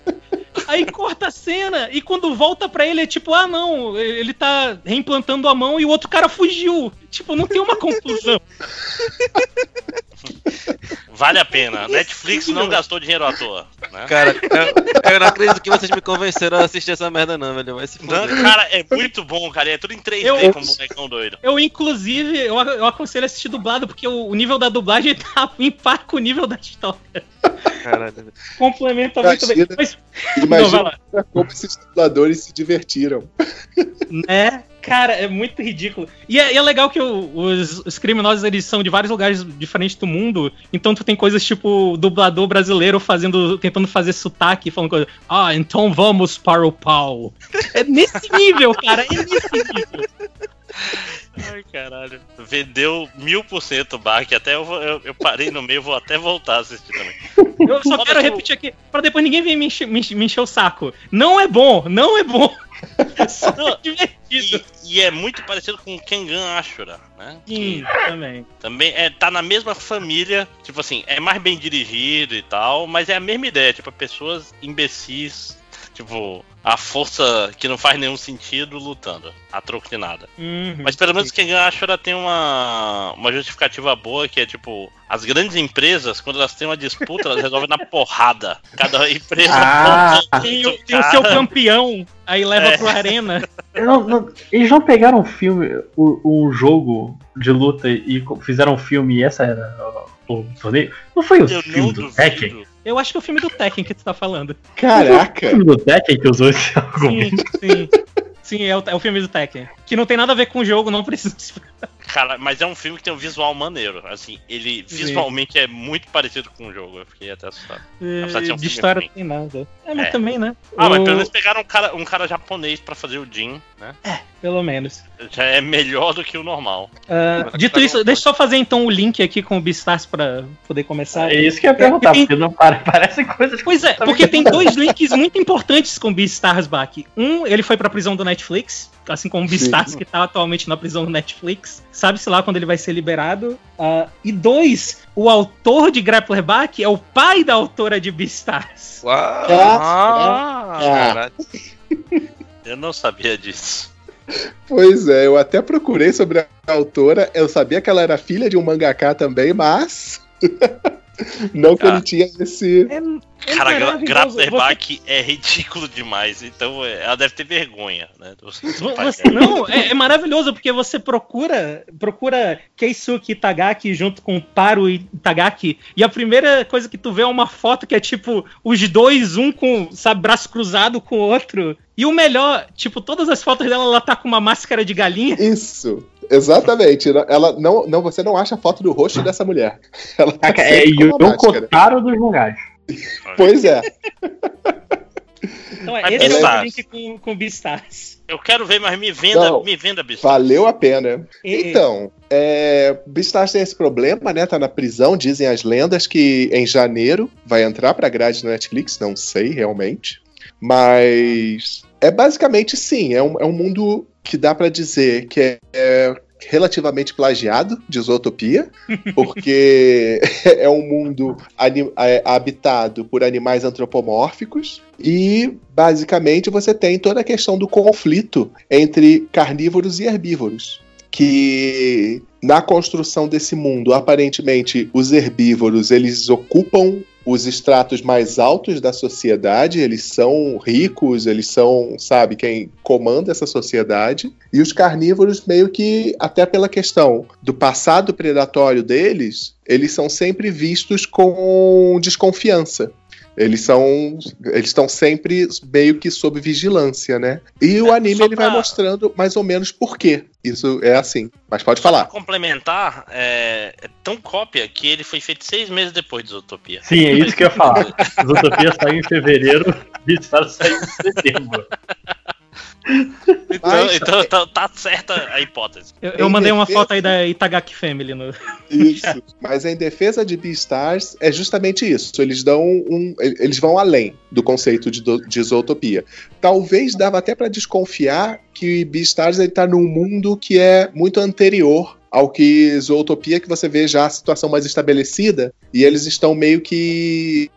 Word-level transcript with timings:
Aí 0.68 0.86
corta 0.86 1.26
a 1.26 1.30
cena. 1.32 1.88
E 1.90 2.00
quando 2.00 2.34
volta 2.34 2.68
pra 2.68 2.86
ele 2.86 3.00
é 3.00 3.06
tipo, 3.06 3.34
ah 3.34 3.48
não, 3.48 3.98
ele 3.98 4.32
tá 4.32 4.78
reimplantando 4.84 5.48
a 5.48 5.54
mão 5.54 5.80
e 5.80 5.84
o 5.84 5.88
outro 5.88 6.08
cara 6.08 6.28
fugiu. 6.28 6.92
Tipo, 7.10 7.34
não 7.34 7.46
tem 7.46 7.60
uma 7.60 7.74
conclusão. 7.74 8.40
Vale 11.14 11.38
a 11.38 11.44
pena. 11.44 11.86
Netflix 11.88 12.48
não 12.48 12.68
gastou 12.68 12.98
dinheiro 12.98 13.24
à 13.24 13.32
toa. 13.32 13.66
Né? 13.92 14.06
Cara, 14.08 14.34
eu, 14.34 15.12
eu 15.12 15.20
não 15.20 15.26
acredito 15.26 15.60
que 15.60 15.70
vocês 15.70 15.90
me 15.90 16.00
convenceram 16.00 16.58
a 16.58 16.64
assistir 16.64 16.92
essa 16.92 17.10
merda, 17.10 17.36
não, 17.36 17.54
velho. 17.54 17.76
Vai 17.76 17.86
se 17.86 18.04
Não, 18.04 18.26
cara, 18.42 18.62
é 18.70 18.84
muito 18.90 19.22
bom, 19.24 19.50
cara. 19.50 19.70
É 19.70 19.78
tudo 19.78 19.94
em 19.94 19.98
3D 20.00 20.24
Eu- 20.24 20.52
com 20.52 20.60
um 20.60 20.66
bonecão 20.66 21.08
doido. 21.08 21.38
Eu, 21.42 21.58
inclusive, 21.58 22.38
eu, 22.38 22.58
eu 22.58 22.86
aconselho 22.86 23.24
a 23.24 23.26
assistir 23.26 23.48
dublado, 23.48 23.86
porque 23.86 24.08
o, 24.08 24.26
o 24.26 24.34
nível 24.34 24.58
da 24.58 24.68
dublagem 24.68 25.14
tá 25.34 25.50
em 25.58 25.70
par 25.70 26.04
com 26.06 26.16
o 26.16 26.20
nível 26.20 26.46
da 26.46 26.56
história. 26.56 26.98
Caralho. 27.82 28.32
Complementa 28.58 29.22
muito 29.22 29.46
bem. 29.46 29.56
Imagina- 29.58 29.76
Mas, 29.78 29.98
Não, 30.36 30.44
Imagina 30.44 30.82
lá. 30.82 31.24
como 31.32 31.50
esses 31.50 31.76
dubladores 31.76 32.44
se 32.44 32.52
divertiram. 32.52 33.28
né? 34.28 34.64
Cara, 34.82 35.12
é 35.12 35.28
muito 35.28 35.62
ridículo. 35.62 36.08
E 36.28 36.40
é, 36.40 36.52
e 36.52 36.56
é 36.56 36.60
legal 36.62 36.90
que 36.90 37.00
o- 37.00 37.30
os, 37.38 37.78
os 37.86 37.98
criminosos 38.00 38.42
eles 38.42 38.64
são 38.64 38.82
de 38.82 38.90
vários 38.90 39.10
lugares 39.12 39.44
diferentes 39.56 39.94
do 39.96 40.08
mundo. 40.08 40.52
Então 40.72 40.92
tu 40.92 41.04
tem 41.04 41.14
coisas 41.14 41.44
tipo 41.44 41.96
dublador 41.96 42.48
brasileiro 42.48 42.98
fazendo, 42.98 43.56
tentando 43.58 43.86
fazer 43.86 44.12
sotaque, 44.12 44.72
falando 44.72 44.90
coisa. 44.90 45.06
Ah, 45.28 45.54
então 45.54 45.92
vamos 45.92 46.36
para 46.36 46.66
o 46.66 46.72
pau. 46.72 47.32
É 47.74 47.84
nesse 47.84 48.28
nível, 48.36 48.74
cara. 48.74 49.04
É 49.04 49.08
nesse 49.14 49.52
nível. 49.52 50.08
Ai, 51.52 51.62
caralho. 51.72 52.20
Vendeu 52.38 53.08
mil 53.16 53.44
por 53.44 53.62
cento 53.62 53.94
o 53.94 53.98
Bark. 53.98 54.32
Até 54.32 54.54
eu, 54.56 54.64
eu, 54.72 55.00
eu 55.04 55.14
parei 55.14 55.50
no 55.50 55.62
meio, 55.62 55.80
vou 55.82 55.94
até 55.94 56.18
voltar 56.18 56.56
a 56.56 56.60
assistir 56.60 56.92
também. 56.92 57.51
Eu 57.68 57.82
só 57.82 58.04
quero 58.04 58.20
repetir 58.20 58.54
aqui, 58.54 58.74
pra 58.90 59.00
depois 59.00 59.24
ninguém 59.24 59.42
vir 59.42 59.56
me 59.56 59.66
encher, 59.66 59.86
me 59.86 60.00
me 60.00 60.24
encher 60.24 60.40
o 60.40 60.46
saco. 60.46 60.92
Não 61.10 61.40
é 61.40 61.46
bom, 61.46 61.84
não 61.88 62.18
é 62.18 62.24
bom. 62.24 62.52
É. 63.16 63.26
E, 64.28 64.64
e 64.84 65.00
é 65.00 65.10
muito 65.10 65.44
parecido 65.44 65.78
com 65.78 65.94
o 65.94 66.00
Kengan 66.00 66.56
Ashura, 66.56 66.98
né? 67.16 67.38
Sim, 67.46 67.84
também. 68.08 68.46
Também 68.58 68.92
é, 68.96 69.10
tá 69.10 69.30
na 69.30 69.42
mesma 69.42 69.74
família, 69.74 70.48
tipo 70.62 70.80
assim, 70.80 71.04
é 71.06 71.20
mais 71.20 71.40
bem 71.40 71.56
dirigido 71.56 72.34
e 72.34 72.42
tal, 72.42 72.86
mas 72.86 73.08
é 73.08 73.14
a 73.14 73.20
mesma 73.20 73.46
ideia, 73.46 73.72
tipo, 73.72 73.92
pessoas 73.92 74.52
imbecis, 74.60 75.56
tipo, 76.02 76.44
a 76.64 76.76
força 76.76 77.50
que 77.58 77.66
não 77.68 77.76
faz 77.78 77.98
nenhum 77.98 78.16
sentido 78.16 78.78
lutando, 78.78 79.32
a 79.52 79.60
troco 79.60 79.88
de 79.88 79.96
nada. 79.96 80.28
Uhum. 80.38 80.76
Mas 80.82 80.94
pelo 80.96 81.14
menos 81.14 81.30
quem 81.30 81.46
ganha 81.46 81.66
Ashura 81.66 81.98
tem 81.98 82.14
uma, 82.14 83.12
uma 83.16 83.32
justificativa 83.32 83.94
boa, 83.96 84.28
que 84.28 84.40
é 84.40 84.46
tipo, 84.46 84.90
as 85.08 85.24
grandes 85.24 85.56
empresas, 85.56 86.20
quando 86.20 86.38
elas 86.38 86.54
têm 86.54 86.68
uma 86.68 86.76
disputa, 86.76 87.28
elas 87.28 87.42
resolvem 87.42 87.68
na 87.68 87.78
porrada. 87.78 88.58
Cada 88.76 89.10
empresa 89.10 89.52
Ah. 89.54 90.20
Tem, 90.40 90.66
um 90.66 90.70
o- 90.70 90.78
tem 90.84 90.98
o 90.98 91.02
seu 91.10 91.22
campeão, 91.22 92.06
aí 92.26 92.44
leva 92.44 92.68
É. 92.68 92.78
pro 92.78 92.88
arena. 92.88 93.42
Eu 93.74 93.86
não- 93.86 94.04
não- 94.04 94.28
eles 94.50 94.70
não 94.70 94.80
pegaram 94.80 95.20
um 95.20 95.24
filme, 95.24 95.68
um 95.96 96.52
jogo 96.52 97.18
de 97.36 97.50
luta 97.50 97.88
e 97.88 98.22
fizeram 98.42 98.74
um 98.74 98.78
filme 98.78 99.16
e 99.16 99.24
essa 99.24 99.44
era 99.44 99.74
o, 100.28 100.44
torneio? 100.60 100.94
Não 101.16 101.22
foi 101.22 101.40
o 101.42 101.48
Eu 101.50 101.62
filme 101.62 101.80
não 101.80 101.92
do. 101.92 102.12
Tekken? 102.12 102.64
Eu 102.84 102.98
acho 102.98 103.12
que 103.12 103.16
é 103.16 103.20
o 103.20 103.22
filme 103.22 103.40
do 103.40 103.48
Tekken 103.48 103.84
que 103.84 103.94
tu 103.94 104.04
tá 104.04 104.12
falando. 104.12 104.56
Foi 104.76 104.88
o 104.88 104.92
Caraca! 104.92 105.48
filme 105.50 105.64
do 105.64 105.76
Tekken 105.76 106.18
que 106.18 106.28
usou 106.28 106.48
esse 106.50 106.72
Sim, 106.72 106.78
argumento. 106.80 107.44
sim. 107.60 107.88
Sim, 108.42 108.64
é 108.64 108.76
o, 108.76 108.82
é 108.86 108.94
o 108.94 108.98
filme 108.98 109.20
do 109.20 109.28
Tekken. 109.28 109.68
Que 109.86 109.94
não 109.96 110.04
tem 110.04 110.16
nada 110.16 110.32
a 110.32 110.34
ver 110.34 110.46
com 110.46 110.58
o 110.58 110.64
jogo, 110.64 110.90
não 110.90 111.04
precisa. 111.04 111.36
Cara, 112.12 112.36
mas 112.38 112.60
é 112.60 112.66
um 112.66 112.74
filme 112.74 112.98
que 112.98 113.04
tem 113.04 113.12
um 113.12 113.16
visual 113.16 113.54
maneiro. 113.54 114.02
Assim, 114.06 114.38
ele 114.48 114.84
visualmente 114.88 115.58
é 115.58 115.66
muito 115.66 116.08
parecido 116.08 116.50
com 116.50 116.66
o 116.66 116.72
jogo. 116.72 116.98
Eu 116.98 117.06
fiquei 117.06 117.30
até 117.30 117.48
assustado. 117.48 117.80
Apesar 118.22 118.40
de 118.40 118.46
ser 118.46 118.52
um 118.52 118.56
De 118.56 118.66
história 118.66 119.00
ruim. 119.00 119.08
não 119.08 119.14
tem 119.14 119.24
nada. 119.24 119.68
É, 119.86 119.94
mas 119.94 120.06
É. 120.06 120.10
também, 120.10 120.38
né? 120.38 120.54
Ah, 120.76 120.88
mas 120.88 121.00
O- 121.00 121.04
pelo 121.04 121.16
menos 121.16 121.30
pegaram 121.30 121.60
um 121.60 121.64
cara, 121.64 121.94
um 121.96 122.04
cara 122.04 122.26
japonês 122.28 122.80
pra 122.80 122.94
fazer 122.94 123.18
o 123.18 123.26
Jin, 123.30 123.60
né? 123.80 123.94
Pelo 124.42 124.62
menos. 124.62 125.02
Já 125.30 125.44
é 125.44 125.60
melhor 125.60 126.12
do 126.14 126.24
que 126.24 126.36
o 126.36 126.42
normal. 126.42 126.90
Agora 127.08 127.56
dito 127.56 127.74
tá 127.74 127.80
isso, 127.80 127.98
bom. 127.98 128.04
deixa 128.04 128.18
eu 128.20 128.22
só 128.24 128.34
fazer 128.34 128.56
então 128.56 128.84
o 128.86 128.90
link 128.90 129.22
aqui 129.22 129.40
com 129.40 129.56
o 129.56 129.60
Beastars 129.60 130.04
pra 130.04 130.42
poder 130.66 130.82
começar. 130.82 131.30
É 131.32 131.40
isso 131.40 131.60
que 131.60 131.66
eu 131.66 131.70
ia 131.70 131.76
perguntar, 131.76 132.10
tem- 132.12 132.26
porque 132.26 132.40
não 132.40 132.50
para, 132.50 132.76
parece 132.84 133.24
coisas 133.24 133.62
Pois 133.62 133.84
é, 133.84 133.94
porque 133.94 134.26
tem 134.26 134.42
dois 134.42 134.74
links 134.74 135.10
muito 135.12 135.38
importantes 135.38 135.96
com 135.96 136.08
o 136.08 136.14
Beastars 136.14 136.66
Bach. 136.66 136.90
Um, 137.16 137.46
ele 137.46 137.62
foi 137.62 137.76
pra 137.76 137.88
prisão 137.88 138.16
do 138.16 138.24
Netflix, 138.24 138.90
assim 139.08 139.28
como 139.28 139.46
o 139.46 139.48
Beastars, 139.48 139.94
que 139.94 140.04
tá 140.04 140.24
atualmente 140.24 140.68
na 140.68 140.76
prisão 140.76 141.04
do 141.04 141.10
Netflix. 141.10 141.80
Sabe-se 142.02 142.28
lá 142.28 142.42
quando 142.42 142.56
ele 142.56 142.66
vai 142.66 142.76
ser 142.76 142.90
liberado. 142.90 143.56
Ah, 143.78 144.08
e 144.24 144.32
dois, 144.32 145.02
o 145.14 145.30
autor 145.30 145.92
de 145.92 146.02
Grappler 146.02 146.42
Bach 146.42 146.76
é 146.80 146.88
o 146.88 146.98
pai 146.98 147.44
da 147.44 147.54
autora 147.54 148.00
de 148.00 148.10
Beastars. 148.10 149.02
Uau! 149.04 149.14
Ah, 149.48 150.78
Caralho. 150.80 151.32
eu 152.64 152.76
não 152.76 152.92
sabia 152.92 153.38
disso. 153.38 153.94
Pois 154.66 155.06
é, 155.06 155.28
eu 155.28 155.38
até 155.38 155.62
procurei 155.62 156.12
sobre 156.12 156.40
a 156.40 156.46
autora. 156.66 157.30
Eu 157.34 157.48
sabia 157.48 157.80
que 157.80 157.88
ela 157.88 158.02
era 158.02 158.18
filha 158.18 158.50
de 158.50 158.56
um 158.56 158.62
mangaká 158.62 159.14
também, 159.14 159.52
mas. 159.52 160.20
Não 161.52 161.76
que 161.76 161.86
Ah. 161.86 161.90
ele 161.90 162.02
tinha 162.02 162.26
esse. 162.40 162.86
É, 162.90 162.96
é 163.52 163.56
Cara, 163.56 163.72
Gra-. 163.78 163.96
Graterback 163.98 165.02
é 165.06 165.20
ridículo 165.20 165.88
demais, 165.88 166.42
então 166.42 166.84
é, 166.84 167.02
ela 167.04 167.16
deve 167.16 167.34
ter 167.34 167.44
vergonha, 167.44 168.08
né? 168.18 168.34
você- 168.40 169.28
não, 169.30 169.68
é, 169.68 169.88
é 169.88 169.94
maravilhoso 169.94 170.52
porque 170.52 170.70
você 170.72 170.98
procura 170.98 171.84
procura 171.98 172.60
Keisuke 172.76 173.32
Itagaki 173.32 173.94
junto 173.94 174.22
com 174.22 174.40
Paru 174.40 174.88
Itagaki 174.88 175.78
e 175.96 176.02
a 176.04 176.08
primeira 176.08 176.64
coisa 176.64 176.88
que 176.88 176.96
tu 176.96 177.12
vê 177.12 177.22
é 177.22 177.26
uma 177.26 177.46
foto 177.46 177.86
que 177.86 177.94
é 177.94 178.00
tipo 178.00 178.44
os 178.64 178.88
dois, 178.88 179.36
um 179.36 179.50
com, 179.52 179.90
sabe, 179.92 180.20
braço 180.22 180.48
cruzado 180.48 181.00
com 181.00 181.16
o 181.16 181.20
outro. 181.20 181.76
E 181.94 182.06
o 182.06 182.12
melhor, 182.12 182.66
tipo, 182.74 183.02
todas 183.02 183.28
as 183.28 183.42
fotos 183.42 183.68
dela 183.68 183.84
ela 183.84 184.00
tá 184.00 184.16
com 184.16 184.26
uma 184.26 184.40
máscara 184.40 184.82
de 184.82 184.94
galinha. 184.94 185.36
Isso. 185.38 186.06
Exatamente. 186.32 187.10
Ela 187.28 187.52
não, 187.58 187.86
não, 187.86 188.02
você 188.02 188.22
não 188.22 188.36
acha 188.36 188.54
a 188.54 188.58
foto 188.58 188.82
do 188.82 188.92
rosto 188.92 189.22
dessa 189.22 189.44
mulher. 189.44 189.78
Ela 190.18 190.32
tá 190.32 190.48
é 190.48 190.80
sempre 190.80 190.96
com 190.96 191.16
uma 191.16 191.28
Yoko 191.32 191.46
máscara. 191.46 191.68
Taro 191.68 192.00
dos 192.00 192.18
mangás. 192.18 192.56
Pois 193.36 193.64
é. 193.64 193.80
Então 195.82 195.96
é 195.96 196.14
esse 196.14 196.40
é 196.42 196.58
o 196.60 196.62
link 196.62 196.82
com, 196.84 197.18
com 197.18 197.36
Beastars. 197.36 198.22
Eu 198.28 198.38
quero 198.38 198.64
ver, 198.64 198.78
mas 198.80 198.98
me 198.98 199.10
venda, 199.12 199.50
Não. 199.50 199.62
me 199.64 199.76
venda, 199.76 200.02
bicho. 200.02 200.22
Valeu 200.22 200.66
a 200.66 200.72
pena. 200.72 201.26
E- 201.44 201.70
Então, 201.70 202.10
é, 202.30 202.96
Beastars 203.06 203.52
tem 203.52 203.60
esse 203.60 203.74
problema, 203.74 204.32
né? 204.32 204.46
Tá 204.46 204.58
na 204.58 204.68
prisão, 204.68 205.16
dizem 205.16 205.46
as 205.48 205.64
lendas 205.64 206.06
que 206.06 206.48
em 206.52 206.66
janeiro 206.66 207.28
vai 207.44 207.64
entrar 207.64 207.94
pra 207.94 208.08
grade 208.08 208.44
na 208.44 208.50
Netflix, 208.52 208.98
não 208.98 209.14
sei 209.16 209.50
realmente. 209.50 210.22
Mas 210.60 211.82
é 212.00 212.10
basicamente 212.10 212.76
sim, 212.76 213.14
é 213.14 213.22
um, 213.22 213.38
é 213.40 213.44
um 213.44 213.52
mundo 213.52 214.06
que 214.22 214.36
dá 214.36 214.54
pra 214.54 214.68
dizer 214.68 215.26
que 215.26 215.40
é, 215.40 215.58
é 215.72 216.14
relativamente 216.48 217.14
plagiado 217.14 217.80
de 217.88 218.00
Zootopia, 218.00 218.70
porque 219.14 220.20
é 220.44 220.68
um 220.68 220.82
mundo 220.82 221.36
é, 221.98 222.22
habitado 222.24 223.04
por 223.04 223.22
animais 223.22 223.64
antropomórficos 223.64 224.82
e 224.98 225.56
basicamente 225.74 226.50
você 226.50 226.74
tem 226.74 226.98
toda 226.98 227.20
a 227.20 227.24
questão 227.24 227.58
do 227.58 227.68
conflito 227.68 228.50
entre 228.70 229.28
carnívoros 229.32 230.00
e 230.00 230.04
herbívoros. 230.04 230.80
Que 231.10 232.22
na 232.42 232.62
construção 232.62 233.28
desse 233.28 233.54
mundo, 233.54 233.92
aparentemente, 233.92 234.88
os 234.94 235.12
herbívoros 235.12 235.90
eles 235.90 236.30
ocupam 236.30 237.02
os 237.24 237.46
estratos 237.46 238.02
mais 238.02 238.38
altos 238.38 238.80
da 238.80 238.92
sociedade, 238.92 239.80
eles 239.80 240.04
são 240.04 240.58
ricos, 240.58 241.26
eles 241.26 241.46
são, 241.46 241.96
sabe, 241.98 242.36
quem 242.36 242.70
comanda 242.82 243.30
essa 243.30 243.46
sociedade. 243.46 244.32
E 244.52 244.60
os 244.60 244.72
carnívoros, 244.72 245.44
meio 245.46 245.68
que, 245.68 246.14
até 246.18 246.44
pela 246.44 246.68
questão 246.68 247.26
do 247.42 247.54
passado 247.54 248.12
predatório 248.12 248.82
deles, 248.82 249.54
eles 249.66 249.92
são 249.92 250.08
sempre 250.08 250.50
vistos 250.50 251.06
com 251.06 251.98
desconfiança. 252.00 252.92
Eles 253.36 253.62
são. 253.62 254.18
Eles 254.44 254.66
estão 254.66 254.88
sempre 254.88 255.48
meio 255.72 255.98
que 255.98 256.10
sob 256.10 256.40
vigilância, 256.40 257.18
né? 257.18 257.40
E 257.60 257.80
o 257.80 257.88
É, 257.88 257.96
anime 257.96 258.16
só 258.16 258.24
ele 258.26 258.36
vai 258.36 258.50
mostrando 258.50 259.12
mais 259.16 259.36
ou 259.36 259.42
menos 259.42 259.72
por 259.72 259.96
quê. 259.96 260.24
Isso 260.44 260.80
é 260.82 260.96
assim. 260.96 261.30
Mas 261.50 261.62
pode 261.62 261.80
Pra 261.80 261.90
falar. 261.90 262.04
complementar, 262.06 263.04
é, 263.10 263.74
é 263.80 263.88
tão 264.02 264.16
cópia 264.16 264.66
que 264.68 264.86
ele 264.88 265.04
foi 265.04 265.20
feito 265.20 265.44
seis 265.44 265.70
meses 265.70 265.92
depois 265.92 266.24
de 266.24 266.30
Zootopia. 266.30 266.80
Sim, 266.82 267.06
é 267.06 267.12
isso 267.12 267.34
que 267.36 267.44
eu 267.44 267.48
ia 267.48 267.54
falar. 267.54 267.84
Zootopia 268.26 268.72
saiu 268.82 268.98
em 268.98 269.02
fevereiro, 269.02 269.74
Beastars 270.04 270.52
saiu 270.52 270.76
em 270.76 270.86
setembro. 271.12 271.64
Então, 273.50 273.70
Mas- 273.70 273.96
então 273.96 274.24
tá, 274.24 274.46
tá 274.46 274.70
certa 274.74 275.14
a 275.32 275.40
hipótese. 275.40 275.92
Eu, 276.00 276.10
eu 276.12 276.28
mandei 276.30 276.50
uma 276.50 276.64
defesa- 276.64 276.80
foto 276.80 276.92
aí 276.92 277.00
da 277.02 277.26
Itagaki 277.26 277.74
Family 277.74 278.14
no. 278.14 278.34
Isso. 278.70 279.22
Mas 279.40 279.64
em 279.64 279.76
defesa 279.76 280.24
de 280.24 280.36
Beastars 280.36 281.16
é 281.20 281.30
justamente 281.30 281.90
isso. 281.90 282.20
Eles 282.20 282.42
dão 282.42 282.62
um. 282.62 283.14
Eles 283.20 283.58
vão 283.58 283.78
além 283.78 284.14
do 284.30 284.42
conceito 284.42 284.90
de, 284.90 285.02
de 285.02 285.42
Zootopia. 285.42 286.04
Talvez 286.40 286.94
dava 286.94 287.18
até 287.18 287.34
pra 287.34 287.48
desconfiar 287.48 288.40
que 288.54 288.84
Beastars 288.84 289.38
ele 289.38 289.50
tá 289.50 289.66
num 289.66 289.86
mundo 289.86 290.36
que 290.36 290.58
é 290.58 290.90
muito 290.94 291.20
anterior 291.20 291.98
ao 292.10 292.28
que 292.28 292.78
Zootopia, 292.80 293.40
que 293.40 293.48
você 293.48 293.68
vê 293.68 293.88
já 293.88 294.04
a 294.06 294.10
situação 294.10 294.48
mais 294.48 294.66
estabelecida, 294.66 295.54
e 295.72 295.82
eles 295.82 296.04
estão 296.04 296.34
meio 296.34 296.60
que 296.60 297.50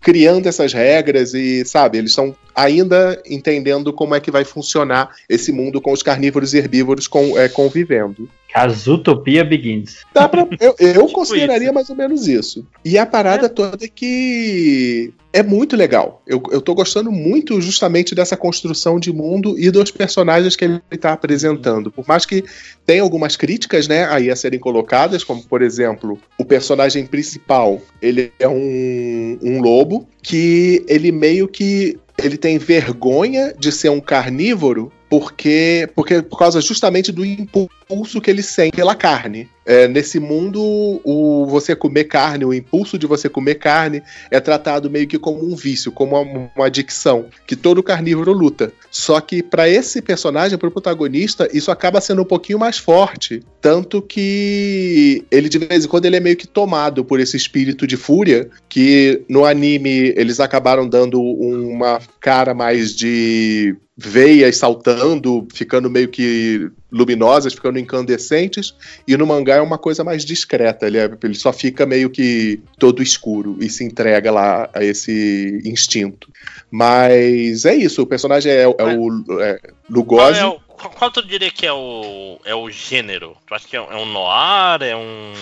criando 0.00 0.46
essas 0.46 0.72
regras 0.72 1.34
e, 1.34 1.64
sabe, 1.64 1.98
eles 1.98 2.10
estão 2.10 2.34
ainda 2.54 3.20
entendendo 3.28 3.92
como 3.92 4.14
é 4.14 4.20
que 4.20 4.30
vai 4.30 4.44
funcionar 4.44 5.10
esse 5.28 5.52
mundo 5.52 5.80
com 5.80 5.92
os 5.92 6.02
carnívoros 6.02 6.52
e 6.54 6.58
herbívoros 6.58 7.06
com- 7.06 7.38
é, 7.38 7.48
convivendo. 7.48 8.28
A 8.52 8.68
Zootopia 8.68 9.44
Begins. 9.44 9.98
Dá 10.12 10.28
pra, 10.28 10.44
eu 10.60 10.74
eu 10.80 10.92
Tipo 11.06 11.12
consideraria 11.12 11.66
isso. 11.66 11.74
mais 11.74 11.88
ou 11.90 11.94
menos 11.96 12.26
isso. 12.26 12.66
E 12.84 12.98
a 12.98 13.06
parada 13.06 13.48
toda 13.48 13.84
é 13.84 13.88
que 13.88 15.12
é 15.32 15.40
muito 15.44 15.76
legal. 15.76 16.20
Eu, 16.26 16.42
eu 16.50 16.60
tô 16.60 16.74
gostando 16.74 17.12
muito 17.12 17.60
justamente 17.60 18.12
dessa 18.12 18.36
construção 18.36 18.98
de 18.98 19.12
mundo 19.12 19.56
e 19.56 19.70
dos 19.70 19.92
personagens 19.92 20.56
que 20.56 20.64
ele 20.64 20.80
tá 20.98 21.12
apresentando. 21.12 21.92
Por 21.92 22.04
mais 22.08 22.26
que 22.26 22.42
tenha 22.84 23.02
algumas 23.02 23.36
críticas, 23.36 23.86
né, 23.86 24.06
aí 24.10 24.28
a 24.28 24.34
serem 24.34 24.58
colocadas, 24.58 25.22
como 25.22 25.44
por 25.44 25.62
exemplo, 25.62 26.18
o 26.36 26.44
personagem 26.44 27.06
principal, 27.06 27.80
ele 28.02 28.32
é 28.40 28.48
um, 28.48 29.38
um 29.40 29.60
lobo 29.60 29.89
que 30.22 30.84
ele 30.88 31.10
meio 31.10 31.48
que 31.48 31.98
ele 32.22 32.36
tem 32.36 32.58
vergonha 32.58 33.54
de 33.58 33.72
ser 33.72 33.88
um 33.88 34.00
carnívoro 34.00 34.92
porque, 35.10 35.88
porque 35.92 36.22
por 36.22 36.38
causa 36.38 36.60
justamente 36.60 37.10
do 37.10 37.24
impulso 37.24 38.20
que 38.20 38.30
ele 38.30 38.44
sente 38.44 38.76
pela 38.76 38.94
carne. 38.94 39.48
É, 39.66 39.86
nesse 39.88 40.18
mundo, 40.18 40.60
o 41.04 41.46
você 41.46 41.76
comer 41.76 42.04
carne, 42.04 42.44
o 42.44 42.54
impulso 42.54 42.96
de 42.96 43.06
você 43.06 43.28
comer 43.28 43.56
carne 43.56 44.02
é 44.30 44.40
tratado 44.40 44.88
meio 44.88 45.06
que 45.06 45.18
como 45.18 45.44
um 45.44 45.56
vício, 45.56 45.90
como 45.90 46.16
uma, 46.16 46.50
uma 46.56 46.66
adicção, 46.66 47.26
que 47.46 47.56
todo 47.56 47.82
carnívoro 47.82 48.32
luta. 48.32 48.72
Só 48.90 49.20
que 49.20 49.42
para 49.42 49.68
esse 49.68 50.00
personagem, 50.00 50.56
para 50.56 50.68
o 50.68 50.72
protagonista, 50.72 51.48
isso 51.52 51.72
acaba 51.72 52.00
sendo 52.00 52.22
um 52.22 52.24
pouquinho 52.24 52.58
mais 52.58 52.78
forte, 52.78 53.42
tanto 53.60 54.00
que 54.00 55.24
ele 55.30 55.48
de 55.48 55.58
vez 55.58 55.84
em 55.84 55.88
quando 55.88 56.06
ele 56.06 56.16
é 56.16 56.20
meio 56.20 56.36
que 56.36 56.46
tomado 56.46 57.04
por 57.04 57.18
esse 57.18 57.36
espírito 57.36 57.86
de 57.86 57.96
fúria, 57.96 58.48
que 58.68 59.22
no 59.28 59.44
anime 59.44 60.14
eles 60.16 60.38
acabaram 60.40 60.88
dando 60.88 61.20
uma 61.20 62.00
cara 62.20 62.54
mais 62.54 62.94
de 62.94 63.76
veias 64.02 64.56
saltando, 64.56 65.46
ficando 65.54 65.90
meio 65.90 66.08
que 66.08 66.70
luminosas, 66.90 67.52
ficando 67.52 67.78
incandescentes, 67.78 68.74
e 69.06 69.16
no 69.16 69.26
mangá 69.26 69.56
é 69.56 69.60
uma 69.60 69.76
coisa 69.78 70.02
mais 70.02 70.24
discreta, 70.24 70.86
ele, 70.86 70.98
é- 70.98 71.10
ele 71.22 71.34
só 71.34 71.52
fica 71.52 71.84
meio 71.86 72.08
que 72.10 72.60
todo 72.78 73.02
escuro 73.02 73.56
e 73.60 73.68
se 73.68 73.84
entrega 73.84 74.30
lá 74.32 74.68
a 74.72 74.82
esse 74.82 75.60
instinto. 75.64 76.28
Mas 76.70 77.64
é 77.64 77.74
isso, 77.74 78.02
o 78.02 78.06
personagem 78.06 78.50
é, 78.50 78.62
é 78.62 78.66
o 78.68 78.72
é, 78.72 79.58
Qual, 79.58 79.74
Lugosi. 79.90 80.40
é 80.40 80.46
o, 80.46 80.58
qual, 80.66 80.90
qual 80.94 81.10
tu 81.10 81.26
diria 81.26 81.50
que 81.50 81.66
é 81.66 81.72
o, 81.72 82.38
é 82.44 82.54
o 82.54 82.70
gênero? 82.70 83.36
Tu 83.46 83.54
acha 83.54 83.68
que 83.68 83.76
é, 83.76 83.80
um- 83.80 83.92
é 83.92 83.96
um 83.96 84.06
noir? 84.06 84.82
É 84.82 84.96
um. 84.96 85.32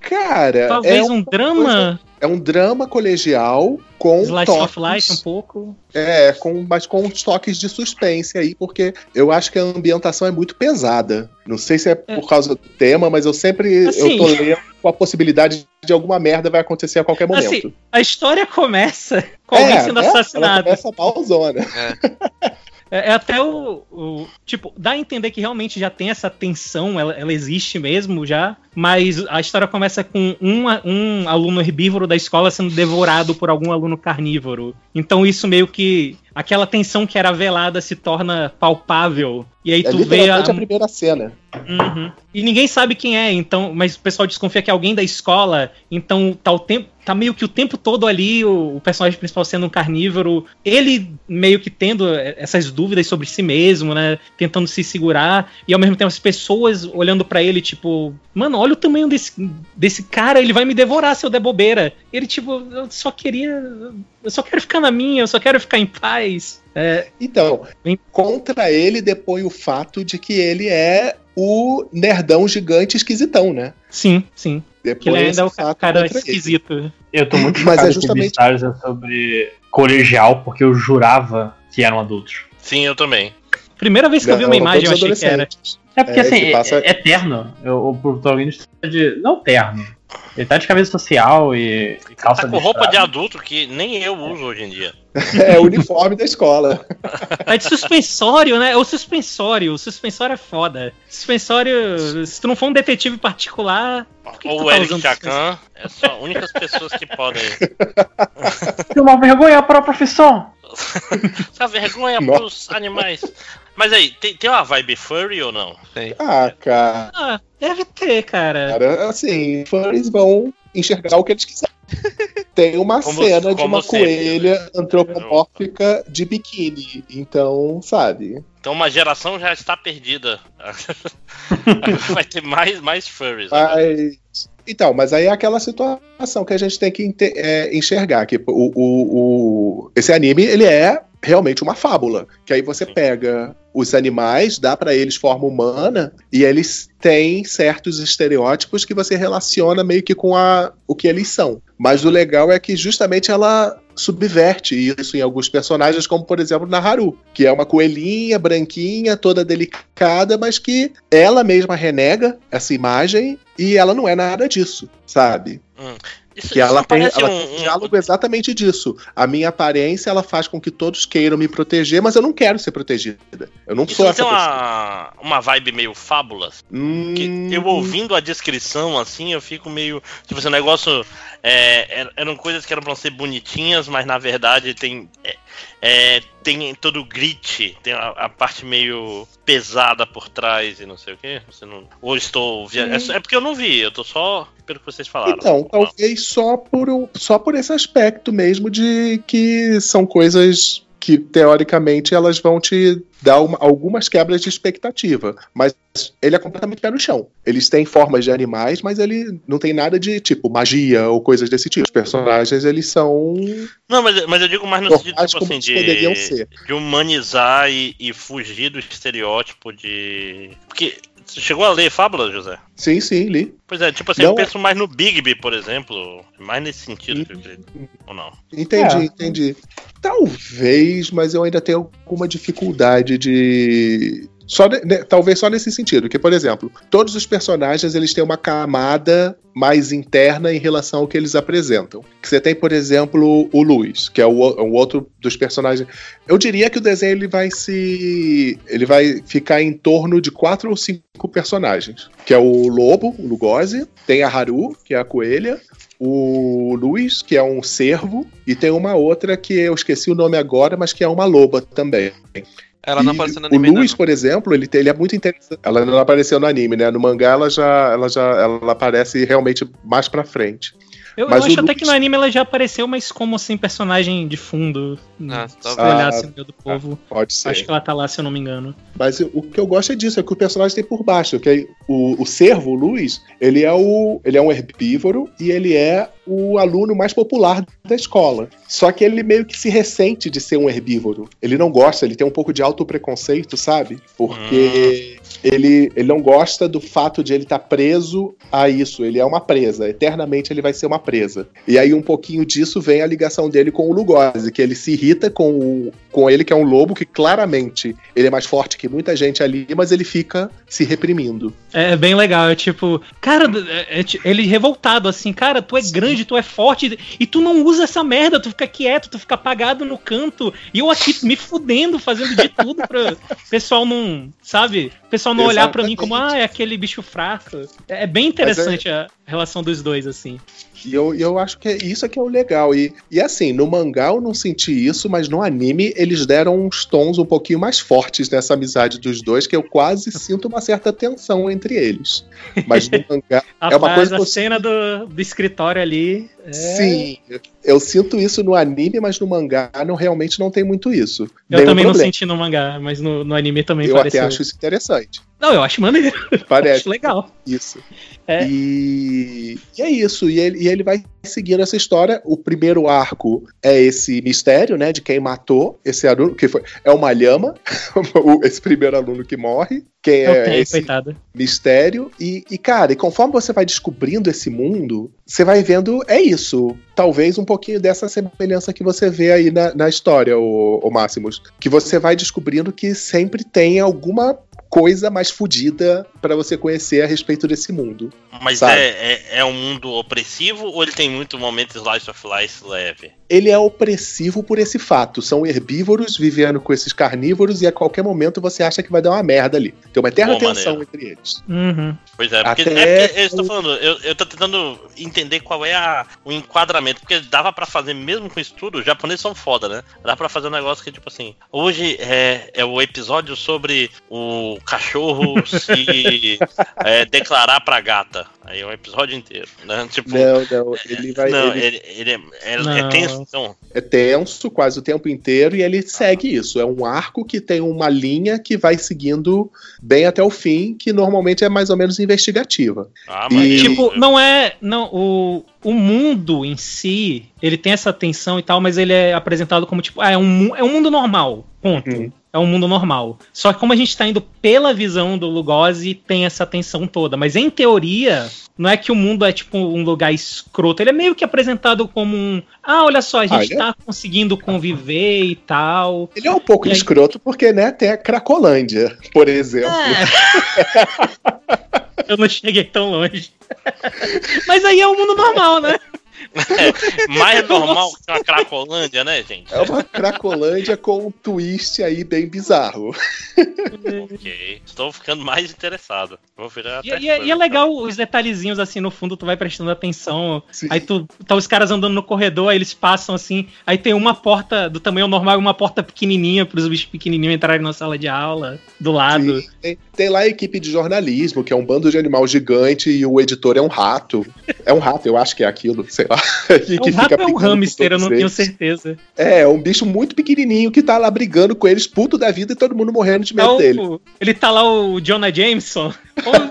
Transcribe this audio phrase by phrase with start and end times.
[0.00, 5.16] Cara, Talvez é, um drama, é um drama colegial com slice of toques- life um
[5.22, 5.76] pouco.
[5.94, 10.26] É, com, mas com uns toques de suspense aí, porque eu acho que a ambientação
[10.28, 11.30] é muito pesada.
[11.46, 14.12] Não sei se é por causa do tema, mas eu sempre Assim.
[14.12, 17.46] eu tô lendo com a possibilidade de alguma merda vai acontecer a qualquer momento.
[17.46, 20.06] Assim, a história começa com alguém sendo né?
[20.06, 20.64] Ela assassinado.
[20.64, 21.60] começa malzona.
[21.60, 22.52] É,
[22.90, 27.12] é até o, o- Tipo, dá a entender que realmente já tem essa tensão, ela,
[27.14, 32.50] ela existe mesmo já, mas a história começa com um, um aluno herbívoro da escola
[32.50, 34.74] sendo devorado por algum aluno carnívoro.
[34.94, 36.16] Então isso meio que.
[36.38, 39.44] Aquela tensão que era velada se torna palpável.
[39.64, 41.32] E aí É tu vê a, a primeira cena.
[41.68, 42.12] Uhum.
[42.32, 45.72] E ninguém sabe quem é, então, mas o pessoal desconfia que é alguém da escola,
[45.90, 49.44] então tá o tempo, tá meio que o tempo todo ali o, o personagem principal
[49.44, 54.84] sendo um carnívoro, ele meio que tendo essas dúvidas sobre si mesmo, né, tentando se
[54.84, 59.08] segurar e ao mesmo tempo as pessoas olhando pra ele tipo, mano, olha o tamanho
[59.08, 61.92] desse, desse cara, ele vai me devorar se eu der bobeira.
[62.12, 63.62] Ele tipo, eu só queria,
[64.22, 66.62] eu só quero ficar na minha, eu só quero ficar em paz.
[66.74, 67.66] É, Então,
[68.12, 73.72] contra ele depõe o fato de que ele é o nerdão gigante esquisitão, né?
[73.90, 74.62] sim, sim.
[74.82, 76.18] Que ele Depois ainda é o cara contra ele.
[76.18, 76.92] esquisito.
[77.12, 82.00] Eu tô muito Mas é com justamente- publicitários sobre colegial, porque eu jurava que eram
[82.00, 82.44] adultos.
[82.58, 83.32] Sim, eu também.
[83.76, 85.48] Primeira vez que eu vi uma Não, imagem, eu achei que era.
[85.94, 87.52] É porque É, assim, se passa- é, é terno.
[87.62, 89.16] Eu- O protagonista de.
[89.20, 89.84] Não terno.
[90.36, 94.02] Ele tá de camisa social e, e calça Tá com roupa de adulto que nem
[94.02, 94.94] eu uso hoje em dia.
[95.34, 96.86] É o uniforme da escola.
[97.44, 98.76] É de suspensório, né?
[98.76, 99.72] O suspensório.
[99.72, 100.92] O suspensório é foda.
[101.08, 102.24] Suspensório.
[102.24, 104.06] Se tu não for um detetive particular.
[104.44, 107.42] Ou o tá Eric Chacan, é só as únicas pessoas que podem.
[108.94, 110.52] Tem uma vergonha para a profissão.
[111.50, 112.38] Essa vergonha Nossa.
[112.38, 113.24] pros animais.
[113.78, 115.76] Mas aí, tem, tem uma vibe furry ou não?
[115.94, 116.12] Tem.
[116.18, 117.12] Ah, cara.
[117.14, 118.70] Ah, deve ter, cara.
[118.72, 121.72] Cara, assim, fãs vão enxergar o que eles quiserem.
[122.56, 127.04] Tem uma Como- cena de como uma sempre, coelha antropomórfica de biquíni.
[127.08, 128.44] Então, sabe?
[128.60, 130.40] Então uma geração já está perdida.
[132.10, 133.52] Vai ter mais, mais furries.
[133.52, 133.76] Agora.
[133.76, 134.18] Mas.
[134.66, 138.26] Então, mas aí é aquela situação que a gente tem que é, enxergar.
[138.26, 142.26] Que o, o, o- esse anime, ele é realmente uma fábula.
[142.44, 142.92] Que aí você Sim.
[142.92, 149.14] pega os animais, dá pra eles forma humana, e eles têm certos estereótipos que você
[149.14, 151.62] relaciona meio que com a, o que eles são.
[151.78, 156.66] Mas o legal é que justamente ela subverte isso em alguns personagens, como por exemplo
[156.66, 162.74] na Haru, que é uma coelhinha branquinha, toda delicada, mas que ela mesma renega essa
[162.74, 165.60] imagem e ela não é nada disso, sabe?
[166.38, 168.96] Isso, Que isso ela tem, ela um- tem um um- diálogo exatamente disso.
[169.14, 172.58] A minha aparência ela faz com que todos queiram me proteger, mas eu não quero
[172.58, 173.18] ser protegida.
[173.66, 176.64] Eu não Isso sou não essa tem uma, uma vibe meio fábulas?
[176.70, 180.02] Que Hum, eu ouvindo a descrição assim, eu fico meio.
[180.26, 181.04] Tipo, esse negócio.
[181.48, 185.08] É, er- eram coisas que eram pra ser bonitinhas, mas na verdade tem.
[185.24, 185.36] é,
[185.80, 190.96] é, tem todo o grit, tem a, a parte meio pesada por trás e não
[190.98, 191.40] sei o que.
[191.50, 191.88] Você não.
[192.02, 192.66] Ou estou.
[192.68, 195.36] via- É, é porque eu não vi, eu tô só pelo que vocês falaram.
[195.38, 202.14] Então, talvez só por, só por esse aspecto mesmo de que são coisas que, teoricamente,
[202.14, 205.36] elas vão te dar uma- algumas quebras de expectativa.
[205.54, 205.74] Mas
[206.22, 207.26] ele é completamente pé no chão.
[207.44, 211.48] Eles têm formas de animais, mas ele não tem nada de, tipo, magia ou coisas
[211.48, 211.84] desse tipo.
[211.84, 213.34] Os personagens, eles são
[213.88, 216.48] Não, mas, mas eu digo mais no sentido, tipo assim, de, ser.
[216.66, 220.50] de humanizar e, e fugir do estereótipo de.
[220.68, 220.96] Porque.
[221.28, 222.58] Você chegou a ler Fábula, José?
[222.74, 223.54] Sim, sim, li.
[223.66, 226.24] Pois é, tipo assim, Não eu penso mais no Bigby, por exemplo.
[226.38, 227.70] Mais nesse sentido que eu acredito.
[228.06, 228.32] Ou não?
[228.52, 229.04] Entendi, É.
[229.04, 229.56] entendi.
[230.00, 234.28] Talvez, mas eu ainda tenho alguma dificuldade de.
[234.48, 234.66] Só
[235.08, 239.92] talvez só nesse sentido, que, por exemplo, todos os personagens eles têm uma camada mais
[239.92, 242.02] interna em relação ao que eles apresentam.
[242.22, 245.86] Que você tem, por exemplo, o Luiz, que é o, o- um outro dos personagens.
[246.26, 248.58] Eu diria que o desenho ele vai se.
[248.66, 252.08] ele vai ficar em torno de quatro ou cinco personagens.
[252.24, 255.60] Que é o Lobo, o Lugosi, tem a Haru, que é a coelha,
[256.00, 260.36] o Luiz, que é um cervo, e tem uma outra que eu esqueci o nome
[260.38, 262.12] agora, mas que é uma loba também.
[262.82, 263.96] Ela não apareceu no o anime ainda, Luiz, não.
[263.98, 265.60] por exemplo, ele, tem- ele é muito interessante.
[265.62, 266.90] Ela não apareceu no anime, né?
[266.90, 270.74] No mangá ela já, ela já ela aparece realmente mais pra frente.
[271.16, 274.28] Eu, eu acho o até que no anime ela já apareceu, mas como assim, personagem
[274.28, 274.96] de fundo.
[275.28, 275.88] Ah, se talvez.
[275.88, 276.98] tu olhasse Ah, no meio do povo.
[277.08, 277.48] Pode ser.
[277.48, 278.72] Acho que ela tá lá, se eu não me engano.
[278.96, 281.40] Mas o que eu gosto é disso, é que o personagem tem por baixo.
[281.40, 285.50] Que é o, o cervo, o Luiz, ele é, o, ele é um herbívoro e
[285.50, 288.48] ele é o aluno mais popular da escola.
[288.66, 291.28] Só que ele meio que se ressente de ser um herbívoro.
[291.40, 293.98] Ele não gosta, ele tem um pouco de autopreconceito, sabe?
[294.16, 299.04] Porque ele, ele não gosta do fato de ele estar preso a isso.
[299.04, 299.88] Ele é uma presa.
[299.88, 301.48] Eternamente ele vai ser uma presa.
[301.66, 304.92] E aí um pouquinho disso vem a ligação dele com o Lugosi, que ele se
[304.92, 308.76] irrita com, o, com ele, que é um lobo, que claramente ele é mais forte
[308.76, 311.52] que muita gente ali, mas ele fica se reprimindo.
[311.72, 313.44] É bem legal, é tipo, cara,
[313.90, 317.40] é- é ti- ele revoltado assim, cara, tu é grande, tu é forte e tu
[317.40, 321.14] não usa essa merda, tu fica quieto, tu fica apagado no canto e eu aqui
[321.24, 323.16] me fudendo, fazendo de tudo pra
[323.50, 324.92] pessoal não, sabe?
[325.04, 327.56] O pessoal não olhar pra mim como, ah, é aquele bicho fraco.
[327.88, 330.38] É, é bem interessante a relação dos dois, assim.
[330.84, 332.74] E eu, eu acho que é- isso é que é o legal.
[332.74, 336.84] E, e assim, no mangá eu não senti isso, mas no anime eles deram uns
[336.84, 340.92] tons um pouquinho mais fortes nessa amizade dos dois, que eu quase sinto uma certa
[340.92, 342.24] tensão entre eles.
[342.66, 346.30] Mas no mangá é uma coisa que a cena do, do escritório ali.
[346.44, 347.18] é- Sim,
[347.68, 351.24] eu sinto isso no anime, mas no mangá não realmente não tem muito isso.
[351.24, 352.12] Eu Nenhum também não problema.
[352.12, 354.20] senti no mangá, mas no, no anime também Eu pareceu.
[354.22, 355.20] até acho isso interessante.
[355.38, 356.12] Não, eu acho maneiro.
[356.48, 356.80] Parece.
[356.80, 357.30] Acho legal.
[357.46, 357.78] Isso.
[358.26, 358.46] É.
[358.48, 360.28] E, e é isso.
[360.28, 362.20] E ele, e ele vai seguindo essa história.
[362.24, 364.92] O primeiro arco é esse mistério, né?
[364.92, 366.62] De quem matou esse aluno, que foi.
[366.82, 367.54] É uma lhama,
[368.24, 369.84] o- esse primeiro aluno que morre.
[370.02, 371.16] Quem Eu é tenho, esse coitado.
[371.34, 372.10] mistério.
[372.20, 376.00] E, e, cara, e conforme você vai descobrindo esse mundo, você vai vendo.
[376.06, 376.76] É isso.
[376.94, 381.42] Talvez um pouquinho dessa semelhança que você vê aí na, na história, o, o Máximos.
[381.60, 387.06] Que você vai descobrindo que sempre tem alguma coisa mais fodida pra você conhecer a
[387.06, 388.12] respeito desse mundo.
[388.42, 392.64] Mas é, é, é um mundo opressivo ou ele tem muito momento slice of life
[392.64, 393.17] leve?
[393.28, 395.20] Ele é opressivo por esse fato.
[395.20, 399.10] São herbívoros vivendo com esses carnívoros e a qualquer momento você acha que vai dar
[399.10, 399.72] uma merda ali.
[399.92, 400.90] Tem uma eterna Pô, tensão maneiro.
[400.94, 401.42] entre eles.
[401.48, 401.96] Uhum.
[402.16, 405.64] Pois é, porque, Até- é porque eu estou falando, eu, eu tô tentando entender qual
[405.64, 409.34] é a- o enquadramento, porque dava pra fazer, mesmo com isso tudo, os japoneses são
[409.34, 409.82] foda, né?
[410.02, 414.58] Dá pra fazer um negócio que, tipo assim, hoje é, é o episódio sobre o
[414.64, 416.38] cachorro se
[416.84, 418.26] é, declarar pra gata.
[418.48, 419.86] Aí é um episódio inteiro, né?
[419.92, 420.74] Tipo, Não, não.
[420.88, 421.30] Ele vai.
[421.30, 422.72] não, ele ele, ele é, é, Não.
[422.76, 423.56] é tenso, então.
[423.74, 426.58] é tenso quase o tempo inteiro e ele segue isso.
[426.58, 429.50] É um arco que tem uma linha que vai seguindo
[429.82, 432.88] bem até o fim, que normalmente é mais ou menos investigativa.
[433.06, 434.54] Ah, E- mas Tipo, não é.
[434.60, 439.12] Não, o, o mundo em si, ele tem essa tensão e tal, mas ele é
[439.12, 441.46] apresentado como tipo, ah, é um, é um mundo normal.
[441.60, 441.90] Ponto.
[441.90, 442.10] Uhum.
[442.30, 443.18] É um mundo normal.
[443.32, 447.16] Só que como a gente tá indo pela visão do Lugosi, tem essa tensão toda.
[447.16, 450.82] Mas em teoria, não é que o mundo é tipo um lugar escroto.
[450.82, 452.42] Ele é meio que apresentado como um.
[452.62, 456.10] Ah, olha só, a gente Ah, ele é- tá conseguindo conviver e tal.
[456.14, 459.70] Ele é um pouco E aí- escroto porque, né, tem a Cracolândia, por exemplo.
[462.06, 463.30] Eu não cheguei tão longe.
[464.46, 465.78] Mas aí é o mundo normal, né?
[467.08, 469.52] Mais normal que uma Cracolândia, né, gente?
[469.52, 472.94] É uma Cracolândia com um twist aí bem bizarro.
[474.10, 476.18] Ok, estou ficando mais interessado.
[476.36, 479.24] Vou virar E, até e é- e é legal os detalhezinhos assim no fundo, tu
[479.26, 480.42] vai prestando atenção.
[480.50, 480.66] Sim.
[480.70, 483.46] Aí tu tá os caras andando no corredor, aí eles passam assim.
[483.66, 487.62] Aí tem uma porta do tamanho normal e uma porta pequenininha pros bichos pequenininhos entrarem
[487.62, 489.42] na sala de aula do lado.
[489.60, 493.04] Tem, tem lá a equipe de jornalismo, que é um bando de animal gigante e
[493.06, 494.26] o editor é um rato.
[494.64, 496.20] É um rato, eu acho que é aquilo, sei lá.
[496.68, 498.96] E É um rato ou é um com hamster, eu não tenho certeza.
[499.16, 502.52] É, é um bicho muito pequenininho que tá lá brigando com eles, puto da vida
[502.52, 504.00] e todo mundo morrendo de É medo o- dele.
[504.20, 505.92] ele tá lá o Jonah Jameson.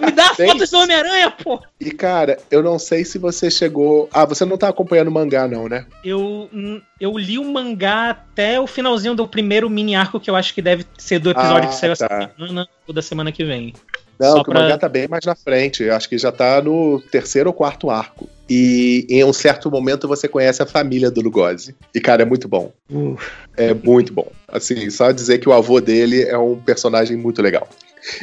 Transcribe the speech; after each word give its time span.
Me 0.01 0.11
dá 0.11 0.33
Tem. 0.38 0.47
fotos 0.49 0.69
do 0.69 0.77
Homem-Aranha, 0.77 1.31
pô! 1.31 1.59
E 1.80 1.91
cara, 1.91 2.38
eu 2.51 2.61
não 2.64 2.77
sei 2.80 3.03
se 3.06 3.17
você 3.17 3.49
chegou. 3.51 4.07
Ah, 4.14 4.25
você 4.25 4.45
não 4.45 4.57
tá 4.57 4.69
acompanhando 4.69 5.07
o 5.09 5.11
mangá, 5.11 5.47
não, 5.47 5.67
né? 5.67 5.85
Eu, 6.03 6.47
hum, 6.53 6.81
eu 7.01 7.17
li 7.17 7.38
o 7.39 7.43
mangá 7.43 8.11
até 8.11 8.59
o 8.59 8.67
finalzinho 8.67 9.15
do 9.15 9.27
primeiro 9.27 9.69
mini 9.69 9.95
arco, 9.95 10.19
que 10.19 10.30
eu 10.30 10.35
acho 10.35 10.53
que 10.53 10.61
deve 10.61 10.85
ser 10.97 11.19
do 11.19 11.31
episódio 11.31 11.65
Ah, 11.65 11.67
que 11.67 11.75
saiu 11.75 11.95
tá. 11.95 12.06
essa 12.06 12.31
semana 12.38 12.67
ou 12.88 12.93
da 12.93 13.01
semana 13.01 13.31
que 13.31 13.43
vem. 13.43 13.73
Não, 14.19 14.31
Só 14.38 14.43
que 14.43 14.49
pra- 14.51 14.59
o 14.59 14.64
mangá 14.64 14.77
tá 14.77 14.89
bem 14.89 15.07
mais 15.07 15.25
na 15.25 15.35
frente. 15.35 15.83
Eu 15.83 15.95
acho 15.95 16.07
que 16.09 16.17
já 16.17 16.31
tá 16.31 16.61
no 16.61 17.01
terceiro 17.11 17.49
ou 17.49 17.53
quarto 17.53 17.89
arco. 17.89 18.27
E 18.50 19.06
em 19.09 19.24
um 19.24 19.34
certo 19.34 19.69
momento 19.69 20.08
você 20.08 20.27
conhece 20.27 20.61
a 20.61 20.66
família 20.66 21.11
do 21.11 21.22
Lugosi. 21.22 21.76
E, 21.93 22.00
cara, 22.00 22.22
é 22.22 22.26
muito 22.26 22.48
bom. 22.48 22.72
Uh. 22.90 23.17
É 23.56 23.74
muito 23.74 24.14
bom. 24.14 24.32
Assim, 24.48 24.90
só 24.90 25.11
dizer 25.11 25.40
que 25.40 25.50
o 25.50 25.53
avô 25.53 25.82
dele 25.82 26.24
é 26.24 26.38
um 26.38 26.56
personagem 26.56 27.17
muito 27.17 27.42
legal. 27.42 27.67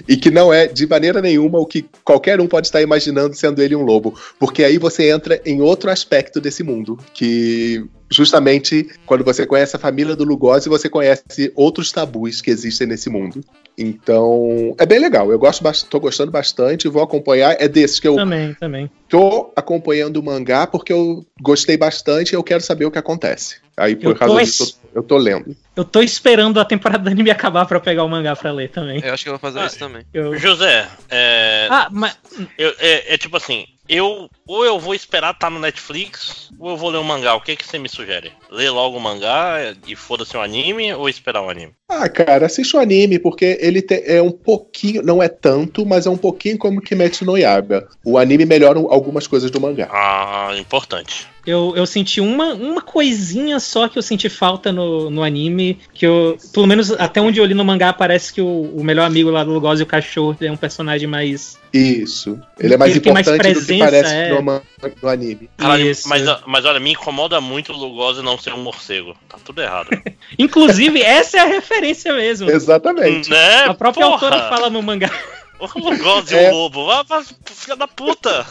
E 0.09 0.17
que 0.17 0.31
não 0.31 0.53
é, 0.53 0.67
de 0.67 0.87
maneira 0.87 1.21
nenhuma, 1.21 1.59
o 1.59 1.67
que 1.67 1.85
qualquer 2.05 2.41
um 2.41 2.47
pode 2.47 2.67
estar 2.67 2.83
imaginando 2.83 3.35
sendo 3.35 3.63
ele 3.63 3.75
um 3.75 3.83
lobo. 3.83 4.19
Porque 4.39 4.65
aí 4.65 4.79
você 4.79 5.11
entra 5.11 5.41
em 5.45 5.61
outro 5.61 5.91
aspecto 5.91 6.41
desse 6.41 6.63
mundo. 6.63 6.99
Que 7.13 7.85
justamente 8.11 8.89
quando 9.07 9.25
você 9.25 9.47
conhece 9.47 9.77
a 9.77 9.79
família 9.79 10.15
do 10.15 10.25
Lugosi, 10.25 10.69
você 10.69 10.89
conhece 10.89 11.53
outros 11.55 11.91
tabus 11.91 12.41
que 12.41 12.51
existem 12.51 12.87
nesse 12.87 13.11
mundo. 13.11 13.43
Então, 13.77 14.75
é 14.79 14.87
bem 14.87 15.01
legal. 15.01 15.31
Eu 15.33 15.39
gosto, 15.39 15.65
tô 15.91 15.99
gostando 15.99 16.31
bastante, 16.31 16.89
vou 16.89 17.03
acompanhar. 17.03 17.57
É 17.59 17.67
desses 17.67 17.99
que 17.99 18.07
eu 18.07 18.15
Também, 18.15 18.55
também. 18.55 18.91
tô 19.09 19.53
acompanhando 19.57 20.19
o 20.19 20.23
mangá 20.23 20.67
porque 20.67 20.93
eu 20.93 21.25
gostei 21.41 21.77
bastante 21.77 22.33
e 22.33 22.37
eu 22.37 22.43
quero 22.43 22.63
saber 22.63 22.85
o 22.85 22.91
que 22.91 22.99
acontece. 22.99 23.57
Aí, 23.77 23.97
por 23.97 24.11
Eu 24.11 24.17
causa 24.17 24.41
disso, 24.41 24.79
eu 24.95 25.03
tô 25.03 25.17
lendo. 25.19 25.57
Eu 25.77 25.85
tô 25.85 26.01
esperando 26.01 26.61
a 26.61 26.65
temporada 26.65 27.03
do 27.05 27.11
anime 27.11 27.31
acabar 27.31 27.67
pra 27.67 27.81
pegar 27.81 28.05
o 28.05 28.09
mangá 28.09 28.35
pra 28.37 28.53
ler 28.53 28.71
também. 28.71 29.01
Eu 29.05 29.13
acho 29.13 29.25
que 29.25 29.29
eu 29.29 29.33
vou 29.35 29.41
fazer 29.41 29.59
Ah, 29.61 29.67
isso 29.67 29.79
também. 29.79 30.05
Eu- 30.15 30.39
José, 30.39 30.89
é, 31.11 31.67
Ah, 31.71 31.89
mas. 31.91 32.17
eu- 32.57 32.75
é, 32.79 33.15
é 33.15 33.19
tipo 33.19 33.37
assim, 33.37 33.67
eu 33.89 34.31
ou 34.47 34.65
eu 34.65 34.79
vou 34.79 34.95
esperar 34.95 35.33
estar 35.33 35.51
no 35.51 35.59
Netflix, 35.59 36.51
ou 36.59 36.71
eu 36.71 36.77
vou 36.77 36.91
ler 36.91 36.99
o 36.99 37.05
mangá. 37.05 37.35
O 37.35 37.41
que, 37.41 37.57
que 37.57 37.67
você 37.67 37.79
me 37.79 37.89
sugere? 37.89 38.33
Ler 38.51 38.71
logo 38.71 38.97
o 38.97 39.01
mangá 39.01 39.75
e 39.87 39.95
foda-se 39.97 40.37
o 40.37 40.41
anime, 40.41 40.93
ou 40.95 41.09
esperar 41.09 41.43
o 41.43 41.51
anime? 41.51 41.73
Ah, 41.89 42.09
cara, 42.09 42.47
assiste 42.47 42.77
o 42.77 42.81
anime, 42.81 43.19
porque 43.19 43.59
ele 43.61 43.83
te- 43.83 44.03
é 44.07 44.23
um 44.23 44.31
pouquinho, 44.31 45.03
não 45.03 45.23
é 45.23 45.29
tanto, 45.29 45.85
mas 45.85 46.07
é 46.07 46.11
um 46.11 46.17
pouquinho 46.17 46.57
como 46.59 46.81
Kimetsu 46.81 47.25
no 47.25 47.37
Yaiba. 47.37 47.89
O 48.05 48.17
anime 48.19 48.45
melhora 48.47 48.79
algumas 48.79 49.27
coisas 49.27 49.51
do 49.51 49.61
mangá. 49.61 49.89
Ah, 49.93 50.55
importante. 50.59 51.27
Eu, 51.47 51.75
eu 51.77 51.85
senti 51.85 52.23
uma, 52.23 52.55
uma 52.55 52.81
coisinha 52.81 53.61
só 53.61 53.87
que 53.87 53.99
eu 53.99 54.03
senti 54.03 54.31
falta 54.31 54.73
no, 54.73 55.11
no 55.11 55.23
anime. 55.23 55.79
Que 55.93 56.07
eu. 56.07 56.39
Pelo 56.55 56.67
menos 56.67 56.91
até 56.93 57.21
onde 57.21 57.39
eu 57.39 57.45
li 57.45 57.53
no 57.53 57.63
mangá, 57.65 57.93
parece 57.93 58.33
que 58.33 58.41
o, 58.41 58.63
o 58.75 58.83
melhor 58.83 59.05
amigo 59.05 59.29
lá 59.31 59.45
do 59.45 59.53
Lugosi, 59.53 59.83
o 59.83 59.87
cachorro, 59.87 60.35
é 60.41 60.51
um 60.51 60.57
personagem 60.57 61.07
mais. 61.07 61.59
Isso. 61.71 62.41
Ele 62.59 62.73
é 62.73 62.77
mais 62.79 62.93
Ele 62.93 63.01
tem 63.01 63.13
mais 63.13 63.27
importante 63.29 63.53
do 63.53 63.61
que 63.61 63.67
presença, 63.67 63.85
parece 63.85 64.15
é. 64.15 64.29
No, 64.37 64.43
man- 64.43 64.63
no 65.03 65.09
anime. 65.09 65.51
Caralho, 65.57 65.91
Isso. 65.91 66.09
mas, 66.09 66.23
mas 66.47 66.65
olha, 66.65 66.81
me 66.81 66.93
incomoda 66.93 67.41
muito 67.41 67.73
o 67.73 67.77
Lugosi 67.77 68.23
não 68.23 68.39
ser 68.39 68.53
um 68.53 68.63
morcego. 68.63 69.17
Tá 69.29 69.39
tudo 69.45 69.61
errado. 69.63 69.89
Inclusive, 70.39 71.01
essa 71.03 71.39
é 71.39 71.41
a 71.41 71.45
referência 71.47 72.13
mesmo. 72.15 72.51
Exatamente. 72.51 73.31
né? 73.31 73.65
A 73.65 73.75
própria 73.75 74.05
Porra! 74.07 74.15
autora 74.15 74.49
fala 74.49 74.69
no 74.71 74.83
mangá. 74.83 75.11
O 75.59 75.79
Lugosi 75.79 76.35
É. 76.37 76.51
o 76.51 76.55
lobo. 76.57 76.85
Vá, 76.87 77.03
vá, 77.05 77.23
filha 77.47 77.77
da 77.77 77.87
puta. 77.87 78.45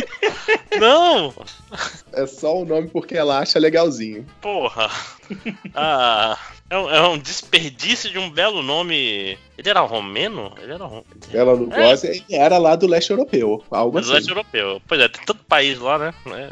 não! 0.80 1.32
É 2.12 2.26
só 2.26 2.56
o 2.60 2.64
nome 2.64 2.88
porque 2.88 3.14
ela 3.14 3.38
acha 3.38 3.58
legalzinho. 3.58 4.26
Porra. 4.40 4.90
Ah, 5.74 6.36
é 6.68 6.76
um, 6.78 6.90
é 6.90 7.08
um 7.08 7.18
desperdício 7.18 8.10
de 8.10 8.18
um 8.18 8.30
belo 8.30 8.62
nome. 8.62 9.38
Ele 9.60 9.68
era 9.68 9.80
romeno? 9.80 10.54
Ele 10.58 10.72
era 10.72 10.84
rom... 10.86 11.02
Ela 11.34 11.54
não 11.54 11.66
gosta, 11.66 12.06
ele 12.06 12.24
era 12.30 12.56
lá 12.56 12.74
do 12.74 12.86
leste 12.86 13.10
europeu. 13.10 13.62
Algo 13.70 13.94
Mas 13.96 14.06
assim. 14.06 14.14
leste 14.14 14.30
europeu. 14.30 14.80
Pois 14.88 14.98
é, 15.02 15.06
tem 15.08 15.22
tanto 15.22 15.44
país 15.44 15.78
lá, 15.78 15.98
né? 15.98 16.14
É. 16.28 16.50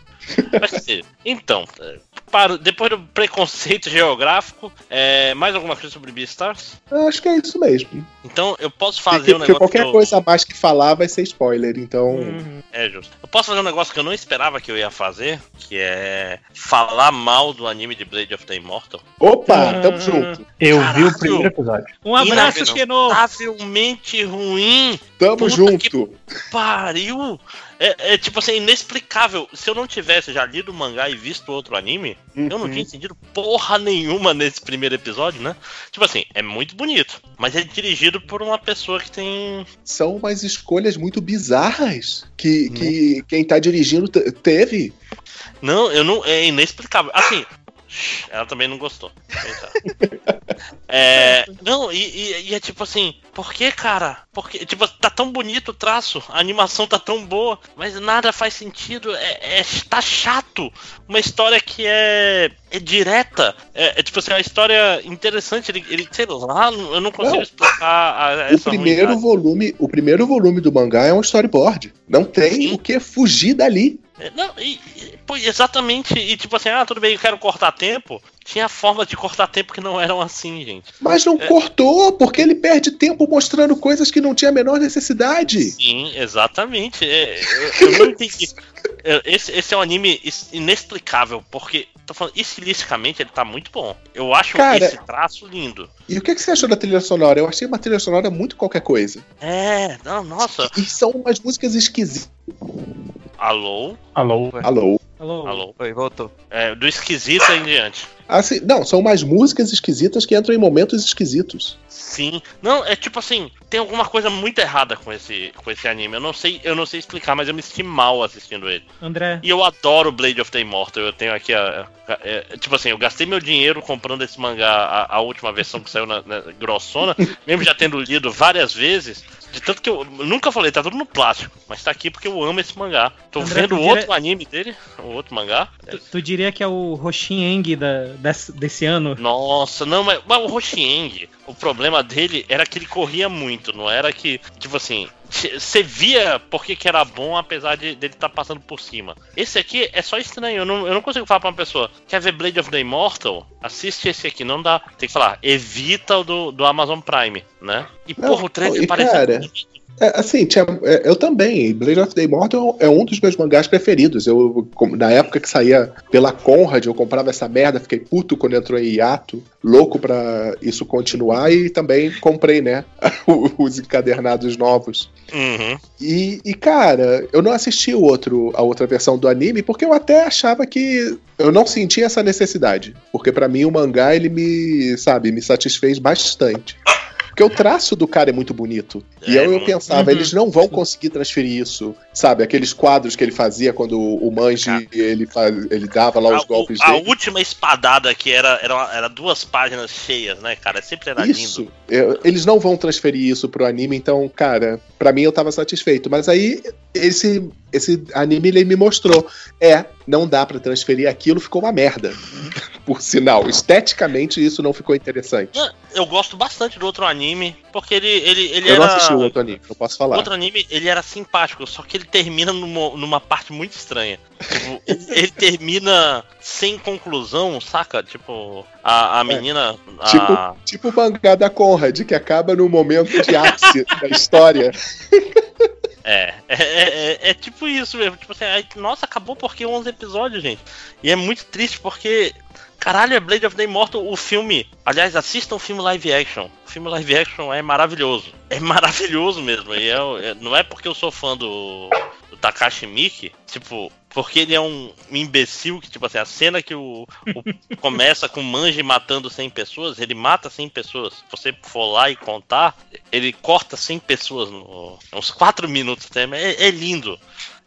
Mas, 0.61 0.75
assim, 0.75 1.01
então, 1.25 1.65
é, 1.81 1.97
para, 2.31 2.59
depois 2.59 2.91
do 2.91 2.99
preconceito 2.99 3.89
geográfico, 3.89 4.71
é, 4.91 5.33
mais 5.33 5.55
alguma 5.55 5.75
coisa 5.75 5.89
sobre 5.91 6.13
Beastars? 6.13 6.75
Acho 6.91 7.23
que 7.23 7.29
é 7.29 7.37
isso 7.39 7.59
mesmo. 7.59 8.07
Então 8.23 8.55
eu 8.59 8.71
posso 8.71 9.01
fazer 9.01 9.33
Porque, 9.33 9.33
um 9.33 9.39
porque 9.39 9.53
negócio. 9.53 9.59
qualquer 9.59 9.83
que 9.85 9.89
eu- 9.89 9.93
coisa 9.93 10.19
a 10.19 10.21
mais 10.21 10.45
que 10.45 10.53
falar 10.55 10.93
vai 10.93 11.09
ser 11.09 11.23
spoiler, 11.23 11.79
então. 11.79 12.17
Uhum. 12.17 12.63
É 12.71 12.91
justo. 12.91 13.17
Eu 13.23 13.29
posso 13.29 13.49
fazer 13.49 13.61
um 13.61 13.65
negócio 13.65 13.95
que 13.95 13.99
eu 13.99 14.05
não 14.05 14.13
esperava 14.13 14.61
que 14.61 14.71
eu 14.71 14.77
ia 14.77 14.91
fazer, 14.91 15.41
que 15.59 15.79
é 15.79 16.41
falar 16.53 17.11
mal 17.11 17.55
do 17.55 17.67
anime 17.67 17.95
de 17.95 18.05
Blade 18.05 18.35
of 18.35 18.45
the 18.45 18.57
Immortal. 18.57 19.01
Opa, 19.19 19.71
Ah. 19.71 19.81
tamo 19.81 19.99
junto. 19.99 20.45
Eu 20.61 20.79
vi 20.93 21.05
o 21.05 21.19
primeiro 21.19 21.47
episódio. 21.47 21.87
Um 22.05 22.15
abraço, 22.15 22.59
não. 22.59 22.75
Inacreditavelmente 23.07 24.23
ruim. 24.25 24.99
Tamo 25.19 25.37
Puta 25.37 25.51
junto. 25.51 26.13
Pariu! 26.51 27.39
É, 27.81 28.15
é, 28.15 28.19
tipo 28.19 28.41
assim, 28.41 28.57
inexplicável. 28.57 29.49
Se 29.55 29.71
eu 29.71 29.75
não 29.75 29.87
tivesse 29.87 30.33
já 30.33 30.45
lido 30.45 30.73
o 30.73 30.75
mangá 30.75 31.09
e 31.09 31.15
visto 31.15 31.51
outro 31.53 31.77
anime, 31.77 32.17
eu 32.35 32.59
não 32.59 32.69
tinha 32.69 32.83
entendido 32.83 33.15
porra 33.33 33.79
nenhuma 33.79 34.35
nesse 34.35 34.61
primeiro 34.61 34.97
episódio, 34.97 35.41
né? 35.41 35.55
Tipo 35.93 36.05
assim, 36.05 36.25
é 36.35 36.43
muito 36.43 36.75
bonito, 36.75 37.21
mas 37.37 37.55
é 37.55 37.63
dirigido 37.63 38.21
por 38.21 38.43
uma 38.43 38.59
pessoa 38.59 39.01
que 39.01 39.11
tem. 39.11 39.65
São 39.85 40.17
umas 40.17 40.43
escolhas 40.43 40.97
muito 40.97 41.21
bizarras 41.21 42.27
que, 42.37 42.69
que 42.71 43.25
quem 43.29 43.45
tá 43.45 43.59
dirigindo 43.61 44.09
te- 44.09 44.31
teve. 44.33 44.93
Não, 45.63 45.91
eu 45.93 46.03
não. 46.03 46.25
É 46.25 46.47
inexplicável. 46.47 47.13
Assim. 47.15 47.47
Ela 48.31 48.47
também 48.47 48.69
não 48.69 48.79
gostou. 48.79 49.11
Eita. 49.29 50.39
É, 50.91 51.45
não, 51.63 51.93
e, 51.93 51.97
e- 51.99 52.49
e 52.51 52.55
é 52.55 52.59
tipo 52.61 52.83
assim, 52.83 53.15
por 53.35 53.53
que, 53.53 53.71
cara? 53.71 54.19
Porque, 54.33 54.65
tipo, 54.65 54.89
tá 54.89 55.11
tão 55.11 55.31
bonito 55.31 55.69
o 55.71 55.75
traço, 55.75 56.23
a 56.29 56.41
animação 56.41 56.87
tá 56.87 56.99
tão 56.99 57.25
boa, 57.25 57.59
mas 57.77 57.95
nada 58.01 58.33
faz 58.33 58.55
sentido, 58.55 59.15
é, 59.15 59.61
é- 59.61 59.65
tá 59.89 60.01
chato. 60.01 60.73
Uma 61.09 61.19
história 61.21 61.61
que 61.61 61.85
é, 61.87 62.51
é 62.71 62.81
direta, 62.81 63.55
é, 63.75 64.01
é 64.01 64.03
tipo 64.03 64.19
assim, 64.19 64.33
uma 64.33 64.41
história 64.41 65.01
interessante, 65.05 65.71
ele, 65.71 65.85
ele 65.89 66.09
sei 66.11 66.27
lá, 66.27 66.73
eu 66.73 67.01
não 67.01 67.13
consigo 67.13 67.37
Não. 67.37 67.43
explicar 67.43 67.85
a, 67.85 68.51
O 68.51 68.55
essa 68.55 68.71
primeiro 68.71 69.07
ruindade. 69.15 69.23
volume, 69.23 69.75
o 69.79 69.89
primeiro 69.89 70.27
volume 70.27 70.61
do 70.61 70.73
mangá 70.73 71.05
é 71.05 71.13
um 71.13 71.21
storyboard. 71.21 71.93
Não 72.09 72.25
tem 72.25 72.73
o 72.73 72.79
que 72.79 72.99
fugir 72.99 73.55
dali. 73.55 74.01
É, 74.19 74.31
Não, 74.31 74.51
e, 74.59 74.79
pô, 75.27 75.37
exatamente, 75.37 76.15
e 76.19 76.37
tipo 76.37 76.57
assim, 76.57 76.69
ah, 76.69 76.85
tudo 76.85 77.01
bem, 77.01 77.13
eu 77.15 77.19
quero 77.19 77.39
cortar 77.39 77.73
tempo. 77.73 78.23
Tinha 78.45 78.67
forma 78.69 79.05
de 79.05 79.15
cortar 79.15 79.47
tempo 79.47 79.75
que 79.75 79.81
não 79.81 80.01
eram 80.01 80.21
assim, 80.23 80.65
gente. 80.65 80.87
Mas 81.01 81.25
não 81.25 81.37
É. 81.39 81.47
cortou, 81.47 82.13
porque 82.13 82.41
ele 82.41 82.55
perde 82.55 82.91
tempo 82.93 83.29
mostrando 83.29 83.77
coisas 83.77 84.11
que 84.11 84.23
não 84.23 84.35
tinha 84.35 84.49
a 84.51 84.55
menor 84.55 84.79
necessidade. 84.81 85.61
Sim, 85.63 86.11
exatamente. 86.17 87.05
É, 87.05 87.39
eu, 87.83 87.91
eu 87.93 87.99
não 87.99 88.07
entendi. 88.07 88.49
É, 89.05 89.23
Esse, 89.27 89.53
esse 89.53 89.75
é 89.75 89.77
um 89.77 89.83
anime 89.83 90.19
inexplicável, 90.51 91.45
porque, 91.51 91.89
tô 92.07 92.15
falando, 92.15 92.33
estilisticamente 92.37 93.21
ele 93.23 93.31
tá 93.33 93.45
muito 93.45 93.71
bom. 93.71 93.95
Eu 94.15 94.35
acho 94.35 94.57
Cara- 94.57 94.83
esse 94.85 94.97
traço 95.05 95.47
lindo. 95.47 95.89
E 96.09 96.17
o 96.17 96.23
que, 96.23 96.35
que 96.35 96.41
você 96.41 96.51
achou 96.53 96.69
da 96.69 96.77
trilha 96.77 97.01
sonora? 97.03 97.39
Eu 97.39 97.47
achei 97.47 97.69
uma 97.69 97.79
trilha 97.79 97.99
sonora 97.99 98.31
muito 98.31 98.57
qualquer 98.57 98.81
coisa. 98.81 99.23
É, 99.43 99.99
não, 100.05 100.25
nossa. 100.25 100.71
E 100.77 100.83
são 100.87 101.11
umas 101.11 101.39
músicas 101.39 101.75
esquisitas. 101.75 102.31
Alô? 103.39 103.97
Alô? 104.17 104.51
Alô? 104.65 105.01
Alô? 105.21 105.47
Alô? 105.47 105.75
Oi, 105.79 105.93
voltou. 105.93 106.31
É, 106.51 106.75
do 106.75 106.89
esquisito 106.89 107.51
em 107.53 107.63
diante. 107.63 108.09
Assim, 108.29 108.61
não, 108.61 108.85
são 108.85 108.99
umas 109.01 109.23
músicas 109.23 109.73
esquisitas 109.73 110.27
que 110.27 110.37
entram 110.37 110.55
em 110.55 110.59
momentos 110.59 111.05
esquisitos. 111.05 111.79
Sim. 111.89 112.43
Não, 112.63 112.85
é 112.85 112.95
tipo 112.95 113.19
assim, 113.19 113.51
tem 113.71 113.81
alguma 113.81 114.05
coisa 114.05 114.29
muito 114.31 114.59
errada 114.61 114.97
com 114.97 115.13
esse, 115.13 115.53
com 115.57 115.71
esse 115.71 115.87
anime. 115.89 116.15
Eu 116.17 116.21
não 116.21 116.33
sei, 116.33 116.61
eu 116.65 116.75
não 116.75 116.85
sei 116.87 116.99
explicar, 117.01 117.35
mas 117.35 117.49
eu 117.49 117.55
me 117.55 117.63
senti 117.63 117.83
mal 117.83 118.23
assistindo 118.23 118.69
ele. 118.69 118.85
André, 119.01 119.41
E 119.43 119.49
eu 119.49 119.65
adoro 119.65 120.13
Blade 120.13 120.41
of 120.41 120.51
the 120.51 120.61
Immortal. 120.61 121.03
Eu 121.03 121.13
tenho 121.13 121.35
aqui 121.35 121.53
a. 121.55 121.87
a- 122.09 122.19
é, 122.23 122.57
tipo 122.59 122.75
assim, 122.75 122.89
eu 122.89 122.97
gastei 122.99 123.27
meu 123.27 123.39
dinheiro 123.41 123.83
comprando 123.83 124.23
esse 124.23 124.41
mangá, 124.41 124.71
a, 124.71 125.17
a 125.17 125.21
última 125.21 125.53
versão 125.53 125.79
que 125.81 125.91
saiu 125.91 126.07
na, 126.07 126.23
na 126.23 126.41
grossona, 126.59 127.15
mesmo 127.47 127.63
já 127.65 127.75
tendo 127.75 128.01
lido 128.01 128.31
várias 128.33 128.73
vezes. 128.73 129.23
De 129.53 129.63
tanto 129.63 129.81
que 129.81 129.89
eu 129.89 130.05
nunca 130.05 130.53
falei, 130.53 130.71
tá 130.71 130.83
tudo 130.83 130.97
no 130.97 131.07
plástico. 131.07 131.57
Mas 131.67 131.83
tá 131.83 131.91
aqui 131.91 132.11
porque 132.11 132.29
eu 132.29 132.43
amo 132.43 132.61
esse 132.61 132.79
mangá. 132.79 133.11
Tô 133.31 133.41
André, 133.41 133.63
vendo 133.63 133.79
outro 133.81 134.01
dire- 134.07 134.13
anime 134.13 134.45
dele, 134.45 134.75
o 134.99 135.07
outro 135.09 135.35
mangá. 135.35 135.69
tu, 135.91 135.99
tu 135.99 136.23
diria 136.23 136.53
que 136.53 136.63
é 136.63 136.67
o 136.67 136.95
Roshin 136.95 137.43
Eng 137.45 137.75
da, 137.77 138.09
desse, 138.19 138.53
desse 138.53 138.85
ano? 138.85 139.15
Nossa, 139.19 139.87
não, 139.87 140.05
mas, 140.05 140.21
mas 140.27 140.39
o 140.39 140.55
Hoshieng, 140.55 141.29
o 141.47 141.55
problema 141.55 142.03
dele 142.03 142.45
era 142.49 142.67
que 142.67 142.79
ele 142.79 142.87
corria 142.87 143.29
muito, 143.29 143.77
não 143.77 143.91
era 143.91 144.13
que, 144.13 144.41
tipo 144.59 144.77
assim, 144.77 145.09
você 145.31 145.83
via 145.83 146.41
porque 146.51 146.75
que 146.75 146.89
era 146.89 147.05
bom, 147.05 147.37
apesar 147.37 147.77
de 147.77 147.95
dele 147.95 148.15
estar 148.15 148.29
passando 148.29 148.61
por 148.61 148.81
cima. 148.81 149.17
Esse 149.37 149.59
aqui 149.59 149.89
é 149.93 150.03
só 150.03 150.19
estranho, 150.19 150.59
eu 150.59 150.65
não, 150.65 150.87
eu 150.87 150.95
não 150.95 151.03
consigo 151.03 151.27
falar 151.27 151.41
pra 151.41 151.51
uma 151.51 151.57
pessoa, 151.57 151.91
quer 152.07 152.21
ver 152.21 152.33
Blade 152.33 152.61
of 152.61 152.71
the 152.71 152.81
Immortal? 152.81 153.47
Assiste 153.63 154.09
esse 154.09 154.27
aqui, 154.27 154.45
não 154.45 154.63
dá. 154.63 154.81
Tem 154.99 155.07
que 155.07 155.13
falar, 155.13 155.39
evita 155.43 156.19
o 156.19 156.25
do, 156.25 156.53
do 156.53 156.65
Amazon 156.65 157.01
Prime, 157.01 157.45
né? 157.61 157.87
E 158.07 158.15
Não, 158.19 158.29
porra, 158.29 158.45
o 158.45 158.49
trailer 158.49 158.87
parece. 158.87 159.13
cara, 159.13 159.41
É, 160.01 160.21
assim, 160.21 160.45
tinha- 160.47 160.65
é, 160.85 161.09
eu 161.09 161.17
também. 161.17 161.75
Blade 161.75 161.99
of 161.99 162.15
the 162.15 162.23
Immortal 162.23 162.77
é 162.79 162.89
um 162.89 163.05
dos 163.05 163.21
meus 163.21 163.37
mangás 163.37 163.67
preferidos. 163.67 164.27
Eu, 164.29 164.69
na 164.97 165.11
época 165.11 165.41
que 165.41 165.49
saía 165.49 165.93
pela 166.11 166.31
Conrad, 166.31 166.87
eu 166.87 166.95
comprava 166.95 167.31
essa 167.31 167.49
merda, 167.49 167.81
fiquei 167.81 167.99
puto 167.99 168.37
quando 168.37 168.55
entrou 168.55 168.79
em 168.79 168.85
hiato, 168.85 169.43
louco 169.63 169.99
pra 169.99 170.55
isso 170.63 170.87
continuar 170.87 171.53
e 171.53 171.69
também 171.69 172.13
comprei, 172.21 172.61
né, 172.61 172.85
os 173.59 173.79
encadernados 173.81 174.57
novos. 174.57 175.11
Uhum. 175.33 175.77
E, 176.01 176.41
e, 176.45 176.55
cara, 176.55 177.27
eu 177.33 177.43
não 177.43 177.51
assisti 177.51 177.93
o 177.93 178.03
outro, 178.03 178.53
a 178.55 178.63
outra 178.63 178.87
versão 178.87 179.19
do 179.19 179.27
anime 179.29 179.63
porque 179.63 179.85
eu 179.85 179.93
até 179.93 180.23
achava 180.25 180.65
que 180.65 181.19
eu 181.37 181.51
não 181.51 181.67
sentia 181.67 182.07
essa 182.07 182.23
necessidade. 182.23 182.95
Porque 183.11 183.33
pra 183.33 183.49
mim 183.49 183.65
o 183.65 183.71
mangá, 183.73 184.15
ele 184.15 184.29
me, 184.29 184.97
sabe, 184.97 185.33
me 185.33 185.43
satisfez 185.43 185.99
bastante. 185.99 186.77
Porque 187.39 187.53
o 187.53 187.57
traço 187.57 187.95
do 187.95 188.09
cara 188.09 188.31
é 188.31 188.33
muito 188.33 188.53
bonito. 188.53 189.05
E 189.25 189.37
É 189.37 189.41
aí 189.41 189.45
eu 189.47 189.53
muito. 189.53 189.65
pensava, 189.67 190.11
Uhum. 190.11 190.17
eles 190.17 190.33
não 190.33 190.51
vão 190.51 190.67
conseguir 190.69 191.11
transferir 191.11 191.53
isso. 191.63 191.95
Sabe, 192.13 192.43
aqueles 192.43 192.73
quadros 192.73 193.15
que 193.15 193.23
ele 193.23 193.31
fazia 193.31 193.73
quando 193.73 193.97
o 194.01 194.29
Manji, 194.33 194.89
ele, 194.93 195.25
faz, 195.25 195.55
ele 195.71 195.87
dava 195.87 196.19
lá 196.19 196.37
os 196.37 196.43
A, 196.43 196.47
golpes 196.49 196.81
a 196.81 196.91
dele. 196.91 197.09
última 197.09 197.41
espadada 197.41 198.13
que 198.13 198.33
era, 198.33 198.59
era, 198.61 198.91
era 198.93 199.09
duas 199.09 199.45
páginas 199.45 199.89
cheias, 199.93 200.41
né, 200.41 200.57
cara? 200.57 200.83
Sempre 200.83 201.11
era 201.11 201.25
Isso. 201.25 201.61
lindo. 201.61 201.73
Eu- 201.89 202.19
eles 202.25 202.45
não 202.45 202.59
vão 202.59 202.77
transferir 202.77 203.23
isso 203.29 203.49
pro 203.49 203.65
anime, 203.65 203.97
então, 203.97 204.29
cara, 204.35 204.81
pra 204.99 205.13
mim 205.13 205.23
eu 205.23 205.31
tava 205.31 205.53
satisfeito. 205.53 206.11
Mas 206.11 206.29
aí, 206.29 206.61
esse, 206.93 207.49
esse 207.73 208.03
anime 208.15 208.49
ele 208.49 208.65
me 208.65 208.77
mostrou. 208.77 209.27
É, 209.61 209.85
não 210.07 210.27
dá 210.27 210.45
pra 210.47 210.59
transferir 210.59 211.09
aquilo, 211.09 211.41
ficou 211.41 211.63
uma 211.63 211.73
merda. 211.73 212.13
Por 212.87 213.03
sinal, 213.03 213.47
esteticamente 213.51 214.43
isso 214.43 214.63
não 214.63 214.73
ficou 214.73 214.97
interessante. 214.97 215.51
Eu 215.95 216.07
gosto 216.07 216.39
bastante 216.39 216.79
do 216.79 216.87
outro 216.87 217.05
anime, 217.05 217.55
porque 217.71 217.95
ele, 217.95 218.07
ele, 218.09 218.41
ele 218.51 218.69
eu 218.71 218.75
era. 218.77 218.87
não 218.87 218.95
assisti 218.95 219.13
o 219.13 219.19
outro 219.19 219.41
anime, 219.41 219.61
não 219.69 219.77
posso 219.77 219.99
falar. 219.99 220.17
outro 220.17 220.33
anime, 220.33 220.67
ele 220.71 220.89
era 220.89 221.03
simpático, 221.03 221.67
só 221.67 221.83
que 221.83 221.99
ele 221.99 222.05
termina 222.07 222.51
numa, 222.51 222.97
numa 222.97 223.21
parte 223.21 223.53
muito 223.53 223.73
estranha. 223.77 224.19
Tipo, 224.41 224.81
ele, 224.89 225.05
ele 225.11 225.31
termina 225.33 226.25
sem 226.41 226.79
conclusão, 226.79 227.61
saca? 227.61 228.03
Tipo, 228.03 228.65
a, 228.83 229.21
a 229.21 229.25
menina. 229.25 229.77
a- 230.01 230.07
Tipo- 230.07 230.57
Tipo 230.65 230.89
o 230.89 230.97
mangá 230.97 231.35
da 231.35 231.51
Conrad, 231.51 232.01
que 232.07 232.15
acaba 232.15 232.57
no 232.57 232.71
momento 232.71 233.11
de 233.23 233.37
ápice 233.37 233.85
da 234.01 234.09
história. 234.09 234.73
É, 236.11 236.35
é, 236.49 236.55
é, 236.57 237.13
é- 237.13 237.31
é 237.31 237.35
tipo 237.35 237.69
isso 237.69 237.99
mesmo. 237.99 238.17
Tipo 238.17 238.33
assim, 238.33 238.45
aí, 238.47 238.67
nossa, 238.77 239.05
acabou 239.05 239.37
porque 239.37 239.67
11 239.67 239.91
episódios, 239.91 240.43
gente. 240.43 240.61
E 241.03 241.11
é 241.11 241.17
muito 241.17 241.45
triste 241.45 241.79
porque. 241.79 242.35
Caralho, 242.81 243.13
é 243.15 243.21
Blade 243.21 243.45
of 243.45 243.57
the 243.57 243.65
Immortal, 243.65 244.07
o 244.11 244.17
filme. 244.17 244.67
Aliás, 244.87 245.15
assistam 245.17 245.57
o 245.57 245.59
filme 245.59 245.83
live 245.83 246.13
action. 246.13 246.49
O 246.67 246.71
filme 246.71 246.89
live 246.89 247.17
action 247.17 247.53
é 247.53 247.61
maravilhoso. 247.61 248.33
É 248.49 248.59
maravilhoso 248.61 249.43
mesmo. 249.43 249.75
E 249.75 249.91
é, 249.91 249.97
é- 250.31 250.35
não 250.35 250.57
é 250.57 250.63
porque 250.63 250.89
eu 250.89 250.95
sou 250.95 251.11
fã 251.11 251.37
do, 251.37 251.91
do 252.31 252.37
Takashi 252.39 252.87
Miike, 252.87 253.33
tipo, 253.47 253.93
porque 254.23 254.41
ele 254.41 254.53
é 254.53 254.61
um 254.61 254.93
imbecil 255.13 255.81
que, 255.81 255.89
tipo 255.89 256.05
assim, 256.05 256.19
a 256.19 256.25
cena 256.25 256.61
que 256.61 256.75
o, 256.75 257.07
o- 257.37 257.77
começa 257.81 258.29
com 258.29 258.41
o 258.41 258.45
Manji 258.45 258.83
matando 258.83 259.31
100 259.31 259.49
pessoas, 259.51 260.01
ele 260.01 260.13
mata 260.13 260.51
100 260.51 260.69
pessoas. 260.71 261.15
Se 261.15 261.25
você 261.31 261.55
for 261.63 261.87
lá 261.93 262.11
e 262.11 262.17
contar, 262.17 262.77
ele 263.13 263.33
corta 263.33 263.77
100 263.77 264.01
pessoas 264.01 264.51
no, 264.51 264.99
uns 265.13 265.31
4 265.31 265.69
minutos 265.69 266.09
até. 266.11 266.25
É, 266.37 266.67
é 266.67 266.71
lindo. 266.73 267.17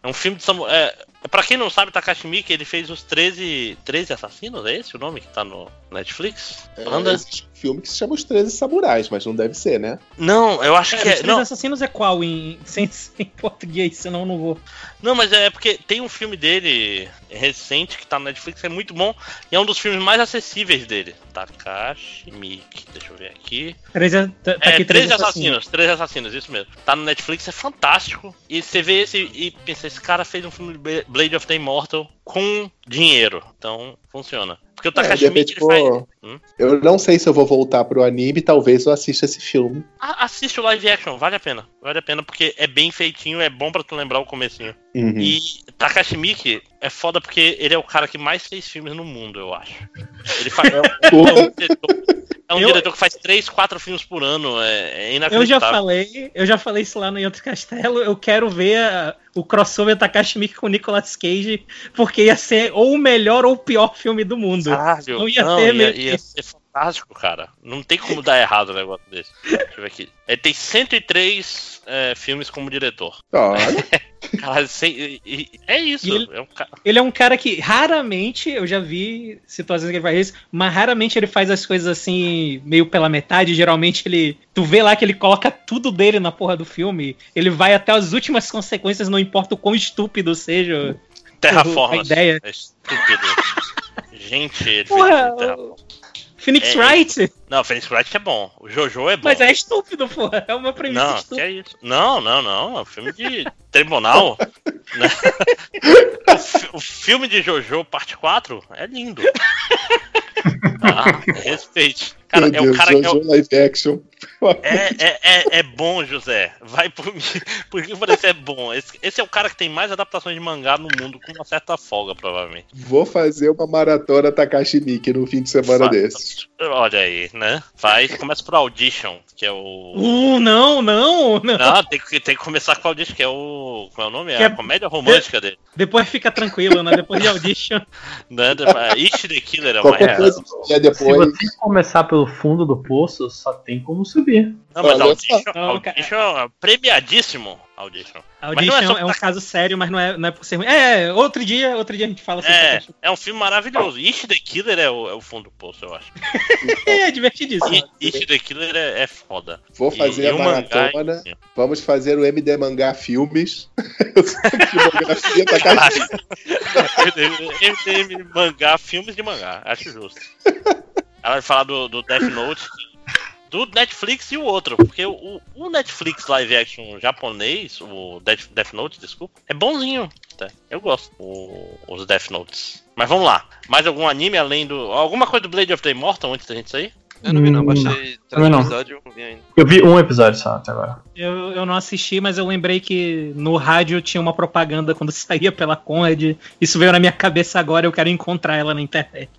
É 0.04 0.08
um 0.10 0.14
filme 0.14 0.36
de 0.38 0.44
samurai. 0.44 0.76
É, 0.76 1.06
pra 1.30 1.42
quem 1.42 1.56
não 1.56 1.70
sabe, 1.70 1.90
Takashi 1.90 2.28
Miike, 2.28 2.52
ele 2.52 2.66
fez 2.66 2.90
os 2.90 3.02
13, 3.02 3.78
13 3.86 4.12
assassinos, 4.12 4.66
é 4.66 4.76
esse 4.76 4.94
o 4.94 5.00
nome 5.00 5.22
que 5.22 5.28
tá 5.28 5.46
no 5.46 5.72
Netflix? 5.90 6.70
Banda? 6.84 7.14
É, 7.14 7.16
filme 7.62 7.82
que 7.82 7.88
se 7.90 7.96
chama 7.98 8.14
Os 8.16 8.24
13 8.24 8.52
Samurais, 8.52 9.08
mas 9.10 9.26
não 9.26 9.36
deve 9.36 9.54
ser, 9.54 9.80
né? 9.80 10.00
Não, 10.18 10.64
eu 10.64 10.76
acho 10.76 10.96
É, 10.96 10.98
que 10.98 11.04
os 11.08 11.10
é. 11.14 11.16
três 11.18 11.28
Não, 11.28 11.40
assassinos 11.40 11.82
é 11.82 11.88
qual 11.88 12.24
em, 12.24 12.58
sem, 12.66 12.88
sem 12.88 13.26
português, 13.40 13.98
senão 13.98 14.22
eu 14.22 14.26
não 14.26 14.38
vou. 14.38 14.58
não, 15.02 15.14
mas 15.16 15.32
é 15.32 15.50
porque 15.50 15.78
tem 15.88 16.02
um 16.02 16.10
filme 16.10 16.36
dele 16.36 17.08
recente 17.30 17.98
que 17.98 18.06
tá 18.08 18.18
no 18.20 18.26
Netflix, 18.26 18.64
é 18.64 18.70
muito 18.70 18.94
bom. 18.94 19.14
E 19.52 19.56
é 19.56 19.60
um 19.60 19.66
dos 19.66 19.78
filmes 19.78 20.02
mais 20.02 20.20
acessíveis 20.20 20.86
dele. 20.86 21.16
Takashi 21.34 22.32
Miike, 22.32 22.86
deixa 22.92 23.12
eu 23.12 23.18
ver 23.18 23.28
aqui. 23.28 23.76
Três, 23.94 24.12
tá, 24.12 24.28
tá 24.44 24.52
É, 24.62 24.70
aqui 24.74 24.84
13 24.86 24.86
três 24.86 25.12
assassinos, 25.12 25.68
13 25.68 25.92
assassinos, 25.92 26.34
isso 26.34 26.52
mesmo. 26.52 26.68
Tá 26.86 26.96
no 26.96 27.04
Netflix, 27.04 27.48
é 27.48 27.52
fantástico. 27.52 28.36
E 28.50 28.62
você 28.62 28.82
vê 28.82 29.02
esse 29.02 29.18
e 29.34 29.52
pensa, 29.52 29.88
esse 29.88 30.02
cara 30.02 30.26
fez 30.26 30.44
um 30.46 30.52
filme 30.52 30.74
de 30.74 30.80
Bla- 30.80 31.04
Blade 31.08 31.36
of 31.36 31.48
the 31.48 31.56
Immortal 31.56 32.10
com 32.24 32.70
dinheiro. 32.88 33.44
Então, 33.58 33.98
funciona. 34.10 34.58
Porque 34.76 34.88
o 34.88 34.90
É, 34.90 34.94
Takashi 34.94 35.26
repente, 35.26 35.56
Miike, 35.60 35.64
ele 35.64 35.92
faz... 35.92 36.04
Hum? 36.24 36.40
eu 36.58 36.82
não 36.82 36.98
sei 36.98 37.20
se 37.20 37.30
eu 37.30 37.34
vou 37.34 37.46
voltar 37.46 37.84
pro 37.86 38.04
anime, 38.04 38.42
talvez 38.42 38.86
eu 38.86 38.92
assista 38.92 39.26
esse 39.26 39.40
filme. 39.40 39.84
Ah, 40.00 40.26
assiste 40.26 40.60
o 40.60 40.64
live 40.64 40.90
action, 40.90 41.18
vale 41.18 41.36
a 41.36 41.40
pena. 41.40 41.68
Vale 41.82 42.00
a 42.00 42.02
pena 42.02 42.24
porque 42.24 42.54
é 42.58 42.66
bem 42.66 42.92
feitinho, 42.92 43.40
é 43.40 43.50
bom 43.50 43.72
pra 43.72 43.84
tu 43.84 43.96
lembrar 43.96 44.20
o 44.20 44.26
comecinho. 44.26 44.76
Uhum. 44.96 45.20
E 45.20 45.40
Takashi 45.78 46.18
Miike 46.18 46.64
é 46.82 46.90
foda 46.90 47.22
porque 47.22 47.56
ele 47.60 47.74
é 47.74 47.78
o 47.78 47.84
cara 47.84 48.08
que 48.08 48.18
mais 48.18 48.46
fez 48.48 48.68
filmes 48.68 48.94
no 48.96 49.06
mundo, 49.06 49.40
eu 49.40 49.54
acho. 49.54 49.74
Ele 50.40 50.50
faz. 50.50 50.74
É, 50.74 50.82
um- 51.16 51.28
é 51.28 51.34
um 51.34 51.52
diretor- 51.58 52.04
é 52.50 52.54
um 52.56 52.60
Eu- 52.60 52.68
diretor 52.68 52.92
que 52.92 52.98
faz 52.98 53.14
três, 53.14 53.48
quatro 53.48 53.80
filmes 53.80 54.04
por 54.04 54.24
ano. 54.24 54.60
É, 54.62 54.70
é 54.92 55.12
Eu 55.12 55.16
inacreditável. 55.18 55.46
já 55.48 55.60
falei, 55.60 56.32
eu 56.36 56.46
já 56.46 56.58
falei 56.58 56.84
isso 56.84 57.00
lá 57.00 57.10
no 57.12 57.24
Outro 57.24 57.42
Castelo. 57.44 58.00
Eu 58.00 58.16
quero 58.16 58.50
ver 58.50 58.78
a- 58.80 59.16
o 59.34 59.44
crossover 59.46 59.96
Takashi 59.98 60.38
Miike 60.40 60.56
com 60.56 60.66
o 60.66 60.70
Nicolas 60.70 61.16
Cage, 61.16 61.66
porque 61.94 62.26
ia 62.26 62.36
ser 62.36 62.72
ou 62.74 62.92
o 62.94 62.98
melhor 62.98 63.46
ou 63.46 63.54
o 63.54 63.58
pior 63.58 63.96
filme 63.96 64.24
do 64.26 64.36
mundo. 64.36 64.70
Caralho, 64.72 65.20
Não 65.20 65.30
ia 65.30 65.44
não, 65.44 65.56
ter 65.58 65.74
ia, 65.76 65.96
ia 65.96 66.18
ser 66.18 66.44
fantástico, 66.74 67.14
cara. 67.14 67.50
Não 67.64 67.84
tem 67.84 67.98
como 67.98 68.22
dar 68.22 68.40
errado 68.40 68.72
um 68.72 68.76
negócio 68.76 69.04
desse. 69.12 69.32
Deixa 69.44 69.64
eu 69.78 69.82
ver 69.82 69.88
aqui. 69.88 70.10
Ele 70.28 70.38
tem 70.38 70.54
103 70.54 71.82
é, 71.86 72.14
filmes 72.16 72.50
como 72.50 72.70
diretor. 72.70 73.20
Olha, 73.32 73.60
Cara, 74.40 74.68
sem- 74.68 74.94
e- 74.96 75.22
e- 75.26 75.50
é 75.68 75.80
isso. 75.80 76.08
Ele- 76.14 76.30
É 76.32 76.40
um 76.42 76.46
ca- 76.46 76.68
Ele 76.86 77.00
é 77.00 77.02
um 77.02 77.12
cara 77.12 77.36
que 77.38 77.60
raramente, 77.60 78.50
eu 78.50 78.66
já 78.68 78.80
vi 78.80 79.40
situações 79.48 79.90
que 79.90 79.98
ele 79.98 80.04
faz 80.04 80.28
isso, 80.30 80.38
mas 80.52 80.74
raramente 80.74 81.18
ele 81.18 81.28
faz 81.28 81.50
as 81.50 81.66
coisas 81.66 81.88
assim, 81.88 82.62
meio 82.64 82.86
pela 82.86 83.10
metade. 83.10 83.54
Geralmente 83.56 84.08
ele. 84.08 84.38
Tu 84.54 84.64
vê 84.64 84.82
lá 84.84 84.96
que 84.96 85.04
ele 85.04 85.14
coloca 85.16 85.50
tudo 85.52 85.92
dele 85.92 86.20
na 86.20 86.32
porra 86.32 86.56
do 86.56 86.64
filme. 86.66 87.18
Ele 87.36 87.50
vai 87.50 87.74
até 87.74 87.92
as 87.92 88.14
últimas 88.14 88.50
consequências, 88.50 89.10
não 89.10 89.20
importa 89.20 89.56
o 89.56 89.58
quão 89.58 89.76
estúpido 89.76 90.34
seja. 90.36 90.96
Terraformas. 91.42 92.00
a 92.12 92.14
ideia. 92.14 92.40
É 92.44 92.50
estúpido. 92.50 93.28
Gente, 94.14 94.70
ele 94.70 94.86
Porra. 94.88 95.34
Phoenix 96.42 96.76
É, 96.76 96.80
Wright? 96.80 97.34
Não, 97.50 97.64
Phoenix 97.64 97.90
Wright 97.92 98.16
é 98.18 98.20
bom. 98.20 98.52
O 98.60 98.68
Jojo 98.68 99.08
é 99.10 99.16
bom. 99.16 99.30
Mas 99.30 99.40
é 99.40 99.52
estúpido, 99.52 100.08
porra. 100.08 100.44
É 100.48 100.56
uma 100.56 100.74
premissa 100.74 101.06
Não, 101.06 101.16
estúpida. 101.18 101.50
é? 101.52 101.64
Não, 101.82 102.20
não, 102.20 102.42
não. 102.42 102.78
É 102.80 102.82
um 102.82 102.86
filme 102.86 103.14
de 103.14 103.46
tribunal. 103.72 104.38
né? 104.96 105.08
o, 106.74 106.78
o 106.78 106.80
filme 106.82 107.28
de 107.28 107.42
Jojo, 107.44 107.86
parte 107.86 108.18
4, 108.18 108.64
é 108.72 108.88
lindo. 108.88 109.22
Ah, 110.84 111.22
respeite. 111.44 112.16
Cara, 112.28 112.48
meu 112.48 112.60
é 112.60 112.62
o 112.62 112.64
Deus, 112.66 112.78
cara 112.78 112.90
que 113.00 113.06
é, 113.06 113.10
o- 113.10 113.28
live 113.28 113.48
action. 113.58 114.00
é, 114.64 115.06
é, 115.06 115.20
é, 115.24 115.60
é 115.60 115.64
bom, 115.64 116.04
José. 116.06 116.54
Vai 116.62 116.90
por 116.90 117.14
mim. 117.14 117.22
Porque 117.70 117.96
parece 117.96 118.28
é 118.28 118.34
bom. 118.34 118.74
Esse, 118.74 118.98
esse 119.04 119.20
é 119.22 119.24
o 119.24 119.28
cara 119.28 119.50
que 119.50 119.56
tem 119.58 119.70
mais 119.70 119.92
adaptações 119.92 120.34
de 120.36 120.40
mangá 120.42 120.78
no 120.78 120.88
mundo 121.00 121.20
com 121.24 121.34
uma 121.34 121.44
certa 121.46 121.78
folga, 121.78 122.16
provavelmente. 122.16 122.68
Vou 122.74 123.06
fazer 123.06 123.50
uma 123.50 123.68
maratona 123.68 124.32
Takashi 124.32 124.80
Miike 124.80 125.14
no 125.14 125.28
fim 125.28 125.44
de 125.44 125.50
semana 125.50 125.86
Fa- 125.86 125.92
desses. 125.92 126.48
Olha 126.60 127.00
aí, 127.00 127.30
né? 127.34 127.62
Faz, 127.76 128.16
começa 128.16 128.44
por 128.44 128.56
Audition, 128.56 129.18
que 129.36 129.46
é 129.46 129.52
o. 129.52 129.94
Uh, 129.96 130.40
não, 130.40 130.82
não, 130.82 131.40
não. 131.42 131.58
Não, 131.58 131.84
tem 131.84 132.00
que, 132.00 132.20
tem 132.20 132.36
que 132.36 132.44
começar 132.44 132.76
com 132.78 132.88
o 132.88 132.92
Audition, 132.92 133.16
que 133.16 133.24
é 133.24 133.28
o. 133.28 133.90
Como 133.94 134.08
é 134.08 134.10
o 134.10 134.12
nome? 134.12 134.32
É 134.34 134.38
Que 134.38 134.44
a 134.44 134.48
é- 134.48 134.50
comédia 134.50 134.88
romântica 134.88 135.40
dele. 135.42 135.58
Depois 135.76 136.08
fica 136.08 136.32
tranquilo, 136.32 136.82
né? 136.82 136.96
Depois 136.96 137.22
de 137.22 137.28
audition. 137.28 137.80
Né? 138.32 138.54
Ishi 138.96 139.28
the 139.28 139.42
Killer 139.42 139.76
é 139.76 139.82
uma 139.82 139.90
Qualquer 139.92 140.16
é 140.28 140.32
Se 140.32 140.80
depois. 140.80 141.32
você 141.32 141.58
começar 141.58 142.04
pelo 142.06 142.28
fundo 142.28 142.66
do 142.66 142.78
poço, 142.78 143.30
só 143.30 143.54
tem 143.54 143.82
como 143.82 144.06
subir. 144.06 144.56
Não, 144.74 144.84
mas 144.84 144.94
Olha 144.94 145.06
Audition 145.06 146.38
é 146.38 146.50
premiadíssimo. 146.60 147.60
Audition. 147.82 148.22
Mas 148.42 148.42
não 148.42 148.50
Audition 148.50 148.76
é 148.78 148.86
só 148.88 148.98
é, 149.00 149.06
um 149.06 149.14
caso 149.14 149.42
sério, 149.42 149.78
mas 149.78 149.90
não 149.90 150.00
é, 150.00 150.18
não 150.18 150.30
é 150.30 150.32
por 150.32 150.44
ser 150.46 150.56
ruim. 150.58 150.66
É, 150.68 151.12
outro 151.14 151.44
dia, 151.46 151.76
outro 151.76 151.96
dia 151.98 152.06
a 152.06 152.10
gente 152.10 152.22
fala 152.22 152.42
sobre 152.42 152.56
É, 152.56 152.78
isso. 152.78 152.96
é 153.02 153.12
um 153.12 153.16
filme 153.18 153.40
maravilhoso. 153.40 154.00
Ishi 154.00 154.28
the 154.28 154.36
Killer 154.36 154.80
é 154.80 154.90
o, 154.90 155.10
é 155.10 155.14
o 155.14 155.22
fundo 155.22 155.44
do 155.46 155.52
poço, 155.52 155.86
eu 155.86 155.94
acho. 155.96 156.12
É, 156.86 157.10
divertidíssimo. 157.12 157.74
I- 157.76 157.84
Ishi 158.00 158.26
the 158.26 158.38
Killer 158.40 158.76
é, 158.76 159.02
é 159.04 159.08
foda. 159.08 159.60
Vou 159.74 159.92
E- 159.94 159.98
fazer 159.98 160.24
e 160.24 160.28
a 160.30 160.34
mangá 160.34 160.52
é- 160.70 160.92
maratona. 160.94 161.24
Vamos 161.56 161.80
fazer 161.82 162.18
o 162.18 162.26
MD 162.26 162.58
Mangá 162.58 162.94
Filmes. 162.94 163.70
Filmografia 164.70 165.46
Takashi 165.46 166.00
MDM 167.62 168.24
mangá, 168.34 168.78
filmes 168.78 169.16
de 169.16 169.24
mangá, 169.24 169.62
acho 169.66 169.92
justo. 169.92 170.20
Ela 171.24 171.34
vai 171.36 171.42
falar 171.42 171.64
do, 171.64 171.88
do 171.88 172.02
Death 172.04 172.24
Note, 172.24 172.62
do 173.52 173.66
Netflix 173.68 174.32
e 174.32 174.38
o 174.38 174.44
outro, 174.44 174.76
porque 174.78 175.06
o, 175.06 175.40
o 175.56 175.70
Netflix 175.70 176.26
live 176.28 176.56
action 176.56 177.00
japonês, 177.00 177.80
o 177.82 178.20
Death, 178.24 178.48
Death 178.52 178.74
Note, 178.74 179.00
desculpa, 179.00 179.40
é 179.48 179.54
bonzinho. 179.54 180.10
tá? 180.38 180.48
Eu 180.70 180.80
gosto, 180.82 181.12
o- 181.20 181.78
os 181.88 182.06
Death 182.08 182.30
Notes. 182.32 182.84
Mas 182.96 183.10
vamos 183.10 183.26
lá, 183.26 183.48
mais 183.68 183.86
algum 183.86 184.08
anime 184.08 184.38
além 184.38 184.66
do. 184.66 184.76
Alguma 184.92 185.28
coisa 185.28 185.42
do 185.44 185.50
Blade 185.50 185.74
of 185.74 185.84
the 185.84 185.92
Immortal 185.92 186.34
antes 186.34 186.48
da 186.48 186.56
gente 186.56 186.70
sair? 186.70 186.94
Eu 187.24 187.34
não 187.34 187.42
vi 187.42 187.50
não, 187.52 187.62
Hum, 187.62 187.66
baixei 187.66 187.84
também 187.84 188.18
três 188.30 188.50
não. 188.50 188.60
episódios, 188.62 189.00
não 189.06 189.12
vi 189.12 189.22
ainda. 189.24 189.42
Eu 189.56 189.66
vi 189.68 189.82
um 189.84 190.00
episódio 190.00 190.40
só 190.40 190.56
até 190.56 190.72
agora. 190.72 190.98
Eu, 191.16 191.52
eu 191.52 191.66
não 191.66 191.76
assisti, 191.76 192.20
mas 192.20 192.38
eu 192.38 192.48
lembrei 192.48 192.80
que 192.80 193.32
no 193.36 193.56
rádio 193.58 194.02
tinha 194.02 194.20
uma 194.22 194.34
propaganda 194.34 194.96
quando 194.96 195.12
saía 195.14 195.52
pela 195.52 195.76
Conrad. 195.76 196.36
Isso 196.60 196.80
veio 196.80 196.92
na 196.92 197.00
minha 197.00 197.12
cabeça 197.12 197.60
agora, 197.60 197.86
eu 197.86 197.92
quero 197.92 198.10
encontrar 198.10 198.56
ela 198.56 198.74
na 198.74 198.82
internet. 198.82 199.30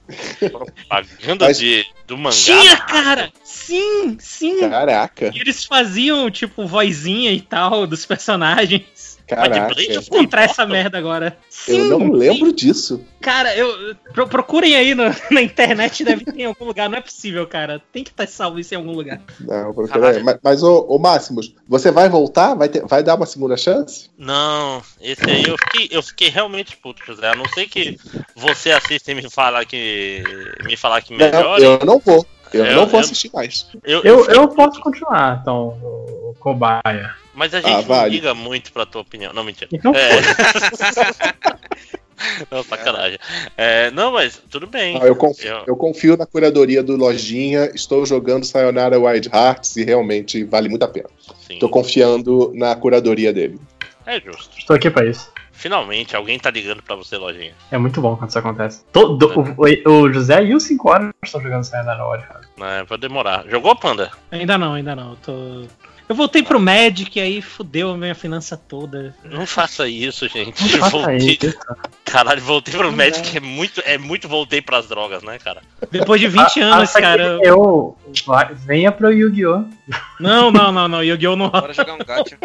Propaganda 0.51 1.47
Mas- 1.47 1.59
de, 1.59 1.85
do 2.07 2.17
mangá. 2.17 2.37
Tinha, 2.37 2.77
cara! 2.79 3.33
Sim, 3.45 4.17
sim! 4.19 4.61
Caraca, 4.69 5.31
E 5.35 5.41
eles 5.41 5.65
faziam, 5.65 6.31
tipo, 6.31 6.67
vozinha 6.67 7.33
e 7.33 7.41
tal 7.41 7.87
dos 7.87 8.05
personagens. 8.07 9.12
Caraca. 9.27 9.75
Blade 9.75 9.99
of- 9.99 10.09
Encontrar 10.09 10.43
essa 10.45 10.67
merda 10.67 10.99
agora. 10.99 11.37
Sim, 11.49 11.79
Eu 11.79 11.99
não 11.99 12.07
sim. 12.07 12.13
lembro 12.13 12.53
disso. 12.53 13.05
Cara, 13.21 13.55
eu. 13.57 13.95
pro- 14.13 14.27
procurem 14.29 14.75
aí 14.75 14.95
no- 14.95 15.05
na 15.31 15.43
internet, 15.43 16.05
deve 16.05 16.25
ter 16.25 16.41
em 16.41 16.45
algum 16.47 16.65
lugar. 16.65 16.89
Não 16.89 16.99
é 16.99 17.01
possível, 17.01 17.47
cara. 17.47 17.81
Tem 17.93 18.03
que 18.05 18.11
estar 18.11 18.27
salvo 18.27 18.59
isso 18.59 18.75
em 18.75 18.77
algum 18.77 18.93
lugar. 18.93 19.21
Não, 19.41 19.71
aí. 20.05 20.23
Mas, 20.23 20.39
mas 20.43 20.63
ô, 20.63 20.87
ô 20.89 20.99
Máximos, 20.99 21.55
você 21.69 21.91
vai 21.91 22.09
voltar? 22.09 22.55
Vai, 22.55 22.69
ter- 22.69 22.85
vai 22.87 23.03
dar 23.03 23.15
uma 23.15 23.27
segunda 23.27 23.57
chance? 23.57 24.11
Não, 24.19 24.83
esse 25.01 25.29
aí 25.31 25.45
eu 25.47 25.57
fiquei, 25.59 25.89
eu 25.91 26.03
fiquei 26.03 26.29
realmente 26.29 26.77
puto, 26.77 27.05
José. 27.07 27.29
A 27.29 27.35
não 27.37 27.47
ser 27.49 27.67
que 27.69 27.99
você 28.37 28.71
assista 28.73 29.13
e 29.13 29.15
me 29.15 29.31
falar 29.31 29.65
que. 29.65 30.23
Me 30.65 30.77
falar 30.77 31.01
que 31.03 31.13
Não, 31.17 31.19
melhore. 31.19 31.63
eu 31.65 31.79
não 31.85 31.99
vou. 31.99 32.27
Eu, 32.53 32.67
Eu- 32.67 32.77
não 32.77 32.87
vou 32.87 33.01
eu- 33.01 33.05
assistir 33.05 33.31
mais. 33.33 33.67
Eu, 33.83 34.03
Eu, 34.03 34.27
eu 34.27 34.49
posso 34.49 34.79
continuar, 34.81 35.39
então, 35.41 35.69
o, 35.83 36.31
o 36.31 36.37
cobaia. 36.39 37.15
Mas 37.35 37.55
a 37.55 37.61
gente 37.61 37.71
Ah, 37.73 37.77
não 37.79 37.83
vale. 37.83 38.11
liga 38.15 38.35
muito 38.35 38.73
pra 38.73 38.85
tua 38.85 39.01
opinião. 39.01 39.33
Não, 39.33 39.43
mentira. 39.45 39.69
Então, 39.73 39.93
É. 39.95 40.21
não, 42.51 42.63
sacanagem. 42.63 43.19
É, 43.57 43.91
não, 43.91 44.13
mas 44.13 44.41
tudo 44.51 44.67
bem. 44.67 44.99
Ah, 45.01 45.07
eu, 45.07 45.17
confio, 45.17 45.49
Eu- 45.49 45.65
eu 45.69 45.77
confio 45.77 46.17
na 46.17 46.27
curadoria 46.27 46.83
do 46.83 46.97
Lojinha. 46.97 47.71
Estou 47.75 48.05
jogando 48.07 48.45
Sayonara 48.45 48.99
Wild 48.99 49.29
Hearts 49.33 49.77
e 49.77 49.85
realmente 49.85 50.45
vale 50.45 50.69
muito 50.69 50.83
a 50.85 50.89
pena. 50.89 51.09
sim, 51.47 51.55
Estou 51.55 51.69
confiando 51.69 52.53
na 52.55 52.75
curadoria 52.77 53.33
dele. 53.33 53.59
é 54.07 54.21
justo. 54.21 54.59
estou 54.59 54.77
aqui 54.77 54.91
pra 54.91 55.05
isso. 55.07 55.31
Finalmente, 55.53 56.17
alguém 56.17 56.39
tá 56.41 56.51
ligando 56.51 56.83
pra 56.83 56.97
você, 56.97 57.17
lojinha. 57.17 57.53
É 57.71 57.79
muito 57.79 58.01
bom 58.01 58.17
quando 58.17 58.31
isso 58.31 58.39
acontece. 58.39 58.83
Todo, 58.93 59.33
o, 59.57 59.91
o 59.91 60.13
José 60.13 60.43
e 60.43 60.55
os 60.55 60.65
5 60.65 60.91
horas 60.91 61.11
estão 61.25 61.41
jogando 61.41 61.63
Sayonara 61.63 61.99
na 61.99 62.05
hora, 62.05 62.23
cara. 62.23 62.41
É, 62.81 62.85
vai 62.85 62.99
demorar. 62.99 63.45
Jogou, 63.49 63.77
Panda? 63.77 64.11
Ainda 64.33 64.59
não, 64.59 64.75
ainda 64.75 64.97
não. 64.97 65.11
Eu, 65.11 65.17
tô... 65.17 65.67
eu 66.13 66.15
voltei 66.15 66.43
pro 66.43 66.61
Magic 66.61 67.19
e 67.19 67.23
aí 67.23 67.41
fudeu 67.41 67.91
a 67.91 67.97
minha 67.97 68.15
finança 68.15 68.55
toda. 68.55 69.15
Não 69.25 69.47
faça 69.47 69.89
isso, 69.89 70.29
gente. 70.29 70.63
Não 70.63 70.79
faça 70.79 70.91
voltei, 70.91 71.39
isso. 71.43 71.59
caralho, 72.05 72.41
voltei 72.43 72.75
pro 72.75 72.93
Magic, 72.93 73.35
é 73.37 73.41
muito, 73.41 73.83
é 73.87 73.97
muito 73.97 74.29
voltei 74.29 74.61
pras 74.61 74.87
drogas, 74.87 75.23
né, 75.23 75.39
cara? 75.39 75.63
Depois 75.91 76.21
de 76.21 76.29
20 76.29 76.61
A- 76.61 76.67
anos, 76.67 76.93
cara. 76.93 77.39
eu- 77.43 77.97
venha 78.67 78.93
pro 78.93 79.11
Yu-Gi-Oh! 79.11 79.65
Não, 80.21 80.51
não, 80.51 80.71
não, 80.71 80.87
não. 80.87 81.03
Yu-Gi-Oh! 81.03 81.35
não 81.35 81.49
Bora 81.49 81.73
jogar 81.73 81.95
um 81.95 81.99
gacha. 81.99 82.37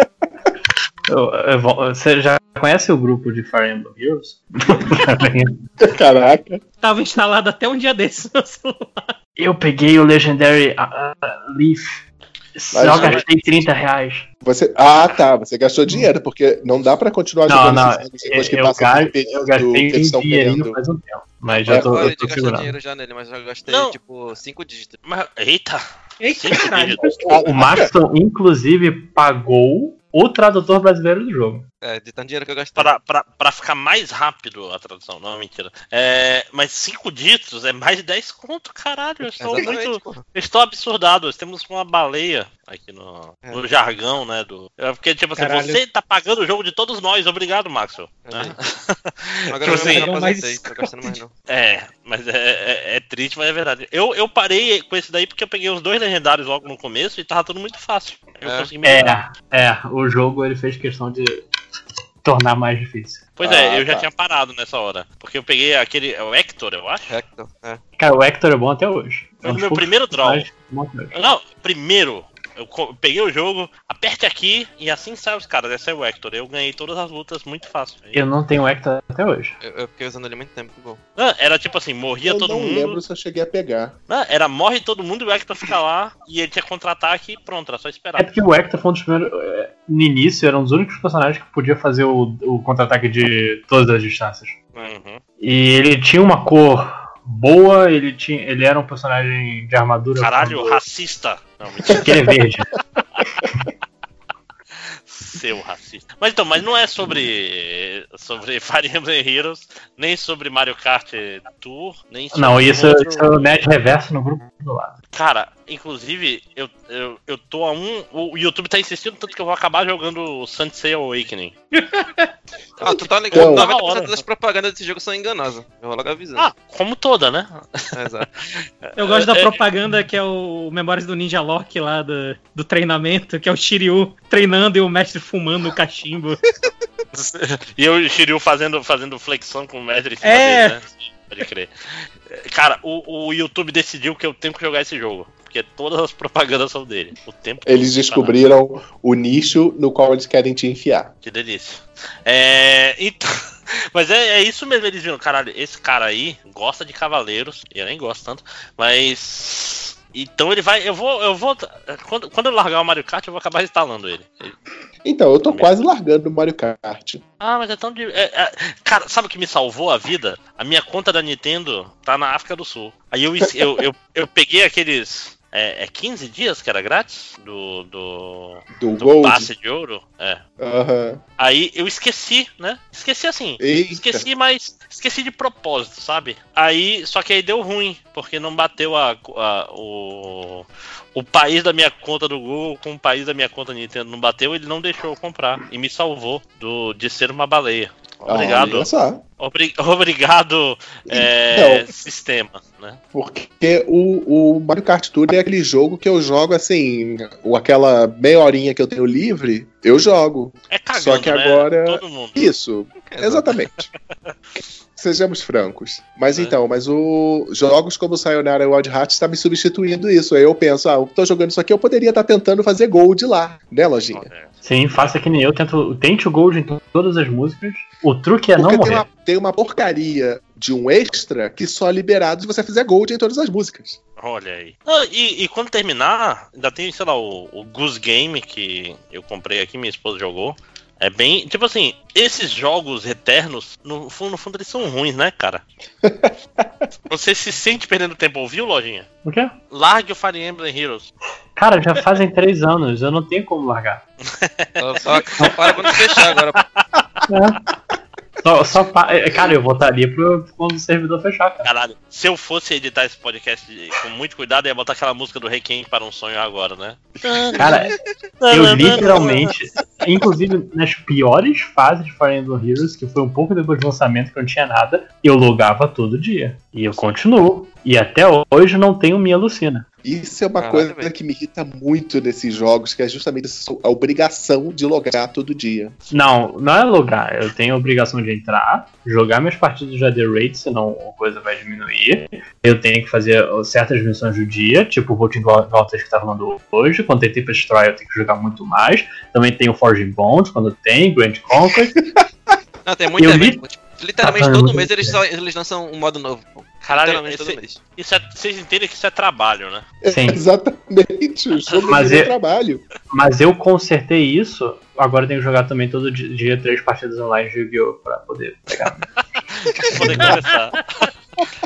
Eu- 1.10 1.30
eu 1.34 1.60
vou- 1.60 1.76
Você 1.94 2.22
já 2.22 2.38
conhece 2.60 2.90
o 2.92 2.98
grupo 2.98 3.32
de 3.34 3.44
Fire 3.44 3.70
Emblem 3.72 3.94
Heroes? 3.98 4.42
Caraca. 5.98 6.60
tava 6.80 7.02
instalado 7.02 7.50
até 7.50 7.68
um 7.68 7.78
dia 7.78 7.94
desses 7.94 8.32
no 8.34 8.46
celular. 8.46 9.22
eu 9.36 9.54
peguei 9.54 10.00
o 10.00 10.04
Legendary 10.04 10.74
ah, 10.78 11.14
Leaf. 11.56 12.07
Só 12.58 12.84
Mas- 12.86 13.00
gastei 13.02 13.40
30 13.40 13.72
reais. 13.74 14.14
Você... 14.42 14.74
Ah, 14.76 15.08
tá. 15.08 15.36
Você 15.36 15.58
gastou 15.58 15.86
dinheiro, 15.86 16.20
porque 16.22 16.60
não 16.66 16.82
dá 16.82 16.96
pra 16.98 17.12
continuar 17.12 17.48
Não, 17.48 17.58
jogando 17.58 17.76
não. 17.76 17.90
esses 17.92 18.02
jogos 18.08 18.22
depois 18.24 18.50
que 18.50 18.56
Eu, 18.56 18.64
passa 18.64 18.94
um 18.96 19.02
eu 19.02 19.12
período 19.12 19.46
gastei 19.46 19.72
que 19.90 19.96
eles 19.96 20.06
estão 20.08 20.20
um 20.20 20.24
querendo. 20.24 20.74
faz 20.74 20.90
um 20.90 20.98
tempo. 20.98 21.22
Mas 21.40 21.62
É, 21.62 21.64
já 21.66 21.76
Eu 21.76 21.82
tô, 21.84 21.92
parei 21.94 22.06
eu 22.06 22.10
de 22.10 22.16
tô 22.18 22.24
gastar 22.26 22.36
segurando. 22.36 22.58
dinheiro 22.58 22.80
já 22.80 22.96
nele, 22.96 23.14
mas 23.14 23.30
já 23.30 23.40
gastei, 23.40 23.72
Não. 23.76 23.92
tipo, 23.92 24.36
5 24.36 24.66
dígitos. 24.66 24.98
Mas, 25.06 25.28
eita! 25.38 25.80
Eita, 26.20 26.50
caralho. 26.50 26.96
O 27.48 27.54
Maxton, 27.54 28.12
inclusive, 28.16 28.92
pagou 29.14 29.97
o 30.20 30.30
tradutor 30.30 30.80
brasileiro 30.80 31.24
do 31.24 31.32
jogo. 31.32 31.68
É, 31.80 32.00
de 32.00 32.12
tanto 32.12 32.28
dinheiro 32.28 32.44
que 32.44 32.52
eu 32.52 32.56
gastei. 32.56 32.84
Pra, 32.84 33.00
pra, 33.00 33.24
pra 33.24 33.52
ficar 33.52 33.76
mais 33.76 34.10
rápido 34.10 34.74
a 34.74 34.80
tradução, 34.80 35.20
não, 35.20 35.38
mentira. 35.38 35.72
É, 35.92 36.44
mas 36.52 36.72
5 36.72 37.12
dígitos 37.12 37.64
é 37.64 37.72
mais 37.72 37.98
de 37.98 38.04
10 38.04 38.32
conto, 38.32 38.74
caralho. 38.74 39.18
Eu 39.20 39.28
estou 39.28 39.54
muito. 39.54 40.02
Eu 40.34 40.40
estou 40.40 40.62
absurdado. 40.62 41.32
Temos 41.34 41.64
uma 41.70 41.86
baleia 41.86 42.48
aqui 42.68 42.92
no, 42.92 43.34
É. 43.42 43.50
no 43.52 43.66
jargão, 43.68 44.26
né? 44.26 44.44
Do, 44.44 44.70
é 44.78 44.92
porque, 44.92 45.16
tipo 45.16 45.34
assim, 45.34 45.44
Caralho. 45.44 45.66
você 45.66 45.88
tá 45.88 46.02
pagando 46.02 46.42
o 46.42 46.46
jogo 46.46 46.64
de 46.64 46.72
todos 46.74 47.00
nós. 47.02 47.26
Obrigado, 47.26 47.70
Maxwell. 47.70 48.10
É. 48.26 48.30
né? 48.36 48.56
Agora 49.48 49.60
Tipo 49.60 49.70
eu 49.70 49.74
assim, 49.74 50.00
não 50.00 50.20
mais- 50.20 50.38
aposentei, 50.44 50.58
tô 50.72 50.82
gastando 50.82 51.04
mais 51.04 51.20
não. 51.20 51.32
É, 51.48 51.88
mas 52.04 52.28
é, 52.28 52.32
é- 52.38 52.96
é 52.98 53.00
triste, 53.00 53.38
mas 53.38 53.48
é 53.48 53.54
verdade. 53.54 53.88
Eu, 53.92 54.14
eu 54.14 54.28
parei 54.28 54.82
com 54.82 54.96
esse 54.96 55.12
daí 55.12 55.26
porque 55.26 55.44
eu 55.44 55.48
peguei 55.48 55.70
os 55.70 55.82
dois 55.82 56.00
legendários 56.00 56.46
logo 56.48 56.68
no 56.68 56.78
começo 56.78 57.20
e 57.20 57.24
tava 57.24 57.44
tudo 57.44 57.60
muito 57.60 57.80
fácil. 57.80 58.18
Eu 58.42 58.50
É. 58.52 58.58
consegui 58.60 58.78
melhorar. 58.78 59.32
É, 59.50 59.66
é, 59.68 59.80
o 59.92 60.08
jogo 60.10 60.44
ele 60.46 60.56
fez 60.56 60.76
questão 60.78 61.12
de 61.12 61.24
tornar 62.24 62.56
mais 62.56 62.78
difícil. 62.78 63.26
Pois 63.36 63.50
é, 63.52 63.70
Ah, 63.70 63.80
eu 63.80 63.86
já 63.86 63.94
tá. 63.94 64.00
tinha 64.00 64.12
parado 64.12 64.54
nessa 64.54 64.78
hora. 64.78 65.08
Porque 65.20 65.38
eu 65.38 65.44
peguei 65.44 65.76
aquele. 65.76 66.12
é 66.14 66.22
O 66.22 66.36
Hector, 66.36 66.74
eu 66.74 66.88
acho. 66.90 67.14
Hector, 67.14 67.48
é. 67.64 67.78
Cara, 67.98 68.16
o 68.16 68.22
Hector 68.24 68.52
é 68.52 68.56
bom 68.58 68.70
até 68.70 68.90
hoje. 68.90 69.30
Foi 69.40 69.50
É 69.50 69.54
o 69.54 69.56
meu 69.56 69.72
primeiro 69.72 70.08
draw. 70.08 70.34
Não, 71.22 71.42
primeiro. 71.64 72.26
Eu 72.58 72.68
peguei 73.00 73.22
o 73.22 73.30
jogo, 73.32 73.70
aperte 73.88 74.26
aqui 74.26 74.68
e 74.80 74.90
assim 74.90 75.16
sai 75.16 75.38
os 75.38 75.46
caras. 75.46 75.72
Esse 75.72 75.90
é 75.90 75.94
o 75.94 76.04
Hector. 76.04 76.32
Eu 76.34 76.48
ganhei 76.48 76.74
todas 76.74 76.98
as 76.98 77.10
lutas 77.12 77.44
muito 77.44 77.68
fácil. 77.70 78.00
Eu 78.12 78.26
não 78.26 78.44
tenho 78.46 78.64
o 78.64 78.68
Hector 78.68 79.02
até 79.08 79.26
hoje. 79.26 79.56
Eu, 79.62 79.72
eu 79.72 79.88
fiquei 79.88 80.08
usando 80.08 80.26
ele 80.26 80.36
muito 80.36 80.50
tempo, 80.50 80.72
bom. 80.84 80.98
Ah, 81.16 81.36
era 81.40 81.58
tipo 81.60 81.78
assim, 81.78 81.94
morria 81.94 82.32
Eu 82.32 82.38
todo 82.38 82.50
não 82.54 82.60
mundo. 82.60 82.74
lembro 82.76 83.02
se 83.02 83.12
eu 83.12 83.16
cheguei 83.16 83.44
a 83.44 83.48
pegar. 83.48 83.96
Ah, 84.10 84.26
era 84.30 84.48
morre 84.48 84.80
todo 84.80 85.04
mundo 85.04 85.24
e 85.24 85.28
o 85.28 85.32
Hector 85.32 85.56
fica 85.56 85.80
lá 85.80 86.12
e 86.28 86.40
ele 86.42 86.50
tinha 86.52 86.64
contra-ataque 86.64 87.34
e 87.34 87.40
pronto, 87.44 87.70
era 87.70 87.78
só 87.78 87.88
É 87.88 87.92
esperar. 87.92 88.24
porque 88.24 88.42
o 88.42 88.54
Hector 88.54 88.80
foi 88.80 88.90
um 88.90 88.94
dos 88.94 89.04
primeiros. 89.04 89.32
é, 89.42 89.70
No 89.88 90.02
início, 90.02 90.48
era 90.48 90.58
um 90.58 90.64
dos 90.64 90.72
únicos 90.72 90.98
personagens 90.98 91.38
que 91.44 91.52
podia 91.54 91.76
fazer 91.76 92.04
o, 92.06 92.36
o 92.42 92.62
contra-ataque 92.64 93.08
de 93.08 93.64
todas 93.68 93.90
as 93.90 94.02
distâncias. 94.02 94.50
Uhum. 94.76 95.20
E 95.40 95.70
ele 95.72 96.00
tinha 96.02 96.22
uma 96.22 96.44
cor 96.44 97.07
boa, 97.28 97.92
ele, 97.92 98.14
tinha, 98.14 98.42
ele 98.42 98.66
era 98.66 98.80
um 98.80 98.88
personagem 98.88 99.68
de 99.68 99.76
armadura. 99.76 100.22
Caralho, 100.22 100.68
racista. 100.70 101.38
Não, 101.60 101.70
mentira. 101.72 101.96
Porque 101.96 102.12
ele 102.12 102.22
é 102.22 102.24
verde. 102.24 102.58
Seu 105.06 105.62
racista. 105.62 106.16
Mas 106.20 106.32
então, 106.32 106.46
mas 106.46 106.64
não 106.64 106.76
é 106.76 106.88
sobre 106.88 107.20
sobre 108.18 108.60
Fire 108.62 108.88
Emblem 108.96 109.28
Heroes, 109.28 109.68
nem 109.98 110.18
sobre 110.18 110.50
Mario 110.50 110.76
Kart 110.76 111.12
Tour, 111.62 111.96
nem 112.12 112.28
sobre 112.30 112.42
Não, 112.42 112.60
isso, 112.60 112.88
outro- 112.88 113.08
isso 113.10 113.20
é 113.20 113.30
o 113.30 113.40
Nerd 113.40 113.66
Reverso 113.68 114.14
no 114.14 114.22
grupo 114.22 114.44
do 114.60 114.74
lado. 114.74 115.02
Cara, 115.12 115.50
inclusive, 115.68 116.44
eu, 116.56 116.70
eu, 116.90 117.20
eu 117.26 117.38
tô 117.38 117.64
a 117.64 117.72
um. 117.72 118.04
O 118.12 118.38
YouTube 118.38 118.68
tá 118.70 118.80
insistindo 118.80 119.16
tanto 119.16 119.36
que 119.36 119.42
eu 119.42 119.46
vou 119.46 119.54
acabar 119.54 119.86
jogando 119.86 120.22
o 120.42 120.46
Sansei 120.48 120.94
Awakening. 120.94 121.54
Ah, 122.80 122.94
tu 122.94 123.08
tá 123.08 123.20
ligado? 123.20 123.54
Então- 123.54 123.68
90% 124.06 124.08
das 124.08 124.22
propagandas 124.22 124.72
desse 124.72 124.84
jogo 124.86 125.00
são 125.00 125.14
enganosas. 125.14 125.66
Eu 125.82 125.88
vou 125.90 125.98
logo 125.98 126.08
avisando. 126.10 126.40
Ah, 126.40 126.54
como 126.68 126.96
toda, 126.96 127.32
né? 127.32 127.48
É, 127.96 128.04
exato. 128.06 128.28
Eu 128.96 129.08
gosto 129.08 129.26
da 129.26 129.36
É, 129.36 129.40
é- 129.40 129.42
propaganda 129.42 130.04
que 130.04 130.16
é 130.16 130.22
o 130.22 130.70
Memórias 130.72 131.06
do 131.06 131.16
Ninja 131.16 131.42
Lock 131.42 131.78
lá 131.80 132.04
do, 132.04 132.38
do 132.54 132.64
treinamento, 132.64 133.40
que 133.40 133.50
é 133.50 133.52
o 133.52 133.58
Shiryu 133.58 134.16
treinando 134.30 134.78
e 134.78 134.82
o 134.82 134.88
mestre 134.88 135.20
fumando 135.20 135.68
o 135.68 135.74
cachimbo. 135.76 136.38
E 137.78 137.86
eu 137.86 138.00
e 138.02 138.06
o 138.06 138.10
Shiryu 138.10 138.40
fazendo, 138.40 138.84
fazendo 138.84 139.18
flexão 139.20 139.66
com 139.66 139.80
o 139.80 139.84
mestre 139.84 140.14
em 140.16 140.18
cima 140.18 140.32
É. 140.32 140.70
dele, 140.70 140.74
né? 140.76 140.82
Pode 141.30 141.46
crer. 141.46 141.70
Cara, 142.52 142.80
o, 142.84 143.28
o 143.28 143.34
YouTube 143.34 143.72
decidiu 143.72 144.16
que 144.16 144.26
eu 144.26 144.34
tenho 144.34 144.54
que 144.54 144.62
jogar 144.62 144.82
esse 144.82 144.98
jogo. 144.98 145.28
Porque 145.44 145.64
todas 145.64 146.00
as 146.00 146.12
propagandas 146.12 146.72
são 146.72 146.84
dele. 146.86 147.14
O 147.26 147.32
tempo 147.32 147.62
Eles 147.66 147.94
descobriram 147.94 148.82
o 149.02 149.14
nicho 149.14 149.74
no 149.80 149.92
qual 149.92 150.14
eles 150.14 150.26
querem 150.26 150.54
te 150.54 150.68
enfiar. 150.68 151.16
Que 151.22 151.32
delícia. 151.32 151.80
É. 152.24 152.96
Então. 153.00 153.30
Mas 153.94 154.10
é, 154.10 154.40
é 154.40 154.44
isso 154.44 154.66
mesmo, 154.66 154.86
eles 154.86 155.04
viram, 155.04 155.18
caralho, 155.18 155.52
esse 155.54 155.78
cara 155.78 156.06
aí 156.06 156.38
gosta 156.54 156.86
de 156.86 156.94
cavaleiros, 156.94 157.66
e 157.76 157.80
eu 157.80 157.86
nem 157.86 157.98
gosto 157.98 158.24
tanto, 158.24 158.42
mas. 158.78 159.97
Então 160.14 160.52
ele 160.52 160.62
vai. 160.62 160.88
Eu 160.88 160.94
vou. 160.94 161.22
Eu 161.22 161.36
vou. 161.36 161.56
Quando, 162.08 162.30
quando 162.30 162.46
eu 162.48 162.52
largar 162.54 162.82
o 162.82 162.86
Mario 162.86 163.04
Kart, 163.04 163.26
eu 163.28 163.32
vou 163.32 163.40
acabar 163.40 163.64
instalando 163.64 164.08
ele. 164.10 164.26
Então, 165.06 165.32
eu 165.32 165.40
tô 165.40 165.54
quase 165.54 165.84
largando 165.84 166.28
o 166.28 166.32
Mario 166.32 166.54
Kart. 166.54 167.16
Ah, 167.40 167.58
mas 167.60 167.70
é 167.70 167.76
tão. 167.76 167.92
de- 167.92 168.04
é- 168.12 168.32
é- 168.34 168.52
cara, 168.84 169.08
sabe 169.08 169.28
o 169.28 169.30
que 169.30 169.38
me 169.38 169.48
salvou 169.48 169.92
a 169.92 169.98
vida? 169.98 170.38
A 170.58 170.64
minha 170.64 170.82
conta 170.82 171.14
da 171.14 171.22
Nintendo 171.22 171.92
tá 172.04 172.18
na 172.18 172.32
África 172.36 172.56
do 172.56 172.66
Sul. 172.66 172.92
Aí 173.12 173.24
eu, 173.24 173.34
eu, 173.56 173.78
eu, 173.80 173.96
eu 174.16 174.28
peguei 174.28 174.64
aqueles. 174.64 175.37
É, 175.52 175.84
é 175.84 175.88
15 175.88 176.28
dias 176.28 176.62
que 176.62 176.70
era 176.70 176.82
grátis? 176.82 177.36
Do. 177.44 177.84
Do, 177.86 178.58
Do 178.82 178.96
do 178.98 179.22
passe 179.22 179.56
de 179.56 179.70
ouro? 179.70 180.04
É. 180.20 180.38
Aham. 180.60 181.22
Aí 181.38 181.72
eu 181.74 181.88
esqueci, 181.88 182.48
né? 182.60 182.78
Esqueci 182.92 183.28
assim. 183.28 183.56
Eita. 183.60 183.94
Esqueci, 183.94 184.36
mas 184.36 184.78
esqueci 184.90 185.24
de 185.24 185.32
propósito, 185.32 186.02
sabe? 186.02 186.36
Aí, 186.54 187.06
só 187.08 187.22
que 187.24 187.32
aí 187.32 187.42
deu 187.42 187.62
ruim, 187.62 187.98
porque 188.14 188.40
não 188.40 188.54
bateu 188.56 188.96
a, 188.96 189.12
a- 189.12 189.68
o, 189.72 190.66
o 191.14 191.24
país 191.24 191.64
da 191.64 191.72
minha 191.72 191.90
conta 191.90 192.28
do 192.28 192.40
Google 192.40 192.78
com 192.84 192.94
o 192.96 193.00
país 193.00 193.26
da 193.26 193.34
minha 193.34 193.48
conta 193.50 193.74
Nintendo. 193.74 194.12
Não 194.12 194.20
bateu, 194.20 194.54
ele 194.54 194.66
não 194.68 194.82
deixou 194.82 195.12
eu 195.12 195.16
comprar. 195.16 195.60
E 195.72 195.78
me 195.78 195.90
salvou 195.90 196.42
do, 196.60 196.94
de 196.94 197.10
ser 197.10 197.32
uma 197.32 197.48
baleia. 197.48 197.90
Obrigado. 198.28 198.84
Obri- 199.40 199.74
obrigado, 199.78 200.78
é, 201.08 201.80
Não. 201.82 201.88
sistema, 201.92 202.62
né? 202.82 202.98
Porque 203.12 203.86
o, 203.88 204.56
o 204.56 204.60
Mario 204.60 204.82
Kart 204.84 205.10
Tour 205.10 205.28
é 205.32 205.40
aquele 205.40 205.64
jogo 205.64 205.98
que 205.98 206.10
eu 206.10 206.22
jogo 206.22 206.54
assim, 206.56 207.18
ou 207.44 207.56
aquela 207.56 208.08
meia 208.08 208.40
horinha 208.40 208.74
que 208.74 208.82
eu 208.82 208.88
tenho 208.88 209.06
livre, 209.06 209.68
eu 209.84 210.00
jogo. 210.00 210.52
É 210.70 210.80
cagando, 210.80 211.04
Só 211.04 211.18
que 211.20 211.32
né? 211.32 211.44
agora- 211.44 211.86
Todo 211.86 212.10
mundo. 212.10 212.32
Isso, 212.36 212.88
exatamente. 213.12 213.92
Sejamos 214.98 215.42
francos. 215.42 216.02
Mas 216.18 216.38
É. 216.40 216.42
então, 216.42 216.68
mas 216.68 216.88
o 216.88 217.48
jogos 217.52 217.96
como 217.96 218.18
Sayonara 218.18 218.68
Wild 218.68 218.90
Hearts 218.90 219.16
está 219.16 219.28
me 219.28 219.38
substituindo 219.38 220.10
isso. 220.10 220.36
Aí 220.36 220.44
eu 220.44 220.56
penso, 220.56 220.90
ah, 220.90 220.94
eu 220.94 221.06
tô 221.14 221.24
jogando 221.24 221.52
isso 221.52 221.62
aqui, 221.62 221.72
eu 221.72 221.78
poderia 221.78 222.10
estar 222.10 222.24
tentando 222.24 222.64
fazer 222.64 222.88
gold 222.88 223.24
lá, 223.26 223.60
né, 223.72 223.86
lojinha? 223.88 224.24
É. 224.32 224.48
Sim, 224.60 224.90
faça 224.90 225.18
que 225.20 225.30
nem 225.30 225.42
eu, 225.44 225.54
tento, 225.54 225.96
tente 225.96 226.28
o 226.28 226.32
Gold 226.32 226.60
em 226.60 226.64
to- 226.64 226.82
todas 226.92 227.16
as 227.16 227.30
músicas. 227.30 227.74
O 228.04 228.14
truque 228.16 228.52
é 228.52 228.58
não 228.58 228.64
Porque 228.64 228.78
tem 228.84 228.92
morrer. 228.92 228.96
uma, 228.96 229.08
tem 229.24 229.38
uma 229.38 229.54
porcaria 229.54 230.42
de 230.58 230.74
um 230.74 230.92
extra 230.92 231.50
que 231.50 231.66
só 231.66 231.88
é 231.88 231.92
liberado 231.94 232.42
se 232.42 232.48
você 232.48 232.62
fizer 232.62 232.84
gold 232.84 233.14
em 233.14 233.18
todas 233.18 233.38
as 233.38 233.50
músicas. 233.50 234.02
Olha 234.22 234.52
aí. 234.52 234.74
Ah, 234.86 235.06
e, 235.10 235.44
e 235.44 235.48
quando 235.48 235.70
terminar, 235.70 236.50
ainda 236.54 236.70
tem, 236.70 236.92
sei 236.92 237.06
lá, 237.06 237.16
o, 237.18 237.48
o 237.54 237.64
Goose 237.64 237.98
Game 237.98 238.42
que 238.42 238.94
eu 239.10 239.24
comprei 239.24 239.62
aqui, 239.62 239.78
minha 239.78 239.90
esposa 239.90 240.20
jogou. 240.20 240.54
É 241.00 241.10
bem. 241.10 241.48
Tipo 241.48 241.66
assim, 241.66 241.94
esses 242.16 242.50
jogos 242.52 243.06
eternos, 243.06 243.78
no 243.84 244.10
fundo, 244.10 244.32
no 244.32 244.38
fundo 244.38 244.58
eles 244.58 244.68
são 244.68 244.90
ruins, 244.90 245.16
né, 245.16 245.32
cara? 245.32 245.62
Você 247.10 247.36
se 247.36 247.52
sente 247.52 247.88
perdendo 247.88 248.16
tempo, 248.16 248.40
ouviu, 248.40 248.66
Lojinha? 248.66 249.08
O 249.24 249.32
quê? 249.32 249.50
Largue 249.70 250.12
o 250.12 250.16
Fire 250.16 250.42
Emblem 250.42 250.76
Heroes. 250.76 251.14
Cara, 251.56 251.82
já 251.82 251.96
fazem 251.96 252.30
três 252.32 252.64
anos, 252.64 253.02
eu 253.02 253.12
não 253.12 253.22
tenho 253.24 253.44
como 253.46 253.68
largar. 253.68 254.06
Só, 255.02 255.22
só, 255.26 255.50
para 255.50 255.74
quando 255.74 255.94
fechar 255.94 256.30
agora. 256.30 256.52
Só, 258.44 258.64
só 258.64 258.84
pa- 258.84 259.08
é, 259.14 259.30
Cara, 259.32 259.54
eu 259.54 259.62
voltaria 259.62 260.08
pro 260.14 260.46
quando 260.56 260.74
o 260.74 260.80
servidor 260.80 261.22
fechar, 261.22 261.50
cara. 261.52 261.64
Caralho, 261.64 261.98
se 262.10 262.28
eu 262.28 262.38
fosse 262.38 262.76
editar 262.76 263.04
esse 263.06 263.18
podcast 263.18 263.66
com 264.04 264.10
muito 264.10 264.36
cuidado, 264.36 264.68
eu 264.68 264.70
ia 264.70 264.76
botar 264.76 264.94
aquela 264.94 265.14
música 265.14 265.40
do 265.40 265.48
Requiem 265.48 265.84
para 265.84 266.04
um 266.06 266.12
sonho 266.12 266.40
agora, 266.40 266.76
né? 266.76 266.96
Cara, 267.58 267.88
eu 268.56 268.64
literalmente, 268.76 269.66
inclusive 270.08 270.70
nas 270.74 270.94
piores 270.94 271.62
fases 271.62 272.06
de 272.06 272.12
Fire 272.12 272.38
Emblem 272.38 272.70
Heroes, 272.70 272.96
que 272.96 273.08
foi 273.08 273.22
um 273.22 273.30
pouco 273.30 273.54
depois 273.54 273.80
do 273.80 273.88
lançamento 273.88 274.32
que 274.32 274.38
eu 274.38 274.42
não 274.42 274.48
tinha 274.48 274.66
nada, 274.66 275.08
eu 275.24 275.36
logava 275.36 275.88
todo 275.88 276.20
dia. 276.20 276.58
E 276.74 276.86
eu 276.86 276.94
continuo. 276.94 277.68
E 277.84 277.98
até 277.98 278.24
hoje 278.52 278.78
não 278.78 278.94
tenho 278.94 279.18
minha 279.18 279.38
Lucina. 279.38 279.88
Isso 280.04 280.44
é 280.44 280.48
uma 280.48 280.62
Caralho, 280.62 280.72
coisa 280.72 280.94
velho. 280.94 281.12
que 281.12 281.24
me 281.24 281.34
irrita 281.34 281.66
muito 281.66 282.22
nesses 282.22 282.54
jogos, 282.54 282.94
que 282.94 283.02
é 283.02 283.10
justamente 283.10 283.50
a 283.84 283.90
obrigação 283.90 284.72
de 284.72 284.86
logar 284.86 285.32
todo 285.32 285.54
dia. 285.54 285.92
Não, 286.12 286.58
não 286.60 286.76
é 286.76 286.84
logar. 286.84 287.42
Eu 287.42 287.54
tenho 287.54 287.74
a 287.74 287.78
obrigação 287.78 288.22
de 288.22 288.32
entrar, 288.34 288.90
jogar 289.06 289.40
minhas 289.42 289.56
partidas 289.56 289.98
já 290.00 290.10
de 290.10 290.26
raid, 290.26 290.58
senão 290.58 290.92
a 290.92 291.18
coisa 291.18 291.42
vai 291.42 291.58
diminuir. 291.58 292.30
Eu 292.64 292.80
tenho 292.80 293.04
que 293.04 293.10
fazer 293.10 293.44
certas 293.66 294.02
missões 294.04 294.36
do 294.36 294.46
dia, 294.46 294.86
tipo 294.86 295.14
o 295.14 295.16
Voting 295.16 295.42
Voltas 295.42 296.02
que 296.02 296.10
tá 296.10 296.20
falando 296.20 296.60
hoje. 296.72 297.04
Quando 297.04 297.22
tem 297.22 297.32
Tempest 297.32 297.68
Trial, 297.68 297.86
eu 297.86 297.96
tenho 297.96 298.10
que 298.10 298.20
jogar 298.20 298.36
muito 298.36 298.66
mais. 298.66 299.06
Também 299.34 299.52
tem 299.52 299.70
o 299.70 299.74
Forging 299.98 300.12
Bonds, 300.12 300.52
quando 300.52 300.72
tem, 300.84 301.14
Grand 301.14 301.34
Conquest. 301.48 301.94
Não, 302.86 302.96
tem 302.96 303.10
muito 303.10 303.26
Eu 303.26 303.32
evento. 303.32 303.68
Tipo, 303.68 303.78
literalmente 304.06 304.46
Ah, 304.48 304.52
todo 304.52 304.64
muito 304.64 304.76
mês 304.76 304.90
eles, 304.92 305.08
é. 305.10 305.12
só, 305.12 305.26
eles 305.26 305.56
lançam 305.56 305.92
um 305.92 305.98
modo 305.98 306.20
novo. 306.20 306.42
Caralho, 306.86 307.08
literalmente 307.08 307.38
todo 307.38 307.50
esse- 307.50 307.60
mês. 307.60 307.82
isso 307.98 308.16
é, 308.16 308.20
vocês 308.34 308.58
entendem 308.58 308.88
que 308.88 308.96
isso 308.96 309.06
é 309.06 309.10
trabalho, 309.12 309.70
né? 309.70 309.82
Sim. 310.14 310.28
Exatamente, 310.32 311.50
o 311.50 311.60
jogo 311.60 311.88
Mas 311.90 312.10
virou 312.10 312.24
é- 312.24 312.28
trabalho. 312.28 312.82
Mas 313.14 313.42
eu 313.42 313.54
consertei 313.56 314.24
isso, 314.24 314.74
agora 314.98 315.26
eu 315.26 315.28
tenho 315.28 315.40
que 315.42 315.46
jogar 315.46 315.64
também 315.64 315.90
todo 315.90 316.10
di- 316.10 316.34
dia 316.36 316.56
três 316.62 316.80
partidas 316.82 317.20
online 317.20 317.50
de 317.50 317.60
Yu-Gi-Oh! 317.60 317.94
pra 317.96 318.18
poder 318.20 318.56
pegar. 318.66 318.98
Pra 319.68 319.98
poder 319.98 320.18
começar. 320.18 320.72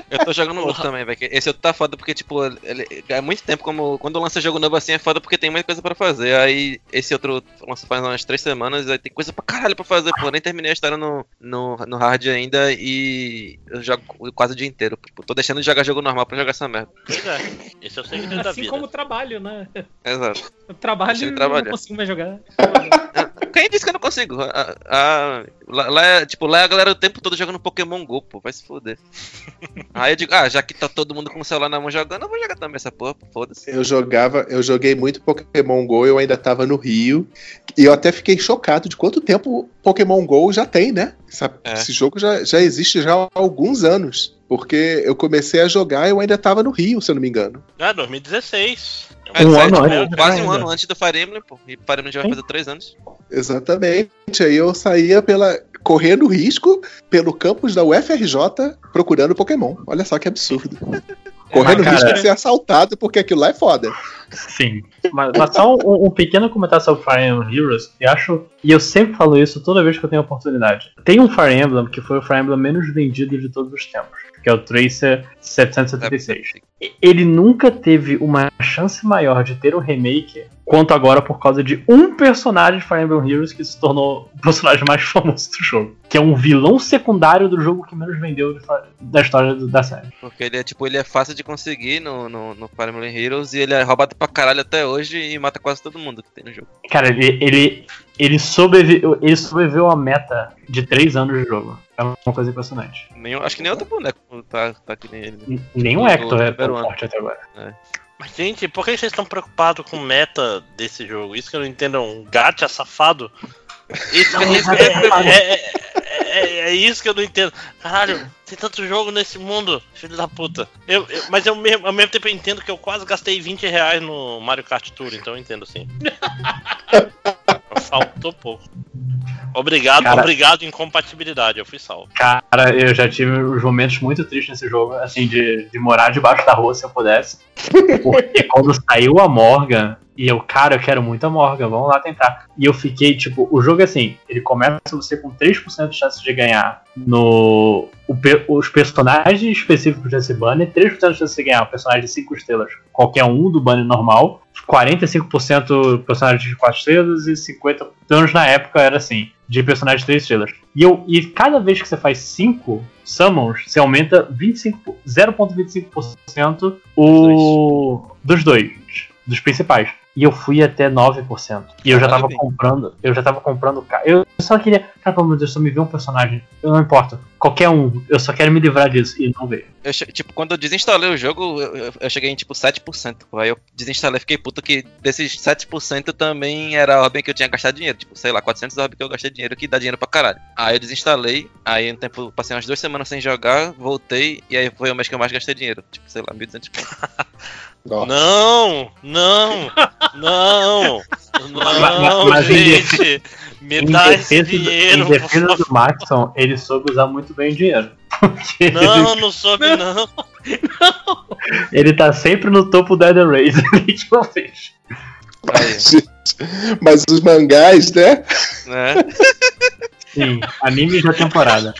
Eu 0.09 0.25
tô 0.25 0.33
jogando 0.33 0.59
outro 0.61 0.81
também, 0.81 1.05
velho. 1.05 1.17
Esse 1.21 1.49
outro 1.49 1.61
tá 1.61 1.71
foda 1.73 1.95
porque, 1.95 2.13
tipo, 2.13 2.43
ele, 2.63 2.85
é 3.07 3.21
muito 3.21 3.43
tempo 3.43 3.63
como. 3.63 3.97
Quando 3.97 4.19
lança 4.19 4.41
jogo 4.41 4.59
novo 4.59 4.75
assim 4.75 4.91
é 4.93 4.97
foda 4.99 5.21
porque 5.21 5.37
tem 5.37 5.49
muita 5.49 5.65
coisa 5.65 5.81
pra 5.81 5.95
fazer. 5.95 6.35
Aí 6.35 6.79
esse 6.91 7.13
outro 7.13 7.43
lança 7.67 7.87
faz 7.87 8.01
umas 8.03 8.25
três 8.25 8.41
semanas, 8.41 8.89
aí 8.89 8.97
tem 8.97 9.11
coisa 9.11 9.31
pra 9.31 9.43
caralho 9.45 9.75
pra 9.75 9.85
fazer, 9.85 10.11
pô. 10.19 10.25
Eu 10.27 10.31
nem 10.31 10.41
terminei 10.41 10.71
a 10.71 10.73
história 10.73 10.97
no, 10.97 11.25
no, 11.39 11.77
no 11.87 11.97
hard 11.97 12.27
ainda 12.27 12.71
e 12.73 13.57
eu 13.69 13.81
jogo 13.81 14.03
quase 14.33 14.53
o 14.53 14.55
dia 14.55 14.67
inteiro. 14.67 14.97
Pô, 15.15 15.23
tô 15.23 15.33
deixando 15.33 15.59
de 15.61 15.65
jogar 15.65 15.83
jogo 15.83 16.01
normal 16.01 16.25
pra 16.25 16.37
jogar 16.37 16.51
essa 16.51 16.67
merda. 16.67 16.89
Pois 17.05 17.25
é. 17.25 17.37
Esse 17.81 17.99
é 17.99 18.01
o 18.01 18.05
segredo 18.05 18.43
da 18.43 18.49
Assim 18.49 18.61
vida. 18.61 18.71
como 18.73 18.85
o 18.85 18.89
trabalho, 18.89 19.39
né? 19.39 19.67
Exato. 20.03 20.51
O 20.69 20.73
trabalho 20.73 21.23
eu 21.23 21.31
não 21.63 21.63
consigo 21.71 21.95
mais 21.95 22.07
jogar. 22.09 22.39
Quem 23.53 23.69
disse 23.69 23.83
que 23.83 23.89
eu 23.89 23.93
não 23.93 23.99
consigo. 23.99 24.41
A- 24.41 24.75
a- 24.85 25.45
lá, 25.67 25.89
lá 25.89 26.05
é, 26.05 26.25
tipo, 26.25 26.47
lá 26.47 26.59
é 26.61 26.63
a 26.63 26.67
galera 26.67 26.91
o 26.91 26.95
tempo 26.95 27.21
todo 27.21 27.35
jogando 27.35 27.59
Pokémon 27.59 28.05
GO, 28.05 28.21
pô. 28.21 28.39
Vai 28.39 28.53
se 28.53 28.63
foder. 28.65 28.97
Aí 29.93 30.13
eu 30.13 30.15
digo, 30.15 30.33
ah, 30.33 30.47
já 30.49 30.61
que 30.61 30.73
tá 30.73 30.87
todo 30.89 31.13
mundo 31.13 31.29
com 31.29 31.39
o 31.39 31.45
celular 31.45 31.69
na 31.69 31.79
mão 31.79 31.91
jogando, 31.91 32.23
eu 32.23 32.29
vou 32.29 32.39
jogar 32.41 32.55
também 32.55 32.75
essa 32.77 32.91
porra, 32.91 33.15
foda-se. 33.33 33.69
Eu 33.69 33.83
jogava, 33.83 34.45
eu 34.49 34.61
joguei 34.63 34.95
muito 34.95 35.21
Pokémon 35.21 35.85
GO, 35.85 36.05
eu 36.05 36.17
ainda 36.17 36.35
tava 36.37 36.65
no 36.65 36.75
Rio. 36.75 37.27
E 37.77 37.85
eu 37.85 37.93
até 37.93 38.11
fiquei 38.11 38.37
chocado 38.37 38.89
de 38.89 38.97
quanto 38.97 39.21
tempo 39.21 39.69
Pokémon 39.83 40.25
GO 40.25 40.51
já 40.51 40.65
tem, 40.65 40.91
né? 40.91 41.13
Essa- 41.29 41.53
É. 41.63 41.73
Esse 41.73 41.91
jogo 41.91 42.19
já, 42.19 42.43
já 42.43 42.59
existe 42.59 43.01
já 43.01 43.13
há 43.13 43.29
alguns 43.33 43.83
anos. 43.83 44.35
Porque 44.49 45.01
eu 45.05 45.15
comecei 45.15 45.61
a 45.61 45.67
jogar 45.69 46.07
e 46.07 46.09
eu 46.11 46.19
ainda 46.19 46.37
tava 46.37 46.61
no 46.61 46.71
Rio, 46.71 46.99
se 47.01 47.09
eu 47.09 47.15
não 47.15 47.21
me 47.21 47.29
engano. 47.29 47.63
Ah, 47.79 47.93
2016. 47.93 49.07
É, 49.33 49.45
Um 49.45 49.53
saiu, 49.53 49.61
ano 49.63 49.75
tipo, 49.75 49.85
antes 49.95 50.15
quase 50.17 50.41
um 50.41 50.51
ano 50.51 50.69
antes 50.69 50.85
do 50.85 50.93
Fire 50.95 51.21
Emblem, 51.21 51.41
pô. 51.47 51.57
E 51.65 51.77
Fire 51.77 51.99
Emblem 51.99 52.11
já 52.11 52.21
vai 52.21 52.31
fazer 52.31 52.43
três 52.43 52.67
anos. 52.67 52.97
Exatamente. 53.31 54.09
Aí 54.41 54.55
eu 54.55 54.73
saía 54.73 55.21
pela. 55.21 55.57
Correndo 55.83 56.27
risco 56.27 56.81
pelo 57.09 57.33
campus 57.33 57.73
da 57.75 57.83
UFRJ 57.83 58.75
procurando 58.93 59.35
Pokémon. 59.35 59.75
Olha 59.87 60.05
só 60.05 60.17
que 60.19 60.27
absurdo. 60.27 60.77
Correndo 61.51 61.83
cara- 61.83 61.97
risco 61.97 62.13
de 62.13 62.19
ser 62.21 62.29
assaltado, 62.29 62.95
porque 62.95 63.19
aquilo 63.19 63.41
lá 63.41 63.49
é 63.49 63.53
foda. 63.53 63.91
Sim. 64.31 64.83
Mas, 65.11 65.33
mas 65.37 65.53
só 65.53 65.75
um, 65.75 66.05
um 66.05 66.09
pequeno 66.09 66.49
comentário 66.49 66.85
sobre 66.85 67.03
Fire 67.03 67.21
Emblem 67.27 67.53
Heroes, 67.53 67.87
que 67.87 68.05
acho. 68.07 68.45
E 68.63 68.71
eu 68.71 68.79
sempre 68.79 69.17
falo 69.17 69.37
isso 69.37 69.61
toda 69.61 69.83
vez 69.83 69.97
que 69.97 70.05
eu 70.05 70.09
tenho 70.09 70.21
oportunidade. 70.21 70.91
Tem 71.03 71.19
um 71.19 71.27
Fire 71.27 71.53
Emblem 71.53 71.87
que 71.87 71.99
foi 71.99 72.19
o 72.19 72.21
Fire 72.21 72.39
Emblem 72.39 72.57
menos 72.57 72.93
vendido 72.93 73.37
de 73.37 73.49
todos 73.49 73.73
os 73.73 73.85
tempos, 73.85 74.17
que 74.41 74.49
é 74.49 74.53
o 74.53 74.59
Tracer 74.59 75.25
776. 75.41 76.53
E- 76.81 76.91
Ele 77.01 77.25
nunca 77.25 77.69
teve 77.69 78.15
uma 78.15 78.49
chance 78.61 79.05
maior 79.05 79.43
de 79.43 79.55
ter 79.55 79.75
um 79.75 79.79
remake 79.79 80.45
quanto 80.71 80.93
agora 80.93 81.21
por 81.21 81.37
causa 81.37 81.61
de 81.61 81.83
um 81.85 82.15
personagem 82.15 82.79
de 82.79 82.85
Fire 82.85 83.01
Emblem 83.01 83.29
Heroes 83.29 83.51
que 83.51 83.61
se 83.61 83.77
tornou 83.77 84.31
o 84.33 84.39
personagem 84.41 84.85
mais 84.87 85.01
famoso 85.03 85.51
do 85.51 85.57
jogo. 85.65 85.97
Que 86.07 86.17
é 86.17 86.21
um 86.21 86.33
vilão 86.33 86.79
secundário 86.79 87.49
do 87.49 87.59
jogo 87.59 87.83
que 87.85 87.93
menos 87.93 88.17
vendeu 88.21 88.57
da 89.01 89.19
história 89.19 89.53
da 89.53 89.83
série. 89.83 90.07
Porque 90.21 90.45
ele 90.45 90.55
é, 90.55 90.63
tipo, 90.63 90.87
ele 90.87 90.95
é 90.95 91.03
fácil 91.03 91.35
de 91.35 91.43
conseguir 91.43 91.99
no, 91.99 92.29
no, 92.29 92.53
no 92.55 92.69
Fire 92.69 92.89
Emblem 92.89 93.13
Heroes 93.13 93.51
e 93.51 93.59
ele 93.59 93.73
é 93.73 93.83
roubado 93.83 94.15
pra 94.15 94.29
caralho 94.29 94.61
até 94.61 94.85
hoje 94.85 95.17
e 95.19 95.37
mata 95.37 95.59
quase 95.59 95.83
todo 95.83 95.99
mundo 95.99 96.23
que 96.23 96.31
tem 96.31 96.45
no 96.45 96.53
jogo. 96.53 96.69
Cara, 96.89 97.09
ele, 97.09 97.37
ele, 97.41 97.85
ele, 98.17 98.39
sobreviveu, 98.39 99.17
ele 99.21 99.35
sobreviveu 99.35 99.89
a 99.91 99.95
meta 99.97 100.53
de 100.69 100.83
3 100.83 101.17
anos 101.17 101.37
de 101.37 101.49
jogo. 101.49 101.77
É 101.97 102.03
uma 102.03 102.15
coisa 102.33 102.49
impressionante. 102.49 103.09
Nenhum, 103.13 103.41
acho 103.43 103.57
que 103.57 103.61
nem 103.61 103.71
outro 103.71 103.85
boneco 103.85 104.17
tá, 104.49 104.73
tá 104.85 104.95
que 104.95 105.11
nem 105.11 105.21
ele. 105.21 105.37
N- 105.47 105.61
Nenhum 105.75 106.07
Hector 106.07 106.41
é 106.41 106.51
tão 106.53 106.77
forte 106.77 107.03
até 107.05 107.17
agora. 107.17 107.39
Mas, 107.55 107.75
gente, 108.35 108.67
por 108.67 108.85
que 108.85 108.97
vocês 108.97 109.11
estão 109.11 109.25
preocupados 109.25 109.85
com 109.89 109.97
o 109.97 110.01
meta 110.01 110.63
desse 110.75 111.05
jogo? 111.07 111.35
Isso 111.35 111.49
que 111.49 111.55
eu 111.55 111.61
não 111.61 111.67
entendo, 111.67 111.97
é 111.97 111.99
um 111.99 112.23
gacha 112.23 112.67
safado? 112.67 113.31
Isso 114.13 114.37
que 114.37 114.43
eu- 114.43 114.73
é, 114.73 115.29
é- 115.29 115.53
é- 115.53 116.39
é- 116.39 116.59
é 116.69 116.73
isso 116.73 117.01
que 117.03 117.09
eu 117.09 117.13
não 117.13 117.23
entendo. 117.23 117.51
Caralho, 117.81 118.29
tem 118.45 118.57
tanto 118.57 118.87
jogo 118.87 119.11
nesse 119.11 119.37
mundo, 119.37 119.81
filho 119.93 120.15
da 120.15 120.27
puta. 120.27 120.67
Eu, 120.87 121.05
eu- 121.09 121.23
mas 121.29 121.45
eu 121.45 121.55
mesmo, 121.55 121.85
ao 121.87 121.93
mesmo 121.93 122.11
tempo 122.11 122.27
eu 122.27 122.33
entendo 122.33 122.61
que 122.61 122.71
eu 122.71 122.77
quase 122.77 123.05
gastei 123.05 123.41
20 123.41 123.67
reais 123.67 124.01
no 124.01 124.39
Mario 124.39 124.63
Kart 124.63 124.89
Tour, 124.91 125.13
então 125.13 125.33
eu 125.33 125.39
entendo 125.39 125.65
sim. 125.65 125.87
Faltou 127.79 128.33
pouco. 128.33 128.63
Obrigado, 129.53 130.03
Cara- 130.03 130.21
obrigado, 130.21 130.63
incompatibilidade, 130.63 131.59
eu 131.59 131.65
fui 131.65 131.77
salvo. 131.77 132.07
Cara, 132.15 132.73
eu 132.73 132.93
já 132.95 133.07
tive 133.09 133.31
uns 133.31 133.61
momentos 133.63 133.99
muito 133.99 134.23
tristes 134.23 134.49
nesse 134.49 134.69
jogo, 134.69 134.93
assim, 134.93 135.27
de, 135.27 135.67
de 135.69 135.79
morar 135.79 136.09
debaixo 136.11 136.45
da 136.45 136.53
rua 136.53 136.73
se 136.73 136.85
eu 136.85 136.89
pudesse. 136.89 137.39
Porque 138.01 138.43
quando 138.43 138.73
saiu 138.89 139.19
a 139.19 139.27
Morgan, 139.27 139.97
e 140.17 140.27
eu, 140.27 140.39
cara, 140.41 140.75
eu 140.75 140.79
quero 140.79 141.01
muito 141.01 141.25
a 141.25 141.29
Morgan, 141.29 141.69
vamos 141.69 141.87
lá 141.87 141.99
tentar. 141.99 142.45
E 142.57 142.65
eu 142.65 142.73
fiquei, 142.73 143.15
tipo, 143.15 143.47
o 143.51 143.61
jogo 143.61 143.81
é 143.81 143.85
assim, 143.85 144.17
ele 144.27 144.41
começa 144.41 144.79
você 144.91 145.17
com 145.17 145.31
3% 145.31 145.89
de 145.89 145.95
chance 145.95 146.21
de 146.21 146.33
ganhar 146.33 146.83
no. 146.95 147.87
o 148.07 148.17
os 148.49 148.67
personagens 148.67 149.57
específicos 149.57 150.11
desse 150.11 150.33
banner, 150.33 150.71
3% 150.71 151.11
de 151.11 151.17
chance 151.17 151.35
de 151.35 151.43
ganhar 151.43 151.63
o 151.63 151.67
personagem 151.67 152.03
de 152.03 152.11
5 152.11 152.35
estrelas, 152.35 152.71
qualquer 152.91 153.23
um 153.23 153.49
do 153.49 153.61
banner 153.61 153.85
normal, 153.85 154.41
45% 154.67 156.03
personagens 156.03 156.43
de 156.43 156.55
4 156.55 156.77
estrelas 156.77 157.27
e 157.27 157.33
50%, 157.33 157.87
pelo 158.07 158.19
menos 158.19 158.33
na 158.33 158.45
época 158.45 158.81
era 158.81 158.97
assim, 158.97 159.31
de 159.47 159.63
personagens 159.63 160.01
de 160.01 160.07
3 160.07 160.21
estrelas. 160.21 160.51
E, 160.75 160.83
eu, 160.83 161.03
e 161.07 161.25
cada 161.25 161.59
vez 161.59 161.81
que 161.81 161.87
você 161.87 161.97
faz 161.97 162.17
5 162.19 162.83
summons, 163.03 163.63
você 163.65 163.79
aumenta 163.79 164.27
25, 164.29 164.97
0,25% 165.07 166.75
o 166.95 168.05
dos 168.23 168.43
dois, 168.43 168.71
dos 169.25 169.39
principais. 169.39 169.89
E 170.15 170.23
eu 170.23 170.31
fui 170.31 170.61
até 170.61 170.89
9%. 170.89 171.63
E 171.85 171.91
eu 171.91 171.99
já 171.99 172.07
tava 172.07 172.27
comprando, 172.27 172.93
eu 173.01 173.13
já 173.13 173.23
tava 173.23 173.39
comprando 173.39 173.85
Eu 174.05 174.25
só 174.39 174.59
queria, 174.59 174.79
cara, 175.01 175.13
pelo 175.15 175.25
amor 175.25 175.35
de 175.35 175.39
Deus, 175.39 175.53
só 175.53 175.59
me 175.59 175.69
vê 175.69 175.79
um 175.79 175.85
personagem. 175.85 176.43
Eu 176.61 176.71
não 176.71 176.81
importa. 176.81 177.19
Qualquer 177.39 177.69
um, 177.69 178.03
eu 178.09 178.19
só 178.19 178.33
quero 178.33 178.51
me 178.51 178.59
livrar 178.59 178.89
disso. 178.89 179.21
E 179.21 179.33
não 179.39 179.47
veio. 179.47 179.65
Eu 179.83 179.91
tipo, 179.93 180.31
quando 180.33 180.51
eu 180.51 180.57
desinstalei 180.57 181.09
o 181.09 181.17
jogo, 181.17 181.59
eu, 181.61 181.93
eu- 181.99 182.09
cheguei 182.09 182.29
em 182.29 182.35
tipo 182.35 182.53
7%. 182.53 183.25
pô. 183.31 183.39
Aí 183.39 183.49
eu 183.49 183.57
desinstalei 183.73 184.19
fiquei 184.19 184.37
puto 184.37 184.61
que 184.61 184.85
desses 185.01 185.35
7% 185.37 186.13
também 186.13 186.75
era 186.75 186.97
a 186.97 187.01
Orben 187.03 187.23
que 187.23 187.31
eu 187.31 187.33
tinha 187.33 187.47
gastado 187.47 187.75
dinheiro. 187.75 187.97
Tipo, 187.97 188.15
sei 188.15 188.31
lá, 188.31 188.41
400 188.41 188.77
Orben 188.77 188.97
que 188.97 189.03
eu 189.03 189.09
gastei 189.09 189.31
dinheiro 189.31 189.55
que 189.55 189.67
dá 189.67 189.77
dinheiro 189.79 189.97
pra 189.97 190.07
caralho. 190.07 190.39
Aí 190.55 190.75
eu 190.75 190.79
desinstalei, 190.79 191.49
aí 191.65 191.91
um 191.91 191.95
tempo, 191.95 192.31
passei 192.35 192.55
umas 192.55 192.65
duas 192.65 192.79
semanas 192.79 193.07
sem 193.07 193.19
jogar, 193.21 193.71
voltei, 193.71 194.43
e 194.49 194.57
aí 194.57 194.69
foi 194.77 194.91
o 194.91 194.95
mês 194.95 195.07
que 195.07 195.15
eu 195.15 195.19
mais 195.19 195.31
gastei 195.31 195.55
dinheiro. 195.55 195.83
Tipo, 195.89 196.07
sei 196.11 196.21
lá, 196.21 196.33
1.200 196.35 196.69
pontos. 196.69 196.97
Nossa. 197.85 198.05
Não, 198.05 198.91
não, 199.01 199.71
não, 200.15 201.01
não, 201.49 202.29
mas 202.29 202.47
em 202.49 202.75
gente, 202.75 203.23
me 203.61 203.79
Em 203.79 203.85
dá 203.85 204.13
esse 204.13 204.35
defesa, 204.41 204.43
do, 204.51 204.59
dinheiro, 204.63 205.03
em 205.03 205.07
defesa 205.09 205.47
do 205.47 205.65
Maxon, 205.69 206.31
ele 206.35 206.57
soube 206.57 206.91
usar 206.91 207.07
muito 207.07 207.33
bem 207.33 207.51
o 207.51 207.55
dinheiro. 207.55 207.91
Não, 208.73 209.15
não 209.15 209.31
soube 209.31 209.65
não. 209.75 210.07
ele 211.73 211.93
tá 211.93 212.13
sempre 212.13 212.49
no 212.51 212.69
topo 212.69 212.95
da 212.95 213.09
Eder 213.09 213.27
Race 213.27 213.61
vejo. 214.33 214.71
Aí, 215.53 215.73
Mas 216.81 217.03
os 217.09 217.19
mangás, 217.21 217.91
né? 217.93 218.23
né? 218.67 218.93
Sim, 220.13 220.39
anime 220.61 221.01
da 221.01 221.13
temporada. 221.13 221.73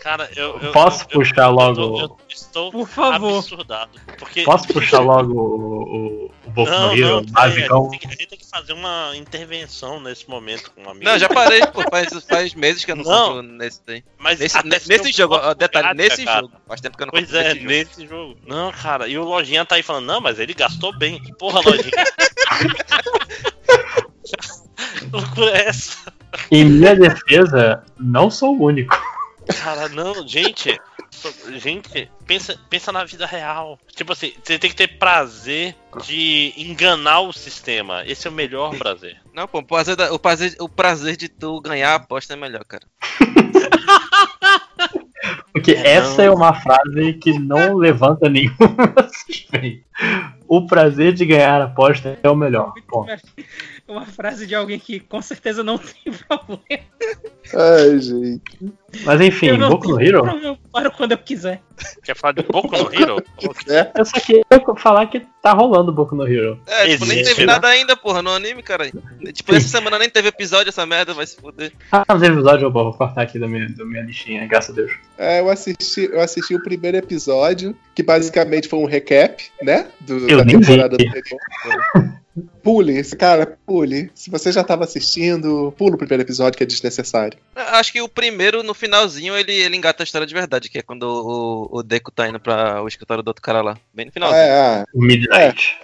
Cara, 0.00 0.28
eu, 0.36 0.58
eu 0.60 0.70
Posso 0.72 1.04
eu- 1.04 1.08
puxar 1.20 1.46
eu 1.46 1.52
logo- 1.52 2.18
estou 2.54 2.70
Por 2.70 2.88
favor. 2.88 3.38
absurdado. 3.38 3.90
Porque 4.18 4.42
Posso 4.44 4.68
puxar 4.68 5.00
logo 5.00 5.32
o, 5.32 5.82
o, 5.82 6.30
o 6.46 6.50
Boku 6.50 6.70
não, 6.70 6.86
no 6.88 6.96
Hero, 6.96 7.26
não, 7.26 7.42
a, 7.42 7.48
gente 7.50 7.68
tem, 7.68 7.98
que- 7.98 8.06
a 8.06 8.10
gente 8.10 8.26
tem 8.28 8.38
que 8.38 8.48
fazer 8.48 8.72
uma 8.72 9.12
intervenção 9.16 10.00
nesse 10.00 10.28
momento 10.30 10.70
com 10.70 10.82
um 10.82 10.90
amigo. 10.90 11.04
Não, 11.04 11.18
já 11.18 11.28
parei, 11.28 11.60
pô. 11.66 11.82
Faz, 11.90 12.24
faz 12.24 12.54
meses 12.54 12.84
que 12.84 12.92
eu 12.92 12.96
não, 12.96 13.04
Não. 13.04 13.26
compro 13.36 13.42
nesse 13.42 13.80
daí. 13.86 14.04
Mas 14.18 14.38
Nesse, 14.38 14.64
nesse 14.66 15.12
jogo, 15.12 15.36
detalhe, 15.54 15.94
nesse 15.96 16.24
cara. 16.24 16.40
jogo. 16.42 16.52
Faz 16.66 16.80
tempo 16.80 16.96
que 16.96 17.02
eu 17.02 17.06
não 17.06 17.12
Pois 17.12 17.24
compro 17.26 17.38
é, 17.38 17.44
nesse 17.54 17.58
jogo. 17.60 17.68
nesse 17.70 18.06
jogo. 18.06 18.36
Não, 18.46 18.72
cara, 18.72 19.08
e 19.08 19.18
o 19.18 19.24
Lojinha 19.24 19.64
tá 19.64 19.74
aí 19.74 19.82
falando, 19.82 20.06
não, 20.06 20.20
mas 20.20 20.38
ele 20.38 20.54
gastou 20.54 20.96
bem. 20.96 21.20
Que 21.20 21.32
porra, 21.36 21.60
Lojinha? 21.60 21.90
Que 24.98 25.06
loucura 25.10 25.50
é 25.56 25.68
essa? 25.68 26.12
Em 26.50 26.64
minha 26.64 26.96
defesa, 26.96 27.82
não 27.98 28.30
sou 28.30 28.56
o 28.56 28.64
único. 28.64 28.96
Cara, 29.62 29.88
não, 29.90 30.26
gente. 30.26 30.80
Gente, 31.58 32.10
pensa, 32.26 32.58
pensa 32.68 32.90
na 32.92 33.04
vida 33.04 33.26
real. 33.26 33.78
Tipo 33.94 34.12
assim, 34.12 34.32
você 34.42 34.58
tem 34.58 34.70
que 34.70 34.76
ter 34.76 34.98
prazer 34.98 35.74
de 36.04 36.52
enganar 36.56 37.20
o 37.20 37.32
sistema. 37.32 38.02
Esse 38.06 38.26
é 38.26 38.30
o 38.30 38.34
melhor 38.34 38.76
prazer. 38.76 39.16
Não, 39.32 39.46
pô, 39.48 39.58
o 39.58 39.64
prazer, 39.64 39.96
da- 39.96 40.12
o, 40.12 40.18
prazer, 40.18 40.54
o 40.60 40.68
prazer 40.68 41.16
de 41.16 41.28
tu 41.28 41.60
ganhar 41.60 41.92
a 41.92 41.96
aposta 41.96 42.32
é 42.34 42.36
melhor, 42.36 42.64
cara. 42.64 42.84
Porque 45.52 45.72
É, 45.72 45.94
essa 45.94 46.18
não. 46.18 46.24
é 46.24 46.30
uma 46.36 46.52
frase 46.60 47.14
que 47.14 47.38
não 47.38 47.76
levanta 47.76 48.28
nenhuma 48.28 48.56
suspeita. 49.26 49.84
O 50.46 50.66
prazer 50.66 51.12
de 51.14 51.24
ganhar 51.24 51.60
a 51.62 51.64
aposta 51.64 52.18
é 52.22 52.28
o 52.28 52.36
melhor. 52.36 52.72
Bom, 52.88 53.06
Uma 53.86 54.06
frase 54.06 54.46
de 54.46 54.54
alguém 54.54 54.78
que 54.78 54.98
com 54.98 55.20
certeza 55.20 55.62
não 55.62 55.76
tem 55.78 56.10
problema. 56.12 56.62
Ai, 57.52 57.98
gente. 57.98 58.72
mas 59.04 59.20
enfim, 59.20 59.48
eu 59.48 59.58
não 59.58 59.68
Boku 59.68 59.88
no 59.88 60.00
Hero, 60.00 60.22
problema, 60.22 60.48
Eu 60.48 60.58
paro 60.72 60.90
quando 60.90 61.12
eu 61.12 61.18
quiser. 61.18 61.60
Quer 62.02 62.16
falar 62.16 62.32
de 62.32 62.42
Boku 62.44 62.70
no 62.70 62.94
Hero? 62.94 63.22
eu 63.94 64.04
só 64.06 64.18
queria 64.20 64.42
falar 64.78 65.06
que 65.06 65.20
tá 65.42 65.52
rolando 65.52 65.92
Boku 65.92 66.16
no 66.16 66.26
Hero. 66.26 66.58
É, 66.66 66.88
tipo, 66.88 67.04
nem 67.04 67.18
Existe, 67.18 67.34
teve 67.34 67.46
né? 67.46 67.52
nada 67.52 67.68
ainda, 67.68 67.94
porra, 67.94 68.22
no 68.22 68.30
anime, 68.30 68.62
cara. 68.62 68.90
Tipo, 69.34 69.54
essa 69.54 69.68
semana 69.68 69.98
nem 69.98 70.08
teve 70.08 70.28
episódio, 70.28 70.70
essa 70.70 70.86
merda 70.86 71.12
vai 71.12 71.26
se 71.26 71.36
fuder. 71.36 71.70
Ah, 71.92 72.04
mas 72.08 72.22
episódio 72.22 72.64
eu 72.66 72.72
vou 72.72 72.90
cortar 72.94 73.20
aqui 73.22 73.38
da 73.38 73.46
minha, 73.46 73.68
da 73.68 73.84
minha 73.84 74.02
listinha, 74.02 74.46
graças 74.46 74.70
a 74.70 74.74
Deus. 74.80 74.92
É, 75.18 75.40
eu 75.40 75.50
assisti, 75.50 76.08
eu 76.10 76.22
assisti 76.22 76.54
o 76.54 76.62
primeiro 76.62 76.96
episódio, 76.96 77.76
que 77.94 78.02
basicamente 78.02 78.66
foi 78.66 78.78
um 78.78 78.86
recap, 78.86 79.44
né? 79.62 79.88
Do, 80.00 80.26
Eu 80.26 80.38
da 80.38 80.44
nem 80.46 80.58
vi. 80.58 80.64
temporada 80.66 80.94
anterior. 80.94 82.14
Pule, 82.62 82.96
esse 82.98 83.14
cara, 83.14 83.58
pule. 83.64 84.10
Se 84.14 84.28
você 84.28 84.50
já 84.50 84.64
tava 84.64 84.84
assistindo, 84.84 85.72
pula 85.78 85.94
o 85.94 85.98
primeiro 85.98 86.22
episódio 86.22 86.56
que 86.56 86.64
é 86.64 86.66
desnecessário. 86.66 87.38
Acho 87.54 87.92
que 87.92 88.02
o 88.02 88.08
primeiro, 88.08 88.62
no 88.62 88.74
finalzinho, 88.74 89.36
ele, 89.36 89.52
ele 89.52 89.76
engata 89.76 90.02
a 90.02 90.04
história 90.04 90.26
de 90.26 90.34
verdade, 90.34 90.68
que 90.68 90.78
é 90.78 90.82
quando 90.82 91.04
o, 91.04 91.78
o 91.78 91.82
Deku 91.82 92.10
tá 92.10 92.28
indo 92.28 92.40
pra 92.40 92.82
o 92.82 92.88
escritório 92.88 93.22
do 93.22 93.28
outro 93.28 93.42
cara 93.42 93.62
lá. 93.62 93.78
Bem 93.92 94.06
no 94.06 94.12
finalzinho. 94.12 94.40
É, 94.40 94.60
ah, 94.60 94.84
Midnight. 94.92 95.78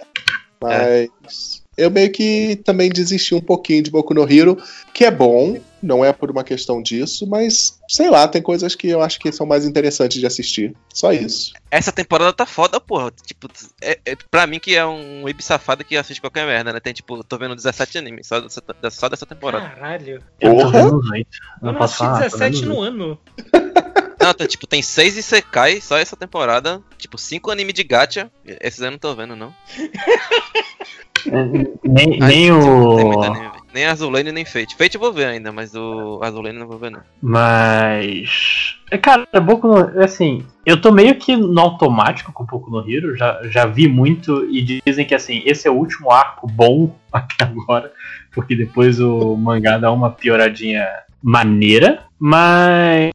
mas. 0.61 1.63
eu 1.77 1.89
meio 1.89 2.11
que 2.11 2.57
também 2.57 2.89
desisti 2.89 3.33
um 3.33 3.41
pouquinho 3.41 3.83
de 3.83 3.91
Boku 3.91 4.13
no 4.13 4.29
Hero, 4.29 4.57
que 4.93 5.05
é 5.05 5.11
bom, 5.11 5.57
não 5.81 6.03
é 6.05 6.11
por 6.13 6.29
uma 6.31 6.43
questão 6.43 6.81
disso, 6.81 7.27
mas 7.27 7.79
sei 7.87 8.09
lá, 8.09 8.27
tem 8.27 8.41
coisas 8.41 8.75
que 8.75 8.87
eu 8.87 9.01
acho 9.01 9.19
que 9.19 9.31
são 9.31 9.45
mais 9.45 9.65
interessantes 9.65 10.19
de 10.19 10.25
assistir. 10.25 10.75
Só 10.93 11.11
isso. 11.11 11.53
Essa 11.69 11.91
temporada 11.91 12.31
tá 12.33 12.45
foda, 12.45 12.79
porra. 12.79 13.11
Tipo, 13.25 13.47
é, 13.81 13.99
é, 14.05 14.15
pra 14.29 14.45
mim 14.47 14.59
que 14.59 14.75
é 14.75 14.85
um 14.85 15.23
web 15.23 15.43
safado 15.43 15.83
que 15.83 15.97
assiste 15.97 16.21
qualquer 16.21 16.45
merda, 16.45 16.71
né? 16.73 16.79
Tem, 16.79 16.93
tipo, 16.93 17.23
tô 17.23 17.37
vendo 17.37 17.55
17 17.55 17.97
animes 17.97 18.27
só 18.27 18.39
dessa, 18.39 18.61
só 18.91 19.09
dessa 19.09 19.25
temporada. 19.25 19.69
Caralho. 19.69 20.21
Eu 20.39 20.55
tô 20.55 20.61
Porra! 20.63 20.79
Eu 20.79 20.91
Não 21.61 21.71
não 21.71 21.75
posso 21.75 22.03
assisti 22.03 22.05
falar. 22.05 22.29
tô 22.29 22.37
17 22.37 22.59
vendo 22.61 22.69
os 22.71 22.75
no 22.75 22.81
ano. 22.81 23.19
Não, 24.21 24.33
tá, 24.35 24.45
tipo, 24.47 24.67
tem 24.67 24.83
6 24.83 25.17
Isekai 25.17 25.81
só 25.81 25.97
essa 25.97 26.15
temporada. 26.15 26.79
Tipo, 26.97 27.17
5 27.17 27.49
anime 27.49 27.73
de 27.73 27.83
gacha. 27.83 28.29
Esses 28.45 28.79
eu 28.79 28.91
não 28.91 28.99
tô 28.99 29.15
vendo, 29.15 29.35
não. 29.35 29.51
Nem, 31.83 32.17
Ai, 32.21 32.27
nem 32.29 32.45
tipo, 32.45 32.57
o. 32.59 33.50
nem 33.73 33.85
Azulane 33.85 34.31
nem 34.31 34.45
Fate. 34.45 34.75
Fate 34.75 34.95
eu 34.95 35.01
vou 35.01 35.13
ver 35.13 35.25
ainda, 35.25 35.51
mas 35.51 35.73
o 35.75 36.19
Azulane 36.21 36.57
não 36.57 36.67
vou 36.67 36.77
ver, 36.77 36.91
não. 36.91 37.01
Mas. 37.21 38.77
é, 38.89 38.97
Cara, 38.97 39.25
Boku 39.41 39.67
no. 39.67 40.03
Assim, 40.03 40.45
eu 40.65 40.79
tô 40.79 40.91
meio 40.91 41.15
que 41.15 41.35
no 41.35 41.59
automático 41.59 42.31
com 42.31 42.45
Boku 42.45 42.69
no 42.69 42.89
Hero. 42.89 43.15
Já, 43.15 43.41
já 43.45 43.65
vi 43.65 43.87
muito 43.87 44.45
e 44.49 44.81
dizem 44.85 45.05
que, 45.05 45.15
assim, 45.15 45.41
esse 45.45 45.67
é 45.67 45.71
o 45.71 45.75
último 45.75 46.11
arco 46.11 46.47
bom 46.47 46.95
até 47.11 47.43
agora. 47.43 47.91
Porque 48.33 48.55
depois 48.55 48.99
o 48.99 49.35
mangá 49.35 49.77
dá 49.77 49.91
uma 49.91 50.11
pioradinha 50.11 50.87
maneira. 51.21 52.03
Mas. 52.19 53.11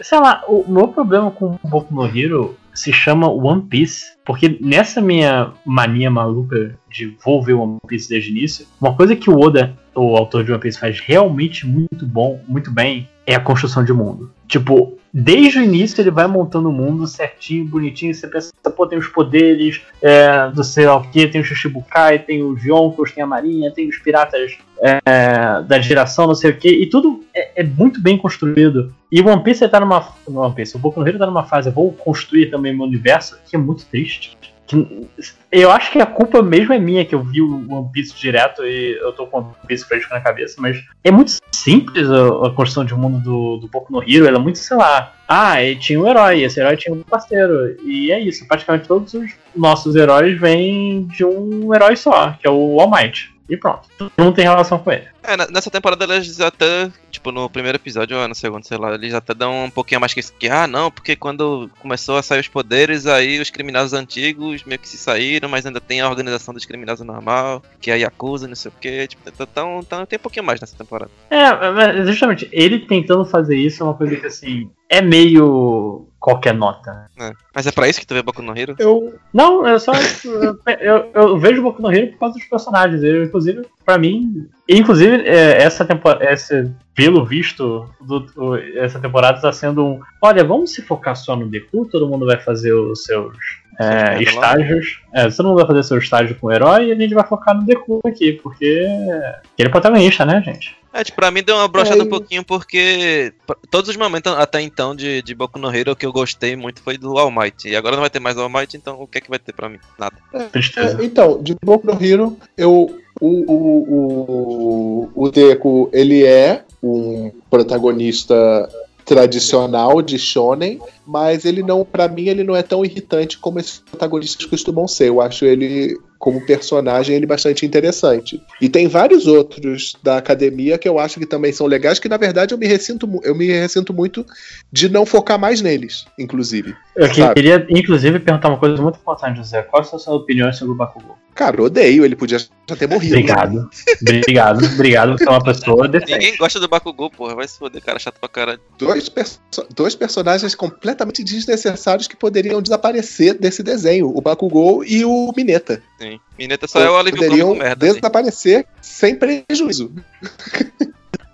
Sei 0.00 0.18
lá, 0.18 0.42
o 0.48 0.64
meu 0.66 0.88
problema 0.88 1.30
com 1.30 1.58
Boku 1.64 1.94
no 1.94 2.06
Hero 2.06 2.56
se 2.74 2.92
chama 2.92 3.28
One 3.28 3.62
Piece. 3.62 4.14
Porque 4.24 4.58
nessa 4.60 5.00
minha 5.00 5.52
mania 5.64 6.10
maluca 6.10 6.76
de 6.90 7.16
vou 7.24 7.42
ver 7.42 7.54
One 7.54 7.78
Piece 7.86 8.08
desde 8.08 8.30
o 8.30 8.32
início, 8.32 8.66
uma 8.80 8.94
coisa 8.94 9.14
que 9.14 9.30
o 9.30 9.38
Oda, 9.38 9.78
o 9.94 10.16
autor 10.16 10.44
de 10.44 10.52
One 10.52 10.60
Piece, 10.60 10.78
faz 10.78 10.98
realmente 11.00 11.66
muito 11.66 12.06
bom, 12.06 12.40
muito 12.48 12.70
bem, 12.70 13.08
é 13.26 13.34
a 13.34 13.40
construção 13.40 13.84
de 13.84 13.92
mundo. 13.92 14.33
Tipo, 14.46 14.98
desde 15.12 15.58
o 15.58 15.62
início 15.62 16.00
ele 16.00 16.10
vai 16.10 16.26
montando 16.26 16.68
o 16.68 16.72
mundo 16.72 17.06
certinho, 17.06 17.64
bonitinho. 17.64 18.14
Você 18.14 18.26
pensa, 18.26 18.52
pô, 18.76 18.86
tem 18.86 18.98
os 18.98 19.08
poderes 19.08 19.82
é, 20.02 20.48
do 20.48 20.62
sei 20.64 20.86
lá 20.86 20.96
o 20.96 21.08
que, 21.10 21.26
tem 21.26 21.40
o 21.40 21.44
Shichibukai, 21.44 22.18
tem 22.18 22.42
os 22.42 22.64
Yonkos, 22.64 23.12
tem 23.12 23.22
a 23.22 23.26
Marinha, 23.26 23.70
tem 23.70 23.88
os 23.88 23.98
piratas 23.98 24.58
é, 24.80 25.62
da 25.62 25.80
geração, 25.80 26.26
não 26.26 26.34
sei 26.34 26.50
o 26.50 26.56
que, 26.56 26.68
e 26.68 26.86
tudo 26.86 27.24
é, 27.34 27.62
é 27.62 27.64
muito 27.64 28.00
bem 28.00 28.18
construído. 28.18 28.92
E 29.10 29.20
o 29.20 29.28
One 29.28 29.42
Piece 29.42 29.68
tá 29.68 29.78
numa. 29.80 30.08
One 30.26 30.54
Piece, 30.54 30.76
o 30.76 30.78
Boku 30.78 31.00
no 31.00 31.06
Hero 31.06 31.18
tá 31.18 31.26
numa 31.26 31.44
fase, 31.44 31.68
eu 31.68 31.72
vou 31.72 31.92
construir 31.92 32.50
também 32.50 32.74
meu 32.74 32.84
universo, 32.84 33.38
que 33.48 33.54
é 33.54 33.58
muito 33.58 33.86
triste. 33.86 34.36
Que- 34.66 35.06
eu 35.52 35.70
acho 35.70 35.92
que 35.92 35.98
a 36.00 36.06
culpa 36.06 36.42
mesmo 36.42 36.72
é 36.72 36.78
minha 36.78 37.04
que 37.04 37.14
eu 37.14 37.22
vi 37.22 37.40
o 37.42 37.70
One 37.70 37.88
Piece 37.92 38.14
direto 38.16 38.64
e 38.64 38.98
eu 39.00 39.12
tô 39.12 39.26
com 39.26 39.38
o 39.38 39.40
One 39.42 39.52
Piece 39.68 39.84
fresco 39.84 40.12
na 40.12 40.20
cabeça, 40.20 40.56
mas 40.58 40.82
é 41.04 41.10
muito 41.10 41.32
simples 41.52 42.08
a, 42.10 42.46
a 42.46 42.50
construção 42.50 42.84
de 42.84 42.94
mundo 42.94 43.18
do, 43.22 43.56
do 43.58 43.68
Boku 43.68 43.92
no 43.92 44.02
Hero, 44.02 44.26
ela 44.26 44.38
é 44.38 44.40
muito, 44.40 44.58
sei 44.58 44.76
lá. 44.76 45.12
Ah, 45.28 45.62
e 45.62 45.76
tinha 45.76 46.00
um 46.00 46.08
herói, 46.08 46.42
esse 46.42 46.58
herói 46.60 46.76
tinha 46.76 46.94
um 46.94 47.02
parceiro. 47.02 47.76
E 47.84 48.10
é 48.10 48.18
isso, 48.18 48.46
praticamente 48.48 48.88
todos 48.88 49.12
os 49.14 49.30
nossos 49.54 49.94
heróis 49.96 50.38
vêm 50.40 51.06
de 51.06 51.24
um 51.24 51.72
herói 51.74 51.96
só, 51.96 52.32
que 52.40 52.46
é 52.46 52.50
o 52.50 52.80
All 52.80 52.90
Might. 52.90 53.33
E 53.48 53.56
pronto. 53.56 53.88
Todo 53.98 54.12
mundo 54.18 54.34
tem 54.34 54.44
relação 54.44 54.78
com 54.78 54.90
ele. 54.90 55.06
É, 55.22 55.36
nessa 55.50 55.70
temporada 55.70 56.04
eles 56.04 56.40
até, 56.40 56.90
tipo, 57.10 57.30
no 57.30 57.48
primeiro 57.48 57.76
episódio 57.76 58.18
ou 58.18 58.28
no 58.28 58.34
segundo, 58.34 58.66
sei 58.66 58.76
lá, 58.76 58.94
eles 58.94 59.14
até 59.14 59.34
dão 59.34 59.64
um 59.64 59.70
pouquinho 59.70 60.00
mais 60.00 60.12
que 60.14 60.20
isso. 60.20 60.32
Que, 60.38 60.48
ah, 60.48 60.66
não, 60.66 60.90
porque 60.90 61.16
quando 61.16 61.70
começou 61.80 62.16
a 62.16 62.22
sair 62.22 62.40
os 62.40 62.48
poderes, 62.48 63.06
aí 63.06 63.40
os 63.40 63.50
criminosos 63.50 63.92
antigos 63.92 64.64
meio 64.64 64.78
que 64.78 64.88
se 64.88 64.96
saíram, 64.96 65.48
mas 65.48 65.66
ainda 65.66 65.80
tem 65.80 66.00
a 66.00 66.08
organização 66.08 66.54
dos 66.54 66.64
criminosos 66.64 67.06
normal, 67.06 67.62
que 67.80 67.90
é 67.90 67.94
a 67.94 67.96
Yakuza, 67.96 68.48
não 68.48 68.54
sei 68.54 68.70
o 68.70 68.80
que. 68.80 69.08
Tipo, 69.08 69.22
então, 69.28 69.80
então 69.80 70.06
tem 70.06 70.18
um 70.18 70.22
pouquinho 70.22 70.44
mais 70.44 70.60
nessa 70.60 70.76
temporada. 70.76 71.10
É, 71.30 71.70
mas 71.70 72.06
justamente, 72.06 72.48
ele 72.52 72.80
tentando 72.80 73.24
fazer 73.24 73.56
isso 73.56 73.82
é 73.82 73.86
uma 73.86 73.94
coisa 73.94 74.16
que, 74.16 74.26
assim, 74.26 74.70
é 74.88 75.00
meio 75.02 76.06
qualquer 76.18 76.54
nota. 76.54 77.06
É. 77.20 77.32
Mas 77.54 77.66
é 77.66 77.72
pra 77.72 77.86
isso 77.88 78.00
que 78.00 78.06
tu 78.06 78.14
vê 78.14 78.22
Boku 78.22 78.40
no 78.40 78.56
Hero? 78.56 78.74
Eu, 78.78 79.14
Não, 79.32 79.66
é 79.66 79.78
só. 79.78 79.92
eu, 80.24 80.58
eu, 80.80 81.10
eu 81.14 81.38
vejo 81.38 81.62
Boku 81.62 81.82
no 81.82 81.92
Hero 81.92 82.12
por 82.12 82.18
causa 82.20 82.38
dos 82.38 82.46
personagens. 82.48 83.02
Eu, 83.02 83.24
inclusive, 83.24 83.62
pra 83.84 83.98
mim. 83.98 84.48
Inclusive, 84.68 85.16
é, 85.28 85.62
essa 85.62 85.84
temporada. 85.84 86.24
Esse, 86.32 86.70
pelo 86.94 87.24
visto, 87.26 87.86
do, 88.00 88.26
o- 88.36 88.56
essa 88.56 88.98
temporada 88.98 89.40
tá 89.40 89.52
sendo 89.52 89.84
um. 89.84 90.00
Olha, 90.22 90.42
vamos 90.44 90.72
se 90.72 90.80
focar 90.80 91.14
só 91.14 91.36
no 91.36 91.46
Deku, 91.48 91.86
todo 91.90 92.08
mundo 92.08 92.24
vai 92.26 92.40
fazer 92.40 92.72
os 92.72 93.04
seus. 93.04 93.36
É, 93.78 94.22
estágios. 94.22 95.00
É, 95.12 95.28
todo 95.30 95.48
mundo 95.48 95.56
vai 95.56 95.66
fazer 95.66 95.82
seu 95.82 95.98
estágio 95.98 96.36
com 96.36 96.48
o 96.48 96.52
herói 96.52 96.88
e 96.88 96.92
a 96.92 96.94
gente 96.94 97.14
vai 97.14 97.26
focar 97.26 97.56
no 97.56 97.64
Deku 97.64 98.00
aqui, 98.04 98.32
porque 98.32 98.64
ele 98.64 99.68
é 99.68 99.68
protagonista, 99.68 100.24
né, 100.24 100.42
gente? 100.44 100.76
É, 100.92 101.02
tipo, 101.02 101.16
pra 101.16 101.30
mim 101.30 101.42
deu 101.42 101.56
uma 101.56 101.66
brochada 101.66 102.02
É, 102.02 102.04
um 102.04 102.08
pouquinho 102.08 102.44
porque 102.44 103.32
todos 103.68 103.90
os 103.90 103.96
momentos 103.96 104.32
até 104.34 104.60
então 104.60 104.94
de, 104.94 105.22
de 105.22 105.34
Boku 105.34 105.58
no 105.58 105.74
Hero 105.74 105.96
que 105.96 106.06
eu 106.06 106.12
gostei 106.12 106.54
muito 106.54 106.80
foi 106.80 106.96
do 106.96 107.18
All 107.18 107.32
Might. 107.32 107.68
E 107.68 107.74
agora 107.74 107.96
não 107.96 108.00
vai 108.00 108.10
ter 108.10 108.20
mais 108.20 108.38
All 108.38 108.48
Might, 108.48 108.76
então 108.76 109.00
o 109.00 109.06
que 109.08 109.18
é 109.18 109.20
que 109.20 109.28
vai 109.28 109.40
ter 109.40 109.52
pra 109.52 109.68
mim? 109.68 109.78
Nada. 109.98 110.14
Tristeza. 110.52 111.02
É, 111.02 111.04
então, 111.04 111.42
de 111.42 111.56
Boku 111.64 111.84
no 111.88 112.00
Hero, 112.00 112.36
eu, 112.56 112.96
o, 113.20 113.52
o, 113.52 115.08
o, 115.16 115.26
o 115.26 115.30
Deku, 115.32 115.90
ele 115.92 116.24
é 116.24 116.62
um 116.80 117.32
protagonista 117.50 118.68
tradicional 119.04 120.00
de 120.00 120.18
shonen, 120.18 120.80
mas 121.06 121.44
ele 121.44 121.62
não, 121.62 121.84
pra 121.84 122.08
mim, 122.08 122.28
ele 122.28 122.42
não 122.42 122.56
é 122.56 122.62
tão 122.62 122.84
irritante 122.84 123.38
como 123.38 123.58
esses 123.58 123.78
protagonistas 123.78 124.46
costumam 124.46 124.88
ser. 124.88 125.08
Eu 125.08 125.20
acho 125.20 125.44
ele 125.44 125.98
como 126.18 126.40
personagem 126.46 127.14
ele 127.14 127.26
bastante 127.26 127.66
interessante. 127.66 128.40
E 128.58 128.66
tem 128.66 128.88
vários 128.88 129.26
outros 129.26 129.94
da 130.02 130.16
academia 130.16 130.78
que 130.78 130.88
eu 130.88 130.98
acho 130.98 131.20
que 131.20 131.26
também 131.26 131.52
são 131.52 131.66
legais, 131.66 131.98
que 131.98 132.08
na 132.08 132.16
verdade 132.16 132.54
eu 132.54 132.58
me 132.58 132.66
ressinto, 132.66 133.06
eu 133.22 133.34
me 133.34 133.46
ressinto 133.46 133.92
muito 133.92 134.24
de 134.72 134.88
não 134.88 135.04
focar 135.04 135.38
mais 135.38 135.60
neles, 135.60 136.06
inclusive. 136.18 136.74
Eu 136.96 137.12
Sabe? 137.12 137.34
queria, 137.34 137.66
inclusive, 137.68 138.18
perguntar 138.20 138.48
uma 138.48 138.58
coisa 138.58 138.80
muito 138.80 138.96
importante, 138.96 139.36
José. 139.36 139.62
Quais 139.62 139.88
são 139.88 139.98
as 139.98 140.02
suas 140.02 140.16
opiniões 140.16 140.56
sobre 140.56 140.72
o 140.72 140.76
Bakugou? 140.76 141.14
Cara, 141.34 141.56
eu 141.60 141.64
odeio, 141.64 142.04
ele 142.04 142.14
podia 142.14 142.38
já 142.38 142.76
ter 142.76 142.88
morrido. 142.88 143.14
Obrigado. 143.16 143.68
Obrigado, 144.00 144.64
obrigado 144.64 145.10
por 145.12 145.18
ser 145.18 145.28
uma 145.28 145.42
pessoa 145.42 145.88
decente. 145.88 146.12
Ninguém 146.12 146.36
gosta 146.36 146.60
do 146.60 146.68
Bakugou, 146.68 147.10
porra. 147.10 147.34
Vai 147.34 147.48
se 147.48 147.58
foder, 147.58 147.82
cara 147.82 147.98
chato 147.98 148.20
pra 148.20 148.28
caralho. 148.28 148.60
dois, 148.78 149.08
perso- 149.08 149.40
dois 149.74 149.94
personagens 149.96 150.54
completamente 150.54 151.24
desnecessários 151.24 152.06
que 152.06 152.16
poderiam 152.16 152.62
desaparecer 152.62 153.34
desse 153.38 153.62
desenho, 153.62 154.12
o 154.16 154.20
Bakugou 154.20 154.84
e 154.84 155.04
o 155.04 155.32
Mineta. 155.36 155.82
Sim. 156.00 156.20
Mineta 156.38 156.68
só 156.68 156.78
é 156.80 156.88
o 156.88 156.96
alívio 156.96 157.18
poderiam 157.20 157.54
merda. 157.56 157.86
desaparecer 157.92 158.66
sem 158.80 159.16
prejuízo. 159.16 159.92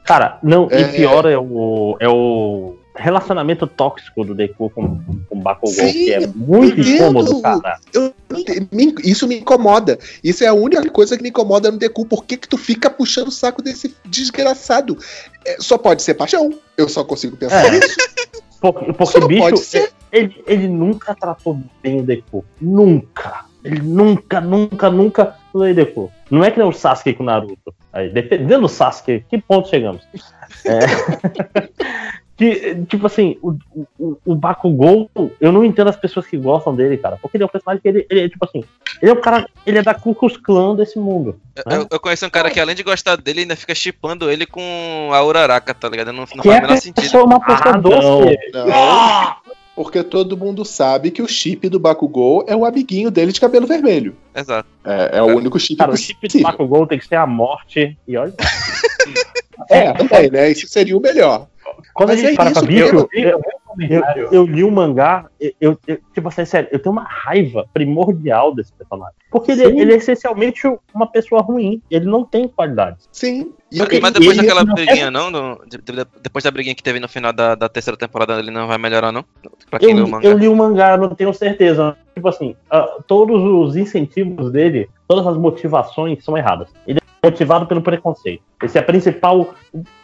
Cara, 0.04 0.38
não, 0.42 0.66
É. 0.70 0.80
e 0.80 0.84
pior 0.96 1.24
é 1.26 1.36
o, 1.38 1.96
é 2.00 2.08
o 2.08 2.76
relacionamento 3.00 3.66
tóxico 3.66 4.24
do 4.24 4.34
Deku 4.34 4.70
com, 4.70 4.98
com 5.28 5.38
o 5.38 5.40
Bakugou, 5.40 5.74
Sim, 5.74 5.92
que 5.92 6.12
é 6.12 6.26
muito 6.26 6.80
incômodo, 6.80 7.40
cara. 7.40 7.78
Eu 7.92 8.12
isso 9.02 9.26
me 9.26 9.38
incomoda. 9.38 9.98
Isso 10.22 10.44
é 10.44 10.46
a 10.46 10.54
única 10.54 10.88
coisa 10.90 11.16
que 11.16 11.22
me 11.22 11.30
incomoda 11.30 11.70
no 11.70 11.78
Deku. 11.78 12.06
Por 12.06 12.24
que, 12.24 12.36
que 12.36 12.48
tu 12.48 12.56
fica 12.56 12.88
puxando 12.88 13.28
o 13.28 13.32
saco 13.32 13.62
desse 13.62 13.94
desgraçado? 14.04 14.96
É, 15.44 15.56
só 15.60 15.76
pode 15.76 16.02
ser 16.02 16.14
paixão. 16.14 16.50
Eu 16.76 16.88
só 16.88 17.02
consigo 17.04 17.36
pensar 17.36 17.66
É. 17.66 17.70
nisso. 17.70 17.96
Porque, 18.60 18.92
porque 18.92 19.18
não 19.18 19.26
bicho, 19.26 19.40
pode 19.40 19.58
ser. 19.60 19.90
ele, 20.12 20.42
ele 20.46 20.68
nunca 20.68 21.14
tratou 21.14 21.58
bem 21.82 22.00
o 22.00 22.02
Deku. 22.02 22.44
Nunca. 22.60 23.46
Ele 23.64 23.80
nunca, 23.80 24.40
nunca, 24.40 24.90
nunca 24.90 25.36
aí, 25.54 25.74
Deku. 25.74 26.10
Não 26.30 26.44
é 26.44 26.50
que 26.50 26.58
nem 26.58 26.68
o 26.68 26.72
Sasuke 26.72 27.14
com 27.14 27.22
o 27.22 27.26
Naruto. 27.26 27.74
Aí, 27.92 28.08
dependendo 28.10 28.62
do 28.62 28.68
Sasuke, 28.68 29.24
que 29.28 29.38
ponto 29.38 29.68
chegamos? 29.68 30.02
É. 30.64 30.78
que, 32.40 32.74
tipo 32.88 33.06
assim, 33.06 33.36
o, 33.42 33.54
o, 33.98 34.16
o 34.24 34.34
Bakugou, 34.34 35.10
eu 35.38 35.52
não 35.52 35.62
entendo 35.62 35.88
as 35.88 35.96
pessoas 35.96 36.26
que 36.26 36.38
gostam 36.38 36.74
dele, 36.74 36.96
cara. 36.96 37.18
Porque 37.20 37.36
ele 37.36 37.44
é 37.44 37.46
um 37.46 37.50
personagem 37.50 37.82
que 37.82 37.86
ele, 37.88 38.06
ele 38.08 38.20
é, 38.22 38.28
tipo 38.30 38.42
assim, 38.42 38.64
ele 39.02 39.10
é 39.10 39.14
um 39.14 39.20
cara, 39.20 39.46
ele 39.66 39.76
é 39.76 39.82
da 39.82 39.92
Ku 39.92 40.14
Klux 40.14 40.38
Klan 40.38 40.74
desse 40.74 40.98
mundo. 40.98 41.38
Eu, 41.70 41.86
eu 41.90 42.00
conheço 42.00 42.24
um 42.24 42.30
cara 42.30 42.50
que 42.50 42.58
além 42.58 42.74
de 42.74 42.82
gostar 42.82 43.16
dele, 43.16 43.42
ainda 43.42 43.56
fica 43.56 43.74
chipando 43.74 44.30
ele 44.30 44.46
com 44.46 45.10
a 45.12 45.22
Uraraka, 45.22 45.74
tá 45.74 45.86
ligado? 45.86 46.14
Não, 46.14 46.20
não 46.20 46.26
Que 46.42 46.48
faz 46.48 46.56
é 46.56 46.58
o 46.58 46.62
menor 46.62 46.76
sentido. 46.80 47.24
uma 47.24 47.40
pessoa 47.40 47.74
Ah, 47.74 47.76
doce. 47.76 48.38
Não. 48.54 49.36
Porque 49.76 50.02
todo 50.02 50.34
mundo 50.34 50.64
sabe 50.64 51.10
que 51.10 51.20
o 51.20 51.28
chip 51.28 51.68
do 51.68 51.78
Bakugou 51.78 52.42
é 52.48 52.56
o 52.56 52.64
amiguinho 52.64 53.10
dele 53.10 53.32
de 53.32 53.40
cabelo 53.40 53.66
vermelho. 53.66 54.16
Exato. 54.34 54.68
É, 54.82 55.18
é 55.18 55.22
o 55.22 55.26
único 55.36 55.60
chip 55.60 55.76
Cara, 55.76 55.92
o 55.92 55.96
chip 55.96 56.18
do 56.20 56.22
possível. 56.22 56.46
Bakugou 56.50 56.86
tem 56.86 56.98
que 56.98 57.06
ser 57.06 57.16
a 57.16 57.26
morte. 57.26 57.98
E 58.08 58.16
olha, 58.16 58.32
É, 59.68 59.92
também, 59.92 60.30
né? 60.30 60.50
Isso 60.50 60.66
seria 60.68 60.96
o 60.96 61.00
melhor. 61.00 61.46
Quando 61.94 62.08
Mas 62.10 62.18
a 62.18 62.22
gente 62.22 62.32
é 62.32 62.36
para 62.36 62.50
isso, 62.50 62.60
pra 62.60 62.68
bicho, 62.68 63.08
bicho, 63.10 63.28
eu, 63.92 64.02
eu, 64.16 64.32
eu 64.32 64.44
li 64.46 64.64
o 64.64 64.70
mangá, 64.70 65.26
eu, 65.40 65.52
eu- 65.60 65.78
eu- 65.86 65.98
tipo 66.12 66.28
assim, 66.28 66.44
sério, 66.44 66.68
eu 66.72 66.78
tenho 66.78 66.92
uma 66.92 67.04
raiva 67.04 67.66
primordial 67.72 68.54
desse 68.54 68.72
personagem. 68.72 69.14
Porque 69.30 69.52
ele, 69.52 69.64
Sim. 69.68 69.80
ele 69.80 69.92
é 69.92 69.96
essencialmente 69.96 70.62
uma 70.94 71.06
pessoa 71.06 71.40
ruim, 71.40 71.80
ele 71.90 72.06
não 72.06 72.24
tem 72.24 72.48
qualidades. 72.48 73.08
Sim. 73.12 73.52
E 73.70 73.78
Mas, 74.00 74.12
depois 74.12 74.36
daquela 74.36 74.64
não- 74.64 74.74
briguinha, 74.74 75.10
não? 75.10 75.30
do- 75.30 75.62
de- 75.68 75.78
de- 75.78 76.06
depois 76.20 76.42
da 76.42 76.50
briguinha 76.50 76.74
que 76.74 76.82
teve 76.82 76.98
no 76.98 77.08
final 77.08 77.32
da, 77.32 77.54
da 77.54 77.68
terceira 77.68 77.96
temporada, 77.96 78.38
ele 78.40 78.50
não 78.50 78.66
vai 78.66 78.76
melhorar, 78.78 79.12
não? 79.12 79.24
Pra 79.70 79.78
quem 79.78 79.90
Eu, 79.90 79.94
leu 79.96 80.02
o 80.02 80.06
li- 80.06 80.12
mangá. 80.12 80.28
eu 80.28 80.38
li 80.38 80.48
o 80.48 80.56
mangá, 80.56 80.96
não 80.96 81.10
tenho 81.14 81.32
certeza. 81.32 81.96
Tipo 82.20 82.28
assim, 82.28 82.54
ah, 82.70 82.98
todos 83.06 83.42
os 83.42 83.76
incentivos 83.76 84.52
dele, 84.52 84.88
todas 85.08 85.26
as 85.26 85.36
motivações 85.36 86.22
são 86.22 86.36
erradas. 86.36 86.68
Ele 86.86 86.98
é 86.98 87.26
motivado 87.26 87.66
pelo 87.66 87.82
preconceito. 87.82 88.42
Essa 88.62 88.78
é 88.78 88.82
a 88.82 88.84
principal 88.84 89.54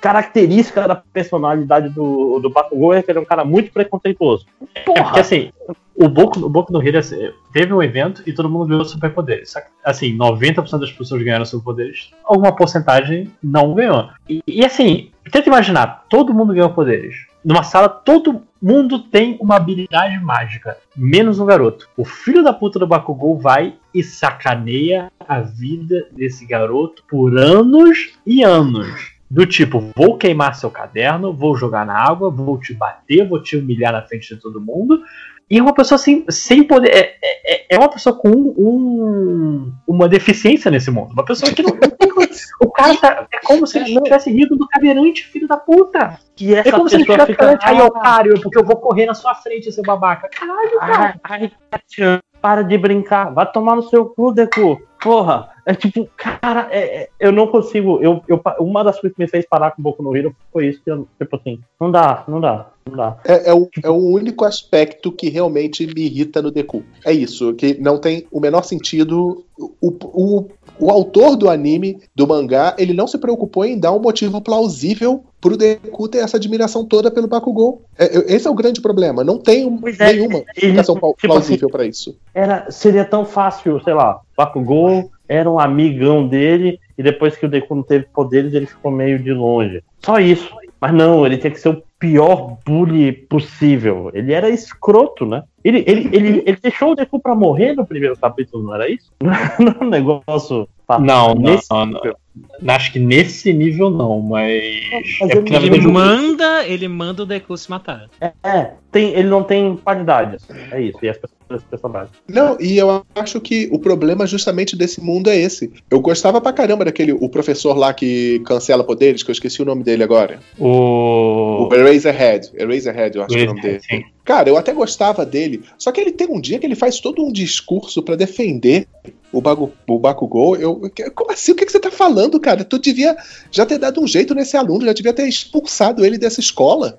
característica 0.01 0.89
da 0.89 0.97
personalidade 0.97 1.91
do, 1.91 2.39
do 2.39 2.49
Bakugou, 2.49 2.95
é 2.95 3.03
que 3.03 3.11
ele 3.11 3.19
é 3.19 3.23
um 3.23 3.27
cara 3.27 3.45
muito 3.45 3.71
preconceituoso. 3.71 4.47
É 4.75 4.81
porque 4.81 5.21
assim, 5.21 5.53
o 5.95 6.09
Boku, 6.09 6.41
o 6.41 6.49
Boku 6.49 6.73
no 6.73 6.83
Hero 6.83 6.99
assim, 6.99 7.31
teve 7.53 7.73
um 7.73 7.83
evento 7.83 8.23
e 8.27 8.33
todo 8.33 8.49
mundo 8.49 8.67
ganhou 8.67 8.85
superpoderes. 8.85 9.51
Só 9.51 9.61
que, 9.61 9.67
Assim, 9.85 10.17
90% 10.17 10.81
das 10.81 10.93
pessoas 10.93 11.23
ganharam 11.23 11.45
superpoderes, 11.45 12.11
alguma 12.25 12.55
porcentagem 12.55 13.31
não 13.43 13.75
ganhou. 13.75 14.09
E, 14.29 14.43
e 14.47 14.65
assim, 14.65 15.11
tenta 15.31 15.49
imaginar, 15.49 16.05
todo 16.09 16.35
mundo 16.35 16.55
ganhou 16.55 16.71
poderes. 16.71 17.15
Numa 17.45 17.63
sala, 17.63 17.89
todo 17.89 18.43
mundo 18.67 18.99
tem 18.99 19.37
uma 19.41 19.55
habilidade 19.55 20.19
mágica, 20.19 20.77
menos 20.97 21.39
um 21.39 21.47
garoto. 21.47 21.89
O 21.97 22.05
filho 22.05 22.43
da 22.43 22.53
puta 22.53 22.81
do 22.81 22.87
Bakugou 22.87 23.39
vai 23.39 23.77
e 23.95 24.03
sacaneia 24.03 25.09
a 25.21 25.41
vida 25.41 26.09
desse 26.11 26.45
garoto 26.45 27.05
por 27.09 27.39
anos 27.39 28.19
e 28.27 28.43
anos. 28.43 29.15
Do 29.31 29.47
tipo, 29.47 29.93
vou 29.95 30.19
queimar 30.19 30.57
seu 30.57 30.69
caderno, 30.69 31.33
vou 31.33 31.57
jogar 31.57 31.87
na 31.87 31.97
água, 31.97 32.29
vou 32.29 32.59
te 32.59 32.75
bater, 32.75 33.29
vou 33.29 33.41
te 33.41 33.57
humilhar 33.57 33.93
na 33.93 34.03
frente 34.03 34.35
de 34.35 34.41
todo 34.41 34.61
mundo. 34.61 35.01
E 35.49 35.59
é 35.59 35.63
uma 35.63 35.75
pessoa 35.75 35.97
assim, 35.97 36.25
sem 36.29 36.65
poder. 36.65 36.89
É, 36.89 37.17
é, 37.23 37.67
é 37.71 37.79
uma 37.79 37.89
pessoa 37.89 38.17
com 38.17 38.31
um, 38.31 39.73
uma 39.87 40.09
deficiência 40.09 40.71
nesse 40.71 40.91
mundo. 40.91 41.13
Uma 41.13 41.25
pessoa 41.25 41.53
que 41.53 41.63
não, 41.63 41.71
O 42.61 42.71
cara 42.71 42.97
tá. 42.97 43.27
É 43.33 43.39
como 43.45 43.67
se 43.67 43.79
ele 43.79 44.01
tivesse 44.01 44.31
rido 44.31 44.57
do 44.57 44.67
cadeirante, 44.67 45.25
filho 45.25 45.47
da 45.47 45.57
puta. 45.57 46.19
Que 46.35 46.55
essa 46.55 46.69
é 46.69 46.73
como 46.73 46.89
se 46.89 46.97
ele 46.97 47.05
tivesse 47.05 47.27
fica. 47.27 47.39
cadeirante. 47.39 47.67
Aí, 47.67 47.81
otário, 47.81 48.41
porque 48.41 48.59
eu 48.59 48.65
vou 48.65 48.77
correr 48.77 49.07
na 49.07 49.15
sua 49.15 49.35
frente, 49.35 49.71
seu 49.71 49.83
babaca. 49.83 50.29
Caralho, 50.29 50.79
cara. 50.79 51.21
Ai, 51.23 51.53
ai, 51.73 52.21
para 52.41 52.63
de 52.63 52.77
brincar. 52.79 53.33
Vai 53.33 53.51
tomar 53.51 53.77
no 53.77 53.83
seu 53.83 54.07
cu, 54.07 54.33
Deku. 54.33 54.81
Porra. 55.03 55.51
É 55.65 55.75
tipo, 55.75 56.09
cara, 56.17 56.69
é- 56.71 57.03
é- 57.03 57.09
eu 57.19 57.33
não 57.33 57.49
consigo. 57.49 57.99
Eu, 58.01 58.23
eu, 58.29 58.41
uma 58.61 58.85
das 58.85 59.01
coisas 59.01 59.17
que 59.17 59.23
me 59.23 59.29
fez 59.29 59.45
parar 59.45 59.73
com 59.73 59.81
o 59.81 59.83
Boku 59.83 60.01
no 60.01 60.17
Hero 60.17 60.35
foi 60.53 60.69
isso. 60.69 60.81
Que 60.85 60.93
eu, 60.93 61.09
tipo 61.19 61.35
assim, 61.35 61.59
não 61.81 61.91
dá, 61.91 62.23
não 62.29 62.41
dá, 62.41 62.69
não 62.89 62.97
dá. 62.97 63.17
É, 63.25 63.51
é 63.51 63.55
o, 63.55 63.69
é 63.83 63.91
o 63.91 63.97
único 63.97 64.45
aspecto 64.45 65.11
que 65.11 65.29
realmente 65.29 65.85
me 65.85 66.03
irrita 66.03 66.41
no 66.41 66.53
Deku. 66.53 66.85
É 67.05 67.13
isso, 67.13 67.53
que 67.55 67.75
não 67.81 67.99
tem 67.99 68.27
o 68.31 68.39
menor 68.39 68.63
sentido. 68.63 69.45
O, 69.59 69.75
o, 69.91 70.49
o 70.79 70.91
autor 70.91 71.35
do 71.35 71.51
anime, 71.51 71.99
do 72.15 72.29
mangá, 72.29 72.77
ele 72.79 72.93
não 72.93 73.09
se 73.09 73.19
preocupou 73.19 73.65
em 73.65 73.79
dar 73.79 73.93
um 73.93 74.01
motivo 74.01 74.41
plausível 74.41 75.25
pro 75.47 75.57
Deku 75.57 76.09
ter 76.09 76.19
essa 76.19 76.37
admiração 76.37 76.85
toda 76.85 77.11
pelo 77.11 77.29
Bakugou. 77.29 77.83
É, 77.99 78.05
é- 78.05 78.35
esse 78.37 78.47
é 78.47 78.51
o 78.51 78.55
grande 78.55 78.81
problema. 78.81 79.23
Não 79.23 79.39
tem 79.39 79.67
um- 79.67 79.81
é, 80.01 80.13
nenhuma 80.13 80.43
explicação 80.57 80.95
tipo 80.97 81.15
plausível 81.29 81.69
pra 81.71 81.85
isso. 81.87 82.17
Era, 82.35 82.71
seria 82.71 83.05
tão 83.05 83.25
fácil, 83.25 83.81
sei 83.83 83.95
lá, 83.95 84.21
Bakugou 84.37 85.11
era 85.29 85.51
um 85.51 85.59
amigão 85.59 86.27
dele 86.27 86.79
e 86.97 87.03
depois 87.03 87.37
que 87.37 87.47
o 87.47 87.49
Deku 87.49 87.75
não 87.75 87.83
teve 87.83 88.07
poderes, 88.13 88.55
ele 88.55 88.67
ficou 88.67 88.91
meio 88.91 89.19
de 89.19 89.33
longe. 89.33 89.83
Só 90.05 90.19
isso. 90.19 90.51
Mas 90.81 90.93
não, 90.93 91.25
ele 91.25 91.39
tinha 91.39 91.51
que 91.51 91.59
ser 91.61 91.71
o 91.71 91.83
pior 91.99 92.59
bully 92.65 93.11
possível. 93.11 94.11
Ele 94.13 94.33
era 94.33 94.51
escroto, 94.51 95.25
né? 95.25 95.43
Ele, 95.65 95.83
ele, 95.87 96.09
ele, 96.13 96.43
ele 96.47 96.59
deixou 96.63 96.93
o 96.93 96.95
Deku 96.95 97.19
pra 97.19 97.35
morrer 97.35 97.75
no 97.75 97.87
primeiro 97.87 98.17
capítulo, 98.17 98.63
não 98.63 98.75
era 98.75 98.89
isso? 98.89 99.11
Não 99.21 99.33
é 99.81 99.85
um 99.85 99.89
negócio. 99.89 100.69
Não, 100.89 101.01
não, 101.01 101.35
nesse 101.35 101.67
não, 101.71 101.87
não. 101.87 102.01
Acho 102.69 102.93
que 102.93 102.99
nesse 102.99 103.53
nível 103.53 103.91
não, 103.91 104.21
mas. 104.21 104.63
Mas 105.21 105.31
é 105.31 105.35
porque 105.37 105.55
Ele 105.55 105.71
verdade. 105.71 105.93
manda, 105.93 106.67
ele 106.67 106.89
manda 106.89 107.23
o 107.23 107.27
Deku 107.27 107.57
se 107.57 107.71
matar. 107.71 108.09
É, 108.21 108.73
tem, 108.91 109.11
ele 109.11 109.29
não 109.29 109.43
tem 109.43 109.77
qualidades. 109.77 110.47
É 110.71 110.81
isso. 110.81 110.99
E 111.03 111.09
as 111.09 111.17
pessoas 111.17 111.36
esse 111.55 111.65
personagem. 111.65 112.13
Não, 112.29 112.57
e 112.61 112.77
eu 112.77 113.05
acho 113.15 113.41
que 113.41 113.69
o 113.71 113.79
problema 113.79 114.27
justamente 114.27 114.77
desse 114.77 115.01
mundo 115.01 115.31
é 115.31 115.37
esse. 115.37 115.73
Eu 115.91 116.01
gostava 116.01 116.41
pra 116.41 116.53
caramba 116.53 116.85
daquele, 116.85 117.13
o 117.13 117.29
professor 117.29 117.77
lá 117.77 117.95
que 117.95 118.41
cancela 118.41 118.83
poderes, 118.83 119.23
que 119.23 119.31
eu 119.31 119.35
esqueci 119.35 119.63
o 119.63 119.65
nome 119.65 119.85
dele 119.85 120.03
agora. 120.03 120.41
O. 120.59 121.69
O 121.69 121.75
Eraserhead. 121.75 122.51
Eraserhead, 122.55 123.17
eu 123.17 123.23
acho 123.23 123.35
que 123.35 123.41
é 123.41 123.45
o 123.45 123.47
nome 123.47 123.63
dele. 123.63 123.81
Sim. 123.81 124.03
Cara, 124.25 124.49
eu 124.49 124.57
até 124.57 124.73
gostava 124.73 125.25
dele. 125.25 125.63
Só 125.79 125.93
que 125.93 126.01
ele 126.01 126.11
tem 126.11 126.27
um 126.29 126.41
dia 126.41 126.59
que 126.59 126.67
ele 126.67 126.75
faz 126.75 126.99
todo 126.99 127.25
um 127.25 127.31
discurso 127.31 128.03
pra 128.03 128.17
defender 128.17 128.89
o, 129.33 129.41
Bagu, 129.41 129.73
o 129.87 129.99
Bakugou. 130.01 130.57
Eu, 130.57 130.81
como 131.15 131.31
assim? 131.31 131.53
O 131.53 131.55
que, 131.55 131.65
que 131.65 131.71
você 131.71 131.79
tá 131.79 131.93
falando, 131.93 132.41
cara? 132.41 132.65
Tu 132.65 132.79
devia 132.79 133.17
já 133.53 133.65
ter 133.65 133.79
dado 133.79 134.01
um 134.01 134.07
jeito 134.07 134.35
nesse 134.35 134.57
aluno, 134.57 134.85
já 134.85 134.93
devia 134.93 135.13
ter 135.13 135.29
expulsado 135.29 136.05
ele 136.05 136.19
dessa 136.19 136.41
escola. 136.41 136.99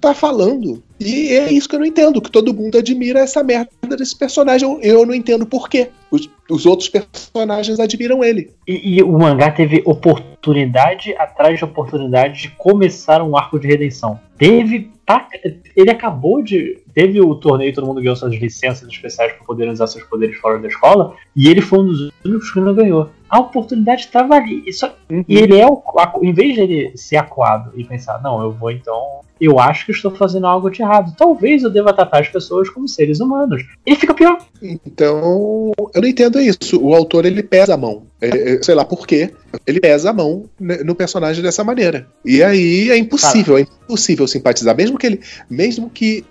Tá 0.00 0.14
falando. 0.14 0.82
E 1.00 1.28
é 1.32 1.52
isso 1.52 1.68
que 1.68 1.74
eu 1.74 1.80
não 1.80 1.86
entendo, 1.86 2.20
que 2.20 2.30
todo 2.30 2.54
mundo 2.54 2.78
admira 2.78 3.20
essa 3.20 3.42
merda 3.42 3.68
desse 3.96 4.16
personagem. 4.16 4.68
Eu, 4.68 4.80
eu 4.80 5.06
não 5.06 5.14
entendo 5.14 5.44
por 5.46 5.68
quê. 5.68 5.90
Os, 6.10 6.28
os 6.48 6.66
outros 6.66 6.88
personagens 6.88 7.78
admiram 7.80 8.22
ele. 8.24 8.50
E, 8.66 8.96
e 8.98 9.02
o 9.02 9.12
mangá 9.18 9.50
teve 9.50 9.82
oportunidade 9.84 11.14
atrás 11.16 11.58
de 11.58 11.64
oportunidade 11.64 12.42
de 12.42 12.48
começar 12.50 13.22
um 13.22 13.36
arco 13.36 13.58
de 13.58 13.66
redenção. 13.66 14.18
Teve. 14.36 14.90
tá- 15.04 15.28
ele 15.76 15.90
acabou 15.90 16.42
de. 16.42 16.78
Teve 16.94 17.20
o 17.20 17.34
torneio, 17.34 17.74
todo 17.74 17.86
mundo 17.86 18.00
ganhou 18.00 18.16
suas 18.16 18.32
licenças 18.34 18.88
especiais 18.88 19.32
para 19.32 19.44
poder 19.44 19.68
usar 19.68 19.86
seus 19.86 20.04
poderes 20.04 20.36
fora 20.38 20.58
da 20.58 20.68
escola. 20.68 21.14
E 21.36 21.48
ele 21.48 21.60
foi 21.60 21.80
um 21.80 21.86
dos 21.86 22.10
únicos 22.24 22.50
que 22.52 22.60
não 22.60 22.74
ganhou. 22.74 23.10
A 23.28 23.40
oportunidade 23.40 24.02
estava 24.02 24.34
ali. 24.36 24.62
E, 24.66 24.72
só- 24.72 24.94
e 25.10 25.36
ele 25.36 25.56
é 25.58 25.66
o. 25.66 25.82
Em 26.22 26.32
vez 26.32 26.54
de 26.54 26.60
ele 26.60 26.92
ser 26.96 27.16
acuado 27.16 27.72
e 27.76 27.84
pensar, 27.84 28.20
não, 28.22 28.42
eu 28.42 28.52
vou 28.52 28.70
então. 28.70 29.20
Eu 29.40 29.58
acho 29.58 29.86
que 29.86 29.92
estou 29.92 30.10
fazendo 30.10 30.46
algo 30.46 30.70
de 30.70 30.82
errado. 30.82 31.14
Talvez 31.16 31.62
eu 31.62 31.70
deva 31.70 31.92
tratar 31.92 32.20
as 32.20 32.28
pessoas 32.28 32.68
como 32.68 32.88
seres 32.88 33.20
humanos. 33.20 33.62
Ele 33.86 33.96
fica 33.96 34.12
pior. 34.14 34.38
Então, 34.62 35.72
eu 35.94 36.00
não 36.02 36.08
entendo 36.08 36.40
isso. 36.40 36.80
O 36.82 36.94
autor, 36.94 37.24
ele 37.24 37.42
pesa 37.42 37.74
a 37.74 37.76
mão. 37.76 38.02
É, 38.20 38.54
é, 38.54 38.62
sei 38.62 38.74
lá 38.74 38.84
por 38.84 39.06
quê. 39.06 39.32
Ele 39.66 39.80
pesa 39.80 40.10
a 40.10 40.12
mão 40.12 40.44
né, 40.58 40.78
no 40.84 40.94
personagem 40.94 41.42
dessa 41.42 41.62
maneira. 41.62 42.06
E 42.24 42.42
aí 42.42 42.90
é 42.90 42.96
impossível, 42.98 43.56
é 43.56 43.60
impossível 43.60 44.26
simpatizar. 44.26 44.76
Mesmo 44.76 44.98
que 44.98 45.06
ele. 45.06 45.20
Mesmo 45.48 45.88
que 45.88 46.24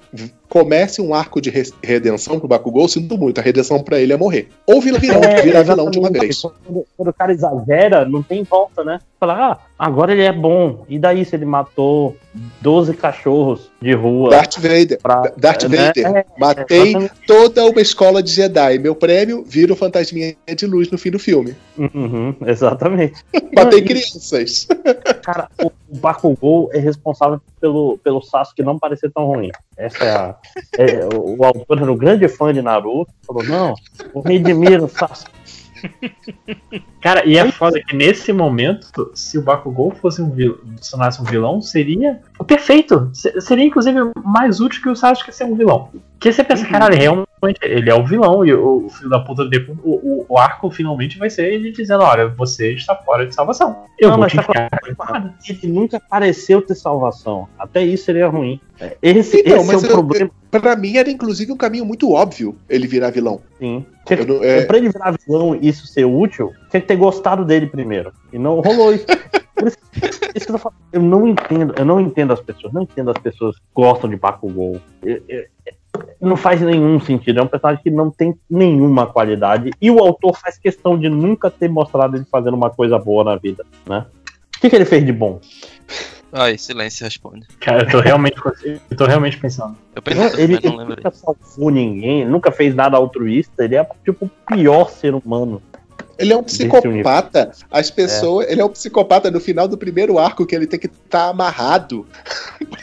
comece 0.50 1.02
um 1.02 1.14
arco 1.14 1.42
de 1.42 1.50
re- 1.50 1.72
redenção 1.84 2.40
pro 2.40 2.48
Bakugou, 2.48 2.88
sinto 2.88 3.18
muito. 3.18 3.40
A 3.40 3.44
redenção 3.44 3.82
pra 3.84 4.00
ele 4.00 4.14
é 4.14 4.18
morrer. 4.18 4.50
Ou 4.66 4.82
vira 4.82 5.00
vilão, 5.00 5.22
É, 5.24 5.42
vira 5.42 5.64
vilão 5.64 5.90
de 5.90 6.00
uma 6.00 6.10
vez. 6.10 6.42
Quando, 6.42 6.86
quando 6.96 7.10
o 7.10 7.14
cara 7.14 7.32
exagera, 7.34 8.06
não 8.06 8.22
tem 8.24 8.44
volta, 8.44 8.84
né? 8.84 9.00
Falar, 9.20 9.52
ah, 9.52 9.58
agora 9.78 10.12
ele 10.14 10.24
é 10.24 10.32
bom. 10.32 10.86
E 10.90 11.00
daí 11.00 11.24
se 11.26 11.36
ele 11.36 11.46
matou 11.46 12.16
12 12.62 12.94
cachorros 12.98 13.72
de 13.82 13.94
rua? 13.94 14.30
Darth 14.32 14.56
Vader. 14.60 15.00
pra- 15.02 15.32
Darth 15.38 15.64
né? 15.64 15.78
Vader. 15.88 16.06
É, 16.18 16.26
Matei 16.38 17.10
toda 17.26 17.66
uma 17.66 17.80
escola 17.82 18.22
de 18.22 18.32
Jedi. 18.32 18.78
Meu 18.80 18.96
prêmio 18.96 19.44
vira 19.46 19.72
o 19.72 19.76
fantasminha 19.76 20.36
de 20.56 20.66
luz 20.66 20.90
no 20.92 20.98
fim 20.98 21.12
do 21.12 21.20
filme. 21.20 21.56
Uhum, 21.78 22.36
exatamente. 22.46 23.24
Matei 23.56 23.80
Não, 23.82 23.88
crianças. 23.88 24.68
Cara, 25.24 25.50
o 25.64 25.72
o 25.90 25.98
Bakugou 25.98 26.70
é 26.74 26.80
responsável 26.80 27.40
pelo, 27.62 27.98
pelo 28.00 28.22
Sasuke 28.22 28.62
não 28.62 28.78
parecer 28.78 29.10
tão 29.10 29.26
ruim. 29.26 29.52
Essa 29.78 30.04
é 30.04 30.10
a. 30.12 30.36
é, 30.78 31.06
o, 31.16 31.38
o 31.40 31.46
autor 31.46 31.82
era 31.82 31.90
um 31.90 31.96
grande 31.96 32.28
fã 32.28 32.54
de 32.54 32.62
Naruto. 32.62 33.10
Falou, 33.26 33.42
não, 33.46 33.74
eu 34.14 34.22
redimir 34.22 34.84
o 34.84 34.90
Sasuke. 34.90 35.32
Cara, 37.02 37.26
e 37.26 37.38
é 37.38 37.52
foda 37.52 37.82
que 37.82 37.96
nesse 37.96 38.34
momento, 38.34 39.12
se 39.14 39.38
o 39.38 39.42
Bakugou 39.42 39.92
fosse 39.92 40.22
um 40.22 40.30
vilão, 40.32 40.58
se 40.82 40.92
tornasse 40.92 41.22
um 41.22 41.26
vilão, 41.26 41.62
seria 41.62 42.20
o 42.40 42.44
perfeito. 42.44 43.10
Se- 43.14 43.40
Seria 43.42 43.66
inclusive 43.66 43.98
mais 44.24 44.60
útil 44.60 44.82
que 44.82 44.90
o 44.90 44.96
Sasuke 44.96 45.32
ser 45.32 45.44
um 45.46 45.56
vilão. 45.56 45.90
Porque 46.14 46.32
você 46.32 46.44
pensa, 46.44 46.66
caralho, 46.68 46.96
realmente, 46.96 47.28
ele 47.62 47.90
é 47.90 47.94
o 47.96 48.06
vilão 48.06 48.44
e 48.46 48.54
o, 48.54 48.90
filho 48.90 49.10
da 49.10 49.20
puta 49.20 49.46
depois, 49.48 49.78
o, 49.84 49.92
o, 49.96 50.26
o 50.30 50.38
arco 50.38 50.70
finalmente 50.72 51.18
vai 51.20 51.30
ser 51.30 51.54
ele 51.54 51.72
dizendo, 51.72 52.04
olha, 52.04 52.28
você 52.30 52.74
está 52.74 52.96
fora 52.96 53.28
de 53.28 53.36
salvação. 53.36 53.84
Eu 54.00 54.10
Não, 54.10 54.16
vou 54.18 54.24
mas 54.24 54.32
te 54.32 54.38
tá 54.38 54.44
porrada." 54.96 55.34
Ele 55.48 55.72
nunca 55.72 56.00
pareceu 56.00 56.62
ter 56.62 56.76
salvação. 56.76 57.48
Até 57.60 57.84
isso 57.84 58.06
seria 58.06 58.28
ruim. 58.28 58.60
É, 58.80 58.98
Esse, 59.02 59.40
Então, 59.40 59.62
esse 59.62 59.74
é 59.74 59.78
o 59.78 59.82
eu- 59.86 59.90
problema. 59.90 60.32
Pra 60.50 60.76
mim 60.76 60.96
era 60.98 61.10
inclusive 61.12 61.52
um 61.52 61.58
caminho 61.58 61.86
muito 61.86 62.12
óbvio 62.12 62.56
ele 62.70 62.88
virar 62.88 63.12
vilão. 63.12 63.42
Sim. 63.60 63.86
Eu 64.10 64.26
não- 64.26 64.44
é- 64.44 64.66
Pra 64.66 64.78
ele 64.78 64.90
virar 64.90 65.14
vilão 65.28 65.56
e 65.56 65.68
isso 65.68 65.86
ser 65.86 66.06
útil, 66.06 66.54
tinha 66.72 66.82
que 66.82 66.88
ter 66.88 66.96
gostado 66.96 67.44
dele 67.46 67.68
primeiro. 67.68 68.12
E 68.34 68.40
não 68.40 68.62
rolou 68.62 68.94
isso. 68.94 69.06
Por 69.54 69.68
isso, 69.68 69.78
isso 70.36 70.46
que 70.46 70.52
eu 70.52 70.56
tô 70.56 70.58
falando. 70.60 70.78
Eu 70.94 71.02
não 71.02 71.28
entendo, 71.28 71.74
eu 71.78 71.84
não 71.86 72.00
entendo 72.00 72.32
as 72.32 72.40
pessoas, 72.40 72.72
não 72.72 72.84
entendo 72.84 73.10
as 73.12 73.18
pessoas 73.18 73.56
que 73.58 73.64
gostam 73.76 74.10
de 74.10 74.16
Bakugou. 74.16 74.80
Eu- 75.04 75.22
eu- 75.28 75.46
não 76.20 76.36
faz 76.36 76.62
nenhum 76.62 77.00
sentido. 77.00 77.40
É 77.40 77.44
um 77.44 77.48
personagem 77.48 77.84
que 77.84 77.90
não 77.90 78.10
tem 78.10 78.38
nenhuma 78.50 79.08
qualidade. 79.08 79.72
E 79.82 79.92
o 79.92 80.00
autor 80.00 80.38
faz 80.38 80.58
questão 80.58 80.98
de 80.98 81.10
nunca 81.10 81.50
ter 81.50 81.70
mostrado 81.70 82.16
ele 82.16 82.26
fazendo 82.26 82.56
uma 82.56 82.70
coisa 82.70 82.98
boa 82.98 83.24
na 83.24 83.36
vida, 83.36 83.66
né? 83.86 84.06
O 84.56 84.60
que, 84.60 84.70
que 84.70 84.76
ele 84.76 84.86
fez 84.86 85.06
de 85.06 85.12
bom? 85.12 85.40
Ai, 86.32 86.58
silêncio, 86.58 87.06
responde. 87.06 87.48
Cara, 87.60 87.84
eu 87.84 87.90
tô 87.90 88.00
realmente, 88.00 88.36
eu 88.66 88.98
tô 88.98 89.06
realmente 89.06 89.38
pensando. 89.38 89.78
Eu 89.96 90.02
pensei, 90.02 90.44
ele 90.44 90.60
não 90.62 90.82
ele 90.82 90.96
nunca 90.96 91.12
salvou 91.12 91.70
ninguém, 91.70 92.26
nunca 92.26 92.52
fez 92.52 92.76
nada 92.76 92.98
altruísta. 92.98 93.64
Ele 93.64 93.76
é 93.76 93.88
tipo 94.04 94.26
o 94.26 94.30
pior 94.46 94.90
ser 94.90 95.16
humano. 95.16 95.62
Ele 96.18 96.34
é 96.34 96.38
um 96.38 96.44
psicopata. 96.44 97.52
As 97.70 97.92
pessoas. 97.92 98.50
Ele 98.50 98.62
é 98.62 98.66
um 98.66 98.70
psicopata 98.70 99.30
no 99.30 99.40
final 99.40 99.68
do 99.68 99.78
primeiro 99.78 100.18
arco 100.18 100.46
que 100.46 100.56
ele 100.56 100.68
tem 100.68 100.80
que 100.80 100.88
estar 100.88 101.30
amarrado 101.30 102.06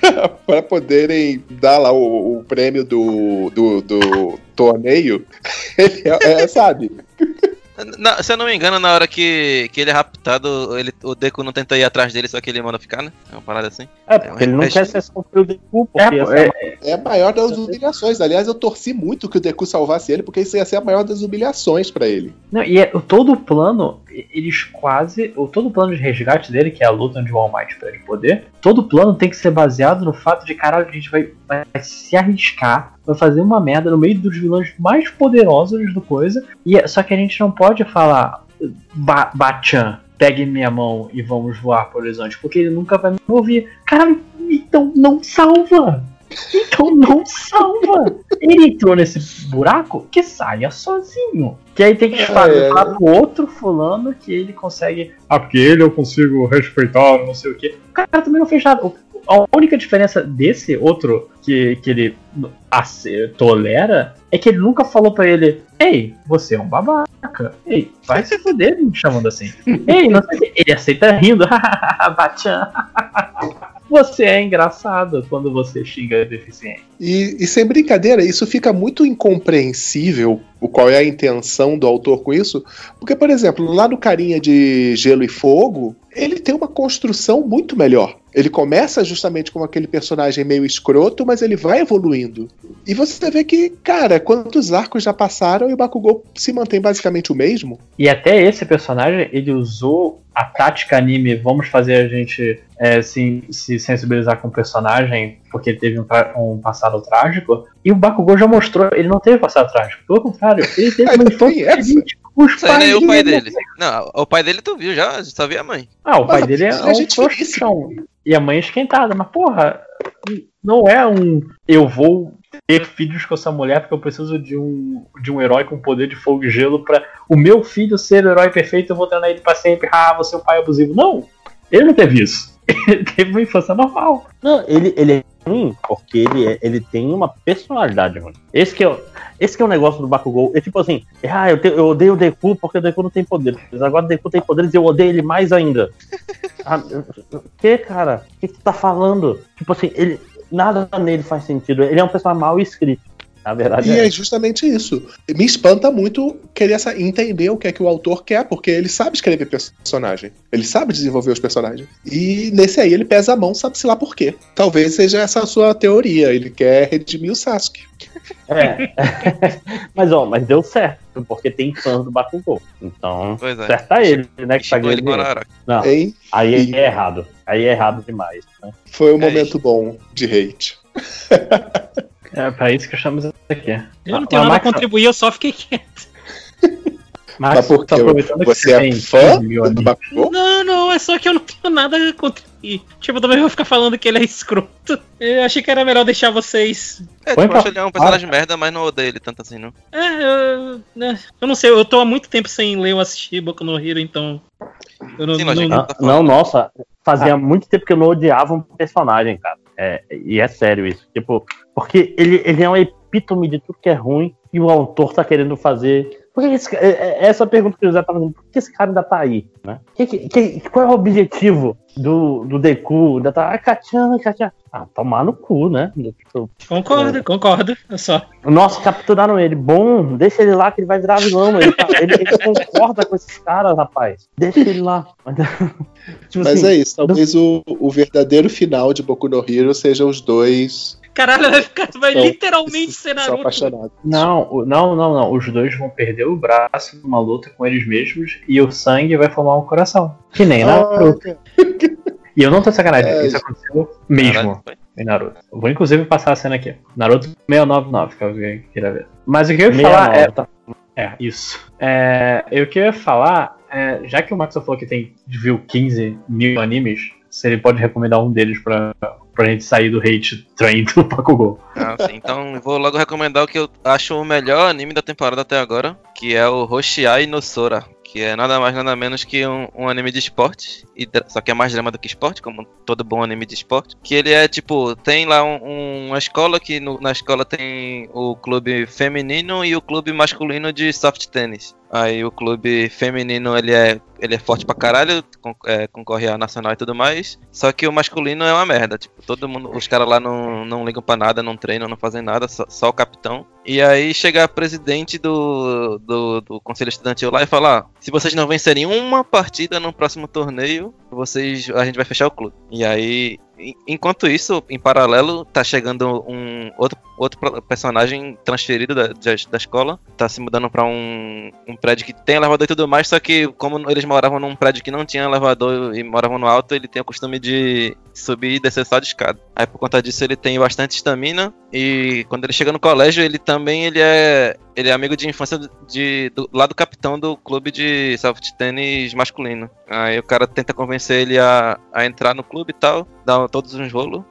pra- 0.01 0.29
pra 0.47 0.63
poderem 0.63 1.43
dar 1.51 1.79
lá 1.79 1.93
o, 1.93 2.39
o 2.39 2.45
prêmio 2.45 2.85
do, 2.85 3.51
do, 3.51 3.81
do, 3.83 4.39
torneio, 4.55 5.27
ele 5.77 6.03
é, 6.05 6.43
é, 6.43 6.47
sabe? 6.47 6.91
Na- 7.99 8.23
se 8.23 8.33
eu 8.33 8.37
não 8.37 8.47
me 8.47 8.55
engano, 8.55 8.79
na 8.79 8.93
hora 8.95 9.07
que, 9.09 9.69
que 9.73 9.81
ele 9.81 9.91
é 9.91 9.93
raptado, 9.93 10.79
ele, 10.79 10.93
o 11.03 11.15
Deku 11.15 11.43
não 11.43 11.53
tenta 11.53 11.77
ir 11.77 11.83
atrás 11.85 12.13
dele, 12.13 12.29
só 12.29 12.41
que 12.41 12.49
ele 12.49 12.63
manda 12.63 12.79
ficar, 12.79 13.03
né? 13.03 13.13
É 13.33 13.35
uma 13.35 13.43
parada 13.43 13.67
assim. 13.69 13.89
É, 14.07 14.19
porque 14.19 14.45
ele 14.45 14.53
não 14.53 14.69
quer 14.69 14.87
ser 14.87 15.03
só 15.03 15.13
o 15.17 15.45
Deku, 15.45 15.87
porque 15.93 16.15
É, 16.15 16.19
essa 16.19 16.37
é, 16.37 16.79
É 16.83 16.93
a 16.93 16.99
maior 16.99 17.33
das 17.33 17.51
humilhações. 17.53 18.21
Aliás, 18.21 18.47
eu 18.47 18.55
torci 18.55 18.93
muito 18.95 19.29
que 19.29 19.39
o 19.39 19.41
Deku 19.41 19.67
salvasse 19.67 20.13
ele, 20.13 20.23
porque 20.23 20.41
isso 20.41 20.57
ia 20.57 20.65
ser 20.65 20.77
a 20.77 20.81
maior 20.81 21.03
das 21.03 21.23
humilhações 21.23 21.91
pra 21.91 22.07
ele. 22.07 22.33
Não, 22.53 22.63
e 22.63 22.79
é, 22.79 22.87
todo 23.09 23.33
o 23.33 23.37
plano, 23.37 24.01
eles 24.33 24.65
quase. 24.65 25.33
O, 25.37 25.47
todo 25.47 25.69
o 25.69 25.71
plano 25.71 25.95
de 25.95 26.01
resgate 26.01 26.53
dele, 26.53 26.71
que 26.71 26.83
é 26.83 26.87
a 26.87 26.91
luta 26.91 27.21
onde 27.21 27.33
o 27.33 27.39
All 27.39 27.53
Might 27.53 27.77
perde 27.79 27.99
poder, 28.01 28.45
todo 28.61 28.81
o 28.81 28.89
plano 28.89 29.15
tem 29.15 29.29
que 29.29 29.37
ser 29.37 29.51
baseado 29.51 30.05
no 30.05 30.13
fato 30.13 30.45
de 30.47 30.55
caralho, 30.55 30.89
a 30.89 30.93
gente 30.93 31.11
vai, 31.11 31.31
vai 31.47 31.65
se 31.81 32.17
arriscar, 32.17 32.95
vai 33.05 33.17
fazer 33.17 33.41
uma 33.41 33.61
merda 33.61 33.91
no 33.91 33.99
meio 33.99 34.19
dos 34.19 34.37
vilões 34.37 34.73
mais 34.79 35.09
poderosos 35.11 35.93
do 35.93 36.01
coisa. 36.01 36.45
E 36.65 36.77
é- 36.77 36.87
só 36.87 37.03
que 37.03 37.15
a 37.15 37.17
gente 37.17 37.39
não 37.41 37.51
pode 37.51 37.85
falar 37.85 38.45
ba 38.95 39.31
Bachan, 39.35 40.01
pegue 40.17 40.47
minha 40.47 40.71
mão 40.71 41.11
e 41.13 41.23
vamos 41.23 41.59
voar 41.59 41.87
pro 41.87 42.01
horizonte, 42.01 42.39
porque 42.39 42.61
ele 42.61 42.71
nunca 42.71 42.97
vai 42.97 43.13
me 43.13 43.19
ouvir. 43.29 43.69
Caralho, 43.85 44.21
então 44.49 44.93
não 44.95 45.23
salva! 45.23 46.05
Então 46.55 46.95
não 46.95 47.25
salva! 47.27 48.17
Ele 48.41 48.67
entrou 48.69 48.95
nesse 48.97 49.47
buraco 49.49 50.07
que 50.11 50.23
saia 50.23 50.71
sozinho. 50.71 51.59
Que 51.75 51.83
aí 51.83 51.95
tem 51.95 52.11
que 52.11 52.23
É, 52.23 52.27
falar 52.27 52.51
é. 52.51 52.69
pro 52.69 53.05
outro 53.05 53.47
fulano 53.47 54.15
que 54.15 54.33
ele 54.33 54.53
consegue. 54.53 55.13
Ah, 55.29 55.39
porque 55.41 55.59
ele 55.59 55.83
eu 55.83 55.91
consigo 55.91 56.47
respeitar, 56.47 57.19
não 57.25 57.35
sei 57.35 57.51
o 57.53 57.57
quê. 57.57 57.75
O 57.91 57.93
cara 57.93 58.23
também 58.23 58.41
não 58.41 58.47
fez 58.47 58.63
nada. 58.65 58.93
A 59.27 59.57
única 59.57 59.79
diferença 59.79 60.23
desse 60.23 60.77
outro 60.77 61.31
que, 61.41 61.77
que 61.77 61.89
ele 61.91 62.17
tolera 63.39 64.15
é 64.31 64.37
que 64.37 64.51
ele 64.51 64.59
nunca 64.59 64.85
falou 64.85 65.15
pra 65.15 65.27
ele: 65.27 65.63
Ei, 65.79 66.15
você 66.27 66.57
é 66.57 66.61
um 66.61 66.69
babaca. 66.69 67.55
Ei, 67.67 67.91
vai 68.07 68.23
se 68.23 68.39
fuder 68.39 68.77
me 68.79 68.95
chamando 68.95 69.27
assim. 69.29 69.51
Ei, 69.89 70.09
não 70.09 70.23
sei 70.23 70.37
o 70.37 70.41
quê. 70.41 70.53
Ele 70.57 70.73
aceita 70.73 71.13
rindo. 71.13 71.47
Bachan. 72.17 72.69
Você 73.95 74.25
é 74.25 74.43
engraçado 74.43 75.25
quando 75.31 75.53
você 75.53 75.85
xinga 75.85 76.25
deficiente. 76.25 76.83
E, 76.99 77.37
e 77.39 77.47
sem 77.47 77.65
brincadeira, 77.65 78.25
isso 78.25 78.45
fica 78.45 78.73
muito 78.73 79.07
incompreensível 79.07 80.41
o 80.61 80.67
qual 80.69 80.91
é 80.91 80.97
a 80.97 81.05
intenção 81.05 81.79
do 81.79 81.87
autor 81.87 82.25
com 82.25 82.35
isso, 82.35 82.65
porque, 82.99 83.15
por 83.15 83.31
exemplo, 83.31 83.65
lá 83.65 83.87
no 83.87 83.97
Carinha 83.97 84.41
de 84.41 84.97
Gelo 84.97 85.23
e 85.23 85.29
Fogo, 85.29 85.95
ele 86.11 86.41
tem 86.41 86.57
uma 86.57 86.67
construção 86.67 87.47
muito 87.47 87.77
melhor. 87.77 88.17
Ele 88.35 88.51
começa 88.51 89.05
justamente 89.05 89.53
como 89.53 89.65
aquele 89.65 89.87
personagem 89.87 90.45
meio 90.45 90.65
escroto, 90.65 91.25
mas 91.25 91.41
ele 91.41 91.57
vai 91.57 91.81
evoluindo. 91.81 92.49
E 92.87 92.93
você 92.93 93.31
vê 93.31 93.45
que, 93.45 93.71
cara, 93.71 94.19
quantos 94.19 94.73
arcos 94.73 95.05
já 95.05 95.13
passaram 95.13 95.71
e 95.71 95.75
o 95.75 95.77
Bakugou 95.77 96.25
se 96.35 96.53
mantém 96.53 96.81
basicamente 96.81 97.33
o 97.33 97.35
mesmo? 97.35 97.79
E 97.99 98.09
até 98.09 98.43
esse 98.43 98.65
personagem, 98.65 99.29
ele 99.33 99.53
usou 99.53 100.23
a 100.35 100.45
tática 100.45 100.97
anime, 100.97 101.37
vamos 101.37 101.69
fazer 101.69 101.95
a 101.95 102.09
gente 102.09 102.61
é, 102.79 103.01
se, 103.01 103.45
se 103.51 103.79
sensibilizar 103.79 104.41
com 104.41 104.49
o 104.49 104.51
personagem, 104.51 105.39
porque 105.51 105.71
ele 105.71 105.79
teve 105.79 106.01
um, 106.01 106.07
um 106.37 106.59
passado 106.59 107.01
trágico. 107.03 107.65
E 107.85 107.93
o 107.93 107.95
Bakugou 107.95 108.37
já 108.37 108.49
mostrou, 108.49 108.91
ele 108.93 109.09
não 109.09 109.21
teve 109.21 109.39
passado 109.39 109.71
trágico. 109.71 110.03
Pelo 110.07 110.21
contrário, 110.21 110.67
ele 110.77 110.91
teve 110.91 111.09
uma 111.15 111.25
infância 111.25 111.71
feliz. 111.71 112.05
Os 112.37 112.55
Isso 112.55 112.67
aí 112.67 112.79
nem 112.79 112.91
é 112.91 112.97
o 112.97 113.07
pai 113.07 113.23
dele-. 113.23 113.53
Não, 113.79 114.11
o 114.15 114.27
pai 114.27 114.43
dele 114.43 114.61
tu 114.61 114.77
viu 114.77 114.95
já, 114.95 115.23
só 115.25 115.47
vi 115.47 115.57
a 115.57 115.63
mãe. 115.63 115.89
Ah, 116.05 116.19
o 116.19 116.27
pai 116.27 116.41
Mas 116.41 116.49
dele 116.49 116.65
é 116.65 116.75
um 116.75 117.07
trouxão. 117.07 117.91
E 118.27 118.35
a 118.35 118.41
mãe 118.41 118.57
é 118.57 118.61
esquentada. 118.61 119.15
Mas, 119.15 119.29
porra, 119.29 119.81
não 120.63 120.89
é 120.89 121.07
um. 121.07 121.43
Eu 121.69 121.87
vou 121.87 122.39
ter 122.67 122.85
filhos 122.85 123.25
com 123.27 123.35
essa 123.35 123.53
mulher 123.53 123.81
porque 123.81 123.95
eu 123.95 124.01
preciso 124.01 124.39
de 124.39 124.57
um, 124.57 125.05
de 125.23 125.31
um 125.31 125.41
herói 125.41 125.65
com 125.65 125.79
poder 125.79 126.09
de 126.09 126.17
fogo 126.17 126.45
e 126.45 126.51
gelo 126.51 126.85
pra 126.85 127.05
o 127.29 127.37
meu 127.37 127.63
filho 127.63 127.99
ser 127.99 128.25
o 128.25 128.31
herói 128.31 128.51
perfeito. 128.51 128.91
Eu 128.91 128.97
vou 128.97 129.07
treinar 129.07 129.31
ele 129.31 129.41
pra 129.41 129.55
sempre. 129.55 129.89
Ah, 129.93 130.15
você 130.17 130.35
é 130.35 130.39
um 130.39 130.43
pai 130.43 130.59
abusivo. 130.59 130.95
Não, 130.95 131.27
ele 131.71 131.85
não 131.85 131.95
teve 131.95 132.23
isso. 132.23 132.55
Ele 132.89 133.05
teve 133.05 133.31
uma 133.31 133.43
infância 133.43 133.75
normal. 133.75 134.27
Não, 134.43 134.65
ele, 134.67 134.95
ele 134.97 135.13
é 135.13 135.25
ruim 135.47 135.77
porque 135.87 136.19
ele, 136.19 136.47
é- 136.47 136.59
ele 136.63 136.81
tem 136.81 137.13
uma 137.13 137.29
personalidade 137.29 138.19
ruim. 138.19 138.33
Esse 138.53 138.75
que 138.75 138.85
é, 138.85 138.89
o- 138.89 139.01
esse 139.39 139.57
que 139.57 139.63
é 139.63 139.67
o 139.67 139.69
negócio 139.69 140.01
do 140.01 140.09
Bakugou. 140.09 140.53
É 140.55 140.61
tipo 140.61 140.79
assim, 140.79 141.05
ah, 141.29 141.51
eu, 141.51 141.61
te- 141.61 141.69
eu 141.69 141.87
odeio 141.89 142.15
o 142.15 142.17
Deku 142.17 142.57
porque 142.57 142.79
o 142.79 142.81
Deku 142.83 143.03
não 143.03 143.11
tem 143.11 143.25
poderes. 143.25 143.61
Agora 143.81 144.05
o 144.05 144.09
Deku 144.09 144.31
tem 144.31 144.41
poderes 144.41 144.73
e 144.73 144.77
eu 144.77 144.85
odeio 144.85 145.11
ele 145.11 145.23
mais 145.23 145.53
ainda. 145.53 145.91
Ah, 146.67 146.79
o 146.79 147.43
que, 147.59 147.77
cara? 147.77 148.25
O 148.37 148.41
que, 148.41 148.49
que 148.49 148.55
tu 148.55 148.61
tá 148.63 148.73
falando? 148.73 149.39
Tipo 149.59 149.73
assim, 149.73 149.91
ele, 149.95 150.19
nada 150.51 150.89
nele 150.99 151.23
faz 151.23 151.45
sentido. 151.45 151.83
Ele 151.83 152.01
é 152.01 152.03
um 152.05 152.09
personagem 152.09 152.41
mal 152.41 152.59
escrito. 152.59 153.03
Na 153.45 153.53
verdade, 153.55 153.91
E 153.91 153.93
é. 153.99 154.07
é 154.07 154.11
justamente 154.11 154.67
isso. 154.67 155.03
Me 155.37 155.45
espanta 155.45 155.91
muito 155.91 156.37
querer 156.55 156.73
essa- 156.75 156.99
entender 156.99 157.51
o 157.51 157.57
que 157.59 157.69
é 157.69 157.73
que 157.73 157.83
o 157.83 157.89
autor 157.89 158.25
quer, 158.25 158.45
porque 158.47 158.71
ele 158.71 158.89
sabe 158.89 159.17
escrever 159.17 159.47
personagem. 159.47 160.33
Ele 160.51 160.65
sabe 160.65 160.93
desenvolver 160.93 161.31
os 161.33 161.39
personagens. 161.39 161.87
E 162.11 162.51
nesse 162.55 162.81
aí 162.81 162.93
ele 162.95 163.05
pesa 163.05 163.35
a 163.35 163.37
mão, 163.37 163.55
sabe-se 163.55 163.87
lá 163.87 163.95
por 163.97 164.17
quê. 164.17 164.35
Talvez 164.55 164.95
seja 164.95 165.21
essa 165.21 165.41
a 165.41 165.47
sua 165.47 165.75
teoria. 165.75 166.33
Ele 166.33 166.49
quer 166.49 166.89
redimir 166.91 167.33
o 167.33 167.37
Sasuke. 167.37 167.83
É. 168.49 168.93
mas 169.95 170.11
ó, 170.13 170.25
mas 170.25 170.47
deu 170.47 170.63
certo, 170.63 171.01
porque 171.29 171.51
tem 171.51 171.75
fãs 171.75 172.03
do 172.05 172.11
Bakugou. 172.11 172.63
Então, 172.81 173.37
Pois 173.39 173.59
é. 173.59 173.67
certa 173.67 174.03
ele, 174.03 174.27
né? 174.39 174.59
Que 174.59 174.71
tá 174.71 174.79
ele. 174.79 175.03
Não, 175.67 175.85
Hein? 175.85 176.15
aí 176.33 176.71
E- 176.71 176.75
é 176.75 176.87
errado. 176.87 177.27
Aí 177.47 177.65
é 177.65 177.73
errado 177.73 178.03
demais. 178.07 178.43
Né? 178.63 178.71
Foi 178.87 179.13
um 179.13 179.17
É 179.23 179.27
momento 179.29 179.59
bom 179.59 179.99
de 180.15 180.25
hate. 180.25 180.79
É 182.35 182.51
pra 182.51 182.71
isso 182.73 182.89
que 182.89 182.97
estamos 182.97 183.25
aqui. 183.27 183.71
Eu 184.05 184.21
não 184.21 184.27
tenho 184.27 184.43
nada 184.43 184.55
a 184.55 184.59
Max- 184.59 184.65
contribuir, 184.65 185.05
eu 185.05 185.13
só 185.13 185.31
fiquei 185.31 185.53
quieto. 185.53 186.09
Max, 187.39 187.55
Mas 187.57 187.67
por 187.67 187.85
tá 187.85 187.97
quê? 187.97 188.03
aproveitando 188.03 188.39
que 188.41 188.45
Você 188.47 188.73
é 188.73 188.93
fã 188.93 189.19
15 189.39 189.47
mil 189.47 189.71
do. 189.75 189.83
Bakugou? 189.83 190.31
Não, 190.31 190.65
não, 190.65 190.93
é 190.93 190.99
só 190.99 191.19
que 191.19 191.29
eu 191.29 191.35
não 191.35 191.41
tenho 191.41 191.75
nada 191.75 191.97
a 191.97 192.13
contribuir. 192.13 192.83
Tipo, 193.01 193.19
eu 193.19 193.21
também 193.23 193.41
vou 193.41 193.49
ficar 193.49 193.65
falando 193.65 193.99
que 193.99 194.09
ele 194.09 194.19
é 194.19 194.23
escroto. 194.25 194.99
Eu 195.19 195.43
achei 195.43 195.63
que 195.63 195.71
era 195.71 195.85
melhor 195.85 196.05
deixar 196.05 196.31
vocês. 196.31 197.03
É, 197.27 197.35
Põe 197.35 197.45
tipo, 197.45 197.47
eu 197.47 197.49
pra- 197.49 197.59
acho 197.59 197.69
ele 197.69 197.79
é 197.79 197.85
um 197.85 197.91
personagem 197.91 198.29
merda, 198.31 198.57
mas 198.57 198.73
não 198.73 198.83
odeio 198.85 199.09
ele 199.09 199.21
tanto 199.21 199.43
assim, 199.43 199.59
não. 199.59 199.73
É, 199.93 200.23
eu, 200.23 200.81
né, 200.95 201.19
eu 201.41 201.49
não 201.49 201.55
sei, 201.55 201.71
eu 201.71 201.85
tô 201.85 202.01
há 202.01 202.05
muito 202.05 202.29
tempo 202.29 202.49
sem 202.49 202.77
ler 202.81 202.95
ou 202.95 203.01
assistir 203.01 203.41
Boku 203.41 203.65
no 203.65 203.79
Hero, 203.79 203.99
então. 203.99 204.41
Eu 205.19 205.27
não, 205.27 205.35
Sim, 205.35 205.45
não- 205.45 205.55
não- 205.55 205.87
Tá 205.87 205.97
Não, 206.01 206.23
nossa, 206.23 206.71
fazia 207.05 207.37
muito 207.37 207.69
tempo 207.69 207.85
que 207.85 207.93
eu 207.93 207.97
não 207.97 208.07
odiava 208.09 208.55
um 208.55 208.61
personagem, 208.61 209.37
cara. 209.39 209.59
É, 209.77 210.03
e 210.25 210.41
é 210.41 210.47
sério 210.47 210.87
isso. 210.87 211.07
Tipo, 211.13 211.45
porque 211.75 212.15
ele, 212.17 212.41
ele 212.45 212.63
é 212.63 212.69
uma 212.69 212.79
epítome 212.79 213.49
de 213.49 213.59
tudo 213.59 213.77
que 213.83 213.89
é 213.89 213.93
ruim 213.95 214.35
e 214.53 214.61
o 214.61 214.71
autor 214.71 215.13
tá 215.13 215.25
querendo 215.25 215.57
fazer. 215.57 216.24
Por 216.35 216.43
que 216.43 216.49
esse, 216.51 216.69
ca- 216.69 216.79
é, 216.79 216.89
é 217.21 217.27
essa 217.27 217.47
pergunta 217.47 217.77
que 217.79 217.87
o 217.87 217.89
José 217.89 218.03
tá 218.03 218.13
fazendo, 218.13 218.33
por 218.33 218.45
que 218.51 218.59
esse 218.59 218.73
cara 218.73 218.91
ainda 218.91 219.03
tá 219.05 219.19
aí? 219.21 219.47
Né? 219.65 219.79
Que- 219.95 220.05
que- 220.07 220.29
que- 220.29 220.69
qual 220.69 220.85
é 220.85 220.89
o 220.89 220.93
objetivo 220.95 221.77
do, 221.97 222.45
do 222.45 222.59
Deku? 222.59 223.19
Ainda 223.19 223.31
tá, 223.33 223.51
ah, 223.53 223.59
Kachan. 223.59 224.19
Ah, 224.73 224.87
tomar 224.93 225.25
no 225.25 225.33
cu, 225.33 225.69
né? 225.69 225.93
Tipo, 225.97 226.51
Concordo, 226.69 227.23
concordo. 227.23 227.77
Eu 227.89 227.97
só. 227.97 228.21
Nossa, 228.45 228.81
capturaram 228.83 229.39
ele. 229.39 229.55
Bom, 229.55 230.17
deixa 230.17 230.43
ele 230.43 230.57
lá 230.57 230.73
que 230.73 230.81
ele 230.81 230.89
vai 230.89 230.99
virar 230.99 231.21
vilão. 231.21 231.61
Ele, 231.61 231.71
tá- 231.71 231.87
ele- 232.01 232.15
ele 232.15 232.25
concorda 232.43 233.07
com 233.07 233.15
esses 233.15 233.39
caras, 233.39 233.77
rapaz. 233.77 234.29
Deixa 234.37 234.59
ele 234.59 234.81
lá. 234.83 235.07
Tipo 236.29 236.45
Mas 236.45 236.65
assim, 236.65 236.67
é 236.67 236.75
isso. 236.75 236.97
Talvez 236.97 237.35
o, 237.37 237.63
o 237.67 237.89
verdadeiro 237.91 238.51
final 238.51 238.93
de 238.93 239.03
Boku 239.05 239.29
no 239.29 239.45
Hero 239.49 239.73
seja 239.73 240.05
os 240.05 240.21
dois 240.21 241.01
Caralho, 241.15 241.51
vai, 241.51 241.63
ficar, 241.63 241.89
vai 241.99 242.13
literalmente 242.13 242.93
ser 242.93 243.15
Naruto. 243.15 243.41
apaixonados. 243.41 243.93
Não, 244.05 244.65
não, 244.67 244.97
não, 244.97 245.15
não. 245.15 245.33
Os 245.33 245.49
dois 245.49 245.77
vão 245.79 245.89
perder 245.89 246.27
o 246.27 246.37
braço 246.37 247.01
numa 247.03 247.21
luta 247.21 247.51
com 247.51 247.65
eles 247.65 247.87
mesmos 247.87 248.41
e 248.49 248.61
o 248.61 248.71
sangue 248.73 249.17
vai 249.17 249.31
formar 249.31 249.57
um 249.57 249.63
coração. 249.65 250.17
Que 250.33 250.45
nem 250.45 250.65
Naruto. 250.65 251.29
Ah, 251.31 252.13
E 252.37 252.43
eu 252.43 252.51
não 252.51 252.61
tô 252.61 252.73
sacanagem, 252.73 253.13
É, 253.13 253.27
isso 253.27 253.37
aconteceu 253.37 253.89
mesmo 254.09 254.33
Caralho, 254.65 254.79
em 254.99 255.05
Naruto. 255.05 255.41
Eu 255.53 255.61
vou 255.61 255.71
inclusive 255.71 256.05
passar 256.05 256.33
a 256.33 256.37
cena 256.37 256.57
aqui. 256.57 256.75
Naruto 256.97 257.27
699, 257.49 258.17
que 258.17 258.25
alguém 258.25 258.65
queira 258.73 258.93
ver. 258.93 259.07
Mas 259.25 259.49
o 259.49 259.55
que 259.57 259.63
eu 259.63 259.73
ia 259.73 259.83
falar 259.83 260.11
é. 260.17 260.25
69, 260.25 260.33
tá? 260.33 260.49
É, 260.97 261.13
isso. 261.21 261.61
É, 261.79 262.45
eu 262.51 262.67
que 262.67 262.79
eu 262.79 262.85
ia 262.87 262.93
falar, 262.93 263.57
é, 263.71 264.01
já 264.05 264.21
que 264.21 264.35
o 264.35 264.37
Max 264.37 264.55
falou 264.55 264.77
que 264.77 264.87
tem 264.87 265.13
viu 265.27 265.61
15 265.69 266.19
mil 266.29 266.61
animes, 266.61 267.11
se 267.31 267.47
ele 267.49 267.59
pode 267.59 267.79
recomendar 267.81 268.21
um 268.23 268.33
deles 268.33 268.59
pra, 268.63 268.93
pra 269.35 269.47
gente 269.47 269.65
sair 269.65 269.91
do 269.91 269.99
hate 269.99 270.47
train 270.57 270.85
do 270.85 271.03
Bakugou. 271.05 271.59
Ah, 271.77 271.97
sim. 272.07 272.15
Então 272.17 272.61
vou 272.63 272.79
logo 272.79 272.97
recomendar 272.99 273.45
o 273.45 273.47
que 273.47 273.59
eu 273.59 273.69
acho 273.85 274.15
o 274.19 274.25
melhor 274.25 274.69
anime 274.71 274.93
da 274.93 275.03
temporada 275.03 275.43
até 275.43 275.59
agora, 275.59 275.99
que 276.15 276.35
é 276.35 276.49
o 276.49 276.65
Hoshiai 276.65 277.27
no 277.27 277.43
Sora, 277.43 277.85
que 278.05 278.21
é 278.21 278.37
nada 278.37 278.61
mais 278.61 278.75
nada 278.75 278.95
menos 278.95 279.25
que 279.25 279.45
um, 279.47 279.67
um 279.75 279.89
anime 279.89 280.13
de 280.13 280.21
esporte, 280.21 280.85
e 280.97 281.09
só 281.29 281.41
que 281.41 281.51
é 281.51 281.55
mais 281.55 281.73
drama 281.73 281.91
do 281.91 281.99
que 281.99 282.07
esporte, 282.07 282.41
como 282.41 282.65
todo 282.87 283.03
bom 283.03 283.23
anime 283.25 283.45
de 283.45 283.55
esporte. 283.55 283.97
Que 284.03 284.15
ele 284.15 284.31
é 284.31 284.47
tipo, 284.47 284.95
tem 284.97 285.27
lá 285.27 285.43
um- 285.43 286.07
uma 286.09 286.19
escola 286.19 286.61
que 286.61 286.79
no- 286.79 287.01
na 287.01 287.11
escola 287.11 287.45
tem 287.45 288.09
o 288.13 288.37
clube 288.37 288.87
feminino 288.87 289.65
e 289.65 289.75
o 289.75 289.81
clube 289.83 290.13
masculino 290.13 290.73
de 290.73 290.93
soft 290.93 291.27
tennis. 291.27 291.75
Aí 291.97 292.25
o 292.25 292.31
clube 292.33 292.89
feminino 292.89 293.57
ele 293.57 293.73
é, 293.73 294.01
ele 294.21 294.35
é 294.35 294.39
forte 294.39 294.67
pra 294.67 294.75
caralho, 294.75 295.23
con- 295.41 295.55
é, 295.65 295.87
concorre 295.87 296.27
a 296.27 296.37
nacional 296.37 296.73
e 296.73 296.77
tudo 296.77 296.93
mais. 296.93 297.39
Só 297.53 297.71
que 297.71 297.87
o 297.87 297.93
masculino 297.93 298.43
é 298.45 298.53
uma 298.53 298.67
merda. 298.67 298.99
Tipo, 298.99 299.23
todo 299.25 299.49
mundo, 299.49 299.71
os 299.73 299.87
caras 299.87 300.09
lá 300.09 300.19
não, 300.19 300.65
não 300.65 300.85
ligam 300.85 301.01
pra 301.01 301.17
nada, 301.17 301.41
não 301.41 301.57
treinam, 301.57 301.87
não 301.89 301.97
fazem 301.97 302.21
nada, 302.21 302.49
só, 302.49 302.65
só 302.69 302.89
o 302.89 302.93
capitão. 302.93 303.47
E 303.65 303.81
aí 303.81 304.13
chega 304.13 304.43
a 304.43 304.49
presidente 304.49 305.19
do, 305.19 305.99
do, 305.99 306.41
do 306.41 306.61
conselho 306.61 306.89
estudantil 306.89 307.31
lá 307.31 307.45
e 307.45 307.47
fala: 307.47 307.79
"Ah, 307.79 307.87
se 308.01 308.11
vocês 308.11 308.35
não 308.35 308.49
vencerem 308.49 308.87
uma 308.87 309.23
partida 309.23 309.79
no 309.79 309.93
próximo 309.93 310.27
torneio, 310.27 310.93
vocês 311.13 311.71
a 311.71 311.85
gente 311.85 311.95
vai 311.97 312.05
fechar 312.05 312.27
o 312.27 312.31
clube. 312.33 312.55
E 312.73 312.85
aí, 312.85 313.39
en- 313.57 313.75
enquanto 313.87 314.27
isso, 314.27 314.65
em 314.69 314.81
paralelo, 314.81 315.45
tá 315.45 315.63
chegando 315.63 316.25
um 316.29 316.73
outro, 316.77 316.99
outro 317.17 317.63
personagem 317.63 318.37
transferido 318.45 318.95
da, 318.95 319.09
da, 319.09 319.57
escola, 319.57 319.99
tá 320.17 320.29
se 320.29 320.41
mudando 320.41 320.71
pra 320.71 320.85
um, 320.85 321.51
um 321.67 321.77
prédio 321.77 322.07
que 322.07 322.13
tem 322.13 322.37
elevador 322.37 322.65
e 322.65 322.69
tudo 322.69 322.89
mais, 322.89 323.09
só 323.09 323.19
que 323.21 323.47
como 323.49 323.91
eles 323.91 324.05
moravam 324.05 324.41
num 324.41 324.57
prédio 324.57 324.83
que 324.83 324.91
não 324.91 325.05
tinha 325.05 325.25
elevador 325.25 325.97
e 325.97 326.03
moravam 326.03 326.39
no 326.39 326.47
alto, 326.47 326.75
ele 326.75 326.89
tem 326.89 327.03
o 327.03 327.05
costume 327.05 327.39
de 327.39 327.97
subir 328.13 328.55
e 328.55 328.61
descer 328.61 328.85
só 328.85 328.99
de 328.99 329.07
escada. 329.07 329.39
Aí 329.55 329.67
por 329.67 329.79
conta 329.79 330.03
disso 330.03 330.23
ele 330.25 330.37
tem 330.37 330.59
bastante 330.59 330.93
estamina 330.93 331.53
e 331.73 332.25
quando 332.29 332.45
ele 332.45 332.53
chega 332.53 332.73
no 332.73 332.81
colégio, 332.81 333.23
ele 333.23 333.39
também 333.39 333.85
ele 333.85 334.01
é 334.01 334.57
ele 334.77 334.89
é 334.89 334.93
amigo 334.93 335.17
de 335.17 335.29
infância 335.29 335.59
de, 335.89 336.31
do, 336.35 336.49
lá 336.53 336.67
do 336.67 336.75
capitão 336.75 337.19
do 337.19 337.37
clube 337.37 337.71
de 337.71 338.17
soft 338.19 338.51
tênis 338.59 339.15
masculino. 339.15 339.71
Aí 339.89 340.19
o 340.19 340.23
cara 340.23 340.47
tenta 340.47 340.75
convencer 340.75 341.21
ele 341.21 341.39
a, 341.39 341.79
a 341.93 342.05
entrar 342.05 342.35
no 342.35 342.43
clube 342.43 342.71
e 342.71 342.79
tal, 342.79 343.07
dá 343.25 343.47
todos 343.49 343.75
uns 343.75 343.93
rolos. 343.93 344.25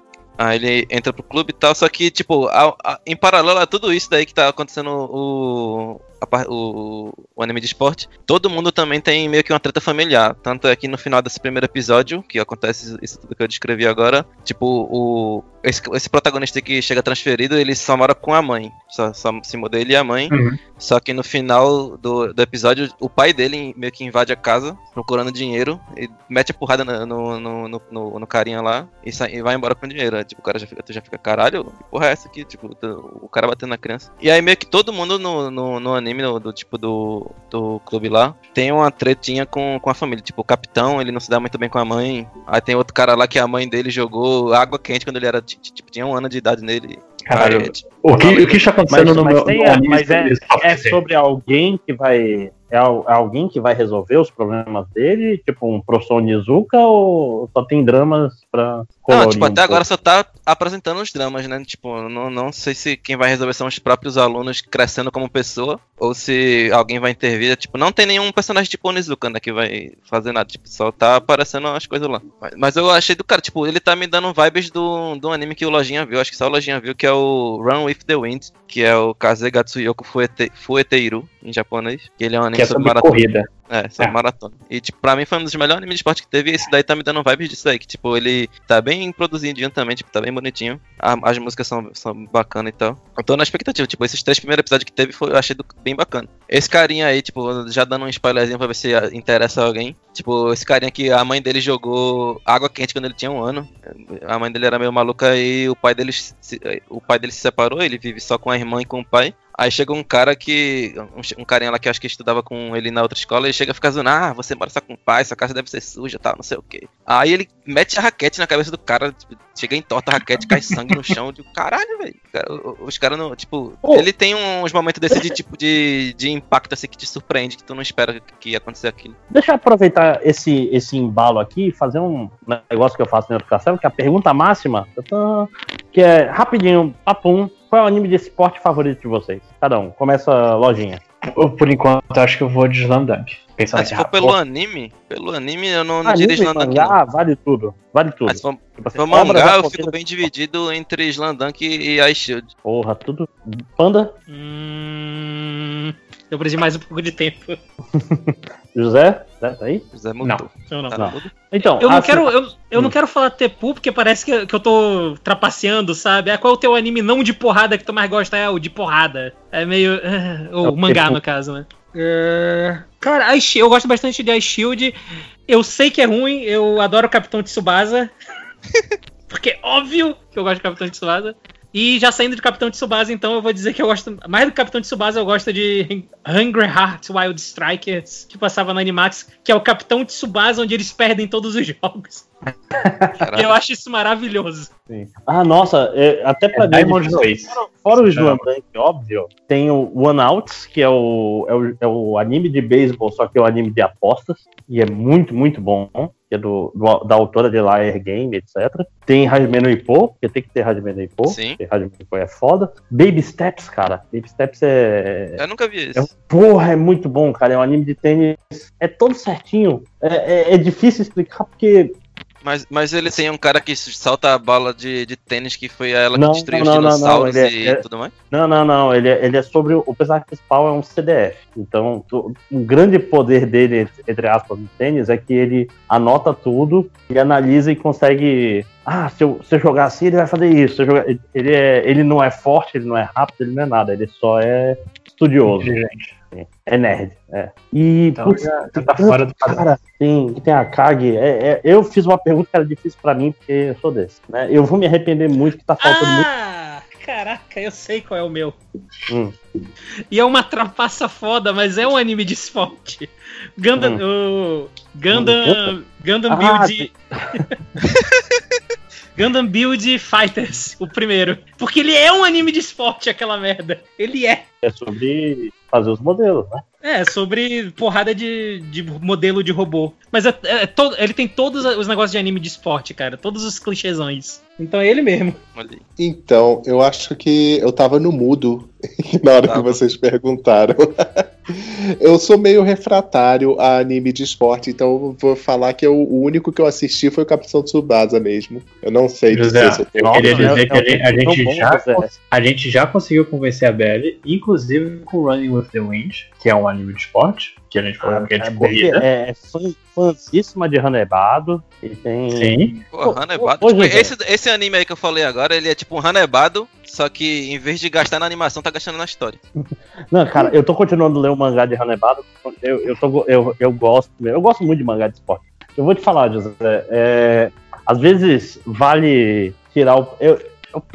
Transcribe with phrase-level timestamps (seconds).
[0.44, 3.66] Aí ele entra pro clube e tal, só que, tipo, a- a- em paralelo a
[3.66, 8.72] tudo isso daí que tá acontecendo o, a o, o anime de esporte, todo mundo
[8.72, 10.36] também tem meio que uma treta familiar.
[10.36, 13.88] Tanto é que no final desse primeiro episódio, que acontece isso tudo que eu descrevi
[13.88, 18.72] agora, tipo, o, esse, esse protagonista que chega transferido, ele só mora com a mãe.
[18.90, 20.30] Só, só se muda ele e a mãe.
[20.32, 20.58] Uhum.
[20.78, 24.78] Só que no final do, do episódio, o pai dele meio que invade a casa,
[24.94, 29.34] procurando dinheiro, e mete a porrada no, no, no, no- no- carinha lá e, sai-
[29.36, 30.18] e vai embora com dinheiro.
[30.18, 32.44] Aí, tipo, o cara já fica, tu já fica, caralho, que porra é essa aqui?
[32.44, 32.76] Tipo,
[33.22, 34.12] o cara batendo na criança.
[34.22, 37.80] E aí meio que todo mundo no, no, no anime, no- do tipo do, do
[37.86, 40.22] clube lá, tem uma tretinha com, com a família.
[40.24, 42.28] Tipo, o capitão, ele não se dá muito bem com a mãe.
[42.46, 45.42] Aí tem outro cara lá que a mãe dele jogou água quente quando ele era,
[45.60, 46.98] tipo, tinha um ano de idade nele.
[47.26, 49.90] Caralho, Aí, tipo, o que, o que está acontecendo Mas, no mas meu tem no
[49.90, 52.52] mas é, sobre é sobre alguém que vai.
[52.70, 55.38] É é alguém que vai resolver os problemas dele?
[55.38, 59.84] Tipo um professor Nizuka ou só tem dramas pra Não, colorir tipo, um até agora
[59.84, 59.88] pouco?
[59.88, 61.64] só tá apresentando os dramas, né?
[61.66, 65.80] Tipo, não, não sei se quem vai resolver são os próprios alunos crescendo como pessoa,
[65.98, 67.58] ou se alguém vai intervir.
[67.58, 70.46] Tipo, não tem nenhum personagem tipo Onizuka, né, que vai fazer nada.
[70.46, 72.22] Tipo, só tá aparecendo as coisas lá.
[72.56, 75.66] Mas, eu achei do cara, tipo, ele tá me dando vibes do, do anime que
[75.66, 76.22] o Lojinha viu.
[76.22, 78.96] Acho que só o Lojinha viu, que é o Run With The Wind, que é
[78.96, 82.04] o Kazegatsu Yoko Fuete, Fueteiru, em japonês.
[82.18, 83.12] Que ele é um anime Que é sobre maratona.
[83.12, 83.44] corrida.
[83.74, 84.14] É, sobre É.
[84.14, 84.54] maratona.
[84.70, 86.52] E, tipo, pra mim foi um dos melhores animes de esporte que teve.
[86.52, 87.80] E esse daí tá me dando vibes disso aí.
[87.80, 90.80] Que, tipo, ele tá bem produzidinho também, tipo, tá bem bonitinho.
[91.00, 92.98] A- as músicas são, são bacanas e tal.
[93.18, 95.66] Eu tô na expectativa, tipo, esses três primeiros episódios que teve, foi, eu achei do-
[95.84, 96.30] bem bacana.
[96.48, 99.96] Esse carinha aí, tipo, já dando um spoilerzinho pra ver se ah, interessa alguém.
[100.14, 103.68] Tipo, esse carinha que a mãe dele jogou água quente quando ele tinha um ano.
[104.28, 106.36] A mãe dele era meio maluca e o pai dele se,
[106.90, 109.34] o pai dele se separou, ele vive só com a irmã e com o pai.
[109.58, 110.96] Aí chega um cara que.
[111.38, 113.72] Um, carinha lá que eu acho que estudava com ele na outra escola, ele chega
[113.72, 116.18] a ficar zoando, ah, você mora só com o pai, sua casa deve ser suja
[116.18, 116.88] tal, não sei o quê.
[117.06, 120.48] Aí ele mete a raquete na cabeça do cara, tipo, chega em torta a raquete,
[120.48, 122.16] cai sangue no chão, de caralho, velho.
[122.80, 123.36] Os caras não.
[123.36, 127.58] Tipo, ele tem uns momentos desse de tipo de, de impacto assim que te surpreende,
[127.58, 129.16] que tu não espera que, ia acontecer aquilo.
[129.30, 132.30] Deixa eu aproveitar esse, esse embalo aqui e fazer um
[132.70, 134.88] negócio que eu faço no educação, que é a pergunta máxima,
[135.92, 139.42] que é rapidinho, papum, qual é o anime de esporte favorito de vocês?
[139.60, 141.02] Cada um, começa a lojinha.
[141.36, 143.36] Eu, Por enquanto, eu acho que eu vou de Slam Dunk.
[143.56, 144.22] Pensando Ah, assim, se for rápido.
[144.22, 147.06] pelo anime, pelo anime eu não, não Anime, diria Slandunk não.
[147.08, 148.28] vale tudo, vale tudo.
[148.28, 151.66] Mas se for, Tipo se for assim, obras mangá, eu fico bem dividido entre Slandunk
[151.66, 152.48] e Ice Shield.
[152.62, 153.28] Porra, tudo.
[153.76, 155.94] Panda, Hum,
[156.34, 157.58] eu preciso de mais um pouco de tempo.
[158.76, 159.84] José, José, tá aí?
[159.92, 160.20] José Não.
[160.26, 160.52] mudou.
[160.72, 160.90] Eu não.
[160.90, 161.22] Tá Não.
[161.52, 162.92] Então, Eu não assim, quero, eu, eu não Hum.
[162.92, 166.32] quero falar Tepu, porque parece que, que eu tô trapaceando, sabe?
[166.32, 168.36] Ah, qual é o teu anime não de porrada que tu mais gosta?
[168.36, 169.34] É o de porrada.
[169.52, 170.02] É meio.
[170.04, 171.14] ah, É Ou o mangá, Tepu.
[171.14, 171.66] no caso, né?
[171.96, 174.96] É, Cara, eu gosto bastante de Ice Shield.
[175.48, 178.10] Eu sei que é ruim, eu adoro o Capitão Tsubasa.
[179.30, 181.36] porque é óbvio que eu gosto do Capitão Tsubasa.
[181.74, 184.16] E já saindo de Capitão Tsubasa, então eu vou dizer que eu gosto.
[184.30, 189.28] Mais do Capitão Tsubasa, eu gosto de Hungry Heart Wild Strikers, que passava na Animax,
[189.44, 192.30] que é o Capitão Tsubasa, onde eles perdem todos os jogos.
[193.42, 194.70] Eu acho isso maravilhoso.
[195.26, 196.76] Ah, nossa, é, até pra É mim.
[196.76, 197.48] Diamond Race.
[197.82, 198.10] Fora o Não.
[198.10, 202.50] Slam Dunk, óbvio, tem o One Outs, que é o, é, o, é o anime
[202.50, 205.90] de beisebol, só que é o anime de apostas, e é muito, muito bom,
[206.34, 208.86] que é do, do- da autora de Liar Game, etc.
[209.06, 211.50] Tem Hajime no Ippo, porque tem que ter Hajime no Ippo, Sim.
[211.50, 212.72] porque Hajime no Ippo é foda.
[212.90, 215.36] Baby Steps, cara, Baby Steps é...
[215.38, 216.18] Eu nunca vi é isso.
[216.28, 218.38] porra, é muito bom, cara, é um anime de tênis,
[218.80, 220.08] é todo certinho, é,
[220.52, 221.94] é- é difícil explicar, porque
[222.44, 225.92] Mas, mas ele tem um cara que salta a bola de, de tênis que foi
[225.92, 228.12] ela Não, que destruiu não, não, os não, dinossauros ele é- e é- tudo mais?
[228.30, 228.94] Não, não, não.
[228.94, 229.74] Ele é, ele é sobre.
[229.74, 231.38] O o personagem principal é um CDF.
[231.56, 237.18] Então, o grande poder dele, entre aspas, no tênis, é que ele anota tudo e
[237.20, 238.66] analisa e consegue.
[238.86, 240.76] Ah, se eu, se eu jogar assim, ele vai fazer isso.
[240.78, 243.64] Se eu jogar- ele, é, ele não é forte, ele não é rápido, ele não
[243.64, 243.94] é nada.
[243.94, 245.64] Ele só é estudioso.
[245.64, 246.16] Inteligente.
[246.34, 246.48] Sim.
[246.66, 247.50] É nerd, é.
[247.72, 249.58] E, Então putz, já, já tá tanto fora do padrão.
[249.58, 251.18] Cara, tem, tem a Kag.
[251.18, 254.20] É, é- eu fiz uma pergunta que era difícil pra mim, porque eu sou desse.
[254.30, 254.48] Né?
[254.50, 256.28] Eu vou me arrepender muito que tá faltando muito.
[256.28, 258.54] Ah, caraca, eu sei qual é o meu.
[259.12, 259.32] Hum.
[260.10, 263.10] E é uma trapaça foda, mas é um anime de esporte.
[263.58, 263.98] Gundam.
[264.02, 265.84] o Gundam.
[266.04, 266.92] Gundam Ah, Build.
[269.16, 271.38] Gundam Build Fighters, o primeiro.
[271.58, 273.80] Porque ele é um anime de esporte, aquela merda.
[273.98, 274.46] Ele é.
[274.62, 276.62] É sobre fazer os modelos, né?
[276.84, 279.94] É, sobre porrada de, de modelo de robô.
[280.12, 283.16] Mas é, é todo, ele tem todos os negócios de anime de esporte, cara.
[283.16, 284.42] Todos os clichêsões.
[284.60, 285.34] Então é ele mesmo.
[285.98, 288.70] Então, eu acho que eu tava no mudo
[289.24, 289.62] na hora que Tava.
[289.74, 290.76] vocês perguntaram.
[292.00, 296.22] eu sou meio refratário a anime de esporte, então eu vou falar que eu- o
[296.22, 298.62] único que eu assisti foi o Capitão Tsubasa mesmo.
[298.82, 300.08] Eu não sei José, dizer se eu tô...
[300.08, 302.10] eu queria dizer que a é um gente, a gente já, José.
[302.30, 306.54] a gente já conseguiu convencer a Belly, inclusive com Running with the Wind, que é
[306.56, 309.00] um anime de esporte, que a gente falou que é de corrida.
[309.02, 309.60] é, é fã,
[309.96, 311.64] fãzíssima de Hanebado.
[311.82, 312.30] E tem.
[312.32, 312.84] Sim.
[312.92, 313.66] Pô, Hanebado.
[313.66, 316.68] ô, Tipo, esse, esse anime aí que eu falei agora, ele é tipo um Hanebado,
[316.84, 319.40] só que em vez de gastar na animação, tá gastando na história.
[320.12, 322.26] Não, cara, eu tô continuando a ler o mangá de Hanebado.
[322.62, 324.12] Eu, eu, tô eu, eu gosto.
[324.22, 325.46] Eu gosto muito de mangá de esporte.
[325.78, 326.52] Eu vou te falar, José.
[326.60, 327.52] é,
[327.86, 330.10] às vezes vale tirar o.
[330.20, 330.42] eu-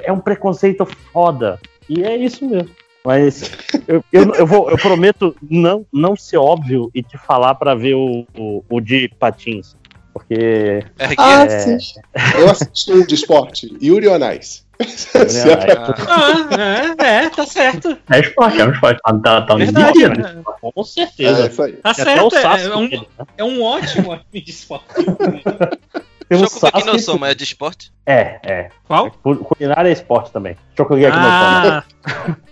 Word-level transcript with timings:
é 0.02 0.12
um 0.12 0.20
preconceito 0.20 0.84
foda. 1.10 1.58
E 1.88 2.02
é 2.04 2.14
isso 2.16 2.46
mesmo. 2.46 2.68
Mas 3.08 3.50
eu, 3.88 4.04
eu, 4.12 4.34
eu, 4.34 4.46
vou, 4.46 4.70
eu 4.70 4.76
prometo 4.76 5.34
não, 5.40 5.86
não 5.90 6.14
ser 6.14 6.36
óbvio 6.36 6.90
e 6.94 7.02
te 7.02 7.16
falar 7.16 7.54
pra 7.54 7.74
ver 7.74 7.94
o, 7.94 8.26
o, 8.36 8.62
o 8.68 8.80
de 8.82 9.08
Patins. 9.18 9.74
Porque. 10.12 10.84
RG, 10.98 11.14
Ah, 11.16 11.44
É. 11.44 11.78
sim. 11.78 11.78
Eu 12.38 12.50
assisti 12.50 12.92
um 12.92 13.06
de 13.06 13.14
esporte, 13.14 13.74
Yuri 13.82 14.08
on 14.08 14.18
Ice. 14.32 14.62
É 15.14 15.74
pra- 15.74 15.94
ah, 16.06 16.94
é, 17.02 17.24
é, 17.24 17.30
tá 17.30 17.46
certo. 17.46 17.96
É 18.10 18.20
esporte, 18.20 18.60
é 18.60 18.64
um 18.66 18.72
esporte. 18.72 19.00
Tá, 19.02 19.12
tá, 19.20 19.42
tá 19.42 19.54
Verdade. 19.56 19.98
limite, 19.98 20.20
né? 20.22 20.42
Com 20.60 20.80
É, 20.80 20.84
certeza. 20.84 21.46
isso 21.48 21.62
aí. 21.62 21.72
Tá 21.72 21.94
certo. 21.94 22.36
É, 22.36 22.42
é 22.66 22.76
um, 22.76 22.88
né? 22.88 23.02
é 23.38 23.44
um 23.44 23.62
ótimo 23.62 24.12
anime 24.12 24.40
de 24.44 24.50
esporte. 24.50 24.84
Tem 24.94 26.36
o 26.36 26.46
Shokugeki 26.46 26.76
no 26.76 26.80
Sasuke- 26.82 26.98
Soma 27.00 27.28
é 27.30 27.34
de 27.34 27.44
esporte? 27.44 27.90
É, 28.10 28.38
é. 28.42 28.68
Qual? 28.86 29.10
Cu- 29.22 29.36
Culinária 29.36 29.90
é 29.90 29.92
esporte 29.92 30.32
também. 30.32 30.56
Shokugeki 30.74 31.14
no. 31.14 31.22
Ah, 31.26 31.84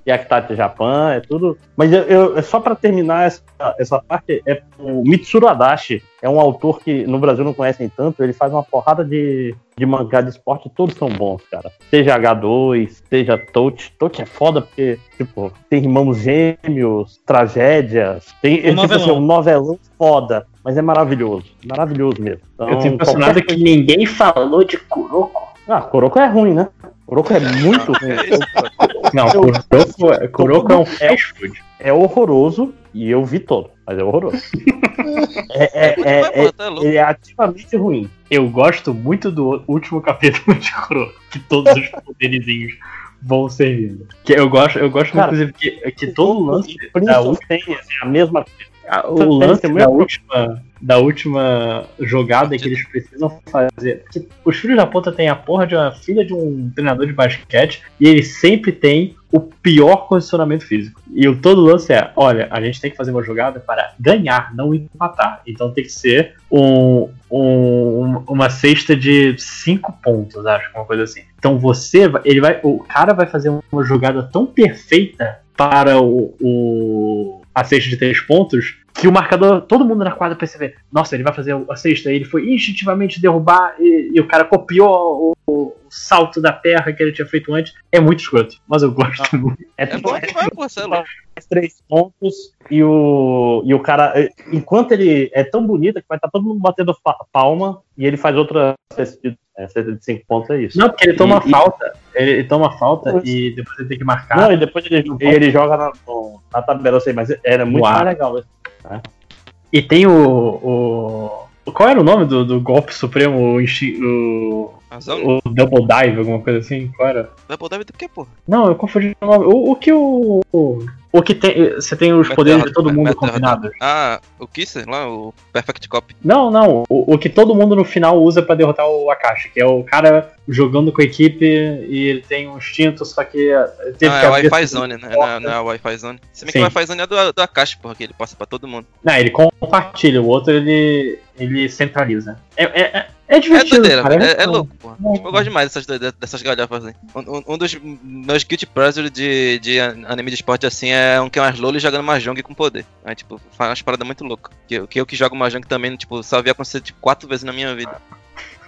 Yakitate 0.06 0.54
Japan, 0.54 1.12
é 1.14 1.20
tudo. 1.20 1.56
Mas 1.74 1.90
eu, 1.92 2.02
eu- 2.02 2.38
é 2.38 2.42
só 2.42 2.60
pra 2.60 2.74
terminar 2.74 3.26
essa, 3.26 3.42
essa 3.78 3.98
parte, 3.98 4.42
é 4.46 4.60
o 4.78 5.02
Mitsuru 5.02 5.48
Adachi 5.48 6.02
é 6.20 6.28
um 6.28 6.38
autor 6.38 6.80
que 6.80 7.06
no 7.06 7.18
Brasil 7.18 7.42
não 7.44 7.54
conhecem 7.54 7.88
tanto, 7.88 8.22
ele 8.22 8.32
faz 8.34 8.52
uma 8.52 8.62
porrada 8.62 9.02
de, 9.04 9.54
de 9.76 9.86
mangá 9.86 10.20
de 10.20 10.28
esporte, 10.30 10.68
todos 10.74 10.94
são 10.96 11.08
bons, 11.08 11.40
cara. 11.50 11.70
Seja 11.90 12.18
H2, 12.18 13.02
seja 13.08 13.38
Touch. 13.38 13.92
Touch 13.98 14.20
é 14.20 14.26
foda 14.26 14.60
porque, 14.60 14.98
tipo, 15.16 15.50
tem 15.70 15.82
irmãos 15.84 16.18
gêmeos, 16.18 17.18
tragédias, 17.24 18.26
tem 18.42 18.58
é, 18.58 18.62
tipo 18.62 18.74
novelão. 18.74 19.02
assim, 19.04 19.12
um 19.12 19.20
novelão 19.20 19.78
foda, 19.96 20.46
mas 20.62 20.76
é 20.76 20.82
maravilhoso, 20.82 21.46
maravilhoso 21.64 22.20
mesmo. 22.20 22.42
Então, 22.54 22.68
Eu 22.68 22.78
tô 22.78 22.86
impressionado 22.88 23.34
qualquer 23.34 23.54
que 23.54 23.62
ninguém 23.62 24.04
falou 24.04 24.62
de 24.64 24.76
Kuroko. 24.78 25.45
Ah, 25.68 25.80
Kuroko 25.82 26.18
é 26.18 26.26
ruim, 26.26 26.54
né? 26.54 26.68
Kuroko 27.06 27.32
é 27.32 27.40
muito 27.40 27.92
ruim. 28.00 28.16
Não, 29.12 29.26
Eu- 29.28 29.42
Kuroko, 29.42 30.12
é- 30.12 30.28
Kuroko 30.28 30.72
é 30.72 30.76
um 30.76 30.86
fast 30.86 31.24
food. 31.34 31.62
É 31.78 31.92
horroroso 31.92 32.72
e 32.94 33.10
eu 33.10 33.24
vi 33.24 33.38
todo, 33.38 33.70
mas 33.86 33.98
é 33.98 34.02
horroroso. 34.02 34.36
é, 35.50 35.64
é, 35.88 35.94
é- 36.00 36.44
é- 36.46 36.52
tá 36.52 36.68
ele 36.68 36.96
é 36.96 37.02
ativamente 37.02 37.76
ruim. 37.76 38.08
Eu 38.30 38.48
gosto 38.48 38.92
muito 38.94 39.30
do 39.30 39.62
último 39.68 40.00
capítulo 40.00 40.56
de 40.58 40.72
Kuroko, 40.72 41.14
que 41.30 41.38
todos 41.40 41.72
os 41.76 41.88
poderizinhos 42.04 42.74
vão 43.22 43.48
servindo. 43.48 44.06
Que 44.24 44.32
eu 44.34 44.48
gosto, 44.48 44.78
eu 44.78 44.90
gosto 44.90 45.12
Cara, 45.12 45.26
inclusive, 45.26 45.52
que, 45.52 45.70
que 45.92 46.06
todo 46.08 46.38
o 46.40 46.44
lance 46.46 46.76
E 46.94 47.00
da 47.00 47.20
última, 47.20 47.54
é 47.54 47.58
a 48.02 48.06
mesma 48.06 48.44
coisa. 48.44 48.70
a- 48.88 49.08
o 49.10 49.14
Tem 49.16 49.28
lance 49.48 49.68
da 49.68 49.84
a- 49.84 49.88
última, 49.88 50.62
da 50.80 50.98
última 50.98 51.84
jogada 52.00 52.56
que 52.56 52.66
eles 52.66 52.86
precisam 52.88 53.40
fazer. 53.50 54.02
Porque 54.04 54.26
os 54.44 54.56
filhos 54.56 54.76
da 54.76 54.86
puta 54.86 55.10
têm 55.12 55.28
a 55.28 55.34
porra 55.34 55.66
de 55.66 55.74
uma 55.74 55.92
filha 55.92 56.24
de 56.24 56.34
um 56.34 56.70
treinador 56.74 57.06
de 57.06 57.12
basquete 57.12 57.82
e 57.98 58.06
eles 58.08 58.36
sempre 58.38 58.72
têm 58.72 59.14
o 59.32 59.40
pior 59.40 60.06
condicionamento 60.06 60.64
físico. 60.66 61.00
E 61.12 61.26
o 61.28 61.36
todo 61.36 61.60
lance 61.60 61.92
é: 61.92 62.10
olha, 62.14 62.46
a 62.50 62.60
gente 62.60 62.80
tem 62.80 62.90
que 62.90 62.96
fazer 62.96 63.10
uma 63.10 63.22
jogada 63.22 63.58
para 63.58 63.94
ganhar, 63.98 64.54
não 64.54 64.74
empatar. 64.74 65.42
Então 65.46 65.72
tem 65.72 65.84
que 65.84 65.90
ser 65.92 66.34
um, 66.50 67.08
um- 67.30 68.22
uma 68.28 68.48
cesta 68.50 68.94
de 68.94 69.34
cinco 69.38 69.92
pontos, 70.02 70.46
acho, 70.46 70.70
uma 70.74 70.84
coisa 70.84 71.02
assim. 71.04 71.22
Então 71.38 71.58
você, 71.58 72.10
ele 72.24 72.40
vai, 72.40 72.60
o 72.62 72.78
cara 72.80 73.12
vai 73.12 73.26
fazer 73.26 73.50
uma 73.72 73.84
jogada 73.84 74.22
tão 74.22 74.46
perfeita 74.46 75.38
para 75.56 76.00
o, 76.00 76.34
o- 76.40 77.42
a 77.56 77.64
cesta 77.64 77.88
de 77.88 77.96
três 77.96 78.20
pontos 78.20 78.76
que 78.92 79.08
o 79.08 79.12
marcador, 79.12 79.62
todo 79.62 79.84
mundo 79.84 80.04
na 80.04 80.12
quadra 80.12 80.36
percebe, 80.36 80.74
nossa, 80.92 81.14
ele 81.16 81.22
vai 81.22 81.32
fazer 81.32 81.56
a 81.70 81.76
cesta, 81.76 82.12
ele 82.12 82.26
foi 82.26 82.52
instintivamente 82.52 83.20
derrubar 83.20 83.74
e, 83.78 84.10
e 84.14 84.20
o 84.20 84.28
cara 84.28 84.44
copiou 84.44 85.34
o, 85.46 85.52
o 85.52 85.76
salto 85.88 86.40
da 86.40 86.52
terra 86.52 86.92
que 86.92 87.02
ele 87.02 87.12
tinha 87.12 87.26
feito 87.26 87.54
antes. 87.54 87.72
É 87.90 87.98
muito 87.98 88.20
escroto, 88.20 88.56
mas 88.68 88.82
eu 88.82 88.92
gosto 88.92 89.36
muito. 89.38 89.64
É, 89.78 89.84
É 89.84 89.98
bom 89.98 90.18
demais, 90.18 90.76
é 90.76 90.82
louco. 90.82 91.04
faz 91.34 91.46
três 91.48 91.82
pontos 91.88 92.34
e 92.70 92.82
o, 92.82 93.62
e 93.64 93.72
o 93.72 93.80
cara, 93.80 94.12
enquanto 94.52 94.92
ele 94.92 95.30
é 95.32 95.42
tão 95.42 95.66
bonito 95.66 96.00
que 96.00 96.08
vai 96.08 96.18
estar 96.18 96.28
todo 96.28 96.44
mundo 96.44 96.60
batendo 96.60 96.94
palma 97.32 97.80
e 97.96 98.06
ele 98.06 98.18
faz 98.18 98.36
outra 98.36 98.74
cesta 98.92 99.30
de, 99.30 99.38
é, 99.58 99.66
cesta 99.68 99.92
de 99.92 100.04
cinco 100.04 100.24
pontos, 100.26 100.50
é 100.50 100.62
isso. 100.62 100.78
Não, 100.78 100.88
porque 100.88 101.08
ele 101.08 101.16
toma 101.16 101.42
E- 101.44 101.50
falta, 101.50 101.92
ele, 102.14 102.30
ele 102.30 102.44
toma 102.44 102.78
falta 102.78 103.20
e 103.24 103.54
depois 103.54 103.78
ele 103.78 103.88
tem 103.88 103.98
que 103.98 104.04
marcar. 104.04 104.36
Não, 104.36 104.52
e 104.52 104.56
depois 104.56 104.84
ele, 104.86 105.04
e 105.20 105.24
ele 105.26 105.50
joga 105.50 105.76
na, 105.76 105.92
na 106.52 106.62
tabela, 106.62 106.96
eu 106.96 107.00
sei, 107.00 107.12
mas 107.12 107.34
era 107.42 107.64
muito 107.64 107.82
mais 107.82 108.04
legal. 108.04 108.38
E 109.72 109.82
tem 109.82 110.06
o, 110.06 110.12
o. 111.64 111.72
Qual 111.72 111.88
era 111.88 112.00
o 112.00 112.04
nome 112.04 112.26
do, 112.26 112.44
do 112.44 112.60
golpe 112.60 112.94
supremo? 112.94 113.56
O, 113.58 113.60
o, 113.60 114.74
Razão? 114.96 115.24
o 115.24 115.40
Double 115.50 115.86
Dive, 115.86 116.18
alguma 116.18 116.40
coisa 116.40 116.58
assim? 116.60 116.90
Qual 116.96 117.08
era? 117.08 117.30
Double 117.48 117.68
Dive 117.68 117.84
do 117.84 117.92
que, 117.92 118.08
porra? 118.08 118.28
Não, 118.46 118.66
eu 118.66 118.74
confundi 118.74 119.16
o 119.20 119.26
nome. 119.26 119.44
O, 119.46 119.70
o 119.72 119.76
que 119.76 119.92
o. 119.92 120.40
O, 121.12 121.22
que 121.22 121.34
tem. 121.34 121.74
Você 121.76 121.96
tem 121.96 122.12
os 122.12 122.28
poderes 122.28 122.62
de 122.64 122.72
todo 122.74 122.92
mundo 122.92 123.04
Metal- 123.04 123.20
combinados. 123.20 123.70
Ah, 123.80 124.20
o 124.38 124.46
Kisser 124.46 124.86
lá, 124.86 125.08
o 125.08 125.32
Perfect 125.50 125.88
Cop. 125.88 126.14
Não, 126.22 126.50
não. 126.50 126.84
O, 126.90 127.14
o 127.14 127.18
que 127.18 127.30
todo 127.30 127.54
mundo 127.54 127.74
no 127.74 127.84
final 127.86 128.22
usa 128.22 128.42
pra 128.42 128.54
derrotar 128.54 128.86
o 128.86 129.10
Akashi, 129.10 129.48
que 129.48 129.58
é 129.58 129.64
o 129.64 129.82
cara 129.82 130.30
jogando 130.46 130.92
com 130.92 131.00
a 131.00 131.04
equipe 131.04 131.44
e 131.44 132.06
ele 132.08 132.20
tem 132.20 132.46
um 132.48 132.58
instinto, 132.58 133.04
só 133.06 133.24
que 133.24 133.50
eh, 133.50 133.92
teve 133.98 134.14
Ah, 134.14 134.20
que 134.20 134.26
é 134.26 134.28
o 134.28 134.32
Wi-Fi 134.32 134.66
Zone, 134.66 134.94
né? 134.98 135.08
Não, 135.10 135.26
é- 135.26 135.40
não 135.40 135.50
é 135.52 135.60
o 135.60 135.64
Wi-Fi 135.64 135.96
Zone. 135.96 136.20
Se 136.34 136.44
bem 136.44 136.52
que 136.52 136.58
Sim. 136.58 136.64
o 136.64 136.64
Wi-Fi 136.64 136.86
Zone 136.86 137.00
é 137.00 137.06
do, 137.06 137.32
do 137.32 137.40
Akashi, 137.42 137.78
porra, 137.78 137.94
que 137.94 138.04
ele 138.04 138.12
passa 138.16 138.36
pra 138.36 138.46
todo 138.46 138.68
mundo. 138.68 138.86
Não, 139.02 139.14
ele 139.16 139.30
compartilha, 139.30 140.20
o 140.20 140.26
outro 140.28 140.52
ele, 140.52 141.18
ele 141.38 141.68
centraliza. 141.70 142.38
É, 142.56 142.64
é, 142.64 143.08
é, 143.28 143.34
é 143.34 143.36
É 143.36 143.40
divertido, 143.40 143.76
doideira, 143.80 144.02
cara. 144.02 144.24
É, 144.24 144.42
é 144.42 144.46
bom. 144.46 144.52
louco, 144.52 144.74
porra. 144.76 144.96
Tipo, 144.96 145.28
eu 145.28 145.32
gosto 145.32 145.44
demais 145.44 145.72
dessas, 145.72 145.86
dessas 146.14 146.42
galhofas 146.42 146.86
aí. 146.86 146.94
Um, 147.14 147.54
um- 147.54 147.58
dos 147.58 147.74
meus 148.02 148.44
guilty 148.44 148.66
pleasure 148.66 149.10
de, 149.10 149.58
de 149.58 149.80
anime 149.80 150.30
de 150.30 150.34
esporte 150.36 150.66
assim 150.66 150.90
é 150.90 151.20
um 151.20 151.28
que 151.28 151.38
é 151.38 151.42
umas 151.42 151.58
lolis 151.58 151.82
jogando 151.82 152.04
Mahjong 152.04 152.42
com 152.42 152.54
poder. 152.54 152.84
Aí, 153.04 153.14
tipo, 153.14 153.40
faz 153.52 153.70
umas 153.70 153.82
paradas 153.82 154.06
muito 154.06 154.24
loucas. 154.24 154.52
Que, 154.68 154.74
eu- 154.76 154.86
que 154.86 155.00
eu 155.00 155.06
que 155.06 155.16
jogo 155.16 155.34
Mahjong 155.36 155.66
também, 155.66 155.96
tipo, 155.96 156.22
só 156.22 156.40
vi 156.42 156.50
acontecer 156.50 156.80
tipo, 156.80 156.98
quatro 157.00 157.28
vezes 157.28 157.44
na 157.44 157.52
minha 157.52 157.74
vida. 157.74 158.00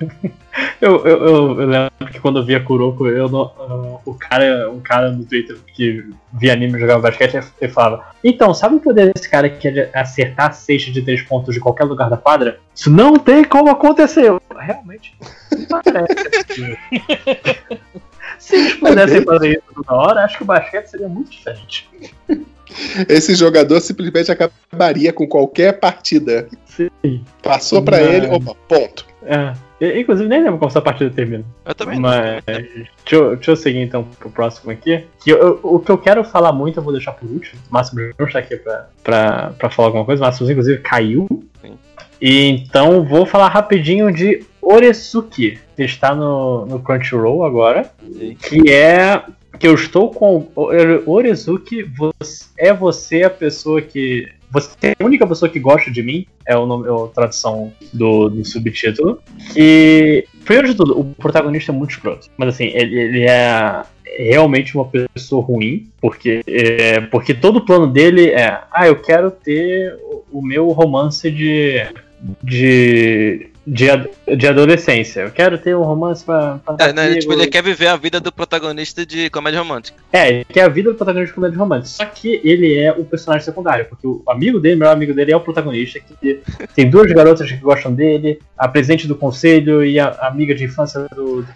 Eu, 0.81 1.05
eu, 1.07 1.27
eu, 1.27 1.53
lembro 1.55 1.91
que 2.13 2.21
quando 2.21 2.39
eu 2.41 2.45
via 2.45 2.59
Kuroko, 2.63 3.07
eu 3.07 3.29
não- 3.29 3.53
eu- 3.59 4.01
o 4.05 4.15
cara, 4.15 4.69
um 4.71 4.81
cara 4.81 5.11
no 5.11 5.25
Twitter 5.25 5.57
que 5.75 6.05
via 6.33 6.53
anime 6.53 6.79
jogava 6.79 7.01
basquete, 7.03 7.39
ele 7.61 7.73
falava: 7.73 8.05
Então, 8.25 8.53
sabe 8.55 8.77
o 8.77 8.81
poder 8.81 9.13
desse 9.13 9.29
cara 9.29 9.49
que 9.49 9.69
é 9.69 9.91
acertar 9.95 10.49
a 10.49 10.53
cesta 10.53 10.91
de 10.91 11.03
três 11.03 11.23
pontos 11.23 11.55
de 11.55 11.61
qualquer 11.61 11.85
lugar 11.85 12.09
da 12.11 12.17
quadra? 12.17 12.59
Isso 12.75 12.91
não 12.91 13.17
tem 13.19 13.45
como 13.45 13.71
acontecer. 13.71 14.25
Eu, 14.29 14.41
Realmente, 14.57 15.15
parece. 15.69 16.79
Se 18.39 18.57
eles 18.57 18.75
pudessem 18.75 19.25
fazer 19.25 19.51
isso 19.53 19.63
toda 19.75 19.95
hora, 19.95 20.25
acho 20.25 20.37
que 20.39 20.43
o 20.43 20.47
basquete 20.47 20.87
seria 20.87 21.09
muito 21.09 21.31
diferente. 21.31 21.89
Esse 23.09 23.35
jogador 23.35 23.81
simplesmente 23.81 24.31
acabaria 24.31 25.13
com 25.13 25.27
qualquer 25.27 25.79
partida. 25.79 26.49
Sim. 26.67 26.91
Passou 27.43 27.83
pra 27.83 27.99
Mas- 27.99 28.09
ele, 28.09 28.27
opa, 28.29 28.55
ponto. 28.69 29.07
É. 29.23 29.53
E- 29.81 30.01
Inclusive, 30.01 30.29
nem 30.29 30.43
lembro 30.43 30.59
como 30.59 30.69
essa 30.69 30.81
partida 30.81 31.11
termina. 31.11 31.45
Eu 31.65 31.75
também 31.75 31.99
Mas 32.01 32.43
deixa 32.45 32.83
eu, 33.13 33.37
deixa 33.37 33.51
eu 33.53 33.57
seguir 33.57 33.79
então 33.81 34.05
pro 34.19 34.31
próximo 34.31 34.71
aqui. 34.73 35.05
Que 35.23 35.31
eu- 35.31 35.39
eu- 35.39 35.61
o 35.63 35.79
que 35.79 35.91
eu 35.91 35.99
quero 35.99 36.25
falar 36.25 36.53
muito 36.53 36.79
eu 36.79 36.83
vou 36.83 36.93
deixar 36.93 37.13
por 37.13 37.29
último. 37.31 37.61
O 37.71 37.75
Máximo 37.75 38.01
não 38.19 38.27
está 38.27 38.39
aqui 38.41 38.57
pra, 38.57 38.89
pra, 39.05 39.53
pra 39.59 39.71
falar 39.71 39.89
alguma 39.89 40.05
coisa. 40.05 40.23
O 40.23 40.27
Máximo, 40.27 40.51
inclusive, 40.51 40.79
caiu. 40.79 41.27
Sim. 41.63 41.75
E 42.21 42.47
então 42.49 43.05
vou 43.05 43.25
falar 43.25 43.49
rapidinho 43.49 44.13
de 44.13 44.43
Oresuki, 44.61 45.59
que 45.77 45.83
está 45.85 46.15
no, 46.15 46.67
no 46.67 46.81
Crunchyroll 46.81 47.45
agora. 47.45 47.91
Sim. 48.13 48.37
Que 48.41 48.71
é. 48.73 49.23
Que 49.59 49.67
eu 49.67 49.75
estou 49.75 50.11
com. 50.11 50.49
Ore- 50.55 51.03
Oresuki 51.07 51.83
você- 51.83 52.45
é 52.59 52.73
você 52.73 53.23
a 53.25 53.31
pessoa 53.31 53.81
que. 53.81 54.29
Você 54.51 54.71
é 54.83 54.97
a 54.99 55.05
única 55.05 55.27
pessoa 55.27 55.51
que 55.51 55.61
gosta 55.61 55.91
de 55.91 56.03
mim, 56.03 56.27
é 56.47 56.57
o 56.57 56.67
nome, 56.67 56.89
é 56.89 56.91
a 56.91 57.09
tradução 57.09 57.73
do, 57.93 58.29
do 58.29 58.45
subtítulo. 58.45 59.21
Que. 59.53 60.27
Primeiro 60.45 60.69
de 60.69 60.75
tudo, 60.75 60.99
o 60.99 61.05
protagonista 61.15 61.73
é 61.73 61.75
muito 61.75 61.91
escroto. 61.91 62.29
Mas 62.37 62.55
assim, 62.55 62.67
ele, 62.75 62.99
ele 62.99 63.23
é 63.25 63.83
realmente 64.19 64.75
uma 64.75 64.87
pessoa 64.87 65.45
ruim, 65.45 65.89
porque, 66.01 66.43
é, 66.47 67.01
porque 67.03 67.35
todo 67.35 67.57
o 67.57 67.65
plano 67.65 67.87
dele 67.87 68.31
é: 68.31 68.61
ah, 68.73 68.87
eu 68.87 68.97
quero 68.97 69.31
ter 69.31 69.95
o, 70.03 70.39
o 70.39 70.43
meu 70.43 70.69
romance 70.69 71.31
de. 71.31 71.87
de. 72.43 73.51
De, 73.71 73.91
ad- 73.91 74.09
de 74.37 74.47
adolescência. 74.47 75.21
Eu 75.21 75.31
quero 75.31 75.59
ter 75.59 75.77
um 75.77 75.83
romance 75.83 76.25
pra. 76.25 76.59
pra 76.65 76.77
É, 76.87 76.93
né, 76.93 77.17
tipo, 77.17 77.33
ele 77.35 77.47
quer 77.49 77.63
viver 77.63 77.89
a 77.89 77.97
vida 77.97 78.19
do 78.19 78.33
protagonista 78.33 79.05
de 79.05 79.29
comédia 79.29 79.59
romântica. 79.61 79.99
É, 80.13 80.43
que 80.45 80.59
é 80.59 80.65
a 80.65 80.69
vida 80.69 80.91
do 80.91 80.97
protagonista 80.97 81.33
de 81.33 81.35
comédia 81.35 81.59
romântica. 81.59 81.89
Só 81.89 82.05
que 82.07 82.41
ele 82.43 82.79
é 82.79 82.93
o 82.93 83.05
personagem 83.05 83.45
secundário, 83.45 83.85
porque 83.85 84.07
o 84.07 84.23
amigo 84.29 84.59
dele, 84.59 84.77
o 84.77 84.79
melhor 84.79 84.93
amigo 84.93 85.13
dele, 85.13 85.33
é 85.33 85.37
o 85.37 85.41
protagonista, 85.41 86.01
que 86.01 86.41
tem 86.75 86.89
duas 86.89 87.13
garotas 87.13 87.49
que 87.51 87.57
gostam 87.59 87.93
dele, 87.95 88.39
a 88.57 88.67
presidente 88.69 89.07
do 89.07 89.15
conselho 89.15 89.85
e 89.85 90.01
a 90.01 90.09
amiga 90.23 90.55
de 90.55 90.65
infância 90.65 91.07
do, 91.15 91.43
do, 91.43 91.47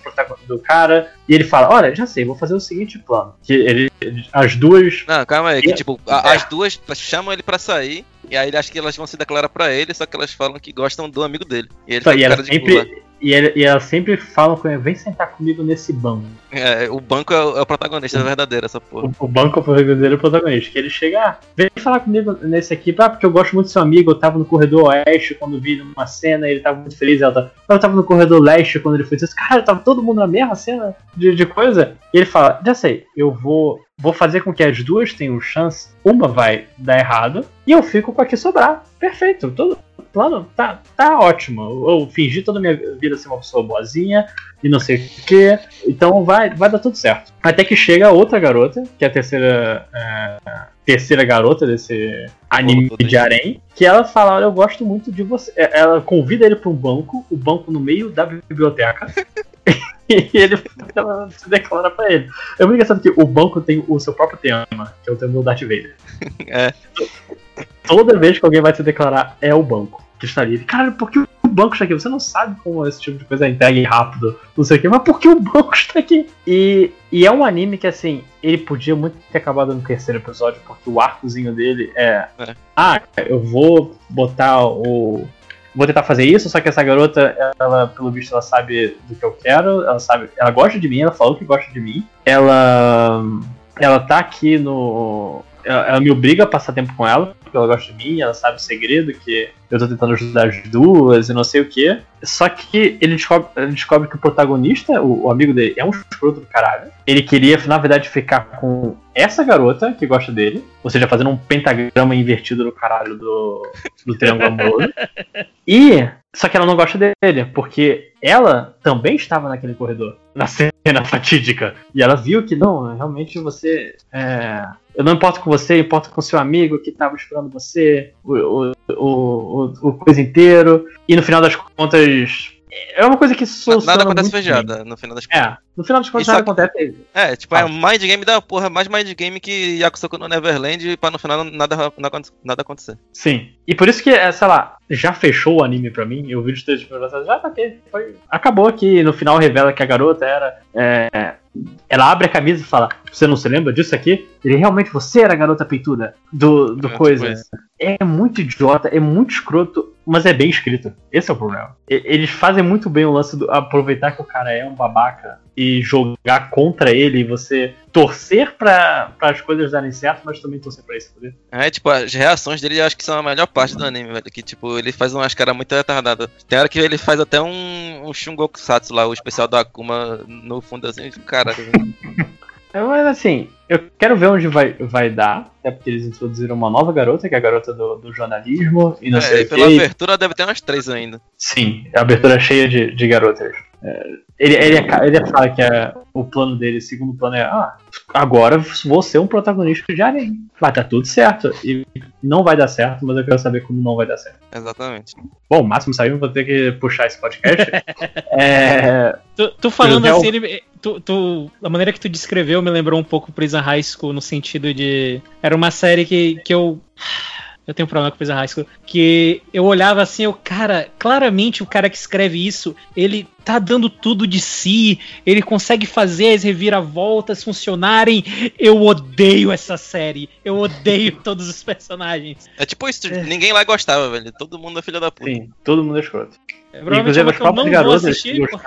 do 0.46 0.58
cara. 0.58 1.10
E 1.28 1.34
ele 1.34 1.44
fala: 1.44 1.70
Olha, 1.74 1.94
já 1.94 2.04
sei, 2.06 2.24
vou 2.24 2.36
fazer 2.36 2.54
o 2.54 2.60
seguinte 2.60 2.98
plano. 2.98 3.34
Que 3.42 3.54
ele, 3.54 3.90
as 4.32 4.54
duas. 4.54 5.04
Não, 5.08 5.24
calma 5.24 5.50
aí, 5.50 5.62
que 5.62 5.70
É. 5.70 5.74
tipo, 5.74 5.98
a- 6.06 6.32
as 6.32 6.44
duas 6.44 6.78
chamam 6.94 7.32
ele 7.32 7.42
pra 7.42 7.58
sair, 7.58 8.04
e 8.30 8.36
aí 8.36 8.48
ele 8.48 8.56
acha 8.56 8.70
que 8.70 8.78
elas 8.78 8.96
vão 8.96 9.06
se 9.06 9.16
declarar 9.16 9.48
pra 9.48 9.72
ele, 9.72 9.92
só 9.94 10.06
que 10.06 10.16
elas 10.16 10.32
falam 10.32 10.58
que 10.58 10.72
gostam 10.72 11.08
do 11.08 11.22
amigo 11.22 11.44
dele. 11.44 11.68
E 11.86 11.94
ele 11.94 12.04
faz 12.04 12.18
e, 12.18 12.22
cara 12.22 12.34
elas 12.34 12.46
de 12.46 12.60
pula. 12.60 12.82
sempre, 12.82 13.02
e, 13.22 13.32
ele- 13.32 13.52
e 13.56 13.64
elas 13.64 13.84
sempre 13.84 14.16
falam 14.16 14.56
com 14.56 14.68
ele: 14.68 14.78
Vem 14.78 14.94
sentar 14.94 15.30
comigo 15.32 15.62
nesse 15.62 15.92
banco. 15.92 16.24
É, 16.50 16.90
o 16.90 17.00
banco 17.00 17.32
é 17.32 17.42
o, 17.44 17.56
é 17.58 17.60
o 17.62 17.66
protagonista 17.66 18.22
verdadeiro, 18.22 18.66
essa 18.66 18.80
porra. 18.80 19.10
O, 19.18 19.24
o 19.24 19.28
banco 19.28 19.58
é 19.58 19.62
o 19.62 19.64
protagonista 19.64 19.94
dele 20.00 20.14
é 20.14 20.16
o 20.16 20.20
protagonista. 20.20 20.70
Que 20.70 20.78
ele 20.78 20.90
chega, 20.90 21.20
ah, 21.22 21.36
vem 21.56 21.70
falar 21.76 22.00
comigo 22.00 22.36
nesse 22.42 22.74
aqui, 22.74 22.94
ah, 22.98 23.08
porque 23.08 23.24
eu 23.24 23.30
gosto 23.30 23.54
muito 23.54 23.66
do 23.66 23.70
seu 23.70 23.80
amigo, 23.80 24.10
eu 24.10 24.18
tava 24.18 24.38
no 24.38 24.44
corredor 24.44 24.84
oeste 24.88 25.34
quando 25.34 25.60
vi 25.60 25.76
numa 25.76 26.06
cena, 26.06 26.48
ele 26.48 26.60
tava 26.60 26.78
muito 26.80 26.96
feliz, 26.98 27.20
ela 27.22 27.32
tava, 27.32 27.52
eu 27.68 27.78
tava 27.78 27.96
no 27.96 28.04
corredor 28.04 28.40
leste 28.42 28.78
quando 28.80 28.96
ele 28.96 29.04
fez 29.04 29.22
isso. 29.22 29.34
Cara, 29.36 29.62
tava 29.62 29.80
todo 29.80 30.02
mundo 30.02 30.16
na 30.18 30.26
mesma 30.26 30.54
cena 30.54 30.94
de, 31.16 31.34
de 31.34 31.46
coisa. 31.46 31.94
E 32.12 32.18
ele 32.18 32.26
fala, 32.26 32.60
já 32.64 32.74
sei, 32.74 33.04
eu 33.16 33.30
vou, 33.32 33.80
vou 33.98 34.12
fazer 34.12 34.42
com 34.42 34.52
que 34.52 34.62
as 34.62 34.82
duas 34.82 35.12
tenham 35.14 35.40
chance, 35.40 35.88
uma 36.04 36.28
vai 36.28 36.66
dar 36.76 36.98
errado, 36.98 37.44
e 37.66 37.72
eu 37.72 37.82
fico 37.82 38.12
com 38.12 38.20
a 38.20 38.26
que 38.26 38.36
sobrar. 38.36 38.84
Perfeito, 38.98 39.50
todo 39.50 39.78
plano 40.12 40.46
tá, 40.56 40.80
tá 40.96 41.18
ótimo. 41.18 41.62
Eu, 41.62 42.00
eu 42.00 42.08
fingi 42.08 42.42
toda 42.42 42.58
a 42.58 42.62
minha 42.62 42.76
vida 42.98 43.16
ser 43.16 43.28
uma 43.28 43.38
pessoa 43.38 43.62
boazinha, 43.62 44.26
e 44.62 44.68
não 44.68 44.78
sei 44.78 44.96
o 44.96 45.08
que. 45.26 45.58
Então 45.86 46.24
vai, 46.24 46.50
vai 46.50 46.70
dar 46.70 46.78
tudo 46.78 46.96
certo. 46.96 47.32
Até 47.42 47.64
que 47.64 47.74
chega 47.74 48.10
outra 48.10 48.38
garota, 48.38 48.84
que 48.98 49.04
é 49.04 49.08
a 49.08 49.10
terceira, 49.10 49.86
é, 49.92 50.36
terceira 50.86 51.24
garota 51.24 51.66
desse 51.66 52.26
anime 52.48 52.88
todo 52.88 53.04
de 53.04 53.16
harém, 53.16 53.60
que 53.74 53.84
ela 53.84 54.04
fala, 54.04 54.36
olha, 54.36 54.44
eu 54.44 54.52
gosto 54.52 54.84
muito 54.84 55.10
de 55.10 55.22
você. 55.22 55.52
É, 55.56 55.80
Ela 55.80 56.00
convida 56.00 56.46
ele 56.46 56.56
para 56.56 56.70
um 56.70 56.74
banco, 56.74 57.26
o 57.30 57.36
banco 57.36 57.72
no 57.72 57.80
meio 57.80 58.10
da 58.10 58.24
biblioteca. 58.24 59.12
e 60.08 60.30
ele 60.34 60.62
ela 60.94 61.28
se 61.30 61.48
declara 61.48 61.90
pra 61.90 62.12
ele. 62.12 62.28
É 62.58 62.64
muito 62.64 62.74
engraçado 62.74 63.00
que 63.00 63.10
o 63.10 63.26
banco 63.26 63.60
tem 63.60 63.84
o 63.88 63.98
seu 63.98 64.12
próprio 64.12 64.38
tema, 64.38 64.92
que 65.02 65.10
é 65.10 65.12
o 65.12 65.16
tema 65.16 65.32
do 65.32 65.42
Darth 65.42 65.62
Vader. 65.62 65.96
É. 66.46 66.72
Toda 67.84 68.16
vez 68.16 68.38
que 68.38 68.44
alguém 68.44 68.60
vai 68.60 68.72
se 68.72 68.82
declarar, 68.82 69.36
é 69.40 69.52
o 69.52 69.62
banco 69.62 70.01
que 70.22 70.26
está 70.26 70.42
ali. 70.42 70.58
Cara, 70.60 70.92
por 70.92 71.10
que 71.10 71.18
o 71.18 71.26
banco 71.48 71.74
está 71.74 71.84
aqui? 71.84 71.94
Você 71.94 72.08
não 72.08 72.20
sabe 72.20 72.58
como 72.62 72.86
esse 72.86 73.00
tipo 73.00 73.18
de 73.18 73.24
coisa 73.24 73.44
é 73.44 73.50
entregue 73.50 73.82
rápido, 73.82 74.38
não 74.56 74.62
sei 74.62 74.76
o 74.78 74.80
que, 74.80 74.88
mas 74.88 75.02
por 75.02 75.18
que 75.18 75.28
o 75.28 75.40
banco 75.40 75.74
está 75.74 75.98
aqui? 75.98 76.28
E, 76.46 76.92
e 77.10 77.26
é 77.26 77.32
um 77.32 77.44
anime 77.44 77.76
que, 77.76 77.88
assim, 77.88 78.22
ele 78.40 78.58
podia 78.58 78.94
muito 78.94 79.16
ter 79.32 79.38
acabado 79.38 79.74
no 79.74 79.80
terceiro 79.80 80.20
episódio, 80.20 80.60
porque 80.64 80.88
o 80.88 81.00
arcozinho 81.00 81.52
dele 81.52 81.92
é. 81.96 82.28
É. 82.38 82.54
Ah, 82.76 83.02
eu 83.16 83.40
vou 83.40 83.96
botar 84.08 84.64
o. 84.64 85.26
Vou 85.74 85.86
tentar 85.86 86.02
fazer 86.02 86.24
isso, 86.24 86.50
só 86.50 86.60
que 86.60 86.68
essa 86.68 86.82
garota, 86.82 87.34
ela, 87.58 87.86
pelo 87.88 88.10
visto, 88.10 88.32
ela 88.32 88.42
sabe 88.42 88.96
do 89.08 89.14
que 89.14 89.24
eu 89.24 89.32
quero, 89.32 89.82
ela 89.82 89.98
sabe. 89.98 90.28
Ela 90.38 90.50
gosta 90.50 90.78
de 90.78 90.86
mim, 90.86 91.00
ela 91.00 91.12
falou 91.12 91.34
que 91.34 91.44
gosta 91.44 91.72
de 91.72 91.80
mim. 91.80 92.06
Ela. 92.24 93.24
Ela 93.80 93.98
tá 93.98 94.18
aqui 94.18 94.58
no. 94.58 95.42
Ela, 95.64 95.88
ela 95.88 96.00
me 96.00 96.10
obriga 96.10 96.44
a 96.44 96.46
passar 96.46 96.72
tempo 96.72 96.94
com 96.94 97.08
ela, 97.08 97.34
porque 97.52 97.58
ela 97.58 97.66
gosta 97.66 97.92
de 97.92 98.04
mim, 98.04 98.20
ela 98.22 98.32
sabe 98.32 98.56
o 98.56 98.60
segredo, 98.60 99.12
que 99.12 99.50
eu 99.70 99.78
tô 99.78 99.86
tentando 99.86 100.14
ajudar 100.14 100.48
as 100.48 100.62
duas 100.68 101.28
e 101.28 101.34
não 101.34 101.44
sei 101.44 101.60
o 101.60 101.68
que. 101.68 101.98
Só 102.22 102.48
que 102.48 102.96
ele 103.00 103.14
descobre, 103.14 103.48
ele 103.56 103.72
descobre 103.72 104.08
que 104.08 104.16
o 104.16 104.18
protagonista, 104.18 105.02
o, 105.02 105.26
o 105.26 105.30
amigo 105.30 105.52
dele, 105.52 105.74
é 105.76 105.84
um 105.84 105.90
escroto 105.90 106.40
do 106.40 106.46
caralho. 106.46 106.90
Ele 107.06 107.22
queria, 107.22 107.58
na 107.66 107.76
verdade, 107.76 108.08
ficar 108.08 108.46
com 108.58 108.96
essa 109.14 109.44
garota 109.44 109.92
que 109.92 110.06
gosta 110.06 110.32
dele, 110.32 110.64
ou 110.82 110.90
seja, 110.90 111.06
fazendo 111.06 111.28
um 111.28 111.36
pentagrama 111.36 112.14
invertido 112.14 112.64
no 112.64 112.72
caralho 112.72 113.18
do, 113.18 113.70
do 114.06 114.16
triângulo 114.16 114.48
amoroso. 114.48 114.92
E. 115.68 116.08
Só 116.34 116.48
que 116.48 116.56
ela 116.56 116.64
não 116.64 116.76
gosta 116.76 116.96
dele, 116.96 117.44
porque 117.52 118.12
ela 118.22 118.74
também 118.82 119.16
estava 119.16 119.50
naquele 119.50 119.74
corredor, 119.74 120.16
na 120.34 120.46
cena 120.46 120.72
fatídica. 121.04 121.74
E 121.94 122.02
ela 122.02 122.14
viu 122.14 122.46
que, 122.46 122.56
não, 122.56 122.96
realmente 122.96 123.38
você. 123.38 123.94
É, 124.10 124.66
eu 124.94 125.04
não 125.04 125.12
importo 125.12 125.40
com 125.40 125.50
você, 125.50 125.74
eu 125.74 125.80
importo 125.80 126.10
com 126.10 126.20
seu 126.20 126.38
amigo 126.38 126.78
que 126.78 126.90
estava 126.90 127.16
esperando 127.16 127.50
você, 127.50 128.12
o, 128.22 128.34
o, 128.34 128.72
o, 128.90 129.72
o, 129.82 129.92
coisa 129.94 130.20
inteiro. 130.20 130.86
E 131.08 131.16
no 131.16 131.22
final 131.22 131.40
das 131.40 131.56
contas. 131.56 132.52
É 132.94 133.04
uma 133.04 133.18
coisa 133.18 133.34
que 133.34 133.44
soluciona 133.44 133.92
Nada 133.92 134.02
acontece 134.04 134.32
muito 134.32 134.32
feijoada 134.32 134.82
no 134.82 134.96
final 134.96 135.14
das 135.14 135.26
bem. 135.26 135.38
É, 135.38 135.56
no 135.76 135.84
final 135.84 136.00
das 136.00 136.08
contas 136.08 136.26
nada 136.26 136.40
acontece. 136.40 136.96
É, 137.12 137.36
tipo, 137.36 137.54
é 137.54 137.64
um 137.66 137.68
mind 137.68 138.00
game 138.00 138.24
da 138.24 138.40
porra, 138.40 138.70
mais 138.70 138.88
mind 138.88 139.12
game 139.12 139.38
que 139.40 139.76
Yakusoku 139.78 140.16
no 140.16 140.26
Neverland 140.26 140.96
pra 140.96 141.10
no 141.10 141.18
final 141.18 141.44
nada, 141.44 141.92
nada, 142.42 142.62
acontecer. 142.62 142.96
Sim. 143.12 143.50
E 143.66 143.74
por 143.74 143.88
isso 143.88 144.02
que, 144.02 144.08
é, 144.08 144.32
sei 144.32 144.48
lá, 144.48 144.76
já 144.88 145.12
fechou 145.12 145.60
o 145.60 145.64
anime 145.64 145.90
pra 145.90 146.06
mim. 146.06 146.30
Eu 146.30 146.42
vi 146.42 146.52
os 146.52 146.62
três 146.62 146.82
primeiros 146.82 147.26
já 147.26 147.38
tá 147.38 147.48
aqui. 147.48 147.76
Foi... 147.90 148.16
Acabou 148.30 148.66
aqui. 148.66 149.02
No 149.02 149.12
final 149.12 149.36
revela 149.36 149.72
que 149.74 149.82
a 149.82 149.86
garota 149.86 150.24
era. 150.24 150.62
é, 150.74 151.34
Ela 151.88 152.10
abre 152.10 152.26
a 152.26 152.30
camisa 152.30 152.62
e 152.62 152.66
fala: 152.66 152.88
Você 153.12 153.26
não 153.26 153.36
se 153.36 153.48
lembra 153.48 153.72
disso 153.72 153.94
aqui? 153.94 154.28
Ele 154.44 154.56
realmente 154.56 154.90
você 154.92 155.20
era 155.20 155.34
a 155.34 155.36
garota 155.36 155.64
peituda 155.64 156.14
do, 156.32 156.74
do 156.74 156.88
É, 156.88 156.96
coisa. 156.96 157.26
É 157.78 158.02
muito 158.04 158.40
idiota, 158.40 158.88
é 158.88 158.98
muito 158.98 159.30
escroto, 159.32 159.92
mas 160.06 160.24
é 160.24 160.32
bem 160.32 160.48
escrito. 160.48 160.92
Esse 161.12 161.30
é 161.30 161.34
o 161.34 161.36
problema. 161.36 161.76
E- 161.88 162.02
Eles 162.06 162.30
fazem 162.30 162.62
muito 162.62 162.88
bem 162.88 163.04
o 163.04 163.12
lance 163.12 163.36
do 163.36 163.50
aproveitar 163.50 164.12
que 164.12 164.22
o 164.22 164.24
cara 164.24 164.50
é 164.52 164.64
um 164.64 164.74
babaca 164.74 165.40
e 165.56 165.82
jogar 165.82 166.50
contra 166.50 166.90
ele 166.90 167.20
e 167.20 167.24
você 167.24 167.74
torcer 167.92 168.52
pra, 168.52 169.12
as 169.20 169.40
coisas 169.40 169.70
darem 169.70 169.92
certo, 169.92 170.22
mas 170.24 170.40
também 170.40 170.58
torcer 170.58 170.82
pra 170.84 170.96
isso, 170.96 171.12
poder. 171.12 171.34
É, 171.50 171.68
tipo, 171.70 171.90
as 171.90 172.12
reações 172.14 172.60
dele 172.60 172.80
eu 172.80 172.86
acho 172.86 172.96
que 172.96 173.04
são 173.04 173.18
a 173.18 173.22
melhor 173.22 173.46
parte 173.46 173.76
do 173.76 173.84
anime, 173.84 174.12
velho. 174.12 174.24
Que, 174.24 174.42
tipo, 174.42 174.78
ele 174.78 174.92
faz 174.92 175.14
umas 175.14 175.34
caras 175.34 175.54
muito 175.54 175.74
retardadas. 175.74 176.28
Tem 176.48 176.58
hora 176.58 176.68
que 176.68 176.78
ele 176.78 176.96
faz 176.96 177.20
até 177.20 177.40
um, 177.40 178.08
um 178.08 178.14
Shungokusatsu 178.14 178.94
lá, 178.94 179.06
o 179.06 179.12
especial 179.12 179.46
do 179.46 179.56
Akuma 179.56 180.20
no 180.26 180.60
fundo 180.60 180.86
assim, 180.88 181.10
cara. 181.26 181.54
É, 182.72 182.80
Mas 182.80 183.06
assim, 183.06 183.48
eu 183.68 183.90
quero 183.98 184.16
ver 184.16 184.28
onde 184.28 184.48
vai, 184.48 184.72
vai 184.72 185.10
dar, 185.10 185.52
até 185.60 185.70
porque 185.70 185.90
eles 185.90 186.06
introduziram 186.06 186.56
uma 186.56 186.70
nova 186.70 186.90
garota, 186.90 187.28
que 187.28 187.34
é 187.34 187.38
a 187.38 187.40
garota 187.40 187.72
do, 187.74 187.96
do 187.96 188.14
jornalismo, 188.14 188.96
e 189.02 189.10
não 189.10 189.18
é, 189.18 189.20
sei 189.20 189.42
e 189.42 189.44
pela 189.44 189.68
quê. 189.68 189.74
abertura 189.74 190.16
deve 190.16 190.34
ter 190.34 190.44
umas 190.44 190.60
três 190.60 190.88
ainda. 190.88 191.20
Sim, 191.36 191.86
a 191.94 192.00
abertura 192.00 192.36
é 192.36 192.40
cheia 192.40 192.66
de, 192.66 192.94
de 192.94 193.06
garotas. 193.08 193.54
É, 193.84 194.06
ele, 194.42 194.56
ele, 194.56 194.76
ele 194.76 195.26
fala 195.26 195.48
que 195.48 195.62
é, 195.62 195.94
o 196.12 196.24
plano 196.24 196.56
dele, 196.56 196.78
o 196.78 196.80
segundo 196.82 197.14
plano 197.14 197.36
é: 197.36 197.42
ah, 197.42 197.76
agora 198.12 198.58
vou 198.84 199.00
ser 199.00 199.20
um 199.20 199.26
protagonista 199.26 199.94
de 199.94 200.02
Arém. 200.02 200.46
Vai 200.60 200.72
dar 200.72 200.82
tudo 200.84 201.06
certo. 201.06 201.52
E 201.64 201.86
não 202.20 202.42
vai 202.42 202.56
dar 202.56 202.66
certo, 202.66 203.06
mas 203.06 203.16
eu 203.16 203.24
quero 203.24 203.38
saber 203.38 203.60
como 203.62 203.80
não 203.80 203.94
vai 203.94 204.04
dar 204.04 204.16
certo. 204.16 204.38
Exatamente. 204.52 205.14
Bom, 205.48 205.60
o 205.60 205.68
Máximo 205.68 205.94
saiu, 205.94 206.18
vou 206.18 206.28
ter 206.28 206.44
que 206.44 206.72
puxar 206.72 207.06
esse 207.06 207.20
podcast. 207.20 207.70
é, 208.36 209.16
Tu, 209.36 209.48
tu 209.60 209.70
falando 209.70 210.06
José- 210.06 210.18
assim, 210.18 210.26
ele, 210.26 210.62
tu, 210.80 211.00
tu- 211.00 211.50
a 211.62 211.68
maneira 211.68 211.92
que 211.92 212.00
tu 212.00 212.08
descreveu 212.08 212.60
me 212.60 212.70
lembrou 212.70 212.98
um 212.98 213.04
pouco 213.04 213.30
Prison 213.32 213.60
High 213.60 213.82
School, 213.84 214.12
no 214.12 214.20
sentido 214.20 214.74
de. 214.74 215.22
Era 215.40 215.54
uma 215.54 215.70
série 215.70 216.04
que, 216.04 216.40
que 216.44 216.52
eu. 216.52 216.80
Eu 217.64 217.72
tenho 217.72 217.86
um 217.86 217.88
problema 217.88 218.10
com 218.10 218.16
Prison 218.16 218.34
High 218.34 218.48
School. 218.48 218.66
Que 218.84 219.40
eu 219.54 219.64
olhava 219.64 220.02
assim, 220.02 220.24
eu, 220.24 220.32
cara, 220.32 220.88
claramente 220.98 221.62
o 221.62 221.66
cara 221.66 221.88
que 221.88 221.96
escreve 221.96 222.44
isso, 222.44 222.74
ele 222.96 223.24
tá 223.44 223.58
dando 223.58 223.88
tudo 223.90 224.26
de 224.26 224.40
si, 224.40 224.98
ele 225.26 225.42
consegue 225.42 225.86
fazer 225.86 226.34
as 226.34 226.42
reviravoltas 226.42 227.42
funcionarem. 227.44 228.24
Eu 228.58 228.80
odeio 228.82 229.50
essa 229.52 229.76
série. 229.76 230.28
Eu 230.44 230.56
odeio 230.58 231.12
todos 231.22 231.48
os 231.48 231.62
personagens. 231.62 232.48
É 232.58 232.64
tipo 232.66 232.88
isso, 232.88 233.08
ninguém 233.24 233.52
lá 233.52 233.64
gostava, 233.64 234.08
velho. 234.10 234.32
Todo 234.38 234.58
mundo 234.58 234.78
é 234.78 234.82
filho 234.82 235.00
da 235.00 235.10
puta. 235.10 235.30
Sim, 235.30 235.50
todo 235.64 235.82
mundo 235.84 235.98
é 235.98 236.00
escroto. 236.00 236.36
É, 236.72 236.78
é 236.78 237.24
que 237.34 237.42
eu 237.42 237.44
não 237.54 237.64
vou 237.84 237.92
assistir, 238.08 238.40
porque... 238.48 238.66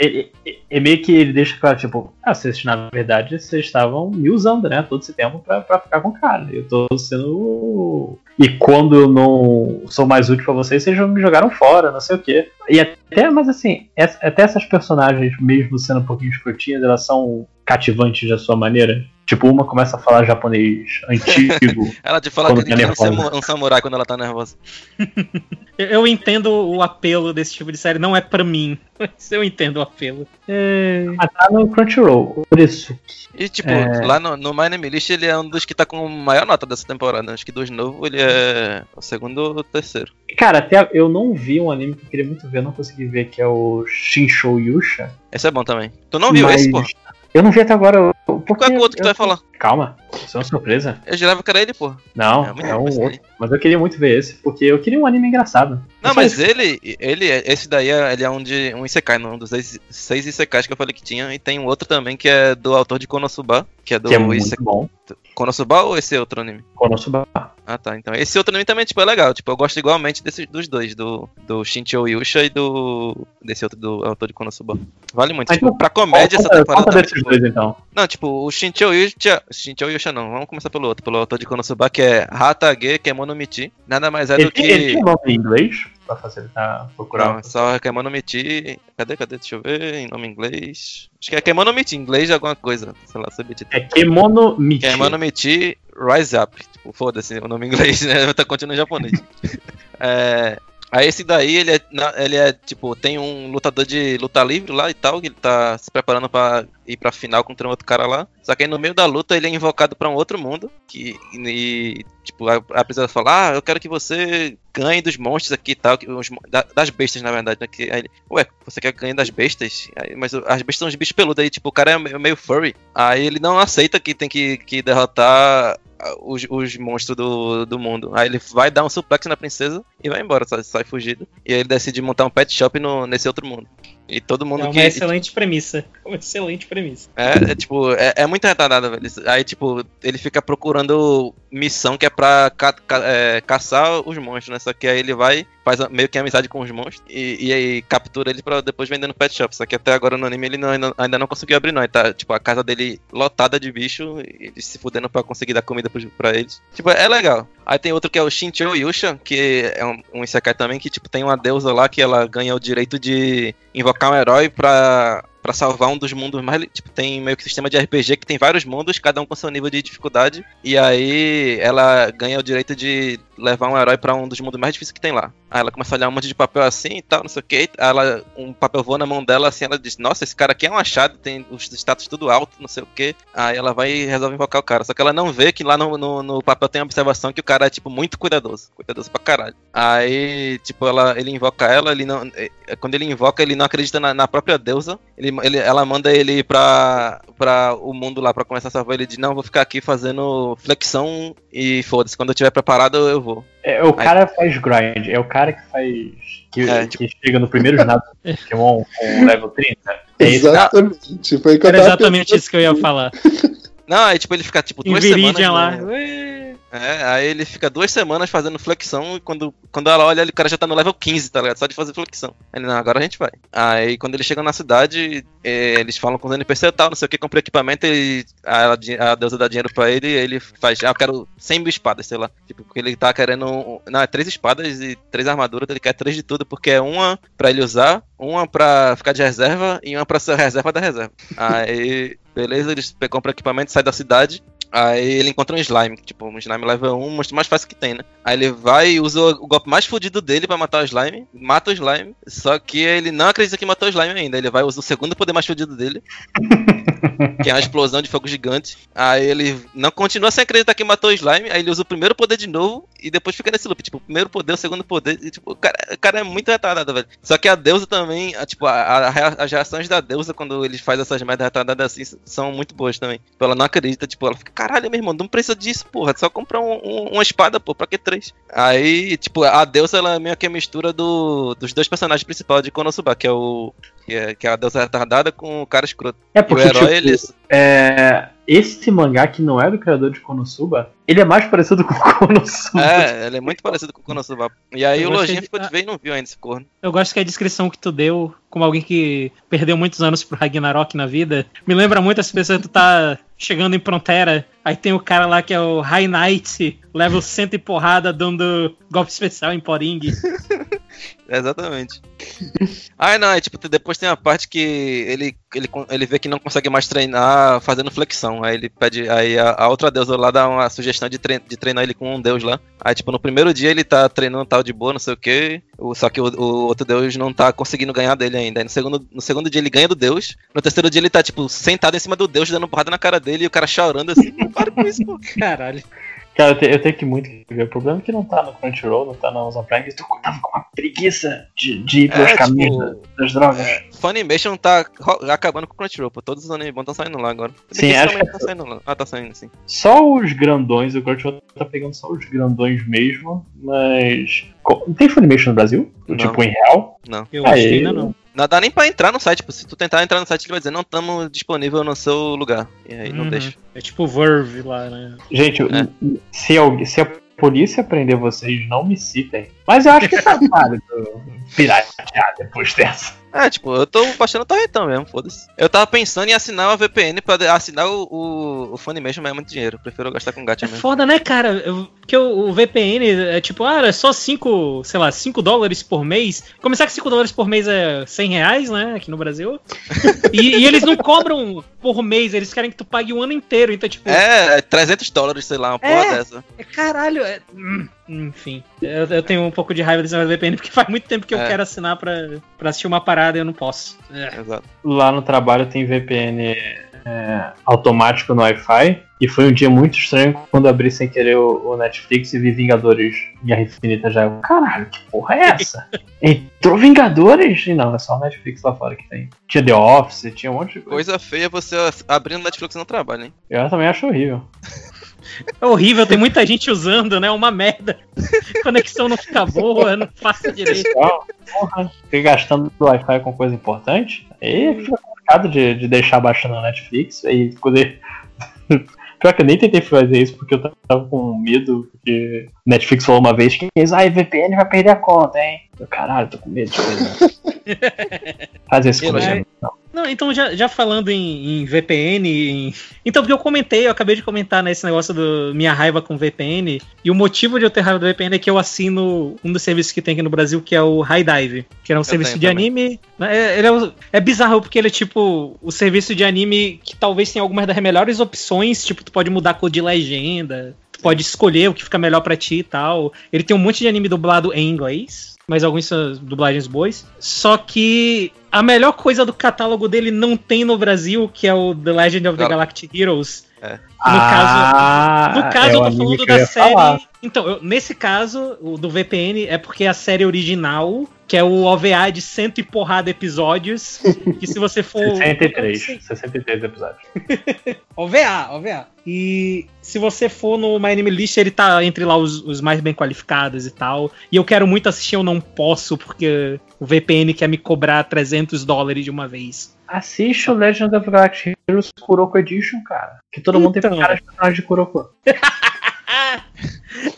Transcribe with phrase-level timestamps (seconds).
[0.00, 4.10] Ele- ele- É meio que ele deixa claro, tipo, ah, vocês na verdade vocês estavam
[4.10, 4.82] me usando, né?
[4.82, 6.48] Todo esse tempo pra, pra ficar com o cara.
[6.52, 8.18] Eu tô sendo.
[8.38, 12.16] E quando eu não sou mais útil pra vocês, vocês me jogaram fora, não sei
[12.16, 12.48] o quê.
[12.68, 17.46] E até, mas assim, essa- até essas personagens, mesmo sendo um pouquinho escrotinhas, elas são
[17.64, 19.02] cativantes da sua maneira.
[19.26, 21.92] Tipo, uma começa a falar japonês antigo.
[22.00, 24.56] Ela te fala que tá é um um samurai quando ela tá nervosa.
[25.76, 29.76] Eu, entendo o apelo desse tipo de série, não é pra mim, mas eu entendo
[29.76, 30.26] o apelo.
[30.48, 31.04] É...
[31.18, 32.98] Ah, tá no Crunchyroll, por isso.
[33.34, 34.06] E tipo, É.
[34.06, 36.64] lá no, no My Name List ele é um dos que tá com maior nota
[36.64, 37.34] dessa temporada.
[37.34, 40.12] Acho que dos novos ele é o segundo ou o terceiro.
[40.38, 43.04] Cara, até eu não vi um anime que eu queria muito ver, eu não consegui
[43.04, 45.10] ver, que é o Shinsho Yusha.
[45.30, 45.92] Esse é bom também.
[46.08, 46.82] Tu não viu Mas esse, pô?
[47.36, 48.14] Eu não vi até agora.
[48.24, 49.38] Porque Qual é o outro que tu vai falar?
[49.58, 50.98] Calma, isso é uma surpresa.
[51.04, 51.94] Eu jurava que era ele, pô.
[52.14, 53.20] Não, É é, um outro.
[53.38, 55.78] Mas eu queria muito ver esse, porque eu queria um anime engraçado.
[56.02, 56.42] Não, mas isso.
[56.42, 60.26] ele, ele, esse daí é, ele é um de um Isekai, um dos seis, seis
[60.26, 61.34] Isekais que eu falei que tinha.
[61.34, 64.14] E tem um outro também que é do autor de Konosuba, que é do Que
[64.14, 64.88] é muito bom.
[65.34, 66.64] Konosuba ou esse outro anime?
[66.74, 67.28] Konosuba.
[67.66, 67.98] Ah, tá.
[67.98, 69.34] Então, esse outro anime também, tipo, é legal.
[69.34, 73.26] Tipo, eu gosto igualmente desses, dos dois, do, do Shinchou Yusha e do.
[73.42, 74.78] desse outro do autor de Konosuba.
[75.12, 75.52] Vale muito.
[75.52, 76.84] Tipo, então, pra comédia essa Conta- temporada.
[76.84, 77.76] conta tá desses muito dois, então.
[77.94, 79.42] Não, tipo, o Shinchou Yusha.
[79.50, 83.72] Shinchou Yusha não, vamos começar pelo outro, pelo autor de Konosuba, que é Hatage Kemonomichi.
[83.86, 84.62] Nada mais é Ele, do que.
[84.62, 85.86] ele tem nome em inglês?
[86.06, 87.32] Pra facilitar procurar.
[87.32, 88.78] Não, é só Kemonomichi.
[88.96, 89.38] Cadê, cadê?
[89.38, 91.10] Deixa eu ver, em nome inglês.
[91.20, 92.94] Acho que é Kemonomichi, em inglês de alguma coisa.
[93.06, 93.70] Sei lá, subtítulo.
[93.72, 94.88] É Kemono Michi.
[94.88, 96.56] Kemonomichi Rise Up.
[96.72, 98.32] Tipo, foda-se o nome em inglês, né?
[98.34, 99.12] Tá continuando em japonês.
[99.98, 100.58] é.
[100.90, 101.80] Aí esse daí, ele é,
[102.16, 105.76] ele é, tipo, tem um lutador de luta livre lá e tal, que ele tá
[105.78, 108.28] se preparando pra ir pra final contra um outro cara lá.
[108.42, 111.16] Só que aí no meio da luta ele é invocado pra um outro mundo, que,
[111.34, 115.72] e, tipo, a, a princesa fala, ah, eu quero que você ganhe dos monstros aqui
[115.72, 117.66] e tal, que os da- das bestas, na verdade, né?
[117.66, 119.90] Que, aí ele, ué, você quer ganhar das bestas?
[119.96, 122.36] Aí, mas as bestas são os bichos peludos, aí, tipo, o cara é meio, meio
[122.36, 122.76] furry.
[122.94, 125.78] Aí ele não aceita que tem que, que derrotar
[126.20, 128.10] os, os monstros do, do mundo.
[128.14, 131.26] Aí ele vai dar um suplex na princesa e vai embora, sai, sai fugido.
[131.44, 133.68] E aí ele decide montar um pet shop no, nesse outro mundo.
[134.08, 134.78] E todo mundo É uma que.
[134.80, 135.84] excelente premissa.
[136.06, 137.08] Uma excelente premissa.
[137.16, 139.02] É, é, tipo, é, é muito retardado, velho.
[139.26, 144.48] Aí, tipo, ele fica procurando missão que é pra ca- ca- é, caçar os monstros,
[144.54, 144.58] né?
[144.60, 147.82] Só que aí ele vai, faz meio que amizade com os monstros e, e aí
[147.82, 149.56] captura ele pra depois vender no pet shop.
[149.56, 151.82] Só que até agora no anime ele não- ainda, ainda não conseguiu abrir, não.
[151.82, 155.54] Ele tá, tipo, a casa dele lotada de bicho e eles se fudendo pra conseguir
[155.54, 156.62] dar comida pros- pra eles.
[156.72, 157.48] Tipo, é legal.
[157.66, 160.88] Aí tem outro que é o Shinchou Yusha, que é um, um Isekai também, que,
[160.88, 165.24] tipo, tem uma deusa lá que ela ganha o direito de invocar um herói pra,
[165.42, 166.64] pra salvar um dos mundos mais.
[166.72, 169.50] Tipo, tem meio que sistema de RPG que tem vários mundos, cada um com seu
[169.50, 170.44] nível de dificuldade.
[170.62, 174.74] E aí ela ganha o direito de levar um herói pra um dos mundos mais
[174.74, 175.32] difíceis que tem lá.
[175.50, 177.44] Aí ela começa a olhar um monte de papel assim e tal, não sei o
[177.44, 177.70] que.
[177.78, 180.70] Ela, um papel voa na mão dela assim, ela diz: Nossa, esse cara aqui é
[180.70, 183.14] um achado, tem os status tudo alto, não sei o que.
[183.34, 184.84] Aí ela vai e resolve invocar o cara.
[184.84, 187.40] Só que ela não vê que lá no, no, no papel tem uma observação que
[187.40, 188.70] o cara é, tipo, muito cuidadoso.
[188.74, 189.54] Cuidadoso pra caralho.
[189.72, 192.30] Aí, tipo, ela, ele invoca ela, ele não.
[192.34, 194.98] é, é, Quando ele invoca, ele não acredita na, na própria deusa.
[195.16, 198.94] Ele, ele, ela manda ele pra, pra o mundo lá pra começar a salvar.
[198.94, 202.16] Ele diz: Não, vou ficar aqui fazendo flexão e foda-se.
[202.16, 203.44] Quando eu estiver preparado, eu vou.
[203.62, 205.86] É, o cara faz grind, é o cara que faz.
[206.52, 209.78] Que, É, que chega no primeiro ginásio do Pokémon com level 30.
[210.18, 210.24] É.
[210.28, 211.38] Exatamente.
[211.38, 213.10] Foi Era exatamente isso que eu ia falar.
[213.86, 215.22] Não, aí tipo, ele fica tipo duas semanas.
[215.26, 215.70] Viridian lá.
[215.72, 216.25] no- Ué.
[216.76, 220.34] É, aí ele fica duas semanas fazendo flexão e quando, quando ela olha, ele- o
[220.34, 221.58] cara já tá no level 15, tá ligado?
[221.58, 222.34] Só de fazer flexão.
[222.54, 223.30] Ele, não, agora a gente vai.
[223.52, 226.96] Aí quando ele chega na cidade, eh, eles falam com os NPC e tal, não
[226.96, 228.72] sei o que, compra equipamento e a,
[229.12, 232.18] a deusa dá dinheiro pra ele ele faz, ah, eu quero 100 mil espadas, sei
[232.18, 232.30] lá.
[232.46, 236.14] Tipo, porque ele tá querendo, não, é três espadas e três armaduras, ele quer três
[236.16, 240.06] de tudo, porque é uma pra ele usar, uma pra ficar de reserva e uma
[240.06, 241.12] pra ser reserva da reserva.
[241.36, 244.42] Aí, beleza, eles compram equipamento, sai da cidade.
[244.70, 247.74] Aí ele encontra um slime, tipo, um slime level 1, o monstro mais fácil que
[247.74, 248.04] tem, né?
[248.24, 251.70] Aí ele vai e usa o golpe mais fodido dele pra matar o slime, mata
[251.70, 254.38] o slime, só que ele não acredita que matou o slime ainda.
[254.38, 256.02] Ele vai usar o segundo poder mais fodido dele,
[257.42, 258.76] que é uma explosão de fogo gigante.
[258.94, 262.14] Aí ele não continua sem acreditar que matou o slime, aí ele usa o primeiro
[262.14, 265.18] poder de novo e depois fica nesse loop, tipo, o primeiro poder, o segundo poder,
[265.22, 267.06] e, tipo, o cara, o cara é muito retardado, velho.
[267.22, 270.78] Só que a deusa também, a, tipo, a, a as reações da deusa quando ele
[270.78, 273.18] faz essas merdas retardadas assim são muito boas também.
[273.18, 276.12] Tipo, ela não acredita, tipo, ela fica, caralho, meu irmão, não precisa disso, porra.
[276.12, 278.32] É só comprar um- um- uma espada, pô, pra que três?
[278.52, 282.62] Aí, tipo, a deusa, ela é meio que a mistura do, dos dois personagens principais
[282.62, 283.72] de Konosuba, que é o.
[284.06, 286.18] Que é, que é a deusa retardada com o cara escroto.
[286.34, 287.16] É E o porque, herói, tipo, ele.
[287.50, 291.94] é, esse mangá que não é do criador de Konosuba, ele é mais parecido com
[291.94, 292.84] Konosuba.
[292.84, 294.50] É, ele é muito parecido com o Konosuba.
[294.72, 296.66] E aí Eu o Lojinha ficou de ver e não viu ainda esse corno.
[296.82, 300.38] Eu gosto que a descrição que tu deu, como alguém que perdeu muitos anos pro
[300.38, 304.74] Ragnarok na vida, me lembra muito as pessoas que tu tá chegando em Frontera, aí
[304.74, 309.10] tem o cara lá que é o High Knight, level 100 e porrada, dando golpe
[309.10, 310.00] especial em Poring.
[311.28, 312.00] Exatamente.
[312.96, 316.38] ah, não, é tipo, depois tem a parte que ele, ele, ele vê que não
[316.38, 318.42] consegue mais treinar fazendo flexão.
[318.42, 319.08] Aí ele pede.
[319.10, 322.14] Aí a, a outra deusa lá dá uma sugestão de, trein, de treinar ele com
[322.14, 322.58] um deus lá.
[322.80, 325.62] Aí, tipo, no primeiro dia ele tá treinando tal de boa, não sei o que.
[325.94, 328.60] Só que o, o outro deus não tá conseguindo ganhar dele ainda.
[328.60, 330.36] Aí no segundo, no segundo dia ele ganha do deus.
[330.54, 333.20] No terceiro dia ele tá, tipo, sentado em cima do deus, dando porrada na cara
[333.20, 334.32] dele e o cara chorando assim.
[334.52, 335.18] Para com isso, pô.
[335.38, 335.82] Caralho.
[336.36, 337.62] Cara, eu, te- eu tenho que muito ver.
[337.62, 339.86] O problema é que não tá no Crunchyroll, não tá na Amazon Prime.
[339.88, 343.22] Eu tô com- tava com uma preguiça de, de ir pelos É, caminhos tipo, da-
[343.24, 343.66] das drogas.
[343.98, 344.84] Funimation tá
[345.30, 346.20] acabando com o Crunchyroll, pô.
[346.20, 347.52] Todos os animes bons estão saindo lá agora.
[347.70, 348.80] Sim, acho que- tá saindo lá.
[348.84, 349.50] Ah, tá saindo, sim.
[349.66, 354.46] Só os grandões, o Crunchyroll tá pegando só os grandões mesmo, mas.
[354.98, 355.92] Tem Funimation no Brasil?
[356.06, 356.16] Não.
[356.16, 357.00] Tipo, em real?
[357.08, 357.26] Não.
[357.32, 358.14] Eu acho que ainda não.
[358.36, 360.50] Não dá nem pra entrar no site, tipo, se tu tentar entrar no site, ele
[360.52, 362.68] vai dizer, não estamos disponível no seu lugar.
[362.86, 363.30] E aí não Uhum.
[363.30, 363.54] deixa.
[363.74, 365.16] É tipo Verve lá, né?
[365.32, 365.88] Gente, É.
[366.30, 367.06] se, alguém, se a
[367.38, 369.48] polícia prender vocês, não me citem.
[369.66, 370.82] Mas eu acho que tá válido
[371.56, 373.14] piratear depois dessa.
[373.36, 375.46] É, tipo, eu tô baixando torrentão mesmo, foda-se.
[375.58, 379.34] Eu tava pensando em assinar uma VPN pra assinar o, o, o Funimation, mas é
[379.34, 379.78] muito dinheiro.
[379.78, 380.80] Prefiro gastar com gacha É mesmo.
[380.80, 381.62] foda, né, cara?
[381.64, 385.82] Eu- Porque o, o VPN é tipo, ah, é só 5, sei lá, 5 dólares
[385.82, 386.44] por mês.
[386.62, 389.60] Começar que 5 dólares por mês é 100 reais, né, aqui no Brasil.
[390.32, 393.72] e, e eles não cobram por mês, eles querem que tu pague o ano inteiro.
[393.72, 396.18] Então, tipo, É, é 300 dólares, sei lá, uma porra É.
[396.18, 396.44] dessa.
[396.58, 397.22] é caralho.
[397.22, 400.70] é- hum, Enfim, eu, eu tenho um pouco de raiva desse negócio do VPN porque
[400.72, 401.48] faz muito tempo que eu É.
[401.48, 402.12] quero assinar pra,
[402.56, 403.98] pra assistir uma parada e eu não posso.
[404.12, 404.38] É.
[404.40, 404.64] Exato.
[404.84, 406.54] Lá no trabalho tem VPN
[407.04, 409.02] é, automático no Wi-Fi.
[409.18, 412.50] E foi um dia muito estranho quando abri sem querer o, o Netflix e vi
[412.50, 414.24] Vingadores Guerra Infinita já.
[414.24, 415.88] Eu, Caralho, que porra é essa?
[416.20, 417.66] Entrou Vingadores?
[417.66, 419.30] E não, é só o Netflix lá fora que tem.
[419.48, 421.12] Tinha The Office, tinha um monte de coisa.
[421.12, 421.74] Coisa feia você
[422.06, 423.32] abrindo Netflix no trabalho, hein?
[423.48, 424.42] Eu também acho horrível.
[425.60, 427.30] É horrível, tem muita gente usando, né?
[427.30, 427.98] Uma merda.
[428.62, 430.88] Conexão não fica boa, não faço direito.
[430.92, 434.26] Porra, fiquei gastando do Wi-Fi com coisa importante.
[434.40, 437.24] Aí é fica complicado de, de deixar baixando na Netflix.
[437.24, 438.00] Aí poder.
[439.18, 441.88] Pior que eu nem tentei fazer isso porque eu tava com medo.
[441.90, 445.60] Porque Netflix falou uma vez que ah, VPN vai perder a conta, hein?
[445.80, 448.48] Eu, caralho, tô com medo de fazer.
[448.68, 449.24] Fazer isso comigo.
[449.26, 449.70] Mas- Não.
[449.96, 454.14] Não, então já, já falando em, em VPN, em- então porque eu comentei, eu acabei
[454.14, 457.80] de comentar nesse negócio do minha raiva com VPN, e o motivo de eu ter
[457.80, 460.60] raiva do VPN é que eu assino um dos serviços que tem aqui no Brasil,
[460.60, 462.66] que é o High Dive, que é um serviço tenho de também.
[462.66, 463.00] anime.
[463.18, 466.94] né, É, ele é, é bizarro porque ele é tipo o serviço de anime que
[466.94, 471.00] talvez tenha algumas das melhores opções, tipo, tu pode mudar a cor de legenda, tu
[471.00, 473.14] pode escolher o que fica melhor pra ti e tal.
[473.32, 477.06] Ele tem um monte de anime dublado em inglês, mas alguns são dublagens boas.
[477.20, 481.74] Só que a melhor coisa do catálogo dele não tem no Brasil, que é o
[481.74, 483.46] The Legend of the Gal- Galactic Heroes.
[483.62, 483.74] É.
[483.74, 486.70] No Ah, No caso, é eu tô falando da série.
[486.74, 487.00] falar.
[487.22, 491.64] Então, eu- nesse caso, o do VPN é porque a série original, que é o
[491.64, 494.00] OVA de cento e porrada episódios,
[494.38, 495.16] que se você for.
[495.16, 495.98] 63.
[496.00, 497.02] 63 episódios.
[497.96, 498.86] OVA, OVA.
[499.06, 502.80] E se você for no My Anime List, ele tá entre lá os, os mais
[502.80, 504.10] bem qualificados e tal.
[504.30, 508.64] E eu quero muito assistir, eu não posso, porque o VPN quer me cobrar 300
[508.64, 509.76] dólares de uma vez.
[509.88, 513.18] Assiste o Legend of Galactic Heroes Kuroko Edition, cara.
[513.32, 513.90] Que todo mundo Então.
[513.90, 515.10] tem cara de personagem de Kuroko.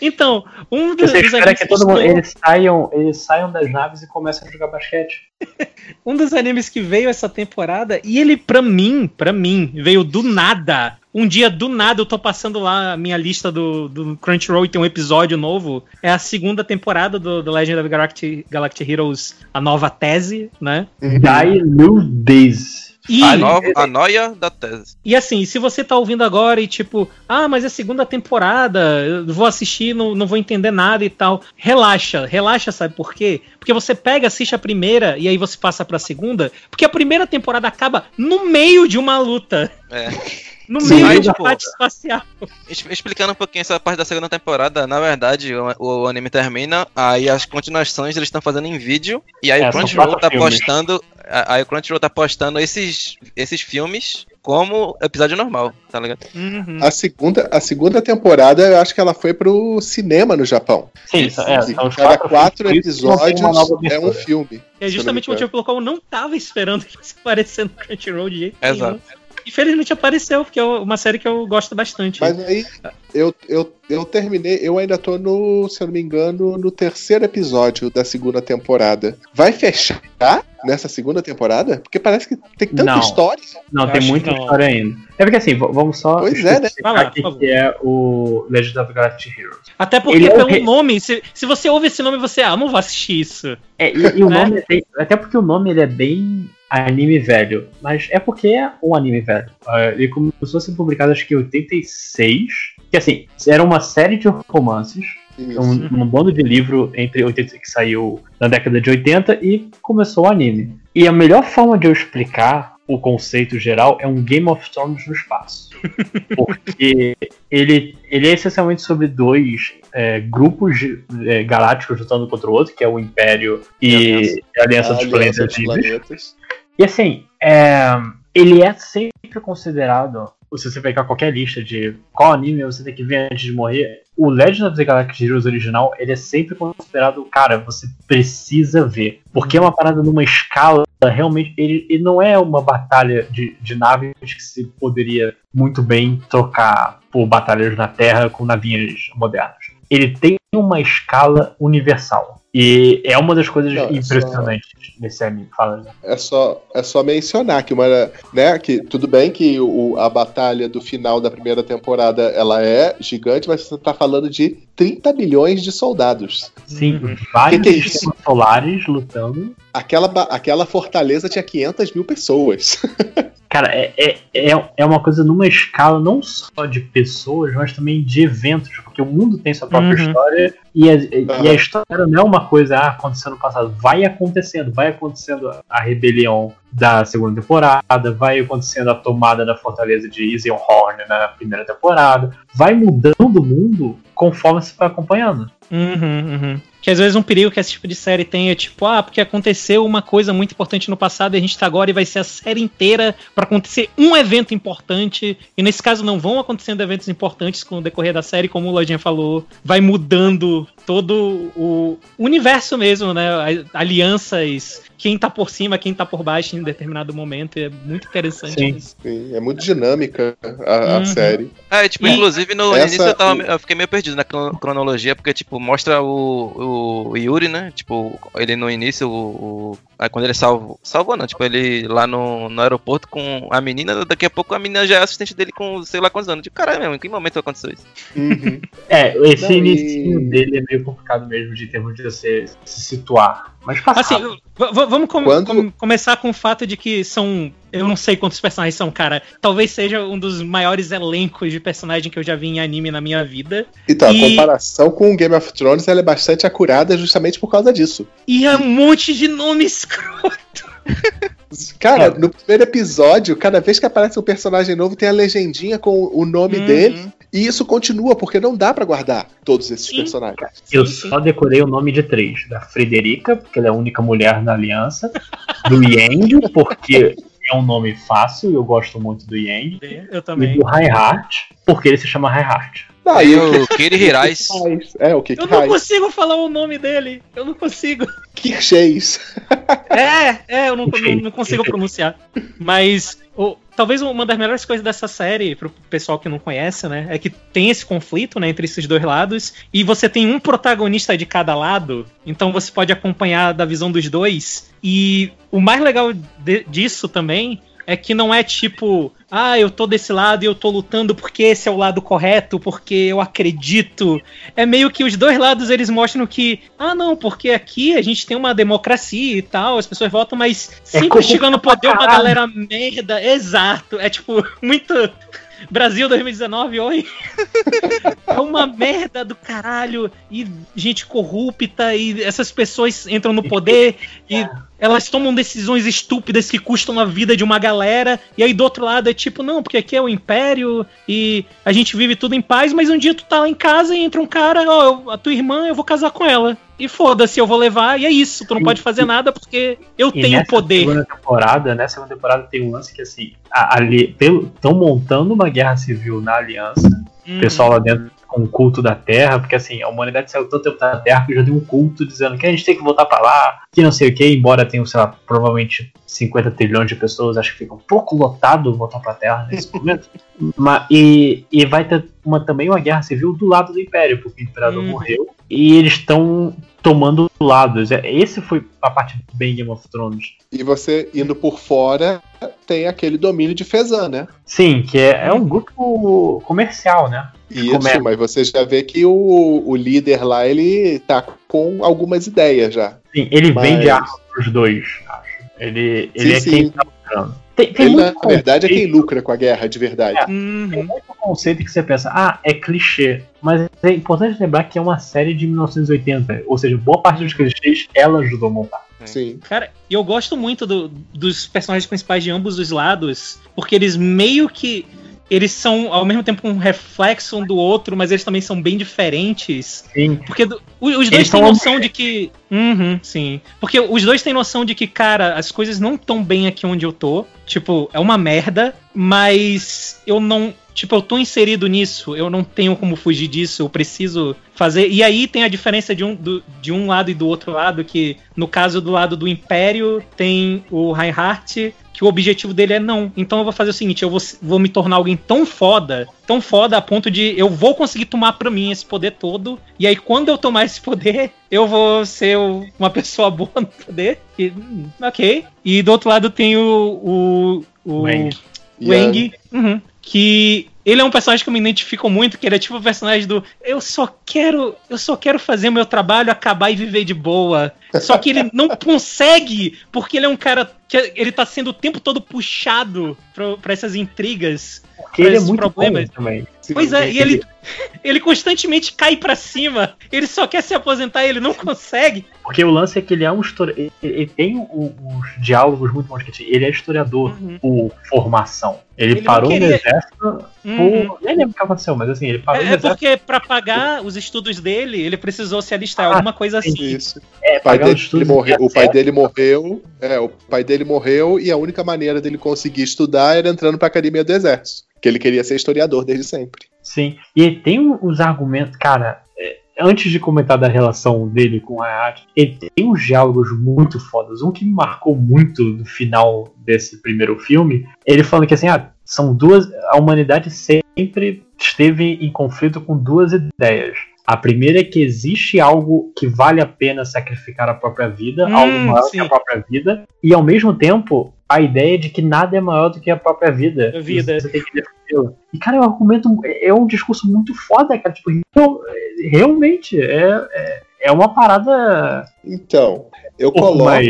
[0.00, 3.70] Então, um dos, Você dos espera animes que todo mundo, eles saiam, eles saiam das
[3.70, 5.28] naves e comecem a jogar basquete.
[6.04, 10.22] um dos animes que veio essa temporada e ele pra mim, pra mim, veio do
[10.22, 10.98] nada.
[11.14, 14.68] Um dia do nada eu tô passando lá a minha lista do, do Crunchyroll e
[14.68, 15.82] tem um episódio novo.
[16.02, 20.86] É a segunda temporada do The Legend of Galactic, Galactic Heroes, a nova tese, né?
[21.00, 22.87] Die New Days.
[23.08, 24.96] E, A, no, a noia da tese.
[25.04, 28.80] e assim, se você tá ouvindo agora e tipo, ah, mas é a segunda temporada,
[29.06, 31.42] eu vou assistir, não, não vou entender nada e tal.
[31.56, 33.40] Relaxa, relaxa, sabe por quê?
[33.58, 37.26] Porque você pega, assiste a primeira e aí você passa pra segunda, porque a primeira
[37.26, 39.70] temporada acaba no meio de uma luta.
[39.90, 40.08] É.
[40.68, 42.22] No Sim, meio um tipo, combate espacial.
[42.68, 46.86] Es- Explicando um pouquinho essa parte da segunda temporada, na verdade, o, o anime termina,
[46.94, 50.58] aí as continuações eles estão fazendo em vídeo, e aí É, o Crunchyroll tá filmes.
[50.58, 51.02] postando.
[51.30, 56.20] Aí o Crunchyroll tá postando esses, esses filmes como episódio normal, tá ligado?
[56.34, 56.78] Uhum.
[56.82, 60.88] A segunda, a segunda temporada, eu acho que ela foi pro cinema no Japão.
[61.06, 63.40] Sim, isso, é, são cada quatro quatro isso episódios
[63.90, 64.62] é um filme.
[64.80, 68.30] É justamente o motivo pelo qual eu não tava esperando que fosse aparecer no Crunchyroll
[68.30, 68.92] de jeito Exato.
[68.92, 69.00] nenhum.
[69.48, 72.20] Infelizmente apareceu, porque é uma série que eu gosto bastante.
[72.20, 72.64] Mas aí,
[73.14, 77.24] eu, eu, eu terminei, eu ainda tô no, se eu não me engano, no terceiro
[77.24, 79.18] episódio da segunda temporada.
[79.32, 80.00] Vai fechar
[80.64, 81.78] nessa segunda temporada?
[81.78, 83.00] Porque parece que tem tanta Não.
[83.00, 83.42] história.
[83.72, 84.96] Não, Eu tem muita história ainda.
[85.16, 86.68] É porque assim, vamos só Pois é, né?
[86.82, 89.58] Vai lá, o que, é o Legend of Galactic Heroes.
[89.78, 92.42] Até porque Ele é o pelo rei- nome, se, se você ouve esse nome, você,
[92.42, 93.56] ah, não vou assistir isso.
[93.78, 94.44] É, e, e o Né?
[94.44, 98.48] nome é bem- até porque o nome ele é bem anime velho, mas é porque
[98.48, 99.50] é um anime velho.
[99.66, 102.52] Ah, ele começou a ser publicado acho que em 86,
[102.90, 105.04] que assim, era uma série de romances,
[105.38, 110.24] um, um bando de livro entre 80 que saiu na década de 80 e começou
[110.24, 110.74] o anime.
[110.94, 115.06] E a melhor forma de eu explicar o conceito geral é um Game of Thrones
[115.06, 115.68] no espaço.
[116.34, 117.16] Porque
[117.50, 120.78] ele, ele é essencialmente sobre dois é, grupos
[121.26, 125.46] é, galácticos lutando contra o outro, que é o Império e a Aliança dos Aliança
[125.46, 126.36] Planetas dos Livres.
[126.78, 127.90] E assim, é,
[128.32, 133.02] ele é sempre considerado, se você pegar qualquer lista de qual anime você tem que
[133.02, 137.24] ver antes de morrer, o Legend of the Galactic Heroes original, ele é sempre considerado,
[137.32, 139.22] cara, você precisa ver.
[139.32, 143.74] Porque é uma parada numa escala, realmente, ele, ele não é uma batalha de, de
[143.74, 149.56] naves que se poderia muito bem trocar por batalhas na Terra com navinhas modernas.
[149.90, 152.40] Ele tem uma escala universal.
[152.60, 155.46] E é uma das coisas Não, é só- impressionantes nesse anime.
[155.56, 155.90] Fala, Zé.
[156.02, 157.86] É só, é só mencionar que uma,
[158.32, 162.96] né, que tudo bem que o, a batalha do final da primeira temporada ela é
[162.98, 166.50] gigante, mas você tá falando de 30 milhões de soldados.
[166.66, 166.98] Sim,
[167.32, 169.54] vários Que que é sistemas solares lutando.
[169.72, 172.82] Aquela, aquela fortaleza tinha 500 mil pessoas.
[173.48, 178.02] Cara, é, é, é, é uma coisa numa escala não só de pessoas, mas também
[178.04, 180.06] de eventos, porque o mundo tem sua própria Uhum.
[180.06, 181.48] história e a, e Aham.
[181.48, 185.80] a história não é uma coisa, ah, aconteceu no passado, vai acontecendo, vai acontecendo a
[185.80, 192.30] rebelião da segunda temporada, vai acontecendo a tomada da fortaleza de Isilhorn na primeira temporada,
[192.54, 195.50] vai mudando o mundo conforme você vai acompanhando.
[195.70, 196.60] Uhum, uhum.
[196.80, 199.20] Que às vezes um perigo que esse tipo de série tem é tipo, ah, porque
[199.20, 202.20] aconteceu uma coisa muito importante no passado e a gente tá agora e vai ser
[202.20, 205.36] a série inteira pra acontecer um evento importante.
[205.56, 208.72] E nesse caso não vão acontecendo eventos importantes com o decorrer da série, como o
[208.72, 213.28] Lojinha falou, vai mudando todo o universo mesmo, né?
[213.74, 217.58] A- Alianças, quem tá por cima, quem tá por baixo em determinado momento.
[217.58, 218.68] É muito interessante Sim.
[218.76, 218.96] isso.
[219.02, 220.34] Sim, é muito dinâmica
[220.66, 221.04] a, a Uhum.
[221.04, 221.50] série.
[221.70, 224.52] É, tipo, E inclusive no essa- início eu, tava, eu fiquei meio perdido na cron-
[224.56, 227.70] cronologia, porque, tipo, mostra o, o Yuri, né?
[227.74, 229.12] Tipo, ele no início, o,
[229.72, 233.60] o- aí quando ele salvo, salvou não, tipo, ele lá no, no aeroporto com a
[233.60, 236.42] menina, daqui a pouco a menina já é assistente dele com sei lá quantos anos.
[236.42, 237.86] Tipo, caralho, meu, em que momento aconteceu isso?
[238.16, 238.60] Uhum.
[238.88, 242.80] É, esse Não, e- início dele é meio complicado mesmo de termos de você se
[242.80, 243.57] situar.
[243.68, 247.52] Mas passa Assim, vamos com- Quando- com- começar com o fato de que são.
[247.70, 249.22] Eu não sei quantos personagens são, cara.
[249.42, 252.98] Talvez seja um dos maiores elencos de personagem que eu já vi em anime na
[253.02, 253.66] minha vida.
[253.86, 257.50] Então, E- a comparação com o Game of Thrones ela é bastante acurada justamente por
[257.50, 258.08] causa disso.
[258.26, 260.66] E é um monte de nome escroto.
[261.78, 262.18] Cara, É.
[262.18, 266.24] no primeiro episódio, cada vez que aparece um personagem novo, tem a legendinha com o
[266.26, 266.66] nome Uhum.
[266.66, 267.12] dele.
[267.32, 269.96] E isso continua, porque não dá pra guardar todos esses Sim.
[269.96, 270.50] personagens.
[270.72, 271.08] Eu Sim, sim.
[271.10, 272.48] só decorei o nome de três.
[272.48, 275.10] Da Frederica, porque ela é a única mulher na aliança.
[275.68, 277.16] Do Yang, porque
[277.50, 279.78] é um nome fácil e eu gosto muito do Yang.
[280.10, 280.58] Eu E também.
[280.58, 282.86] do Reinhardt, porque ele se chama Reinhardt.
[283.08, 284.48] Ah, E e o Kiri Hirais.
[285.00, 287.22] É, o que Eu não consigo falar o nome dele.
[287.34, 288.06] Eu não consigo.
[288.34, 289.18] Kirchheis.
[289.90, 292.16] É, é, eu não, não, não consigo pronunciar.
[292.58, 297.06] Mas o- talvez uma das melhores coisas dessa série, pro pessoal que não conhece, né,
[297.10, 301.16] é que tem esse conflito, né, entre esses dois lados, e você tem um protagonista
[301.16, 304.70] de cada lado, então você pode acompanhar da visão dos dois.
[304.82, 309.86] E o mais legal de- disso também é que não é tipo, ah, eu tô
[309.86, 314.20] desse lado e eu tô lutando porque esse é o lado correto, porque eu acredito.
[314.54, 318.26] É meio que os dois lados eles mostram que, ah, não, porque aqui a gente
[318.26, 322.06] tem uma democracia e tal, as pessoas votam, mas sempre corrupto chega no poder uma
[322.06, 323.24] galera merda.
[323.24, 323.98] Exato.
[323.98, 324.92] É tipo, muito.
[325.70, 327.06] Brasil 2019, oi.
[328.28, 330.12] é uma merda do caralho.
[330.30, 333.96] E gente corrupta, e essas pessoas entram no poder
[334.28, 334.46] e
[334.78, 338.84] elas tomam decisões estúpidas que custam a vida de uma galera, e aí do outro
[338.84, 342.40] lado é tipo, não, porque aqui é o Império e a gente vive tudo em
[342.40, 345.10] paz, mas um dia tu tá lá em casa e entra um cara, ó, eu-
[345.10, 346.56] a tua irmã, eu vou casar com ela.
[346.78, 350.10] E foda-se, eu vou levar, e é isso, tu não pode fazer nada porque eu
[350.14, 350.80] E tenho poder.
[350.86, 353.32] segunda temporada, nessa segunda temporada tem um lance que assim,
[354.54, 356.88] estão montando uma guerra civil na aliança,
[357.26, 357.36] Uhum.
[357.36, 360.64] o pessoal lá dentro com o culto da Terra, porque assim, a humanidade saiu tanto
[360.64, 363.06] tempo da Terra que já tem um culto dizendo que a gente tem que voltar
[363.06, 366.94] pra lá, que não sei o que, embora tenha, sei lá, provavelmente 50 trilhões de
[366.94, 370.08] pessoas, acho que fica um pouco lotado voltar pra Terra nesse momento.
[370.56, 374.42] Ma- e, e vai ter uma, também uma guerra civil do lado do Império, porque
[374.42, 374.90] o Imperador Uhum.
[374.90, 377.90] morreu e eles estão tomando lados.
[377.90, 380.34] É- Esse foi a parte bem Game of Thrones.
[380.50, 382.22] E você indo por fora,
[382.66, 384.28] tem aquele domínio de Fezan, né?
[384.44, 387.28] Sim, que é, é um grupo comercial, né?
[387.50, 388.02] Isso, Comércio.
[388.04, 392.98] mas você já vê que o, o líder lá, ele tá com algumas ideias já.
[393.14, 395.38] Sim, ele Mas- vende armas pros dois, acho.
[395.58, 396.50] Ele, ele Sim, é sim.
[396.50, 397.34] quem tá lucrando.
[397.58, 400.30] Tem, tem Ele, na verdade, é quem lucra com a guerra, de verdade.
[400.30, 400.68] Uhum.
[400.70, 403.22] Tem muito conceito que você pensa, ah, é clichê.
[403.42, 406.44] Mas é importante lembrar que é uma série de 1980.
[406.46, 408.86] Ou seja, boa parte dos clichês ela ajudou a montar.
[409.04, 409.38] Sim.
[409.48, 413.96] Cara, e eu gosto muito do- dos personagens principais de ambos os lados, porque eles
[413.96, 414.86] meio que.
[415.30, 418.76] Eles são ao mesmo tempo um reflexo um do outro, mas eles também são bem
[418.78, 419.84] diferentes.
[419.92, 420.16] Sim.
[420.26, 422.30] Porque do- os dois têm noção de que.
[422.50, 423.40] Uhum, sim.
[423.60, 426.86] Porque os dois têm noção de que, cara, as coisas não estão bem aqui onde
[426.86, 427.26] eu tô.
[427.46, 430.54] Tipo, é uma merda, mas eu não.
[430.74, 434.88] Tipo, eu tô inserido nisso, eu não tenho como fugir disso, eu preciso fazer.
[434.88, 437.82] E aí tem a diferença de um, do- de um lado e do outro lado,
[437.84, 442.78] que no caso do lado do Império tem o Reinhardt, que o objetivo dele é
[442.78, 443.10] não.
[443.16, 446.40] Então eu vou fazer o seguinte, eu vou, vou me tornar alguém tão foda, tão
[446.40, 449.58] foda a ponto de eu vou conseguir tomar pra mim esse poder todo.
[449.80, 452.38] E aí quando eu tomar esse poder, eu vou ser
[452.78, 454.20] uma pessoa boa no poder.
[454.38, 455.44] E, hum, ok.
[455.64, 456.62] E do outro lado tem o.
[456.64, 458.30] o, o Wang.
[458.80, 462.58] Wang, uhum, que ele é um personagem que eu me identifico muito, que ele é
[462.58, 466.70] tipo o personagem do eu só quero, eu só quero fazer o meu trabalho, acabar
[466.70, 467.72] e viver de boa.
[468.00, 471.74] Só que ele não consegue, porque ele é um cara que ele tá sendo o
[471.74, 474.82] tempo todo puxado pra, pra essas intrigas.
[474.96, 476.08] Porque ele é esses muito problemas.
[476.08, 476.46] bom também.
[476.74, 477.42] Pois é, e ele,
[478.04, 479.94] ele constantemente cai pra cima.
[480.10, 482.24] Ele só quer se aposentar e ele não consegue.
[482.42, 483.82] Porque o lance é que ele é um historiador.
[483.82, 488.80] Ele, ele tem os diálogos muito bons que ele- ele é historiador por formação.
[488.96, 491.06] Ele, Ele parou no queria- exército Uhum.
[491.06, 491.18] por.
[491.22, 492.88] Nem lembro o que aconteceu, mas assim, ele parou É, no é exército.
[492.88, 496.74] porque pra pagar os estudos dele, ele precisou se alistar, alguma coisa assim.
[496.82, 497.20] Isso.
[497.40, 498.92] É, O pai, pagar dele, os estudos morreu, dele o pai certo.
[498.94, 499.82] dele morreu.
[500.00, 503.86] É, o pai dele morreu e a única maneira dele conseguir estudar era entrando pra
[503.86, 504.87] academia do exército.
[505.00, 506.66] Que ele queria ser historiador desde sempre.
[506.82, 507.16] Sim.
[507.36, 509.22] E ele tem uns argumentos, cara.
[509.38, 514.00] é, Antes de comentar da relação dele com o Hayat, ele tem uns diálogos muito
[514.00, 514.42] fodas.
[514.42, 518.90] Um que me marcou muito no final desse primeiro filme, ele falando que assim, ah,
[519.04, 519.68] são duas.
[519.90, 523.96] A humanidade sempre esteve em conflito com duas ideias.
[524.26, 528.56] A primeira é que existe algo que vale a pena sacrificar a própria vida, Hum,
[528.56, 529.20] algo maior que sim.
[529.20, 533.00] a própria vida, e ao mesmo tempo a ideia de que nada é maior do
[533.00, 533.92] que a própria vida.
[533.96, 534.36] A vida.
[534.36, 535.32] E Você tem que defendê-la.
[535.52, 538.14] E cara, é um argumento, é um discurso muito foda, cara.
[538.14, 538.80] Tipo, real-
[539.30, 542.24] realmente, é, é, é uma parada.
[542.44, 543.06] Então,
[543.38, 544.08] eu coloco, mas-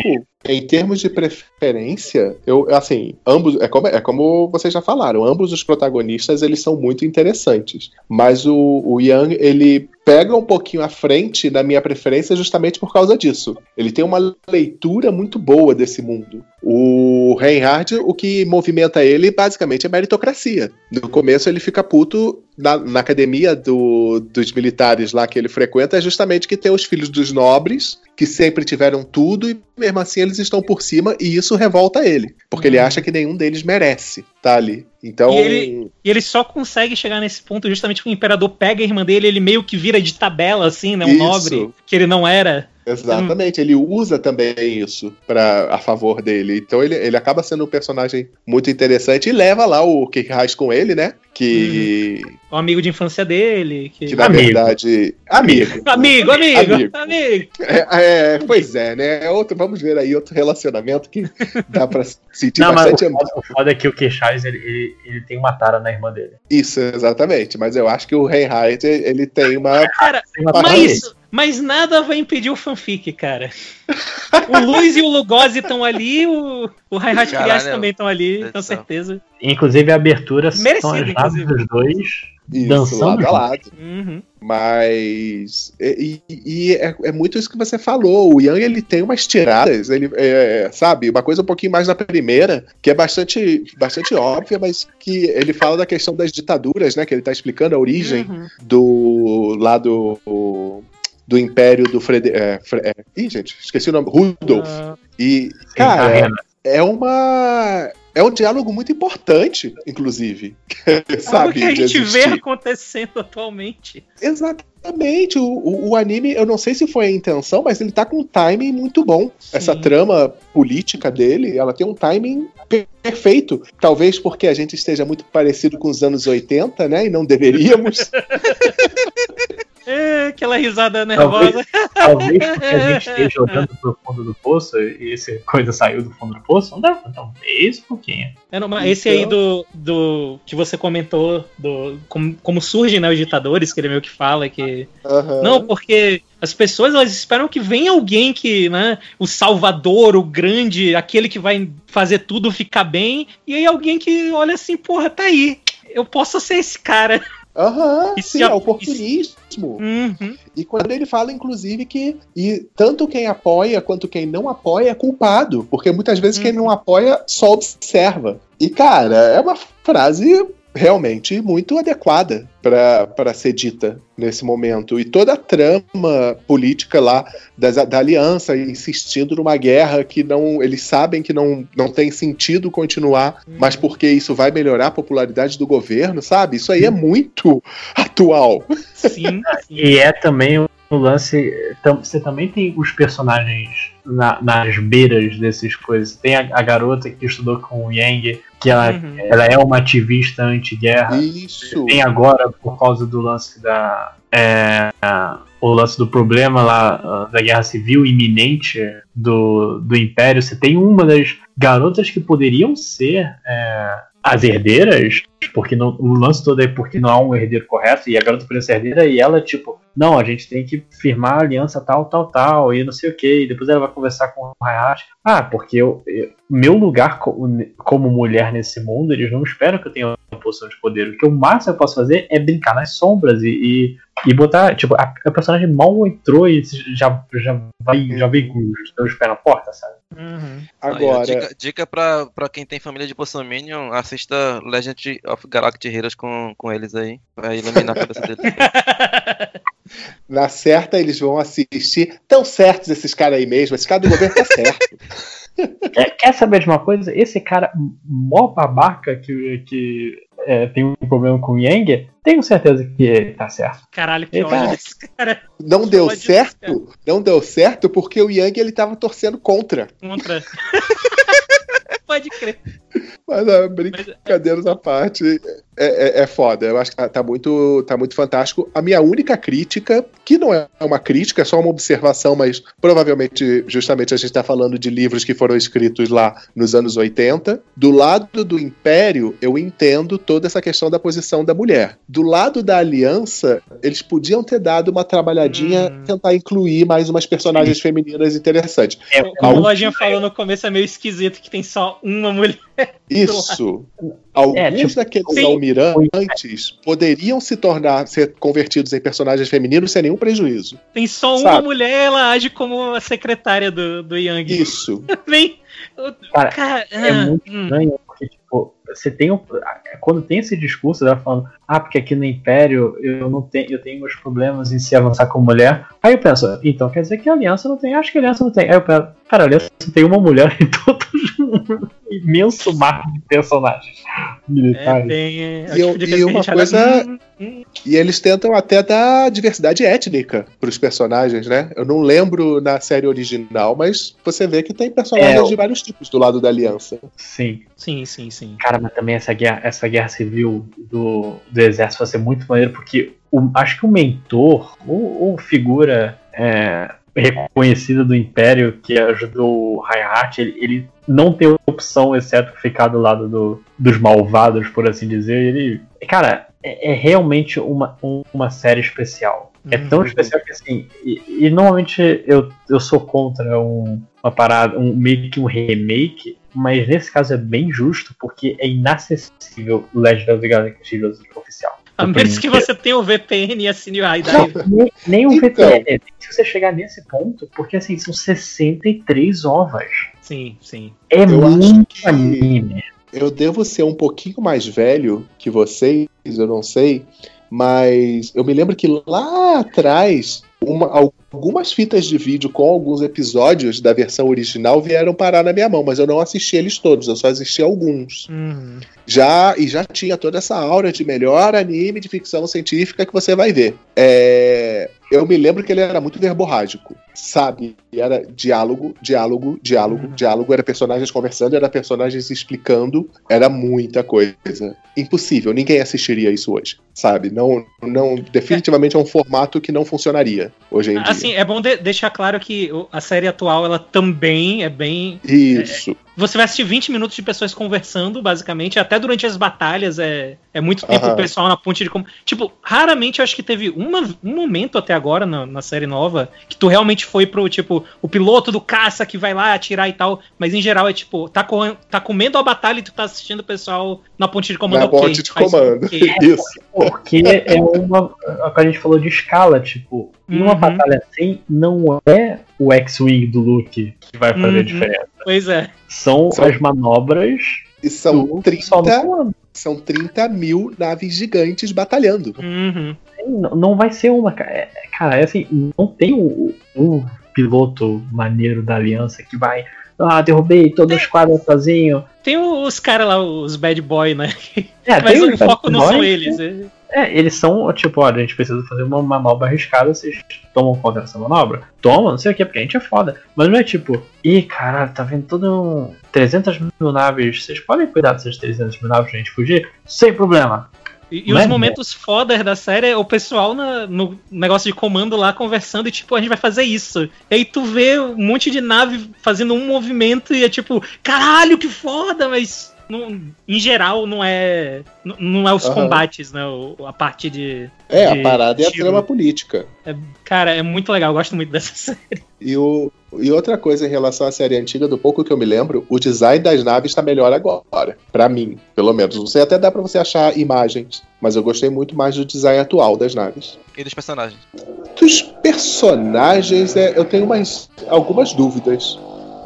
[0.49, 5.53] em termos de preferência, eu, assim, ambos, é como, é como vocês já falaram, ambos
[5.53, 7.91] os protagonistas, eles são muito interessantes.
[8.09, 12.91] Mas o, o Yang, ele pega um pouquinho à frente da minha preferência justamente por
[12.93, 13.57] causa disso.
[13.77, 16.43] Ele tem uma leitura muito boa desse mundo.
[16.63, 20.71] O Reinhard, o que movimenta ele, basicamente, é meritocracia.
[20.91, 25.99] No começo, ele fica puto na, na academia do- dos militares lá que ele frequenta,
[25.99, 29.18] é justamente que tem os filhos dos nobres, que sempre tiveram tudo,
[29.51, 32.35] e mesmo assim eles estão por cima, e isso revolta ele.
[32.51, 34.87] Porque ele acha que nenhum deles merece estar ali.
[35.03, 35.31] Então.
[35.33, 38.85] E ele, e ele só consegue chegar nesse ponto justamente porque o imperador pega a
[38.85, 41.05] irmã dele, ele meio que vira de tabela, assim, né?
[41.05, 41.19] Um Isso.
[41.19, 42.69] nobre, que ele não era.
[42.91, 46.57] Exatamente, ele usa também isso pra, a favor dele.
[46.57, 50.55] Então ele, ele acaba sendo um personagem muito interessante e leva lá o Kik Reis
[50.55, 51.13] com ele, né?
[51.35, 53.93] Que, O amigo de infância dele.
[53.95, 54.43] Que, que na Amigo.
[54.43, 55.15] verdade.
[55.29, 55.83] Amigo.
[55.85, 56.97] Amigo, amigo, Amigo.
[56.97, 57.49] amigo.
[57.61, 57.87] É,
[58.35, 59.27] é, pois é, né?
[59.27, 61.29] É outro, vamos ver aí outro relacionamento que
[61.69, 62.03] dá pra
[62.33, 63.93] sentir Não, mas bastante foda, o foda é que o
[64.29, 66.37] Queixais, ele, ele, ele tem uma tara na irmã dele.
[66.51, 67.57] Isso, exatamente.
[67.57, 69.89] Mas eu acho que o Reinhardt, ele tem uma.
[69.89, 73.51] Cara, Tem uma tara mas, Mas nada vai impedir o fanfic, cara.
[74.49, 78.63] o Luiz e o Lugosi estão ali, o, o Caralho, Prias também estão ali, com
[78.63, 79.21] certeza.
[79.43, 81.45] Inclusive a abertura são Merecido, inclusive.
[81.47, 81.99] dos dois
[82.53, 83.05] Isso, dançando.
[83.23, 83.73] lado a lado.
[83.79, 84.23] Uhum.
[84.41, 85.73] Mas.
[85.79, 88.35] E, e- e é, é muito isso que você falou.
[88.35, 91.95] O Yang ele tem umas tiradas, ele é, sabe, uma coisa um pouquinho mais na
[91.95, 97.05] primeira, que é bastante, bastante óbvia, mas que ele fala da questão das ditaduras, né?
[97.05, 98.47] Que ele tá explicando a origem Uhum.
[98.63, 100.19] do lado
[101.29, 102.31] do Império do Frede...
[102.31, 104.09] É, Fre- é, ih, gente, esqueci o nome.
[104.11, 104.67] Rudolf.
[104.67, 106.31] Ah, E, cara,
[106.65, 107.93] é uma.
[108.15, 110.57] É um diálogo muito importante, inclusive.
[111.21, 111.53] sabe?
[111.61, 114.05] que a gente vê acontecendo atualmente.
[114.21, 115.39] Exatamente.
[115.39, 118.21] O, o, o anime, eu não sei se foi a intenção, mas ele tá com
[118.21, 119.31] um timing muito bom.
[119.53, 119.81] Essa Sim.
[119.83, 123.63] trama política dele, ela tem um timing per- perfeito.
[123.81, 127.07] Talvez porque a gente esteja muito parecido com os anos 80, né?
[127.07, 128.11] E não deveríamos.
[129.89, 131.65] É, aquela risada nervosa.
[131.95, 136.11] Talvez porque a gente esteja olhando pro fundo do poço e essa coisa saiu do
[136.11, 136.79] fundo do poço.
[136.79, 138.29] Não, talvez um pouquinho.
[138.53, 143.01] É, não, mas esse aí Então- do, do que você comentou, do como, como surgem
[143.01, 144.87] né, os ditadores, que ele meio que fala que.
[145.05, 145.43] Aham.
[145.43, 150.95] Não, porque as pessoas elas esperam que venha alguém que, né, o salvador, o grande,
[150.95, 155.25] aquele que vai fazer tudo ficar bem, e aí alguém que olha assim, porra, tá
[155.25, 155.61] aí.
[155.91, 157.21] Eu posso ser esse cara.
[157.57, 159.79] Aham, Isso sim, é oportunismo.
[159.81, 160.37] Uhum.
[160.57, 164.95] E quando ele fala, inclusive, que e tanto quem apoia quanto quem não apoia é
[164.95, 168.41] culpado, porque muitas vezes quem não apoia só observa.
[168.61, 170.47] E, cara, é uma frase
[170.79, 174.99] realmente muito adequada para ser dita nesse momento.
[174.99, 177.25] E toda a trama política lá
[177.57, 182.71] das- da aliança insistindo numa guerra que não eles sabem que não, não tem sentido
[182.71, 186.57] continuar, mas porque isso vai melhorar a popularidade do governo, sabe?
[186.57, 187.63] Isso aí é muito
[187.95, 188.65] atual.
[188.95, 189.75] Sim, sim.
[189.75, 191.53] E é também o lance.
[191.83, 196.17] tam- Você também tem os personagens na- nas beiras dessas coisas.
[196.17, 199.17] Tem a, a garota que estudou com o Yang, que ela, Uhum.
[199.19, 201.17] ela é uma ativista anti-guerra.
[201.19, 201.85] Isso.
[201.87, 204.15] Tem agora, por causa do lance da.
[204.33, 204.91] é,
[205.61, 208.79] o lance do problema lá da guerra civil iminente
[209.15, 215.23] do, do Império, você tem uma das garotas que poderiam ser é, as herdeiras,
[215.55, 218.45] porque não- o lance todo é porque não há um herdeiro correto, e a garota
[218.45, 222.27] poderia ser herdeira, e ela, tipo, não, a gente tem que firmar aliança tal, tal,
[222.27, 225.05] tal, e não sei o que, e depois ela vai conversar com o Hayashi.
[225.25, 227.37] Ah, porque eu, eu- meu lugar co-
[227.79, 231.09] como mulher nesse mundo, eles não esperam que eu tenha uma posição de poder.
[231.09, 233.97] O que o máximo eu posso fazer é brincar nas sombras e, e,
[234.31, 236.63] e botar, tipo, a, a personagem mal entrou e
[236.95, 238.59] já, já vai, já veio com
[239.03, 239.95] os pés na porta, sabe?
[240.17, 240.67] Uhum.
[240.81, 246.15] Agora, dica, dica pra, pra quem tem família de Bolsominion, assista Legend of Galactic Heroes
[246.15, 247.21] com, com eles aí.
[247.37, 248.39] Vai iluminar a cabeça deles.
[250.29, 252.21] na certa eles vão assistir.
[252.27, 254.99] Tão certos esses caras aí mesmo, esse cara do governo tá certo.
[255.93, 257.15] Quer, quer saber de uma coisa?
[257.15, 257.71] Esse cara
[258.05, 263.35] mó babaca que, que é, tem um problema com o Yang, tenho certeza que ele
[263.35, 263.87] tá certo.
[263.91, 265.43] Caralho, que ódio desse cara.
[265.61, 269.89] Não deu Ódio certo, não deu certo porque o Yang ele tava torcendo contra.
[270.01, 270.43] Contra.
[272.09, 272.59] Pode crer.
[273.27, 275.41] Mas ah, brincadeiras à parte,
[275.77, 276.67] é, é, é foda.
[276.67, 278.71] Eu acho que tá, tá muito, tá muito fantástico.
[278.75, 283.65] A minha única crítica, que não é uma crítica, é só uma observação, mas provavelmente,
[283.69, 287.61] justamente, a gente tá falando de livros que foram escritos lá nos anos 80.
[287.77, 291.99] Do lado do Império, eu entendo toda essa questão da posição da mulher.
[292.09, 296.05] Do lado da Aliança, eles podiam ter dado uma trabalhadinha, Hum.
[296.05, 298.99] tentar incluir mais umas personagens femininas interessantes.
[299.13, 302.33] É, Como o Algum- Lojinha falou no começo, é meio esquisito que tem só uma
[302.33, 302.59] mulher.
[303.11, 303.87] Isso.
[304.33, 305.45] Alguns É, tipo, daqueles sim.
[305.45, 310.79] almirantes poderiam se tornar, ser convertidos em personagens femininos sem nenhum prejuízo.
[310.93, 311.67] Tem só uma Sabe.
[311.67, 314.61] mulher, ela age como a secretária do, do Yang.
[314.61, 315.05] Isso.
[315.27, 315.59] Vem.
[316.33, 317.63] Cara, Cara, é ah, muito hum.
[317.65, 319.39] estranho, porque, tipo, você tem um.
[320.01, 323.83] Quando tem esse discurso dela falando, ah, porque aqui no Império eu não tenho, eu
[323.83, 325.87] tenho meus problemas em se avançar com mulher.
[326.03, 327.95] Aí eu penso, então quer dizer que a aliança não tem?
[327.95, 328.69] Acho que a aliança não tem.
[328.69, 330.99] Aí eu penso, cara, a aliança tem uma mulher em todo
[331.41, 335.07] um imenso mar de personagens É, militares.
[335.09, 335.41] tem.
[335.43, 337.19] É, E eu- de e uma coisa-.
[337.87, 341.71] E eles tentam até dar diversidade étnica para os personagens, né?
[341.77, 345.81] Eu não lembro na série original, mas você vê que tem personagens É, de vários
[345.83, 346.99] tipos do lado da aliança.
[347.17, 347.63] Sim.
[347.77, 348.57] Sim, sim, sim.
[348.59, 352.73] Cara, mas também essa guerra, essa guerra civil do, do exército vai ser muito maneiro,
[352.73, 359.77] porque o- acho que o mentor, ou, ou figura é, reconhecida do Império que ajudou
[359.77, 364.89] o Reinhardt, ele, ele não tem opção exceto ficar do lado do- dos malvados, por
[364.89, 365.37] assim dizer.
[365.37, 369.53] Ele, cara, é, é realmente uma, um- uma série especial.
[369.71, 370.87] É tão especial que assim.
[371.05, 376.39] E, e normalmente eu, eu sou contra um, uma parada, um, meio que um remake,
[376.59, 381.19] mas nesse caso é bem justo, porque é inacessível o Legend of the Galaxy Heroes
[381.37, 381.79] oficial.
[381.97, 385.49] A menos que você tenha o VPN e assine o Não, nem, nem um Então.
[385.69, 385.85] VPN.
[385.85, 389.91] Tem que você chegar nesse ponto, porque assim, são 63 ovas.
[390.21, 390.93] Sim, sim.
[391.11, 392.85] É Eu muito que- anime.
[393.13, 397.05] Eu devo ser um pouquinho mais velho que vocês, eu não sei,
[397.51, 403.81] mas eu me lembro que lá atrás, uma- algumas fitas de vídeo com alguns episódios
[403.81, 407.17] da versão original vieram parar na minha mão, mas eu não assisti eles todos, eu
[407.17, 408.29] só assisti alguns.
[408.29, 408.81] Uhum.
[409.07, 413.35] Já e já tinha toda essa aura de melhor anime de ficção científica que você
[413.35, 413.75] vai ver.
[413.97, 417.75] É, eu me lembro que ele era muito verborrágico, sabe?
[417.93, 420.15] Era diálogo, diálogo, diálogo, Uhum.
[420.15, 420.53] diálogo.
[420.53, 423.09] Era personagens conversando, era personagens explicando.
[423.29, 424.37] Era muita coisa.
[424.97, 425.53] Impossível.
[425.55, 427.31] Ninguém assistiria isso hoje, sabe?
[427.31, 428.17] Não, não.
[428.17, 431.03] Definitivamente é um formato que não funcionaria hoje em dia.
[431.19, 435.21] Assim, é bom de- deixar claro que a série atual ela também é bem.
[435.25, 435.97] Isso.
[436.19, 438.77] Você vai assistir 20 minutos de pessoas conversando, basicamente.
[438.79, 441.13] Até durante as batalhas é, é muito tempo Aham.
[441.15, 442.05] o pessoal na ponte de como.
[442.25, 446.29] Tipo, raramente eu acho que teve uma, um momento até agora na, na série nova
[446.49, 449.93] que tu realmente foi pro, tipo, o piloto do caça que vai lá atirar e
[449.93, 450.21] tal.
[450.37, 453.39] Mas em geral é tipo, tá, correndo, tá comendo a batalha e tu tá assistindo
[453.41, 454.81] o pessoal na ponte de comando.
[454.81, 455.87] Na ok, ponte de comando.
[455.87, 456.15] ok.
[456.21, 456.43] Isso.
[456.75, 458.11] Porque é uma.
[458.27, 460.59] é o que a gente falou de escala, tipo, em uma Uhum.
[460.59, 464.59] batalha assim, não é o X-Wing do Luke que vai fazer Uhum.
[464.59, 465.09] a diferença.
[465.29, 465.69] Pois é.
[465.87, 467.39] São, São- as manobras
[467.83, 469.35] E são do pessoal no 30, comando.
[469.53, 472.35] são 30 mil naves gigantes batalhando.
[472.39, 472.97] Uhum.
[473.27, 474.31] Não, não vai ser uma.
[474.41, 479.67] é- Cara, é assim, não tem um, um piloto maneiro da aliança que vai.
[479.99, 482.05] Ah, derrubei todo o esquadrão sozinho.
[482.23, 484.33] Tem os caras lá, os bad boy, né?
[484.87, 486.39] É, Mas tem o os foco não são eles.
[486.41, 486.65] é-
[486.99, 490.19] É, eles são, tipo, olha, a gente precisa fazer uma manobra arriscada, vocês
[490.53, 491.63] tomam conta dessa manobra?
[491.81, 493.21] Toma, não sei o que, porque a gente é foda.
[493.37, 497.87] Mas não é tipo, ih, caralho, tá vendo todo um 300 mil naves, vocês podem
[497.87, 499.69] cuidar dessas 300 mil naves pra gente fugir?
[499.87, 500.71] Sem problema.
[501.11, 504.77] E, e os é momentos fodas da série é o pessoal na- no negócio de
[504.79, 507.09] comando lá conversando e tipo, a gente vai fazer isso.
[507.31, 511.57] E aí tu vê um monte de nave fazendo um movimento e é tipo, caralho,
[511.57, 515.75] que foda, mas não- em geral não é não é os Aham.
[515.75, 516.43] combates, né?
[516.87, 517.71] a parte de.
[517.89, 518.85] É, de a parada é a tiro.
[518.85, 519.67] trama política.
[520.25, 522.23] Cara, é muito legal, eu gosto muito dessa série.
[522.41, 525.45] E, o, e outra coisa em relação à série antiga, do pouco que eu me
[525.45, 527.97] lembro, o design das naves está melhor agora.
[528.13, 529.17] Pra mim, pelo menos.
[529.17, 532.97] Você até dá pra você achar imagens, mas eu gostei muito mais do design atual
[532.97, 533.59] das naves.
[533.77, 534.39] E dos personagens.
[535.01, 538.99] Dos personagens, é, eu tenho mais, algumas dúvidas.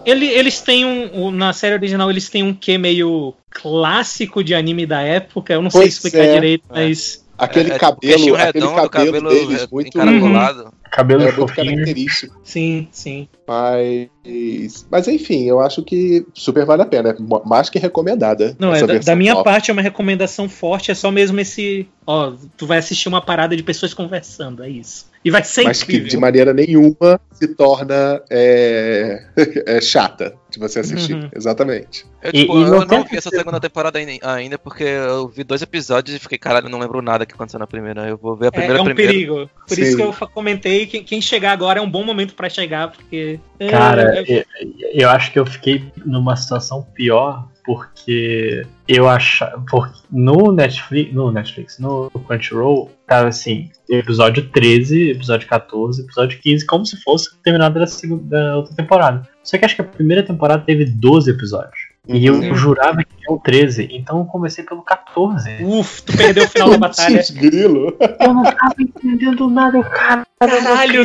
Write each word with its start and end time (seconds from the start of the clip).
Ele- 0.05 0.27
eles 0.29 0.61
têm 0.61 0.85
um. 0.85 1.25
o- 1.27 1.31
Na 1.31 1.53
série 1.53 1.75
original, 1.75 2.11
eles 2.11 2.29
têm 2.29 2.43
um 2.43 2.55
quê 2.55 2.77
meio 2.79 3.35
clássico 3.51 4.43
de 4.43 4.55
anime 4.55 4.87
da 4.87 5.01
época. 5.03 5.53
Eu 5.53 5.63
não 5.63 5.71
sei 5.71 5.83
Pois 5.83 5.95
explicar 5.95 6.25
é. 6.25 6.35
direito, 6.35 6.65
É. 6.71 6.75
mas. 6.87 7.23
Aquele 7.39 7.71
É, 7.71 7.75
é 7.75 7.79
tipo 7.79 7.81
cabelo, 7.81 8.35
aquele 8.37 8.37
redondo, 8.67 8.91
cabelo, 8.91 9.29
deles, 9.31 9.63
é, 9.63 9.67
muito, 9.73 9.89
encaracolado. 9.89 10.73
Cabelo 10.93 11.23
é 11.23 11.33
muito 11.33 11.53
característico. 11.53 12.39
Sim, 12.45 12.87
sim. 12.93 13.27
Mas, 13.49 14.87
mas 14.91 15.09
enfim, 15.09 15.45
eu 15.49 15.59
acho 15.59 15.83
que 15.83 16.25
super 16.35 16.65
vale 16.65 16.83
a 16.83 16.87
pena. 16.87 17.11
É 17.11 17.17
mais 17.45 17.69
que 17.69 17.79
recomendada. 17.81 18.55
Não, 18.61 18.73
é, 18.73 18.77
essa 18.77 18.87
da, 18.87 18.99
da 18.99 19.17
minha 19.17 19.33
nova. 19.33 19.45
parte 19.45 19.71
é 19.71 19.73
uma 19.73 19.83
recomendação 19.83 20.49
forte, 20.49 20.91
é 20.91 20.95
só 20.95 21.11
mesmo 21.11 21.41
esse. 21.41 21.89
Ó, 22.07 22.33
tu 22.57 22.67
vai 22.67 22.79
assistir 22.79 23.09
uma 23.09 23.21
parada 23.21 23.57
de 23.57 23.63
pessoas 23.63 23.93
conversando, 23.95 24.63
é 24.63 24.69
isso. 24.69 25.11
E 25.25 25.31
vai 25.31 25.45
ser 25.45 25.63
mas 25.63 25.83
que 25.85 25.93
incrível. 25.93 26.09
de 26.11 26.17
maneira 26.17 26.53
nenhuma 26.53 27.21
se 27.33 27.47
torna 27.49 28.21
é, 28.29 29.23
é 29.67 29.81
chata 29.81 30.35
de 30.51 30.59
você 30.59 30.81
assistir. 30.81 31.15
Uhum. 31.15 31.29
Exatamente. 31.35 32.05
Eu, 32.23 32.31
E- 32.31 32.33
tipo, 32.41 32.59
e 32.59 32.63
eu 32.63 32.69
não 32.71 32.85
não 32.85 33.05
vi 33.05 33.17
essa 33.17 33.31
segunda 33.31 33.61
temporada 33.61 33.99
ainda, 33.99 34.59
porque 34.59 34.83
eu 34.83 35.29
vi 35.29 35.45
dois 35.45 35.63
episódios 35.63 36.17
e 36.17 36.19
fiquei, 36.19 36.39
caralho, 36.39 36.69
não 36.69 36.79
lembro 36.81 37.01
nada 37.01 37.25
que 37.25 37.35
aconteceu 37.35 37.61
na 37.61 37.67
primeira. 37.69 38.09
Eu 38.09 38.17
vou 38.19 38.35
ver 38.37 38.47
a 38.47 38.49
É, 38.49 38.51
primeira 38.51 38.79
é 38.79 38.83
um 38.83 38.85
primeiro. 38.85 39.13
perigo. 39.13 39.51
Por 39.69 39.75
Sim. 39.77 39.83
isso 39.83 39.97
que 39.97 40.03
eu 40.03 40.13
comentei 40.31 40.87
que 40.87 41.03
quem 41.05 41.21
chegar 41.21 41.53
agora 41.53 41.79
é 41.79 41.83
um 41.83 41.91
bom 41.91 42.05
momento 42.05 42.35
pra 42.35 42.49
chegar, 42.49 42.91
porque. 42.91 43.39
é, 43.61 43.69
Cara, 43.71 44.17
é- 44.19 44.25
eu, 44.27 44.45
eu 44.93 45.09
acho 45.11 45.33
que 45.33 45.39
eu 45.39 45.47
fiquei 45.47 45.85
numa 46.05 46.35
situação 46.37 46.83
pior 46.83 47.49
porque 47.65 48.67
eu 48.89 49.09
achava. 49.09 49.65
No 50.11 50.53
Netflix, 50.53 51.13
no 51.13 51.31
Netflix, 51.31 51.79
no 51.79 52.11
Crunchyroll, 52.11 52.91
tava 53.07 53.29
assim, 53.29 53.71
episódio 53.89 54.49
13, 54.51 55.11
episódio 55.11 55.49
14, 55.49 56.03
episódio 56.03 56.39
15, 56.39 56.67
como 56.67 56.87
se 56.87 57.01
fosse 57.03 57.31
terminado 57.43 57.79
da, 57.79 57.87
segunda, 57.87 58.25
da 58.25 58.57
outra 58.57 58.75
temporada. 58.75 59.29
Só 59.43 59.59
que 59.59 59.65
acho 59.65 59.75
que 59.77 59.83
a 59.83 59.85
primeira 59.85 60.23
temporada 60.23 60.63
teve 60.65 60.85
12 60.85 61.31
episódios. 61.31 61.82
E 62.09 62.27
eu 62.27 62.35
Uhum. 62.35 62.55
jurava 62.57 63.05
que 63.05 63.15
tinham 63.17 63.39
13, 63.39 63.89
então 63.93 64.19
eu 64.19 64.25
comecei 64.25 64.65
pelo 64.65 64.83
14. 64.83 65.63
Uf, 65.63 66.03
tu 66.03 66.17
perdeu 66.17 66.45
o 66.45 66.49
final 66.49 66.71
da 66.71 66.79
batalha. 66.89 67.23
Grilo. 67.33 67.97
Eu 68.19 68.35
não 68.35 68.43
tava 68.43 68.75
entendendo 68.81 69.49
nada, 69.49 69.79
eu, 69.79 69.85
cara. 69.85 70.27
Caralho! 70.41 71.03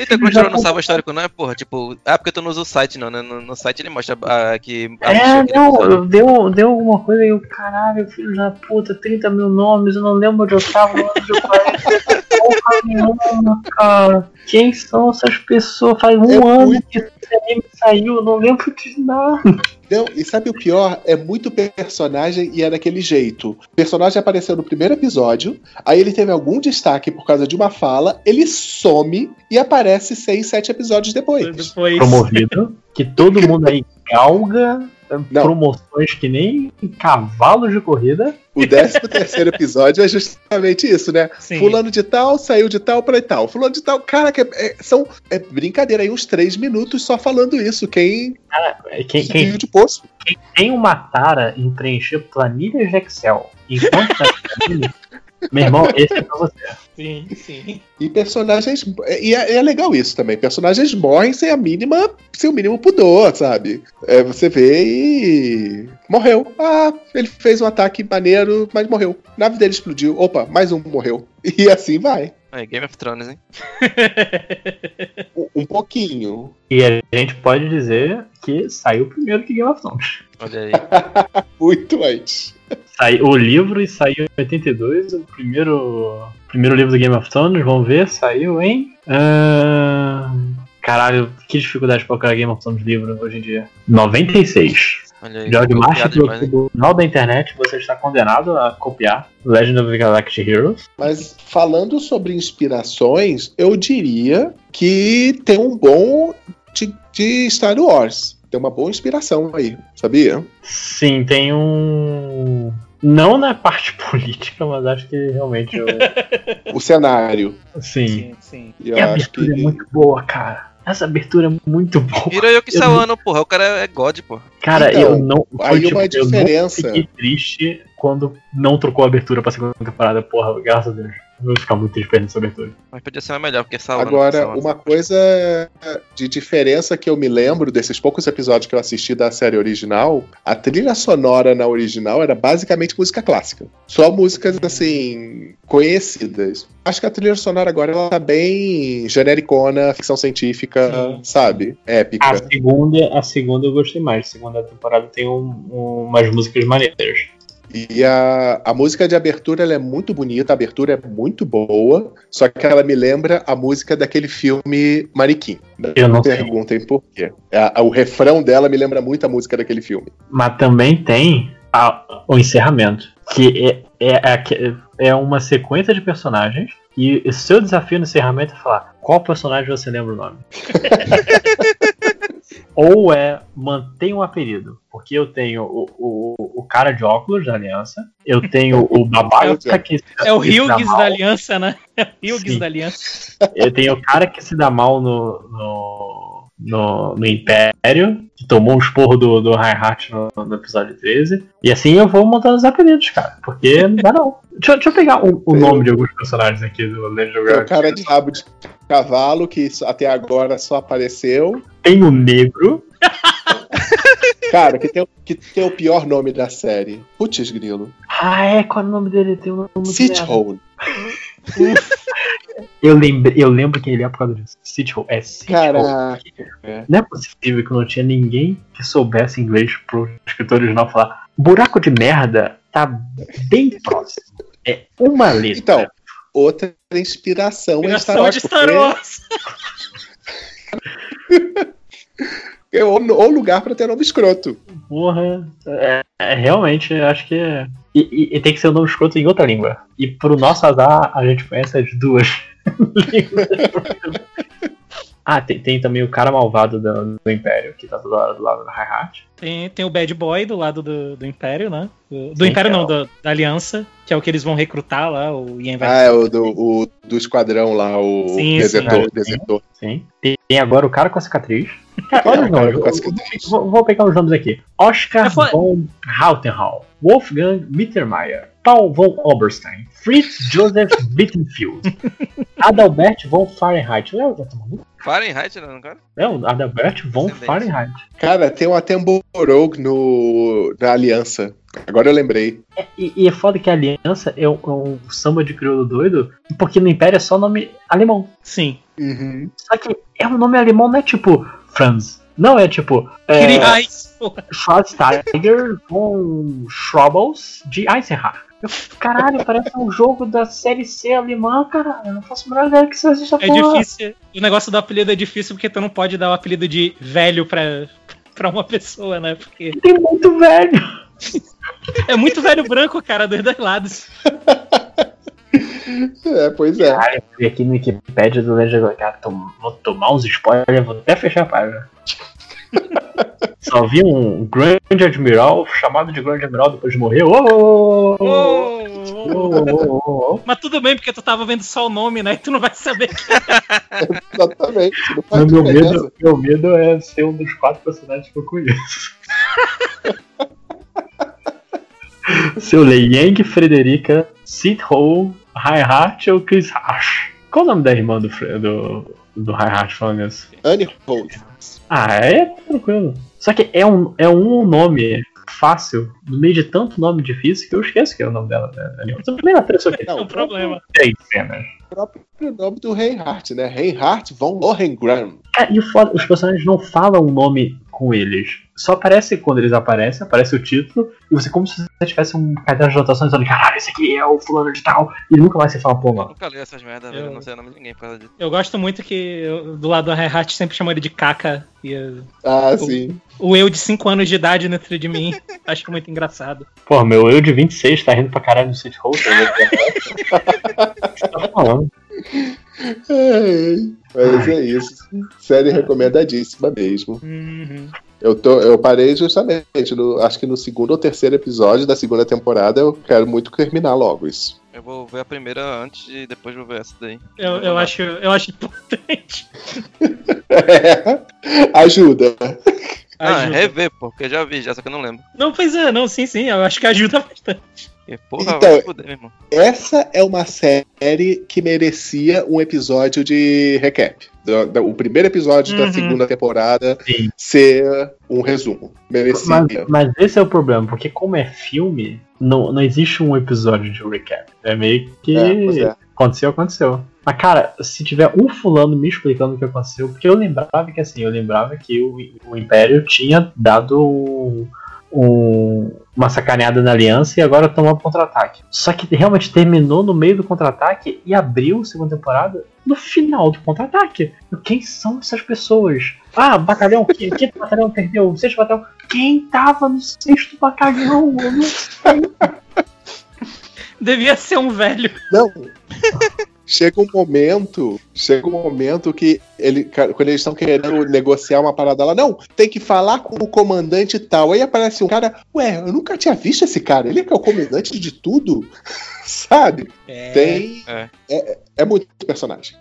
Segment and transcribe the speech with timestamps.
[0.00, 1.54] Então, Crunchyroll não sabe o histórico, não é, porra?
[1.54, 3.20] Tipo, ah, porque tu não usa o site, não, né?
[3.20, 4.96] No, no site ele mostra ah, que.
[5.02, 9.50] assistiu É, não, deu, deu alguma coisa e eu, caralho, filho da puta, 30 mil
[9.50, 12.21] nomes, eu não lembro onde eu tava, não onde eu parei.
[12.42, 14.30] Porra nenhuma, cara.
[14.46, 16.00] Quem são essas pessoas?
[16.00, 19.40] Faz um É ano muito- que esse anime saiu, não lembro de nada.
[19.90, 21.00] Não, e sabe o pior?
[21.04, 23.50] É muito personagem e é daquele jeito.
[23.50, 27.70] O personagem apareceu no primeiro episódio, aí ele teve algum destaque por causa de uma
[27.70, 31.44] fala, ele some e aparece seis, sete episódios depois.
[31.54, 31.96] Depois.
[31.98, 34.82] Promovido, que todo mundo aí galga
[35.30, 35.42] Não.
[35.42, 38.34] promoções que nem cavalos de corrida.
[38.54, 41.30] O 13 terceiro episódio é justamente isso, né?
[41.38, 41.58] Sim.
[41.58, 43.48] Fulano de tal saiu de tal pra tal.
[43.48, 43.98] Fulano de tal.
[44.00, 45.06] Cara, que é- é- são.
[45.30, 47.88] É brincadeira aí, uns três minutos só falando isso.
[47.88, 48.34] Quem.
[48.90, 50.02] Eh, Quem, quem Quem de poço.
[50.54, 54.24] tem uma tara em preencher planilhas de Excel enquanto tá
[55.50, 56.52] Meu irmão, esse é pra você.
[56.94, 57.80] Sim, sim.
[57.98, 58.84] E personagens.
[59.20, 60.36] E é, é legal isso também.
[60.36, 62.10] Personagens morrem sem a mínima.
[62.32, 63.82] sem o mínimo pudor, sabe?
[64.06, 65.88] É, você vê e.
[66.08, 66.46] Morreu.
[66.58, 69.16] Ah, ele fez um ataque maneiro, mas morreu.
[69.26, 70.18] A nave dele explodiu.
[70.20, 71.26] Opa, mais um morreu.
[71.58, 72.32] E assim vai.
[72.52, 73.38] Aí, Game of Thrones, hein?
[75.36, 76.54] Um- Um pouquinho.
[76.70, 80.20] E a gente pode dizer que saiu primeiro que Game of Thrones.
[80.40, 80.72] Olha aí.
[81.60, 82.54] Muito antes.
[83.02, 87.28] Saiu o livro e saiu em 82, o primeiro, o primeiro livro do Game of
[87.28, 88.94] Thrones, vamos ver, saiu em.
[89.08, 90.32] ah,
[90.80, 93.68] caralho, que dificuldade pra colocar Game of Thrones livro hoje em dia.
[93.88, 95.02] 96.
[95.20, 95.50] Olha aí.
[95.50, 100.46] George Martin do final da internet, você está condenado a copiar Legend of the Galactic
[100.46, 100.88] Heroes.
[100.96, 106.32] Mas falando sobre inspirações, eu diria que tem um bom
[106.72, 108.38] de, de Star Wars.
[108.48, 110.44] Tem uma boa inspiração aí, sabia?
[110.62, 112.72] Sim, tem um.
[113.02, 115.76] Não na parte política, mas acho que realmente.
[115.76, 115.86] Eu...
[116.72, 117.54] O cenário.
[117.80, 118.06] Sim.
[118.06, 118.74] Sim, sim.
[118.80, 119.40] E eu E a acho que.
[119.40, 120.70] abertura é muito boa, cara.
[120.84, 122.24] Essa abertura é muito boa.
[122.32, 123.40] Hiroyuki Eu Sawano, porra.
[123.40, 124.42] O cara é God, porra.
[124.62, 125.46] Cara, Então, eu não.
[125.60, 126.82] aí foi, tipo, uma Eu diferença.
[126.82, 130.20] não fiquei triste quando não trocou a abertura pra segunda temporada.
[130.22, 131.12] Porra, graças a Deus.
[131.42, 132.70] Eu vou ficar muito perdendo essa abertura.
[132.90, 134.08] Mas podia ser uma melhor, porque Sawano...
[134.08, 135.68] Agora, uma coisa
[136.14, 140.24] de diferença que eu me lembro desses poucos episódios que eu assisti da série original,
[140.44, 143.66] a trilha sonora na original era basicamente música clássica.
[143.88, 146.68] Só músicas, assim, conhecidas.
[146.84, 151.20] Acho que a trilha sonora agora ela tá bem genericona, ficção científica, Sim.
[151.22, 151.76] sabe?
[151.86, 152.26] Épica.
[152.26, 154.26] A segunda, a segunda eu gostei mais.
[154.26, 157.31] A segunda temporada tem um- um- umas músicas maneiras.
[157.74, 162.12] E a, a música de abertura ela é muito bonita, a abertura é muito boa,
[162.30, 165.58] só que ela me lembra a música daquele filme Mariquim.
[165.96, 166.36] Eu não sei.
[166.36, 167.32] Perguntem por quê.
[167.52, 170.08] A- a- o refrão dela me lembra muito a música daquele filme.
[170.30, 173.08] Mas também tem a- o encerramento.
[173.32, 174.74] Que é, é, é,
[175.08, 176.70] é uma sequência de personagens.
[176.96, 180.36] E o seu desafio no encerramento é falar qual personagem você lembra o nome.
[182.74, 184.78] Ou é manter um apelido.
[184.90, 188.02] Porque eu tenho o, o, o cara de óculos da aliança.
[188.26, 189.98] Eu tenho o babaca que.
[190.24, 191.76] É o que se dá Hughes da Aliança, né?
[191.96, 192.02] É
[192.32, 193.36] o Hughes da Aliança.
[193.54, 198.74] Eu tenho o cara que se dá mal no, no, no, no Império, que tomou
[198.74, 201.44] um esporro do, do Reinhardt no, no episódio 13.
[201.62, 203.36] E assim eu vou montando os apelidos, cara.
[203.42, 204.36] Porque não dá não.
[204.52, 207.38] Deixa, eu- deixa eu pegar o, o Eu- nome de alguns personagens aqui do Legend
[207.38, 208.44] of Tem o cara de rabo de
[208.88, 211.62] cavalo, que até agora só apareceu.
[211.82, 212.84] Tem o negro.
[214.50, 217.02] Cara, que tem, o- que tem o pior nome da série.
[217.18, 217.92] Putz, grilo.
[218.08, 219.36] Ah, é, qual é o nome dele?
[219.36, 219.86] Tem um nome.
[219.86, 220.60] Sithole.
[222.82, 224.56] Eu, lembre, eu lembro quem ele é por causa disso.
[224.62, 225.06] Sithole.
[225.08, 225.56] É Sithole.
[225.82, 226.84] Caraca.
[226.88, 231.80] Não é possível que não tinha ninguém que soubesse inglês pro escritor original falar buraco
[231.80, 232.86] de merda tá
[233.48, 234.26] bem próximo.
[234.66, 235.58] É uma letra.
[235.58, 235.86] Então,
[236.34, 238.34] outra inspiração é Star Inspiração Wars.
[238.34, 239.20] de Star porque Wars.
[242.72, 244.56] É o, o lugar pra ter nome escroto.
[244.88, 247.34] Porra, é, é, realmente, acho que.
[247.34, 248.00] é- E,
[248.32, 249.76] e- e tem que ser um nome escroto em outra língua.
[249.98, 252.26] E pro nosso azar, a gente conhece as duas
[253.12, 253.48] línguas.
[255.24, 258.42] Ah, tem, tem também o cara malvado do, do Império, que tá do lado, do
[258.42, 259.24] lado da Hi-Hat.
[259.36, 261.88] Tem, tem o Bad Boy do lado do, do Império, né?
[262.10, 264.54] Do, do Sim, Império é não, do- da Aliança, que é o que eles vão
[264.54, 265.88] recrutar lá, o Ian vai.
[265.88, 269.02] Ah, é o do, o do esquadrão lá, o Sim, desertor.
[269.04, 269.08] sim.
[269.12, 269.62] desertor.
[269.74, 270.06] Sim.
[270.20, 271.70] Tem, tem agora o cara com a cicatriz.
[272.08, 273.04] Cara, É, olha o os nomes.
[273.44, 273.50] eu-.
[273.50, 274.60] Vou, vou pegar os nomes aqui.
[274.78, 281.80] Oscar É, foi- von Rautenhall, Wolfgang Mittermeier, Paul von Oberstein, Fritz Joseph Wittenfield,
[282.62, 284.14] Adalbert von Fahrenheit.
[284.14, 284.84] Lembra dessa maluca?
[285.02, 285.98] Fahrenheit, não, cara?
[286.16, 287.46] É, o Adalbert von Excelente.
[287.46, 287.92] Fahrenheit.
[288.18, 291.54] Cara, tem um Atemborogue no na Aliança.
[291.86, 292.60] Agora eu lembrei.
[292.98, 296.32] E, e é foda que a Aliança é um, é um samba de crioulo doido,
[296.58, 298.28] porque no Império é só nome alemão.
[298.42, 298.78] Sim.
[298.98, 299.50] Uhum.
[299.56, 302.20] Só que é um nome alemão, não é tipo Franz.
[302.36, 303.10] Não é tipo.
[303.28, 303.42] É.
[304.52, 308.51] Schwarzenegger von Schrobbels de Eisenhower.
[308.62, 308.68] Eu,
[308.98, 312.00] caralho, parece um jogo da série C alemã, cara.
[312.04, 314.14] Eu não faço a menor ideia que isso existe É difícil.
[314.34, 317.44] O negócio do apelido é difícil porque tu não pode dar o apelido de velho
[317.44, 317.88] pra,
[318.34, 319.34] pra uma pessoa, né?
[319.34, 321.02] Porque Tem muito velho.
[322.06, 324.06] é muito velho branco, cara, dos dois lados.
[326.24, 326.90] É, pois é.
[326.90, 328.96] Caralho, eu fui aqui no Wikipedia do Legend of
[329.60, 331.88] vou tomar uns spoilers, vou até fechar a página.
[333.60, 337.22] Só vi um grande admiral chamado de grande admiral depois de morrer.
[337.22, 338.82] Oh, oh,
[340.44, 342.34] Mas tudo bem, porque tu tava vendo só o nome, né?
[342.34, 343.08] E tu não vai saber.
[344.34, 344.96] Exatamente.
[345.30, 349.16] Mas meu medo, meu medo é ser um dos quatro personagens que eu conheço.
[352.58, 357.30] Seu Yang, Frederica, Sithole, Reinhardt ou Chris Hash?
[357.50, 360.50] Qual o nome da irmã do, do, do Reinhardt falando isso?
[360.64, 361.36] Annie Holt.
[361.94, 363.12] Ah, é tranquilo.
[363.38, 367.76] Só que é um, é um nome fácil, no meio de tanto nome difícil, que
[367.76, 368.72] eu esqueço que é o nome dela.
[368.74, 369.14] Né?
[369.20, 370.06] Essa primeira atriz aqui.
[370.06, 370.80] Não, É um problema.
[370.94, 371.62] Três cenas.
[371.90, 372.24] O próprio
[372.56, 373.66] nome do Reinhardt, né?
[373.66, 375.38] Reinhardt von Lohengrin.
[375.52, 378.58] Cara, e o foda, os personagens não falam o nome com eles.
[378.76, 382.52] Só aparece quando eles aparecem, aparece o título, e você como se você tivesse um
[382.54, 385.70] caderno de anotações falando, caralho, esse aqui é o fulano de tal, e nunca mais
[385.70, 386.28] você fala, pô, Eu mano.
[386.30, 387.12] nunca li essas merdas.
[387.14, 388.32] Eu- Eu não sei o nome de ninguém por causa disso.
[388.38, 391.64] Eu gosto muito que eu- do lado do Reinhardt sempre chamam ele de Caca.
[391.84, 391.94] E
[392.44, 393.20] Ah, sim.
[393.38, 395.32] o eu de 5 anos de idade dentro de mim
[395.66, 396.66] acho muito engraçado.
[396.86, 399.12] Pô, meu eu de 26 tá rindo pra caralho no City Hall.
[400.30, 401.88] tá falando.
[404.14, 405.04] Mas é isso.
[405.38, 407.20] Série recomendadíssima mesmo.
[407.22, 407.88] Uhum.
[408.20, 412.24] Eu, tô, eu parei justamente, no, acho que no segundo ou terceiro episódio da segunda
[412.24, 412.80] temporada.
[412.80, 414.60] Eu quero muito terminar logo isso.
[414.72, 417.18] Eu vou ver a primeira antes e depois vou ver essa daí.
[417.36, 419.46] Eu, eu, acho, eu acho importante.
[421.74, 422.36] Ajuda.
[423.18, 423.56] Ah, Ajuda.
[423.56, 425.22] rever, pô, porque eu já vi, já, só que eu não lembro.
[425.36, 427.91] Não, pois é, não, sim, sim, eu acho que ajuda bastante.
[428.06, 429.18] E, porra, Então- fuder.
[429.50, 434.26] Essa é uma série que merecia um episódio de recap.
[434.44, 435.92] Do- do- o primeiro episódio da Uhum.
[435.92, 437.28] segunda temporada Sim.
[437.36, 438.92] ser um resumo.
[439.08, 439.46] Merecia.
[439.60, 443.92] Mas, mas esse é o problema, porque como é filme, não, não existe um episódio
[443.92, 444.50] de recap.
[444.64, 445.36] É meio que.
[445.36, 445.96] É, é.
[446.14, 447.00] Aconteceu, aconteceu.
[447.24, 451.00] Mas, cara, se tiver um fulano me explicando o que aconteceu, porque eu lembrava que
[451.00, 452.16] assim, eu lembrava que o,
[452.50, 454.66] o Império tinha dado
[455.12, 458.62] um- um- uma sacaneada na aliança e agora tomou um contra-ataque.
[458.70, 463.50] Só que realmente terminou no meio do contra-ataque e abriu a segunda temporada no final
[463.50, 464.32] do contra-ataque.
[464.64, 466.14] Quem são essas pessoas?
[466.36, 468.84] Ah, batalhão, que, quinto batalhão perdeu, sexto batalhão.
[469.08, 471.34] Quem tava no sexto batalhão?
[471.40, 472.22] Eu não sei.
[474.00, 475.10] Devia ser um velho.
[475.30, 475.50] Não.
[476.72, 482.02] Chega um momento, chega um momento que ele, quando eles estão querendo negociar uma parada
[482.02, 484.52] lá, não, tem que falar com o comandante tal.
[484.52, 487.36] Aí aparece um cara, ué, eu nunca tinha visto esse cara, ele é que é
[487.36, 488.66] o comandante de tudo,
[489.22, 489.90] sabe?
[490.06, 490.82] Tem.
[490.86, 491.10] É.
[491.28, 492.74] É, é muito personagem.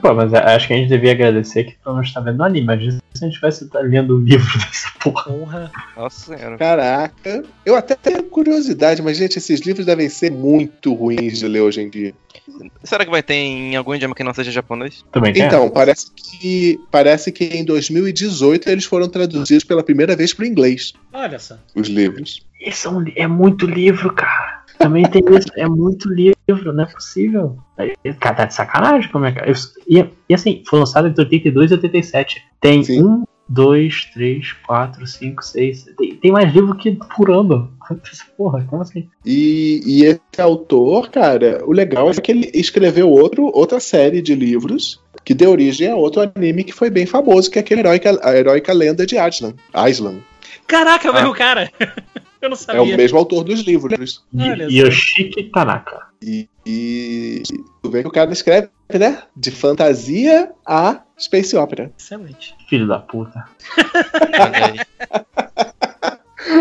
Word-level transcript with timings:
Pô, 0.00 0.14
mas 0.14 0.32
acho 0.32 0.66
que 0.66 0.72
a 0.72 0.76
gente 0.76 0.88
devia 0.88 1.12
agradecer 1.12 1.64
que 1.64 1.74
pelo 1.82 1.96
menos 1.96 2.12
tá 2.12 2.20
vendo 2.20 2.42
anime. 2.42 2.64
Imagina 2.64 2.98
se 3.14 3.24
a 3.24 3.28
gente 3.28 3.34
tivesse 3.34 3.68
lendo 3.74 4.16
o 4.16 4.18
livro 4.18 4.46
dessa 4.58 4.90
porra. 4.98 5.24
Porra. 5.24 5.72
Nossa 5.96 6.36
senhora. 6.36 6.56
Caraca, 6.56 7.44
eu 7.64 7.76
até 7.76 7.94
tenho 7.94 8.22
curiosidade, 8.24 9.02
mas 9.02 9.16
gente, 9.16 9.38
esses 9.38 9.60
livros 9.60 9.86
devem 9.86 10.08
ser 10.08 10.30
muito 10.30 10.94
ruins 10.94 11.38
de 11.38 11.46
ler 11.46 11.60
hoje 11.60 11.82
em 11.82 11.90
dia. 11.90 12.14
Será 12.82 13.04
que 13.04 13.10
vai 13.10 13.22
ter 13.22 13.34
em 13.34 13.76
algum 13.76 13.94
idioma 13.94 14.14
que 14.14 14.24
não 14.24 14.34
seja 14.34 14.50
japonês? 14.50 15.04
Também 15.12 15.32
tem. 15.32 15.44
Então, 15.44 15.68
parece 15.70 16.10
que 16.10 16.80
parece 16.90 17.30
que 17.30 17.44
em 17.44 17.64
2018 17.64 18.68
eles 18.68 18.84
foram 18.84 19.08
traduzidos 19.08 19.64
pela 19.64 19.82
primeira 19.82 20.16
vez 20.16 20.32
para 20.32 20.44
o 20.44 20.46
inglês, 20.46 20.92
Olha 21.12 21.38
só. 21.38 21.56
os 21.74 21.88
livros. 21.88 22.42
Isso 22.60 22.88
é, 22.88 22.90
um 22.90 23.04
é 23.16 23.26
muito 23.26 23.66
livro, 23.66 24.12
cara. 24.12 24.61
Também 24.78 25.04
tem 25.08 25.22
isso. 25.36 25.48
É 25.56 25.68
muito 25.68 26.08
livro, 26.12 26.72
não 26.72 26.84
é 26.84 26.86
possível. 26.86 27.56
Cara, 28.20 28.34
tá 28.36 28.44
de 28.46 28.54
sacanagem 28.54 29.10
como 29.10 29.24
é 29.26 29.32
que. 29.32 29.38
eu- 29.50 29.54
E, 29.88 30.04
e 30.28 30.34
assim, 30.34 30.62
foi 30.66 30.78
lançado 30.78 31.08
entre 31.08 31.22
82 31.22 31.70
e 31.70 31.74
87. 31.74 32.42
Tem 32.60 32.82
Sim. 32.82 33.02
um, 33.04 33.24
dois, 33.48 34.06
três, 34.14 34.52
quatro, 34.66 35.06
cinco, 35.06 35.44
seis. 35.44 35.84
Tem, 35.98 36.14
tem 36.16 36.32
mais 36.32 36.52
livro 36.52 36.76
que 36.76 36.92
por 37.16 37.30
ano. 37.30 37.72
Porra, 38.36 38.64
como 38.68 38.82
assim? 38.82 39.08
E, 39.24 39.80
e 39.84 40.04
esse 40.04 40.40
autor, 40.40 41.10
cara, 41.10 41.62
o 41.66 41.72
legal 41.72 42.10
é 42.10 42.14
que 42.14 42.32
ele 42.32 42.50
escreveu 42.54 43.10
outro, 43.10 43.50
outra 43.54 43.78
série 43.80 44.22
de 44.22 44.34
livros 44.34 45.00
que 45.24 45.34
deu 45.34 45.50
origem 45.50 45.88
a 45.90 45.94
outro 45.94 46.20
anime 46.34 46.64
que 46.64 46.72
foi 46.72 46.90
bem 46.90 47.06
famoso, 47.06 47.48
que 47.50 47.58
é 47.58 47.60
aquele 47.62 47.80
heróica, 47.80 48.18
a 48.22 48.34
heróica 48.36 48.72
lenda 48.72 49.06
de 49.06 49.16
Aslan. 49.18 49.54
Aslan. 49.72 50.16
Caraca, 50.66 51.06
é 51.06 51.10
o 51.10 51.14
mesmo 51.14 51.34
cara. 51.34 51.70
Eu 52.42 52.48
não 52.50 52.56
É 52.56 52.58
sabia. 52.58 52.82
o 52.82 52.96
mesmo 52.96 53.18
autor 53.18 53.44
dos 53.44 53.60
livros. 53.60 54.24
Olha 54.36 54.64
Y- 54.64 54.80
só. 54.82 54.86
Yoshiki 54.86 55.44
Tanaka. 55.44 56.06
E, 56.20 56.48
e 56.66 57.42
tu 57.82 57.90
vê 57.90 58.02
que 58.02 58.08
o 58.08 58.12
cara 58.12 58.32
escreve, 58.32 58.68
né? 58.92 59.22
De 59.36 59.50
fantasia 59.50 60.50
a 60.66 61.00
space 61.18 61.56
opera. 61.56 61.90
Excelente. 61.98 62.54
Filho 62.68 62.86
da 62.88 62.98
puta. 62.98 63.44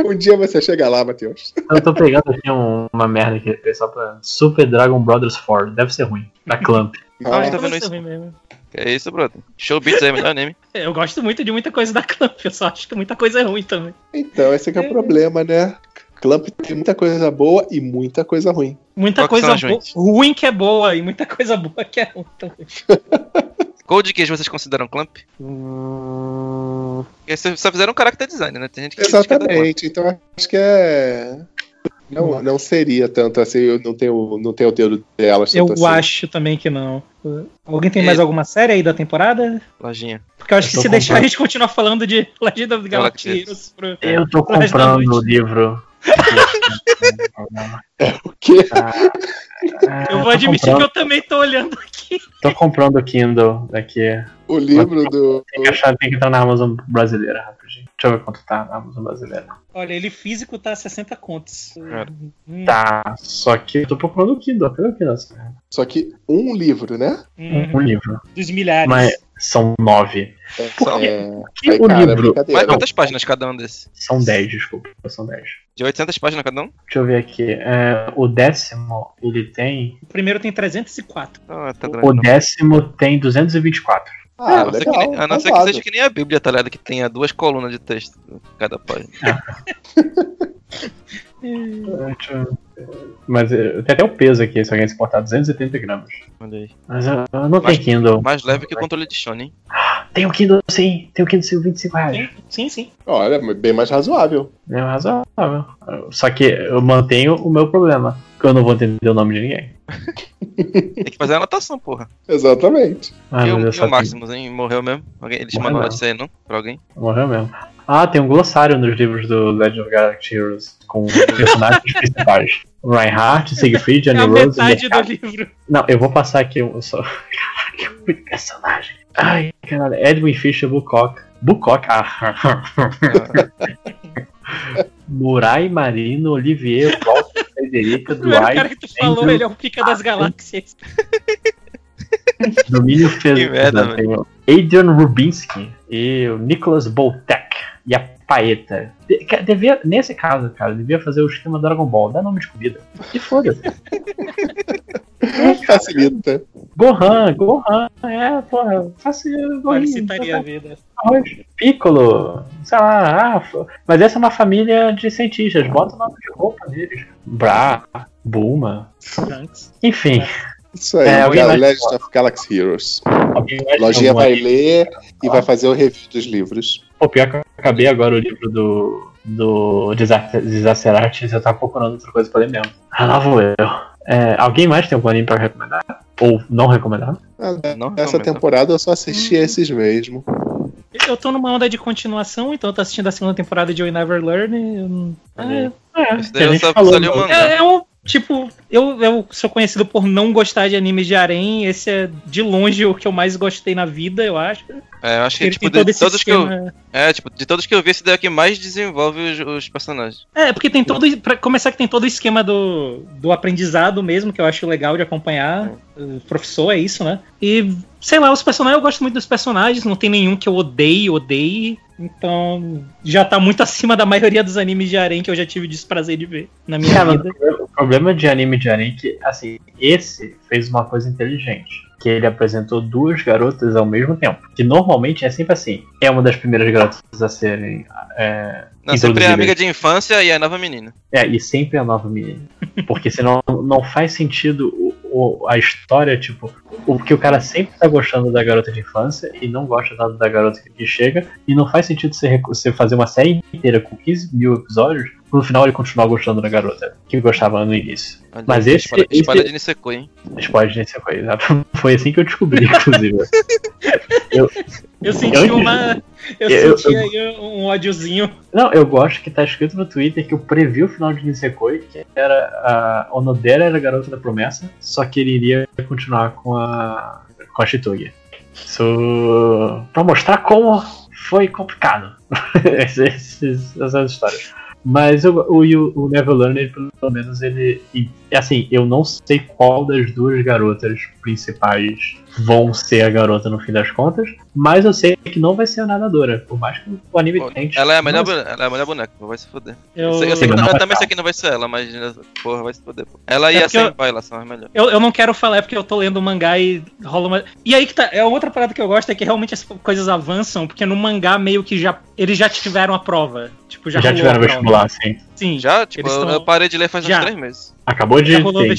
Um 0.06 0.16
dia 0.16 0.38
você 0.38 0.62
chega 0.62 0.88
lá, 0.88 1.04
Matheus. 1.04 1.54
Eu 1.70 1.82
tô 1.82 1.94
pegando 1.94 2.30
aqui 2.32 2.50
um- 2.52 2.88
uma 2.94 3.08
merda 3.08 3.38
aqui, 3.38 3.52
pessoal, 3.54 3.92
pra 3.92 4.20
Super 4.22 4.68
Dragon 4.68 5.00
Brothers 5.02 5.36
4. 5.38 5.72
Deve 5.72 5.94
ser 5.94 6.04
ruim. 6.04 6.30
Da 6.46 6.58
Clamp. 6.58 6.96
Ah, 7.26 7.38
a 7.40 7.44
gente 7.44 7.52
tá 7.54 7.58
vendo 7.58 7.76
isso. 7.76 7.90
ruim 7.90 8.02
mesmo. 8.02 8.34
Que 8.72 8.80
é 8.80 8.92
isso, 8.94 9.12
brother. 9.12 9.42
Showbiz 9.58 10.02
é 10.02 10.12
o 10.12 10.14
melhor 10.14 10.32
anime. 10.32 10.56
Eu 10.74 10.94
gosto 10.94 11.22
muito 11.22 11.44
de 11.44 11.52
muita 11.52 11.72
coisa 11.72 11.94
da 11.94 12.02
Clamp, 12.02 12.40
eu 12.44 12.52
só 12.52 12.68
acho 12.68 12.88
que 12.88 12.96
muita 12.96 13.16
coisa 13.16 13.42
é 13.42 13.44
ruim 13.44 13.64
também. 13.64 13.94
Então, 14.14 14.54
esse 14.54 14.72
que 14.72 14.80
é 14.80 14.82
o 14.82 14.90
problema, 14.90 15.44
né? 15.44 15.76
Clamp 16.22 16.48
tem 16.64 16.76
muita 16.76 16.96
coisa 16.96 17.30
boa 17.30 17.68
e 17.70 17.82
muita 17.82 18.24
coisa 18.24 18.52
ruim. 18.52 18.78
Muita 18.96 19.28
Qual 19.28 19.42
que 19.42 19.48
coisa 19.48 19.68
boa, 19.68 19.82
ruim 19.96 20.34
que 20.34 20.46
é 20.46 20.52
boa 20.52 20.96
e 20.96 21.02
muita 21.02 21.26
coisa 21.26 21.58
boa 21.58 21.84
que 21.84 22.00
é 22.00 22.04
ruim 22.04 22.26
também. 22.38 22.66
Cold 23.86 24.14
Case 24.14 24.30
vocês 24.30 24.48
consideram 24.48 24.88
Clamp? 24.88 25.18
Porque 25.38 27.36
vocês 27.36 27.60
só 27.60 27.70
fizeram 27.72 27.92
um 27.92 27.96
character 27.98 28.26
design, 28.26 28.58
né? 28.58 28.70
Tem 28.70 28.86
gente 28.86 28.96
que. 28.96 29.02
Exatamente. 29.02 29.88
Então 29.88 30.18
acho 30.38 30.48
que 30.48 30.56
é. 30.56 31.42
Não, 32.12 32.44
não 32.44 32.60
seria 32.60 33.08
tanto 33.08 33.40
assim, 33.40 33.60
eu 33.60 33.80
não 33.84 33.94
tenho, 33.94 34.38
não 34.42 34.54
tenho 34.54 34.70
o 34.70 34.74
dedo 34.74 35.04
delas 35.18 35.56
Eu 35.56 35.66
assim. 35.72 35.86
acho 35.86 36.28
também 36.28 36.58
que 36.58 36.70
não. 36.70 37.02
Alguém 37.66 37.90
tem 37.90 38.02
É. 38.02 38.06
mais 38.06 38.20
alguma 38.20 38.44
série 38.44 38.74
aí 38.74 38.84
da 38.84 38.94
temporada? 38.94 39.62
Lojinha. 39.80 40.22
Porque 40.38 40.54
eu 40.54 40.58
acho 40.58 40.68
Eu 40.70 40.72
que 40.72 40.82
se 40.82 40.90
deixar 40.90 41.14
a 41.14 41.16
comprando. 41.16 41.30
gente 41.30 41.38
continuar 41.38 41.68
falando 41.70 42.06
de 42.06 42.28
Legend 42.42 42.74
of 42.74 42.90
the 42.90 42.98
pro... 43.76 43.98
Eu 44.02 44.30
tô 44.30 44.44
comprando 44.44 44.98
o 44.98 45.02
noite. 45.04 45.42
Livro. 46.06 47.80
O 48.26 48.34
quê? 48.40 48.68
Ah, 48.74 50.08
Eu 50.10 50.18
vou 50.18 50.24
tô 50.26 50.30
admitir 50.32 50.72
comprando- 50.72 50.78
que 50.78 50.84
eu 50.84 50.90
também 51.04 51.22
tô 51.22 51.38
olhando 51.38 51.78
aqui. 51.80 52.20
Tô 52.42 52.52
comprando 52.54 52.96
o 52.98 53.04
Kindle 53.04 53.68
daqui. 53.72 54.02
O 54.48 54.58
livro 54.58 55.04
do. 55.06 55.46
Tem 55.52 55.64
que, 55.64 55.70
achar, 55.70 55.96
tem 55.98 56.10
que 56.10 56.16
entrar 56.16 56.30
na 56.30 56.40
Amazon 56.40 56.76
brasileira 56.88 57.42
rapidinho. 57.44 57.86
Deixa 57.98 58.08
eu 58.08 58.18
ver 58.18 58.24
quanto 58.26 58.44
tá 58.46 58.66
na 58.66 58.76
Amazon 58.78 59.04
brasileira. 59.04 59.46
Olha, 59.74 59.94
ele 59.94 60.10
físico 60.10 60.58
tá 60.58 60.76
60 60.76 61.16
contos. 61.16 61.74
Hum, 62.48 62.66
Tá, 62.66 63.16
só 63.20 63.56
que 63.58 63.80
eu 63.80 63.88
tô 63.88 63.96
procurando 63.96 64.34
o 64.34 64.40
Kindle. 64.40 64.72
Cadê 64.74 64.88
o 64.90 64.94
Kindle? 64.96 65.16
Só 65.70 65.86
que 65.86 66.14
um 66.28 66.56
livro, 66.56 66.98
né? 66.98 67.24
hum, 67.38 67.70
Um, 67.72 67.78
um 67.78 67.80
livro. 67.80 68.20
Dos 68.36 68.50
milhares. 68.50 68.90
Mas 68.90 69.14
são 69.42 69.74
nove. 69.80 70.36
Só. 70.78 71.00
É. 71.02 71.30
Que 71.56 71.72
Aí, 71.72 71.78
o 71.80 71.88
cara, 71.88 72.06
livro. 72.06 72.34
Mas 72.48 72.66
quantas 72.66 72.92
páginas 72.92 73.24
cada 73.24 73.50
um 73.50 73.56
desses? 73.56 73.90
São 73.94 74.24
dez, 74.24 74.50
desculpa. 74.50 74.90
São 75.08 75.26
dez. 75.26 75.48
De 75.76 75.84
800 75.84 76.18
páginas 76.18 76.44
cada 76.44 76.62
um? 76.62 76.70
Deixa 76.86 77.00
eu 77.00 77.06
ver 77.06 77.18
aqui. 77.18 77.52
É, 77.52 78.12
o 78.16 78.28
décimo, 78.28 79.14
ele 79.22 79.46
tem. 79.46 79.98
O 80.04 80.06
primeiro 80.06 80.40
tem 80.40 80.52
304. 80.52 81.42
Ah, 81.50 81.74
tá. 81.74 81.88
O 81.88 82.14
não. 82.14 82.22
décimo 82.22 82.82
tem 82.94 83.18
224. 83.18 84.14
Ah, 84.38 84.62
a 84.62 84.66
não 84.66 84.74
ser 84.74 84.80
que, 84.80 84.90
legal. 84.90 85.10
nem- 85.12 85.20
a 85.20 85.28
não 85.28 85.40
ser 85.40 85.52
que 85.52 85.64
seja 85.64 85.82
que 85.82 85.92
nem 85.92 86.02
a 86.02 86.10
Bíblia, 86.10 86.40
tá 86.40 86.50
ligado? 86.52 86.70
Que 86.70 86.78
tenha 86.78 87.08
duas 87.08 87.32
colunas 87.32 87.72
de 87.72 87.80
texto 87.80 88.20
cada 88.58 88.78
página. 88.80 89.10
Deixa 91.42 92.34
eu- 92.34 92.58
Mas 93.28 93.52
eh, 93.52 93.82
tem 93.84 93.94
até 93.94 94.04
o 94.04 94.10
peso 94.10 94.44
aqui, 94.44 94.64
se 94.64 94.72
alguém 94.72 94.88
se 94.88 94.94
importar, 94.94 95.22
280 95.22 95.78
gramas. 95.80 96.10
Olha. 96.40 96.68
Mas 96.88 97.08
eu, 97.08 97.14
eu 97.32 97.50
não 97.50 97.62
Mais- 97.62 97.78
tenho 97.78 97.80
Kindle. 97.98 98.22
Mais 98.22 98.44
leve 98.44 98.66
que 98.66 98.74
o 98.74 98.78
controle 98.78 99.08
de 99.08 99.16
Shonen. 99.16 99.54
Tem 100.14 100.26
o 100.26 100.30
Kindle 100.32 100.60
sim, 100.70 101.10
tem 101.14 101.24
o 101.24 101.28
Kindle 101.28 101.48
sim, 101.48 101.62
25 101.62 101.96
reais. 101.96 102.18
Sim, 102.18 102.30
sim, 102.50 102.70
sim. 102.70 102.92
Olha, 103.06 103.40
bem 103.54 103.72
mais 103.72 103.90
razoável. 103.90 104.52
É 104.70 104.78
razoável. 104.78 105.24
Só 106.12 106.30
que 106.30 106.44
eu 106.44 106.82
mantenho 106.82 107.36
o 107.36 107.50
meu 107.50 107.70
problema, 107.72 108.18
que 108.38 108.46
eu 108.46 108.54
não 108.54 108.62
vou 108.62 108.74
entender 108.74 109.10
o 109.10 109.14
nome 109.14 109.36
de 109.36 109.40
ninguém. 109.42 109.70
Tem 110.58 111.06
que 111.06 111.18
fazer 111.18 111.36
a 111.36 111.38
anotação, 111.38 111.80
porra. 111.80 112.10
Exatamente. 112.28 113.14
Ah, 113.32 113.48
e 113.48 113.54
o, 113.54 113.60
eu 113.60 113.70
e 113.70 113.74
só 113.74 113.86
o 113.86 113.90
Maximus, 113.90 114.30
hein? 114.32 114.50
Morreu 114.50 114.84
mesmo? 114.84 115.04
Alguém, 115.22 115.40
eles 115.42 115.54
Morreu 115.54 115.72
mandaram 115.72 115.90
disso 115.90 116.04
aí, 116.04 116.14
não? 116.14 116.30
Pra 116.46 116.58
alguém? 116.58 116.78
Morreu 116.94 117.28
mesmo. 117.30 117.50
Ah, 117.88 118.06
tem 118.06 118.20
um 118.22 118.28
glossário 118.28 118.78
nos 118.78 118.98
livros 118.98 119.28
do 119.30 119.52
Legend 119.52 119.82
of 119.82 119.90
Galaxy 119.90 120.36
Heroes 120.36 120.78
com 120.88 121.06
personagens 121.08 121.82
principais. 121.94 122.62
Reinhardt, 122.84 123.54
Siegfried, 123.56 124.10
É 124.10 124.14
Johnny 124.14 124.40
a 124.40 124.44
Rose 124.44 124.62
metade 124.62 124.90
do 124.90 125.02
livro. 125.02 125.50
Não, 125.70 125.86
eu 125.88 126.00
vou 126.00 126.12
passar 126.12 126.42
aqui 126.42 126.62
um 126.62 126.82
só. 126.82 127.02
Caraca, 127.04 127.96
muito 128.06 128.24
personagem. 128.24 128.96
Ai, 129.16 129.54
caralho. 129.68 129.96
Edwin 129.96 130.34
Fisher, 130.34 130.70
Bucock. 130.70 131.22
Bucock, 131.42 131.88
ah. 131.90 132.64
Murai 135.08 135.70
Marino, 135.70 136.32
Olivier, 136.32 136.98
Walter, 137.06 137.46
Frederica, 137.54 138.14
O 138.14 138.18
primeiro 138.18 138.44
cara 138.44 138.54
Dwight, 138.54 138.76
que 138.76 138.88
tu 138.88 138.96
falou, 138.96 139.24
Andrew, 139.24 139.36
ele 139.36 139.44
é 139.44 139.48
o 139.48 139.52
pica 139.52 139.84
das 139.84 140.02
galáxias. 140.02 140.76
Domínio 142.70 143.10
Fez, 143.10 143.40
Que 143.40 144.06
o 144.06 144.28
Adrian 144.48 144.92
Rubinski 144.92 145.70
e 145.90 146.28
o 146.28 146.38
Nicholas 146.38 146.88
Boltek 146.88 147.56
e 147.86 147.96
a 147.96 148.00
Paeta. 148.28 148.94
De- 149.08 149.18
que- 149.26 149.42
Devia, 149.42 149.80
nesse 149.84 150.16
caso, 150.16 150.50
cara, 150.52 150.74
devia 150.74 151.00
fazer 151.02 151.22
o 151.22 151.28
esquema 151.28 151.60
Dragon 151.60 151.86
Ball, 151.86 152.12
dá 152.12 152.22
nome 152.22 152.40
de 152.40 152.48
comida. 152.48 152.80
E 153.14 153.20
foda-se. 153.20 153.62
Facilita. 155.68 156.42
Gohan, 156.76 157.34
Gohan, 157.36 157.88
é, 158.04 158.42
porra, 158.42 158.92
facilita. 158.98 159.62
Facilitaria 159.64 160.38
a 160.38 160.42
vida. 160.42 160.78
Arroz, 160.98 161.38
Piccolo, 161.56 162.44
sei 162.64 162.78
lá, 162.78 163.38
ah, 163.38 163.66
mas 163.88 164.02
essa 164.02 164.18
é 164.18 164.20
uma 164.20 164.32
família 164.32 164.92
de 164.92 165.10
cientistas, 165.12 165.68
bota 165.68 165.96
o 165.96 166.00
nome 166.00 166.16
de 166.16 166.32
roupa 166.34 166.68
deles. 166.70 167.06
Bra, 167.26 167.84
Bulma, 168.24 168.92
Trunks. 169.16 169.74
enfim. 169.84 170.24
Isso 170.74 170.98
aí, 170.98 171.08
É, 171.08 171.30
Gal- 171.30 171.58
Legend 171.58 171.96
of 171.96 172.06
Galaxy 172.12 172.58
Heroes. 172.58 173.02
Lojinha 173.80 174.14
vai 174.14 174.34
ler 174.36 174.90
e 175.22 175.30
vai 175.30 175.42
fazer 175.42 175.68
o 175.68 175.74
review 175.74 176.10
dos 176.12 176.26
livros. 176.26 176.90
Pô, 177.02 177.10
pior 177.10 177.28
que 177.32 177.36
eu 177.38 177.42
acabei 177.58 177.88
agora 177.88 178.14
o 178.14 178.20
livro 178.20 178.48
do, 178.48 179.12
do 179.26 179.96
Desacerates, 179.96 181.34
eu 181.34 181.42
tava 181.42 181.58
procurando 181.58 181.94
outra 181.94 182.12
coisa 182.12 182.30
pra 182.30 182.42
ler 182.42 182.50
mesmo. 182.52 182.72
Ah, 182.92 183.06
lá 183.08 183.18
vou 183.18 183.42
eu. 183.42 183.56
É, 184.06 184.36
alguém 184.38 184.68
mais 184.68 184.88
tem 184.88 184.96
algum 184.96 185.10
anime 185.10 185.26
pra 185.26 185.36
recomendar? 185.36 185.84
Ou 186.20 186.40
não 186.48 186.68
recomendar? 186.68 187.18
Ah, 187.40 187.76
Não, 187.76 187.92
Essa 187.98 188.20
não, 188.20 188.24
temporada 188.24 188.72
eu 188.72 188.78
só 188.78 188.92
assisti 188.92 189.34
esses 189.34 189.68
mesmo. 189.72 190.24
Eu 191.08 191.18
tô 191.18 191.32
numa 191.32 191.52
onda 191.52 191.68
de 191.68 191.80
continuação, 191.80 192.54
então 192.54 192.70
eu 192.70 192.74
tô 192.74 192.82
assistindo 192.82 193.08
a 193.08 193.12
segunda 193.12 193.34
temporada 193.34 193.74
de 193.74 193.82
We 193.82 193.90
Never 193.90 194.24
Learn. 194.24 194.56
e 194.56 195.16
Olha 195.36 195.74
É, 195.96 196.04
é, 196.04 196.46
mangá. 197.16 197.36
É, 197.36 197.56
é 197.56 197.64
um, 197.64 197.82
tipo, 198.06 198.50
eu, 198.70 199.02
eu 199.02 199.28
sou 199.30 199.50
conhecido 199.50 199.86
por 199.86 200.06
não 200.06 200.34
gostar 200.34 200.68
de 200.68 200.76
animes 200.76 201.08
de 201.08 201.16
harém. 201.16 201.66
Esse 201.66 201.90
é 201.90 202.10
de 202.26 202.42
longe 202.42 202.86
o 202.86 202.96
que 202.96 203.08
eu 203.08 203.12
mais 203.12 203.36
gostei 203.36 203.76
na 203.76 203.86
vida, 203.86 204.24
eu 204.24 204.38
acho. 204.38 204.64
É, 205.04 205.18
eu 205.18 205.24
acho 205.24 205.38
que, 205.38 205.44
Ele 205.46 205.52
tipo, 205.52 205.70
de 205.70 205.94
todos 205.98 206.24
que 206.24 206.32
eu. 206.32 206.72
É, 206.94 207.12
tipo, 207.12 207.30
de 207.30 207.46
todos 207.46 207.66
que 207.66 207.74
eu 207.74 207.82
vi, 207.82 207.92
esse 207.92 208.04
daí 208.04 208.14
é 208.14 208.18
o 208.18 208.20
que 208.20 208.30
mais 208.30 208.60
desenvolve 208.60 209.20
os, 209.20 209.40
os 209.40 209.70
personagens. 209.70 210.28
É, 210.34 210.54
porque 210.54 210.70
tem 210.70 210.84
todo. 210.84 211.18
Pra 211.18 211.36
começar, 211.36 211.72
que 211.72 211.78
tem 211.78 211.88
todo 211.88 212.04
o 212.04 212.08
esquema 212.08 212.44
do, 212.44 213.04
do 213.20 213.32
aprendizado 213.32 214.04
mesmo, 214.04 214.32
que 214.32 214.42
eu 214.42 214.46
acho 214.46 214.68
legal 214.68 214.96
de 214.96 215.04
acompanhar. 215.04 215.72
O 215.98 216.20
professor, 216.22 216.72
é 216.72 216.78
isso, 216.78 217.04
né? 217.04 217.20
E, 217.42 217.74
sei 218.00 218.20
lá, 218.20 218.32
os 218.32 218.44
personagens, 218.44 218.78
eu 218.78 218.82
gosto 218.82 219.02
muito 219.02 219.16
dos 219.16 219.26
personagens, 219.26 219.84
não 219.86 219.96
tem 219.96 220.10
nenhum 220.10 220.36
que 220.36 220.48
eu 220.48 220.56
odeie, 220.56 221.10
odeie. 221.10 221.78
Então, 222.00 222.84
já 223.04 223.24
tá 223.24 223.40
muito 223.40 223.62
acima 223.64 223.96
da 223.96 224.06
maioria 224.06 224.44
dos 224.44 224.58
animes 224.58 224.90
de 224.90 224.98
harém 224.98 225.22
que 225.22 225.30
eu 225.30 225.36
já 225.36 225.46
tive 225.46 225.66
o 225.66 225.70
desprazer 225.70 226.18
de 226.18 226.26
ver 226.26 226.50
na 226.68 226.80
minha 226.80 226.94
Cara, 226.94 227.12
vida. 227.12 227.30
o 227.60 227.61
problema 227.76 228.14
de 228.14 228.28
anime 228.28 228.58
de 228.58 228.70
anime 228.70 228.92
é 228.92 229.00
que, 229.00 229.20
assim, 229.24 229.60
esse 229.80 230.36
fez 230.50 230.70
uma 230.70 230.86
coisa 230.86 231.10
inteligente. 231.10 231.90
Que 232.00 232.10
ele 232.10 232.26
apresentou 232.26 232.82
duas 232.82 233.22
garotas 233.22 233.76
ao 233.76 233.86
mesmo 233.86 234.16
tempo. 234.16 234.40
Que 234.56 234.64
normalmente 234.64 235.24
é 235.24 235.30
sempre 235.30 235.54
assim. 235.54 235.84
É 236.02 236.10
uma 236.10 236.24
das 236.24 236.36
primeiras 236.36 236.72
garotas 236.74 237.00
a 237.22 237.30
serem. 237.30 237.86
É, 238.18 238.66
Não, 238.84 238.98
sempre 238.98 239.24
é 239.24 239.28
introduzidas. 239.28 239.34
amiga 239.34 239.56
de 239.56 239.66
infância 239.68 240.24
e 240.24 240.32
a 240.32 240.40
nova 240.40 240.58
menina. 240.58 240.92
É, 241.12 241.28
e 241.28 241.40
sempre 241.40 241.78
a 241.78 241.84
nova 241.84 242.10
menina. 242.10 242.40
Porque 242.88 243.12
senão 243.12 243.44
não 243.48 243.84
faz 243.84 244.14
sentido 244.14 244.74
o, 244.76 244.96
o- 245.44 245.48
a 245.48 245.60
história, 245.60 246.18
tipo, 246.18 246.52
o 246.88 246.98
que 246.98 247.14
o 247.14 247.20
cara 247.20 247.40
sempre 247.40 247.78
tá 247.78 247.88
gostando 247.88 248.32
da 248.32 248.44
garota 248.44 248.72
de 248.72 248.80
infância 248.80 249.32
e 249.40 249.48
não 249.48 249.68
gosta 249.68 249.96
tanto 249.96 250.18
da 250.18 250.28
garota 250.28 250.60
que 250.76 250.88
chega, 250.88 251.28
e 251.48 251.54
não 251.54 251.70
faz 251.70 251.86
sentido 251.86 252.16
você, 252.16 252.40
você 252.40 252.72
fazer 252.72 252.96
uma 252.96 253.06
série 253.08 253.44
inteira 253.54 253.80
com 253.80 253.96
15 253.96 254.36
mil 254.36 254.56
episódios, 254.56 255.12
no 255.32 255.42
final 255.44 255.64
ele 255.64 255.72
continuar 255.72 256.08
gostando 256.08 256.42
da 256.42 256.50
garota 256.50 256.96
que 257.08 257.20
gostava 257.22 257.64
no 257.66 257.74
início. 257.74 258.20
Olha 258.34 258.44
Mas 258.48 258.68
esse- 258.68 258.86
Espada, 258.86 259.06
esse- 259.10 259.22
espada 259.22 259.44
de 259.44 259.52
Nisekoi, 259.52 259.96
hein? 259.96 260.10
Spoiler 260.38 260.72
de 260.74 260.80
Nisekoi, 260.80 261.20
exato. 261.20 261.66
Foi 261.76 261.94
assim 261.96 262.12
que 262.12 262.20
eu 262.20 262.24
descobri, 262.24 262.66
inclusive. 262.66 263.18
Eu 265.04 265.14
senti 265.14 265.36
Eu- 265.36 265.58
uma. 265.58 266.02
Eu, 266.40 266.50
eu- 266.50 266.78
senti 266.78 266.94
eu- 267.16 267.30
aí 267.30 267.36
um 267.40 267.64
ódiozinho. 267.66 268.32
Não, 268.54 268.72
eu 268.72 268.86
gosto 268.86 269.22
que 269.22 269.32
tá 269.32 269.44
escrito 269.44 269.76
no 269.76 269.86
Twitter 269.86 270.26
que 270.28 270.34
eu 270.34 270.38
previ 270.40 270.84
o 270.84 270.88
final 270.88 271.12
de 271.12 271.26
Nisekoi, 271.26 271.80
que 271.80 272.06
era 272.16 272.36
a 272.64 273.08
Onodera 273.12 273.66
era 273.66 273.76
a 273.78 273.80
garota 273.80 274.12
da 274.12 274.18
promessa, 274.18 274.70
só 274.80 275.04
que 275.06 275.20
ele 275.20 275.32
iria 275.32 275.68
continuar 275.88 276.32
com 276.36 276.56
a 276.56 277.24
com 277.54 277.62
a 277.64 277.66
Shitugi. 277.66 278.14
Isso 278.54 279.84
pra 279.92 280.04
mostrar 280.04 280.38
como 280.38 280.82
foi 281.30 281.48
complicado 281.48 282.16
essas 282.64 283.42
histórias. 284.12 284.54
Mas 284.84 285.24
o, 285.26 285.32
o, 285.48 285.64
o 285.96 286.10
Never 286.10 286.36
Learner, 286.36 286.72
pelo 287.00 287.12
menos, 287.12 287.42
ele. 287.42 287.82
E, 288.32 288.36
Assim, 288.38 288.68
eu 288.72 288.86
não 288.86 289.04
sei 289.04 289.40
qual 289.40 289.86
das 289.86 290.12
duas 290.14 290.44
garotas 290.44 291.00
principais 291.22 292.16
vão 292.40 292.74
ser 292.74 293.02
a 293.02 293.10
garota 293.10 293.50
no 293.50 293.60
fim 293.60 293.74
das 293.74 293.92
contas, 293.92 294.30
mas 294.56 294.86
eu 294.86 294.94
sei 294.94 295.16
que 295.18 295.38
não 295.40 295.54
vai 295.54 295.68
ser 295.68 295.82
a 295.82 295.86
nadadora. 295.86 296.46
Por 296.48 296.58
mais 296.58 296.78
que 296.80 296.90
o 297.12 297.20
anime 297.20 297.40
Pô, 297.40 297.52
tente. 297.52 297.78
Ela 297.78 297.94
é 297.94 297.98
a 297.98 298.02
melhor, 298.02 298.26
Mas- 298.26 298.36
bone- 298.38 298.50
ela 298.50 298.64
é 298.64 298.68
a 298.68 298.70
melhor 298.70 298.86
boneca, 298.86 299.12
vai 299.20 299.38
se 299.38 299.48
foder. 299.48 299.76
Eu, 299.96 300.12
Eu, 300.12 300.14
sei, 300.20 300.32
eu, 300.32 300.36
sei 300.38 300.50
eu 300.50 300.78
também 300.80 300.96
sei 300.98 301.08
que 301.08 301.16
não 301.16 301.24
vai 301.26 301.34
ser 301.34 301.48
ela, 301.54 301.68
mas 301.68 301.90
porra, 302.42 302.64
vai 302.64 302.74
se 302.74 302.82
foder. 302.82 303.06
Pô. 303.06 303.20
Ela 303.28 303.52
e 303.52 303.56
É 303.56 303.60
a 303.60 303.62
porque 303.64 303.78
eu- 303.78 303.86
Senpai 303.88 304.12
lá 304.12 304.22
são 304.22 304.38
as 304.40 304.46
melhores. 304.48 304.70
Eu, 304.74 304.90
eu 304.90 305.00
não 305.00 305.12
quero 305.12 305.34
falar, 305.34 305.58
é 305.58 305.62
porque 305.62 305.78
eu 305.78 305.84
tô 305.84 305.98
lendo 305.98 306.18
o 306.18 306.22
mangá 306.22 306.58
e 306.58 306.82
rola 307.04 307.28
uma. 307.28 307.44
E 307.66 307.76
aí 307.76 307.86
que 307.86 307.94
tá. 307.94 308.10
É 308.14 308.24
outra 308.24 308.50
parada 308.50 308.74
que 308.74 308.82
eu 308.82 308.88
gosto, 308.88 309.10
é 309.12 309.16
que 309.16 309.26
realmente 309.26 309.54
as 309.54 309.64
coisas 309.64 310.08
avançam, 310.08 310.66
porque 310.68 310.86
no 310.86 310.96
mangá 310.96 311.38
meio 311.38 311.64
que 311.64 311.78
já. 311.78 312.00
Eles 312.18 312.38
já 312.38 312.48
tiveram 312.48 312.94
a 312.94 313.00
prova. 313.00 313.52
Tipo, 313.68 313.90
já, 313.90 314.00
Já, 314.02 314.14
tiveram 314.14 314.36
a 314.36 314.40
vestibular, 314.46 314.90
sim. 314.90 315.18
Sim. 315.34 315.58
Já, 315.60 315.86
tipo, 315.86 316.08
eu, 316.08 316.20
tão- 316.22 316.30
eu 316.30 316.42
parei 316.42 316.68
de 316.70 316.78
ler 316.78 316.88
faz 316.90 317.06
Já. 317.06 317.18
uns 317.20 317.22
três 317.22 317.36
meses. 317.38 317.74
Acabou 318.36 318.52
de. 318.64 318.70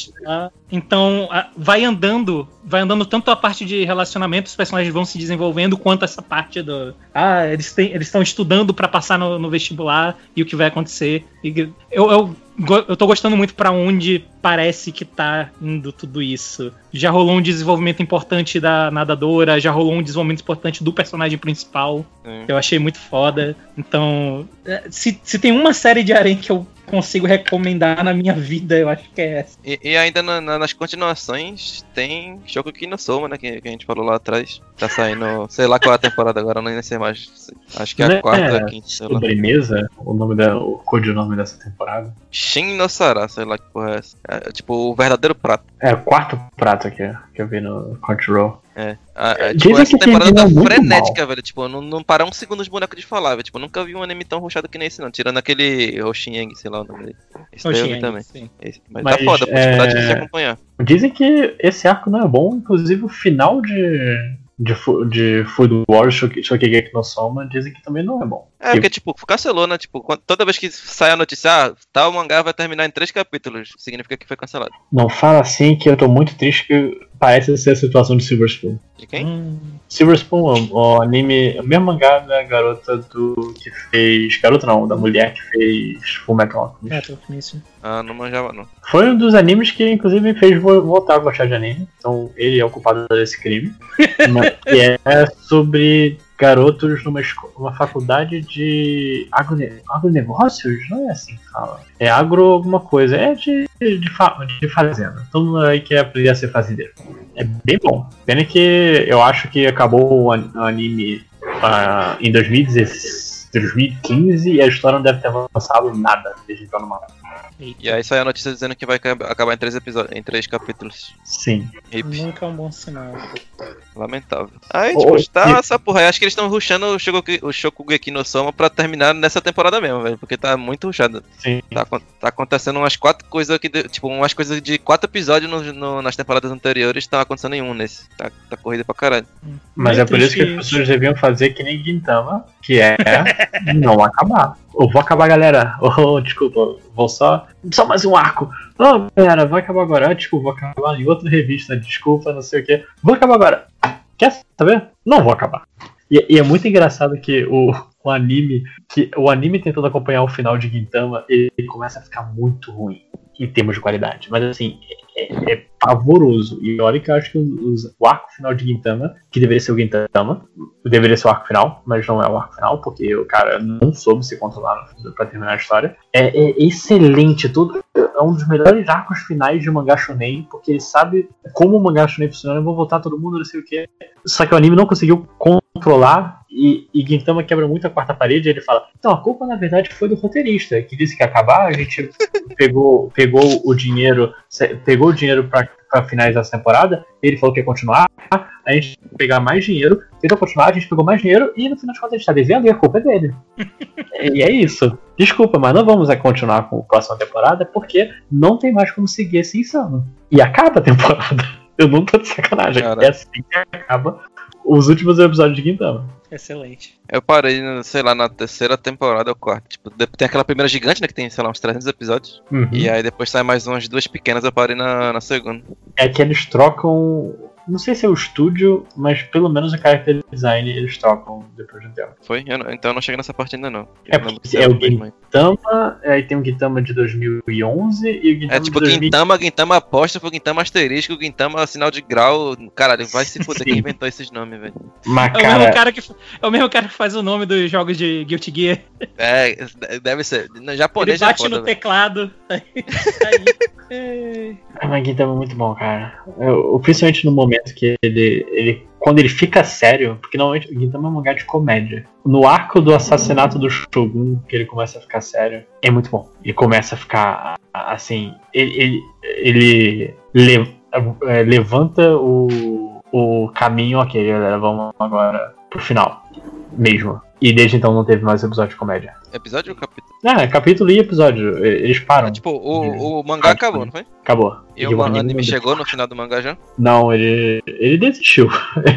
Então, 0.70 1.28
vai 1.56 1.84
andando, 1.84 2.48
vai 2.64 2.80
andando 2.80 3.04
tanto 3.04 3.30
a 3.30 3.36
parte 3.36 3.64
de 3.64 3.84
relacionamento, 3.84 4.48
os 4.48 4.56
personagens 4.56 4.92
vão 4.92 5.04
se 5.04 5.18
desenvolvendo, 5.18 5.76
quanto 5.76 6.04
essa 6.04 6.22
parte 6.22 6.62
do. 6.62 6.94
Ah, 7.12 7.46
eles 7.46 7.72
têm- 7.72 7.90
eles 7.92 8.08
estão 8.08 8.22
estudando 8.22 8.72
pra 8.72 8.88
passar 8.88 9.18
no, 9.18 9.38
no 9.38 9.50
vestibular 9.50 10.16
e 10.34 10.42
o 10.42 10.46
que 10.46 10.56
vai 10.56 10.66
acontecer. 10.68 11.24
E 11.44 11.68
eu, 11.90 12.10
eu, 12.10 12.36
eu 12.88 12.96
tô 12.96 13.06
gostando 13.06 13.36
muito 13.36 13.54
pra 13.54 13.70
onde 13.70 14.24
parece 14.42 14.90
que 14.92 15.04
tá 15.04 15.50
indo 15.60 15.92
tudo 15.92 16.20
isso. 16.20 16.72
Já 16.92 17.10
rolou 17.10 17.36
um 17.36 17.40
desenvolvimento 17.42 18.02
importante 18.02 18.58
da 18.60 18.90
nadadora, 18.90 19.58
já 19.60 19.70
rolou 19.70 19.94
um 19.94 20.02
desenvolvimento 20.02 20.40
importante 20.42 20.82
do 20.84 20.92
personagem 20.92 21.38
principal. 21.38 22.04
Sim. 22.24 22.44
Eu 22.48 22.56
achei 22.56 22.78
muito 22.78 22.98
foda. 22.98 23.56
Então, 23.78 24.46
é, 24.66 24.82
se, 24.90 25.18
se 25.22 25.38
tem 25.38 25.52
uma 25.52 25.72
série 25.72 26.02
de 26.04 26.12
arém 26.12 26.36
que 26.36 26.50
eu 26.50 26.66
consigo 26.86 27.26
recomendar 27.26 28.02
na 28.04 28.12
minha 28.12 28.34
vida, 28.34 28.76
eu 28.76 28.88
acho 28.88 29.04
que 29.14 29.20
é 29.22 29.38
essa. 29.38 29.58
E, 29.64 29.78
e 29.82 29.96
ainda 29.96 30.22
na- 30.22 30.40
na- 30.40 30.58
nas 30.58 30.72
continuações 30.72 31.84
tem 31.94 32.40
Shokugeki 32.46 32.86
no 32.86 32.98
Soma, 32.98 33.28
né? 33.28 33.38
Que, 33.38 33.60
que 33.60 33.68
a 33.68 33.70
gente 33.70 33.86
falou 33.86 34.04
lá 34.04 34.16
atrás. 34.16 34.60
Tá 34.76 34.88
saindo, 34.88 35.24
sei 35.48 35.66
lá 35.66 35.78
qual 35.78 35.92
é 35.92 35.96
a 35.96 35.98
temporada 35.98 36.40
agora, 36.40 36.60
nem 36.60 36.82
sei 36.82 36.98
mais. 36.98 37.48
Acho 37.76 37.94
que 37.96 38.02
é 38.02 38.06
a 38.06 38.08
Né, 38.08 38.20
quarta, 38.20 38.44
é, 38.44 38.56
a 38.58 38.64
quinta, 38.64 38.88
sei 38.88 39.06
lá. 39.06 39.14
Sobremesa, 39.14 39.88
o 39.98 40.12
nome 40.12 40.34
da, 40.34 40.58
o 40.58 40.78
codinome 40.78 41.36
dessa 41.36 41.58
temporada. 41.62 42.12
Shin 42.42 42.76
no 42.76 42.88
Sara, 42.88 43.28
sei 43.28 43.44
lá 43.44 43.56
que 43.56 43.70
porra 43.72 43.92
é 43.92 43.98
essa. 43.98 44.16
É, 44.28 44.50
tipo, 44.50 44.74
o 44.74 44.94
verdadeiro 44.96 45.34
prato. 45.34 45.64
É 45.80 45.92
o 45.94 46.02
quarto 46.02 46.36
prato 46.56 46.90
que, 46.90 47.08
que 47.34 47.40
eu 47.40 47.46
vi 47.46 47.60
no 47.60 47.96
Crunchyroll. 48.02 48.60
É. 48.74 48.96
A- 49.14 49.36
é, 49.38 49.54
Dizem 49.54 49.58
tipo, 49.70 49.78
essa 49.80 49.98
que 49.98 50.04
temporada 50.04 50.34
tá 50.34 50.48
frenética, 50.62 51.26
velho. 51.26 51.42
Tipo, 51.42 51.68
não, 51.68 51.80
não 51.80 52.02
para 52.02 52.24
um 52.24 52.32
segundo 52.32 52.60
os 52.60 52.68
bonecos 52.68 52.98
de 52.98 53.06
falar, 53.06 53.30
velho. 53.30 53.42
Tipo, 53.42 53.58
nunca 53.60 53.84
vi 53.84 53.94
um 53.94 54.02
anime 54.02 54.24
tão 54.24 54.40
roxado 54.40 54.68
que 54.68 54.76
nem 54.78 54.88
esse, 54.88 55.00
não. 55.00 55.10
Tirando 55.10 55.38
aquele 55.38 56.02
Hoshinyang, 56.02 56.54
sei 56.56 56.70
lá 56.70 56.80
o 56.80 56.84
nome 56.84 57.04
dele. 57.04 57.16
Esse 57.52 57.70
daí 57.70 57.78
eu 57.80 57.86
vi 57.88 58.00
também. 58.00 58.22
sim. 58.22 58.50
Esse- 58.60 58.80
mas, 58.90 59.04
Mas, 59.04 59.16
tá 59.18 59.24
foda, 59.24 59.44
a 59.44 59.48
possibilidade 59.48 59.92
de 59.94 59.98
é, 60.00 60.06
se 60.06 60.12
acompanhar. 60.12 60.58
Dizem 60.82 61.10
que 61.10 61.56
esse 61.60 61.86
arco 61.86 62.10
não 62.10 62.22
é 62.22 62.26
bom, 62.26 62.56
inclusive 62.56 63.04
o 63.04 63.08
final 63.08 63.60
de, 63.62 64.16
de, 64.58 64.74
de 65.10 65.44
Food 65.44 65.84
Wars 65.88 66.14
Shoki- 66.14 66.42
Shokigeki 66.42 66.92
no 66.94 67.04
Soma 67.04 67.46
dizem 67.46 67.72
que 67.72 67.82
também 67.82 68.02
não 68.04 68.22
é 68.22 68.26
bom. 68.26 68.48
É, 68.62 68.72
porque, 68.72 68.88
tipo, 68.90 69.12
cancelou, 69.26 69.66
né? 69.66 69.76
Tipo, 69.76 70.00
toda 70.26 70.44
vez 70.44 70.56
que 70.56 70.70
sai 70.70 71.10
a 71.10 71.16
notícia, 71.16 71.50
ah, 71.50 71.72
tal 71.92 72.12
mangá 72.12 72.40
vai 72.42 72.54
terminar 72.54 72.86
em 72.86 72.90
três 72.90 73.10
capítulos, 73.10 73.70
significa 73.76 74.16
que 74.16 74.26
foi 74.26 74.36
cancelado. 74.36 74.70
Não 74.92 75.08
fala 75.08 75.40
assim 75.40 75.74
que 75.74 75.88
eu 75.88 75.96
tô 75.96 76.06
muito 76.06 76.34
triste 76.36 76.66
que 76.68 77.00
parece 77.18 77.56
ser 77.56 77.70
a 77.72 77.76
situação 77.76 78.16
de 78.16 78.24
Silver 78.24 78.48
Spoon. 78.48 78.78
De 78.98 79.06
quem? 79.06 79.26
Hum, 79.26 79.58
Silver 79.88 80.16
Spoon, 80.16 80.68
o, 80.70 80.76
o 80.76 81.02
anime, 81.02 81.58
o 81.58 81.62
mesmo 81.64 81.86
mangá 81.86 82.20
da 82.20 82.42
garota 82.44 82.96
do 82.98 83.52
que 83.60 83.70
fez, 83.90 84.40
garota 84.40 84.66
não, 84.66 84.86
da 84.86 84.96
mulher 84.96 85.34
que 85.34 85.42
fez 85.50 86.10
Full 86.24 86.34
Metal 86.36 86.60
Alchemist. 86.62 86.94
é, 86.96 87.00
tô 87.00 87.16
com 87.16 87.34
isso. 87.34 87.60
Ah, 87.82 88.02
não 88.02 88.14
manjava, 88.14 88.52
não. 88.52 88.66
Foi 88.90 89.08
um 89.08 89.16
dos 89.18 89.34
animes 89.34 89.70
que 89.72 89.88
inclusive 89.88 90.20
me 90.20 90.38
fez 90.38 90.60
vo- 90.60 90.82
voltar 90.82 91.14
a 91.16 91.18
gostar 91.18 91.46
de 91.46 91.54
anime. 91.54 91.88
Então 91.98 92.30
ele 92.36 92.60
é 92.60 92.64
o 92.64 92.70
culpado 92.70 93.06
desse 93.08 93.40
crime. 93.40 93.72
Mas- 94.32 94.50
que 94.64 94.80
é 95.04 95.26
sobre 95.48 96.18
garotos 96.42 97.04
numa, 97.04 97.20
faculdade 97.72 98.40
de 98.40 99.28
agrone- 99.30 99.80
agronegócios? 99.88 100.76
Não 100.90 101.08
é 101.08 101.12
assim 101.12 101.36
que 101.36 101.48
fala. 101.50 101.80
É 102.00 102.10
agro 102.10 102.42
alguma 102.42 102.80
coisa. 102.80 103.16
É 103.16 103.32
de, 103.34 103.68
de, 103.80 104.10
fa- 104.10 104.36
de 104.60 104.68
fazenda. 104.68 105.24
Todo 105.30 105.46
mundo 105.46 105.60
aí 105.60 105.80
quer 105.80 106.00
aprender 106.00 106.30
a 106.30 106.34
ser 106.34 106.48
fazendeiro. 106.48 106.92
É 107.36 107.44
bem 107.44 107.78
bom. 107.80 108.10
Pena 108.26 108.44
que 108.44 109.04
eu 109.06 109.22
acho 109.22 109.48
que 109.48 109.66
acabou 109.68 110.24
o 110.24 110.32
an- 110.32 110.50
o 110.56 110.60
anime 110.62 111.24
ah, 111.62 112.16
em 112.20 112.32
2016, 112.32 113.48
2015 113.52 114.50
e 114.50 114.60
a 114.60 114.66
história 114.66 114.98
não 114.98 115.04
deve 115.04 115.20
ter 115.20 115.28
avançado 115.28 115.94
nada 115.96 116.34
desde 116.48 116.64
então 116.64 116.80
no 116.80 116.88
mangá. 116.88 117.06
E 117.78 117.90
aí 117.90 118.02
saiu 118.02 118.22
a 118.22 118.24
notícia 118.24 118.52
dizendo 118.52 118.74
que 118.74 118.84
vai 118.86 118.96
acab- 118.96 119.22
acabar 119.24 119.54
em 119.54 119.58
três 119.58 119.74
episódios, 119.74 120.16
em 120.16 120.22
três 120.22 120.46
capítulos. 120.46 121.14
Sim. 121.24 121.68
Hip. 121.90 122.20
Nunca 122.22 122.44
é 122.44 122.48
um 122.48 122.56
bom 122.56 122.72
sinal. 122.72 123.12
Lamentável. 123.94 124.50
Aí, 124.72 124.96
tipo, 124.96 125.14
ô, 125.16 125.22
tá 125.32 125.50
e- 125.50 125.52
essa 125.54 125.78
porra. 125.78 126.00
aí 126.00 126.06
Acho 126.06 126.18
que 126.18 126.24
eles 126.24 126.32
estão 126.32 126.48
rushando 126.48 126.86
o, 126.86 126.98
Shogoku, 126.98 127.30
o 127.42 127.52
Shokugeki 127.52 128.10
no 128.10 128.24
Soma 128.24 128.52
pra 128.52 128.70
terminar 128.70 129.14
nessa 129.14 129.40
temporada 129.40 129.80
mesmo, 129.80 130.00
velho. 130.02 130.18
Porque 130.18 130.36
tá 130.36 130.56
muito 130.56 130.86
rushado. 130.86 131.22
Sim. 131.38 131.62
Tá, 131.72 131.84
tá 131.84 132.28
acontecendo 132.28 132.78
umas 132.78 132.96
quatro 132.96 133.26
coisas 133.28 133.58
que. 133.58 133.68
Tipo, 133.68 134.08
umas 134.08 134.32
coisas 134.32 134.60
de 134.62 134.78
quatro 134.78 135.08
episódios 135.08 135.50
no- 135.50 135.72
no- 135.72 136.02
nas 136.02 136.16
temporadas 136.16 136.50
anteriores 136.50 137.04
estão 137.04 137.20
acontecendo 137.20 137.54
em 137.54 137.62
um 137.62 137.74
nesse. 137.74 138.08
Tá, 138.16 138.30
tá 138.48 138.56
corrida 138.56 138.84
pra 138.84 138.94
caralho. 138.94 139.26
Mas 139.74 139.96
Meio 139.96 140.02
é 140.02 140.06
por 140.06 140.18
isso 140.18 140.34
que 140.34 140.42
as 140.42 140.54
pessoas 140.68 140.88
deviam 140.88 141.14
fazer 141.14 141.50
que 141.50 141.62
nem 141.62 141.82
Gintama, 141.82 142.44
que 142.62 142.80
é 142.80 142.96
não 143.74 144.02
acabar. 144.02 144.56
Eu 144.74 144.88
vou 144.88 145.00
acabar, 145.00 145.28
galera. 145.28 145.76
Oh, 145.80 146.20
desculpa, 146.20 146.76
vou 146.94 147.08
só. 147.08 147.46
Só 147.70 147.86
mais 147.86 148.04
um 148.04 148.16
arco. 148.16 148.50
Oh, 148.78 149.06
galera, 149.14 149.46
vai 149.46 149.60
acabar 149.60 149.82
agora. 149.82 150.10
Ah, 150.10 150.14
Desculpa, 150.14 150.44
vou 150.44 150.52
acabar 150.52 150.98
em 151.00 151.06
outra 151.06 151.28
revista. 151.28 151.76
Desculpa, 151.76 152.32
não 152.32 152.42
sei 152.42 152.60
o 152.60 152.64
que. 152.64 152.84
Vou 153.02 153.14
acabar 153.14 153.34
agora. 153.34 153.66
Quer 154.16 154.42
saber? 154.58 154.88
Não 155.04 155.22
vou 155.22 155.32
acabar. 155.32 155.64
E, 156.10 156.24
e 156.28 156.38
é 156.38 156.42
muito 156.42 156.66
engraçado 156.66 157.18
que 157.20 157.44
o, 157.44 157.72
o 158.02 158.10
anime. 158.10 158.62
que 158.88 159.10
O 159.16 159.30
anime 159.30 159.58
tentando 159.58 159.86
acompanhar 159.86 160.22
o 160.22 160.28
final 160.28 160.56
de 160.56 160.68
Gintama, 160.68 161.24
ele 161.28 161.66
começa 161.66 161.98
a 161.98 162.02
ficar 162.02 162.22
muito 162.34 162.70
ruim 162.72 163.02
em 163.38 163.46
termos 163.46 163.74
de 163.74 163.80
qualidade. 163.80 164.28
Mas 164.30 164.42
assim, 164.44 164.78
é, 165.16 165.52
é 165.52 165.64
pavoroso. 165.80 166.58
E 166.62 166.80
olha 166.80 167.00
que 167.00 167.10
eu 167.10 167.14
acho 167.14 167.32
que 167.32 167.38
os- 167.38 167.94
o 167.98 168.06
arco 168.06 168.30
final 168.32 168.54
de 168.54 168.64
Gintama, 168.64 169.14
que 169.30 169.40
deveria 169.40 169.60
ser 169.60 169.72
o 169.72 169.76
Gintama, 169.78 170.46
deveria 170.84 171.16
ser 171.16 171.26
o 171.26 171.30
arco 171.30 171.46
final, 171.46 171.82
mas 171.86 172.06
não 172.06 172.22
é 172.22 172.28
o 172.28 172.36
arco 172.36 172.54
final, 172.54 172.80
porque 172.80 173.14
o 173.16 173.26
cara 173.26 173.58
não 173.58 173.92
soube 173.92 174.24
se 174.24 174.38
controlar 174.38 174.76
pra 175.16 175.26
terminar 175.26 175.52
a 175.52 175.56
história. 175.56 175.96
É, 176.12 176.26
é 176.28 176.64
excelente, 176.64 177.48
tudo 177.48 177.82
é 177.96 178.22
um 178.22 178.32
dos 178.34 178.46
melhores 178.46 178.88
arcos 178.88 179.20
finais 179.20 179.62
de 179.62 179.70
mangá 179.70 179.96
shonen, 179.96 180.46
porque 180.50 180.70
ele 180.72 180.80
sabe 180.80 181.28
como 181.54 181.76
o 181.76 181.82
mangá 181.82 182.06
shonen 182.06 182.30
funciona, 182.30 182.60
eu 182.60 182.64
vou 182.64 182.76
voltar 182.76 183.00
todo 183.00 183.18
mundo, 183.18 183.38
não 183.38 183.44
sei 183.44 183.60
o 183.60 183.64
que. 183.64 183.88
Só 184.24 184.46
que 184.46 184.54
o 184.54 184.56
anime 184.56 184.76
não 184.76 184.86
conseguiu 184.86 185.26
controlar 185.38 186.41
e, 186.52 186.86
e 186.92 187.06
Gintama 187.06 187.42
quebra 187.42 187.66
muito 187.66 187.86
a 187.86 187.90
quarta 187.90 188.12
parede 188.12 188.48
e 188.48 188.50
ele 188.50 188.60
fala, 188.60 188.86
então 188.98 189.10
a 189.10 189.22
culpa 189.22 189.46
na 189.46 189.56
verdade 189.56 189.92
foi 189.92 190.08
do 190.08 190.14
roteirista, 190.14 190.80
que 190.82 190.96
disse 190.96 191.16
que 191.16 191.22
ia 191.22 191.26
acabar, 191.26 191.66
a 191.66 191.72
gente 191.72 192.10
pegou, 192.56 193.10
pegou 193.14 193.62
o 193.64 193.74
dinheiro, 193.74 194.34
pegou 194.84 195.08
o 195.08 195.12
dinheiro 195.14 195.48
pra, 195.48 195.66
pra 195.90 196.04
finalizar 196.04 196.42
essa 196.42 196.56
temporada, 196.56 197.04
ele 197.22 197.38
falou 197.38 197.54
que 197.54 197.60
ia 197.60 197.64
continuar, 197.64 198.06
a 198.66 198.72
gente 198.72 198.98
ia 199.00 199.16
pegar 199.16 199.40
mais 199.40 199.64
dinheiro, 199.64 200.02
tentou 200.20 200.36
continuar, 200.36 200.70
a 200.70 200.72
gente 200.72 200.88
pegou 200.88 201.04
mais 201.04 201.22
dinheiro 201.22 201.52
e 201.56 201.68
no 201.68 201.76
final 201.76 201.94
de 201.94 202.00
contas 202.00 202.14
a 202.14 202.16
gente 202.18 202.26
tá 202.26 202.32
devendo 202.32 202.66
e 202.66 202.70
a 202.70 202.74
culpa 202.74 202.98
é 202.98 203.00
dele. 203.00 203.34
e 204.34 204.42
é 204.42 204.50
isso. 204.50 204.96
Desculpa, 205.18 205.58
mas 205.58 205.72
não 205.72 205.84
vamos 205.84 206.14
continuar 206.16 206.68
com 206.68 206.80
a 206.80 206.82
próxima 206.82 207.16
temporada 207.16 207.64
porque 207.64 208.10
não 208.30 208.58
tem 208.58 208.72
mais 208.72 208.90
como 208.90 209.08
seguir 209.08 209.38
esse 209.38 209.58
insano. 209.58 210.06
E 210.30 210.40
acaba 210.40 210.78
a 210.78 210.82
temporada. 210.82 211.62
Eu 211.78 211.88
não 211.88 212.04
tô 212.04 212.18
de 212.18 212.28
sacanagem. 212.28 212.82
Cara. 212.82 213.02
É 213.04 213.08
assim 213.08 213.30
que 213.32 213.58
acaba 213.72 214.20
os 214.64 214.88
últimos 214.88 215.18
episódios 215.18 215.56
de 215.56 215.62
Gintama. 215.62 216.06
Excelente. 216.32 216.98
Eu 217.06 217.20
parei, 217.20 217.60
sei 217.82 218.02
lá, 218.02 218.14
na 218.14 218.26
terceira 218.26 218.78
temporada 218.78 219.30
ou 219.30 219.36
quarta. 219.36 219.68
Tipo, 219.68 219.90
tem 219.90 220.26
aquela 220.26 220.44
primeira 220.44 220.66
gigante, 220.66 221.02
né? 221.02 221.06
Que 221.06 221.12
tem, 221.12 221.28
sei 221.28 221.44
lá, 221.44 221.50
uns 221.50 221.60
300 221.60 221.86
episódios. 221.86 222.42
Uhum. 222.50 222.70
E 222.72 222.88
aí 222.88 223.02
depois 223.02 223.28
sai 223.28 223.42
mais 223.42 223.66
umas 223.66 223.86
duas 223.86 224.06
pequenas, 224.06 224.42
eu 224.42 224.50
parei 224.50 224.74
na, 224.74 225.12
na 225.12 225.20
segunda. 225.20 225.62
É 225.94 226.08
que 226.08 226.22
eles 226.22 226.46
trocam. 226.46 227.34
Não 227.68 227.78
sei 227.78 227.94
se 227.94 228.04
é 228.04 228.08
o 228.08 228.12
estúdio, 228.14 228.86
mas 228.96 229.22
pelo 229.22 229.48
menos 229.48 229.72
o 229.72 229.78
character 229.78 230.22
design 230.30 230.68
eles 230.70 230.98
trocam 230.98 231.44
depois 231.56 231.82
de 231.82 231.88
um 231.88 231.92
tempo. 231.92 232.12
Foi? 232.22 232.42
Eu 232.46 232.58
não- 232.58 232.70
então 232.72 232.90
eu 232.90 232.94
não 232.94 233.00
cheguei 233.02 233.16
nessa 233.16 233.32
parte 233.34 233.54
ainda 233.56 233.70
não. 233.70 233.88
É 234.08 234.16
Eu 234.16 234.20
porque 234.20 234.48
que 234.48 234.56
é 234.56 234.62
saiu 234.62 234.76
o. 234.76 234.80
Gintama, 234.80 236.00
aí 236.04 236.22
tem 236.24 236.36
o 236.36 236.44
Gintama 236.44 236.82
de 236.82 236.92
2011 236.92 238.08
e 238.22 238.32
o 238.32 238.40
Gintama 238.40 238.54
É 238.56 238.60
tipo 238.60 238.78
de 238.80 238.86
2000. 238.86 239.02
Gintama, 239.04 239.38
Gintama 239.38 239.76
apóstrofo, 239.76 240.30
Gintama 240.32 240.62
asterisco, 240.62 241.16
Gintama 241.20 241.66
sinal 241.66 241.90
de 241.90 242.00
grau. 242.02 242.56
Caralho, 242.74 243.06
vai 243.06 243.24
se 243.24 243.42
fuder 243.42 243.64
quem 243.64 243.78
inventou 243.78 244.06
esses 244.08 244.30
nomes, 244.30 244.60
velho. 244.60 244.74
Mas, 245.06 245.32
É 245.34 245.38
o, 245.38 245.40
cara, 245.42 245.58
mesmo 245.58 245.74
cara 245.74 245.92
que, 245.92 246.00
é 246.42 246.46
o 246.46 246.50
mesmo 246.50 246.68
cara 246.70 246.88
que 246.88 246.94
faz 246.94 247.14
o 247.14 247.22
nome 247.22 247.46
dos 247.46 247.70
jogos 247.70 247.96
de 247.96 248.24
Guilty 248.24 248.52
Gear. 248.54 248.78
É, 249.16 249.56
deve 250.02 250.24
ser. 250.24 250.48
No 250.50 250.70
Ele 250.72 250.76
japonês 250.76 251.20
já 251.20 251.26
é 251.26 251.28
bate 251.30 251.42
foda, 251.42 251.58
no 251.58 251.62
velho. 251.64 251.76
teclado. 251.76 252.30
Aí, 252.50 252.62
aí, 253.26 253.44
é, 253.90 254.54
Ah, 254.80 254.88
mas 254.88 255.06
Gintama 255.06 255.32
é 255.32 255.36
muito 255.36 255.54
bom, 255.56 255.74
cara. 255.74 256.18
Eu, 256.38 256.78
principalmente 256.82 257.24
no 257.24 257.32
momento 257.32 257.51
que 257.74 257.94
ele, 258.02 258.46
ele. 258.50 258.86
Quando 258.98 259.18
ele 259.18 259.28
fica 259.28 259.64
sério, 259.64 260.16
porque 260.20 260.38
normalmente 260.38 260.70
o 260.72 260.78
Gintama 260.78 261.08
é 261.08 261.10
um 261.10 261.14
mangá 261.14 261.32
de 261.32 261.44
comédia. 261.44 262.06
No 262.24 262.46
arco 262.46 262.80
do 262.80 262.94
assassinato 262.94 263.58
do 263.58 263.68
Shogun, 263.68 264.38
que 264.48 264.54
ele 264.54 264.64
começa 264.64 264.98
a 264.98 265.02
ficar 265.02 265.20
sério, 265.20 265.64
é 265.82 265.90
muito 265.90 266.08
bom. 266.10 266.28
Ele 266.44 266.52
começa 266.54 266.94
a 266.94 266.98
ficar 266.98 267.54
assim. 267.74 268.32
Ele, 268.54 268.80
ele, 268.80 269.02
ele 269.24 270.14
le- 270.32 270.76
é, 271.26 271.42
levanta 271.42 272.16
o, 272.16 273.00
o 273.10 273.48
caminho, 273.54 273.98
ok, 273.98 274.24
galera, 274.24 274.58
vamos 274.58 274.92
agora 275.00 275.54
pro 275.68 275.80
final. 275.80 276.21
Mesmo. 276.76 277.20
E 277.40 277.52
desde 277.52 277.76
então 277.76 277.92
não 277.92 278.04
teve 278.04 278.22
mais 278.22 278.42
episódio 278.44 278.70
de 278.70 278.76
comédia. 278.78 279.14
Episódio 279.32 279.72
ou 279.72 279.76
capítulo? 279.76 280.12
Ah, 280.24 280.46
capítulo 280.46 280.90
e 280.92 281.00
episódio. 281.00 281.58
Eles 281.64 281.98
param. 281.98 282.30
Tipo, 282.30 282.50
o, 282.50 283.20
o 283.20 283.24
mangá 283.24 283.50
acabou, 283.50 283.84
não 283.84 283.90
foi? 283.90 284.06
Acabou. 284.22 284.56
E 284.76 284.84
E 284.84 284.86
o 284.86 284.96
o 284.98 285.02
anime 285.02 285.18
anime 285.20 285.42
chegou 285.42 285.74
no 285.74 285.84
final 285.84 286.06
do 286.06 286.14
mangá 286.14 286.40
já? 286.40 286.56
Não, 286.78 287.12
ele, 287.12 287.60
ele 287.66 287.98
desistiu. 287.98 288.48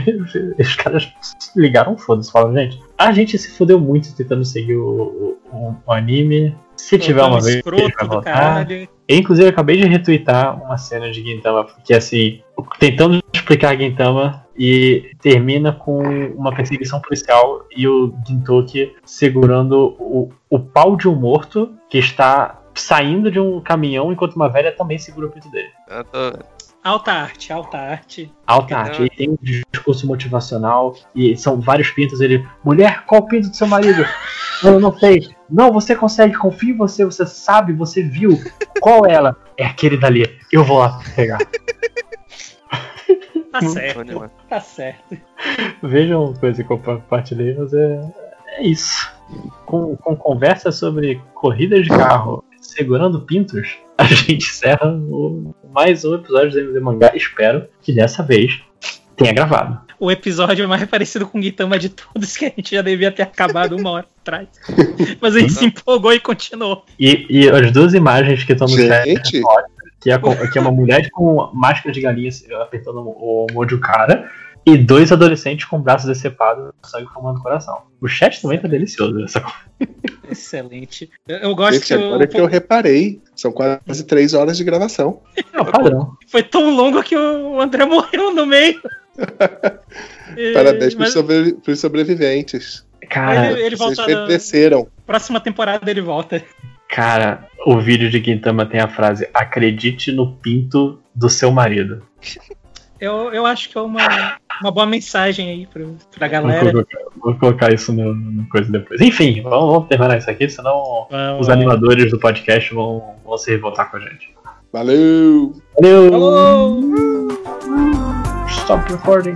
Os 0.59 0.75
caras 0.75 1.11
ligaram, 1.55 1.97
foda-se, 1.97 2.31
falaram, 2.31 2.53
gente, 2.53 2.79
a 2.97 3.11
gente 3.11 3.37
se 3.37 3.49
fudeu 3.57 3.79
muito 3.79 4.15
tentando 4.15 4.45
seguir 4.45 4.75
o, 4.77 5.37
o- 5.51 5.75
o 5.85 5.91
anime. 5.91 6.55
Se 6.77 6.99
tiver 6.99 7.23
uma 7.23 7.41
vez, 7.41 7.61
vai 7.65 8.07
voltar. 8.07 8.69
Eu, 8.69 8.87
inclusive, 9.17 9.47
acabei 9.49 9.77
de 9.77 9.87
retweetar 9.87 10.61
uma 10.63 10.77
cena 10.77 11.09
de 11.09 11.23
Gintama, 11.23 11.63
porque 11.63 11.93
assim, 11.93 12.41
tentando 12.79 13.23
explicar 13.33 13.75
Gintama 13.77 14.44
e 14.57 15.11
termina 15.21 15.71
com 15.73 16.01
uma 16.35 16.53
perseguição 16.53 16.99
policial 17.01 17.65
e 17.75 17.87
o 17.87 18.13
Gintoki 18.25 18.95
segurando 19.03 19.95
o, 19.99 20.31
o 20.49 20.59
pau 20.59 20.95
de 20.95 21.07
um 21.07 21.15
morto 21.15 21.73
que 21.89 21.97
está 21.97 22.61
saindo 22.73 23.31
de 23.31 23.39
um 23.39 23.61
caminhão 23.61 24.11
enquanto 24.11 24.35
uma 24.35 24.49
velha 24.49 24.71
também 24.71 24.97
segura 24.97 25.27
o 25.27 25.31
pinto 25.31 25.49
dele. 25.49 25.69
Eu 25.89 26.03
tô... 26.03 26.19
Alta 26.83 27.13
arte, 27.13 27.51
alta 27.51 27.79
arte. 27.79 28.31
Alta 28.45 28.77
arte. 28.77 29.01
Ele 29.01 29.09
tem 29.09 29.29
um 29.31 29.37
discurso 29.41 30.05
motivacional 30.05 30.95
e 31.15 31.35
são 31.35 31.59
vários 31.59 31.89
pintos. 31.89 32.21
Ele, 32.21 32.47
mulher, 32.63 33.05
qual 33.07 33.21
o 33.21 33.27
pinto 33.27 33.49
do 33.49 33.55
seu 33.55 33.65
marido? 33.65 34.05
Eu 34.63 34.79
não 34.79 34.95
sei. 34.95 35.27
Não, 35.49 35.73
você 35.73 35.95
consegue, 35.95 36.37
confia 36.37 36.71
em 36.71 36.77
você, 36.77 37.03
você 37.03 37.25
sabe, 37.25 37.73
você 37.73 38.03
viu. 38.03 38.39
Qual 38.79 39.03
é 39.05 39.13
ela? 39.13 39.35
É 39.57 39.65
aquele 39.65 39.97
dali. 39.97 40.37
Eu 40.51 40.63
vou 40.63 40.77
lá 40.77 40.99
pegar. 41.15 41.39
Tá 43.55 43.61
Bom 43.61 43.69
certo. 43.69 44.31
Tá 44.49 44.59
certo. 44.59 45.17
Vejam 45.81 46.33
coisa 46.33 46.61
que 46.63 46.71
eu 46.71 46.77
compartilhei, 46.77 47.55
mas 47.57 47.73
é, 47.73 48.01
é 48.57 48.63
isso. 48.67 49.09
Com, 49.65 49.95
com 49.95 50.15
conversa 50.15 50.71
sobre 50.71 51.21
corridas 51.33 51.83
de 51.83 51.89
carro 51.89 52.43
segurando 52.59 53.21
pintos, 53.21 53.77
a 53.97 54.03
gente 54.03 54.47
encerra 54.49 54.91
o- 54.91 55.55
mais 55.71 56.03
um 56.03 56.15
episódio 56.15 56.51
do 56.51 56.59
MD 56.59 56.79
Mangá. 56.81 57.11
Espero 57.15 57.65
que 57.81 57.93
dessa 57.93 58.21
vez 58.23 58.59
tenha 59.15 59.31
gravado. 59.31 59.79
O 59.97 60.11
episódio 60.11 60.67
mais 60.67 60.83
parecido 60.85 61.25
com 61.25 61.39
o 61.39 61.41
Gitama 61.41 61.79
de 61.79 61.87
todos 61.87 62.35
que 62.35 62.45
a 62.45 62.49
gente 62.49 62.75
já 62.75 62.81
devia 62.81 63.09
ter 63.11 63.23
acabado 63.23 63.77
uma 63.77 63.89
hora 63.91 64.05
atrás. 64.21 64.49
Mas 65.21 65.35
a 65.35 65.39
gente 65.39 65.53
se 65.53 65.65
empolgou 65.65 66.11
e 66.11 66.19
continuou. 66.19 66.83
E, 66.99 67.25
e 67.29 67.49
as 67.49 67.71
duas 67.71 67.93
imagens 67.93 68.43
que 68.43 68.51
estão 68.51 68.67
no 68.67 68.75
Gente. 68.75 69.39
chat, 69.39 69.41
que 70.05 70.11
é, 70.11 70.47
que 70.51 70.57
é 70.59 70.61
uma 70.61 70.71
mulher 70.71 71.09
com 71.09 71.49
máscara 71.51 71.91
de 71.91 71.99
galinha 71.99 72.29
apertando 72.61 72.99
o 72.99 73.47
ombro 73.49 73.65
de 73.65 73.73
um 73.73 73.79
cara, 73.79 74.29
e 74.63 74.77
dois 74.77 75.11
adolescentes 75.11 75.65
com 75.65 75.81
braços 75.81 76.07
decepados, 76.07 76.71
sangue 76.83 77.11
formando 77.11 77.41
coração. 77.41 77.81
O 77.99 78.07
chat 78.07 78.39
também 78.39 78.59
tá 78.59 78.67
delicioso. 78.67 79.23
Essa... 79.23 79.43
Excelente. 80.29 81.09
Eu, 81.27 81.37
eu 81.37 81.55
gosto 81.55 81.73
Gente, 81.73 81.87
que 81.87 81.93
agora 81.95 82.27
que 82.27 82.39
eu 82.39 82.45
reparei, 82.45 83.19
são 83.35 83.51
quase 83.51 84.03
três 84.05 84.35
horas 84.35 84.57
de 84.57 84.63
gravação. 84.63 85.21
É 85.51 85.59
o 85.59 85.65
padrão. 85.65 86.15
foi 86.27 86.43
tão 86.43 86.75
longo 86.75 87.01
que 87.01 87.15
o 87.15 87.59
André 87.59 87.85
morreu 87.85 88.31
no 88.31 88.45
meio. 88.45 88.79
Parabéns 90.53 90.93
pros, 90.93 90.95
mas 90.95 91.13
sobre- 91.13 91.53
pros 91.53 91.79
sobreviventes. 91.79 92.85
Cara, 93.09 93.51
ele, 93.51 93.61
ele 93.63 93.75
Vocês 93.75 94.69
volta. 94.69 94.91
Próxima 95.05 95.39
temporada 95.39 95.89
ele 95.89 96.01
volta. 96.01 96.43
Cara, 96.89 97.47
o 97.65 97.79
vídeo 97.79 98.09
de 98.09 98.23
Gintama 98.23 98.65
tem 98.65 98.79
a 98.79 98.87
frase: 98.87 99.27
acredite 99.33 100.11
no 100.11 100.33
pinto 100.33 100.99
do 101.13 101.29
seu 101.29 101.51
marido. 101.51 102.03
Eu, 102.99 103.33
eu 103.33 103.45
acho 103.45 103.69
que 103.69 103.77
é 103.77 103.81
uma, 103.81 104.37
uma 104.61 104.71
boa 104.71 104.85
mensagem 104.85 105.49
aí 105.49 105.67
pro, 105.67 105.97
pra 106.17 106.27
Vou 106.27 106.29
galera. 106.29 106.71
colocar, 106.71 106.99
vou 107.17 107.35
colocar 107.35 107.73
isso 107.73 107.91
no, 107.91 108.15
no 108.15 108.47
coisa 108.47 108.71
depois. 108.71 109.01
Enfim, 109.01 109.41
vamos, 109.41 109.73
vamos 109.73 109.89
terminar 109.89 110.17
isso 110.17 110.29
aqui, 110.29 110.49
senão 110.49 111.07
Vamos 111.09 111.41
os 111.41 111.49
animadores 111.49 112.09
do 112.09 112.19
podcast 112.19 112.73
vão, 112.73 113.15
vão 113.25 113.37
se 113.37 113.51
revoltar 113.51 113.91
com 113.91 113.97
a 113.97 113.99
gente. 113.99 114.33
Valeu! 114.71 115.53
Valeu! 115.79 116.11
Falou! 116.11 116.79
Stop 118.47 118.91
recording. 118.91 119.35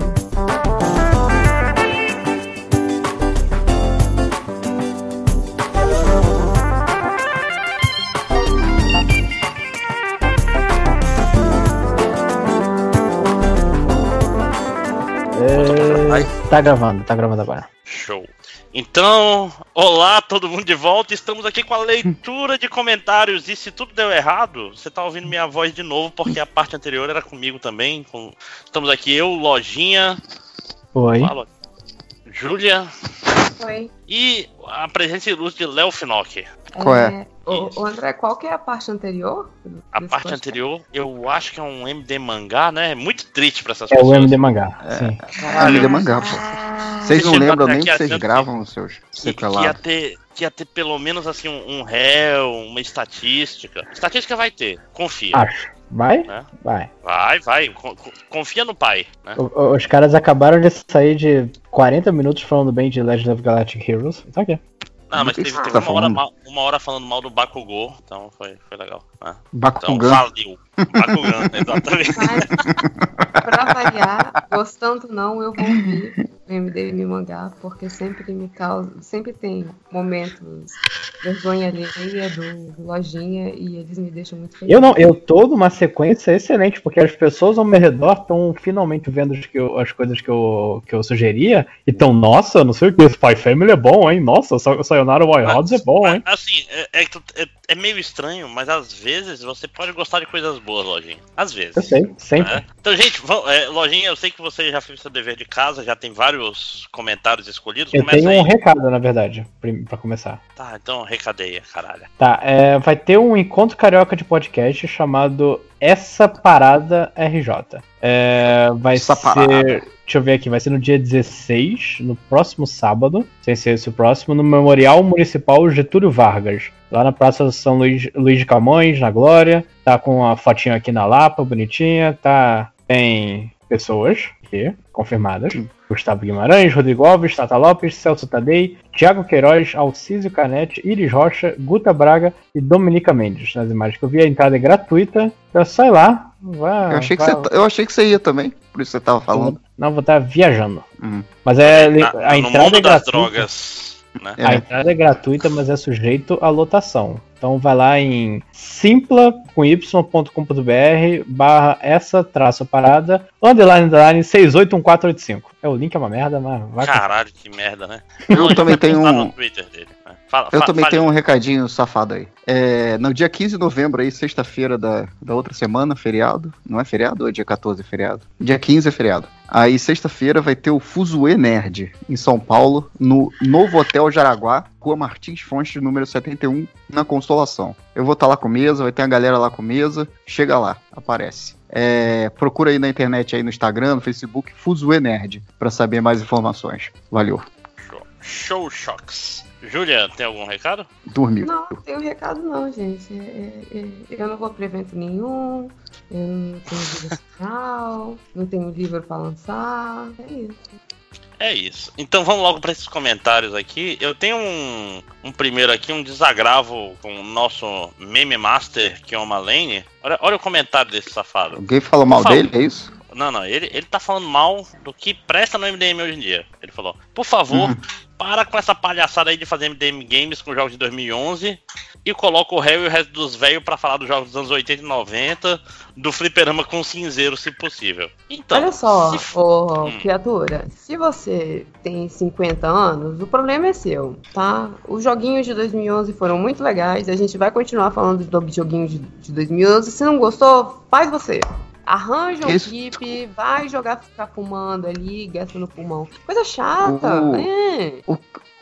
Tá 16.49 16.61
gravando, 16.61 17.03
tá 17.03 17.15
gravando 17.15 17.41
agora. 17.41 17.69
Show. 17.83 18.25
Então, 18.73 19.51
olá, 19.73 20.21
todo 20.21 20.47
mundo 20.47 20.63
de 20.63 20.75
volta. 20.75 21.13
Estamos 21.13 21.45
aqui 21.45 21.63
com 21.63 21.73
a 21.73 21.79
leitura 21.83 22.57
de 22.57 22.67
comentários. 22.67 23.47
E 23.49 23.55
se 23.55 23.71
tudo 23.71 23.93
deu 23.93 24.11
errado, 24.11 24.69
você 24.75 24.89
tá 24.91 25.03
ouvindo 25.03 25.27
minha 25.27 25.47
voz 25.47 25.73
de 25.73 25.81
novo, 25.81 26.11
porque 26.11 26.39
a 26.39 26.45
parte 26.45 26.75
anterior 26.75 27.09
era 27.09 27.21
comigo 27.21 27.57
também. 27.59 28.03
com- 28.03 28.31
Estamos 28.63 28.89
aqui, 28.89 29.13
eu, 29.13 29.29
Lojinha, 29.29 30.17
Oi. 30.93 31.19
Fala, 31.19 31.47
Júlia 32.31 32.87
Oi. 33.65 33.89
e 34.07 34.47
a 34.67 34.87
presença 34.87 35.29
ilustre 35.29 35.65
de 35.65 35.71
Léo 35.71 35.91
Finocchi. 35.91 36.45
Qual 36.75 36.95
é? 36.95 37.25
O, 37.45 37.81
o 37.81 37.85
André, 37.85 38.13
qual 38.13 38.37
que 38.37 38.45
é 38.45 38.53
a 38.53 38.59
parte 38.59 38.91
anterior? 38.91 39.49
A 39.91 39.99
parte 40.01 40.09
podcast? 40.09 40.35
anterior, 40.35 40.81
eu 40.93 41.27
acho 41.27 41.51
que 41.51 41.59
é 41.59 41.63
um 41.63 41.87
MD 41.87 42.19
mangá, 42.19 42.71
né? 42.71 42.91
É 42.91 42.95
muito 42.95 43.25
triste 43.31 43.63
pra 43.63 43.71
essas 43.71 43.91
É 43.91 43.95
o 43.95 43.97
pessoas. 43.97 44.17
MD 44.19 44.37
Mangá, 44.37 44.77
sim. 44.99 45.17
Caralho, 45.41 45.81
de 45.81 45.87
mangá, 45.87 46.21
pô. 46.21 46.27
Vocês 47.03 47.23
não 47.25 47.33
lembram 47.33 47.65
nem 47.65 47.79
que 47.81 47.91
vocês 47.97 48.11
gravam 48.17 48.59
os 48.59 48.69
seus 48.71 48.93
que, 48.93 48.99
que 48.99 49.05
ia 49.27 49.31
sequelados. 49.33 49.81
ter, 49.81 50.17
que 50.35 50.43
ia 50.43 50.51
ter 50.51 50.65
pelo 50.65 50.99
menos 50.99 51.25
assim 51.25 51.47
um, 51.47 51.79
um 51.79 51.83
réu, 51.83 52.51
uma 52.51 52.79
estatística. 52.79 53.83
Estatística 53.91 54.35
vai 54.35 54.51
ter, 54.51 54.79
confia. 54.93 55.35
Acho. 55.35 55.71
Vai? 55.91 56.19
né? 56.21 56.45
Vai. 56.63 56.91
Vai, 57.03 57.39
vai, 57.39 57.69
co- 57.69 57.95
co- 57.95 58.11
confia 58.29 58.63
no 58.63 58.75
pai, 58.75 59.07
né? 59.25 59.33
O- 59.39 59.45
o- 59.59 59.75
Os 59.75 59.87
caras 59.87 60.13
acabaram 60.13 60.61
de 60.61 60.69
sair 60.69 61.15
de 61.15 61.49
40 61.71 62.11
minutos 62.11 62.43
falando 62.43 62.71
bem 62.71 62.91
de 62.91 63.01
Legend 63.01 63.31
of 63.31 63.41
Galactic 63.41 63.89
Heroes. 63.89 64.23
Tá 64.31 64.41
aqui. 64.41 64.59
Não, 65.11 65.25
mas 65.25 65.35
teve, 65.35 65.51
teve 65.51 65.71
tá 65.71 65.79
uma, 65.79 65.79
hora 65.79 65.85
falando? 65.85 66.13
mal, 66.15 66.33
uma 66.45 66.61
hora 66.61 66.79
falando 66.79 67.05
mal 67.05 67.21
do 67.21 67.29
Bakugou, 67.29 67.95
então 68.03 68.29
foi, 68.37 68.57
foi 68.67 68.77
legal. 68.77 69.03
Né? 69.23 69.35
Então 69.53 69.59
Bakugan. 69.59 70.09
valeu. 70.09 70.57
Bakugan, 70.77 71.49
exatamente. 71.53 72.15
Mas, 72.17 72.45
pra 73.43 73.73
variar, 73.73 74.47
gostando 74.51 75.07
ou 75.07 75.13
não, 75.13 75.41
eu 75.41 75.53
vou 75.53 75.67
ouvir 75.67 76.13
o 76.49 76.53
MDM 76.53 77.05
mangá, 77.05 77.51
porque 77.61 77.89
sempre 77.89 78.31
me 78.33 78.47
causa. 78.49 78.89
Sempre 79.01 79.33
tem 79.33 79.65
momentos 79.91 80.71
vergonha 81.21 81.67
alheia 81.67 82.29
do, 82.29 82.71
do 82.71 82.83
lojinha 82.87 83.49
e 83.53 83.77
eles 83.77 83.97
me 83.99 84.09
deixam 84.09 84.39
muito 84.39 84.57
feliz. 84.57 84.73
Eu 84.73 84.79
não, 84.79 84.95
eu 84.97 85.13
tô 85.13 85.45
numa 85.47 85.69
sequência 85.69 86.31
excelente, 86.31 86.81
porque 86.81 86.99
as 87.01 87.11
pessoas 87.11 87.57
ao 87.57 87.65
meu 87.65 87.79
redor 87.79 88.13
estão 88.21 88.55
finalmente 88.59 89.09
vendo 89.11 89.33
as, 89.33 89.45
que 89.45 89.59
eu- 89.59 89.77
as 89.77 89.91
coisas 89.91 90.21
que 90.21 90.29
eu, 90.29 90.81
que 90.87 90.95
eu 90.95 91.03
sugeria 91.03 91.67
e 91.85 91.91
estão, 91.91 92.13
nossa, 92.13 92.63
não 92.63 92.71
sei 92.73 92.89
o 92.89 92.93
que, 92.93 93.03
Spy 93.09 93.35
Family 93.35 93.71
é 93.71 93.75
bom, 93.75 94.09
hein? 94.09 94.21
Nossa, 94.21 94.57
Sa- 94.57 94.81
Sayonara 94.81 95.25
Wild 95.25 95.75
é 95.75 95.79
bom, 95.83 96.07
hein? 96.07 96.21
Assim, 96.25 96.65
é, 96.69 97.01
é, 97.01 97.03
é- 97.03 97.47
é 97.67 97.75
meio 97.75 97.99
estranho, 97.99 98.47
mas 98.49 98.69
às 98.69 98.93
vezes 98.93 99.08
você 99.43 99.67
pode 99.67 99.91
gostar 99.91 100.19
de 100.19 100.25
coisas 100.25 100.57
boas, 100.59 100.85
Lojinha. 100.85 101.17
Às 101.35 101.53
vezes. 101.53 101.77
Eu 101.77 101.83
sei, 101.83 102.11
sempre. 102.17 102.53
né? 102.53 102.65
Então, 102.79 102.95
gente, 102.95 103.21
é, 103.47 103.67
Lojinha, 103.67 104.07
eu 104.07 104.15
sei 104.15 104.31
que 104.31 104.41
você 104.41 104.71
já 104.71 104.81
fez 104.81 105.01
seu 105.01 105.11
dever 105.11 105.35
de 105.35 105.45
casa, 105.45 105.83
já 105.83 105.95
tem 105.95 106.11
vários 106.11 106.87
comentários 106.91 107.47
escolhidos. 107.47 107.93
Eu 107.93 108.01
Começa 108.01 108.17
tenho 108.17 108.29
aí. 108.29 108.39
um 108.39 108.43
recado, 108.43 108.89
na 108.89 108.99
verdade, 108.99 109.45
pra 109.87 109.97
começar. 109.97 110.41
Tá, 110.55 110.77
então 110.81 111.03
recadeia, 111.03 111.61
caralho. 111.73 112.03
Tá, 112.17 112.39
é, 112.43 112.79
vai 112.79 112.95
ter 112.95 113.17
um 113.17 113.35
encontro 113.35 113.77
carioca 113.77 114.15
de 114.15 114.23
podcast 114.23 114.87
chamado 114.87 115.61
Essa 115.79 116.27
Parada 116.27 117.11
RJ. 117.15 117.79
É, 118.01 118.69
vai 118.75 118.95
Essa 118.95 119.15
ser. 119.15 119.21
Parada. 119.21 119.63
Deixa 120.09 120.17
eu 120.17 120.23
ver 120.23 120.33
aqui, 120.33 120.49
vai 120.49 120.59
ser 120.59 120.71
no 120.71 120.79
dia 120.79 120.97
16, 120.97 121.97
no 121.99 122.15
próximo 122.15 122.65
sábado, 122.65 123.27
sem 123.43 123.55
ser 123.55 123.75
esse 123.75 123.89
o 123.89 123.91
próximo, 123.91 124.33
no 124.33 124.43
Memorial 124.43 125.03
Municipal 125.03 125.69
Getúlio 125.69 126.09
Vargas, 126.09 126.71
lá 126.91 127.03
na 127.03 127.11
Praça 127.11 127.51
São 127.51 127.77
Luís, 127.77 128.09
Luís 128.15 128.39
de 128.39 128.45
Camões, 128.45 128.99
na 128.99 129.11
Glória. 129.11 129.63
Tá 129.85 129.99
com 129.99 130.25
a 130.25 130.35
fotinho 130.35 130.73
aqui 130.73 130.91
na 130.91 131.05
Lapa, 131.05 131.43
bonitinha. 131.43 132.17
Tá. 132.19 132.71
Tem 132.87 133.51
pessoas 133.69 134.29
aqui, 134.43 134.73
confirmadas. 134.91 135.53
Gustavo 135.89 136.21
Guimarães, 136.21 136.73
Rodrigo 136.73 137.03
Alves, 137.05 137.35
Tata 137.35 137.57
Lopes, 137.57 137.95
Celso 137.95 138.27
Tadei, 138.27 138.77
Thiago 138.95 139.23
Queiroz, 139.23 139.73
Alcísio 139.75 140.29
Canete, 140.29 140.81
Iris 140.85 141.11
Rocha, 141.11 141.55
Guta 141.57 141.91
Braga 141.91 142.31
e 142.53 142.61
Dominica 142.61 143.11
Mendes. 143.11 143.55
Nas 143.55 143.71
imagens 143.71 143.97
que 143.97 144.03
eu 144.05 144.09
vi, 144.09 144.21
a 144.21 144.27
entrada 144.27 144.55
é 144.55 144.59
gratuita. 144.59 145.31
Então 145.49 145.65
só 145.65 145.85
ir 145.85 145.89
lá. 145.91 146.31
Vai, 146.41 146.93
Eu 146.93 146.97
achei, 146.99 147.17
que 147.17 147.23
você, 147.23 147.35
tá- 147.35 147.49
eu 147.51 147.65
achei 147.65 147.85
que 147.85 147.91
você 147.91 148.05
ia 148.07 148.19
também, 148.19 148.53
por 148.71 148.81
isso 148.81 148.91
você 148.91 148.99
tava 148.99 149.19
falando. 149.19 149.59
Não, 149.77 149.91
vou 149.91 149.99
estar 149.99 150.19
viajando. 150.19 150.81
Hum. 151.03 151.21
Mas 151.43 151.59
é. 151.59 151.89
Na- 151.89 152.09
a 152.09 152.31
no 152.33 152.37
entrada 152.37 152.59
mundo 152.65 152.77
é 152.77 152.81
das 152.81 152.91
gratuita. 153.03 153.11
drogas, 153.11 153.97
né? 154.21 154.33
É. 154.37 154.45
A 154.45 154.55
entrada 154.55 154.91
é 154.91 154.93
gratuita, 154.93 155.49
mas 155.49 155.69
é 155.69 155.75
sujeito 155.75 156.37
à 156.41 156.49
lotação. 156.49 157.19
Então 157.39 157.57
vai 157.57 157.73
lá 157.73 157.97
em 157.97 158.43
simpla 158.51 159.33
com 159.55 159.63
y.com.br 159.63 161.23
barra 161.25 161.77
essa 161.81 162.21
traço 162.21 162.65
parada 162.65 163.25
underline 163.41 163.85
underline 163.85 164.21
681485. 164.23 165.49
É 165.63 165.67
o 165.69 165.75
link 165.75 165.95
é 165.95 165.97
uma 165.97 166.09
merda, 166.09 166.37
mas 166.39 166.61
vai 166.71 166.85
Caralho, 166.85 167.29
que 167.33 167.49
merda, 167.49 167.87
né? 167.87 168.01
Eu 168.27 168.53
também 168.53 168.77
tenho 168.77 168.99
um- 168.99 169.11
no 169.11 169.31
Twitter 169.31 169.65
dele. 169.69 169.87
Fala, 170.29 170.47
Eu 170.51 170.59
fa- 170.59 170.65
também 170.67 170.83
fale. 170.83 170.95
tenho 170.95 171.03
um 171.09 171.11
recadinho 171.11 171.67
safado 171.67 172.13
aí. 172.13 172.27
É, 172.45 172.97
no 172.99 173.11
dia 173.13 173.27
15 173.27 173.55
de 173.55 173.59
novembro, 173.59 173.99
aí, 174.01 174.11
sexta-feira 174.11 174.77
da, 174.77 175.07
da 175.19 175.33
outra 175.33 175.53
semana, 175.55 175.95
feriado. 175.95 176.53
Não 176.67 176.79
é 176.79 176.85
feriado 176.85 177.23
ou 177.23 177.29
é 177.29 177.31
dia 177.31 177.43
14 177.43 177.81
é 177.81 177.83
feriado? 177.83 178.21
Dia 178.39 178.59
15 178.59 178.87
é 178.87 178.91
feriado. 178.91 179.27
Aí, 179.47 179.79
sexta-feira, 179.79 180.39
vai 180.39 180.55
ter 180.55 180.69
o 180.69 180.79
Fuzue 180.79 181.35
Nerd, 181.35 181.91
em 182.07 182.15
São 182.15 182.39
Paulo, 182.39 182.91
no 182.99 183.31
Novo 183.41 183.79
Hotel 183.79 184.11
Jaraguá, 184.11 184.65
Rua 184.79 184.95
Martins 184.95 185.41
Fontes, 185.41 185.81
número 185.81 186.05
71, 186.05 186.67
na 186.87 187.03
Consolação. 187.03 187.75
Eu 187.95 188.05
vou 188.05 188.13
estar 188.13 188.27
lá 188.27 188.37
com 188.37 188.47
mesa, 188.47 188.83
vai 188.83 188.91
ter 188.91 189.01
a 189.01 189.07
galera 189.07 189.39
lá 189.39 189.49
com 189.49 189.63
mesa. 189.63 190.07
Chega 190.27 190.59
lá, 190.59 190.77
aparece. 190.95 191.55
É, 191.67 192.29
procura 192.29 192.69
aí 192.69 192.77
na 192.77 192.87
internet, 192.87 193.35
aí 193.35 193.41
no 193.41 193.49
Instagram, 193.49 193.95
no 193.95 194.01
Facebook, 194.01 194.51
Fuzue 194.55 194.99
Nerd, 194.99 195.41
pra 195.57 195.71
saber 195.71 196.01
mais 196.01 196.21
informações. 196.21 196.91
Valeu. 197.11 197.41
Show, 197.89 198.01
Show 198.21 198.69
Shocks. 198.69 199.48
Júlia, 199.61 200.09
tem 200.15 200.25
algum 200.25 200.45
recado? 200.45 200.85
Dormiu. 201.07 201.45
Não, 201.45 201.67
não 201.69 201.81
tenho 201.81 201.99
recado 201.99 202.41
não, 202.41 202.71
gente. 202.71 203.13
É- 203.13 203.77
é- 203.77 203.79
é- 204.15 204.21
eu 204.21 204.27
não 204.27 204.37
vou 204.37 204.49
pra 204.51 204.65
evento 204.65 204.95
nenhum, 204.95 205.69
eu 206.09 206.17
não 206.19 206.59
tenho 206.61 206.81
vida 206.81 207.15
social, 207.15 208.17
não 208.33 208.45
tenho 208.45 208.69
livro 208.71 209.01
pra 209.01 209.17
lançar. 209.17 210.07
É 210.19 210.33
isso. 210.33 210.55
É 211.41 211.53
isso. 211.53 211.93
Então 211.97 212.23
vamos 212.25 212.41
logo 212.43 212.59
para 212.59 212.71
esses 212.71 212.87
comentários 212.87 213.55
aqui. 213.55 213.97
Eu 214.01 214.13
tenho 214.13 214.35
um, 214.37 215.01
um 215.23 215.31
primeiro 215.31 215.71
aqui, 215.71 215.91
um 215.93 216.03
desagravo 216.03 216.95
com 217.01 217.19
o 217.19 217.23
nosso 217.23 217.89
meme 217.97 218.37
master, 218.37 219.01
Kioma 219.03 219.37
Lane. 219.39 219.85
Olha, 220.03 220.17
olha 220.21 220.35
o 220.35 220.39
comentário 220.39 220.91
desse 220.91 221.09
safado. 221.11 221.55
Alguém 221.55 221.79
falou 221.79 222.05
mal 222.05 222.21
favor. 222.23 222.35
dele, 222.35 222.49
é 222.53 222.61
isso? 222.65 222.91
Não, 223.15 223.31
não, 223.31 223.45
ele, 223.45 223.69
ele 223.73 223.85
tá 223.85 223.99
falando 223.99 224.27
mal 224.27 224.65
do 224.83 224.93
que 224.93 225.13
presta 225.13 225.57
no 225.57 225.65
MDM 225.65 226.01
hoje 226.01 226.13
em 226.15 226.19
dia. 226.19 226.45
Ele 226.61 226.71
falou, 226.71 226.95
por 227.13 227.25
favor, 227.25 227.69
Uhum. 227.69 227.77
Para 228.19 228.43
com 228.43 228.57
essa 228.57 228.75
palhaçada 228.75 229.29
aí 229.29 229.37
de 229.37 229.45
fazer 229.45 229.69
MDM 229.69 230.03
Games 230.03 230.41
com 230.41 230.53
jogos 230.53 230.73
de 230.73 230.77
2011 230.77 231.57
e 232.05 232.13
coloca 232.13 232.53
o 232.53 232.59
réu 232.59 232.83
e 232.83 232.87
o 232.87 232.89
resto 232.89 233.13
dos 233.13 233.33
velhos 233.33 233.63
pra 233.63 233.77
falar 233.77 233.95
dos 233.95 234.09
jogos 234.09 234.27
dos 234.27 234.35
anos 234.35 234.51
80 234.51 234.83
e 234.83 234.85
90, 234.85 235.61
do 235.95 236.11
fliperama 236.11 236.65
com 236.65 236.83
cinzeiro, 236.83 237.37
se 237.37 237.49
possível. 237.49 238.09
Então, 238.29 238.57
Olha 238.57 238.71
só, 238.73 239.17
se 239.17 239.37
ô, 239.37 239.85
Hum. 239.85 239.99
criatura, 239.99 240.67
se 240.69 240.97
você 240.97 241.65
tem 241.81 242.09
50 242.09 242.67
anos, 242.67 243.21
o 243.21 243.27
problema 243.27 243.67
é 243.67 243.73
seu, 243.73 244.19
tá? 244.33 244.69
Os 244.85 245.01
joguinhos 245.01 245.45
de 245.45 245.53
2011 245.53 246.11
foram 246.11 246.37
muito 246.37 246.61
legais, 246.61 247.07
a 247.07 247.15
gente 247.15 247.37
vai 247.37 247.51
continuar 247.51 247.91
falando 247.91 248.25
do 248.25 248.51
joguinho 248.51 248.87
de, 248.87 248.97
de 248.99 249.31
2011. 249.31 249.91
Se 249.91 250.03
não 250.03 250.19
gostou, 250.19 250.83
faz 250.91 251.09
você. 251.09 251.39
Arranja 251.89 252.45
um 252.45 252.49
Isso. 252.51 252.69
vai 253.35 253.67
jogar, 253.67 253.97
ficar 253.97 254.27
fumando 254.27 254.85
ali, 254.85 255.25
gasta 255.25 255.57
no 255.57 255.67
pulmão. 255.67 256.07
Coisa 256.23 256.43
chata. 256.43 257.21
O- 257.23 257.35
É. 257.35 258.01
O 258.05 258.15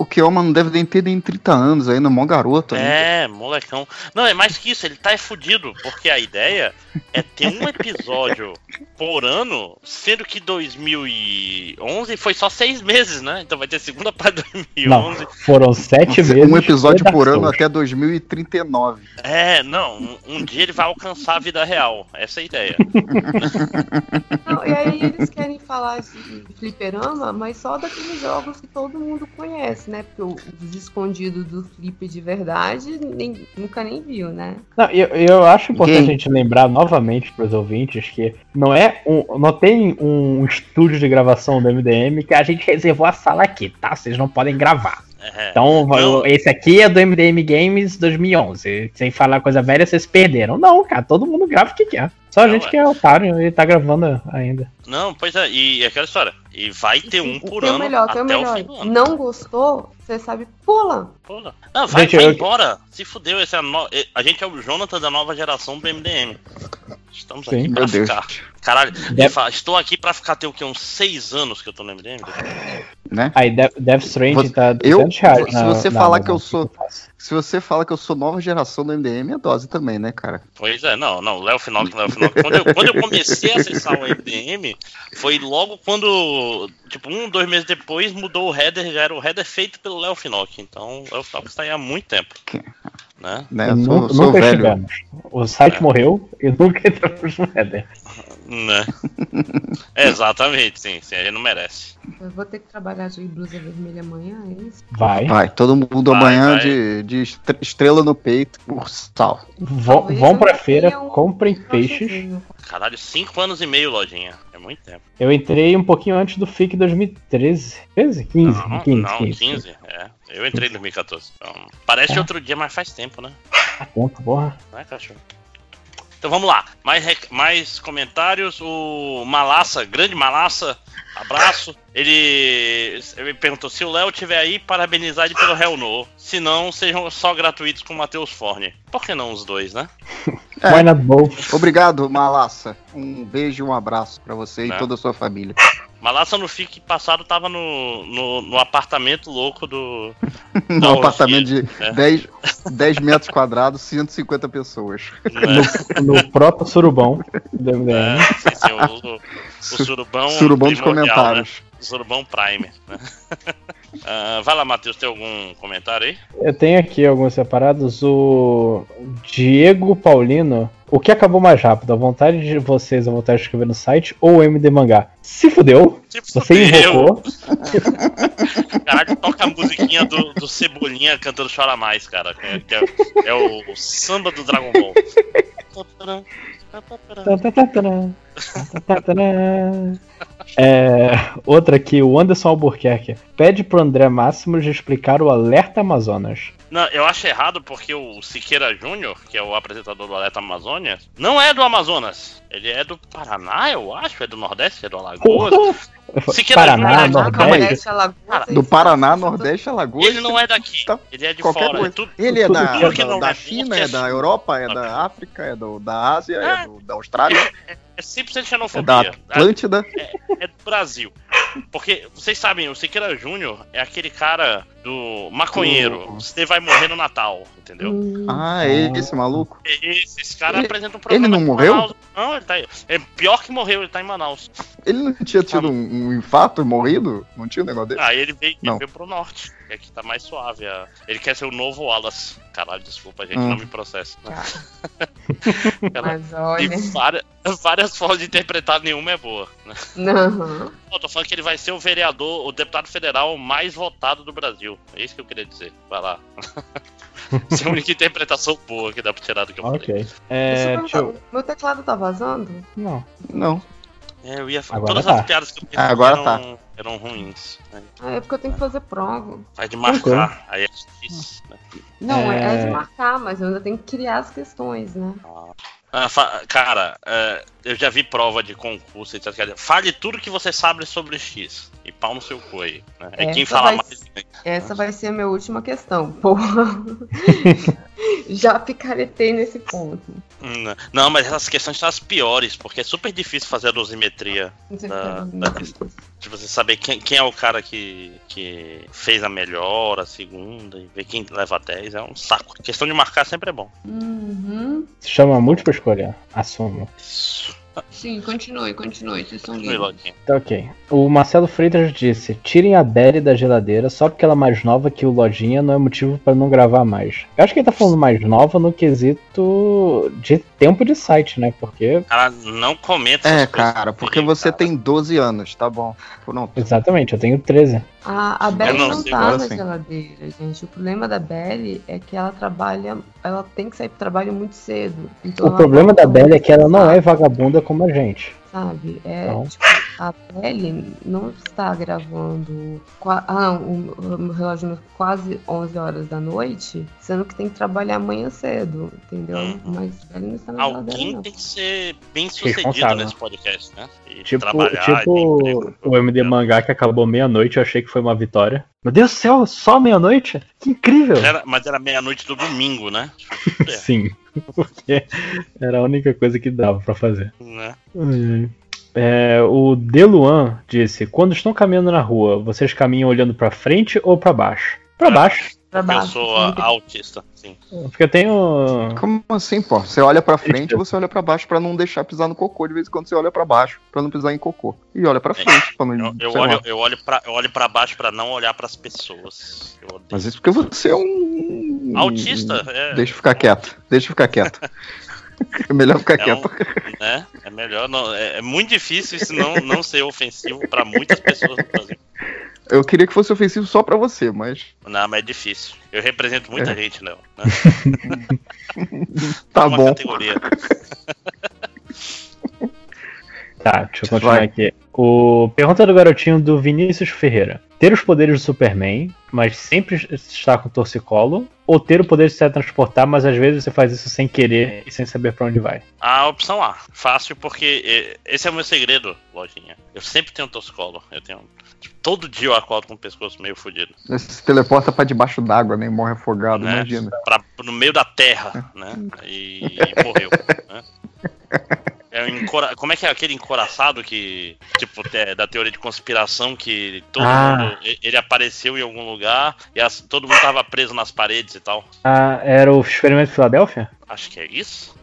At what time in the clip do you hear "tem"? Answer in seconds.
39.54-39.96, 57.62-57.70, 58.12-58.22, 70.36-70.50, 164.96-165.08, 246.30-246.40, 324.52-324.76, 333.56-333.70, 347.36-347.50, 351.22-351.32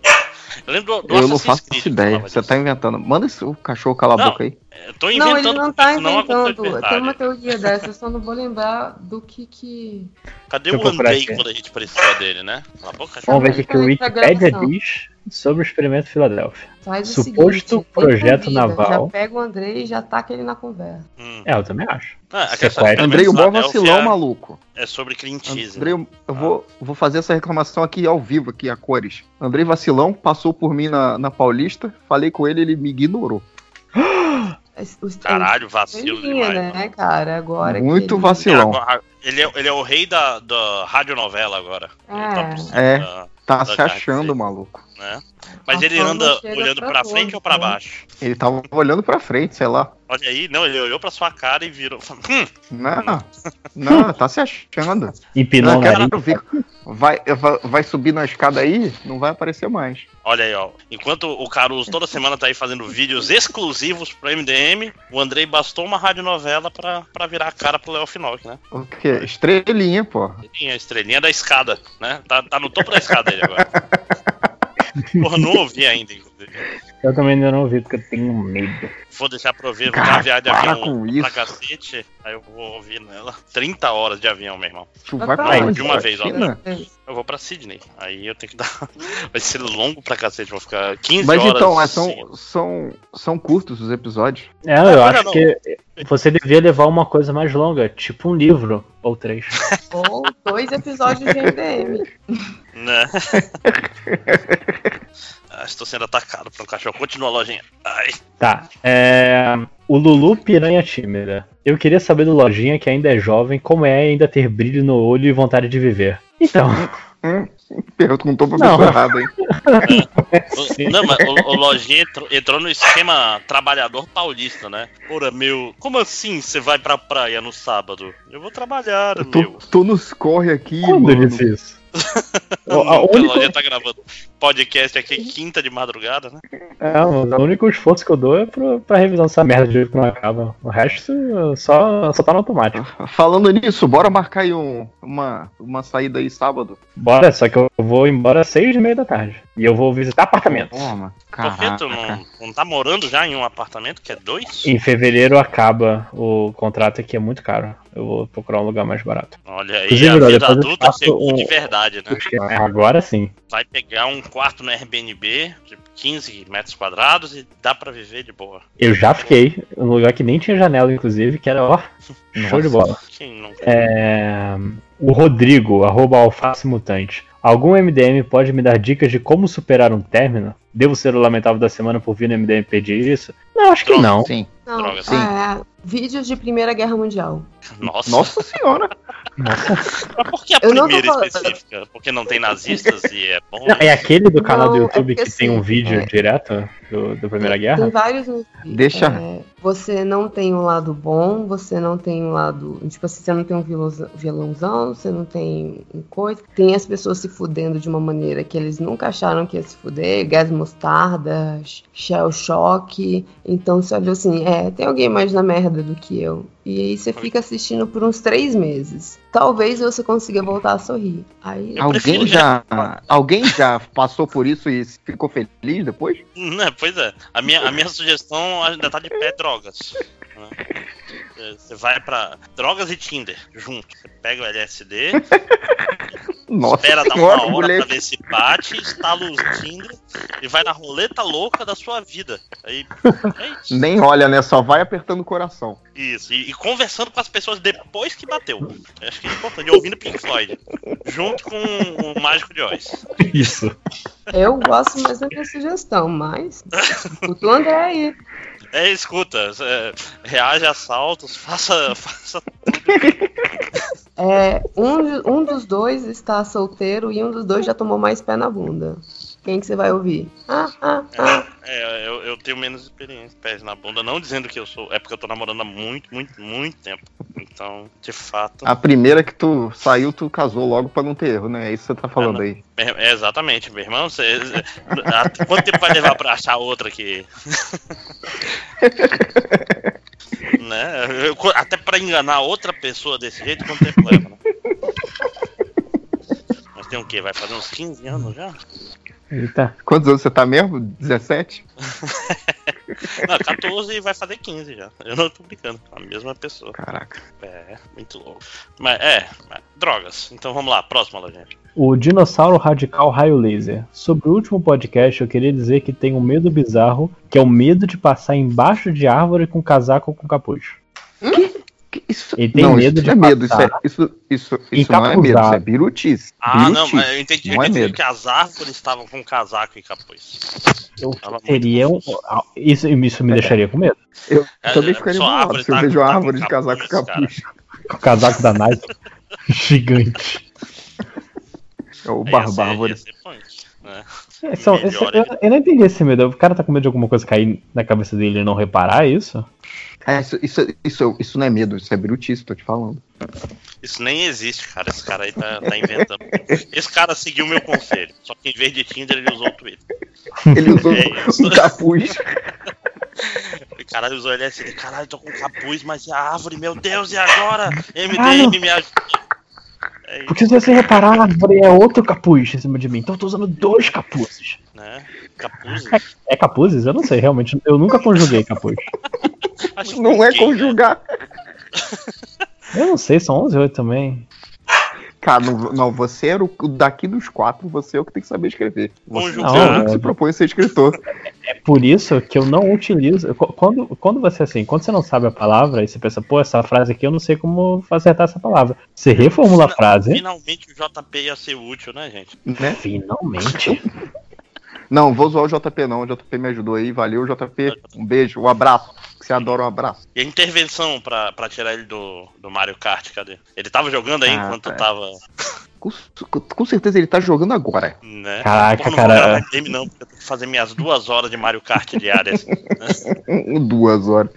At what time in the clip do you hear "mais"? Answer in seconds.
59.68-60.00, 97.34-97.52, 158.84-159.02, 215.08-215.32, 255.00-255.18, 267.96-268.20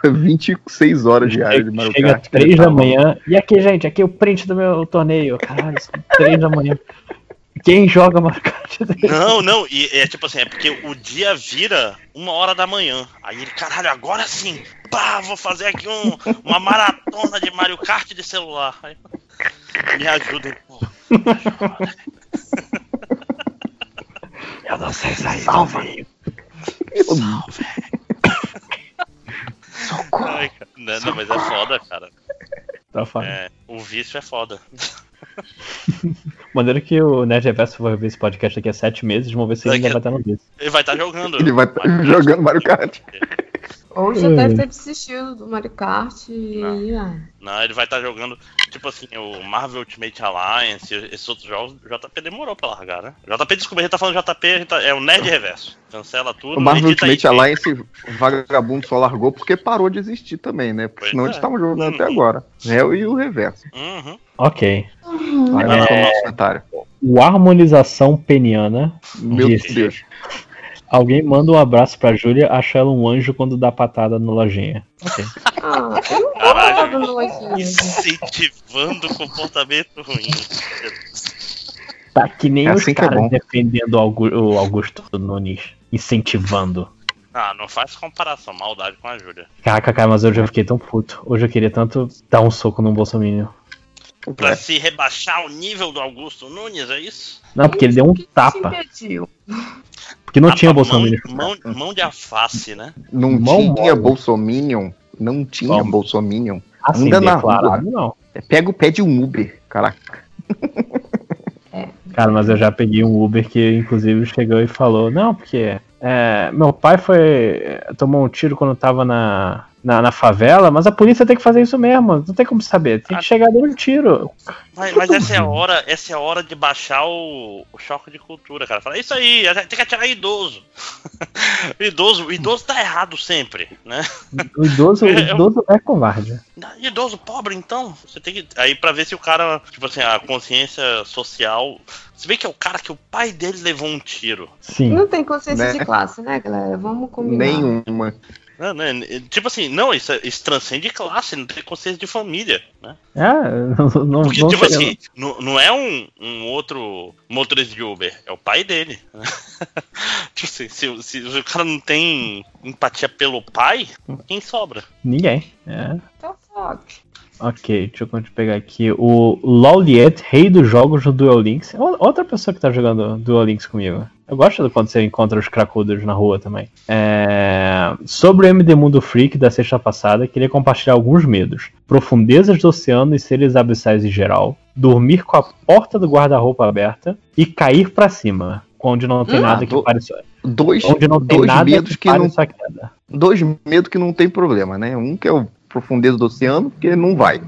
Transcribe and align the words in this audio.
Foi 0.00 0.12
26 0.12 1.04
horas 1.06 1.32
diárias 1.32 1.64
de 1.64 1.70
Mario 1.70 1.92
Chega 1.92 2.12
Kart. 2.14 2.28
3 2.28 2.56
da 2.56 2.70
manhã. 2.70 3.16
E 3.26 3.36
aqui, 3.36 3.60
gente, 3.60 3.86
aqui 3.86 4.02
é 4.02 4.04
o 4.04 4.08
print 4.08 4.46
do 4.46 4.54
meu 4.54 4.86
torneio. 4.86 5.36
Caralho, 5.38 5.80
são 5.80 5.92
3 6.16 6.38
da 6.40 6.48
manhã. 6.48 6.78
Quem 7.64 7.88
joga 7.88 8.20
Mario 8.20 8.42
Kart? 8.42 8.78
Não, 9.02 9.40
não, 9.40 9.66
e 9.70 9.88
é 9.92 10.06
tipo 10.06 10.26
assim, 10.26 10.40
é 10.40 10.44
porque 10.44 10.68
o 10.70 10.94
dia 10.94 11.34
vira 11.34 11.96
uma 12.14 12.32
hora 12.32 12.54
da 12.54 12.66
manhã. 12.66 13.08
Aí 13.22 13.40
ele, 13.40 13.50
caralho, 13.52 13.90
agora 13.90 14.26
sim, 14.28 14.62
pá, 14.90 15.20
vou 15.20 15.36
fazer 15.36 15.66
aqui 15.66 15.88
um- 15.88 16.18
uma 16.44 16.60
maratona 16.60 17.40
de 17.40 17.50
Mario 17.52 17.78
Kart 17.78 18.12
de 18.12 18.22
celular. 18.22 18.78
Aí, 18.82 18.96
me 19.98 20.06
ajudem, 20.06 20.54
pô. 20.68 20.78
Eu 24.64 24.78
não 24.78 24.92
sei 24.92 25.14
sair 25.14 25.40
Salva. 25.40 25.80
Ai, 30.12 30.48
cara, 30.50 30.68
não, 30.76 31.00
não, 31.00 31.14
mas 31.14 31.30
é 31.30 31.38
foda, 31.38 31.78
cara. 31.80 32.10
Tá 32.92 33.04
foda. 33.04 33.26
É, 33.26 33.50
o 33.66 33.78
vício 33.80 34.16
é 34.18 34.22
foda. 34.22 34.60
Maneiro 36.54 36.80
que 36.80 37.00
o 37.00 37.24
Nerd 37.24 37.44
Reverso 37.44 37.82
vai 37.82 37.96
ver 37.96 38.06
esse 38.06 38.18
podcast 38.18 38.58
daqui 38.58 38.68
a 38.68 38.72
7 38.72 39.04
meses. 39.04 39.32
Vamos 39.32 39.48
ver 39.48 39.56
se 39.56 39.68
ele 39.68 39.76
ainda 39.76 39.88
vai 39.88 39.98
estar 39.98 40.10
no 40.10 40.18
vídeo. 40.18 40.40
Ele 40.58 40.70
vai 40.70 40.82
estar 40.82 40.96
jogando. 40.96 41.36
Ele 41.38 41.52
vai 41.52 41.66
estar 41.66 42.04
jogando 42.04 42.42
Mario 42.42 42.62
Kart. 42.62 43.00
Ou 43.96 44.14
já 44.14 44.28
Hum. 44.28 44.36
deve 44.36 44.54
ter 44.56 44.66
desistido 44.66 45.34
do 45.36 45.46
Mario 45.46 45.70
Kart 45.70 46.28
e 46.28 46.62
ah, 46.94 47.16
Não, 47.40 47.62
ele 47.62 47.72
vai 47.74 47.84
estar 47.84 48.00
jogando, 48.00 48.38
tipo 48.70 48.88
assim, 48.88 49.06
o 49.16 49.42
Marvel 49.44 49.80
Ultimate 49.80 50.22
Alliance, 50.22 50.94
esses 51.12 51.28
outros 51.28 51.46
jogos, 51.46 51.72
o 51.74 51.88
JP 51.88 52.20
demorou 52.20 52.56
pra 52.56 52.70
largar, 52.70 53.02
né? 53.02 53.14
JP 53.26 53.56
desculpa, 53.56 53.80
a 53.80 53.82
gente 53.84 53.90
tá 53.92 53.98
falando 53.98 54.16
JP, 54.20 54.46
a 54.46 54.58
gente 54.58 54.66
tá- 54.68 54.82
é 54.82 54.92
o 54.94 55.00
Nerd 55.00 55.28
Reverso. 55.28 55.78
Cancela 55.90 56.34
tudo. 56.34 56.58
O 56.58 56.60
Marvel 56.60 56.90
edita 56.90 57.06
aí, 57.06 57.12
Ultimate 57.12 57.26
Alliance 57.40 57.84
vagabundo 58.18 58.86
só 58.86 58.98
largou 58.98 59.30
porque 59.30 59.56
parou 59.56 59.88
de 59.88 59.98
existir 60.00 60.38
também, 60.38 60.72
né? 60.72 60.88
Porque 60.88 61.00
Pois 61.02 61.10
senão 61.10 61.24
é. 61.24 61.26
eles 61.28 61.36
estavam 61.36 61.58
jogando 61.58 61.94
até 61.94 62.04
agora. 62.04 62.44
Réu 62.64 62.94
e 62.94 63.06
o 63.06 63.14
reverso. 63.14 63.62
Uhum. 63.74 64.18
Ok. 64.36 64.86
Vai 65.52 65.66
lá 65.66 65.76
no 65.76 65.82
nosso 66.00 66.20
comentário. 66.22 66.62
O 67.00 67.20
Harmonização 67.22 68.16
Peniana 68.16 68.98
Meu 69.20 69.46
disse, 69.46 69.72
Deus. 69.72 70.02
Alguém 70.88 71.22
manda 71.22 71.50
um 71.50 71.58
abraço 71.58 71.98
pra 71.98 72.14
Júlia, 72.14 72.48
acha 72.52 72.78
ela 72.78 72.90
um 72.90 73.08
anjo 73.08 73.34
quando 73.34 73.56
dá 73.56 73.72
patada 73.72 74.18
na 74.18 74.30
lojinha. 74.32 74.84
Ok. 75.04 75.24
ah, 75.62 76.00
eu 76.10 76.20
não 76.20 76.32
Caralho. 76.34 76.90
do 77.00 77.12
nojinho. 77.14 77.58
Incentivando 77.58 79.06
o 79.06 79.14
comportamento 79.14 80.02
ruim. 80.02 80.30
Tá 82.12 82.28
que 82.28 82.48
nem 82.48 82.66
É 82.68 82.72
os 82.74 82.82
assim 82.82 82.94
que 82.94 83.00
é 83.00 83.04
caras 83.08 83.22
bom. 83.22 83.28
defendendo 83.28 83.94
o 83.94 83.98
Augu- 83.98 84.34
o 84.34 84.56
Augusto 84.58 85.02
Nunes, 85.18 85.60
incentivando. 85.92 86.88
Ah, 87.32 87.52
não 87.58 87.66
faz 87.66 87.96
comparação, 87.96 88.54
maldade 88.54 88.96
com 89.02 89.08
a 89.08 89.18
Júlia. 89.18 89.46
Caraca, 89.64 89.92
cara, 89.92 90.08
mas 90.08 90.22
hoje 90.22 90.40
eu 90.40 90.46
fiquei 90.46 90.62
tão 90.62 90.78
puto. 90.78 91.20
Hoje 91.26 91.44
eu 91.44 91.48
queria 91.48 91.70
tanto 91.70 92.06
dar 92.30 92.40
um 92.42 92.50
soco 92.52 92.80
no 92.80 92.92
Bolsonaro. 92.92 93.48
Pra 94.36 94.56
se 94.56 94.78
rebaixar 94.78 95.44
o 95.44 95.48
nível 95.48 95.92
do 95.92 96.00
Augusto 96.00 96.48
Nunes, 96.48 96.88
é 96.88 96.98
isso? 97.00 97.42
Não, 97.54 97.68
porque 97.68 97.84
ele 97.84 97.94
deu 97.94 98.06
um 98.06 98.14
tapa. 98.14 98.72
Porque 100.24 100.40
não 100.40 100.50
tinha 100.54 100.70
Tapa, 100.70 100.74
Bolsonaro. 100.74 101.20
Mão, 101.28 101.56
mão, 101.64 101.74
mão 101.74 101.94
de 101.94 102.00
alface, 102.00 102.74
né? 102.74 102.92
Não 103.12 103.38
Mão 103.38 103.74
tinha. 103.74 103.94
Bolsominion. 103.94 104.90
Não 105.18 105.44
tinha? 105.44 105.84
Bolsominion. 105.84 106.60
Assim, 106.82 107.06
Anda 107.06 107.20
na 107.20 107.36
declarado, 107.36 107.90
não. 107.90 108.14
Pega 108.48 108.68
o 108.68 108.72
pé 108.72 108.90
de 108.90 109.00
um 109.00 109.22
Uber, 109.22 109.60
caraca. 109.68 110.24
Cara, 112.12 112.30
mas 112.30 112.48
eu 112.48 112.56
já 112.56 112.70
peguei 112.70 113.02
um 113.04 113.22
Uber 113.22 113.48
que 113.48 113.76
inclusive 113.76 114.26
chegou 114.26 114.60
e 114.60 114.66
falou, 114.66 115.10
não, 115.10 115.34
porque 115.34 115.80
é, 116.00 116.50
meu 116.52 116.72
pai 116.72 116.98
foi. 116.98 117.80
tomou 117.96 118.24
um 118.24 118.28
tiro 118.28 118.56
quando 118.56 118.76
tava 118.76 119.04
na, 119.04 119.64
na, 119.84 120.00
na 120.00 120.10
favela, 120.10 120.70
mas 120.70 120.86
a 120.86 120.92
polícia 120.92 121.26
tem 121.26 121.36
que 121.36 121.42
fazer 121.42 121.60
isso 121.60 121.78
mesmo, 121.78 122.24
não 122.26 122.34
tem 122.34 122.46
como 122.46 122.62
saber, 122.62 123.02
tem 123.02 123.18
que 123.18 123.22
chegar 123.24 123.50
dando 123.52 123.66
um 123.66 123.74
tiro. 123.74 124.30
Mas, 124.74 124.94
mas 124.94 125.10
essa 125.10 125.34
é 125.34 125.36
a 125.36 125.44
hora, 125.44 125.84
essa 125.86 126.12
é 126.12 126.16
a 126.16 126.18
hora 126.18 126.42
de 126.42 126.54
baixar 126.54 127.04
o, 127.04 127.66
o 127.70 127.78
choque 127.78 128.10
de 128.10 128.18
cultura, 128.18 128.66
cara. 128.66 128.80
Fala, 128.80 128.98
isso 128.98 129.12
aí, 129.12 129.44
tem 129.68 129.76
que 129.76 129.82
atirar 129.82 130.08
idoso. 130.08 130.62
idoso, 131.78 132.24
o 132.26 132.32
idoso 132.32 132.64
tá 132.64 132.80
errado 132.80 133.16
sempre, 133.16 133.68
né? 133.84 134.02
O 134.56 134.64
idoso, 134.64 135.04
o 135.04 135.08
É, 135.14 135.30
eu- 135.30 135.34
idoso 135.34 135.64
é 135.68 135.78
covarde. 135.78 136.40
Idoso 136.78 137.18
pobre, 137.18 137.54
então. 137.54 137.94
Você 138.06 138.18
tem 138.20 138.34
que. 138.34 138.48
Aí 138.56 138.74
pra 138.74 138.90
ver 138.92 139.04
se 139.06 139.14
o 139.14 139.18
cara, 139.18 139.60
tipo 139.70 139.84
assim, 139.86 140.00
a 140.00 140.18
consciência 140.18 141.04
social. 141.04 141.78
Você 142.16 142.28
vê 142.28 142.36
que 142.36 142.46
é 142.46 142.48
o 142.48 142.54
cara 142.54 142.78
que 142.78 142.92
o 142.92 142.98
pai 143.10 143.32
dele 143.32 143.58
levou 143.60 143.88
um 143.88 143.98
tiro. 143.98 144.48
Sim. 144.60 144.90
Não 144.90 145.06
tem 145.06 145.22
consciência 145.24 145.66
Né? 145.66 145.72
de 145.78 145.84
classe, 145.84 146.22
né, 146.22 146.40
galera? 146.40 146.76
Vamos 146.76 147.10
combinar. 147.10 147.44
Nenhuma. 147.44 148.14
Né, 148.58 148.72
né? 148.92 149.20
Tipo 149.28 149.48
assim, 149.48 149.68
não, 149.68 149.92
isso, 149.92 150.12
é- 150.12 150.20
isso 150.22 150.44
transcende 150.44 150.88
classe, 150.90 151.34
não 151.34 151.46
tem 151.46 151.62
consciência 151.62 151.98
de 151.98 152.06
família, 152.06 152.62
né? 152.82 152.96
É, 153.14 153.20
não, 153.76 154.04
não, 154.04 154.22
Porque, 154.22 154.40
não 154.40 154.48
tipo 154.48 154.64
chega- 154.64 154.66
assim, 154.76 154.96
não, 155.16 155.40
não 155.40 155.58
é 155.60 155.72
um, 155.72 156.06
um 156.20 156.44
outro 156.46 157.14
motorista 157.28 157.74
de 157.74 157.82
Uber, 157.82 158.16
é 158.24 158.30
o 158.32 158.38
pai 158.38 158.62
dele. 158.62 158.98
né? 159.12 159.22
tipo 160.34 160.46
assim, 160.46 160.68
se, 160.68 161.02
se 161.02 161.18
o 161.38 161.44
cara 161.44 161.64
não 161.64 161.80
tem 161.80 162.44
empatia 162.62 163.08
pelo 163.08 163.42
pai, 163.42 163.88
quem 164.26 164.40
sobra? 164.40 164.84
Ninguém. 165.02 165.52
É. 165.66 165.96
Então, 166.18 166.34
fuck. 166.52 167.02
Ok, 167.40 167.88
deixa 167.88 168.04
eu 168.04 168.22
pegar 168.34 168.54
aqui. 168.54 168.92
O 168.92 169.40
Lauliet, 169.42 170.22
rei 170.28 170.48
dos 170.48 170.68
jogos 170.68 171.04
no 171.04 171.12
Duel 171.12 171.40
Links. 171.40 171.74
É 171.74 171.78
Outra 171.78 172.24
pessoa 172.24 172.54
que 172.54 172.60
tá 172.60 172.70
jogando 172.70 173.18
Duel 173.18 173.42
Links 173.44 173.66
comigo. 173.66 174.08
Eu 174.26 174.36
gosto 174.36 174.62
de 174.64 174.70
quando 174.70 174.88
você 174.88 175.02
encontra 175.02 175.38
os 175.38 175.48
cracudos 175.48 176.02
na 176.02 176.14
rua 176.14 176.38
também. 176.38 176.68
É, 176.88 177.92
Sobre 178.06 178.46
o 178.46 178.50
MD 178.50 178.74
Mundo 178.74 179.00
Freak 179.02 179.36
da 179.36 179.50
sexta 179.50 179.78
passada, 179.78 180.26
queria 180.26 180.48
compartilhar 180.48 180.94
alguns 180.94 181.24
medos. 181.26 181.70
Profundezas 181.86 182.58
do 182.58 182.68
oceano 182.68 183.14
e 183.14 183.18
seres 183.20 183.54
abissais 183.54 184.04
em 184.04 184.10
geral. 184.10 184.56
Dormir 184.74 185.22
com 185.24 185.36
a 185.36 185.42
porta 185.42 185.98
do 185.98 186.08
guarda-roupa 186.08 186.66
aberta. 186.66 187.18
E 187.36 187.44
cair 187.44 187.90
pra 187.90 188.08
cima. 188.08 188.62
Onde 188.82 189.06
não 189.06 189.24
tem 189.24 189.38
Hum? 189.38 189.42
nada 189.42 189.62
Ah, 189.64 189.66
que 189.66 189.74
do- 189.74 189.82
pare 189.82 190.00
sua... 190.00 190.18
Dois, 190.42 190.84
Onde 190.84 191.08
não 191.08 191.20
tem 191.20 191.40
nada 191.40 191.64
medos 191.64 191.96
que 191.96 192.08
que 192.10 192.18
não. 192.18 192.28
queda. 192.28 192.90
Dois 193.08 193.40
medos 193.64 193.88
que 193.88 193.96
não 193.98 194.12
tem 194.12 194.28
problema, 194.28 194.76
né? 194.76 194.94
Um 194.94 195.16
que 195.16 195.26
é 195.26 195.32
o 195.32 195.46
profundeza 195.70 196.18
do 196.18 196.26
oceano, 196.26 196.70
porque 196.70 196.94
não 196.94 197.16
vai. 197.16 197.40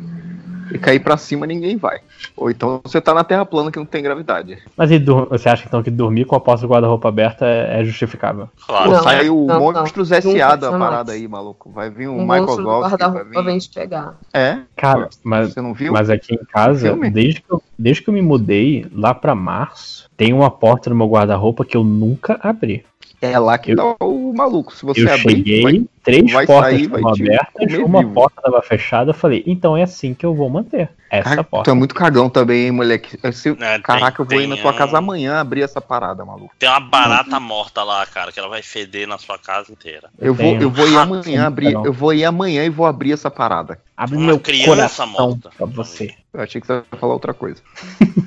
E 0.73 0.79
cair 0.79 1.01
pra 1.01 1.17
cima 1.19 1.47
ninguém 1.47 1.77
vai. 1.77 1.99
Ou 2.37 2.51
então 2.51 2.81
você 2.85 3.01
tá 3.01 3.15
na 3.15 3.25
terra 3.25 3.45
plana 3.47 3.71
que 3.71 3.79
não 3.79 3.87
tem 3.87 4.03
gravidade. 4.03 4.59
Mas 4.77 4.91
e 4.91 4.99
você 4.99 5.49
acha 5.49 5.65
então 5.67 5.83
que 5.83 5.91
dormir 5.91 6.25
com 6.25 6.37
a 6.37 6.41
porta 6.41 6.63
do 6.63 6.69
guarda-roupa 6.73 7.09
aberta 7.09 7.47
é, 7.47 7.81
é 7.81 7.85
justificável? 7.85 8.49
Claro. 8.67 8.91
Não, 8.91 9.03
sai 9.03 9.29
o 9.29 9.47
não, 9.47 9.61
Monstros 9.61 10.11
não. 10.11 10.17
S.A. 10.17 10.57
Da 10.57 10.71
parada 10.71 11.13
aí, 11.13 11.27
maluco. 11.27 11.71
Vai 11.71 11.91
vir 11.91 12.09
o 12.09 12.13
Um 12.15 12.23
Michael 12.23 12.43
monstro 12.43 12.65
do 12.65 12.69
Goff, 12.69 12.81
vai 12.83 12.91
guarda-roupa 12.91 13.43
vir... 13.43 13.45
vem 13.45 13.59
te 13.59 13.71
pegar. 13.71 14.19
É? 14.33 14.59
Cara, 14.77 15.09
mas, 15.23 15.53
Você 15.53 15.61
não 15.61 15.73
viu? 15.73 15.93
mas 15.93 16.11
aqui 16.11 16.35
em 16.35 16.45
casa, 16.45 16.89
Filme? 16.89 17.11
desde 17.11 17.41
que, 17.41 17.51
eu, 17.51 17.63
desde 17.79 18.03
que 18.03 18.11
eu 18.11 18.15
me 18.15 18.23
mudei 18.23 18.87
lá 18.93 19.15
pra 19.15 19.35
março, 19.35 20.11
tem 20.17 20.33
uma 20.33 20.51
porta 20.51 20.91
no 20.91 20.97
meu 20.97 21.09
guarda-roupa 21.09 21.65
que 21.65 21.77
eu 21.77 21.85
nunca 21.85 22.39
abri. 22.43 22.85
É 23.21 23.39
lá 23.39 23.57
que 23.57 23.73
Eu- 23.73 23.77
tá 23.77 24.05
o 24.05 24.33
maluco. 24.35 24.75
Se 24.75 24.85
você 24.85 25.03
eu 25.03 25.09
abrir, 25.13 25.37
cheguei, 25.37 25.63
vai- 25.63 25.85
três 26.05 26.31
vai 26.33 26.47
portas 26.47 26.73
sair, 26.73 26.87
vai 26.87 27.01
estavam 27.01 27.11
abertas, 27.13 27.53
comer 27.55 27.79
uma 27.85 27.99
vivo. 28.01 28.13
porta 28.13 28.35
estava 28.41 28.63
fechada. 28.63 29.11
Eu 29.11 29.15
falei, 29.15 29.43
então 29.47 29.77
é 29.77 29.83
assim 29.83 30.13
que 30.15 30.25
eu 30.27 30.35
vou 30.35 30.51
manter 30.51 30.91
essa 31.11 31.43
porta. 31.43 31.65
tu 31.65 31.71
é 31.71 31.75
muito 31.75 31.95
cagão 31.95 32.29
também, 32.29 32.67
hein, 32.67 32.71
moleque. 32.73 33.19
Se- 33.33 33.57
É, 33.61 33.79
Caraca, 33.79 34.21
eu 34.21 34.27
vou 34.27 34.41
ir 34.41 34.47
na 34.47 34.55
tem 34.57 34.63
tua 34.63 34.73
um- 34.73 34.77
casa 34.77 34.99
amanhã 34.99 35.41
abrir 35.41 35.63
essa 35.63 35.81
parada, 35.81 36.25
maluco. 36.25 36.55
Tem 36.59 36.69
uma 36.69 36.79
barata 36.81 37.41
morta 37.41 37.83
lá, 37.83 38.05
cara, 38.07 38.31
que 38.31 38.39
ela 38.39 38.49
vai 38.49 38.63
feder 38.63 39.09
na 39.09 39.17
sua 39.19 39.39
casa 39.39 39.73
inteira. 39.73 40.11
Eu 40.19 40.35
vou, 40.35 40.45
tenho 40.45 40.63
eu 40.63 40.71
vou 40.71 40.87
ir 40.89 40.97
amanhã 40.99 41.47
abrir. 41.47 41.73
Eu 41.73 41.93
vou 41.93 42.13
ir 42.13 42.25
amanhã 42.25 42.65
e 42.65 42.69
vou 42.69 42.85
abrir 42.87 43.13
essa 43.13 43.31
parada. 43.31 43.79
Abre 43.97 44.17
uma 44.19 44.27
meu 44.27 44.39
criança 44.39 44.69
coração 44.69 45.07
morta. 45.07 45.51
pra 45.57 45.67
você. 45.67 46.15
Eu 46.35 46.43
achei 46.43 46.61
que 46.61 46.67
você 46.67 46.75
ia 46.75 46.99
falar 46.99 47.15
outra 47.15 47.33
coisa. 47.33 47.63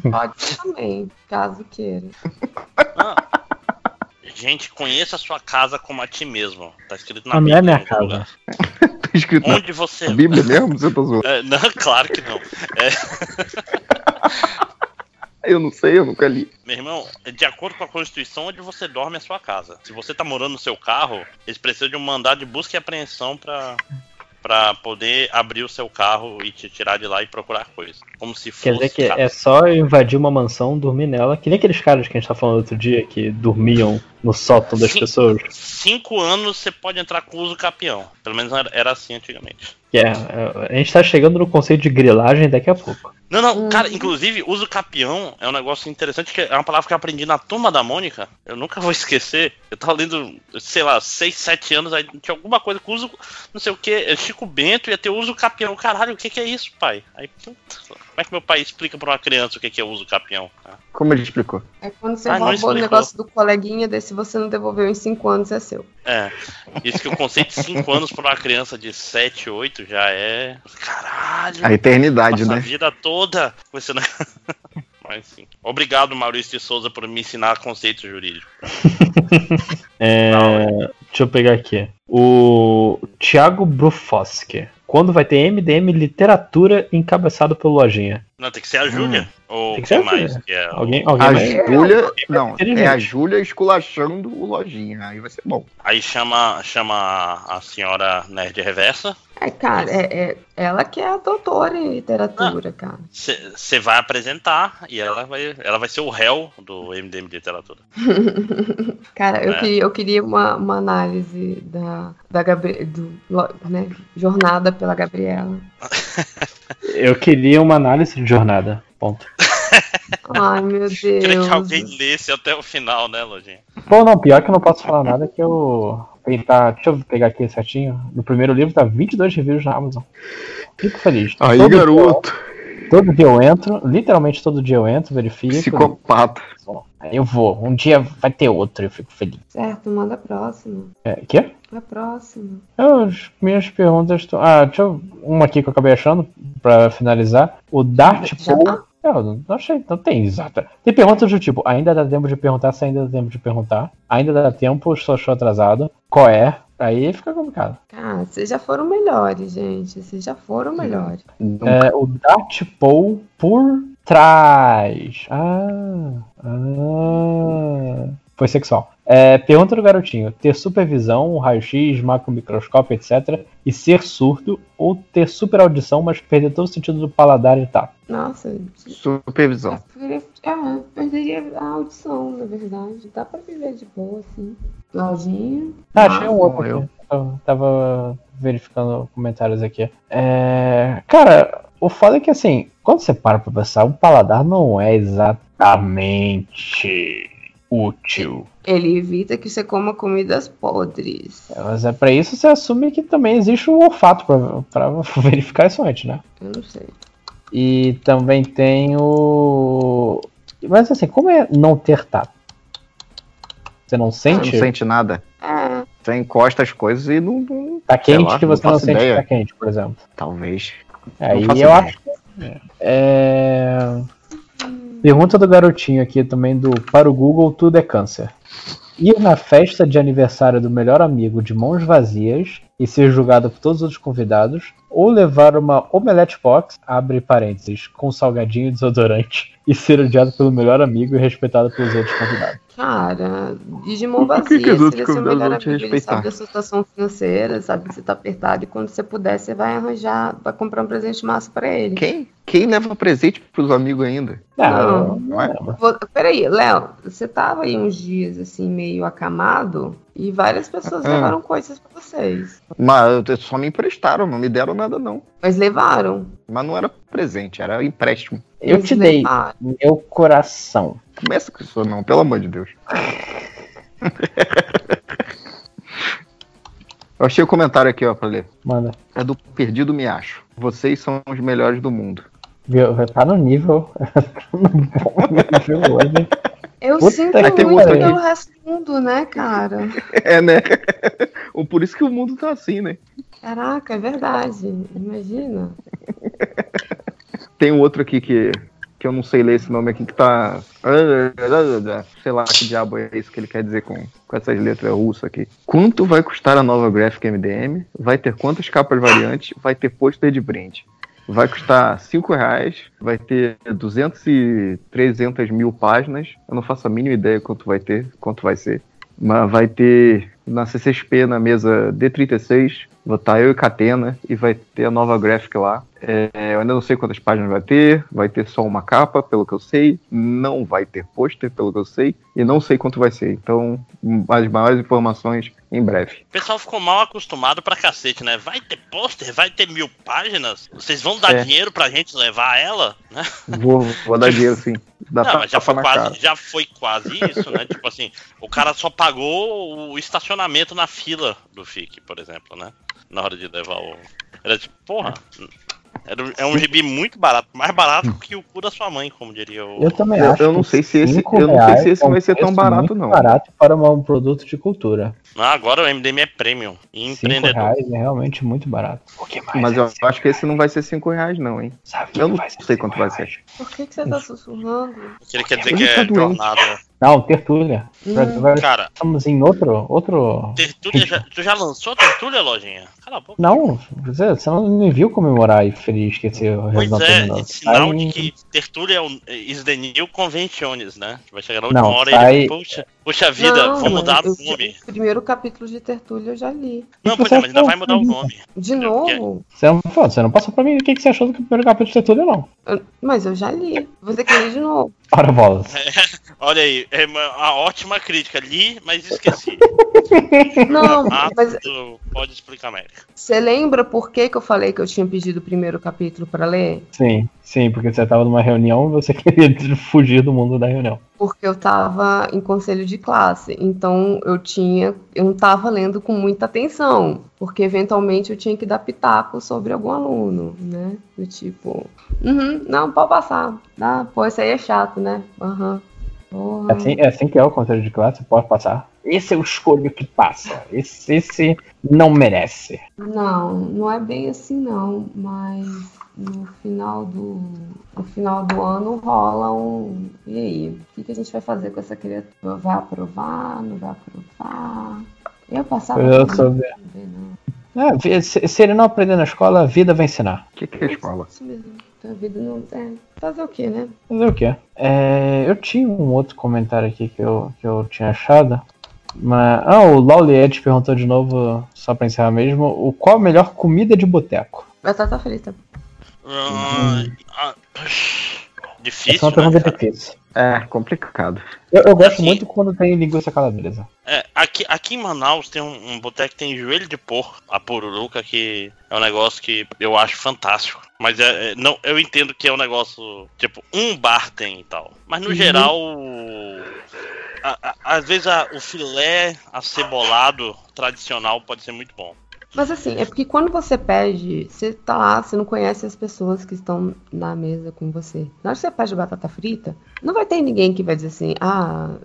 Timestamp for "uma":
30.18-30.32, 46.54-46.64, 59.12-59.20, 68.30-68.36, 110.24-110.56, 110.56-110.78, 117.62-117.76, 145.22-145.46, 235.56-235.88, 328.64-328.82, 407.06-407.36, 407.36-407.54, 479.28-479.30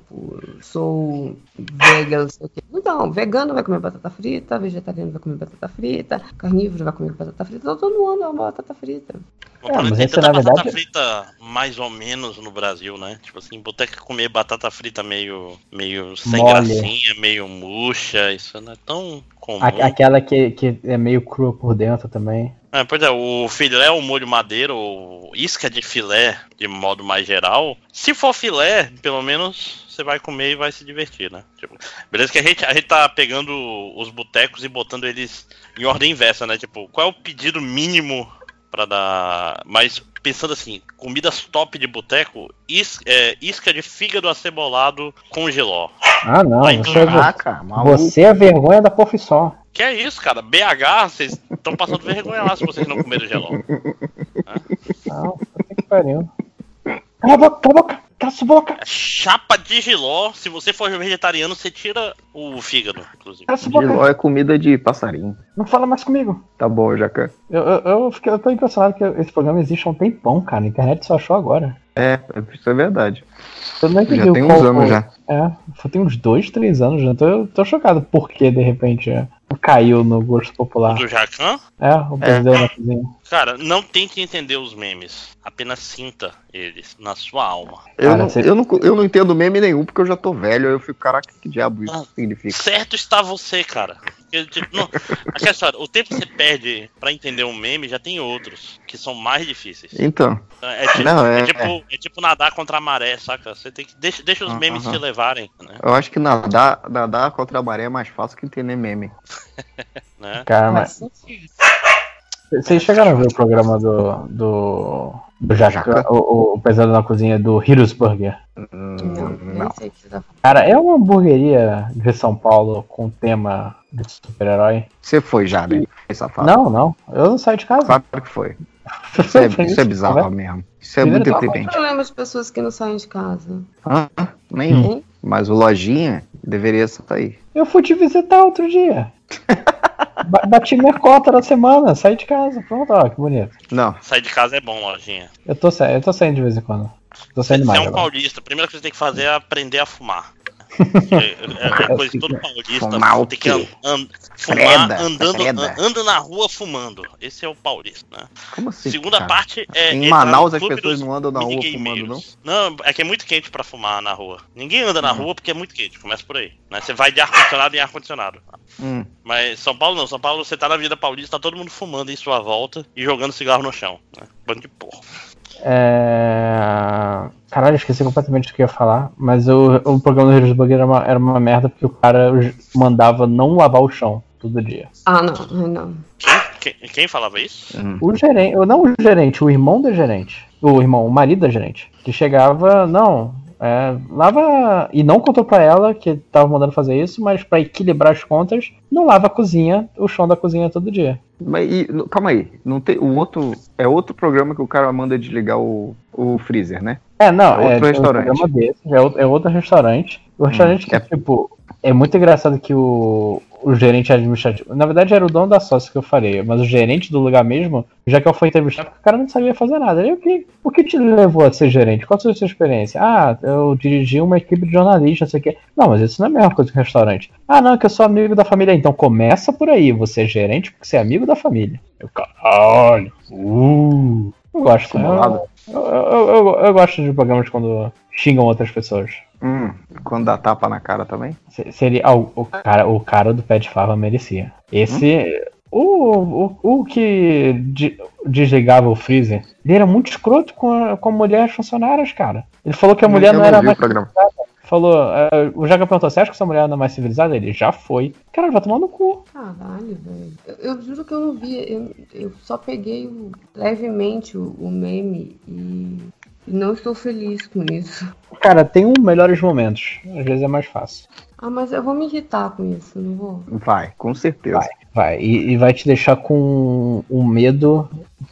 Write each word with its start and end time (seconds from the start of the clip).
sou 0.61 1.37
vegano, 1.57 2.25
não 2.25 2.31
sei 2.31 2.47
o 2.47 2.49
quê. 2.49 2.63
Não, 2.85 3.11
vegano 3.13 3.55
vai 3.55 3.63
comer 3.63 3.79
batata 3.81 4.11
frita, 4.11 4.59
vegetariano 4.59 5.13
vai 5.13 5.21
comer 5.21 5.37
batata 5.37 5.69
frita, 5.69 6.21
carnívoro 6.39 6.85
vai 6.85 6.93
comer 6.93 7.13
batata 7.13 7.45
frita, 7.45 7.61
então 7.63 7.77
todo 7.77 7.99
mundo 7.99 8.23
ama 8.25 8.45
batata 8.45 8.75
frita. 8.75 9.15
É, 9.63 9.73
mas 9.81 9.97
tanta 9.97 10.21
na 10.21 10.29
batata 10.33 10.43
verdade- 10.55 10.71
frita 10.73 11.27
mais 11.41 11.79
ou 11.79 11.89
menos 11.89 12.37
no 12.37 12.51
Brasil, 12.51 12.99
né? 12.99 13.19
Tipo 13.23 13.39
assim, 13.39 13.59
boteca 13.61 13.99
comer 14.01 14.29
batata 14.29 14.71
frita 14.71 15.03
meio, 15.03 15.57
meio 15.73 16.15
sem 16.19 16.39
Mole. 16.43 16.53
gracinha, 16.69 17.15
meio 17.19 17.49
murcha, 17.49 18.31
isso 18.33 18.61
não 18.61 18.73
é 18.73 18.77
tão 18.85 19.25
comum. 19.41 19.61
A- 19.63 19.87
aquela 19.87 20.21
que, 20.21 20.51
que 20.51 20.79
é 20.85 20.99
meio 20.99 21.23
crua 21.23 21.53
por 21.55 21.75
dentro 21.75 22.09
também. 22.09 22.55
É, 22.75 22.83
pois 22.83 23.01
é, 23.01 23.09
o 23.09 23.49
filé, 23.49 23.89
o 23.89 24.03
molho 24.03 24.27
madeiro, 24.27 24.75
ou 24.75 25.31
isca 25.33 25.71
de 25.71 25.81
filé, 25.81 26.41
de 26.59 26.67
modo 26.67 27.05
mais 27.05 27.25
geral. 27.25 27.79
Se 27.93 28.13
for 28.13 28.33
filé, 28.33 28.91
pelo 29.01 29.23
menos 29.23 29.85
você 29.89 30.03
vai 30.03 30.19
comer 30.19 30.51
e 30.51 30.57
vai 30.57 30.73
se 30.73 30.85
divertir, 30.85 31.31
né? 31.31 31.45
Tipo, 31.57 31.79
beleza 32.11 32.33
que 32.33 32.39
a 32.41 32.43
gente, 32.43 32.65
a 32.65 32.75
gente 32.75 32.89
tá 32.89 33.09
pegando 33.09 33.53
os 33.97 34.11
botecos 34.11 34.65
e 34.65 34.69
botando 34.69 35.05
eles 35.05 35.47
em 35.79 35.85
ordem 35.85 36.11
inversa, 36.11 36.49
né? 36.49 36.59
Tipo, 36.59 36.89
qual 36.89 37.07
é 37.07 37.11
o 37.11 37.15
pedido 37.15 37.61
mínimo 37.61 38.29
pra 38.73 38.87
dar. 38.87 39.63
Mas 39.65 40.03
pensando 40.25 40.55
assim, 40.55 40.81
comidas 40.97 41.45
top 41.45 41.79
de 41.79 41.87
boteco, 41.87 42.53
is, 42.67 42.99
é, 43.05 43.37
isca 43.43 43.73
de 43.75 43.83
fígado 43.83 44.27
acebolado 44.27 45.15
com 45.29 45.51
geló. 45.51 45.91
Ah, 46.25 46.43
não. 46.43 46.63
Vai, 46.63 46.79
Você, 46.79 46.99
é 46.99 47.85
você 47.85 48.21
é 48.23 48.29
a 48.31 48.33
vergonha 48.33 48.81
da 48.81 48.91
profissão. 48.91 49.55
Que 49.71 49.83
é 49.83 49.93
isso, 49.93 50.21
cara? 50.23 50.41
BH, 50.41 51.11
vocês 51.11 51.41
estão 51.53 51.77
passando 51.77 52.01
vergonha 52.03 52.43
lá 52.43 52.57
se 52.57 52.65
vocês 52.65 52.87
não 52.87 53.03
comerem 53.03 53.29
geló. 53.29 53.51
Não, 55.07 55.37
puta 55.37 55.75
que 55.77 55.83
pariu. 55.83 56.29
Cala 57.25 57.35
a 57.35 57.37
boca, 57.37 57.61
cala 57.61 57.73
a 57.73 57.83
boca, 57.83 58.01
cala 58.19 58.33
sua 58.33 58.47
boca. 58.47 58.77
Chapa 58.85 59.57
de 59.57 59.81
giló, 59.81 60.33
se 60.33 60.49
você 60.49 60.73
for 60.73 60.91
vegetariano, 60.99 61.55
você 61.55 61.71
tira 61.71 62.15
o 62.33 62.61
fígado, 62.61 63.01
inclusive. 63.19 63.47
Cala 63.47 63.57
sua 63.57 63.71
boca. 63.73 63.87
Giló 63.87 64.07
é 64.09 64.15
comida 64.15 64.59
de 64.59 64.77
passarinho. 64.79 65.37
Não 65.57 65.67
fala 65.67 65.87
mais 65.87 66.05
comigo. 66.05 66.45
Tá 66.59 66.69
bom, 66.69 66.97
Jacan. 66.97 67.31
Eu, 67.51 67.63
eu, 67.63 67.81
eu, 68.05 68.13
fiquei, 68.13 68.33
eu 68.33 68.39
tô 68.39 68.51
impressionado 68.51 68.95
que 68.95 69.05
esse 69.21 69.33
programa 69.33 69.61
existe 69.61 69.87
há 69.87 69.91
um 69.91 69.95
tempão, 69.95 70.41
cara. 70.41 70.65
A 70.65 70.69
internet 70.69 71.07
só 71.07 71.17
achou 71.17 71.37
agora. 71.37 71.77
É, 71.97 72.19
isso 72.53 72.69
é 72.69 72.75
verdade. 72.75 73.25
Eu 73.81 73.89
não 73.89 74.03
entendi 74.03 74.25
Já 74.25 74.31
o 74.31 74.33
tem 74.33 74.43
uns 74.43 74.63
anos 74.63 74.83
foi. 74.83 74.89
já. 74.89 75.09
É, 75.29 75.51
foi- 75.77 75.91
tem 75.91 76.03
uns 76.03 76.17
dois, 76.17 76.51
três 76.51 76.83
anos 76.83 77.03
já. 77.03 77.15
Tô, 77.15 77.29
eu 77.29 77.47
tô 77.47 77.65
chocado 77.65 78.03
por 78.03 78.29
que 78.29 78.51
de 78.51 78.61
repente 78.63 79.11
é, 79.11 79.29
caiu 79.61 80.03
no 80.03 80.21
gosto 80.21 80.53
popular. 80.55 80.95
Do 80.95 81.07
Jacan? 81.07 81.59
É, 81.81 81.95
o 81.95 82.17
brasileiro 82.17 82.61
na 82.63 82.69
cozinha. 82.69 83.03
Cara, 83.35 83.59
não 83.59 83.83
tente 83.83 84.21
entender 84.21 84.57
os 84.57 84.75
memes. 84.75 85.31
Apenas 85.43 85.81
sinta 85.81 86.33
eles 86.53 86.95
na 87.01 87.17
sua 87.17 87.45
alma. 87.45 87.83
Eu, 87.99 88.11
Cara, 88.11 88.17
não, 88.17 88.29
você- 88.31 88.49
eu, 88.49 88.55
não, 88.55 88.65
eu 88.81 88.95
não 88.95 89.03
entendo 89.05 89.35
meme 89.35 89.61
nenhum 89.61 89.85
porque 89.85 90.01
eu 90.03 90.07
já 90.07 90.17
tô 90.17 90.33
velho. 90.33 90.69
Eu 90.69 90.79
fico, 90.79 91.01
caraca, 91.01 91.35
que 91.43 91.49
diabo 91.49 91.83
isso 91.83 91.93
Ah. 91.93 92.05
significa? 92.15 92.57
Certo 92.57 92.95
está 92.95 93.23
você, 93.23 93.65
cara. 93.65 93.97
Porque, 94.05 94.47
tipo, 94.47 94.69
não, 94.77 94.89
aquela 95.35 95.51
história, 95.51 95.77
o 95.81 95.89
tempo 95.89 96.11
que 96.11 96.15
você 96.15 96.27
perde 96.27 96.89
pra 97.01 97.11
entender 97.13 97.43
um 97.43 97.53
meme, 97.53 97.89
já 97.89 97.99
tem 97.99 98.21
outros 98.21 98.81
que 98.87 98.97
são 98.97 99.15
mais 99.17 99.45
difíceis. 99.45 99.93
Então, 99.99 100.41
Então, 100.59 100.71
É 100.71 100.87
tipo, 100.87 101.03
Não, 101.03 101.27
é- 101.27 101.41
é 101.41 101.45
tipo, 101.45 101.85
é 101.91 101.97
tipo 101.99 102.21
nadar 102.21 102.53
contra 102.53 102.77
a 102.79 102.81
maré, 102.81 103.19
saca? 103.19 103.53
Você 103.53 103.73
tem 103.73 103.85
que. 103.85 103.97
Deixa, 103.97 104.23
deixa 104.23 104.45
os 104.47 104.53
Ah, 104.53 104.59
memes 104.61 104.85
aham. 104.87 104.93
te 104.93 104.99
levarem, 104.99 105.51
né? 105.61 105.77
eu 105.83 105.93
acho 105.93 106.09
que 106.09 106.21
nadar, 106.21 106.89
nadar 106.89 107.33
contra 107.33 107.59
a 107.59 107.63
maré 107.65 107.83
é 107.83 107.89
mais 107.89 108.07
fácil 108.07 108.39
que 108.39 108.47
entender 108.47 108.77
meme. 108.77 109.11
né? 110.21 110.45
Cara, 110.47 110.71
mas. 110.71 111.01
Vocês 112.63 112.83
chegaram 112.83 113.13
a 113.13 113.15
ver 113.15 113.27
o 113.27 113.35
programa 113.35 113.79
do. 113.79 114.13
do. 114.29 115.13
do 115.41 115.55
Jaca, 115.55 116.05
o, 116.11 116.55
o 116.55 116.61
Pesado 116.61 116.93
na 116.93 117.03
Cozinha 117.03 117.39
do 117.39 117.63
Heroes 117.63 117.93
Burger? 117.93 118.39
Não, 118.73 119.29
nem 119.43 119.71
sei 119.73 119.89
o 119.89 119.91
que 119.91 120.01
você 120.01 120.09
tá 120.09 120.21
falando. 120.21 120.41
Cara, 120.43 120.61
é 120.61 120.77
uma 120.77 120.95
hamburgueria 120.97 121.89
de 121.95 122.13
São 122.13 122.35
Paulo 122.35 122.85
com 122.89 123.11
tema 123.11 123.77
de 123.93 124.11
super-herói. 124.11 124.85
Você 125.01 125.21
foi 125.21 125.47
já, 125.47 125.67
né? 125.67 125.85
Foi 126.07 126.15
safado. 126.15 126.47
Não, 126.47 126.71
não. 126.71 126.97
Eu 127.13 127.31
não 127.31 127.39
saio 127.39 127.59
de 127.59 127.67
casa. 127.67 127.87
Claro 127.87 128.03
que 128.13 128.29
foi. 128.29 128.57
Isso 129.19 129.39
é, 129.39 129.47
isso 129.65 129.81
é 129.81 129.85
bizarro 129.85 130.31
mesmo. 130.31 130.63
Isso 130.79 131.01
é 131.01 131.05
muito 131.07 131.31
Qual 131.31 131.39
o 131.39 131.41
deprimente. 131.41 131.73
problema 131.73 132.05
de 132.05 132.13
pessoas 132.13 132.51
que 132.51 132.61
não 132.61 132.71
saem 132.71 132.97
de 132.97 133.07
casa? 133.07 133.63
Hã? 133.87 134.09
Nenhum. 134.51 135.03
Mas 135.23 135.49
o 135.49 135.55
Lojinha 135.55 136.23
deveria 136.43 136.87
sair. 136.87 137.39
Eu 137.55 137.65
fui 137.65 137.81
te 137.81 137.95
visitar 137.95 138.43
outro 138.45 138.69
dia. 138.69 139.11
Ba- 140.29 140.43
Bati 140.47 140.77
minha 140.77 140.95
cota 140.95 141.31
da 141.33 141.43
semana, 141.43 141.95
saí 141.95 142.17
de 142.17 142.27
casa. 142.27 142.63
Pronto, 142.69 142.93
ó, 142.93 143.09
que 143.09 143.17
bonito. 143.17 143.57
Não. 143.71 143.95
Sair 144.03 144.21
de 144.23 144.31
casa 144.31 144.57
é 144.57 144.61
bom, 144.61 144.81
lojinha. 144.81 145.31
Eu 145.47 145.55
tô, 145.55 145.71
sa... 145.71 145.91
eu 145.91 146.01
tô 146.01 146.13
saindo 146.13 146.37
de 146.37 146.43
vez 146.43 146.57
em 146.57 146.61
quando. 146.61 146.91
Tô 147.35 147.43
saindo 147.43 147.63
Você 147.63 147.67
mais 147.69 147.79
é 147.81 147.83
um 147.85 147.89
agora. 147.89 148.03
paulista. 148.03 148.41
A 148.41 148.43
primeira 148.43 148.69
coisa 148.69 148.79
que 148.79 148.79
você 148.79 148.83
tem 148.83 148.91
que 148.93 148.97
fazer 148.99 149.23
é 149.25 149.35
aprender 149.35 149.79
a 149.79 149.87
fumar. 149.87 150.33
É, 151.11 151.85
é 151.85 151.87
uma 151.87 151.97
coisa 151.97 152.13
que 152.13 152.19
todo 152.19 152.39
paulista 152.39 152.91
Fumar 152.91 153.27
tem 153.27 153.39
que 153.39 153.51
quê? 153.51 153.69
an- 153.85 153.93
an- 153.95 154.09
fumar 154.37 154.59
Freda, 154.59 155.01
andando, 155.01 155.35
freda. 155.43 155.75
anda 155.79 156.05
na 156.05 156.19
rua 156.19 156.49
fumando. 156.49 157.03
Esse 157.21 157.45
é 157.45 157.49
o 157.49 157.55
paulista, 157.55 158.07
né? 158.17 158.27
Como 158.55 158.69
assim? 158.71 158.91
Segunda 158.91 159.19
cara? 159.19 159.29
parte 159.29 159.67
é. 159.75 159.95
Em 159.95 160.09
Manaus 160.09 160.55
as 160.55 160.63
pessoas 160.67 161.01
não 161.01 161.13
andam 161.13 161.31
na 161.31 161.41
rua 161.41 161.63
fumando, 161.63 162.07
não? 162.07 162.23
Não, 162.43 162.77
é 162.85 162.93
que 162.93 163.03
é 163.03 163.05
muito 163.05 163.25
quente 163.27 163.51
pra 163.51 163.63
fumar 163.65 164.01
na 164.03 164.13
rua. 164.13 164.41
Ninguém 164.55 164.83
anda 164.83 165.01
na 165.01 165.13
Hum. 165.13 165.17
rua 165.17 165.35
porque 165.35 165.51
é 165.51 165.55
muito 165.55 165.75
quente. 165.75 165.99
Começa 165.99 166.25
por 166.25 166.37
aí. 166.37 166.53
Né? 166.71 166.81
Você 166.81 166.93
vai 166.93 167.13
de 167.13 167.21
ar-condicionado 167.21 167.77
em 167.77 167.81
ar-condicionado. 167.81 168.41
Hum. 168.81 169.05
Mas 169.23 169.61
São 169.61 169.77
Paulo 169.77 169.97
não. 169.97 170.07
São 170.07 170.19
Paulo 170.21 170.45
você 170.45 170.57
tá 170.57 170.69
na 170.69 170.77
Vida 170.77 170.97
Paulista, 170.97 171.37
tá 171.37 171.41
todo 171.43 171.57
mundo 171.57 171.71
fumando 171.71 172.11
em 172.11 172.17
sua 172.17 172.41
volta 172.41 172.85
e 172.97 173.03
jogando 173.05 173.33
cigarro 173.33 173.63
no 173.63 173.73
chão. 173.73 173.99
Né? 174.19 174.27
Bando 174.47 174.61
de 174.61 174.69
porra. 174.69 175.01
É... 175.63 177.29
Caralho, 177.51 177.77
esqueci 177.77 178.03
completamente 178.03 178.49
do 178.49 178.55
que 178.55 178.63
eu 178.63 178.65
ia 178.65 178.69
falar. 178.69 179.13
Mas 179.17 179.49
o, 179.49 179.77
o 179.85 180.01
programa 180.01 180.33
do 180.33 180.37
Heroes 180.37 180.53
Burger 180.53 180.77
era 180.77 180.87
uma, 180.87 181.05
era 181.05 181.19
uma 181.19 181.39
merda 181.39 181.69
porque 181.69 181.87
o 181.87 181.91
cara 181.91 182.33
mandava 182.75 183.27
não 183.27 183.55
lavar 183.55 183.83
o 183.83 183.89
chão 183.89 184.23
todo 184.41 184.63
dia. 184.63 184.89
Ah, 185.07 185.23
não, 185.23 185.69
não. 185.69 185.95
Quem, 186.61 186.75
quem 186.93 187.09
falava 187.09 187.39
isso? 187.41 187.79
O 188.01 188.15
gerente, 188.15 188.57
ou 188.57 188.67
não 188.67 188.83
o 188.83 188.95
gerente, 189.01 189.45
o 189.45 189.51
irmão 189.51 189.81
da 189.81 189.93
gerente. 189.93 190.45
O 190.61 190.81
irmão, 190.81 191.07
o 191.07 191.11
marido 191.11 191.41
da 191.41 191.49
gerente. 191.49 191.91
Que 192.03 192.13
chegava, 192.13 192.87
não, 192.87 193.35
é, 193.61 193.97
lava. 194.11 194.89
E 194.93 195.03
não 195.03 195.21
contou 195.21 195.45
pra 195.45 195.63
ela 195.63 195.95
que 195.95 196.17
tava 196.31 196.49
mandando 196.49 196.73
fazer 196.73 197.01
isso, 197.01 197.23
mas 197.23 197.43
pra 197.43 197.61
equilibrar 197.61 198.13
as 198.13 198.25
contas, 198.25 198.71
não 198.95 199.05
lava 199.07 199.27
a 199.27 199.31
cozinha, 199.31 199.89
o 199.99 200.07
chão 200.07 200.27
da 200.29 200.37
cozinha 200.37 200.71
todo 200.71 200.91
dia. 200.91 201.19
Mas 201.41 201.71
e- 201.71 201.89
calma 202.09 202.31
aí, 202.31 202.49
não 202.65 202.81
tem 202.81 202.97
o 202.97 203.17
outro 203.17 203.53
é 203.77 203.87
outro 203.89 204.15
programa 204.15 204.55
que 204.55 204.63
o 204.63 204.69
cara 204.69 204.93
manda 204.93 205.19
desligar 205.19 205.59
o, 205.59 205.97
o 206.13 206.39
freezer, 206.39 206.81
né? 206.83 206.99
É, 207.19 207.33
não, 207.33 207.61
É 207.61 207.65
é, 207.65 207.67
outro 207.67 207.81
tem 207.81 207.83
um 207.83 207.93
restaurante. 207.93 208.25
programa 208.27 208.49
desse, 208.49 208.95
é, 208.95 209.01
outro, 209.01 209.21
é 209.21 209.27
outro 209.27 209.51
restaurante. 209.51 210.23
O 210.39 210.47
restaurante 210.47 210.87
que, 210.87 211.01
tipo, 211.01 211.51
é 211.85 211.93
muito 211.93 212.17
engraçado 212.17 212.59
que 212.59 212.73
o, 212.73 213.43
o 213.63 213.75
gerente 213.75 214.11
administrativo. 214.11 214.75
Na 214.75 214.87
verdade, 214.87 215.13
era 215.13 215.25
o 215.25 215.31
dono 215.31 215.49
da 215.49 215.61
sócia 215.61 215.93
que 215.93 215.99
eu 215.99 216.03
falei, 216.03 216.43
mas 216.43 216.59
o 216.59 216.65
gerente 216.65 217.13
do 217.13 217.21
lugar 217.21 217.45
mesmo, 217.45 217.85
já 218.07 218.23
que 218.23 218.27
eu 218.27 218.33
fui 218.33 218.49
entrevistar, 218.49 218.85
porque 218.85 218.99
o 218.99 219.03
cara 219.03 219.19
não 219.19 219.29
sabia 219.29 219.55
fazer 219.55 219.79
nada. 219.79 220.01
O 220.01 220.17
que, 220.17 220.47
o 220.65 220.71
que 220.71 220.83
te 220.83 220.97
levou 220.97 221.45
a 221.45 221.53
ser 221.53 221.69
gerente? 221.69 222.07
Qual 222.07 222.19
foi 222.19 222.33
a 222.33 222.35
sua 222.35 222.47
experiência? 222.47 222.99
Ah, 223.03 223.37
eu 223.43 223.77
dirigi 223.77 224.19
uma 224.19 224.39
equipe 224.39 224.65
de 224.65 224.73
jornalistas, 224.73 225.29
não 225.29 225.31
sei 225.31 225.41
o 225.41 225.43
quê. 225.43 225.59
Não, 225.77 225.89
mas 225.91 226.01
isso 226.01 226.23
não 226.23 226.29
é 226.29 226.31
a 226.31 226.33
mesma 226.33 226.55
coisa 226.55 226.73
que 226.73 226.79
restaurante. 226.79 227.31
Ah, 227.47 227.61
não, 227.61 227.77
que 227.77 227.85
eu 227.85 227.91
sou 227.91 228.07
amigo 228.07 228.35
da 228.35 228.47
família. 228.47 228.73
Então 228.73 228.95
começa 228.95 229.53
por 229.53 229.69
aí. 229.69 229.93
Você 229.93 230.23
é 230.23 230.27
gerente 230.27 230.73
porque 230.73 230.87
você 230.87 230.97
é 230.97 231.01
amigo 231.01 231.27
da 231.27 231.37
família. 231.37 231.79
Eu, 232.01 232.09
caralho. 232.09 233.13
Uh. 233.31 234.33
Eu 234.55 234.63
gosto. 234.63 234.97
Acumulado. 234.97 235.41
Eu, 235.69 235.81
eu, 235.81 236.29
eu, 236.29 236.49
eu 236.67 236.73
gosto 236.75 237.03
de 237.03 237.13
programas 237.13 237.49
quando 237.49 237.93
xingam 238.11 238.45
outras 238.45 238.71
pessoas. 238.71 239.11
Hum, 239.43 239.71
quando 240.05 240.27
dá 240.27 240.39
tapa 240.39 240.69
na 240.69 240.81
cara 240.81 241.05
também? 241.05 241.37
Se- 241.51 241.71
Seria. 241.73 242.03
ah, 242.05 242.15
o, 242.15 242.31
o 242.35 242.45
cara, 242.45 242.87
o 242.87 243.01
cara 243.01 243.33
do 243.35 243.43
pé 243.43 243.59
de 243.59 243.69
fava 243.71 243.97
merecia. 243.97 244.53
Esse. 244.73 245.27
O, 245.71 246.57
o, 246.63 246.81
o 246.81 246.85
que 246.85 247.55
de- 247.73 247.99
desligava 248.25 248.89
o 248.89 248.95
freezer, 248.95 249.43
ele 249.65 249.75
era 249.75 249.85
muito 249.85 250.09
escroto 250.09 250.55
com 250.55 250.73
a, 250.73 250.97
com 250.97 251.09
a 251.09 251.13
mulher 251.13 251.49
funcionárias, 251.51 252.13
cara. 252.13 252.45
Ele 252.65 252.75
falou 252.75 252.95
que 252.95 253.05
a 253.05 253.09
mulher 253.09 253.35
Eu 253.35 253.41
não 253.41 253.45
era 253.45 253.61
mais 253.61 253.77
programa. 253.77 254.09
Falou, 254.65 254.95
é, 255.15 255.53
o 255.55 255.67
Jaga 255.67 255.87
perguntou, 255.87 256.09
você 256.11 256.21
acha 256.21 256.31
que 256.31 256.37
essa 256.37 256.47
mulher 256.47 256.67
não 256.67 256.75
é 256.77 256.79
mais 256.79 256.93
civilizada? 256.93 257.37
Ele 257.37 257.53
já 257.53 257.71
foi. 257.71 258.15
Cara, 258.33 258.51
vai 258.51 258.63
tomar 258.63 258.79
no 258.79 258.89
cu. 258.89 259.23
Caralho, 259.33 259.95
velho. 260.03 260.33
Eu, 260.47 260.57
eu 260.75 260.83
juro 260.83 261.05
que 261.05 261.13
eu 261.13 261.21
não 261.21 261.35
vi. 261.35 261.71
Eu, 261.71 261.95
eu 262.15 262.33
só 262.43 262.57
peguei 262.57 263.07
o- 263.07 263.31
levemente 263.55 264.39
o, 264.39 264.55
o 264.59 264.71
meme 264.71 265.39
e, 265.47 266.01
e 266.49 266.51
não 266.53 266.73
estou 266.73 266.95
feliz 266.95 267.47
com 267.47 267.63
isso. 267.71 268.07
Cara, 268.41 268.65
tem 268.65 268.87
um 268.87 268.95
melhores 268.99 269.41
momentos. 269.41 270.01
Às 270.19 270.25
vezes 270.25 270.43
é 270.43 270.49
mais 270.49 270.67
fácil. 270.67 271.09
Ah, 271.39 271.51
mas 271.51 271.73
eu 271.73 271.83
vou 271.83 271.95
me 271.95 272.07
irritar 272.07 272.51
com 272.51 272.65
isso, 272.73 272.99
não 272.99 273.17
vou? 273.17 273.43
Vai, 273.49 273.93
com 273.99 274.15
certeza. 274.15 274.59
Vai, 274.59 274.69
vai. 274.95 275.21
E, 275.21 275.51
e 275.53 275.57
vai 275.57 275.73
te 275.73 275.87
deixar 275.87 276.17
com 276.17 277.03
um 277.11 277.25
medo 277.25 277.89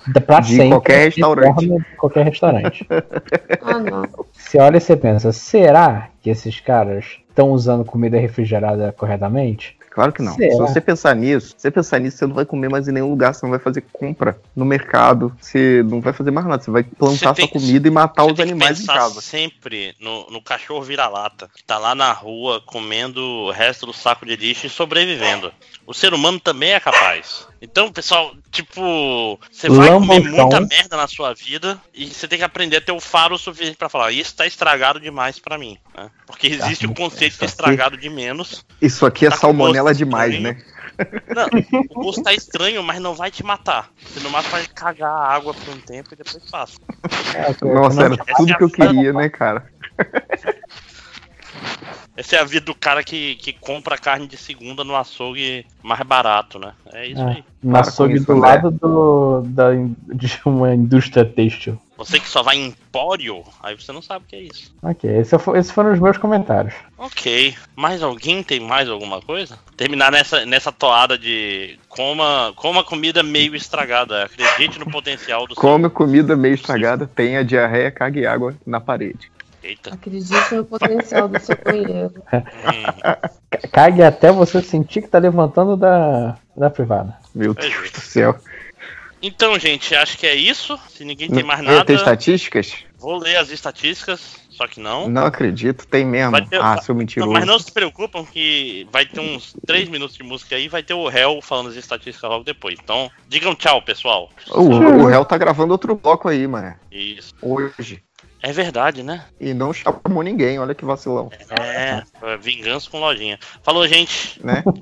da- 0.09 0.21
pra 0.21 0.41
De 0.41 0.51
sempre. 0.57 0.69
qualquer 0.71 1.05
restaurante. 1.07 1.67
de 1.69 1.85
qualquer 1.97 2.25
restaurante. 2.25 2.87
Ah, 3.65 3.79
não. 3.79 4.03
Você 4.33 4.59
olha 4.59 4.77
e 4.77 4.81
você 4.81 4.97
pensa, 4.97 5.33
será 5.33 6.09
que 6.21 6.29
esses 6.31 6.59
caras 6.61 7.19
estão 7.29 7.51
usando 7.53 7.85
comida 7.85 8.19
refrigerada 8.19 8.93
corretamente? 8.93 9.77
Claro 9.93 10.11
que 10.11 10.23
não. 10.23 10.35
Será? 10.35 10.53
Se 10.53 10.59
você 10.59 10.81
pensar 10.81 11.15
nisso, 11.15 11.49
se 11.49 11.55
você 11.59 11.71
pensar 11.71 11.99
nisso, 11.99 12.17
você 12.17 12.27
não 12.27 12.35
vai 12.35 12.47
comer 12.47 12.71
mais 12.71 12.89
em 12.89 12.93
nenhum 12.93 13.11
lugar, 13.11 13.35
você 13.35 13.45
não 13.45 13.51
vai 13.51 13.59
fazer 13.59 13.85
compra 13.93 14.41
no 14.57 14.65
mercado, 14.65 15.37
você 15.39 15.83
não 15.83 16.01
vai 16.01 16.15
fazer 16.15 16.31
mais 16.31 16.47
nada, 16.47 16.63
você 16.63 16.71
vai 16.71 16.83
plantar 16.83 17.35
Você 17.35 17.43
sua 17.43 17.51
comida 17.51 17.89
e 17.89 17.91
matar 17.91 18.25
os 18.25 18.33
que 18.33 18.41
animais 18.41 18.81
em 18.81 18.87
casa. 18.87 19.21
sempre 19.21 19.95
no, 20.01 20.31
no 20.31 20.41
cachorro 20.41 20.83
vira-lata, 20.83 21.51
que 21.55 21.63
tá 21.63 21.77
lá 21.77 21.95
na 21.95 22.11
rua 22.11 22.63
comendo 22.65 23.21
o 23.21 23.51
resto 23.51 23.85
do 23.85 23.93
saco 23.93 24.25
de 24.25 24.35
lixo 24.35 24.67
e 24.67 24.71
sobrevivendo. 24.71 25.53
O 25.87 25.93
ser 25.93 26.15
humano 26.15 26.39
também 26.39 26.73
é 26.73 26.81
capaz. 26.81 27.47
Então, 27.61 27.93
pessoal, 27.93 28.35
tipo, 28.51 29.39
você 29.51 29.69
vai 29.69 29.89
comer 29.91 30.21
muita 30.21 30.61
merda 30.61 30.97
na 30.97 31.07
sua 31.07 31.35
vida 31.35 31.81
e 31.93 32.07
você 32.07 32.27
tem 32.29 32.39
que 32.39 32.45
aprender 32.45 32.77
a 32.77 32.81
ter 32.81 32.93
o 32.93 33.01
faro 33.01 33.37
suficiente 33.37 33.77
pra 33.77 33.89
falar, 33.89 34.13
isso 34.13 34.35
tá 34.35 34.47
estragado 34.47 35.01
demais 35.01 35.39
pra 35.39 35.59
mim. 35.59 35.79
né? 35.97 36.11
Porque 36.27 36.47
existe 36.49 36.87
o 36.87 36.95
conceito 36.95 37.39
de 37.39 37.45
estragado 37.45 37.97
de 37.97 38.09
menos. 38.09 38.65
Isso 38.81 39.05
aqui 39.05 39.27
é 39.27 39.31
Tá 39.31 39.37
salmonela 39.37 39.95
demais, 39.95 40.35
estranho. 40.35 40.57
né? 40.57 40.65
Não, 41.35 41.47
o 41.91 42.05
gosto 42.05 42.23
tá 42.23 42.33
estranho, 42.35 42.83
mas 42.83 43.01
não 43.01 43.15
vai 43.15 43.31
te 43.31 43.43
matar. 43.43 43.91
Você 44.05 44.21
no 44.21 44.31
máximo 44.31 44.53
vai 44.53 44.67
cagar 44.67 45.11
a 45.11 45.35
água 45.35 45.55
por 45.55 45.75
um 45.75 45.81
tempo 45.81 46.11
e 46.13 46.17
depois 46.17 46.49
passa. 46.51 46.79
Nossa, 47.63 48.03
era 48.05 48.15
é 48.15 48.35
tudo 48.37 48.57
que 48.57 48.63
eu 48.65 48.71
queria, 48.71 49.13
né, 49.13 49.29
cara? 49.29 49.69
Essa 52.17 52.37
é 52.37 52.41
a 52.41 52.45
vida 52.45 52.67
do 52.67 52.75
cara 52.75 53.03
que, 53.03 53.37
que 53.37 53.53
compra 53.55 53.97
carne 53.97 54.27
de 54.27 54.37
segunda 54.37 54.85
no 54.85 54.95
açougue 54.95 55.65
mais 55.83 56.01
barato, 56.03 56.59
né? 56.59 56.73
É 56.93 57.07
isso 57.07 57.23
aí. 57.23 57.45
No 57.63 57.77
açougue 57.77 58.21
do 58.21 58.37
lado 58.37 58.71
do, 58.71 59.43
da, 59.47 59.71
de 60.15 60.41
uma 60.45 60.75
indústria 60.75 61.25
têxtil. 61.25 61.81
Você 61.97 62.19
que 62.19 62.29
só 62.29 62.43
vai 62.43 62.57
em 62.57 62.67
empório, 62.67 63.45
aí 63.63 63.77
você 63.77 63.93
não 63.93 64.03
sabe 64.03 64.25
o 64.25 64.29
que 64.29 64.35
é 64.37 64.41
isso. 64.43 64.75
Ok, 64.83 65.09
esse 65.09 65.39
fo- 65.39 65.55
esses 65.57 65.71
foram 65.71 65.93
os 65.93 66.01
meus 66.01 66.19
comentários. 66.19 66.75
Ok. 66.99 67.55
Mais 67.77 68.03
alguém 68.03 68.43
tem 68.43 68.59
mais 68.61 68.89
alguma 68.89 69.23
coisa? 69.23 69.57
Terminar 69.77 70.11
nessa, 70.11 70.45
nessa 70.45 70.73
toada 70.73 71.17
de 71.17 71.79
coma, 71.89 72.53
coma 72.57 72.83
comida 72.83 73.23
meio 73.23 73.55
estragada. 73.55 74.25
Acredite 74.25 74.79
no 74.79 74.91
potencial 74.91 75.47
do 75.47 75.55
seu. 75.55 75.63
Come 75.63 75.89
comida 75.89 76.37
meio 76.37 76.55
estragada, 76.55 77.07
tenha 77.07 77.45
diarreia, 77.45 77.91
cague 77.91 78.27
água 78.27 78.55
na 78.67 78.81
parede. 78.81 79.31
Eita. 79.63 79.95
Acredite 79.95 80.55
no 80.55 80.65
potencial 80.65 81.29
do 81.29 81.39
seu 81.41 81.57
banheiro. 81.65 82.13
Ca- 83.01 83.31
Cague 83.73 84.03
até 84.03 84.33
você 84.33 84.61
sentir 84.63 85.03
que 85.03 85.09
tá 85.09 85.19
levantando 85.19 85.77
da, 85.77 86.37
da 86.57 86.69
privada. 86.71 87.17
Meu 87.35 87.55
Pois 87.55 87.71
Deus 87.73 87.89
é. 87.89 87.91
do 87.93 88.01
céu. 88.01 88.37
Então, 89.23 89.57
gente, 89.59 89.95
acho 89.95 90.19
que 90.19 90.27
é 90.27 90.35
isso. 90.35 90.77
Se 90.89 91.05
ninguém 91.05 91.31
tem 91.31 91.45
mais 91.45 91.63
nada, 91.63 91.85
Tem 91.85 91.95
estatísticas? 91.95 92.75
vou 92.99 93.19
ler 93.19 93.37
as 93.37 93.51
estatísticas, 93.51 94.37
só 94.51 94.67
que 94.67 94.81
não. 94.81 95.09
Não 95.09 95.25
acredito, 95.27 95.87
tem 95.87 96.05
mesmo. 96.05 96.33
Vai 96.33 96.45
ter- 96.45 96.61
Ah, 96.61 96.77
seu 96.83 96.93
Não, 96.95 96.99
mentiroso. 97.01 97.33
mas 97.33 97.45
não 97.47 97.59
se 97.59 97.71
preocupam 97.71 98.25
que 98.25 98.87
vai 98.93 99.07
ter 99.07 99.21
uns 99.21 99.55
3 99.67 99.89
minutos 99.89 100.17
de 100.17 100.25
música 100.25 100.57
aí, 100.57 100.67
vai 100.69 100.83
ter 100.83 100.95
o 100.95 101.09
réu 101.09 101.41
falando 101.41 101.69
as 101.69 101.77
estatísticas 101.77 102.29
logo 102.31 102.43
depois. 102.45 102.77
Então, 102.83 103.09
digam 103.29 103.55
tchau, 103.55 103.81
pessoal. 103.83 104.29
O, 104.51 104.61
o 104.63 105.07
réu 105.07 105.25
tá 105.25 105.39
gravando 105.39 105.73
outro 105.73 105.95
bloco 105.95 106.29
aí, 106.29 106.45
mano. 106.49 106.75
Isso. 106.91 107.33
Hoje. 107.41 108.03
É 108.43 108.53
verdade, 108.53 109.05
né? 109.05 109.25
E 109.41 109.55
não 109.55 109.73
chamou 109.73 110.23
ninguém, 110.23 110.59
olha 110.59 110.75
que 110.75 110.85
vacilão. 110.85 111.31
É, 111.49 112.03
é, 112.23 112.37
vingança 112.37 112.91
com 112.91 112.99
lojinha. 112.99 113.39
Falou, 113.63 113.87
gente. 113.87 114.45
Né? 114.45 114.63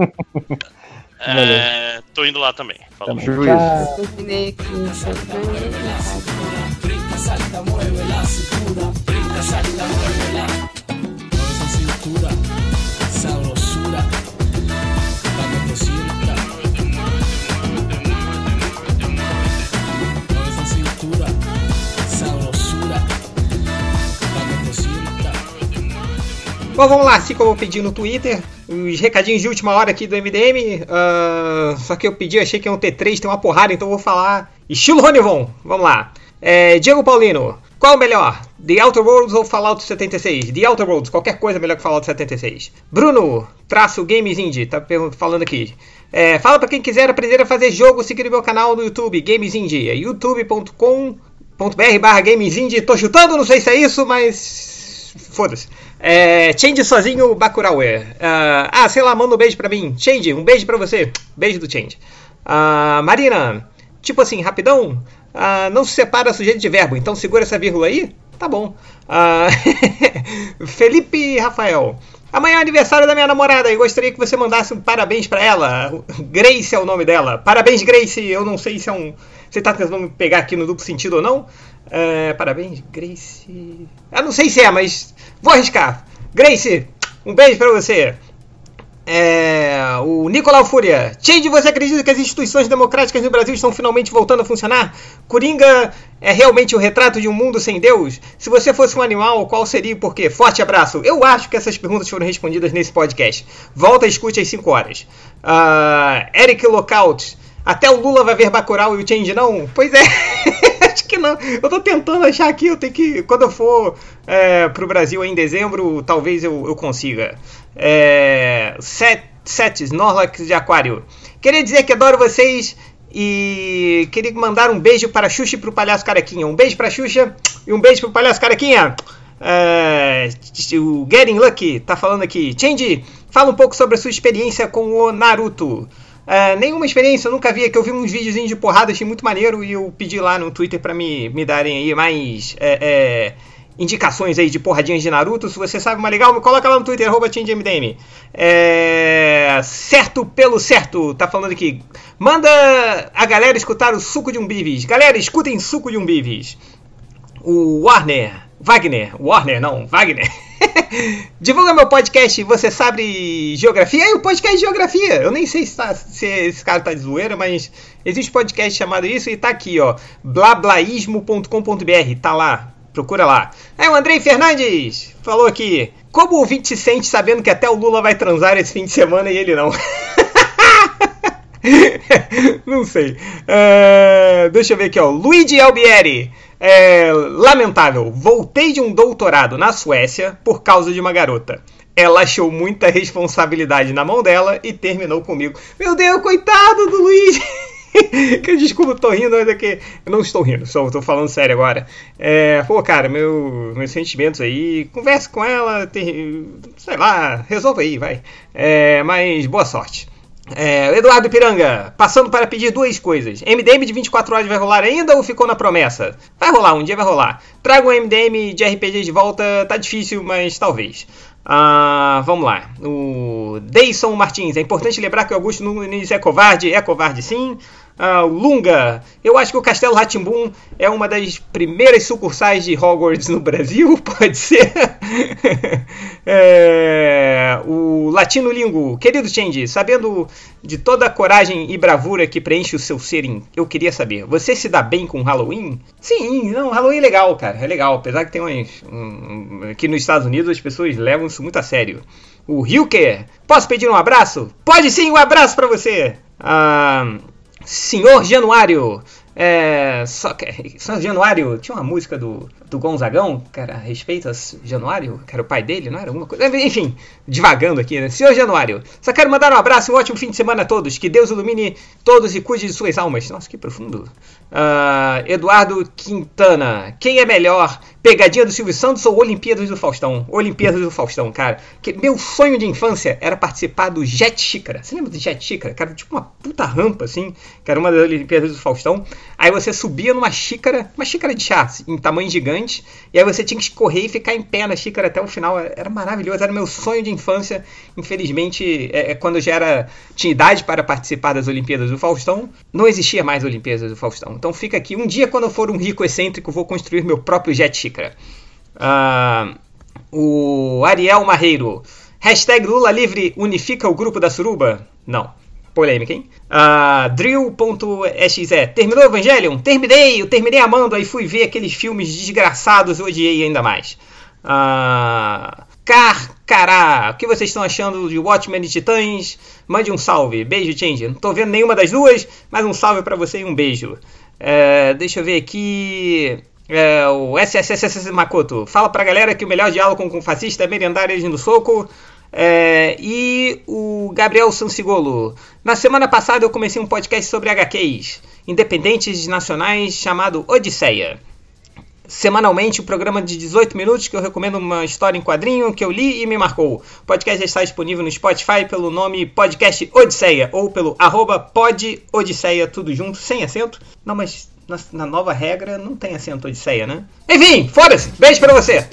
É, 1.23 2.01
tô 2.15 2.25
indo 2.25 2.39
lá 2.39 2.51
também. 2.51 2.79
Falou. 2.93 3.15
Eu 3.15 3.95
terminei 3.95 4.57
Bom, 26.81 26.89
vamos 26.89 27.05
lá, 27.05 27.17
assim 27.17 27.35
como 27.35 27.51
eu 27.51 27.57
pedi 27.57 27.83
no 27.83 27.93
Twitter, 27.93 28.43
os 28.67 28.99
recadinhos 29.01 29.43
de 29.43 29.49
última 29.49 29.75
hora 29.75 29.91
aqui 29.91 30.07
do 30.07 30.17
MDM. 30.17 30.83
ah, 30.89 31.77
só 31.79 31.95
que 31.95 32.09
eu 32.09 32.15
pedi, 32.15 32.39
achei 32.39 32.59
que 32.59 32.67
é 32.67 32.71
um 32.71 32.79
T3, 32.79 33.21
tem 33.21 33.31
uma 33.31 33.37
porrada, 33.37 33.71
então 33.71 33.87
vou 33.87 33.99
falar 33.99 34.51
estilo 34.67 35.03
Ronivon. 35.03 35.51
Vamos 35.63 35.85
lá. 35.85 36.11
É, 36.41 36.79
Diego 36.79 37.05
Paulino, 37.05 37.59
qual 37.79 37.97
o 37.97 37.99
melhor? 37.99 38.41
The 38.67 38.83
Outer 38.83 39.07
Worlds 39.07 39.35
ou 39.35 39.45
Fallout 39.45 39.83
76? 39.83 40.53
The 40.53 40.67
Outer 40.67 40.89
Worlds, 40.89 41.11
qualquer 41.11 41.39
coisa 41.39 41.59
é 41.59 41.61
melhor 41.61 41.77
que 41.77 41.83
Fallout 41.83 42.07
76. 42.07 42.73
Bruno, 42.91 43.47
traço 43.69 44.03
Games 44.07 44.39
Indie, 44.39 44.65
tá 44.65 44.83
falando 45.19 45.43
aqui. 45.43 45.75
É, 46.11 46.39
fala 46.39 46.59
pra 46.59 46.67
quem 46.67 46.81
quiser 46.81 47.11
aprender 47.11 47.43
a 47.43 47.47
fazer 47.47 47.71
jogo, 47.71 48.03
seguir 48.03 48.27
o 48.27 48.31
meu 48.31 48.43
canal 48.43 48.75
no 48.75 48.83
YouTube, 48.83 49.21
Games 49.21 49.55
Indie. 49.55 49.91
É 49.91 49.95
youtube.com.br 49.97 51.99
barra 52.01 52.23
Games 52.23 52.57
Indie. 52.57 52.81
Tô 52.81 52.97
chutando, 52.97 53.37
não 53.37 53.45
sei 53.45 53.61
se 53.61 53.69
é 53.69 53.75
isso, 53.75 54.07
mas. 54.07 55.13
Foda-se. 55.31 55.69
É, 56.03 56.57
Change 56.57 56.83
sozinho, 56.85 57.35
Bakurauer. 57.35 58.17
Ah, 58.21 58.71
ah, 58.73 58.89
sei 58.89 59.03
lá, 59.03 59.15
manda 59.15 59.35
um 59.35 59.39
beijo 59.39 59.57
pra 59.57 59.69
mim. 59.69 59.95
Change, 59.99 60.33
um 60.33 60.43
beijo 60.43 60.65
pra 60.67 60.77
você. 60.79 61.13
Beijo 61.37 61.59
do 61.59 61.71
Change. 61.71 61.99
Ah, 62.45 63.01
Marina, 63.05 63.69
tipo 64.01 64.21
assim, 64.23 64.41
rapidão. 64.41 65.03
ah, 65.35 65.69
não 65.71 65.85
se 65.85 65.93
separa 65.93 66.33
sujeito 66.33 66.59
de 66.59 66.69
verbo, 66.69 66.97
então 66.97 67.15
segura 67.15 67.43
essa 67.43 67.59
vírgula 67.59 67.87
aí. 67.87 68.15
Tá 68.39 68.49
bom. 68.49 68.75
Felipe 70.67 71.39
Rafael. 71.39 71.99
Amanhã 72.33 72.59
é 72.59 72.63
aniversário 72.63 73.07
da 73.07 73.15
minha 73.15 73.27
namorada 73.27 73.71
e 73.71 73.77
gostaria 73.77 74.13
que 74.13 74.19
você 74.19 74.37
mandasse 74.37 74.73
um 74.73 74.81
parabéns 74.81 75.27
pra 75.27 75.43
ela. 75.45 75.93
Grace 76.19 76.75
é 76.75 76.79
o 76.79 76.87
nome 76.87 77.05
dela. 77.05 77.37
Parabéns, 77.37 77.83
Grace. 77.83 78.25
Eu 78.25 78.45
não 78.45 78.57
sei 78.57 78.79
se 78.79 78.89
é 78.89 78.93
um. 78.93 79.15
Você 79.51 79.61
tá 79.61 79.75
tentando 79.75 79.99
me 79.99 80.09
pegar 80.09 80.39
aqui 80.39 80.57
no 80.57 80.65
duplo 80.65 80.83
sentido 80.85 81.17
ou 81.17 81.23
não. 81.23 81.47
É, 81.91 82.33
parabéns, 82.35 82.83
Grace. 82.93 83.89
Eu 84.13 84.23
não 84.23 84.33
sei 84.33 84.49
se 84.49 84.61
é, 84.61 84.71
mas 84.71 85.13
vou 85.43 85.53
arriscar. 85.53 86.07
Grace, 86.33 86.87
um 87.27 87.35
beijo 87.35 87.59
pra 87.59 87.73
você. 87.73 88.15
É, 89.13 89.99
o 90.05 90.29
Nicolau 90.29 90.65
Fúria. 90.65 91.13
Change, 91.21 91.49
você 91.49 91.69
acredita 91.69 92.05
que 92.05 92.11
as 92.11 92.19
instituições 92.19 92.69
democráticas 92.69 93.21
no 93.23 93.29
Brasil 93.29 93.53
estão 93.53 93.73
finalmente 93.73 94.13
voltando 94.13 94.43
a 94.43 94.45
funcionar? 94.45 94.95
Coringa 95.27 95.93
é 96.21 96.31
realmente 96.31 96.77
o 96.77 96.79
retrato 96.79 97.21
de 97.21 97.27
um 97.27 97.33
mundo 97.33 97.59
sem 97.59 97.81
Deus? 97.81 98.21
Se 98.39 98.49
você 98.49 98.73
fosse 98.73 98.97
um 98.97 99.03
animal, 99.03 99.49
qual 99.49 99.67
seria 99.67 99.93
e 99.93 99.97
por 99.97 100.15
quê? 100.15 100.31
Forte 100.31 100.63
abraço. 100.63 101.01
Eu 101.03 101.25
acho 101.25 101.49
que 101.49 101.57
essas 101.57 101.77
perguntas 101.77 102.09
foram 102.09 102.25
respondidas 102.25 102.73
nesse 102.73 102.93
podcast. 102.93 103.45
Volta 103.75 104.07
e 104.07 104.11
escute 104.11 104.39
às 104.39 104.47
5 104.47 104.71
horas. 104.71 105.07
Ah, 105.43 106.29
Eric 106.33 106.65
Lockout. 106.69 107.37
Até 107.65 107.91
o 107.91 108.01
Lula 108.01 108.23
vai 108.23 108.37
ver 108.37 108.49
Bacurau 108.49 108.99
e 108.99 109.03
o 109.03 109.09
Change 109.09 109.35
não? 109.35 109.69
Pois 109.75 109.93
é. 109.93 110.03
acho 111.01 111.05
que 111.09 111.17
não. 111.19 111.37
Eu 111.41 111.69
tô 111.69 111.81
tentando 111.81 112.25
achar 112.25 112.49
aqui, 112.49 112.67
eu 112.67 112.77
tenho 112.77 112.93
que. 112.93 113.23
Quando 113.23 113.43
eu 113.43 113.51
for 113.51 113.97
é, 114.27 114.69
pro 114.69 114.87
Brasil 114.87 115.25
em 115.25 115.35
dezembro, 115.35 116.03
talvez 116.03 116.45
eu, 116.45 116.65
eu 116.67 116.77
consiga. 116.77 117.39
É, 117.75 118.77
set, 118.81 119.25
set 119.45 119.83
Snorlax 119.83 120.47
de 120.47 120.53
Aquário. 120.53 121.05
Queria 121.41 121.63
dizer 121.63 121.83
que 121.85 121.93
adoro 121.93 122.19
vocês 122.19 122.77
e 123.13 124.09
queria 124.13 124.33
mandar 124.33 124.71
um 124.71 124.79
beijo 124.79 125.09
para 125.09 125.27
a 125.27 125.31
Xuxa 125.31 125.57
e 125.57 125.59
pro 125.59 125.73
Palhaço 125.73 126.05
Caraquinha. 126.05 126.47
Um 126.47 126.55
beijo 126.55 126.77
pra 126.77 126.91
Xuxa 126.91 127.35
e 127.67 127.73
um 127.73 127.81
beijo 127.81 128.03
pro 128.03 128.11
Palhaço 128.11 128.41
Caraquinha. 128.41 128.95
É, 129.41 130.29
o 130.75 131.09
Getting 131.11 131.39
Lucky 131.39 131.81
tá 131.81 131.97
falando 131.97 132.23
aqui. 132.23 132.55
Change, 132.59 133.03
fala 133.31 133.51
um 133.51 133.55
pouco 133.55 133.75
sobre 133.75 133.95
a 133.95 133.99
sua 133.99 134.11
experiência 134.11 134.69
com 134.69 134.93
o 134.93 135.13
Naruto. 135.13 135.89
É, 136.33 136.55
nenhuma 136.55 136.87
experiência, 136.87 137.27
eu 137.27 137.33
nunca 137.33 137.53
vi. 137.53 137.65
É 137.65 137.69
que 137.69 137.77
eu 137.77 137.83
vi 137.83 137.91
uns 137.91 138.13
videozinhos 138.13 138.49
de 138.49 138.55
porrada, 138.55 138.93
achei 138.93 139.05
muito 139.05 139.25
maneiro 139.25 139.65
e 139.65 139.73
eu 139.73 139.93
pedi 139.99 140.21
lá 140.21 140.39
no 140.39 140.49
Twitter 140.53 140.79
pra 140.79 140.95
me, 140.95 141.29
me 141.29 141.45
darem 141.45 141.77
aí 141.77 141.93
mais 141.93 142.55
é, 142.61 142.79
é, 142.81 143.35
indicações 143.77 144.39
aí 144.39 144.49
de 144.49 144.61
porradinhas 144.61 145.03
de 145.03 145.11
Naruto. 145.11 145.49
Se 145.49 145.59
você 145.59 145.81
sabe 145.81 145.99
uma 145.99 146.09
legal, 146.09 146.33
me 146.33 146.41
coloca 146.41 146.69
lá 146.69 146.79
no 146.79 146.85
Twitter, 146.85 147.09
arroba 147.09 147.29
TindyMDM. 147.29 147.97
É, 148.33 149.61
certo 149.65 150.25
pelo 150.25 150.61
certo, 150.61 151.15
tá 151.15 151.27
falando 151.27 151.51
aqui. 151.51 151.83
Manda 152.17 152.49
a 153.13 153.27
galera 153.27 153.59
escutar 153.59 153.93
o 153.93 153.99
suco 153.99 154.31
de 154.31 154.39
um 154.39 154.47
bivis. 154.47 154.85
Galera, 154.85 155.19
escutem 155.19 155.59
suco 155.59 155.91
de 155.91 155.97
um 155.97 156.07
bivis. 156.07 156.57
O 157.43 157.81
Warner, 157.87 158.31
Wagner, 158.61 159.21
Warner 159.21 159.61
não, 159.61 159.85
Wagner. 159.89 160.31
Divulga 161.41 161.73
meu 161.75 161.87
podcast, 161.89 162.43
você 162.45 162.71
sabe 162.71 163.57
geografia? 163.57 164.11
É 164.11 164.15
o 164.15 164.21
podcast 164.21 164.57
de 164.57 164.63
geografia. 164.65 165.15
Eu 165.23 165.31
nem 165.31 165.47
sei 165.47 165.65
se, 165.67 165.77
tá- 165.77 165.95
se 165.95 166.27
esse 166.27 166.65
cara 166.65 166.81
tá 166.81 166.93
de 166.93 167.01
zoeira, 167.01 167.37
mas 167.37 167.71
existe 168.05 168.31
podcast 168.31 168.77
chamado 168.77 169.07
isso 169.07 169.31
e 169.31 169.37
tá 169.37 169.49
aqui, 169.49 169.81
ó. 169.81 169.97
blablaísmo.com.br, 170.25 172.21
tá 172.21 172.35
lá. 172.35 172.73
Procura 172.93 173.25
lá. 173.25 173.53
Aí 173.79 173.89
o 173.89 173.95
Andrei 173.95 174.19
Fernandes 174.21 175.15
falou 175.23 175.47
aqui. 175.47 175.93
Como 176.11 176.35
o 176.35 176.39
ouvinte 176.41 176.67
se 176.69 176.77
sente 176.77 177.07
sabendo 177.07 177.43
que 177.43 177.49
até 177.51 177.71
o 177.71 177.77
Lula 177.77 178.03
vai 178.03 178.17
transar 178.17 178.59
esse 178.59 178.73
fim 178.73 178.85
de 178.85 178.91
semana 178.91 179.31
e 179.31 179.37
ele 179.39 179.55
não? 179.55 179.71
não 182.67 182.85
sei. 182.85 183.17
É, 183.47 184.49
deixa 184.53 184.73
eu 184.73 184.77
ver 184.77 184.85
aqui, 184.85 184.99
ó. 184.99 185.11
Luigi 185.11 185.61
Albieri. 185.61 186.33
É, 186.59 187.11
lamentável. 187.13 188.11
Voltei 188.11 188.73
de 188.73 188.81
um 188.81 188.93
doutorado 188.93 189.57
na 189.57 189.73
Suécia 189.73 190.39
por 190.45 190.63
causa 190.63 190.93
de 190.93 191.01
uma 191.01 191.13
garota. 191.13 191.63
Ela 191.97 192.21
achou 192.23 192.51
muita 192.51 192.89
responsabilidade 192.91 193.93
na 193.93 194.05
mão 194.05 194.23
dela 194.23 194.61
e 194.63 194.73
terminou 194.73 195.23
comigo. 195.23 195.59
Meu 195.79 195.95
Deus, 195.95 196.23
coitado 196.23 196.87
do 196.87 197.03
Luigi! 197.03 197.43
desculpa, 198.59 198.95
tô 198.95 199.11
rindo, 199.11 199.31
mas 199.31 199.49
é 199.49 199.55
que 199.55 199.79
eu 200.07 200.13
não 200.13 200.21
estou 200.21 200.43
rindo, 200.43 200.65
só 200.65 200.89
tô 200.91 201.03
falando 201.03 201.29
sério 201.29 201.55
agora. 201.55 201.87
É, 202.19 202.63
pô, 202.63 202.81
cara, 202.83 203.09
meu, 203.09 203.73
meus 203.77 203.91
sentimentos 203.91 204.41
aí, 204.41 204.85
converse 204.93 205.29
com 205.29 205.45
ela, 205.45 205.87
tem- 205.87 206.55
sei 206.77 206.97
lá, 206.97 207.45
resolva 207.49 207.81
aí, 207.81 207.99
vai. 207.99 208.23
É, 208.55 209.03
mas 209.03 209.47
boa 209.47 209.65
sorte. 209.65 210.09
É, 210.55 210.97
Eduardo 210.97 211.31
Piranga, 211.31 211.95
passando 211.97 212.31
para 212.31 212.47
pedir 212.47 212.71
duas 212.71 212.99
coisas. 212.99 213.43
MDM 213.43 213.85
de 213.85 213.93
24 213.93 214.35
horas 214.35 214.47
vai 214.47 214.57
rolar 214.59 214.83
ainda 214.83 215.17
ou 215.17 215.23
ficou 215.23 215.47
na 215.47 215.55
promessa? 215.55 216.17
Vai 216.39 216.51
rolar, 216.51 216.75
um 216.75 216.83
dia 216.83 216.97
vai 216.97 217.05
rolar. 217.05 217.43
Traga 217.63 217.87
um 217.87 217.93
MDM 217.93 218.55
de 218.55 218.65
RPG 218.65 219.03
de 219.03 219.13
volta, 219.13 219.45
tá 219.69 219.77
difícil, 219.77 220.23
mas 220.23 220.59
talvez. 220.59 221.07
Ah, 221.45 222.23
vamos 222.27 222.45
lá. 222.45 222.71
O 222.83 223.59
Deison 223.63 224.15
Martins, 224.15 224.57
é 224.57 224.61
importante 224.61 225.01
lembrar 225.01 225.25
que 225.25 225.33
o 225.33 225.37
Augusto 225.37 225.65
Nunes 225.65 226.11
é 226.11 226.19
covarde. 226.19 226.73
É 226.73 226.81
covarde 226.83 227.23
sim. 227.23 227.57
Ah, 228.03 228.23
Lunga, 228.23 229.03
eu 229.23 229.37
acho 229.37 229.53
que 229.53 229.59
o 229.59 229.63
Castelo 229.63 229.95
Ratimbum 229.95 230.51
é 230.79 230.89
uma 230.89 231.07
das 231.07 231.39
primeiras 231.39 232.05
sucursais 232.05 232.65
de 232.65 232.75
Hogwarts 232.75 233.29
no 233.29 233.41
Brasil, 233.41 233.99
pode 234.03 234.39
ser. 234.39 234.73
É, 236.25 237.59
o 237.67 238.11
Latino 238.11 238.53
Lingo, 238.53 238.97
querido 238.99 239.29
Change, 239.29 239.67
sabendo 239.67 240.29
de 240.63 240.79
toda 240.79 241.07
a 241.07 241.11
coragem 241.11 241.71
e 241.73 241.79
bravura 241.79 242.27
que 242.27 242.41
preenche 242.41 242.77
o 242.77 242.79
seu 242.79 242.99
ser, 242.99 243.25
eu 243.57 243.67
queria 243.67 243.91
saber, 243.91 244.25
você 244.27 244.55
se 244.55 244.69
dá 244.69 244.83
bem 244.83 245.07
com 245.07 245.23
Halloween? 245.23 245.81
Sim, 246.01 246.51
não, 246.53 246.71
Halloween 246.71 246.99
é 246.99 247.01
legal, 247.01 247.37
cara, 247.37 247.59
é 247.59 247.67
legal, 247.67 247.95
apesar 247.97 248.25
que 248.27 248.33
tem 248.33 248.41
umas. 248.41 248.69
um- 248.93 249.71
aqui 249.71 249.89
nos 249.89 250.03
Estados 250.03 250.27
Unidos 250.27 250.51
as 250.51 250.61
pessoas 250.61 250.97
levam 250.97 251.27
isso 251.27 251.43
muito 251.43 251.59
a 251.59 251.63
sério. 251.63 252.03
O 252.47 252.67
Hilker, 252.67 253.25
posso 253.47 253.67
pedir 253.67 253.89
um 253.89 253.95
abraço? 253.97 254.51
Pode 254.65 254.91
sim, 254.91 255.11
um 255.11 255.17
abraço 255.17 255.57
pra 255.57 255.67
você! 255.67 256.17
Ah, 256.39 257.17
Senhor 257.65 258.25
Januário. 258.25 259.03
É, 259.35 260.05
só 260.07 260.35
que, 260.35 260.79
Senhor 260.79 261.01
Januário, 261.01 261.57
tinha 261.59 261.75
uma 261.75 261.85
música 261.85 262.19
do, 262.19 262.49
do 262.69 262.79
Gonzagão, 262.79 263.43
que 263.53 263.61
era 263.61 263.77
Respeito 263.77 264.29
a 264.29 264.33
Januário, 264.65 265.21
que 265.27 265.35
era 265.35 265.43
o 265.43 265.45
pai 265.45 265.63
dele, 265.63 265.89
não 265.89 265.99
era 265.99 266.11
alguma 266.11 266.27
coisa? 266.27 266.45
Enfim, 266.59 266.95
divagando 267.27 267.81
aqui, 267.81 268.01
né? 268.01 268.09
Senhor 268.09 268.35
Januário, 268.35 268.83
só 269.01 269.13
quero 269.13 269.31
mandar 269.31 269.53
um 269.53 269.57
abraço 269.57 269.91
e 269.91 269.95
um 269.95 269.97
ótimo 269.97 270.19
fim 270.19 270.31
de 270.31 270.37
semana 270.37 270.63
a 270.63 270.65
todos. 270.65 270.99
Que 270.99 271.09
Deus 271.09 271.31
ilumine 271.31 271.77
todos 272.05 272.35
e 272.35 272.41
cuide 272.41 272.67
de 272.67 272.73
suas 272.73 272.99
almas. 272.99 273.31
Nossa, 273.31 273.49
que 273.49 273.57
profundo. 273.57 274.11
Ah, 274.53 275.23
Eduardo 275.27 275.89
Quintana, 275.95 276.97
quem 276.99 277.19
é 277.19 277.25
melhor? 277.25 277.81
Pegadinha 278.03 278.47
do 278.47 278.51
Silvio 278.51 278.73
Santos 278.73 279.05
ou 279.05 279.19
Olimpíadas 279.19 279.69
do 279.69 279.77
Faustão? 279.77 280.27
Olimpíadas 280.31 280.81
do 280.81 280.91
Faustão, 280.91 281.31
cara. 281.31 281.59
Que 281.83 281.93
meu 281.93 282.19
sonho 282.19 282.59
de 282.59 282.67
infância 282.67 283.19
era 283.21 283.37
participar 283.37 283.91
do 283.91 284.05
Jet 284.05 284.41
Xícara. 284.41 284.83
Você 284.83 284.95
lembra 284.95 285.11
do 285.11 285.19
Jet 285.19 285.45
Xícara? 285.45 285.75
Cara, 285.75 285.95
tipo 285.95 286.17
uma 286.17 286.23
puta 286.23 286.65
rampa, 286.65 287.05
assim, 287.05 287.35
que 287.63 287.71
era 287.71 287.79
uma 287.79 287.93
das 287.93 288.01
Olimpíadas 288.01 288.53
do 288.53 288.59
Faustão. 288.59 289.05
Aí 289.37 289.51
você 289.51 289.73
subia 289.73 290.15
numa 290.15 290.31
xícara, 290.31 290.91
uma 290.97 291.05
xícara 291.05 291.35
de 291.35 291.45
chá, 291.45 291.71
em 291.87 291.99
tamanho 291.99 292.31
gigante, 292.31 292.85
e 293.13 293.19
aí 293.19 293.25
você 293.25 293.45
tinha 293.45 293.59
que 293.59 293.65
escorrer 293.65 294.07
e 294.07 294.09
ficar 294.09 294.35
em 294.35 294.43
pé 294.43 294.67
na 294.67 294.75
xícara 294.75 295.09
até 295.09 295.21
o 295.21 295.27
final. 295.27 295.59
Era 295.59 295.91
maravilhoso, 295.91 296.43
era 296.43 296.53
meu 296.53 296.67
sonho 296.67 297.03
de 297.03 297.11
infância. 297.11 297.65
Infelizmente, 297.97 298.91
é, 298.93 299.13
é 299.13 299.15
quando 299.15 299.37
eu 299.37 299.43
já 299.43 299.55
era, 299.55 299.89
tinha 300.17 300.31
idade 300.31 300.65
para 300.65 300.83
participar 300.83 301.35
das 301.35 301.49
Olimpíadas 301.49 301.91
do 301.91 301.99
Faustão, 301.99 302.49
não 302.73 302.89
existia 302.89 303.23
mais 303.23 303.45
Olimpíadas 303.45 303.91
do 303.91 303.97
Faustão. 303.97 304.40
Então 304.41 304.55
fica 304.55 304.79
aqui, 304.79 304.97
um 304.97 305.07
dia 305.07 305.29
quando 305.29 305.45
eu 305.45 305.51
for 305.51 305.71
um 305.71 305.77
rico 305.77 306.03
excêntrico, 306.03 306.51
vou 306.51 306.65
construir 306.65 307.05
meu 307.05 307.19
próprio 307.19 307.53
Jet 307.53 307.77
Xícara. 307.77 308.17
Ah, 308.75 309.55
o 310.11 310.83
Ariel 310.87 311.27
Marreiro. 311.27 311.83
Hashtag 312.19 312.67
Lula 312.67 312.91
Livre 312.91 313.35
unifica 313.37 313.87
o 313.87 313.95
grupo 313.95 314.19
da 314.19 314.31
Suruba? 314.31 314.89
Não. 315.07 315.31
Polêmica, 315.75 316.15
hein? 316.15 316.31
Ah, 316.49 317.09
Drill.exe. 317.09 318.47
Terminou 318.69 319.03
o 319.03 319.07
Evangelion? 319.07 319.59
Terminei! 319.59 320.23
Eu 320.23 320.27
terminei 320.27 320.59
amando, 320.59 320.97
aí 320.97 321.05
fui 321.05 321.27
ver 321.27 321.43
aqueles 321.43 321.75
filmes 321.75 322.09
desgraçados 322.09 322.99
e 322.99 323.03
odiei 323.03 323.43
ainda 323.43 323.63
mais. 323.63 323.99
Ah, 324.43 325.67
Car 325.85 326.41
Cará. 326.51 327.11
O 327.13 327.17
que 327.17 327.29
vocês 327.29 327.49
estão 327.49 327.63
achando 327.63 328.09
de 328.09 328.19
Watchmen 328.19 328.61
e 328.61 328.69
Titãs? 328.69 329.39
Mande 329.69 329.93
um 329.93 329.97
salve. 329.97 330.45
Beijo, 330.45 330.77
Change. 330.77 331.07
Não 331.07 331.15
tô 331.15 331.33
vendo 331.33 331.51
nenhuma 331.51 331.77
das 331.77 331.93
duas, 331.93 332.27
mas 332.51 332.65
um 332.65 332.73
salve 332.73 333.03
para 333.03 333.15
você 333.15 333.39
e 333.39 333.45
um 333.45 333.55
beijo. 333.55 333.97
É, 334.41 334.95
deixa 334.95 335.21
eu 335.21 335.25
ver 335.25 335.37
aqui. 335.37 336.43
É, 336.69 337.07
o 337.09 337.39
SSSS 337.39 338.11
Makoto. 338.11 338.65
Fala 338.67 338.89
pra 338.89 339.05
galera 339.05 339.35
que 339.35 339.45
o 339.45 339.49
melhor 339.49 339.71
diálogo 339.71 340.09
com 340.09 340.19
o 340.19 340.23
fascista 340.23 340.65
é 340.65 340.67
merendar 340.67 341.11
eles 341.11 341.23
no 341.25 341.39
soco. 341.39 341.89
É, 342.33 342.97
e 342.99 343.61
o 343.67 344.11
Gabriel 344.15 344.51
Sansigolo. 344.51 345.35
Na 345.63 345.77
semana 345.77 346.09
passada 346.09 346.45
eu 346.45 346.51
comecei 346.51 346.81
um 346.81 346.87
podcast 346.87 347.29
sobre 347.31 347.51
HQs 347.51 348.23
independentes 348.47 349.27
nacionais 349.27 349.95
chamado 349.95 350.45
Odisseia. 350.49 351.21
Semanalmente, 352.11 352.81
um 352.81 352.85
programa 352.85 353.23
de 353.23 353.37
18 353.37 353.77
minutos 353.77 354.09
que 354.09 354.17
eu 354.17 354.21
recomendo 354.21 354.59
uma 354.59 354.85
história 354.85 355.17
em 355.17 355.23
quadrinho 355.23 355.73
que 355.73 355.85
eu 355.85 355.93
li 355.93 356.21
e 356.21 356.27
me 356.27 356.37
marcou. 356.37 356.83
O 357.03 357.07
podcast 357.07 357.45
está 357.45 357.63
disponível 357.63 358.03
no 358.03 358.11
Spotify 358.11 358.65
pelo 358.69 358.91
nome 358.91 359.25
Podcast 359.25 359.89
Odisseia 359.95 360.51
ou 360.53 360.69
pelo 360.73 360.97
arroba 360.99 361.39
pod 361.39 362.03
Odisseia, 362.13 362.67
tudo 362.67 362.93
junto, 362.93 363.17
sem 363.17 363.45
acento. 363.45 363.81
Não, 364.05 364.17
mas 364.17 364.51
na, 364.67 364.77
na 364.91 365.07
nova 365.07 365.33
regra 365.33 365.79
não 365.79 365.95
tem 365.95 366.17
acento 366.17 366.49
Odisseia, 366.49 366.85
né? 366.85 367.05
Enfim, 367.29 367.69
foda-se! 367.69 368.11
Beijo 368.19 368.41
pra 368.41 368.55
você! 368.55 368.89